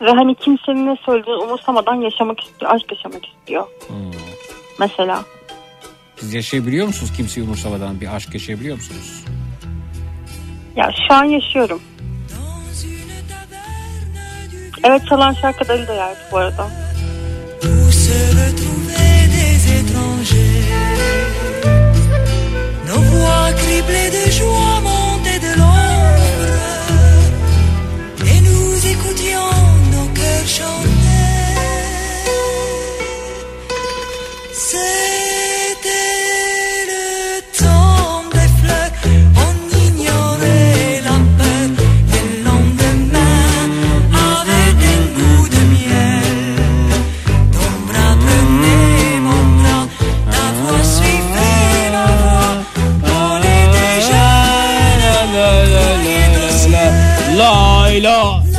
Ve 0.01 0.11
hani 0.11 0.35
kimsenin 0.35 0.85
ne 0.87 0.97
söylediğini 1.05 1.43
umursamadan 1.43 1.95
yaşamak 1.95 2.39
istiyor, 2.39 2.71
aşk 2.71 2.91
yaşamak 2.91 3.25
istiyor. 3.27 3.67
Mesela. 4.79 5.23
Siz 6.15 6.33
yaşayabiliyor 6.33 6.87
musunuz 6.87 7.13
kimseyi 7.17 7.43
umursamadan 7.43 8.01
bir 8.01 8.15
aşk 8.15 8.33
yaşayabiliyor 8.33 8.75
musunuz? 8.75 9.23
Ya 10.75 10.91
şu 11.07 11.13
an 11.13 11.23
yaşıyorum. 11.23 11.81
Evet 14.83 15.01
çalan 15.09 15.33
şarkı 15.33 15.67
Dalida 15.67 15.93
Yer 15.93 16.15
bu 16.31 16.37
arada. 16.37 16.69
Nos 22.87 23.13
voix 23.13 23.53
criblées 23.61 24.11
de 24.11 24.31
joie 24.31 25.06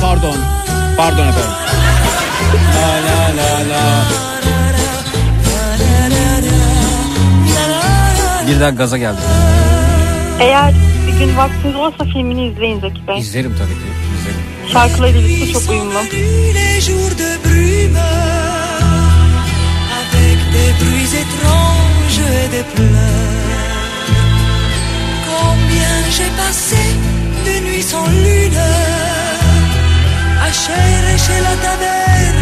Pardon. 0.01 0.35
Pardon 0.97 1.27
efendim. 1.27 1.68
Birden 8.47 8.75
gaza 8.75 8.97
geldim. 8.97 9.23
Eğer 10.39 10.73
bir 11.07 11.19
gün 11.19 11.37
vaktiniz 11.37 11.75
olursa 11.75 12.03
filmini 12.03 12.47
izleyin 12.47 12.79
Zeki 12.79 13.07
Bey. 13.07 13.19
İzlerim 13.19 13.55
tabii 13.57 13.73
ki. 13.73 13.89
İzlerim. 14.19 14.39
Şarkılarıyla 14.73 15.19
birlikte 15.19 15.53
çok 15.53 15.69
uyumlu. 15.69 15.99
Les 16.55 16.85
jours 16.87 17.17
de 17.17 17.37
brume, 17.45 17.99
avec 19.99 20.39
des 20.53 20.71
bruits 20.79 21.13
étranges 21.23 22.19
et 22.39 22.47
des 22.55 22.65
pleurs. 22.75 23.39
Combien 25.29 25.97
j'ai 26.17 26.31
passé 26.39 26.83
de 27.45 27.53
nuits 27.65 27.87
sans 27.91 28.07
lune, 28.23 28.63
à 30.45 30.49
chercher 30.63 31.39
la 31.47 31.55
taverne 31.63 32.38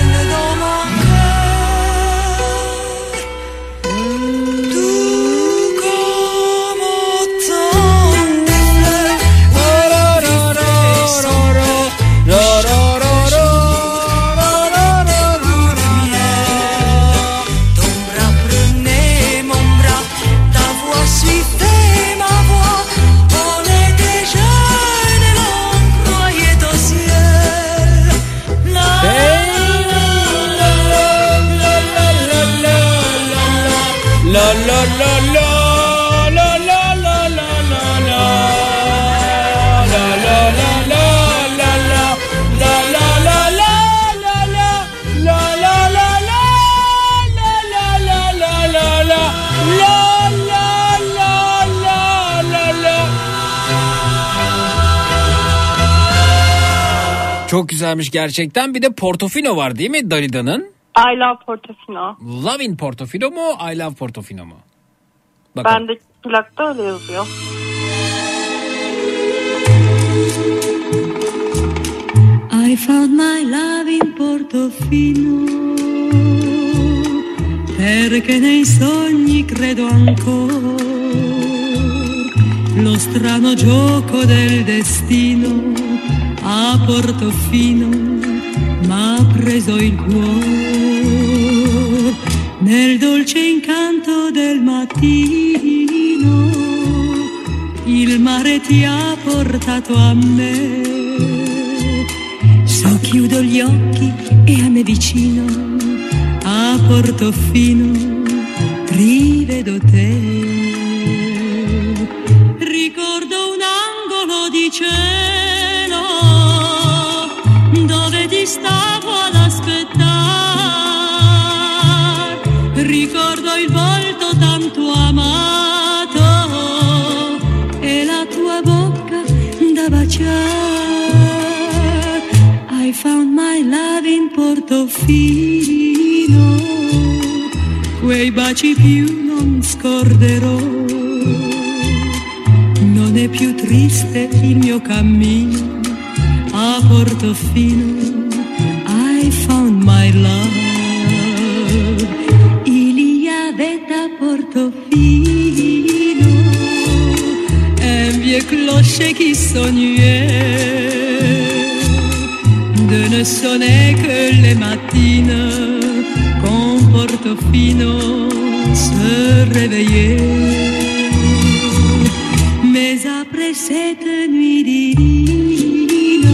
güzelmiş 57.78 58.12
gerçekten. 58.12 58.74
Bir 58.74 58.82
de 58.82 58.90
Portofino 58.90 59.56
var 59.56 59.76
değil 59.76 59.90
mi 59.90 60.12
Dalida'nın? 60.12 60.72
I 60.98 61.20
love 61.20 61.46
Portofino. 61.46 62.18
Love 62.44 62.64
in 62.64 62.76
Portofino 62.78 63.30
mu? 63.30 63.72
I 63.74 63.80
love 63.80 63.96
Portofino 63.96 64.46
mu? 64.46 64.56
Bakalım. 65.56 65.88
Bende 65.88 66.00
plakta 66.24 66.70
öyle 66.70 66.84
yazıyor. 66.84 67.28
I 72.70 72.76
found 72.76 73.10
my 73.10 73.52
love 73.52 73.92
in 73.92 74.16
Portofino 74.18 75.48
perché 77.78 78.40
nei 78.40 78.66
sogni 78.66 79.46
credo 79.46 79.86
ancora 79.86 80.76
lo 82.76 82.96
strano 82.98 83.54
gioco 83.54 84.26
del 84.26 84.64
destino 84.64 85.87
a 86.50 86.80
Portofino 86.86 87.90
m'ha 88.88 89.26
preso 89.34 89.76
il 89.76 89.96
cuore 89.96 90.56
nel 92.60 92.98
dolce 92.98 93.40
incanto 93.40 94.32
del 94.32 94.62
mattino 94.62 95.76
il 97.84 98.20
mare 98.22 98.62
ti 98.62 98.86
ha 98.86 99.18
portato 99.24 99.94
a 99.96 100.14
me 100.14 100.86
So 102.64 102.98
chiudo 103.02 103.42
gli 103.42 103.60
occhi 103.60 104.14
e 104.46 104.62
a 104.62 104.70
me 104.70 104.84
vicino 104.84 105.44
a 106.44 106.80
Portofino 106.88 108.24
rivedo 108.92 109.78
te. 109.80 110.18
Ricordo 112.60 113.54
un 113.54 113.62
angolo 113.62 114.50
di 114.50 114.70
cielo 114.72 115.37
stavo 118.48 119.12
ad 119.28 119.36
aspettare. 119.36 120.08
Ricordo 122.76 123.56
il 123.56 123.70
volto 123.70 124.34
tanto 124.40 124.90
amato 124.94 126.22
e 127.82 128.06
la 128.06 128.26
tua 128.26 128.62
bocca 128.64 129.22
da 129.74 129.90
baciare. 129.90 130.36
I 132.72 132.94
found 132.94 133.34
my 133.34 133.62
love 133.64 134.08
in 134.10 134.30
Portofino, 134.34 134.86
quei 138.00 138.32
baci 138.32 138.74
più 138.76 139.26
non 139.26 139.62
scorderò. 139.62 140.58
Non 142.80 143.18
è 143.18 143.28
più 143.28 143.54
triste 143.56 144.30
il 144.42 144.56
mio 144.56 144.82
cammino 144.82 145.82
a 146.54 146.82
Portofino. 146.88 148.27
Il 152.66 152.98
y 153.24 153.30
avait 153.30 153.82
à 153.92 154.08
Portofino 154.20 155.26
un 157.82 158.10
vieux 158.20 158.40
clocher 158.40 159.14
qui 159.14 159.36
sonnait 159.36 160.28
de 162.90 163.18
ne 163.18 163.24
sonner 163.24 163.96
que 163.96 164.42
les 164.42 164.56
matines 164.56 165.82
quand 166.42 166.78
Portofino 166.94 168.30
se 168.74 169.54
réveillait. 169.54 170.18
Mais 172.64 172.98
après 173.22 173.54
cette 173.54 174.08
nuit 174.30 174.64
divine, 174.64 176.30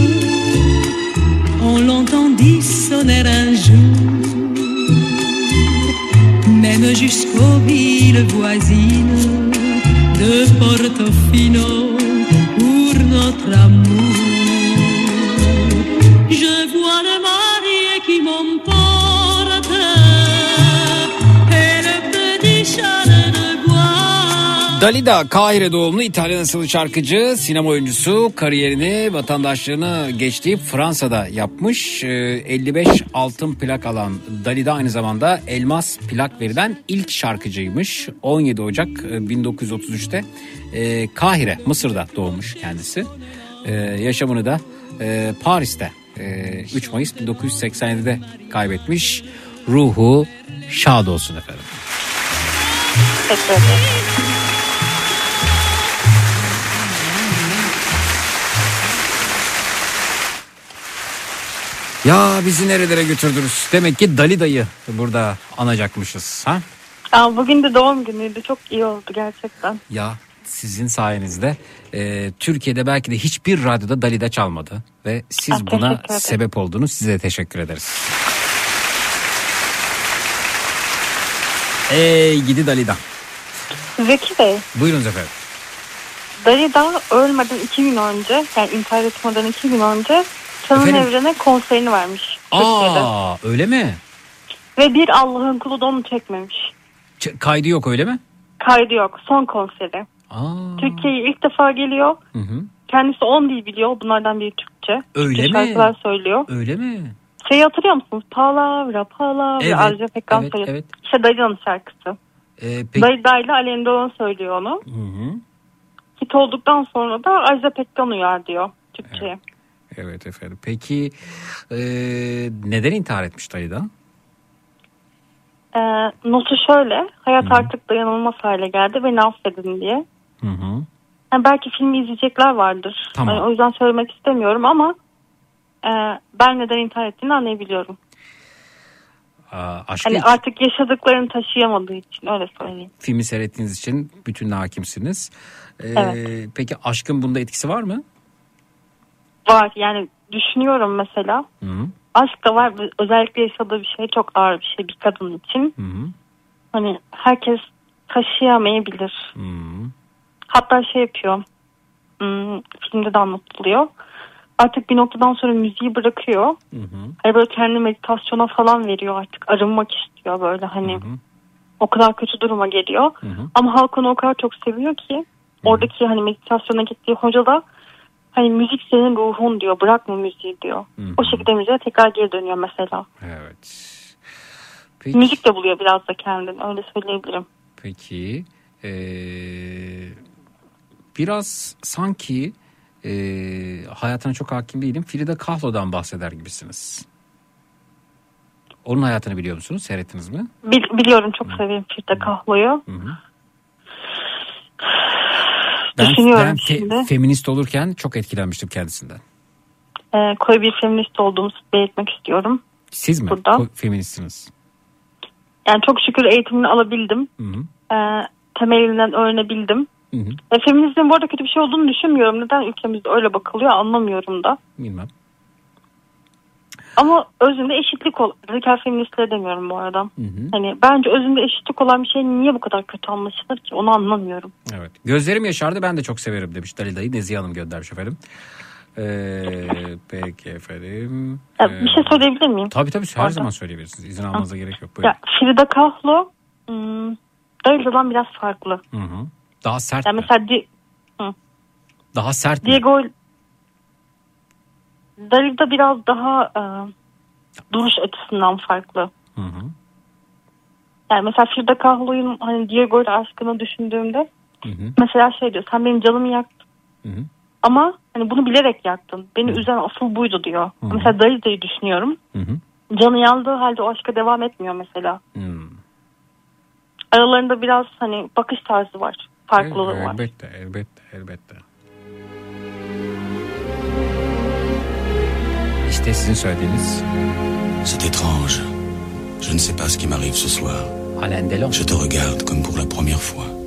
on 1.60 1.78
l'entend 1.80 2.24
j'entendis 2.24 2.62
sonner 2.62 3.22
un 3.26 3.53
jusqu'aux 6.94 7.58
villes 7.66 8.24
voisines 8.28 9.50
de 10.14 10.58
Portofino 10.58 11.96
pour 12.58 12.94
notre 13.10 13.58
amour. 13.58 14.23
Dalida 24.84 25.28
Kahire 25.28 25.72
doğumlu 25.72 26.02
İtalyan 26.02 26.42
asıllı 26.42 26.68
şarkıcı, 26.68 27.34
sinema 27.38 27.68
oyuncusu 27.68 28.32
kariyerini 28.36 29.12
vatandaşlığını 29.12 30.10
geçtiği 30.18 30.56
Fransa'da 30.56 31.26
yapmış. 31.26 32.04
Ee, 32.04 32.08
55 32.08 32.88
altın 33.14 33.54
plak 33.54 33.86
alan 33.86 34.12
Dalida 34.44 34.72
aynı 34.72 34.90
zamanda 34.90 35.40
elmas 35.46 35.98
plak 35.98 36.40
verilen 36.40 36.78
ilk 36.88 37.10
şarkıcıymış. 37.10 38.08
17 38.22 38.62
Ocak 38.62 38.88
e, 38.88 39.16
1933'te 39.16 40.24
e, 40.72 41.08
Kahire, 41.14 41.58
Mısır'da 41.66 42.06
doğmuş 42.16 42.54
kendisi. 42.54 43.04
E, 43.64 43.72
yaşamını 43.74 44.44
da 44.44 44.60
e, 45.00 45.34
Paris'te 45.42 45.92
e, 46.18 46.50
3 46.74 46.92
Mayıs 46.92 47.12
1987'de 47.12 48.20
kaybetmiş. 48.50 49.22
Ruhu 49.68 50.26
şad 50.70 51.06
olsun 51.06 51.36
efendim. 51.36 51.64
Teşekkür 53.28 53.52
ederim. 53.52 54.33
Ya 62.04 62.40
bizi 62.46 62.68
nerelere 62.68 63.04
götürdünüz? 63.04 63.68
Demek 63.72 63.98
ki 63.98 64.18
Dalida'yı 64.18 64.66
burada 64.88 65.36
anacakmışız. 65.58 66.42
Ha? 66.46 66.60
Aa, 67.12 67.36
bugün 67.36 67.62
de 67.62 67.74
doğum 67.74 68.04
günüydü. 68.04 68.42
Çok 68.42 68.58
iyi 68.70 68.84
oldu 68.84 69.12
gerçekten. 69.14 69.80
Ya 69.90 70.14
sizin 70.44 70.86
sayenizde 70.86 71.56
e, 71.94 72.32
Türkiye'de 72.40 72.86
belki 72.86 73.10
de 73.10 73.18
hiçbir 73.18 73.64
radyoda 73.64 74.02
Dalida 74.02 74.30
çalmadı. 74.30 74.82
Ve 75.06 75.22
siz 75.30 75.54
Aa, 75.54 75.66
buna 75.66 75.88
teşekkür 75.88 76.04
ederim. 76.04 76.20
sebep 76.20 76.56
oldunuz. 76.56 76.92
Size 76.92 77.18
teşekkür 77.18 77.58
ederiz. 77.58 77.88
Ey 81.90 82.40
gidi 82.40 82.66
Dalida. 82.66 82.96
Zeki 84.06 84.38
Bey, 84.38 84.56
Buyurunuz 84.74 85.06
efendim. 85.06 85.30
Dalida 86.44 87.00
ölmeden 87.10 87.58
iki 87.64 87.82
gün 87.82 87.96
önce, 87.96 88.44
yani 88.56 88.70
intihar 88.70 89.04
etmeden 89.04 89.46
iki 89.46 89.68
gün 89.68 89.80
önce 89.80 90.24
Çalın 90.68 90.86
Efendim? 90.86 91.08
Evren'e 91.08 91.32
konserini 91.38 91.92
vermiş. 91.92 92.38
Türkiye'de. 92.52 93.00
Aa 93.00 93.36
öyle 93.44 93.66
mi? 93.66 93.94
Ve 94.78 94.94
bir 94.94 95.08
Allah'ın 95.08 95.58
kulu 95.58 95.80
da 95.80 95.86
onu 95.86 96.02
çekmemiş. 96.02 96.56
Ç- 97.20 97.38
kaydı 97.38 97.68
yok 97.68 97.86
öyle 97.86 98.04
mi? 98.04 98.18
Kaydı 98.58 98.94
yok. 98.94 99.20
Son 99.28 99.44
konseri. 99.44 100.06
Aa. 100.30 100.76
Türkiye'ye 100.80 101.30
ilk 101.30 101.42
defa 101.42 101.72
geliyor. 101.72 102.16
Hı 102.32 102.38
hı. 102.38 102.62
Kendisi 102.88 103.24
10 103.24 103.48
dil 103.48 103.66
biliyor. 103.66 103.96
Bunlardan 104.00 104.40
biri 104.40 104.50
Türkçe. 104.50 105.02
Öyle 105.14 105.42
Türkçe 105.42 105.58
mi? 105.58 105.66
şarkılar 105.66 105.96
söylüyor. 106.02 106.44
Öyle 106.48 106.76
mi? 106.76 107.00
Şeyi 107.48 107.62
hatırlıyor 107.62 107.94
musunuz? 107.94 108.24
Palavra, 108.30 109.04
palavra. 109.04 109.64
Evet, 109.64 109.74
Arca 109.78 110.06
Pekkan 110.06 110.42
evet, 110.42 110.52
söylüyor. 110.52 110.74
evet. 110.74 110.84
İşte 111.04 111.22
Dayı'nın 111.22 111.58
şarkısı. 111.64 112.16
Ee, 112.62 112.84
peki. 112.92 113.02
Dayı 113.02 113.44
ile 113.44 113.52
Alem 113.52 113.84
Doğan 113.84 114.12
söylüyor 114.18 114.60
onu. 114.60 114.80
Hı 114.84 114.90
hı. 114.90 115.34
Hit 116.22 116.34
olduktan 116.34 116.86
sonra 116.92 117.24
da 117.24 117.30
Ajda 117.30 117.70
Pekkan 117.70 118.10
uyar 118.10 118.46
diyor 118.46 118.70
Türkçe'ye. 118.94 119.30
Evet 119.30 119.53
efendim. 119.98 120.58
Peki 120.62 121.10
e, 121.70 121.76
neden 122.64 122.92
intihar 122.92 123.24
etmiş 123.24 123.52
Dalida? 123.52 123.82
Ee, 125.76 125.80
notu 126.24 126.54
şöyle. 126.66 127.08
Hayat 127.20 127.44
artık 127.50 127.88
dayanılmaz 127.88 128.34
hale 128.42 128.68
geldi. 128.68 129.00
Beni 129.04 129.20
affedin 129.20 129.80
diye. 129.80 130.04
Hı 130.40 130.46
hı. 130.46 130.82
Yani 131.32 131.44
belki 131.44 131.70
filmi 131.78 131.98
izleyecekler 131.98 132.50
vardır. 132.54 133.12
Tamam. 133.14 133.34
Yani 133.34 133.46
o 133.46 133.50
yüzden 133.50 133.70
söylemek 133.70 134.12
istemiyorum 134.12 134.64
ama 134.64 134.94
e, 135.84 135.90
ben 136.40 136.58
neden 136.58 136.78
intihar 136.78 137.06
ettiğini 137.06 137.34
anlayabiliyorum. 137.34 137.98
Aa, 139.52 139.80
aşkı 139.88 140.08
Hani 140.10 140.22
artık 140.22 140.54
yaşadıklarını 140.60 141.28
taşıyamadığı 141.28 141.94
için 141.94 142.26
öyle 142.26 142.46
söyleyeyim. 142.58 142.90
filmi 142.98 143.24
seyrettiğiniz 143.24 143.78
için 143.78 144.10
bütün 144.26 144.50
hakimsiniz. 144.50 145.30
Ee, 145.80 145.88
Evet. 145.88 146.48
Peki 146.54 146.74
aşkın 146.84 147.22
bunda 147.22 147.40
etkisi 147.40 147.68
var 147.68 147.82
mı? 147.82 148.02
Var 149.50 149.72
yani 149.76 150.08
düşünüyorum 150.32 150.94
mesela. 150.94 151.44
Hı 151.60 151.66
hı. 151.66 151.86
Aşk 152.14 152.44
da 152.44 152.54
var. 152.54 152.72
Özellikle 152.98 153.42
yaşadığı 153.42 153.80
bir 153.80 153.94
şey 153.96 154.08
çok 154.08 154.30
ağır 154.34 154.60
bir 154.60 154.74
şey 154.76 154.88
bir 154.88 154.96
kadın 155.00 155.38
için. 155.38 155.74
Hı 155.76 155.82
hı. 155.82 156.08
Hani 156.72 156.98
herkes 157.10 157.60
taşıyamayabilir. 158.08 159.32
Hı 159.34 159.40
hı. 159.40 159.86
Hatta 160.48 160.82
şey 160.82 161.02
yapıyor. 161.02 161.42
hmm, 162.20 162.60
filmde 162.80 163.14
de 163.14 163.18
anlatılıyor. 163.18 163.86
Artık 164.58 164.90
bir 164.90 164.96
noktadan 164.96 165.32
sonra 165.32 165.52
müziği 165.52 165.94
bırakıyor. 165.94 166.46
Hı 166.46 166.76
hı. 166.76 167.10
Hani 167.22 167.34
böyle 167.34 167.46
kendi 167.46 167.78
meditasyona 167.78 168.46
falan 168.46 168.86
veriyor 168.86 169.20
artık. 169.20 169.50
Arınmak 169.50 169.88
istiyor 169.94 170.40
böyle 170.40 170.66
hani. 170.66 170.98
O 171.80 171.86
kadar 171.86 172.16
kötü 172.16 172.40
duruma 172.40 172.66
geliyor. 172.66 173.10
Hı 173.14 173.26
hı. 173.26 173.48
Ama 173.54 173.74
halk 173.74 173.98
onu 173.98 174.10
o 174.10 174.14
kadar 174.14 174.34
çok 174.34 174.54
seviyor 174.54 174.94
ki. 174.94 175.24
Oradaki 175.64 176.06
hani 176.06 176.22
meditasyona 176.22 176.82
gittiği 176.82 177.14
hoca 177.14 177.46
da 177.46 177.62
hani 178.34 178.50
müzik 178.50 178.80
senin 178.90 179.16
ruhun 179.16 179.60
diyor. 179.60 179.80
Bırakma 179.80 180.16
müziği 180.16 180.56
diyor. 180.62 180.84
Hı 180.96 181.02
hı. 181.02 181.14
O 181.16 181.24
şekilde 181.24 181.54
müziğe 181.54 181.78
tekrar 181.78 182.08
geri 182.08 182.32
dönüyor 182.32 182.56
mesela. 182.56 183.06
Evet. 183.22 183.90
Peki, 185.00 185.18
Müzik 185.18 185.46
de 185.46 185.54
buluyor 185.54 185.78
biraz 185.78 186.08
da 186.08 186.14
kendini. 186.14 186.64
Öyle 186.64 186.82
söyleyebilirim. 186.94 187.46
peki 187.82 188.44
ee, 188.84 188.88
biraz 191.18 191.76
sanki 191.82 192.52
ee, 193.04 193.84
hayatına 193.94 194.32
çok 194.34 194.52
hakim 194.52 194.82
değilim. 194.82 195.02
Frida 195.02 195.36
Kahlo'dan 195.36 195.92
bahseder 195.92 196.32
gibisiniz. 196.32 197.06
Onun 198.84 199.02
hayatını 199.02 199.36
biliyor 199.36 199.56
musunuz? 199.56 199.82
Seyrettiniz 199.82 200.28
mi? 200.28 200.46
Bil- 200.64 200.98
biliyorum 200.98 201.30
çok 201.38 201.52
seviyorum 201.52 201.84
Frida 201.96 202.18
Kahlo'yu. 202.18 202.82
Hı 202.86 202.92
Düşünüyorum 205.98 206.44
ben 206.46 206.54
fe- 206.54 206.78
şimdi. 206.78 207.04
feminist 207.08 207.48
olurken 207.48 207.92
çok 207.92 208.16
etkilenmiştim 208.16 208.68
kendisinden. 208.68 209.18
Ee, 210.14 210.34
koyu 210.40 210.62
bir 210.62 210.72
feminist 210.80 211.20
olduğumu 211.20 211.50
belirtmek 211.72 212.10
istiyorum. 212.10 212.62
Siz 212.90 213.20
mi? 213.20 213.30
Burada. 213.30 213.50
Ko- 213.50 213.68
feministsiniz. 213.74 214.50
Yani 215.68 215.80
çok 215.86 216.00
şükür 216.06 216.24
eğitimini 216.24 216.66
alabildim. 216.66 217.28
Hı 217.40 217.44
hı. 217.44 217.64
Ee, 217.94 218.26
temelinden 218.58 219.12
öğrenebildim. 219.12 219.86
Hı 220.14 220.20
hı. 220.20 220.30
Ve 220.52 220.58
feminizmin 220.64 221.10
bu 221.10 221.14
arada 221.14 221.26
kötü 221.26 221.44
bir 221.44 221.48
şey 221.48 221.62
olduğunu 221.62 221.88
düşünmüyorum. 221.88 222.40
Neden 222.40 222.62
ülkemizde 222.62 223.08
öyle 223.10 223.34
bakılıyor 223.34 223.70
anlamıyorum 223.70 224.44
da. 224.44 224.58
Bilmem. 224.78 225.08
Ama 226.96 227.24
özünde 227.40 227.74
eşitlik 227.74 228.20
ol. 228.20 228.30
Radikal 228.50 228.76
feministler 228.84 229.30
demiyorum 229.30 229.70
bu 229.70 229.78
arada. 229.78 229.98
Hı 230.00 230.22
hı. 230.22 230.48
Hani 230.52 230.76
bence 230.82 231.10
özünde 231.10 231.40
eşitlik 231.42 231.80
olan 231.80 232.02
bir 232.02 232.08
şey 232.08 232.24
niye 232.24 232.54
bu 232.54 232.60
kadar 232.60 232.86
kötü 232.86 233.12
anlaşılır 233.12 233.56
ki 233.56 233.74
onu 233.74 233.90
anlamıyorum. 233.96 234.52
Evet. 234.78 234.90
Gözlerim 235.04 235.44
yaşardı 235.44 235.82
ben 235.82 235.96
de 235.96 236.02
çok 236.02 236.20
severim 236.20 236.54
demiş 236.54 236.78
Dalida'yı. 236.78 237.12
Nezihe 237.12 237.38
Hanım 237.38 237.52
göndermiş 237.54 237.92
efendim. 237.92 238.16
Ee, 238.98 239.44
peki 240.10 240.50
efendim. 240.50 241.40
Ya, 241.60 241.66
Ee, 241.66 241.84
bir 241.84 241.88
şey 241.88 242.04
söyleyebilir 242.10 242.48
miyim? 242.48 242.68
Tabii 242.68 242.90
tabii 242.90 243.06
her 243.14 243.22
Orada. 243.22 243.32
zaman 243.32 243.50
söyleyebilirsiniz. 243.50 244.08
İzin 244.08 244.24
almanıza 244.24 244.56
gerek 244.56 244.82
yok. 244.82 244.90
Buyurun. 244.96 245.08
Ya 245.08 245.16
Frida 245.40 245.64
Kahlo 245.68 246.30
Dalida'dan 247.66 248.10
biraz 248.10 248.26
farklı. 248.40 248.80
Hı 248.90 248.96
hı. 248.96 249.26
Daha 249.64 249.80
sert 249.80 250.06
Yani 250.06 250.16
mi? 250.16 250.20
mesela 250.30 250.48
Di- 250.48 250.66
Hı. 251.20 251.34
Daha 252.14 252.32
sert 252.32 252.62
mi? 252.62 252.70
Dalida 255.18 255.70
biraz 255.70 256.06
daha 256.06 256.50
e, 256.56 256.62
duruş 257.72 257.94
açısından 257.98 258.56
farklı. 258.56 259.10
Hı 259.34 259.40
hı. 259.40 259.70
Yani 261.10 261.24
mesela 261.24 261.46
Frida 261.54 261.78
Kahlo'nun 261.78 262.36
hani 262.40 262.68
Diego 262.68 263.02
ile 263.02 263.10
aşkını 263.10 263.60
düşündüğümde 263.60 264.28
Hı 264.64 264.68
hı. 264.68 264.92
mesela 265.00 265.30
şey 265.40 265.54
diyor 265.54 265.64
sen 265.70 265.84
benim 265.84 266.00
canımı 266.00 266.28
yaktın. 266.28 266.66
Hı 267.02 267.08
hı. 267.08 267.24
Ama 267.62 267.94
hani 268.14 268.30
bunu 268.30 268.46
bilerek 268.46 268.84
yaktın. 268.84 269.26
Beni 269.36 269.50
üzen 269.50 269.76
asıl 269.76 270.14
buydu 270.14 270.44
diyor. 270.44 270.70
Hı 270.80 270.86
hı. 270.86 270.94
Mesela 270.94 271.18
Dalida'yı 271.18 271.62
düşünüyorum. 271.62 272.16
Hı 272.32 272.38
hı. 272.38 272.58
Canı 272.96 273.18
yandığı 273.18 273.54
halde 273.54 273.82
o 273.82 273.88
aşka 273.88 274.16
devam 274.16 274.42
etmiyor 274.42 274.74
mesela. 274.74 275.20
Hmm. 275.32 275.68
Aralarında 277.12 277.62
biraz 277.62 277.86
hani 277.98 278.28
bakış 278.36 278.60
tarzı 278.60 279.00
var. 279.00 279.16
Farklılığı 279.46 280.04
var. 280.04 280.14
Elbette 280.14 280.50
elbette 280.58 281.02
elbette. 281.12 281.56
İşte 286.04 286.14
sizin 286.14 286.34
söylediğiniz 286.34 287.02
C'est 287.84 288.04
étrange. 288.04 288.60
Je 289.40 289.54
ne 289.54 289.58
sais 289.58 289.76
pas 289.76 289.88
ce 289.88 289.98
qui 289.98 290.06
m'arrive 290.08 290.34
ce 290.34 290.48
soir. 290.48 290.84
Delon. 291.50 291.72
Je 291.72 291.86
te 291.86 291.94
regarde 291.94 292.44
comme 292.44 292.62
pour 292.62 292.76
la 292.78 292.84
première 292.84 293.20
fois. 293.20 293.63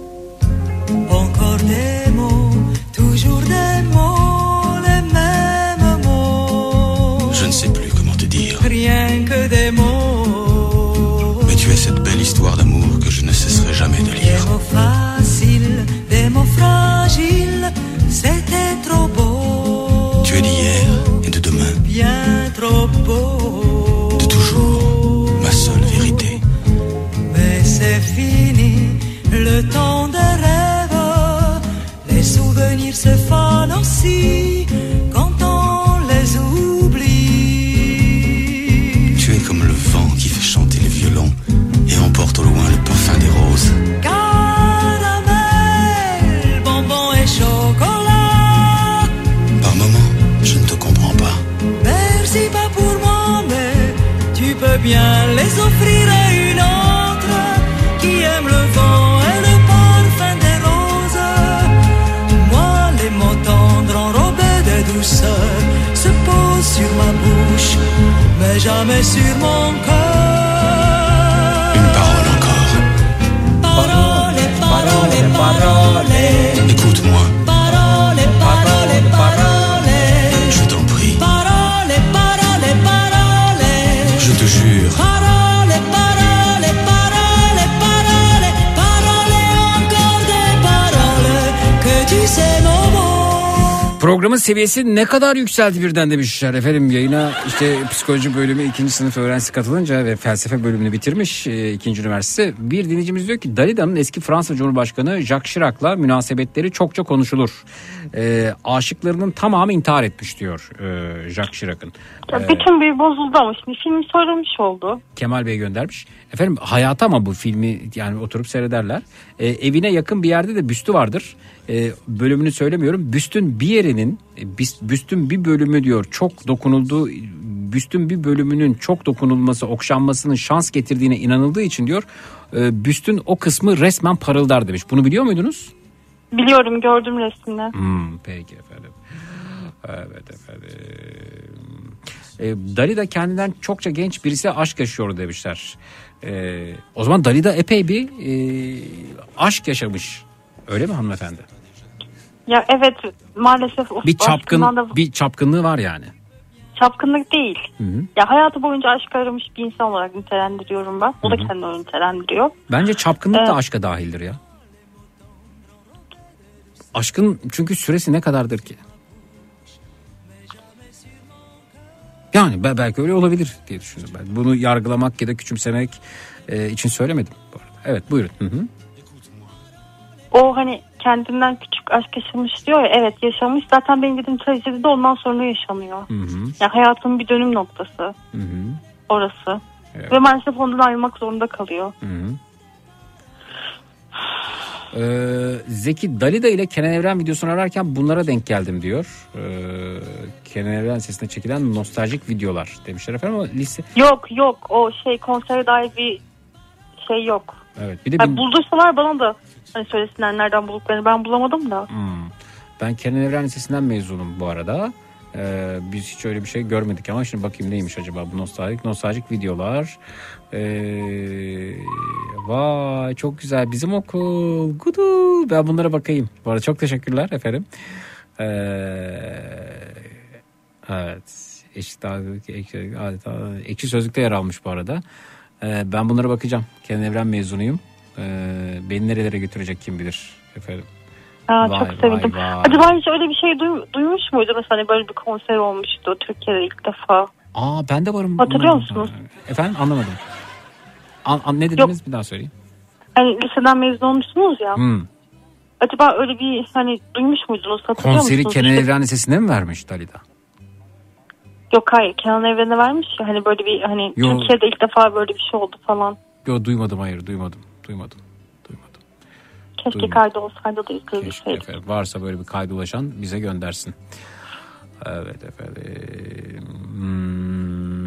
Mais 68.40 68.60
jamais 68.60 69.04
sur 69.04 69.36
mon 69.40 69.74
cœur. 69.86 70.27
Programın 94.28 94.44
seviyesi 94.44 94.96
ne 94.96 95.06
kadar 95.06 95.36
yükseldi 95.36 95.82
birden 95.82 96.12
demişler 96.12 96.54
efendim 96.54 96.92
yayına 96.92 97.32
işte 97.48 97.80
psikoloji 97.92 98.36
bölümü 98.36 98.64
ikinci 98.64 98.92
sınıf 98.92 99.18
öğrencisi 99.18 99.52
katılınca 99.52 100.06
ve 100.06 100.16
felsefe 100.16 100.64
bölümünü 100.64 100.92
bitirmiş 100.92 101.48
e, 101.48 101.74
ikinci 101.74 102.02
üniversite. 102.02 102.54
Bir 102.58 102.86
dinleyicimiz 102.86 103.28
diyor 103.28 103.40
ki 103.40 103.58
Dalida'nın 103.58 103.96
eski 103.96 104.20
Fransa 104.22 104.56
Cumhurbaşkanı 104.56 105.22
Jacques 105.22 105.54
Chirac'la 105.54 105.96
münasebetleri 105.96 106.72
çokça 106.72 107.04
konuşulur. 107.04 107.64
E, 108.16 108.54
aşıklarının 108.64 109.32
tamamı 109.32 109.74
intihar 109.74 110.04
etmiş 110.04 110.40
diyor 110.40 110.70
e, 110.80 111.30
Jacques 111.30 111.60
Chirac'ın. 111.60 111.94
E, 112.34 112.50
bütün 112.50 112.82
bir 112.82 113.00
bozuldu 113.00 113.38
ama 113.38 113.54
şimdi 113.66 113.78
film 113.78 114.04
söylemiş 114.04 114.60
oldu. 114.60 115.02
Kemal 115.16 115.46
Bey 115.46 115.58
göndermiş. 115.58 116.06
Efendim 116.34 116.58
hayata 116.60 117.06
ama 117.06 117.26
bu 117.26 117.34
filmi 117.34 117.82
yani 117.96 118.20
oturup 118.20 118.48
seyrederler. 118.48 119.02
Ee, 119.40 119.48
evine 119.48 119.92
yakın 119.92 120.24
bir 120.24 120.30
yerde 120.30 120.56
de 120.56 120.70
büstü 120.70 120.94
vardır. 120.94 121.36
Ee, 121.70 121.92
bölümünü 122.08 122.52
söylemiyorum. 122.52 123.14
Büstün 123.14 123.60
bir 123.60 123.68
yerinin, 123.68 124.20
e, 124.42 124.42
büstün 124.82 125.30
bir 125.30 125.46
bölümü 125.46 125.84
diyor 125.84 126.06
çok 126.12 126.48
dokunulduğu, 126.48 127.08
büstün 127.74 128.10
bir 128.10 128.24
bölümünün 128.24 128.74
çok 128.74 129.06
dokunulması, 129.06 129.68
okşanmasının 129.68 130.36
şans 130.36 130.72
getirdiğine 130.72 131.18
inanıldığı 131.18 131.62
için 131.62 131.88
diyor. 131.88 132.04
e, 132.56 132.86
büstün 132.86 133.22
o 133.26 133.36
kısmı 133.36 133.78
resmen 133.78 134.16
parıldar 134.16 134.68
demiş. 134.68 134.84
Bunu 134.92 135.06
biliyor 135.06 135.24
muydunuz? 135.24 135.74
Biliyorum 136.32 136.82
gördüm 136.82 137.20
resmini. 137.20 137.74
Hmm, 137.74 138.18
peki 138.24 138.56
efendim. 138.56 138.92
Evet 139.90 140.32
efendim. 140.32 140.70
E, 142.40 142.46
Dalida 142.78 143.06
kendinden 143.06 143.54
çokça 143.62 143.90
genç 143.90 144.26
birisi 144.26 144.52
aşk 144.52 144.80
yaşıyor 144.80 145.18
demişler. 145.18 145.76
E, 146.24 146.64
o 146.96 147.04
zaman 147.04 147.26
Dalida 147.26 147.52
epey 147.52 147.88
bir 147.88 148.04
e, 148.10 148.32
aşk 149.38 149.68
yaşamış. 149.68 150.24
Öyle 150.68 150.86
mi 150.86 150.94
hanımefendi? 150.94 151.42
Ya 152.48 152.66
evet 152.70 152.98
maalesef 153.36 153.88
Bir 154.06 154.18
çapkın 154.18 154.62
da 154.62 154.96
bir 154.96 155.12
çapkınlığı 155.12 155.64
var 155.64 155.80
yani. 155.80 156.06
çapkınlık 156.80 157.32
değil. 157.32 157.60
Hı 157.78 157.84
hı. 157.84 158.04
Ya 158.16 158.30
hayatı 158.30 158.64
boyunca 158.64 158.90
aşk 158.90 159.16
aramış 159.16 159.44
bir 159.58 159.66
insan 159.66 159.92
olarak 159.92 160.16
nitelendiriyorum 160.16 161.02
ben. 161.02 161.14
O 161.24 161.32
da 161.32 161.36
kendini 161.38 161.80
nitelendiriyor. 161.80 162.50
Bence 162.72 162.94
çapkınlık 162.94 163.38
da 163.40 163.44
Evet. 163.44 163.54
aşka 163.58 163.84
dahildir 163.84 164.22
ya. 164.22 164.34
Aşkın 166.98 167.40
çünkü 167.52 167.76
süresi 167.76 168.14
ne 168.14 168.22
kadardır 168.22 168.58
ki? 168.58 168.76
Yani 172.34 172.64
be- 172.64 172.78
belki 172.78 173.02
öyle 173.02 173.14
olabilir 173.14 173.58
diye 173.68 173.80
düşündüm 173.80 174.10
ben. 174.20 174.36
Bunu 174.36 174.56
yargılamak 174.56 175.22
ya 175.22 175.28
da 175.28 175.36
küçümsemek 175.36 175.90
e, 176.50 176.70
için 176.70 176.90
söylemedim. 176.90 177.34
Bu 177.54 177.58
arada. 177.58 177.72
Evet 177.86 178.12
buyurun. 178.12 178.30
Hı 178.40 178.46
hı. 178.46 178.68
O 180.32 180.56
hani 180.56 180.82
kendinden 181.00 181.56
küçük 181.56 181.92
aşk 181.92 182.18
yaşamış 182.18 182.68
diyor 182.68 182.84
ya 182.84 182.88
evet 182.88 183.24
yaşamış. 183.24 183.66
Zaten 183.70 184.02
benim 184.02 184.18
dediğim 184.18 184.38
trajedi 184.38 184.84
de 184.84 184.88
ondan 184.88 185.16
sonra 185.16 185.44
yaşanıyor. 185.44 186.08
Hı 186.08 186.14
hı. 186.14 186.52
Ya 186.60 186.76
hayatın 186.76 187.20
bir 187.20 187.28
dönüm 187.28 187.56
noktası 187.56 188.04
Hı 188.32 188.38
hı. 188.38 188.74
orası. 189.10 189.62
Evet. 189.96 190.12
Ve 190.12 190.20
maalesef 190.20 190.60
ondan 190.60 190.80
ayrılmak 190.80 191.18
zorunda 191.18 191.48
kalıyor. 191.48 191.94
Hı 192.00 192.06
hı. 192.06 192.30
Ee, 194.96 195.00
Zeki 195.68 196.22
Dalida 196.22 196.48
ile 196.48 196.66
Kenan 196.66 196.94
Evren 196.94 197.20
videosunu 197.20 197.52
ararken 197.52 197.96
bunlara 197.96 198.28
denk 198.28 198.46
geldim 198.46 198.82
diyor. 198.82 199.28
Ee, 199.36 199.40
Kenan 200.46 200.72
Evren 200.72 201.00
sesine 201.00 201.30
çekilen 201.30 201.76
nostaljik 201.76 202.30
videolar 202.30 202.70
demişler 202.86 203.14
efendim 203.14 203.40
ama 203.40 203.48
lise... 203.48 203.84
Yok 203.96 204.28
yok 204.32 204.58
o 204.70 204.92
şey 205.04 205.18
konsere 205.18 205.66
dair 205.66 205.92
bir 205.98 206.20
şey 207.08 207.26
yok. 207.26 207.56
Evet 207.84 208.06
bir 208.06 208.12
de 208.12 208.16
Yani 208.20 208.30
bin- 208.30 208.38
bulduysalar 208.38 208.98
bana 208.98 209.20
da 209.20 209.36
hani 209.74 209.86
söylesinler 209.86 210.38
nereden 210.38 210.68
bulduklarını 210.68 211.06
ben 211.06 211.26
bulamadım 211.26 211.72
da. 211.72 211.90
Hmm. 211.90 212.30
Ben 212.82 212.96
Kenan 212.96 213.22
Evren 213.22 213.44
Lisesi'nden 213.44 213.84
mezunum 213.84 214.40
bu 214.40 214.48
arada. 214.48 214.94
Ee, 215.36 215.78
biz 215.82 216.16
hiç 216.16 216.26
öyle 216.26 216.44
bir 216.44 216.50
şey 216.50 216.64
görmedik 216.64 217.10
ama 217.10 217.26
şimdi 217.26 217.44
bakayım 217.44 217.72
neymiş 217.72 217.98
acaba 217.98 218.26
bu 218.34 218.38
nostaljik 218.38 218.86
nostaljik 218.86 219.32
videolar. 219.32 219.98
Ee, 220.54 221.74
vay 222.48 223.16
çok 223.16 223.40
güzel 223.40 223.72
bizim 223.72 223.94
okul. 223.94 224.78
Gudu. 224.78 225.50
Ben 225.50 225.68
bunlara 225.68 225.92
bakayım. 225.94 226.30
Bu 226.46 226.52
arada 226.52 226.62
çok 226.62 226.80
teşekkürler 226.80 227.30
efendim. 227.32 227.66
Ee, 228.40 228.44
evet. 230.90 231.54
Eşit 231.76 232.06
ekşi, 232.50 232.94
adeta 233.00 233.32
ekşi 233.66 233.88
sözlükte 233.88 234.22
yer 234.22 234.32
almış 234.32 234.66
bu 234.66 234.70
arada. 234.70 235.02
Ee, 235.64 235.84
ben 235.86 236.10
bunlara 236.10 236.30
bakacağım. 236.30 236.66
Kenan 236.84 237.04
Evren 237.04 237.28
mezunuyum. 237.28 237.80
Ee, 238.18 238.80
beni 238.90 239.08
nerelere 239.08 239.40
götürecek 239.40 239.82
kim 239.82 240.00
bilir 240.00 240.30
efendim. 240.58 240.86
Aa, 241.48 241.70
Vay, 241.70 241.80
çok 241.80 241.88
vay, 241.90 241.98
sevindim. 242.02 242.34
vay. 242.36 242.54
Acaba 242.66 242.94
hiç 242.98 243.08
öyle 243.08 243.30
bir 243.30 243.36
şey 243.36 243.50
duy- 243.60 243.86
duymuş 243.94 244.22
muydu 244.34 244.52
mesela 244.56 244.78
hani 244.80 244.88
böyle 244.90 245.08
bir 245.08 245.14
konser 245.14 245.56
olmuştu 245.56 246.16
Türkiye'de 246.20 246.66
ilk 246.66 246.86
defa. 246.86 247.26
Aa 247.56 247.82
ben 247.90 248.06
de 248.06 248.14
varım. 248.14 248.38
Hatırlıyor 248.38 248.76
musunuz? 248.76 249.10
Efendim 249.50 249.76
anlamadım. 249.82 250.14
An, 251.28 251.42
an- 251.46 251.60
ne 251.60 251.70
dediniz 251.70 252.08
bir 252.08 252.12
daha 252.12 252.24
söyleyeyim. 252.24 252.52
Hani 253.16 253.38
liseden 253.44 253.78
mezun 253.78 254.06
olmuşsunuz 254.06 254.62
ya. 254.62 254.76
Hmm. 254.76 255.02
Acaba 255.80 256.16
öyle 256.18 256.40
bir 256.40 256.66
hani 256.74 257.00
duymuş 257.14 257.40
muydunuz 257.50 257.82
hatırlıyor 257.86 258.18
Konseri 258.20 258.38
musunuz? 258.38 258.54
Kenan 258.54 258.74
Evren 258.78 259.02
Lisesi'nde 259.02 259.40
mi 259.40 259.50
vermiş 259.50 259.90
Dalida? 259.90 260.22
Yok 261.74 261.84
hayır 261.92 262.14
Kenan 262.24 262.44
Evren'e 262.44 262.78
vermiş 262.78 263.08
ya 263.20 263.28
hani 263.28 263.46
böyle 263.46 263.66
bir 263.66 263.82
hani 263.82 264.14
Yo. 264.16 264.40
Türkiye'de 264.40 264.68
ilk 264.68 264.82
defa 264.82 265.16
böyle 265.16 265.34
bir 265.34 265.48
şey 265.52 265.60
oldu 265.60 265.76
falan. 265.88 266.18
Yo 266.48 266.64
duymadım 266.66 267.00
hayır 267.00 267.26
duymadım. 267.26 267.60
Duymadım. 267.88 268.20
Keşke 269.78 270.00
Duymadım. 270.00 270.10
kaydı 270.10 270.40
olsaydı 270.40 270.88
da 270.90 270.94
izleyebilseydik. 270.94 271.64
efendim. 271.64 271.84
Varsa 271.88 272.22
böyle 272.22 272.40
bir 272.40 272.46
kayda 272.46 272.74
ulaşan 272.74 273.12
bize 273.22 273.40
göndersin. 273.40 273.94
Evet 275.06 275.44
efendim. 275.44 276.64
Hmm. 276.98 278.07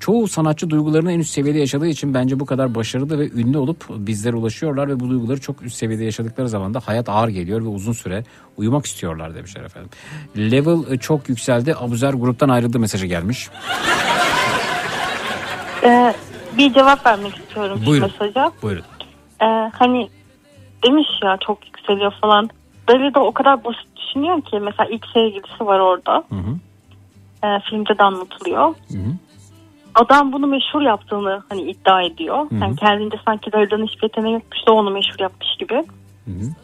Çoğu 0.00 0.28
sanatçı 0.28 0.70
duygularını 0.70 1.12
en 1.12 1.18
üst 1.18 1.30
seviyede 1.30 1.58
yaşadığı 1.58 1.86
için 1.86 2.14
bence 2.14 2.40
bu 2.40 2.46
kadar 2.46 2.74
başarılı 2.74 3.18
ve 3.18 3.30
ünlü 3.30 3.58
olup 3.58 3.84
bizlere 3.90 4.36
ulaşıyorlar 4.36 4.88
ve 4.88 5.00
bu 5.00 5.10
duyguları 5.10 5.40
çok 5.40 5.62
üst 5.62 5.76
seviyede 5.76 6.04
yaşadıkları 6.04 6.48
zaman 6.48 6.74
da 6.74 6.80
hayat 6.80 7.08
ağır 7.08 7.28
geliyor 7.28 7.62
ve 7.62 7.68
uzun 7.68 7.92
süre 7.92 8.24
uyumak 8.56 8.86
istiyorlar 8.86 9.34
demişler 9.34 9.64
efendim. 9.64 9.90
Level 10.36 10.92
e, 10.92 10.98
çok 10.98 11.28
yükseldi. 11.28 11.74
Abuzer 11.74 12.14
gruptan 12.14 12.48
ayrıldı 12.48 12.78
mesajı 12.78 13.06
gelmiş. 13.06 13.50
Ee, 15.84 16.14
bir 16.58 16.74
cevap 16.74 17.06
vermek 17.06 17.36
istiyorum 17.36 17.80
Buyurun. 17.86 18.10
mesaja. 18.20 18.52
Buyurun. 18.62 18.84
Ee, 19.42 19.70
hani 19.74 20.08
demiş 20.86 21.08
ya 21.22 21.38
çok 21.46 21.66
yükseliyor 21.66 22.12
falan. 22.20 22.50
Böyle 22.88 23.14
de 23.14 23.18
o 23.18 23.32
kadar 23.32 23.64
basit 23.64 23.86
düşünüyor 23.96 24.42
ki 24.42 24.60
mesela 24.60 24.88
ilk 24.90 25.06
sevgilisi 25.14 25.66
var 25.66 25.78
orada. 25.78 26.24
Hı 26.28 26.34
hı. 26.34 26.56
Ee, 27.46 27.60
filmde 27.70 27.98
de 27.98 28.02
anlatılıyor. 28.02 28.66
Hı 28.68 28.98
hı. 28.98 29.12
Adam 29.94 30.32
bunu 30.32 30.46
meşhur 30.46 30.82
yaptığını 30.82 31.42
hani 31.48 31.62
iddia 31.62 32.02
ediyor. 32.02 32.50
Hı 32.50 32.54
hı. 32.54 32.60
Yani 32.60 32.76
kendince 32.76 33.16
sanki 33.24 33.52
Darida'nın 33.52 33.86
hiçbir 33.86 34.02
yeteneği 34.02 34.34
yokmuş 34.34 34.66
da 34.66 34.72
onu 34.72 34.90
meşhur 34.90 35.20
yapmış 35.20 35.48
gibi. 35.58 35.74
Hı 36.24 36.30
hı. 36.30 36.54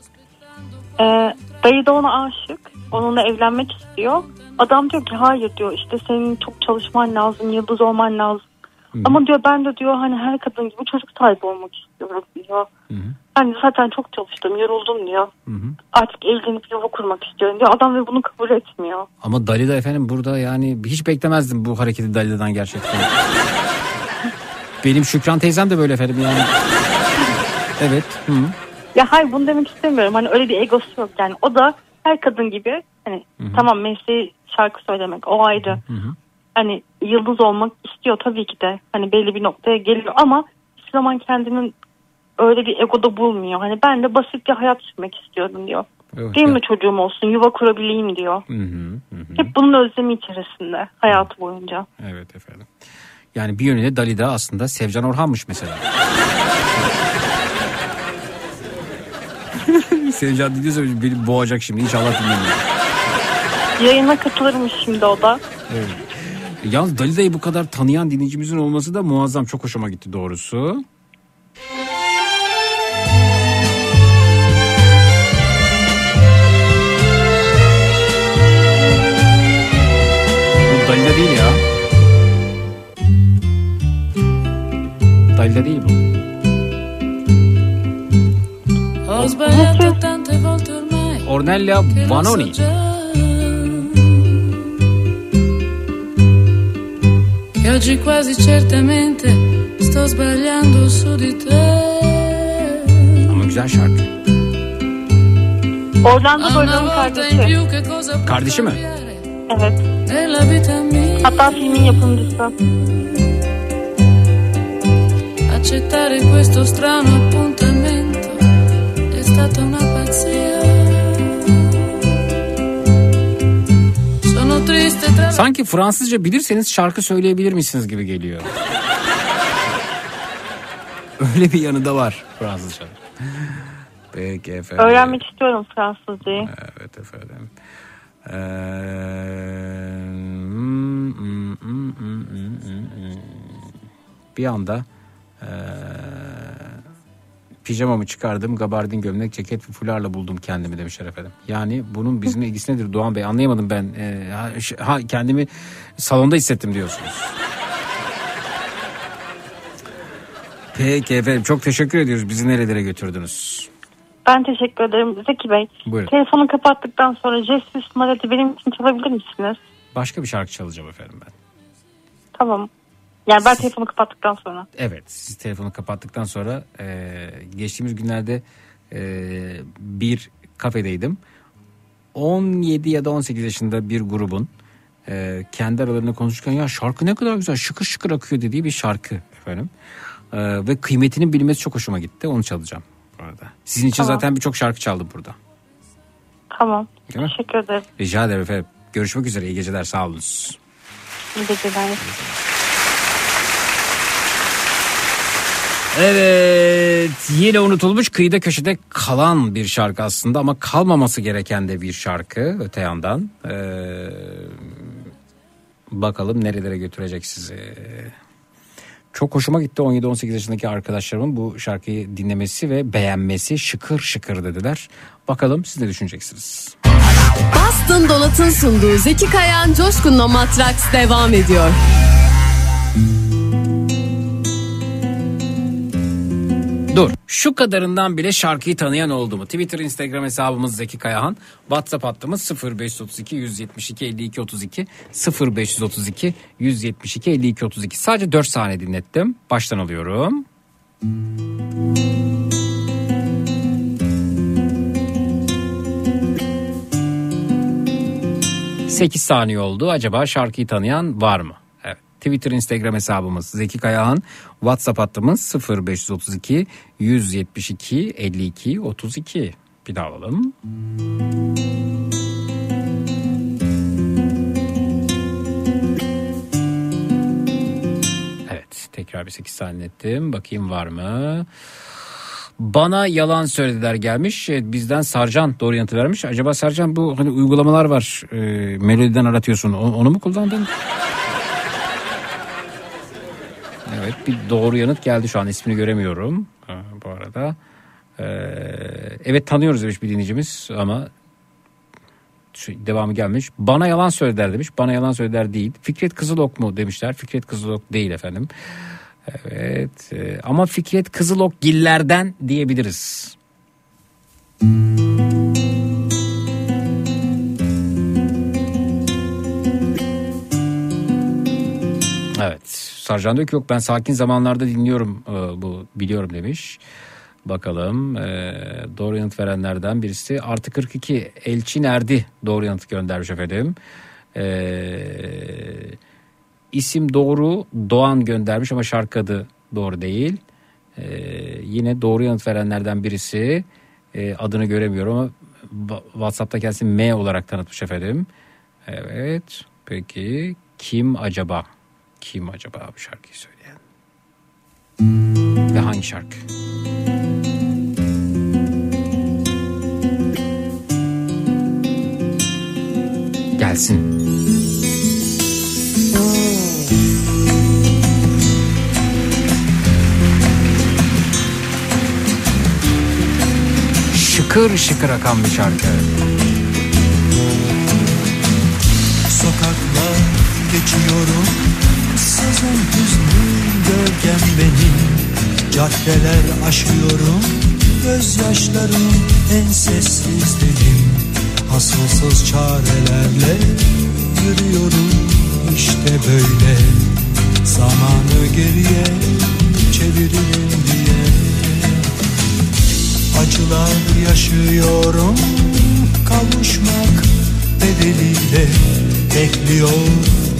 Ee, 1.00 1.34
dayı 1.64 1.86
da 1.86 1.92
ona 1.92 2.22
aşık. 2.22 2.72
Onunla 2.92 3.22
evlenmek 3.22 3.72
istiyor. 3.72 4.22
Adam 4.58 4.90
diyor 4.90 5.04
ki 5.04 5.14
hayır 5.14 5.56
diyor 5.56 5.72
işte 5.72 5.98
senin 6.06 6.36
çok 6.36 6.62
çalışman 6.62 7.14
lazım, 7.14 7.52
yıldız 7.52 7.80
olman 7.80 8.18
lazım. 8.18 8.49
Ama 9.04 9.26
diyor 9.26 9.40
ben 9.44 9.64
de 9.64 9.76
diyor 9.76 9.94
hani 9.94 10.16
her 10.16 10.38
kadın 10.38 10.64
gibi 10.64 10.84
çocuk 10.92 11.10
sahibi 11.18 11.46
olmak 11.46 11.70
istiyorum 11.74 12.22
diyor. 12.34 12.66
Hani 13.34 13.54
zaten 13.62 13.90
çok 13.96 14.12
çalıştım, 14.12 14.56
yoruldum 14.58 15.06
diyor. 15.06 15.28
Artık 15.92 16.24
evlenip 16.24 16.72
yuva 16.72 16.88
kurmak 16.88 17.24
istiyorum 17.24 17.58
diyor. 17.60 17.70
Adam 17.76 17.94
ve 17.94 18.06
bunu 18.06 18.22
kabul 18.22 18.50
etmiyor. 18.50 19.06
Ama 19.22 19.46
Dalida 19.46 19.74
efendim 19.74 20.08
burada 20.08 20.38
yani 20.38 20.78
hiç 20.86 21.06
beklemezdim 21.06 21.64
bu 21.64 21.78
hareketi 21.78 22.14
Dalida'dan 22.14 22.54
gerçekten. 22.54 23.00
Benim 24.84 25.04
Şükran 25.04 25.38
teyzem 25.38 25.70
de 25.70 25.78
böyle 25.78 25.92
efendim 25.92 26.16
yani. 26.22 26.38
Evet. 27.82 28.04
Hı. 28.26 28.32
Ya 28.94 29.06
hayır 29.10 29.32
bunu 29.32 29.46
demek 29.46 29.68
istemiyorum. 29.68 30.14
Hani 30.14 30.28
öyle 30.28 30.48
bir 30.48 30.60
egosu 30.60 31.00
yok 31.00 31.10
yani. 31.18 31.34
O 31.42 31.54
da 31.54 31.74
her 32.04 32.20
kadın 32.20 32.50
gibi 32.50 32.82
hani 33.04 33.24
tamam 33.56 33.80
mesleği 33.80 34.32
şarkı 34.56 34.82
söylemek 34.84 35.28
o 35.28 35.44
ayrı. 35.46 35.78
Hani 36.54 36.82
yıldız 37.02 37.40
olmak 37.40 37.72
istiyor 37.84 38.16
tabii 38.24 38.46
ki 38.46 38.56
de. 38.62 38.80
Hani 38.92 39.12
belli 39.12 39.34
bir 39.34 39.42
noktaya 39.42 39.76
geliyor 39.76 40.14
ama 40.16 40.44
hiçbir 40.76 40.92
zaman 40.92 41.18
kendinin 41.18 41.74
öyle 42.38 42.66
bir 42.66 42.78
egoda 42.78 43.16
bulmuyor. 43.16 43.60
Hani 43.60 43.78
ben 43.82 44.02
de 44.02 44.14
basit 44.14 44.46
bir 44.48 44.52
hayat 44.52 44.82
sürmek 44.82 45.14
istiyorum 45.14 45.66
diyor. 45.66 45.84
Evet, 46.18 46.30
Benim 46.36 46.54
de 46.54 46.60
çocuğum 46.60 46.98
olsun, 46.98 47.28
yuva 47.28 47.50
kurabileyim 47.50 48.16
diyor. 48.16 48.42
Hı 48.46 48.52
hı, 48.54 49.16
hı. 49.16 49.24
Hep 49.36 49.56
bunun 49.56 49.84
özlemi 49.84 50.12
içerisinde 50.14 50.88
hayatı 50.98 51.40
boyunca. 51.40 51.86
Evet 52.10 52.36
efendim. 52.36 52.66
Yani 53.34 53.58
bir 53.58 53.64
yönüyle 53.64 53.96
Dalida 53.96 54.26
aslında 54.26 54.68
Sevcan 54.68 55.04
Orhan'mış 55.04 55.48
mesela. 55.48 55.72
Sevcan 60.12 60.54
dinliyorsa 60.54 60.82
beni 60.82 61.26
boğacak 61.26 61.62
şimdi 61.62 61.80
inşallah 61.80 62.22
dinlemiyor. 62.22 62.56
Yayına 63.84 64.16
katılırmış 64.16 64.72
şimdi 64.84 65.06
o 65.06 65.22
da. 65.22 65.40
Evet. 65.74 65.88
Yalnız 66.64 66.98
Dalida'yı 66.98 67.32
bu 67.32 67.40
kadar 67.40 67.70
tanıyan 67.70 68.10
dinleyicimizin 68.10 68.58
olması 68.58 68.94
da 68.94 69.02
muazzam. 69.02 69.44
Çok 69.44 69.64
hoşuma 69.64 69.90
gitti 69.90 70.12
doğrusu. 70.12 70.84
Bu 80.66 80.88
Dalida 80.88 81.16
değil 81.16 81.38
ya. 81.38 81.50
Dalida 85.38 85.64
değil 85.64 85.80
bu. 85.88 86.10
Ho 89.12 89.28
sbagliato 89.28 90.00
tante 90.00 90.44
volte 90.44 90.74
ormai. 90.74 91.28
Ornella 91.28 91.84
Vanoni. 92.08 92.52
Oggi 97.74 97.98
quasi 97.98 98.34
certamente 98.36 99.28
sto 99.80 100.06
sbagliando 100.06 100.88
su 100.88 101.14
di 101.16 101.36
te. 101.36 101.62
Ama 103.30 103.44
güzel 103.44 103.68
şarkı. 103.68 104.02
Orlando 106.04 106.46
A 106.46 106.48
una 106.48 106.64
Bloom'un 106.66 106.88
volta 106.88 107.26
in 107.28 107.36
kardeşi. 107.38 107.46
più 107.46 107.60
che 107.70 107.80
cosa 107.88 108.12
può 108.18 108.24
Kardeşi 108.26 108.62
mi? 108.62 108.70
Evet. 109.54 109.74
nella 110.08 110.40
vita 110.50 110.74
mia. 110.92 111.18
Hatta 111.24 111.50
filmin 111.50 111.82
yapımcısı. 111.90 112.36
Accettare 115.56 116.18
questo 116.32 116.64
strano 116.64 117.10
appuntamento 117.20 118.28
è 119.18 119.22
stata 119.22 119.60
una 119.68 119.78
pazzia. 119.94 120.49
Sanki 125.32 125.64
Fransızca 125.64 126.24
bilirseniz 126.24 126.72
şarkı 126.72 127.02
söyleyebilir 127.02 127.52
misiniz 127.52 127.88
gibi 127.88 128.06
geliyor. 128.06 128.42
Öyle 131.34 131.52
bir 131.52 131.60
yanı 131.60 131.84
da 131.84 131.94
var 131.94 132.24
Fransızca. 132.38 132.86
Peki 134.12 134.52
efendim. 134.52 134.84
Öğrenmek 134.84 135.22
istiyorum 135.22 135.66
Fransızcayı. 135.74 136.48
Evet 136.80 136.98
efendim. 136.98 137.50
Ee, 138.26 138.32
hmm, 140.50 141.14
hmm, 141.14 141.92
hmm, 141.92 141.96
bir 144.36 144.46
anda 144.46 144.84
pijamamı 147.70 148.06
çıkardım 148.06 148.56
gabardin 148.56 149.00
gömlek 149.00 149.32
ceket 149.32 149.68
ve 149.68 149.72
fularla 149.72 150.14
buldum 150.14 150.36
kendimi 150.36 150.78
demiş 150.78 151.00
efendim. 151.00 151.32
Yani 151.48 151.82
bunun 151.94 152.22
bizimle 152.22 152.46
ilgisi 152.46 152.72
nedir 152.72 152.92
Doğan 152.92 153.14
Bey 153.14 153.24
anlayamadım 153.24 153.70
ben. 153.70 153.94
Ee, 153.98 154.30
ha, 154.78 154.98
kendimi 155.08 155.46
salonda 155.96 156.36
hissettim 156.36 156.74
diyorsunuz. 156.74 157.10
Peki 160.76 161.14
efendim 161.14 161.42
çok 161.42 161.62
teşekkür 161.62 161.98
ediyoruz. 161.98 162.28
Bizi 162.28 162.48
nerelere 162.48 162.82
götürdünüz? 162.82 163.68
Ben 164.26 164.42
teşekkür 164.42 164.84
ederim. 164.84 165.14
Zeki 165.26 165.50
Bey. 165.50 165.66
Buyurun. 165.86 166.08
Telefonu 166.08 166.46
kapattıktan 166.46 167.16
sonra 167.22 167.44
Jesus 167.44 167.96
Marat'i 167.96 168.30
benim 168.30 168.52
için 168.52 168.70
çalabilir 168.70 169.10
misiniz? 169.10 169.56
Başka 169.94 170.22
bir 170.22 170.26
şarkı 170.26 170.52
çalacağım 170.52 170.88
efendim 170.88 171.20
ben. 171.26 171.32
Tamam. 172.32 172.68
Yani 173.26 173.44
ben 173.44 173.54
telefonu 173.54 173.84
kapattıktan 173.84 174.34
sonra. 174.34 174.66
Evet 174.78 175.04
siz 175.06 175.36
telefonu 175.36 175.72
kapattıktan 175.72 176.24
sonra 176.24 176.64
e, 176.80 177.28
geçtiğimiz 177.56 177.94
günlerde 177.94 178.42
e, 178.92 179.00
bir 179.78 180.30
kafedeydim. 180.58 181.18
17 182.14 182.90
ya 182.90 183.04
da 183.04 183.10
18 183.10 183.44
yaşında 183.44 183.88
bir 183.88 184.00
grubun 184.00 184.48
e, 185.08 185.44
kendi 185.52 185.82
aralarında 185.82 186.12
konuşurken 186.12 186.52
ya 186.52 186.68
şarkı 186.68 187.06
ne 187.06 187.14
kadar 187.14 187.36
güzel 187.36 187.56
şıkır 187.56 187.84
şıkır 187.84 188.10
akıyor 188.10 188.42
dediği 188.42 188.64
bir 188.64 188.70
şarkı 188.70 189.14
efendim. 189.40 189.70
E, 190.32 190.38
ve 190.66 190.76
kıymetinin 190.76 191.32
bilinmesi 191.32 191.60
çok 191.60 191.74
hoşuma 191.74 191.98
gitti 191.98 192.28
onu 192.28 192.42
çalacağım 192.42 192.82
bu 193.18 193.24
arada. 193.24 193.52
Sizin 193.64 193.88
için 193.88 194.02
Tamam. 194.02 194.14
zaten 194.14 194.36
birçok 194.36 194.56
şarkı 194.56 194.80
çaldım 194.80 195.08
burada. 195.14 195.34
Tamam. 196.58 196.88
Değil 197.14 197.24
mi? 197.24 197.30
Teşekkür 197.36 197.58
ederim. 197.58 197.82
Rica 198.00 198.24
ederim 198.24 198.42
efendim. 198.42 198.66
Görüşmek 198.92 199.26
üzere 199.26 199.46
iyi 199.46 199.54
geceler 199.54 199.84
sağ 199.84 200.06
olun. 200.06 200.20
İyi 201.36 201.46
geceler. 201.46 201.98
Evet 205.98 207.30
yine 207.38 207.60
unutulmuş 207.60 208.08
kıyıda 208.08 208.40
köşede 208.40 208.78
kalan 208.88 209.54
bir 209.54 209.64
şarkı 209.66 210.02
aslında 210.02 210.38
ama 210.38 210.58
kalmaması 210.58 211.20
gereken 211.20 211.68
de 211.68 211.80
bir 211.80 211.92
şarkı 211.92 212.58
öte 212.60 212.80
yandan. 212.80 213.30
Ee, 213.50 213.50
bakalım 215.90 216.44
nerelere 216.44 216.78
götürecek 216.78 217.26
sizi. 217.26 217.74
Çok 219.12 219.34
hoşuma 219.34 219.62
gitti 219.62 219.82
17-18 219.82 220.32
yaşındaki 220.32 220.68
arkadaşlarımın 220.68 221.36
bu 221.36 221.58
şarkıyı 221.58 222.16
dinlemesi 222.16 222.70
ve 222.70 222.92
beğenmesi 222.92 223.58
şıkır 223.58 223.98
şıkır 223.98 224.44
dediler. 224.44 224.88
Bakalım 225.28 225.64
siz 225.64 225.82
ne 225.82 225.88
düşüneceksiniz? 225.88 226.74
Boston 227.54 228.08
Dolat'ın 228.08 228.50
sunduğu 228.50 228.96
Zeki 228.96 229.30
Kayan 229.30 229.74
Coşkun'la 229.74 230.28
Matraks 230.28 230.92
devam 230.92 231.34
ediyor. 231.34 231.70
Dur 236.96 237.10
şu 237.26 237.54
kadarından 237.54 238.16
bile 238.16 238.32
şarkıyı 238.32 238.76
tanıyan 238.76 239.10
oldu 239.10 239.36
mu? 239.36 239.44
Twitter 239.44 239.78
Instagram 239.78 240.24
hesabımız 240.24 240.76
Zeki 240.76 240.98
Kayahan. 240.98 241.36
WhatsApp 241.68 242.04
hattımız 242.04 242.50
0532 242.64 243.36
172 243.36 244.06
52 244.06 244.40
32 244.40 244.86
0532 245.40 246.34
172 246.58 247.30
52 247.30 247.64
32. 247.64 247.98
Sadece 247.98 248.32
4 248.32 248.46
saniye 248.46 248.80
dinlettim. 248.80 249.34
Baştan 249.50 249.78
alıyorum. 249.78 250.44
8 258.88 259.22
saniye 259.22 259.58
oldu. 259.58 259.90
Acaba 259.90 260.26
şarkıyı 260.26 260.66
tanıyan 260.66 261.20
var 261.20 261.40
mı? 261.40 261.59
Twitter, 262.20 262.50
Instagram 262.50 262.94
hesabımız 262.94 263.46
Zeki 263.46 263.78
Kayahan. 263.78 264.22
WhatsApp 264.60 264.98
hattımız 264.98 265.54
0532 265.68 266.66
172 266.98 268.10
52 268.18 268.80
32. 268.80 269.52
Bir 269.88 269.94
daha 269.94 270.06
alalım. 270.06 270.52
Evet. 278.50 278.88
Tekrar 278.92 279.26
bir 279.26 279.30
8 279.30 279.54
saniye 279.54 279.84
ettim. 279.86 280.32
Bakayım 280.32 280.70
var 280.70 280.86
mı? 280.86 281.46
Bana 282.60 283.06
yalan 283.06 283.44
söylediler 283.44 283.94
gelmiş. 283.94 284.50
Evet, 284.50 284.64
bizden 284.66 285.02
Sarcan 285.02 285.54
doğru 285.60 285.76
yanıtı 285.76 285.96
vermiş. 285.96 286.24
Acaba 286.24 286.54
Sarcan 286.54 286.96
bu 286.96 287.18
hani 287.18 287.30
uygulamalar 287.30 287.84
var. 287.84 288.22
E, 288.32 288.36
Melodi'den 288.78 289.24
aratıyorsun. 289.24 289.72
O- 289.72 289.92
Onu 289.94 290.10
mu 290.10 290.20
kullandın? 290.20 290.66
Evet 293.98 294.14
bir 294.26 294.36
doğru 294.50 294.76
yanıt 294.76 295.04
geldi 295.04 295.28
şu 295.28 295.40
an 295.40 295.48
ismini 295.48 295.76
göremiyorum. 295.76 296.46
Bu 297.04 297.08
arada. 297.08 297.56
Ee, 298.18 298.24
evet 299.24 299.46
tanıyoruz 299.46 299.82
demiş 299.82 300.02
bir 300.02 300.08
dinleyicimiz 300.08 300.68
ama 300.76 301.08
şu 302.54 302.86
devamı 302.86 303.14
gelmiş. 303.14 303.50
Bana 303.58 303.86
yalan 303.86 304.08
söylediler 304.08 304.52
demiş. 304.52 304.68
Bana 304.78 304.92
yalan 304.92 305.12
söylediler 305.12 305.52
değil. 305.52 305.72
Fikret 305.82 306.14
Kızılok 306.14 306.60
mu 306.60 306.76
demişler. 306.76 307.12
Fikret 307.12 307.46
Kızılok 307.46 307.92
değil 307.92 308.10
efendim. 308.10 308.48
Evet 309.50 310.12
e, 310.12 310.40
ama 310.42 310.66
Fikret 310.66 311.10
Kızılok 311.10 311.60
gillerden 311.60 312.34
diyebiliriz. 312.48 313.36
Evet. 322.40 322.68
Sarcan 322.68 323.36
diyor 323.36 323.48
ki 323.48 323.54
yok 323.54 323.70
ben 323.70 323.78
sakin 323.78 324.12
zamanlarda 324.12 324.66
dinliyorum 324.66 325.24
e, 325.28 325.62
bu 325.62 325.86
biliyorum 325.96 326.32
demiş. 326.32 326.78
Bakalım 327.44 328.16
e, 328.16 328.54
doğru 328.98 329.16
yanıt 329.16 329.40
verenlerden 329.40 330.02
birisi 330.02 330.40
artı 330.40 330.70
42 330.70 331.32
Elçin 331.44 331.82
Erdi 331.82 332.26
doğru 332.46 332.64
yanıt 332.64 332.88
göndermiş 332.88 333.30
efendim. 333.30 333.74
E, 334.36 334.44
isim 336.72 337.14
doğru 337.14 337.64
Doğan 337.90 338.24
göndermiş 338.24 338.72
ama 338.72 338.82
şarkı 338.82 339.20
adı 339.20 339.46
doğru 339.74 340.00
değil. 340.02 340.36
E, 340.98 341.04
yine 341.62 342.02
doğru 342.02 342.22
yanıt 342.22 342.46
verenlerden 342.46 343.04
birisi 343.04 343.64
e, 344.14 344.34
adını 344.34 344.64
göremiyorum 344.64 345.18
ama 345.18 345.30
WhatsApp'ta 346.12 346.60
kendisi 346.60 346.84
M 346.84 347.14
olarak 347.14 347.48
tanıtmış 347.48 347.82
efendim. 347.82 348.26
Evet 348.86 349.64
peki 349.86 350.56
kim 350.78 351.16
acaba? 351.16 351.64
Kim 352.20 352.48
acaba 352.48 352.90
bu 352.96 352.98
şarkıyı 352.98 353.34
söyleyen? 353.34 353.78
Ve 355.74 355.78
hangi 355.78 356.02
şarkı? 356.02 356.36
Gelsin. 363.58 364.20
Şıkır 374.16 374.76
şıkır 374.76 375.10
akan 375.10 375.44
bir 375.44 375.50
şarkı. 375.50 375.86
Sokaklar 379.28 380.16
geçiyorum 380.72 381.69
Sızın 382.50 382.66
hüznü 382.68 383.46
gölgem 383.86 384.40
benim 384.58 384.96
Caddeler 385.72 386.66
aşıyorum 386.68 387.40
Gözyaşlarım 388.04 389.12
en 389.54 389.72
sessiz 389.72 390.56
dilim 390.60 391.10
Asılsız 391.76 392.46
çarelerle 392.46 393.56
yürüyorum 394.44 395.10
işte 395.76 396.10
böyle. 396.28 396.76
Zamanı 397.64 398.46
geriye 398.56 399.04
çeviririm 399.92 400.70
diye. 400.86 401.22
Acılar 403.42 404.26
yaşıyorum 404.28 405.36
Kavuşmak 406.28 407.24
bedeliyle. 407.80 408.66
Bekliyor 409.34 409.90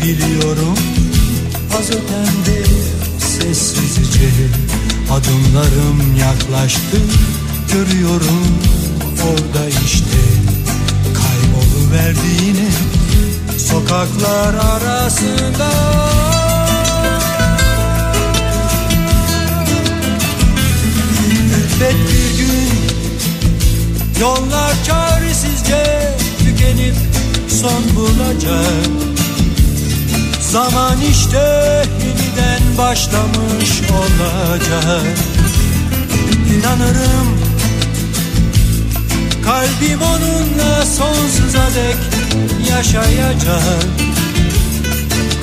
biliyorum 0.03 1.00
Az 1.79 1.91
ötemde 1.91 2.65
sessizce 3.19 4.29
Adımlarım 5.11 6.17
yaklaştı. 6.17 6.97
Görüyorum 7.73 8.59
orada 9.23 9.69
işte 9.69 10.21
Kayboluverdi 11.15 12.45
yine 12.47 12.71
Sokaklar 13.59 14.55
arasında. 14.55 15.71
Elbet 21.27 21.95
bir 21.95 22.39
gün 22.39 22.71
Yollar 24.21 24.75
çaresizce 24.87 26.15
tükenip 26.45 26.95
son 27.49 27.97
bulacak 27.97 29.10
Zaman 30.51 31.01
işte 31.01 31.85
yeniden 32.05 32.79
başlamış 32.79 33.81
olacak. 33.93 35.17
İnanırım 36.55 37.41
Kalbim 39.45 40.03
onunla 40.03 40.87
sonsuza 40.87 41.67
dek 41.75 41.97
yaşayacak. 42.71 43.85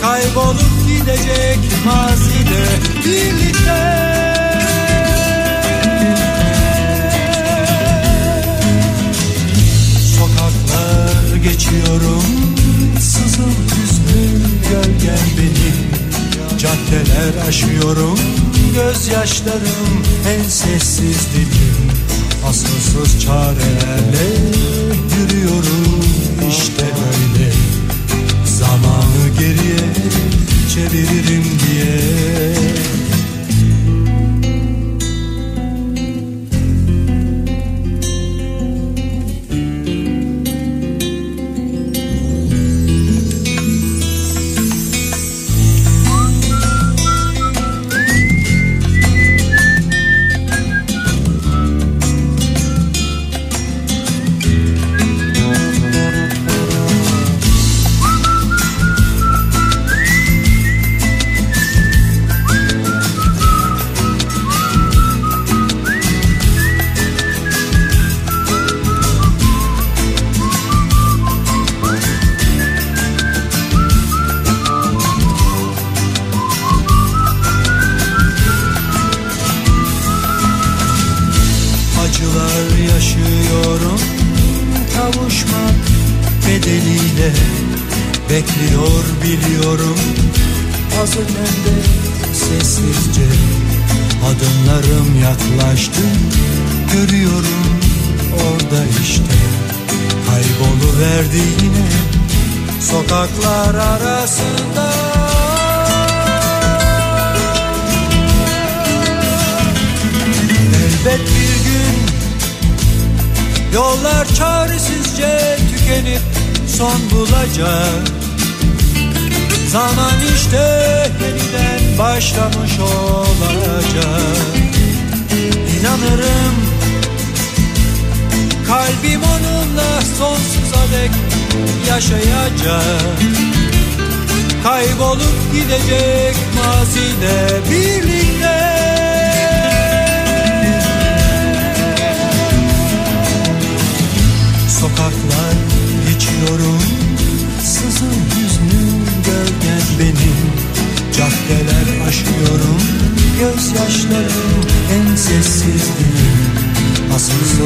Kaybolup 0.01 0.87
gidecek 0.87 1.59
mazide 1.85 2.65
birlikte. 3.05 4.07
Sokaklar 10.17 11.35
geçiyorum 11.43 12.23
Sızıl 13.17 13.49
hüznüm 13.49 14.41
gölgen 14.69 15.27
benim. 15.37 15.87
Caddeler 16.57 17.47
aşıyorum 17.47 18.19
Gözyaşlarım 18.77 20.03
en 20.29 20.49
sessiz 20.49 21.27
dilim. 21.33 21.91
Asılsız 22.49 23.21
çarelerle 23.21 24.27
yürüyorum 25.19 26.01
işte 26.49 26.83
böyle. 26.83 27.51
Zamanı 28.45 29.29
geriye 29.39 29.93
çeviririm 30.73 31.43
diye 31.43 31.99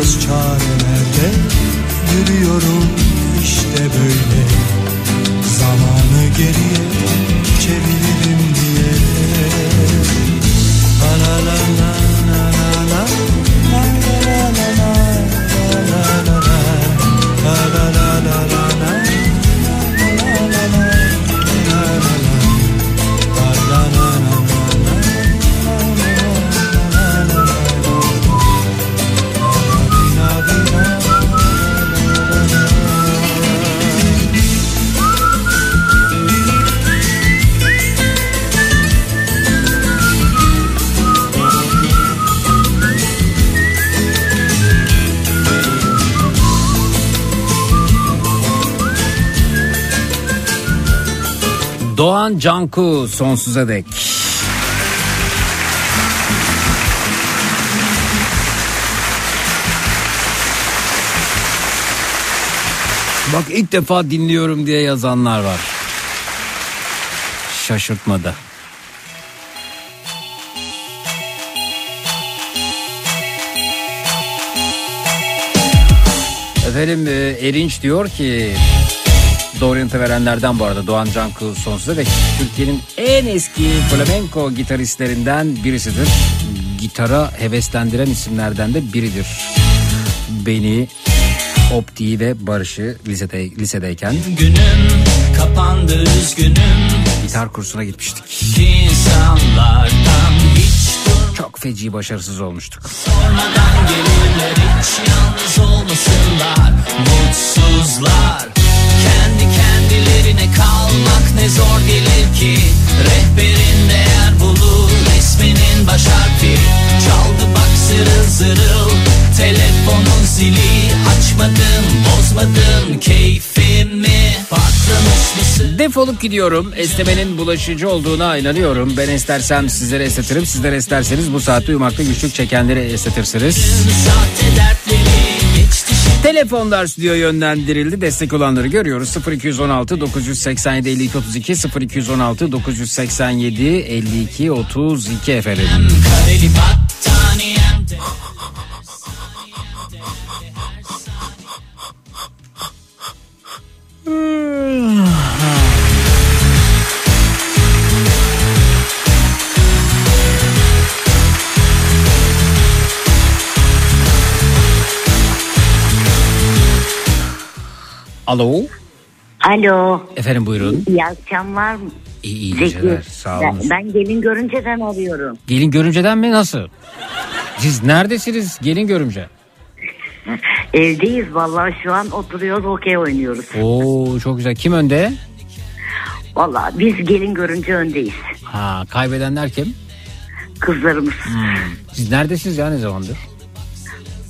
Asılsız 0.01 0.23
çarelerde 0.23 1.27
yürüyorum 2.13 2.85
işte 3.43 3.79
böyle. 3.79 4.41
Zamanı 5.59 6.27
geriye 6.37 6.70
Doğan 52.21 52.39
Canku 52.39 53.07
sonsuza 53.07 53.67
dek. 53.67 53.85
Bak 63.33 63.43
ilk 63.49 63.71
defa 63.71 64.09
dinliyorum 64.11 64.65
diye 64.65 64.81
yazanlar 64.81 65.43
var. 65.43 65.59
Şaşırtmadı. 67.67 68.35
Efendim 76.67 77.07
e, 77.07 77.47
Erinç 77.47 77.81
diyor 77.81 78.09
ki 78.09 78.55
doğru 79.61 79.99
verenlerden 79.99 80.59
bu 80.59 80.65
arada 80.65 80.87
Doğan 80.87 81.07
Canku 81.13 81.55
sonsuza 81.55 81.97
dek 81.97 82.07
Türkiye'nin 82.39 82.81
en 82.97 83.25
eski 83.25 83.69
flamenco 83.89 84.51
gitaristlerinden 84.51 85.63
birisidir. 85.63 86.07
Gitara 86.79 87.31
heveslendiren 87.39 88.05
isimlerden 88.05 88.73
de 88.73 88.93
biridir. 88.93 89.25
Beni, 90.29 90.87
Opti'yi 91.73 92.19
ve 92.19 92.47
Barış'ı 92.47 92.97
lisede, 93.07 93.51
lisedeyken 93.51 94.15
Günüm 94.39 95.03
kapandı 95.37 96.03
üzgünüm 96.03 96.89
gitar 97.23 97.53
kursuna 97.53 97.83
gitmiştik. 97.83 98.23
İnsanlardan 98.59 100.33
hiç 100.55 100.91
Çok 101.37 101.59
feci 101.59 101.93
başarısız 101.93 102.41
olmuştuk. 102.41 102.83
durmadan 103.05 103.87
gelirler 103.87 104.55
Hiç 104.55 104.99
yalnız 105.09 105.59
olmasınlar 105.59 106.73
Mutsuzlar 106.99 108.60
Kendi 109.91 110.05
kendilerine 110.05 110.51
kalmak 110.57 111.35
ne 111.35 111.49
zor 111.49 111.79
gelir 111.87 112.39
ki 112.39 112.59
Rehberin 113.05 113.89
değer 113.89 114.39
bulur 114.39 114.89
Resminin 115.15 115.87
baş 115.87 116.05
harfi 116.05 116.57
Çaldı 117.05 117.53
bak 117.55 117.69
zırıl 117.87 118.29
zırıl 118.29 118.89
Telefonun 119.37 120.25
zili 120.25 120.91
Açmadım 121.17 121.85
bozmadım 122.05 122.99
keyfimi 122.99 124.35
Patlamış 124.49 125.37
mısın 125.39 125.79
Defolup 125.79 126.21
gidiyorum. 126.21 126.73
Esnemenin 126.75 127.37
bulaşıcı 127.37 127.89
olduğuna 127.89 128.37
inanıyorum. 128.37 128.93
Ben 128.97 129.09
estersem 129.09 129.69
sizlere 129.69 130.03
estetirim. 130.03 130.45
Sizler 130.45 130.73
esterseniz 130.73 131.33
bu 131.33 131.39
saatte 131.39 131.67
uyumakta 131.67 132.03
güçlük 132.03 132.33
çekenleri 132.33 132.79
estetirsiniz. 132.79 133.55
Sahte 134.05 134.61
geçti 134.91 135.00
Telefonlar 136.23 136.87
stüdyo 136.87 137.13
yönlendirildi. 137.13 138.01
Destek 138.01 138.33
olanları 138.33 138.67
görüyoruz. 138.67 139.17
0216 139.27 140.01
987 140.01 140.89
52 140.89 141.17
32 141.17 141.53
0216 141.79 142.51
987 142.51 143.65
52 143.65 144.51
32 144.51 145.31
efendim. 145.31 145.65
Kareli 145.65 146.49
Alo. 168.31 168.61
Alo. 169.41 170.01
Efendim 170.15 170.45
buyurun. 170.45 170.83
İyi 170.87 171.05
akşamlar. 171.05 171.77
İyi, 172.23 172.35
iyi 172.35 172.53
Zeki. 172.55 172.65
geceler. 172.65 173.01
Sağ 173.01 173.39
olun. 173.39 173.59
Ben, 173.63 173.69
ben 173.69 173.93
gelin 173.93 174.21
görünceden 174.21 174.79
arıyorum. 174.79 175.37
Gelin 175.47 175.71
görümceden 175.71 176.17
mi 176.17 176.31
nasıl? 176.31 176.67
Siz 177.57 177.83
neredesiniz 177.83 178.59
gelin 178.61 178.87
görümce? 178.87 179.27
Evdeyiz 180.73 181.33
vallahi 181.33 181.73
şu 181.83 181.93
an 181.93 182.11
oturuyoruz 182.11 182.65
okey 182.65 182.97
oynuyoruz. 182.97 183.45
Oo 183.61 184.19
çok 184.19 184.37
güzel. 184.37 184.55
Kim 184.55 184.73
önde? 184.73 185.13
Vallahi 186.35 186.79
biz 186.79 186.95
gelin 186.95 187.33
görünce 187.33 187.75
öndeyiz. 187.75 188.13
Ha 188.43 188.83
kaybedenler 188.89 189.49
kim? 189.49 189.73
Kızlarımız. 190.59 191.13
Siz 191.93 192.11
neredesiniz 192.11 192.57
ya 192.57 192.69
ne 192.69 192.77
zamandır? 192.77 193.17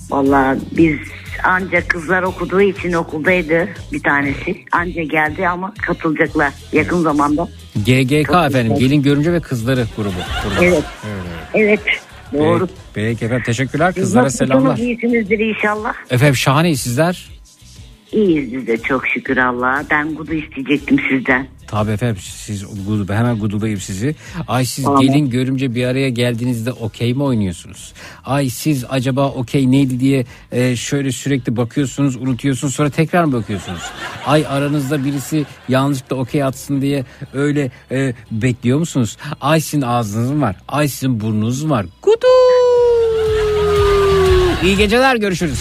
Vallahi 0.10 0.60
biz 0.78 0.98
ancak 1.44 1.90
kızlar 1.90 2.24
okuduğu 2.24 2.62
için 2.62 2.94
okuldaydı 2.94 3.70
bir 3.92 4.04
tanesi. 4.04 4.66
Anca 4.72 5.04
geldi 5.04 5.48
ama 5.48 5.74
katılacaklar 5.82 6.54
yakın 6.72 7.02
zamanda. 7.02 7.48
GGK 7.76 8.30
efendim 8.48 8.76
gelin 8.80 9.02
görümce 9.02 9.34
ve 9.34 9.40
kızları 9.40 9.86
grubu. 9.98 10.12
Burada. 10.46 10.66
Evet. 10.66 10.84
Evet. 11.54 11.80
Doğru. 12.34 12.68
Peki, 12.68 12.78
peki 12.94 13.26
efendim 13.26 13.44
teşekkürler 13.46 13.94
kızlara 13.94 14.24
nasılsınız? 14.24 14.50
selamlar. 14.50 14.78
İyisinizdir 14.78 15.40
inşallah. 15.40 15.94
Efendim 16.10 16.36
şahaneyiz 16.36 16.82
sizler. 16.82 17.30
İyiyiz 18.12 18.54
biz 18.54 18.68
de 18.68 18.78
çok 18.78 19.08
şükür 19.08 19.38
Allah'a. 19.38 19.84
Ben 19.92 20.16
gudu 20.16 20.34
isteyecektim 20.34 21.00
sizden. 21.10 21.48
Tabii 21.72 21.92
efendim 21.92 22.18
siz 22.22 22.66
gudu, 22.88 23.08
ben 23.08 23.16
hemen 23.16 23.40
gudulayım 23.40 23.80
sizi. 23.80 24.16
Ay 24.48 24.66
siz 24.66 24.86
Tamam. 24.86 25.02
gelin 25.02 25.30
görümce 25.30 25.76
bir 25.76 25.86
araya 25.86 26.10
geldiğinizde 26.10 26.72
okey 26.72 27.14
mi 27.14 27.24
oynuyorsunuz? 27.24 27.94
Ay 28.26 28.50
siz 28.50 28.86
acaba 28.90 29.28
okey 29.30 29.72
neydi 29.72 30.00
diye 30.00 30.26
e, 30.52 30.76
şöyle 30.76 31.12
sürekli 31.12 31.58
bakıyorsunuz 31.58 32.16
unutuyorsunuz 32.16 32.76
sonra 32.76 32.90
tekrar 32.90 33.24
mı 33.24 33.34
bakıyorsunuz? 33.34 33.82
Ay 34.26 34.46
aranızda 34.48 35.06
birisi 35.06 35.46
yanlışlıkla 35.70 36.16
okey 36.16 36.44
atsın 36.44 36.82
diye 36.82 37.06
öyle 37.34 37.72
e, 37.92 38.14
bekliyor 38.32 38.80
musunuz? 38.80 39.18
Ay 39.42 39.62
sizin 39.62 39.82
ağzınız 39.82 40.32
mı 40.32 40.42
var? 40.42 40.56
Ay 40.68 40.88
sizin 40.88 41.20
burnunuz 41.20 41.64
mu 41.64 41.70
var? 41.70 41.86
Gudu! 42.02 42.28
İyi 44.64 44.78
geceler 44.78 45.16
görüşürüz. 45.16 45.60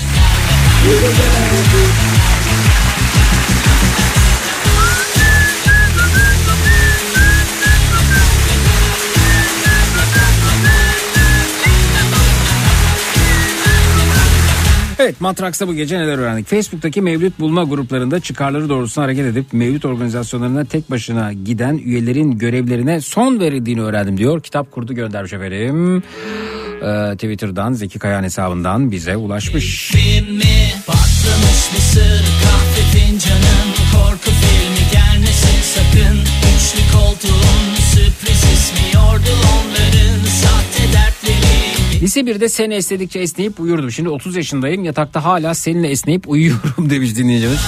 Evet 15.03 15.20
Matraks'ta 15.20 15.69
bu 15.69 15.75
gece 15.75 15.99
neler 15.99 16.19
öğrendik? 16.19 16.47
Facebook'taki 16.47 17.03
mevlüt 17.03 17.39
bulma 17.39 17.65
gruplarında 17.65 18.20
çıkarları 18.20 18.69
doğrultusunda 18.69 19.07
hareket 19.07 19.27
edip 19.27 19.53
mevlüt 19.53 19.85
organizasyonlarına 19.85 20.65
tek 20.65 20.91
başına 20.91 21.33
giden 21.33 21.79
üyelerin 21.79 22.39
görevlerine 22.39 23.01
son 23.01 23.41
verildiğini 23.41 23.83
öğrendim 23.83 24.17
diyor. 24.17 24.43
Kitap 24.43 24.70
kurdu 24.70 24.95
göndermiş 24.95 25.33
efendim. 25.33 26.03
Ee, 26.83 27.15
Twitter'dan 27.15 27.73
Zeki 27.73 27.99
Kayan 27.99 28.23
hesabından 28.23 28.91
bize 28.91 29.17
ulaşmış. 29.17 29.95
Mısır 31.73 32.25
kahve 32.43 32.99
fincanın 32.99 33.69
korku 33.93 34.31
filmi 34.31 34.91
gelmesin 34.93 35.62
sakın 35.62 36.19
Üçlü 36.57 36.99
koltuğun 36.99 37.75
sürpriz 37.95 38.45
ismi 38.45 38.95
yordu 38.95 39.31
onların 39.31 39.69
sahte 39.69 39.69
dertleri 39.69 39.69
Lise 42.03 42.20
1'de 42.20 42.49
seni 42.49 42.75
esnedikçe 42.75 43.19
esneyip 43.19 43.61
uyurdum. 43.61 43.91
Şimdi 43.93 44.09
30 44.09 44.37
yaşındayım 44.37 44.85
yatakta 44.85 45.25
hala 45.25 45.55
seninle 45.55 45.89
esneyip 45.89 46.29
uyuyorum 46.29 46.91
demiş 46.91 47.17
dinleyicimiz. 47.17 47.61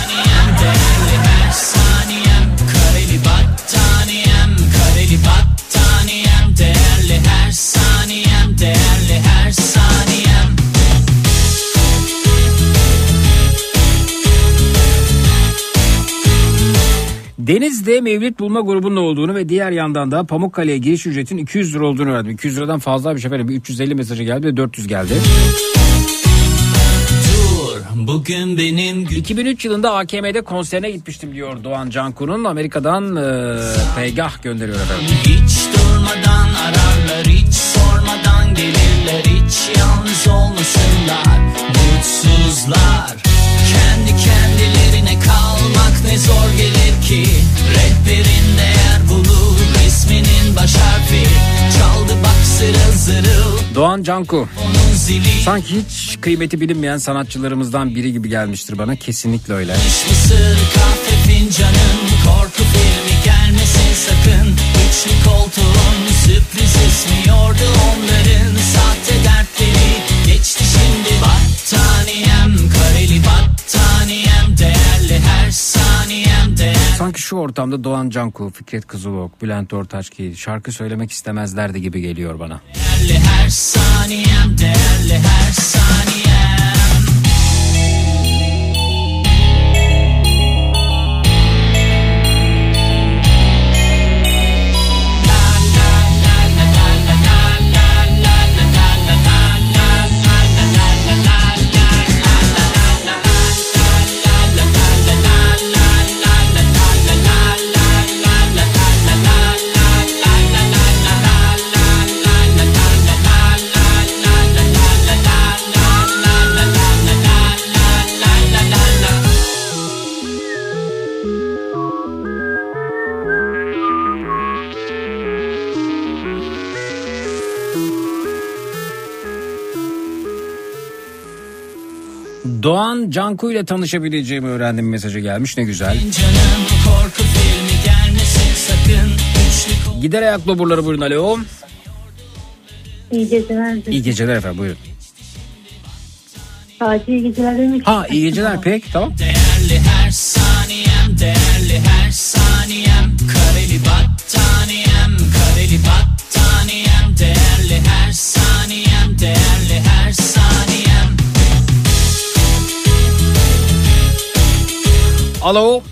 Deniz'de 17.47 18.01
Mevlüt 18.01 18.39
Bulma 18.41 18.61
grubunun 18.61 18.97
olduğunu 18.97 19.35
ve 19.35 19.49
diğer 19.49 19.71
yandan 19.71 20.11
da 20.11 20.25
Pamukkale'ye 20.25 20.79
giriş 20.79 21.07
ücretin 21.07 21.39
200 21.39 21.75
lira 21.75 21.87
olduğunu 21.87 22.11
öğrendim. 22.11 22.33
200 22.33 22.57
liradan 22.57 22.79
fazla 22.79 23.15
bir 23.15 23.21
şey 23.21 23.29
efendim. 23.29 23.49
Bir 23.49 23.55
350 23.55 23.95
mesajı 23.95 24.23
geldi 24.23 24.47
ve 24.47 24.57
400 24.57 24.89
geldi. 24.89 25.15
Bugün 27.95 28.59
benim 28.59 29.01
2003 29.01 29.65
yılında 29.65 29.95
AKM'de 29.95 30.43
konserine 30.43 30.91
gitmiştim 30.91 31.35
diyor 31.35 31.65
Doğan 31.65 31.91
Canku'nun. 31.91 32.45
Amerika'dan 32.45 33.17
e, 33.17 33.59
peygah 33.97 34.43
gönderiyor 34.43 34.77
efendim. 34.77 35.07
Hiç 35.25 35.59
durmadan 35.75 36.49
ararlar 36.49 37.27
hiç 37.27 37.55
sormadan 37.55 38.55
gelirler 38.55 39.25
hiç 39.25 39.79
yalnız 39.79 40.29
olmasınlar 40.29 41.39
mutsuzlar 41.69 43.32
kalmak 46.13 46.19
ne 46.19 46.19
zor 46.19 46.51
gelir 46.57 47.03
ki 47.03 47.27
rehberin 47.75 48.59
değer 48.59 49.09
bulur 49.09 49.59
resminin 49.85 50.57
baş 50.57 50.75
harfi 50.75 51.27
çaldı 51.79 52.13
bak 52.23 52.47
zırıl 52.59 52.93
zırıl 52.97 53.75
Doğan 53.75 54.03
Canku. 54.03 54.49
zili 54.95 55.43
Sanki 55.45 55.77
hiç 55.77 56.19
kıymeti 56.21 56.61
bilinmeyen 56.61 56.99
sanatçılarımızdan 56.99 57.95
biri 57.95 58.13
gibi 58.13 58.29
gelmiştir 58.29 58.79
bana. 58.79 58.97
Kesinlikle 58.97 59.55
öyle. 59.55 59.73
Mısır 59.73 60.59
kahve 60.75 61.33
fincanın 61.33 61.99
korku 62.25 62.63
filmi 62.63 63.25
gelmesin 63.25 63.95
sakın 64.07 64.49
Üçlü 64.53 65.31
koltuğun 65.31 66.13
sürpriz 66.25 66.77
ismiyordu 66.89 67.65
onların 67.95 68.57
Sahte 68.75 69.25
dertleri 69.25 70.27
geçti 70.27 70.65
şimdi 70.65 71.21
Battaniyem 71.23 72.12
Sanki 77.03 77.21
şu 77.21 77.37
ortamda 77.37 77.85
Doğan 77.85 78.11
Canku, 78.11 78.51
Fikret 78.51 78.87
Kızılok, 78.87 79.43
Bülent 79.43 79.73
Ortaçgil 79.73 80.35
şarkı 80.35 80.73
söylemek 80.73 81.11
istemezlerdi 81.11 81.83
gibi 81.83 82.01
geliyor 82.01 82.39
bana. 82.39 82.61
Değerli 82.75 83.19
her 83.19 83.49
saniyem 83.49 84.59
değerli 84.59 85.19
her 85.19 85.53
saniyem 85.53 86.02
Doğan 132.63 133.11
Canku 133.11 133.53
ile 133.53 133.65
tanışabileceğimi 133.65 134.49
öğrendim 134.49 134.89
mesajı 134.89 135.19
gelmiş 135.19 135.57
ne 135.57 135.65
güzel. 135.65 135.95
Canım 135.95 136.63
korku 136.85 137.23
filmi 137.23 137.85
gelmesin 137.85 138.55
sakın 138.55 139.11
Üçlü 139.11 140.01
Gider 140.01 140.23
ayak 140.23 140.49
loburları 140.49 140.85
buyurun 140.85 141.03
alo. 141.03 141.39
İyi 143.11 143.29
geceler. 143.29 143.77
İyi 143.91 144.03
geceler 144.03 144.37
efendim 144.37 144.59
buyurun. 144.59 144.79
Sadece 146.79 147.13
iyi 147.13 147.23
geceler 147.23 147.59
demek 147.59 147.87
Ha 147.87 148.07
iyi 148.11 148.23
geceler 148.23 148.61
pek 148.61 148.93
tamam. 148.93 149.13
Değerli 149.19 149.81
her 149.81 150.11
saniyem, 150.11 151.19
değerli 151.21 151.81
her 151.81 152.11
saniyem 152.11 152.52
Alo. 165.53 165.83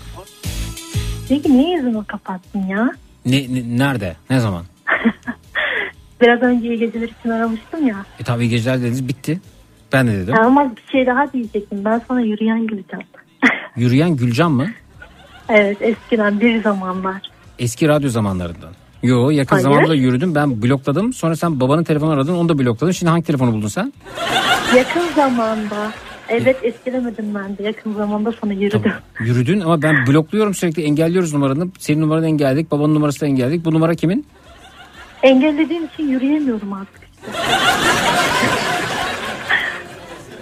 Peki 1.29 1.57
niye 1.57 1.75
yüzümü 1.75 2.05
kapattın 2.05 2.59
ya? 2.67 2.91
Ne, 3.25 3.37
ne- 3.37 3.77
nerede? 3.77 4.15
Ne 4.29 4.39
zaman? 4.39 4.65
Biraz 6.21 6.41
önce 6.41 6.67
iyi 6.67 6.79
geceler 6.79 7.07
için 7.09 7.29
aramıştım 7.29 7.87
ya. 7.87 7.95
E 8.19 8.23
tabii 8.23 8.43
iyi 8.45 8.49
geceler 8.49 8.81
dediniz 8.81 9.07
bitti. 9.07 9.41
Ben 9.93 10.07
de 10.07 10.13
dedim. 10.13 10.35
Ama 10.39 10.71
bir 10.75 10.91
şey 10.91 11.05
daha 11.05 11.33
diyecektim. 11.33 11.85
Ben 11.85 12.01
sana 12.07 12.21
yürüyen 12.21 12.67
güleceğim. 12.67 13.05
Yürüyen 13.75 14.15
Gülcan 14.15 14.51
mı? 14.51 14.67
Evet 15.49 15.77
eskiden 15.81 16.39
bir 16.39 16.63
zamanlar. 16.63 17.21
Eski 17.59 17.87
radyo 17.87 18.09
zamanlarından. 18.09 18.71
Yo 19.03 19.29
yakın 19.29 19.55
Hayır. 19.55 19.63
zamanda 19.63 19.89
da 19.89 19.95
yürüdüm. 19.95 20.35
Ben 20.35 20.61
blokladım. 20.61 21.13
Sonra 21.13 21.35
sen 21.35 21.59
babanın 21.59 21.83
telefonu 21.83 22.11
aradın. 22.11 22.35
Onu 22.35 22.49
da 22.49 22.59
blokladın. 22.59 22.91
Şimdi 22.91 23.09
hangi 23.09 23.23
telefonu 23.23 23.53
buldun 23.53 23.67
sen? 23.67 23.93
Yakın 24.75 25.13
zamanda. 25.15 25.91
Evet 26.31 26.57
eskilemedim 26.63 27.35
ben 27.35 27.57
de. 27.57 27.63
Yakın 27.63 27.93
zamanda 27.93 28.31
sana 28.41 28.53
yürüdüm. 28.53 28.93
Yürüdün 29.19 29.59
ama 29.59 29.81
ben 29.81 30.07
blokluyorum 30.07 30.53
sürekli. 30.53 30.83
Engelliyoruz 30.83 31.33
numaranı. 31.33 31.67
Senin 31.79 32.01
numaranı 32.01 32.25
engelledik. 32.25 32.71
Babanın 32.71 32.95
numarasını 32.95 33.29
engelledik. 33.29 33.65
Bu 33.65 33.73
numara 33.73 33.95
kimin? 33.95 34.25
Engellediğim 35.23 35.85
için 35.85 36.07
yürüyemiyorum 36.07 36.73
artık 36.73 37.01
işte. 37.27 37.41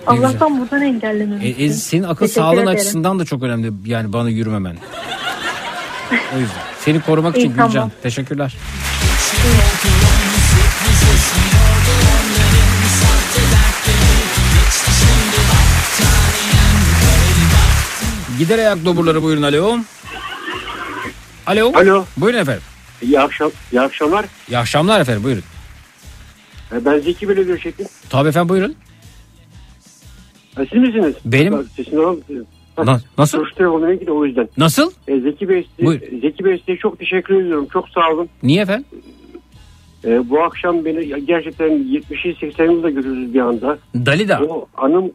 Allah'tan 0.08 0.60
buradan 0.60 0.82
E, 0.82 0.86
engellememişsin. 0.88 1.64
e, 1.64 1.70
senin 1.70 2.04
akıl 2.04 2.16
Teşekkür 2.16 2.42
sağlığın 2.42 2.58
ederim. 2.58 2.68
açısından 2.78 3.20
da 3.20 3.26
çok 3.26 3.44
önemli. 3.44 3.72
Yani 3.86 4.14
bana 4.14 4.30
yürümemen. 4.30 4.76
o 6.36 6.40
yüzden. 6.40 6.58
Seni 6.80 7.02
korumak 7.02 7.38
için 7.38 7.50
İyi, 7.50 7.56
tamam. 7.56 7.68
Gülcan. 7.72 7.92
Teşekkürler. 8.04 8.56
Gider 18.40 18.60
ayak 18.60 18.86
doburları 18.86 19.24
buyurun 19.24 19.42
alo. 19.42 19.78
Alo. 21.48 21.72
Alo. 21.76 22.06
Buyurun 22.18 22.38
efendim. 22.40 22.62
İyi, 23.02 23.20
akşam, 23.20 23.52
iyi 23.72 23.82
akşamlar. 23.82 24.26
İyi 24.50 24.58
akşamlar 24.58 25.02
efendim 25.02 25.24
buyurun. 25.24 25.44
E, 26.72 26.86
Ben 26.86 27.00
Zeki 27.00 27.30
Bey'le 27.30 27.36
görüşecektim. 27.46 27.88
Tabii 28.10 28.30
efendim 28.30 28.50
buyurun. 28.50 28.76
Ha, 30.56 30.64
Siz 30.72 30.82
misiniz? 30.82 31.16
Benim. 31.26 31.54
Bak, 31.54 31.66
Sesini 31.76 32.00
alalım. 32.00 32.22
Na- 32.78 33.02
nasıl? 33.18 33.46
Telefonuna 33.58 33.94
ilgili 33.94 34.12
o 34.12 34.26
yüzden. 34.26 34.50
Nasıl? 34.58 34.92
E, 35.08 35.20
Zeki 35.20 35.50
Bey, 35.50 35.68
Buyur. 35.82 36.00
Zeki 36.22 36.46
Bey 36.46 36.64
size 36.66 36.78
çok 36.78 37.00
teşekkür 37.00 37.36
ediyorum. 37.42 37.68
Çok 37.74 37.90
sağ 37.90 38.10
olun. 38.14 38.30
Niye 38.44 38.62
efendim? 38.62 38.86
E, 40.06 40.30
bu 40.30 40.44
akşam 40.44 40.86
beni 40.86 41.26
gerçekten 41.26 41.70
70'i 41.70 42.36
80 42.40 42.66
yılda 42.72 42.90
görürüz 42.90 43.34
bir 43.34 43.40
anda. 43.40 43.78
Dalida. 43.96 44.40
O 44.50 44.68
hanım 44.74 45.12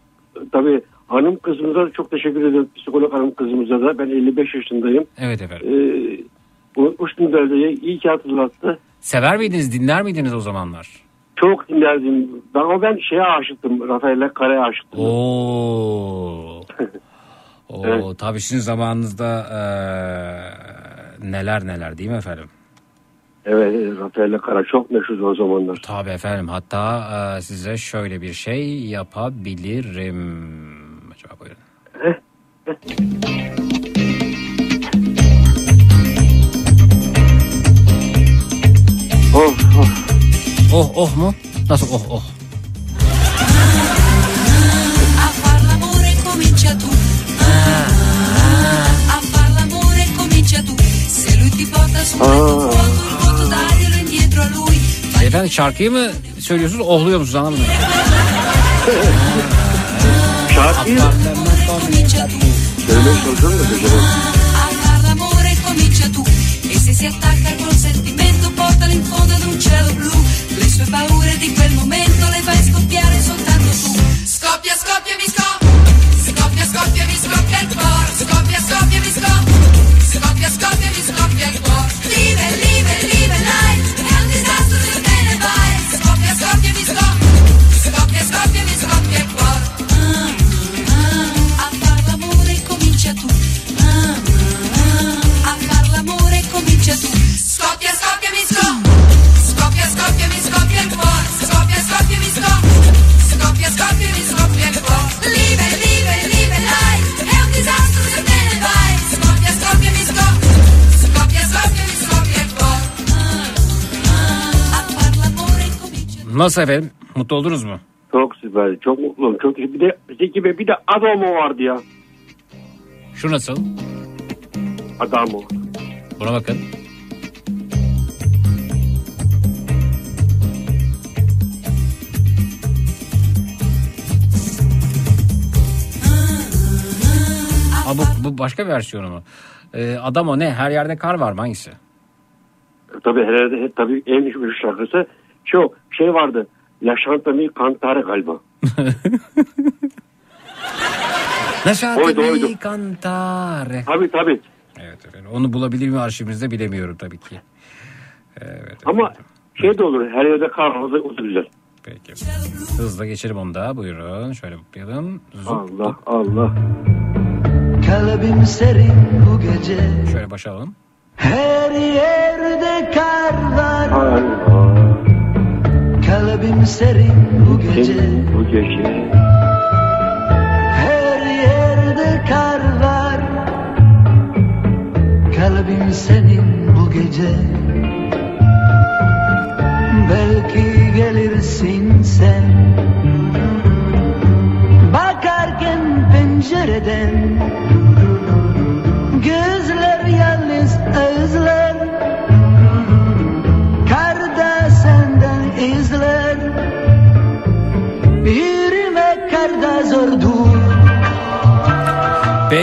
tabii 0.53 0.81
hanım 1.09 1.37
kızımıza 1.39 1.91
çok 1.91 2.11
teşekkür 2.11 2.45
ediyorum. 2.49 2.69
Psikolog 2.77 3.13
hanım 3.13 3.35
kızımıza 3.35 3.81
da. 3.81 3.99
Ben 3.99 4.07
55 4.11 4.55
yaşındayım. 4.55 5.05
Evet 5.19 5.43
efendim. 5.43 5.67
E, 5.69 6.81
unutmuştum 6.81 7.33
Dalia'yı. 7.33 7.77
İyi 7.83 7.99
ki 7.99 8.09
hatırlattı. 8.09 8.79
Sever 9.01 9.37
miydiniz 9.37 9.81
dinler 9.81 10.03
miydiniz 10.03 10.35
o 10.35 10.41
zamanlar? 10.41 10.89
Çok 11.37 11.69
dinlerdim. 11.69 12.29
Ben, 12.55 12.61
ama 12.61 12.83
ben 12.83 12.99
şeye 13.09 13.23
aşıktım. 13.23 13.89
Rafael'e 13.89 14.29
Kara'ya 14.29 14.63
aşıktım. 14.63 15.01
Oo. 15.01 16.61
Oo 17.69 18.15
tabii 18.15 18.41
sizin 18.41 18.61
zamanınızda 18.61 19.47
eee, 19.51 21.31
neler 21.31 21.67
neler 21.67 21.99
değil 21.99 22.11
mi 22.11 22.17
efendim? 22.17 22.45
Evet 23.47 23.99
Rafael'e 24.01 24.39
Kara 24.39 24.65
çok 24.65 24.91
meşhur 24.91 25.21
o 25.21 25.35
zamanlar. 25.35 25.81
Tabii 25.87 26.11
efendim 26.11 26.49
hatta 26.49 26.99
eee, 27.13 27.41
size 27.41 27.77
şöyle 27.77 28.21
bir 28.21 28.33
şey 28.33 28.81
yapabilirim. 28.87 30.74
Eh, 32.05 32.11
eh. 32.67 32.75
oh 39.35 39.55
oh. 39.79 39.89
Oh 40.73 40.93
oh 40.95 41.17
mu? 41.17 41.35
Nasıl 41.69 41.87
oh 41.93 42.03
oh? 42.11 42.23
Ah. 52.21 52.45
Efendim 55.23 55.51
şarkıyı 55.51 55.91
mı 55.91 56.09
söylüyorsunuz 56.41 56.87
ohluyor 56.89 57.19
musunuz 57.21 57.35
anlamadım. 57.35 57.65
şarkıyı 60.55 60.99
söylemeye 61.85 62.09
çalışıyorum 62.09 63.59
da 63.59 63.71
beceremiyorum. 63.71 64.05
A 64.57 64.69
far 64.83 65.03
l'amore 65.05 65.55
comincia 65.69 66.13
tu. 66.13 66.25
E 66.71 66.79
se 66.79 66.95
si 66.95 67.09
attacca 67.09 67.57
col 67.59 67.73
sentimento 67.73 68.51
Portalo 68.57 68.93
in 68.93 69.03
fondo 69.03 69.35
ad 69.35 69.43
un 69.43 69.59
cielo 69.59 69.93
blu. 69.99 70.13
Le 70.59 70.69
sue 70.69 70.85
paure 70.85 71.37
di 71.41 71.55
quel 71.55 71.73
momento 71.75 72.04
Nasıl 116.35 116.63
efendim? 116.63 116.91
Mutlu 117.17 117.37
oldunuz 117.37 117.65
mu? 117.65 117.79
Çok 118.13 118.37
süper. 118.37 118.77
Çok 118.81 118.99
mutluyum. 118.99 119.39
Çok 119.43 119.57
bir 119.57 119.81
de 119.81 119.97
Zeki 120.19 120.45
Bey 120.45 120.59
bir 120.59 120.67
de 120.67 120.73
Adamo 120.87 121.35
vardı 121.35 121.63
ya. 121.63 121.77
Şu 123.15 123.33
nasıl? 123.33 123.57
Adamo. 125.01 125.43
Buna 126.21 126.33
bakın. 126.33 126.57
Aa, 137.87 137.95
bu, 137.99 138.25
bu 138.25 138.39
başka 138.39 138.67
versiyonu 138.67 139.09
mu? 139.11 139.23
Ee, 139.75 139.97
adam 140.03 140.29
o 140.29 140.39
ne? 140.39 140.51
Her 140.51 140.71
yerde 140.71 140.97
kar 140.97 141.15
var 141.15 141.33
mı? 141.33 141.41
Hangisi? 141.41 141.71
Tabii 143.05 143.25
herhalde 143.25 143.73
tabii 143.77 144.03
en 144.07 144.23
meşhur 144.25 144.53
şarkısı 144.63 145.07
şu 145.55 145.73
şey 145.91 146.15
vardı. 146.15 146.47
Lasciatemi 146.83 147.49
cantare 147.59 148.01
galiba. 148.01 148.41
Lasciatemi 151.67 152.59
cantare. 152.63 153.85
Tabii 153.87 154.11
tabii. 154.11 154.41
Evet 154.81 155.07
efendim. 155.07 155.31
Onu 155.33 155.53
bulabilir 155.53 155.89
mi 155.89 155.99
arşivimizde 155.99 156.51
bilemiyorum 156.51 156.97
tabii 156.97 157.19
ki. 157.19 157.41
Evet. 158.41 158.79
Ama 158.85 159.13
şey 159.55 159.79
de 159.79 159.85
olur 159.85 160.11
her 160.11 160.25
yerde 160.25 160.49
kar 160.49 160.71
o 160.71 160.93
da 160.93 161.23
güzel. 161.23 161.47
Peki. 161.83 162.13
Hızla 162.79 163.07
geçelim 163.07 163.37
onu 163.37 163.55
da. 163.55 163.77
Buyurun. 163.77 164.33
Şöyle 164.33 164.57
bakayım. 164.59 165.21
Allah 165.47 165.97
Allah. 166.07 166.55
Kalbim 167.87 168.47
serin 168.47 168.93
bu 169.27 169.41
gece 169.41 169.79
Şöyle 170.13 170.31
başa 170.31 170.53
alalım. 170.53 170.75
Her 171.17 171.71
yerde 171.71 172.91
kar 172.95 173.57
var 173.57 173.91
Kalbim 176.15 176.67
serin 176.67 177.47
bu 177.51 177.61
gece. 177.61 177.95
Bu 178.35 178.45
gece. 178.45 179.11
Her 180.73 181.27
yerde 181.27 182.25
kar 182.29 182.61
var. 182.83 183.21
Kalbim 185.37 185.93
senin 185.93 186.77
bu 186.77 186.91
gece. 186.91 187.35
Belki 190.11 190.93
gelirsin 190.97 192.03
sen. 192.03 192.45
Bakarken 194.93 196.13
pencereden 196.13 197.11
Gözler 199.25 199.54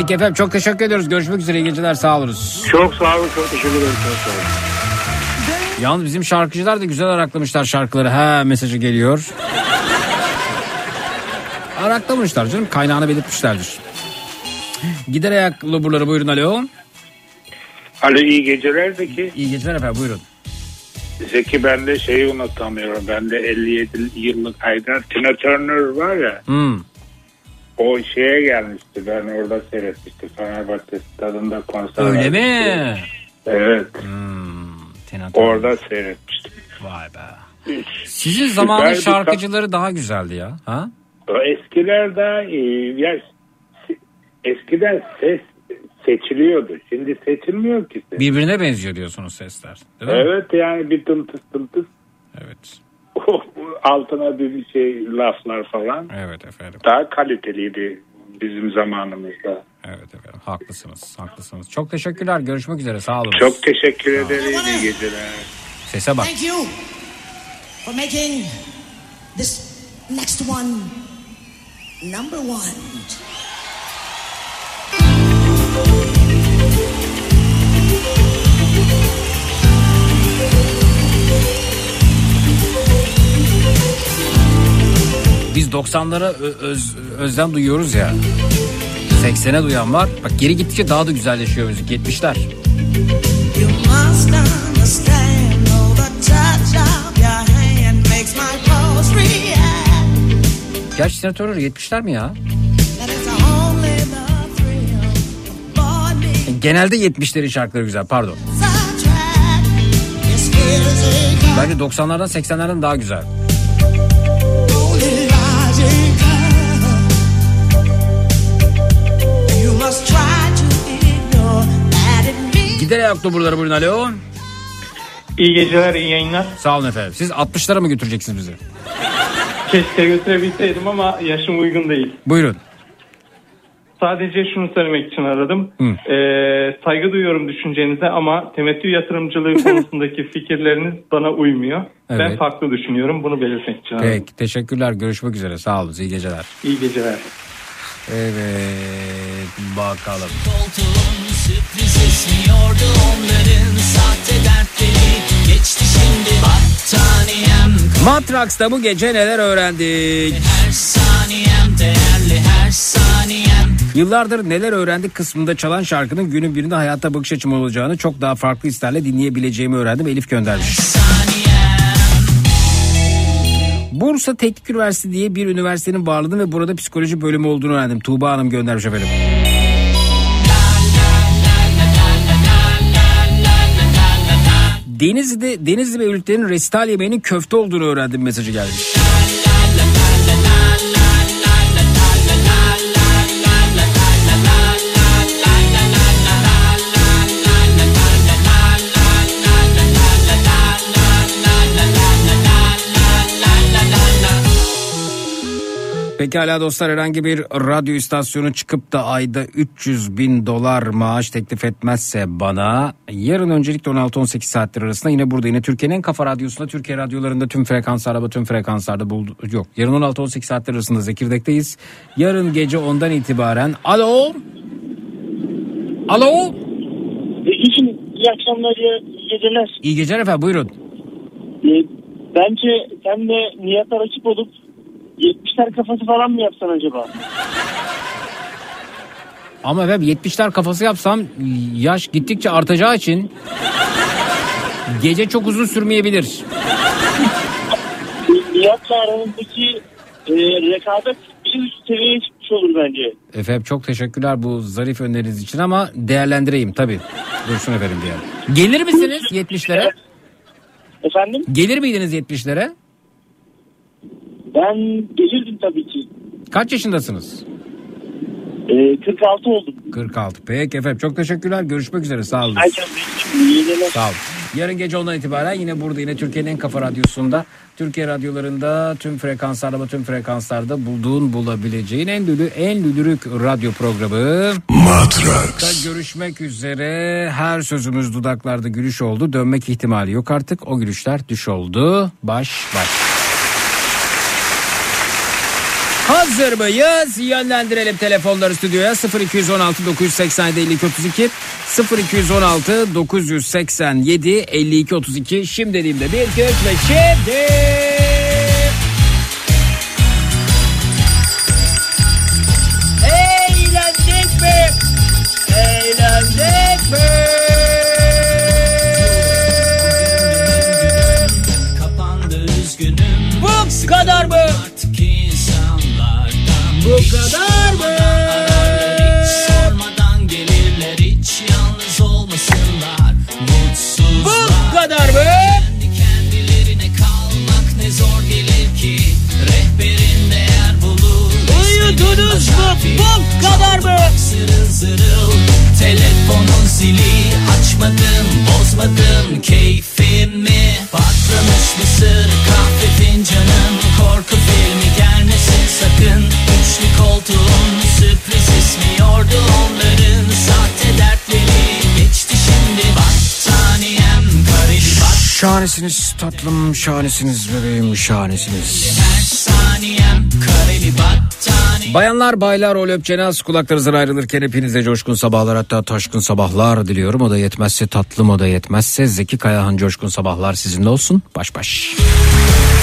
Peki 0.02 0.14
efendim 0.14 0.34
çok 0.34 0.52
teşekkür 0.52 0.86
ediyoruz. 0.86 1.10
Görüşmek 1.10 1.40
üzere. 1.40 1.58
İyi 1.58 1.64
geceler. 1.64 1.94
Sağ 1.94 2.18
olunuz. 2.18 2.64
Çok 2.72 2.96
sağ 2.96 3.18
olun 3.20 3.28
çok 3.36 3.52
teşekkür 3.52 3.70
ederim. 3.70 3.94
Çok 4.08 4.18
sağ 4.18 4.30
olun. 4.30 5.82
Yalnız 5.82 6.06
bizim 6.06 6.24
şarkıcılar 6.24 6.82
da 6.82 6.86
güzel 6.86 7.08
araklamışlar 7.08 7.66
şarkıları. 7.66 8.10
Ha 8.10 8.44
mesajı 8.46 8.78
geliyor. 8.78 9.28
Araklamışlar 11.84 12.46
canım. 12.46 12.68
Kaynağını 12.70 13.10
belirtmişlerdir. 13.10 13.68
Gider 15.12 15.32
ayak 15.32 15.66
loburları 15.66 16.08
buyurun 16.08 16.28
alo. 16.28 16.64
Alo 18.02 18.18
iyi 18.18 18.44
geceler 18.44 18.92
Zeki. 18.92 19.32
İyi 19.36 19.52
geceler 19.52 19.76
efendim 19.76 20.02
buyurun. 20.02 20.22
Zeki 21.32 21.64
ben 21.64 21.88
de 21.88 22.00
şeyi 22.00 22.28
unutamıyorum. 22.28 23.04
Ben 23.08 23.30
de 23.30 23.38
57 23.38 24.10
yıllık 24.16 24.64
Haydar 24.64 25.02
Tina 25.02 25.36
Turner 25.36 26.06
var 26.06 26.16
ya. 26.16 26.42
Hmm. 26.46 26.91
O 27.78 28.00
şeye 28.00 28.42
gelmişti. 28.42 29.04
Ben 29.08 29.22
orada 29.28 29.62
seyretmiştim. 29.72 30.30
Fenerbahçe 30.30 31.00
stadında 31.00 31.62
konser 31.62 32.04
Öyle 32.04 32.34
vermişti. 32.34 32.40
mi? 32.40 32.98
Evet. 33.46 33.88
Tina 35.10 35.30
Orada 35.34 35.78
seyretmiştim. 35.78 36.52
Vay 36.82 37.08
be. 37.08 37.82
Sizin 38.06 38.48
zamanın 38.48 38.94
şarkıcıları 38.94 39.72
daha 39.72 39.92
güzeldi 39.92 40.34
ya. 40.36 40.58
Ha? 40.66 40.90
Eskiler 41.46 42.16
daha 42.16 42.44
iyi. 42.44 43.00
Ya, 43.02 43.16
se- 43.88 43.98
eskiden 44.44 45.04
ses 45.20 45.40
seçiliyordu. 46.06 46.74
Şimdi 46.90 47.18
seçilmiyor 47.26 47.90
ki 47.90 48.02
ses. 48.10 48.20
Birbirine 48.20 48.60
benziyor 48.60 48.96
diyorsunuz 48.96 49.34
sesler. 49.36 49.78
Değil 50.00 50.12
mi? 50.12 50.18
Evet 50.18 50.54
yani 50.54 50.90
bir 50.90 51.06
tımtıs 51.06 51.42
tımtıs. 51.54 51.86
Evet. 52.46 52.80
Altına 53.84 54.40
bir 54.40 54.66
şey 54.74 55.06
laflar 55.06 55.72
falan. 55.72 56.10
Evet 56.18 56.46
efendim. 56.46 56.80
Daha 56.86 57.10
kaliteliydi 57.10 58.02
bizim 58.42 58.72
zamanımızda. 58.72 59.64
Evet 59.86 60.16
efendim 60.16 60.42
haklısınız 60.46 61.20
haklısınız. 61.20 61.70
Çok 61.70 61.92
teşekkürler 61.92 62.40
görüşmek 62.40 62.80
üzere 62.80 63.00
sağ 63.00 63.22
olun. 63.22 63.32
Çok 63.40 63.64
teşekkür 63.64 64.14
ederim. 64.14 64.60
İyi 64.68 64.82
geceler. 64.82 65.30
Sese 65.86 66.18
bak. 66.18 66.26
Thank 66.26 66.44
you 66.44 66.66
for 67.86 67.94
making 67.94 68.46
this 69.38 69.82
next 70.10 70.50
one 70.50 70.72
number 72.04 72.38
one. 72.38 72.72
Biz 85.56 85.68
90'lara 85.68 86.32
ö- 86.34 86.58
öz, 86.62 86.96
özlem 87.20 87.54
duyuyoruz 87.54 87.94
ya. 87.94 88.14
80'e 89.24 89.64
duyan 89.64 89.94
var. 89.94 90.10
Bak 90.24 90.32
geri 90.40 90.58
gittikçe 90.58 90.90
daha 90.90 91.08
da 91.08 91.12
güzelleşiyor 91.12 91.68
müzik. 91.70 91.92
70'ler. 91.92 92.36
You 93.60 93.70
must 93.70 94.30
understand, 94.30 95.68
though 95.68 95.96
the 95.98 96.32
touch 96.32 96.82
of 96.82 97.18
your 97.18 97.28
hand 97.28 97.98
makes 98.10 98.36
my 98.36 98.58
pulse 98.66 99.16
react. 99.16 100.98
Gerçi 100.98 101.18
senatörler 101.18 101.56
70'ler 101.62 102.02
mi 102.04 102.12
ya? 102.12 102.34
Genelde 106.62 106.96
70'lerin 106.98 107.50
şarkıları 107.50 107.86
güzel 107.86 108.06
pardon. 108.06 108.36
Bence 111.58 111.74
90'lardan 111.74 112.28
80'lerden 112.42 112.82
daha 112.82 112.96
güzel. 112.96 113.24
Gider 122.80 123.00
ayak 123.00 123.24
buraları 123.24 123.58
buyurun 123.58 123.72
alo. 123.72 124.08
İyi 125.38 125.54
geceler, 125.54 125.94
iyi 125.96 126.10
yayınlar. 126.10 126.46
Sağ 126.58 126.78
olun 126.78 126.88
efendim. 126.88 127.14
Siz 127.16 127.32
60'lara 127.32 127.82
mı 127.82 127.90
götüreceksiniz 127.90 128.38
bizi? 128.38 128.52
Keşke 129.72 130.06
götürebilseydim 130.06 130.88
ama 130.88 131.20
yaşım 131.24 131.60
uygun 131.60 131.90
değil. 131.90 132.12
Buyurun. 132.28 132.56
Sadece 134.00 134.46
şunu 134.54 134.70
söylemek 134.76 135.14
için 135.14 135.24
aradım. 135.24 135.72
Ee, 135.82 136.78
saygı 136.86 137.12
duyuyorum 137.12 137.48
düşüncenize 137.48 138.06
ama 138.10 138.52
temettü 138.56 138.90
yatırımcılığı 138.90 139.54
konusundaki 139.64 140.30
fikirleriniz 140.34 140.94
bana 141.12 141.30
uymuyor. 141.30 141.82
Ben 142.10 142.20
Evet. 142.20 142.40
farklı 142.40 142.72
düşünüyorum. 142.72 143.24
Bunu 143.24 143.42
belirtmek 143.42 143.86
için 143.86 143.96
aradım. 143.96 144.10
Peki 144.10 144.36
teşekkürler 144.36 144.92
görüşmek 144.92 145.36
üzere 145.36 145.58
sağ 145.58 145.84
olun 145.84 145.94
iyi 146.00 146.10
geceler. 146.10 146.46
İyi 146.64 146.80
geceler. 146.80 147.16
Evet 148.10 149.48
bakalım. 149.78 150.30
Koltuğun 150.46 151.34
sürpriz 151.34 151.96
esmiyordu 151.96 153.00
onların 153.06 153.78
sahte 153.96 154.36
dertleri 154.46 155.22
Geçti 155.48 155.86
şimdi 155.86 156.42
battaniyem 156.42 157.78
Matraks'ta 158.06 158.72
bu 158.72 158.82
gece 158.82 159.08
neler 159.08 159.40
öğrendik? 159.40 160.34
Her 160.34 160.72
saniyem 160.72 161.78
değerli 161.80 162.40
her 162.42 162.72
saniyem 162.72 163.78
Yıllardır 163.96 164.50
neler 164.50 164.72
öğrendik 164.72 165.16
kısmında 165.16 165.56
çalan 165.56 165.84
şarkının 165.84 166.30
günün 166.30 166.56
birinde 166.56 166.76
hayata 166.76 167.14
bakış 167.14 167.34
açım 167.34 167.54
olacağını 167.54 167.98
çok 167.98 168.22
daha 168.22 168.36
farklı 168.36 168.70
hislerle 168.70 169.06
dinleyebileceğimi 169.06 169.76
öğrendim. 169.76 170.08
Elif 170.08 170.30
göndermiş. 170.30 170.80
Bursa 174.02 174.36
Teknik 174.36 174.70
Üniversitesi 174.70 175.14
diye 175.14 175.36
bir 175.36 175.48
üniversitenin 175.48 176.08
varlığını 176.08 176.40
ve 176.40 176.52
burada 176.52 176.76
psikoloji 176.76 177.22
bölümü 177.22 177.48
olduğunu 177.48 177.74
öğrendim. 177.74 178.00
Tuğba 178.00 178.32
Hanım 178.32 178.50
göndermiş 178.50 178.86
efendim. 178.86 179.08
Denizli'de 184.86 185.66
Denizli 185.66 186.00
ve 186.00 186.06
Ülklerin 186.06 186.50
restal 186.50 186.90
yemeğinin 186.90 187.20
köfte 187.20 187.58
olduğunu 187.58 187.86
öğrendim 187.86 188.22
mesajı 188.22 188.52
gelmiş. 188.52 189.01
Pekala 206.22 206.62
dostlar 206.62 206.92
herhangi 206.92 207.24
bir 207.24 207.40
radyo 207.40 207.96
istasyonu 207.96 208.54
çıkıp 208.54 208.94
da 208.94 209.06
ayda 209.06 209.44
300 209.56 210.18
bin 210.18 210.46
dolar 210.46 210.84
maaş 210.84 211.30
teklif 211.30 211.66
etmezse 211.66 212.26
bana 212.28 212.94
yarın 213.12 213.50
öncelikle 213.50 213.92
16-18 213.92 214.42
saatler 214.42 214.82
arasında 214.82 215.12
yine 215.12 215.32
burada 215.32 215.48
yine 215.48 215.62
Türkiye'nin 215.62 215.96
en 215.96 216.02
kafa 216.02 216.26
radyosunda 216.26 216.68
Türkiye 216.68 216.98
radyolarında 216.98 217.48
tüm 217.48 217.64
frekanslarda 217.64 218.30
tüm 218.30 218.46
frekanslarda 218.46 219.10
buldu 219.10 219.36
yok 219.52 219.68
yarın 219.78 219.94
16-18 219.94 220.42
saatler 220.42 220.74
arasında 220.74 221.02
Zekirdek'teyiz. 221.02 221.78
Yarın 222.18 222.54
gece 222.54 222.78
10'dan 222.78 223.12
itibaren 223.12 223.74
alo 223.84 224.34
alo 226.08 226.32
İyi, 227.46 227.98
iyi 228.16 228.32
akşamlar, 228.32 228.76
iyi 228.76 229.30
geceler. 229.30 229.80
iyi 229.84 229.96
geceler 229.96 230.20
efendim 230.20 230.42
buyurun. 230.42 230.70
Ee, 231.64 231.86
bence 232.36 232.70
sen 233.04 233.30
de 233.30 233.66
Nihat'a 233.66 234.00
rakip 234.00 234.26
olup 234.26 234.61
70'ler 235.22 235.76
kafası 235.76 236.06
falan 236.06 236.32
mı 236.32 236.42
yapsan 236.42 236.70
acaba? 236.70 237.08
Ama 239.64 239.84
efendim 239.84 240.08
70'ler 240.10 240.52
kafası 240.52 240.84
yapsam 240.84 241.22
yaş 241.76 242.08
gittikçe 242.08 242.50
artacağı 242.50 242.96
için 242.96 243.32
gece 245.04 245.26
çok 245.30 245.48
uzun 245.48 245.66
sürmeyebilir. 245.66 246.40
Nihat'la 248.56 248.96
aranızdaki 249.02 249.82
e, 250.28 250.34
rekabet 250.72 251.18
bir 251.46 251.60
üst 251.64 251.88
seviyeye 251.88 252.20
çıkmış 252.20 252.52
olur 252.52 252.76
bence. 252.76 253.14
Efendim 253.34 253.64
çok 253.64 253.84
teşekkürler 253.84 254.44
bu 254.44 254.62
zarif 254.62 255.02
öneriniz 255.02 255.44
için 255.44 255.60
ama 255.60 255.90
değerlendireyim 255.96 256.74
tabii. 256.74 257.00
Dursun 257.50 257.74
efendim 257.74 257.98
diye. 258.04 258.14
Gelir 258.56 258.84
misiniz 258.84 259.22
70'lere? 259.32 259.92
Efendim? 261.04 261.44
Gelir 261.52 261.78
miydiniz 261.80 262.14
70'lere? 262.14 262.72
Ben 264.56 264.76
gelirdim 265.16 265.58
tabii 265.62 265.88
ki. 265.88 266.00
Kaç 266.52 266.72
yaşındasınız? 266.72 267.44
E, 268.70 269.00
46 269.06 269.50
oldum. 269.50 269.74
46. 269.92 270.42
Peki 270.46 270.78
efendim 270.78 270.98
çok 270.98 271.16
teşekkürler. 271.16 271.64
Görüşmek 271.64 272.04
üzere. 272.04 272.24
Sağ 272.24 272.46
olun. 272.46 272.58
Sağ 273.94 274.06
olun. 274.06 274.16
Yarın 274.56 274.78
gece 274.78 274.98
ondan 274.98 275.18
itibaren 275.18 275.54
yine 275.54 275.82
burada 275.82 276.02
yine 276.02 276.16
Türkiye'nin 276.16 276.50
en 276.52 276.58
kafa 276.58 276.82
radyosunda 276.82 277.46
Türkiye 277.78 278.08
radyolarında 278.08 278.96
tüm 279.00 279.18
frekanslarda 279.18 279.82
ve 279.84 279.88
tüm 279.88 280.04
frekanslarda 280.04 280.86
bulduğun 280.86 281.34
bulabileceğin 281.34 282.08
en 282.08 282.28
lülü 282.28 282.46
en 282.46 282.84
lülürük 282.84 283.28
radyo 283.28 283.72
programı 283.72 284.52
Matrax. 284.70 285.84
görüşmek 285.86 286.42
üzere. 286.42 287.30
Her 287.32 287.62
sözümüz 287.62 288.14
dudaklarda 288.14 288.68
gülüş 288.68 289.02
oldu. 289.02 289.34
Dönmek 289.34 289.70
ihtimali 289.70 290.12
yok 290.12 290.32
artık. 290.32 290.68
O 290.68 290.80
gülüşler 290.80 291.30
düş 291.30 291.48
oldu. 291.48 292.12
Baş 292.24 292.50
baş. 292.76 293.11
Hazır 296.32 296.58
mıyız? 296.58 297.18
Yönlendirelim 297.18 297.98
telefonları 297.98 298.56
stüdyoya. 298.56 298.94
0216 299.22 299.86
987 299.86 300.60
52 300.60 300.86
32 300.86 301.30
0216 301.98 302.96
987 302.96 304.30
52 304.30 304.96
32 304.96 305.48
şimdi 305.48 305.74
dediğimde 305.74 306.12
bir 306.12 306.22
üç 306.22 306.38
ve 306.38 306.74
şimdi 306.88 308.11
Bu 327.02 327.10
kadar 327.10 327.74
mı? 327.74 327.96
Hiç 329.24 329.32
sormadan 329.48 330.28
gelirler 330.28 330.98
hiç 330.98 331.30
yalnız 331.50 332.02
olmasınlar. 332.02 333.14
Mutsuzlar. 333.40 334.50
Bu 334.72 334.76
kadar 334.76 335.10
mı? 335.10 335.24
Kendi 335.24 335.98
kendilerine 335.98 336.88
kalmak 336.98 337.78
ne 337.78 337.92
zor 337.92 338.22
gelir 338.30 338.78
ki. 338.82 338.98
Rehberin 339.48 340.32
değer 340.32 340.82
bulur. 340.82 341.32
Uyudunuz 341.64 342.50
mu? 342.50 342.78
Bu 342.98 343.42
kadar 343.48 343.80
mı? 343.80 344.00
Zırıl 344.18 344.66
zırıl. 344.72 345.32
Telefonun 345.80 346.66
zili 346.68 347.34
açmadım 347.60 348.28
bozmadım 348.48 349.42
keyfimi. 349.42 350.78
Patlamış 350.92 351.68
mısır 351.80 352.30
kahve 352.48 352.88
fincanın 353.06 353.74
Korku 354.00 354.36
filmi 354.36 354.81
sakın 355.82 356.24
Üçlü 356.26 357.04
koltuğun 357.04 357.82
sürpriz 357.98 358.50
ismiyordu 358.60 359.38
onların 359.62 360.32
Sahte 360.48 360.98
dertleri 360.98 361.98
geçti 361.98 362.36
şimdi 362.46 362.88
Battaniyem 362.96 364.24
kareli 364.46 365.02
bat 365.02 365.18
Şahanesiniz 365.18 366.16
tatlım, 366.20 366.76
şahanesiniz 366.76 367.50
bebeğim, 367.54 367.96
şahanesiniz. 367.96 369.00
Her 369.00 369.22
saniyem 369.22 370.30
kareli 370.46 370.94
battaniye 370.94 371.94
Bayanlar 371.94 372.42
baylar 372.42 372.76
o 372.76 372.88
löpçenaz 372.88 373.42
kulaklarınızdan 373.42 373.94
ayrılırken 373.94 374.42
hepinize 374.42 374.84
coşkun 374.84 375.14
sabahlar 375.14 375.58
hatta 375.58 375.84
taşkın 375.84 376.20
sabahlar 376.20 376.88
diliyorum. 376.88 377.22
O 377.22 377.30
da 377.30 377.38
yetmezse 377.38 377.88
tatlım 377.88 378.30
o 378.30 378.40
da 378.40 378.48
yetmezse 378.48 379.08
Zeki 379.08 379.38
Kayahan 379.38 379.78
coşkun 379.78 380.08
sabahlar 380.08 380.54
sizinle 380.54 380.90
olsun. 380.90 381.24
Baş 381.36 381.56
baş. 381.56 381.96
Bugün 381.98 382.81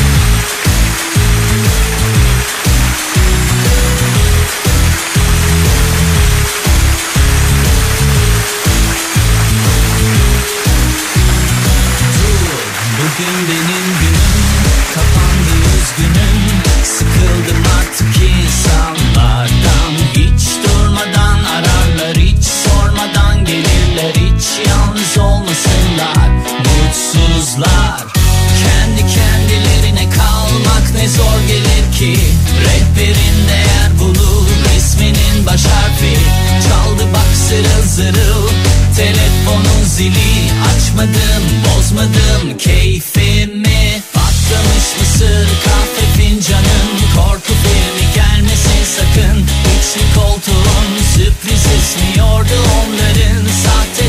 zili 39.98 40.50
açmadım 40.70 41.44
bozmadım. 41.64 42.58
Keyfimi 42.58 44.02
Patlamış 44.14 44.86
mısır 45.00 45.48
kahve 45.64 46.04
fincanın 46.16 46.88
Korku 47.16 47.52
filmi 47.62 48.14
gelmesin 48.14 48.84
sakın. 48.96 49.46
Karşı 49.88 50.14
koltuğun 50.14 50.88
sürpriz 51.14 51.66
esmiyordu 51.78 52.58
onların. 52.78 53.46
Sahte 53.64 54.07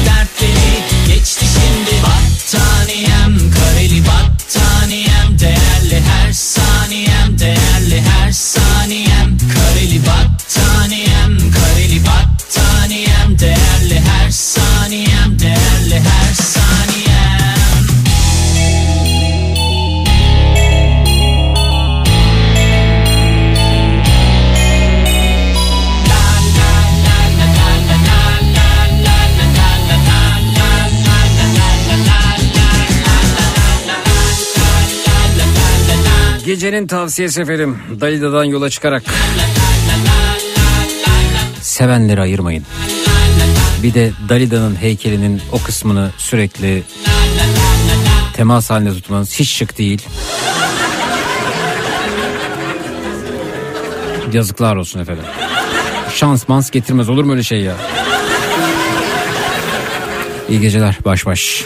Gecenin 36.59 36.87
tavsiyesi 36.87 37.41
efendim. 37.41 37.79
Dalida'dan 38.01 38.43
yola 38.43 38.69
çıkarak. 38.69 39.03
Sevenleri 41.61 42.21
ayırmayın. 42.21 42.65
Bir 43.83 43.93
de 43.93 44.11
Dalida'nın 44.29 44.75
heykelinin 44.75 45.41
o 45.51 45.63
kısmını 45.63 46.11
sürekli 46.17 46.83
temas 48.33 48.69
halinde 48.69 48.93
tutmanız 48.93 49.39
hiç 49.39 49.49
şık 49.49 49.77
değil. 49.77 50.01
Yazıklar 54.33 54.75
olsun 54.75 54.99
efendim. 54.99 55.23
Şans 56.15 56.47
mans 56.47 56.69
getirmez 56.69 57.09
olur 57.09 57.23
mu 57.23 57.31
öyle 57.31 57.43
şey 57.43 57.61
ya? 57.61 57.75
İyi 60.49 60.61
geceler 60.61 60.97
baş 61.05 61.25
baş. 61.25 61.65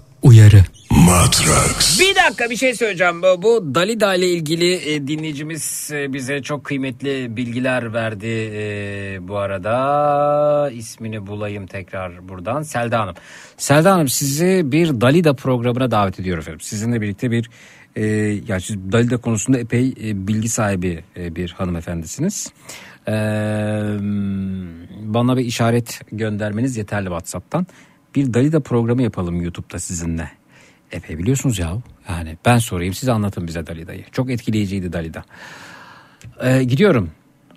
uyarı. 0.21 0.63
Matrax. 0.91 1.99
Bir 1.99 2.15
dakika 2.15 2.49
bir 2.49 2.55
şey 2.55 2.75
söyleyeceğim. 2.75 3.21
Bu, 3.21 3.41
bu 3.41 3.75
Dalida 3.75 4.15
ile 4.15 4.27
ilgili 4.29 4.73
e, 4.73 5.07
dinleyicimiz 5.07 5.89
e, 5.93 6.13
bize 6.13 6.41
çok 6.41 6.63
kıymetli 6.63 7.37
bilgiler 7.37 7.93
verdi 7.93 8.51
e, 8.53 9.17
bu 9.21 9.37
arada. 9.37 10.71
ismini 10.71 11.27
bulayım 11.27 11.67
tekrar 11.67 12.29
buradan. 12.29 12.61
Selda 12.61 12.99
Hanım. 12.99 13.15
Selda 13.57 13.91
Hanım 13.91 14.07
sizi 14.07 14.61
bir 14.71 15.01
Dalida 15.01 15.33
programına 15.33 15.91
davet 15.91 16.19
ediyorum 16.19 16.41
efendim. 16.41 16.61
Sizinle 16.61 17.01
birlikte 17.01 17.31
bir 17.31 17.49
e, 17.95 18.05
yani 18.47 18.61
siz 18.61 18.91
Dalida 18.91 19.17
konusunda 19.17 19.59
epey 19.59 19.93
e, 20.03 20.27
bilgi 20.27 20.49
sahibi 20.49 21.03
e, 21.17 21.35
bir 21.35 21.51
hanımefendisiniz. 21.51 22.53
E, 23.07 23.11
bana 25.01 25.37
bir 25.37 25.45
işaret 25.45 26.01
göndermeniz 26.11 26.77
yeterli 26.77 27.05
WhatsApp'tan. 27.05 27.67
Bir 28.15 28.33
Dalida 28.33 28.59
programı 28.59 29.03
yapalım 29.03 29.41
YouTube'da 29.41 29.79
sizinle. 29.79 30.31
Epey 30.91 31.17
biliyorsunuz 31.17 31.59
ya. 31.59 31.77
Yani 32.09 32.37
ben 32.45 32.57
sorayım 32.57 32.93
siz 32.93 33.09
anlatın 33.09 33.47
bize 33.47 33.67
Dalida'yı. 33.67 34.05
Çok 34.11 34.31
etkileyiciydi 34.31 34.93
Dalida. 34.93 35.23
Ee, 36.41 36.63
gidiyorum. 36.63 37.11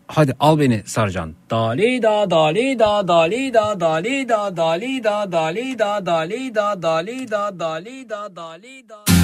Hadi 0.07 0.34
al 0.41 0.58
beni 0.58 0.83
Sarcan. 0.86 1.34
Dalida, 1.50 2.31
Dalida, 2.31 3.08
Dalida, 3.08 3.81
Dalida, 3.81 4.57
Dalida, 4.57 5.33
Dalida, 5.33 6.07
Dalida, 6.07 6.83
Dalida, 6.83 7.58
Dalida, 7.58 8.36
Dalida. 8.36 9.24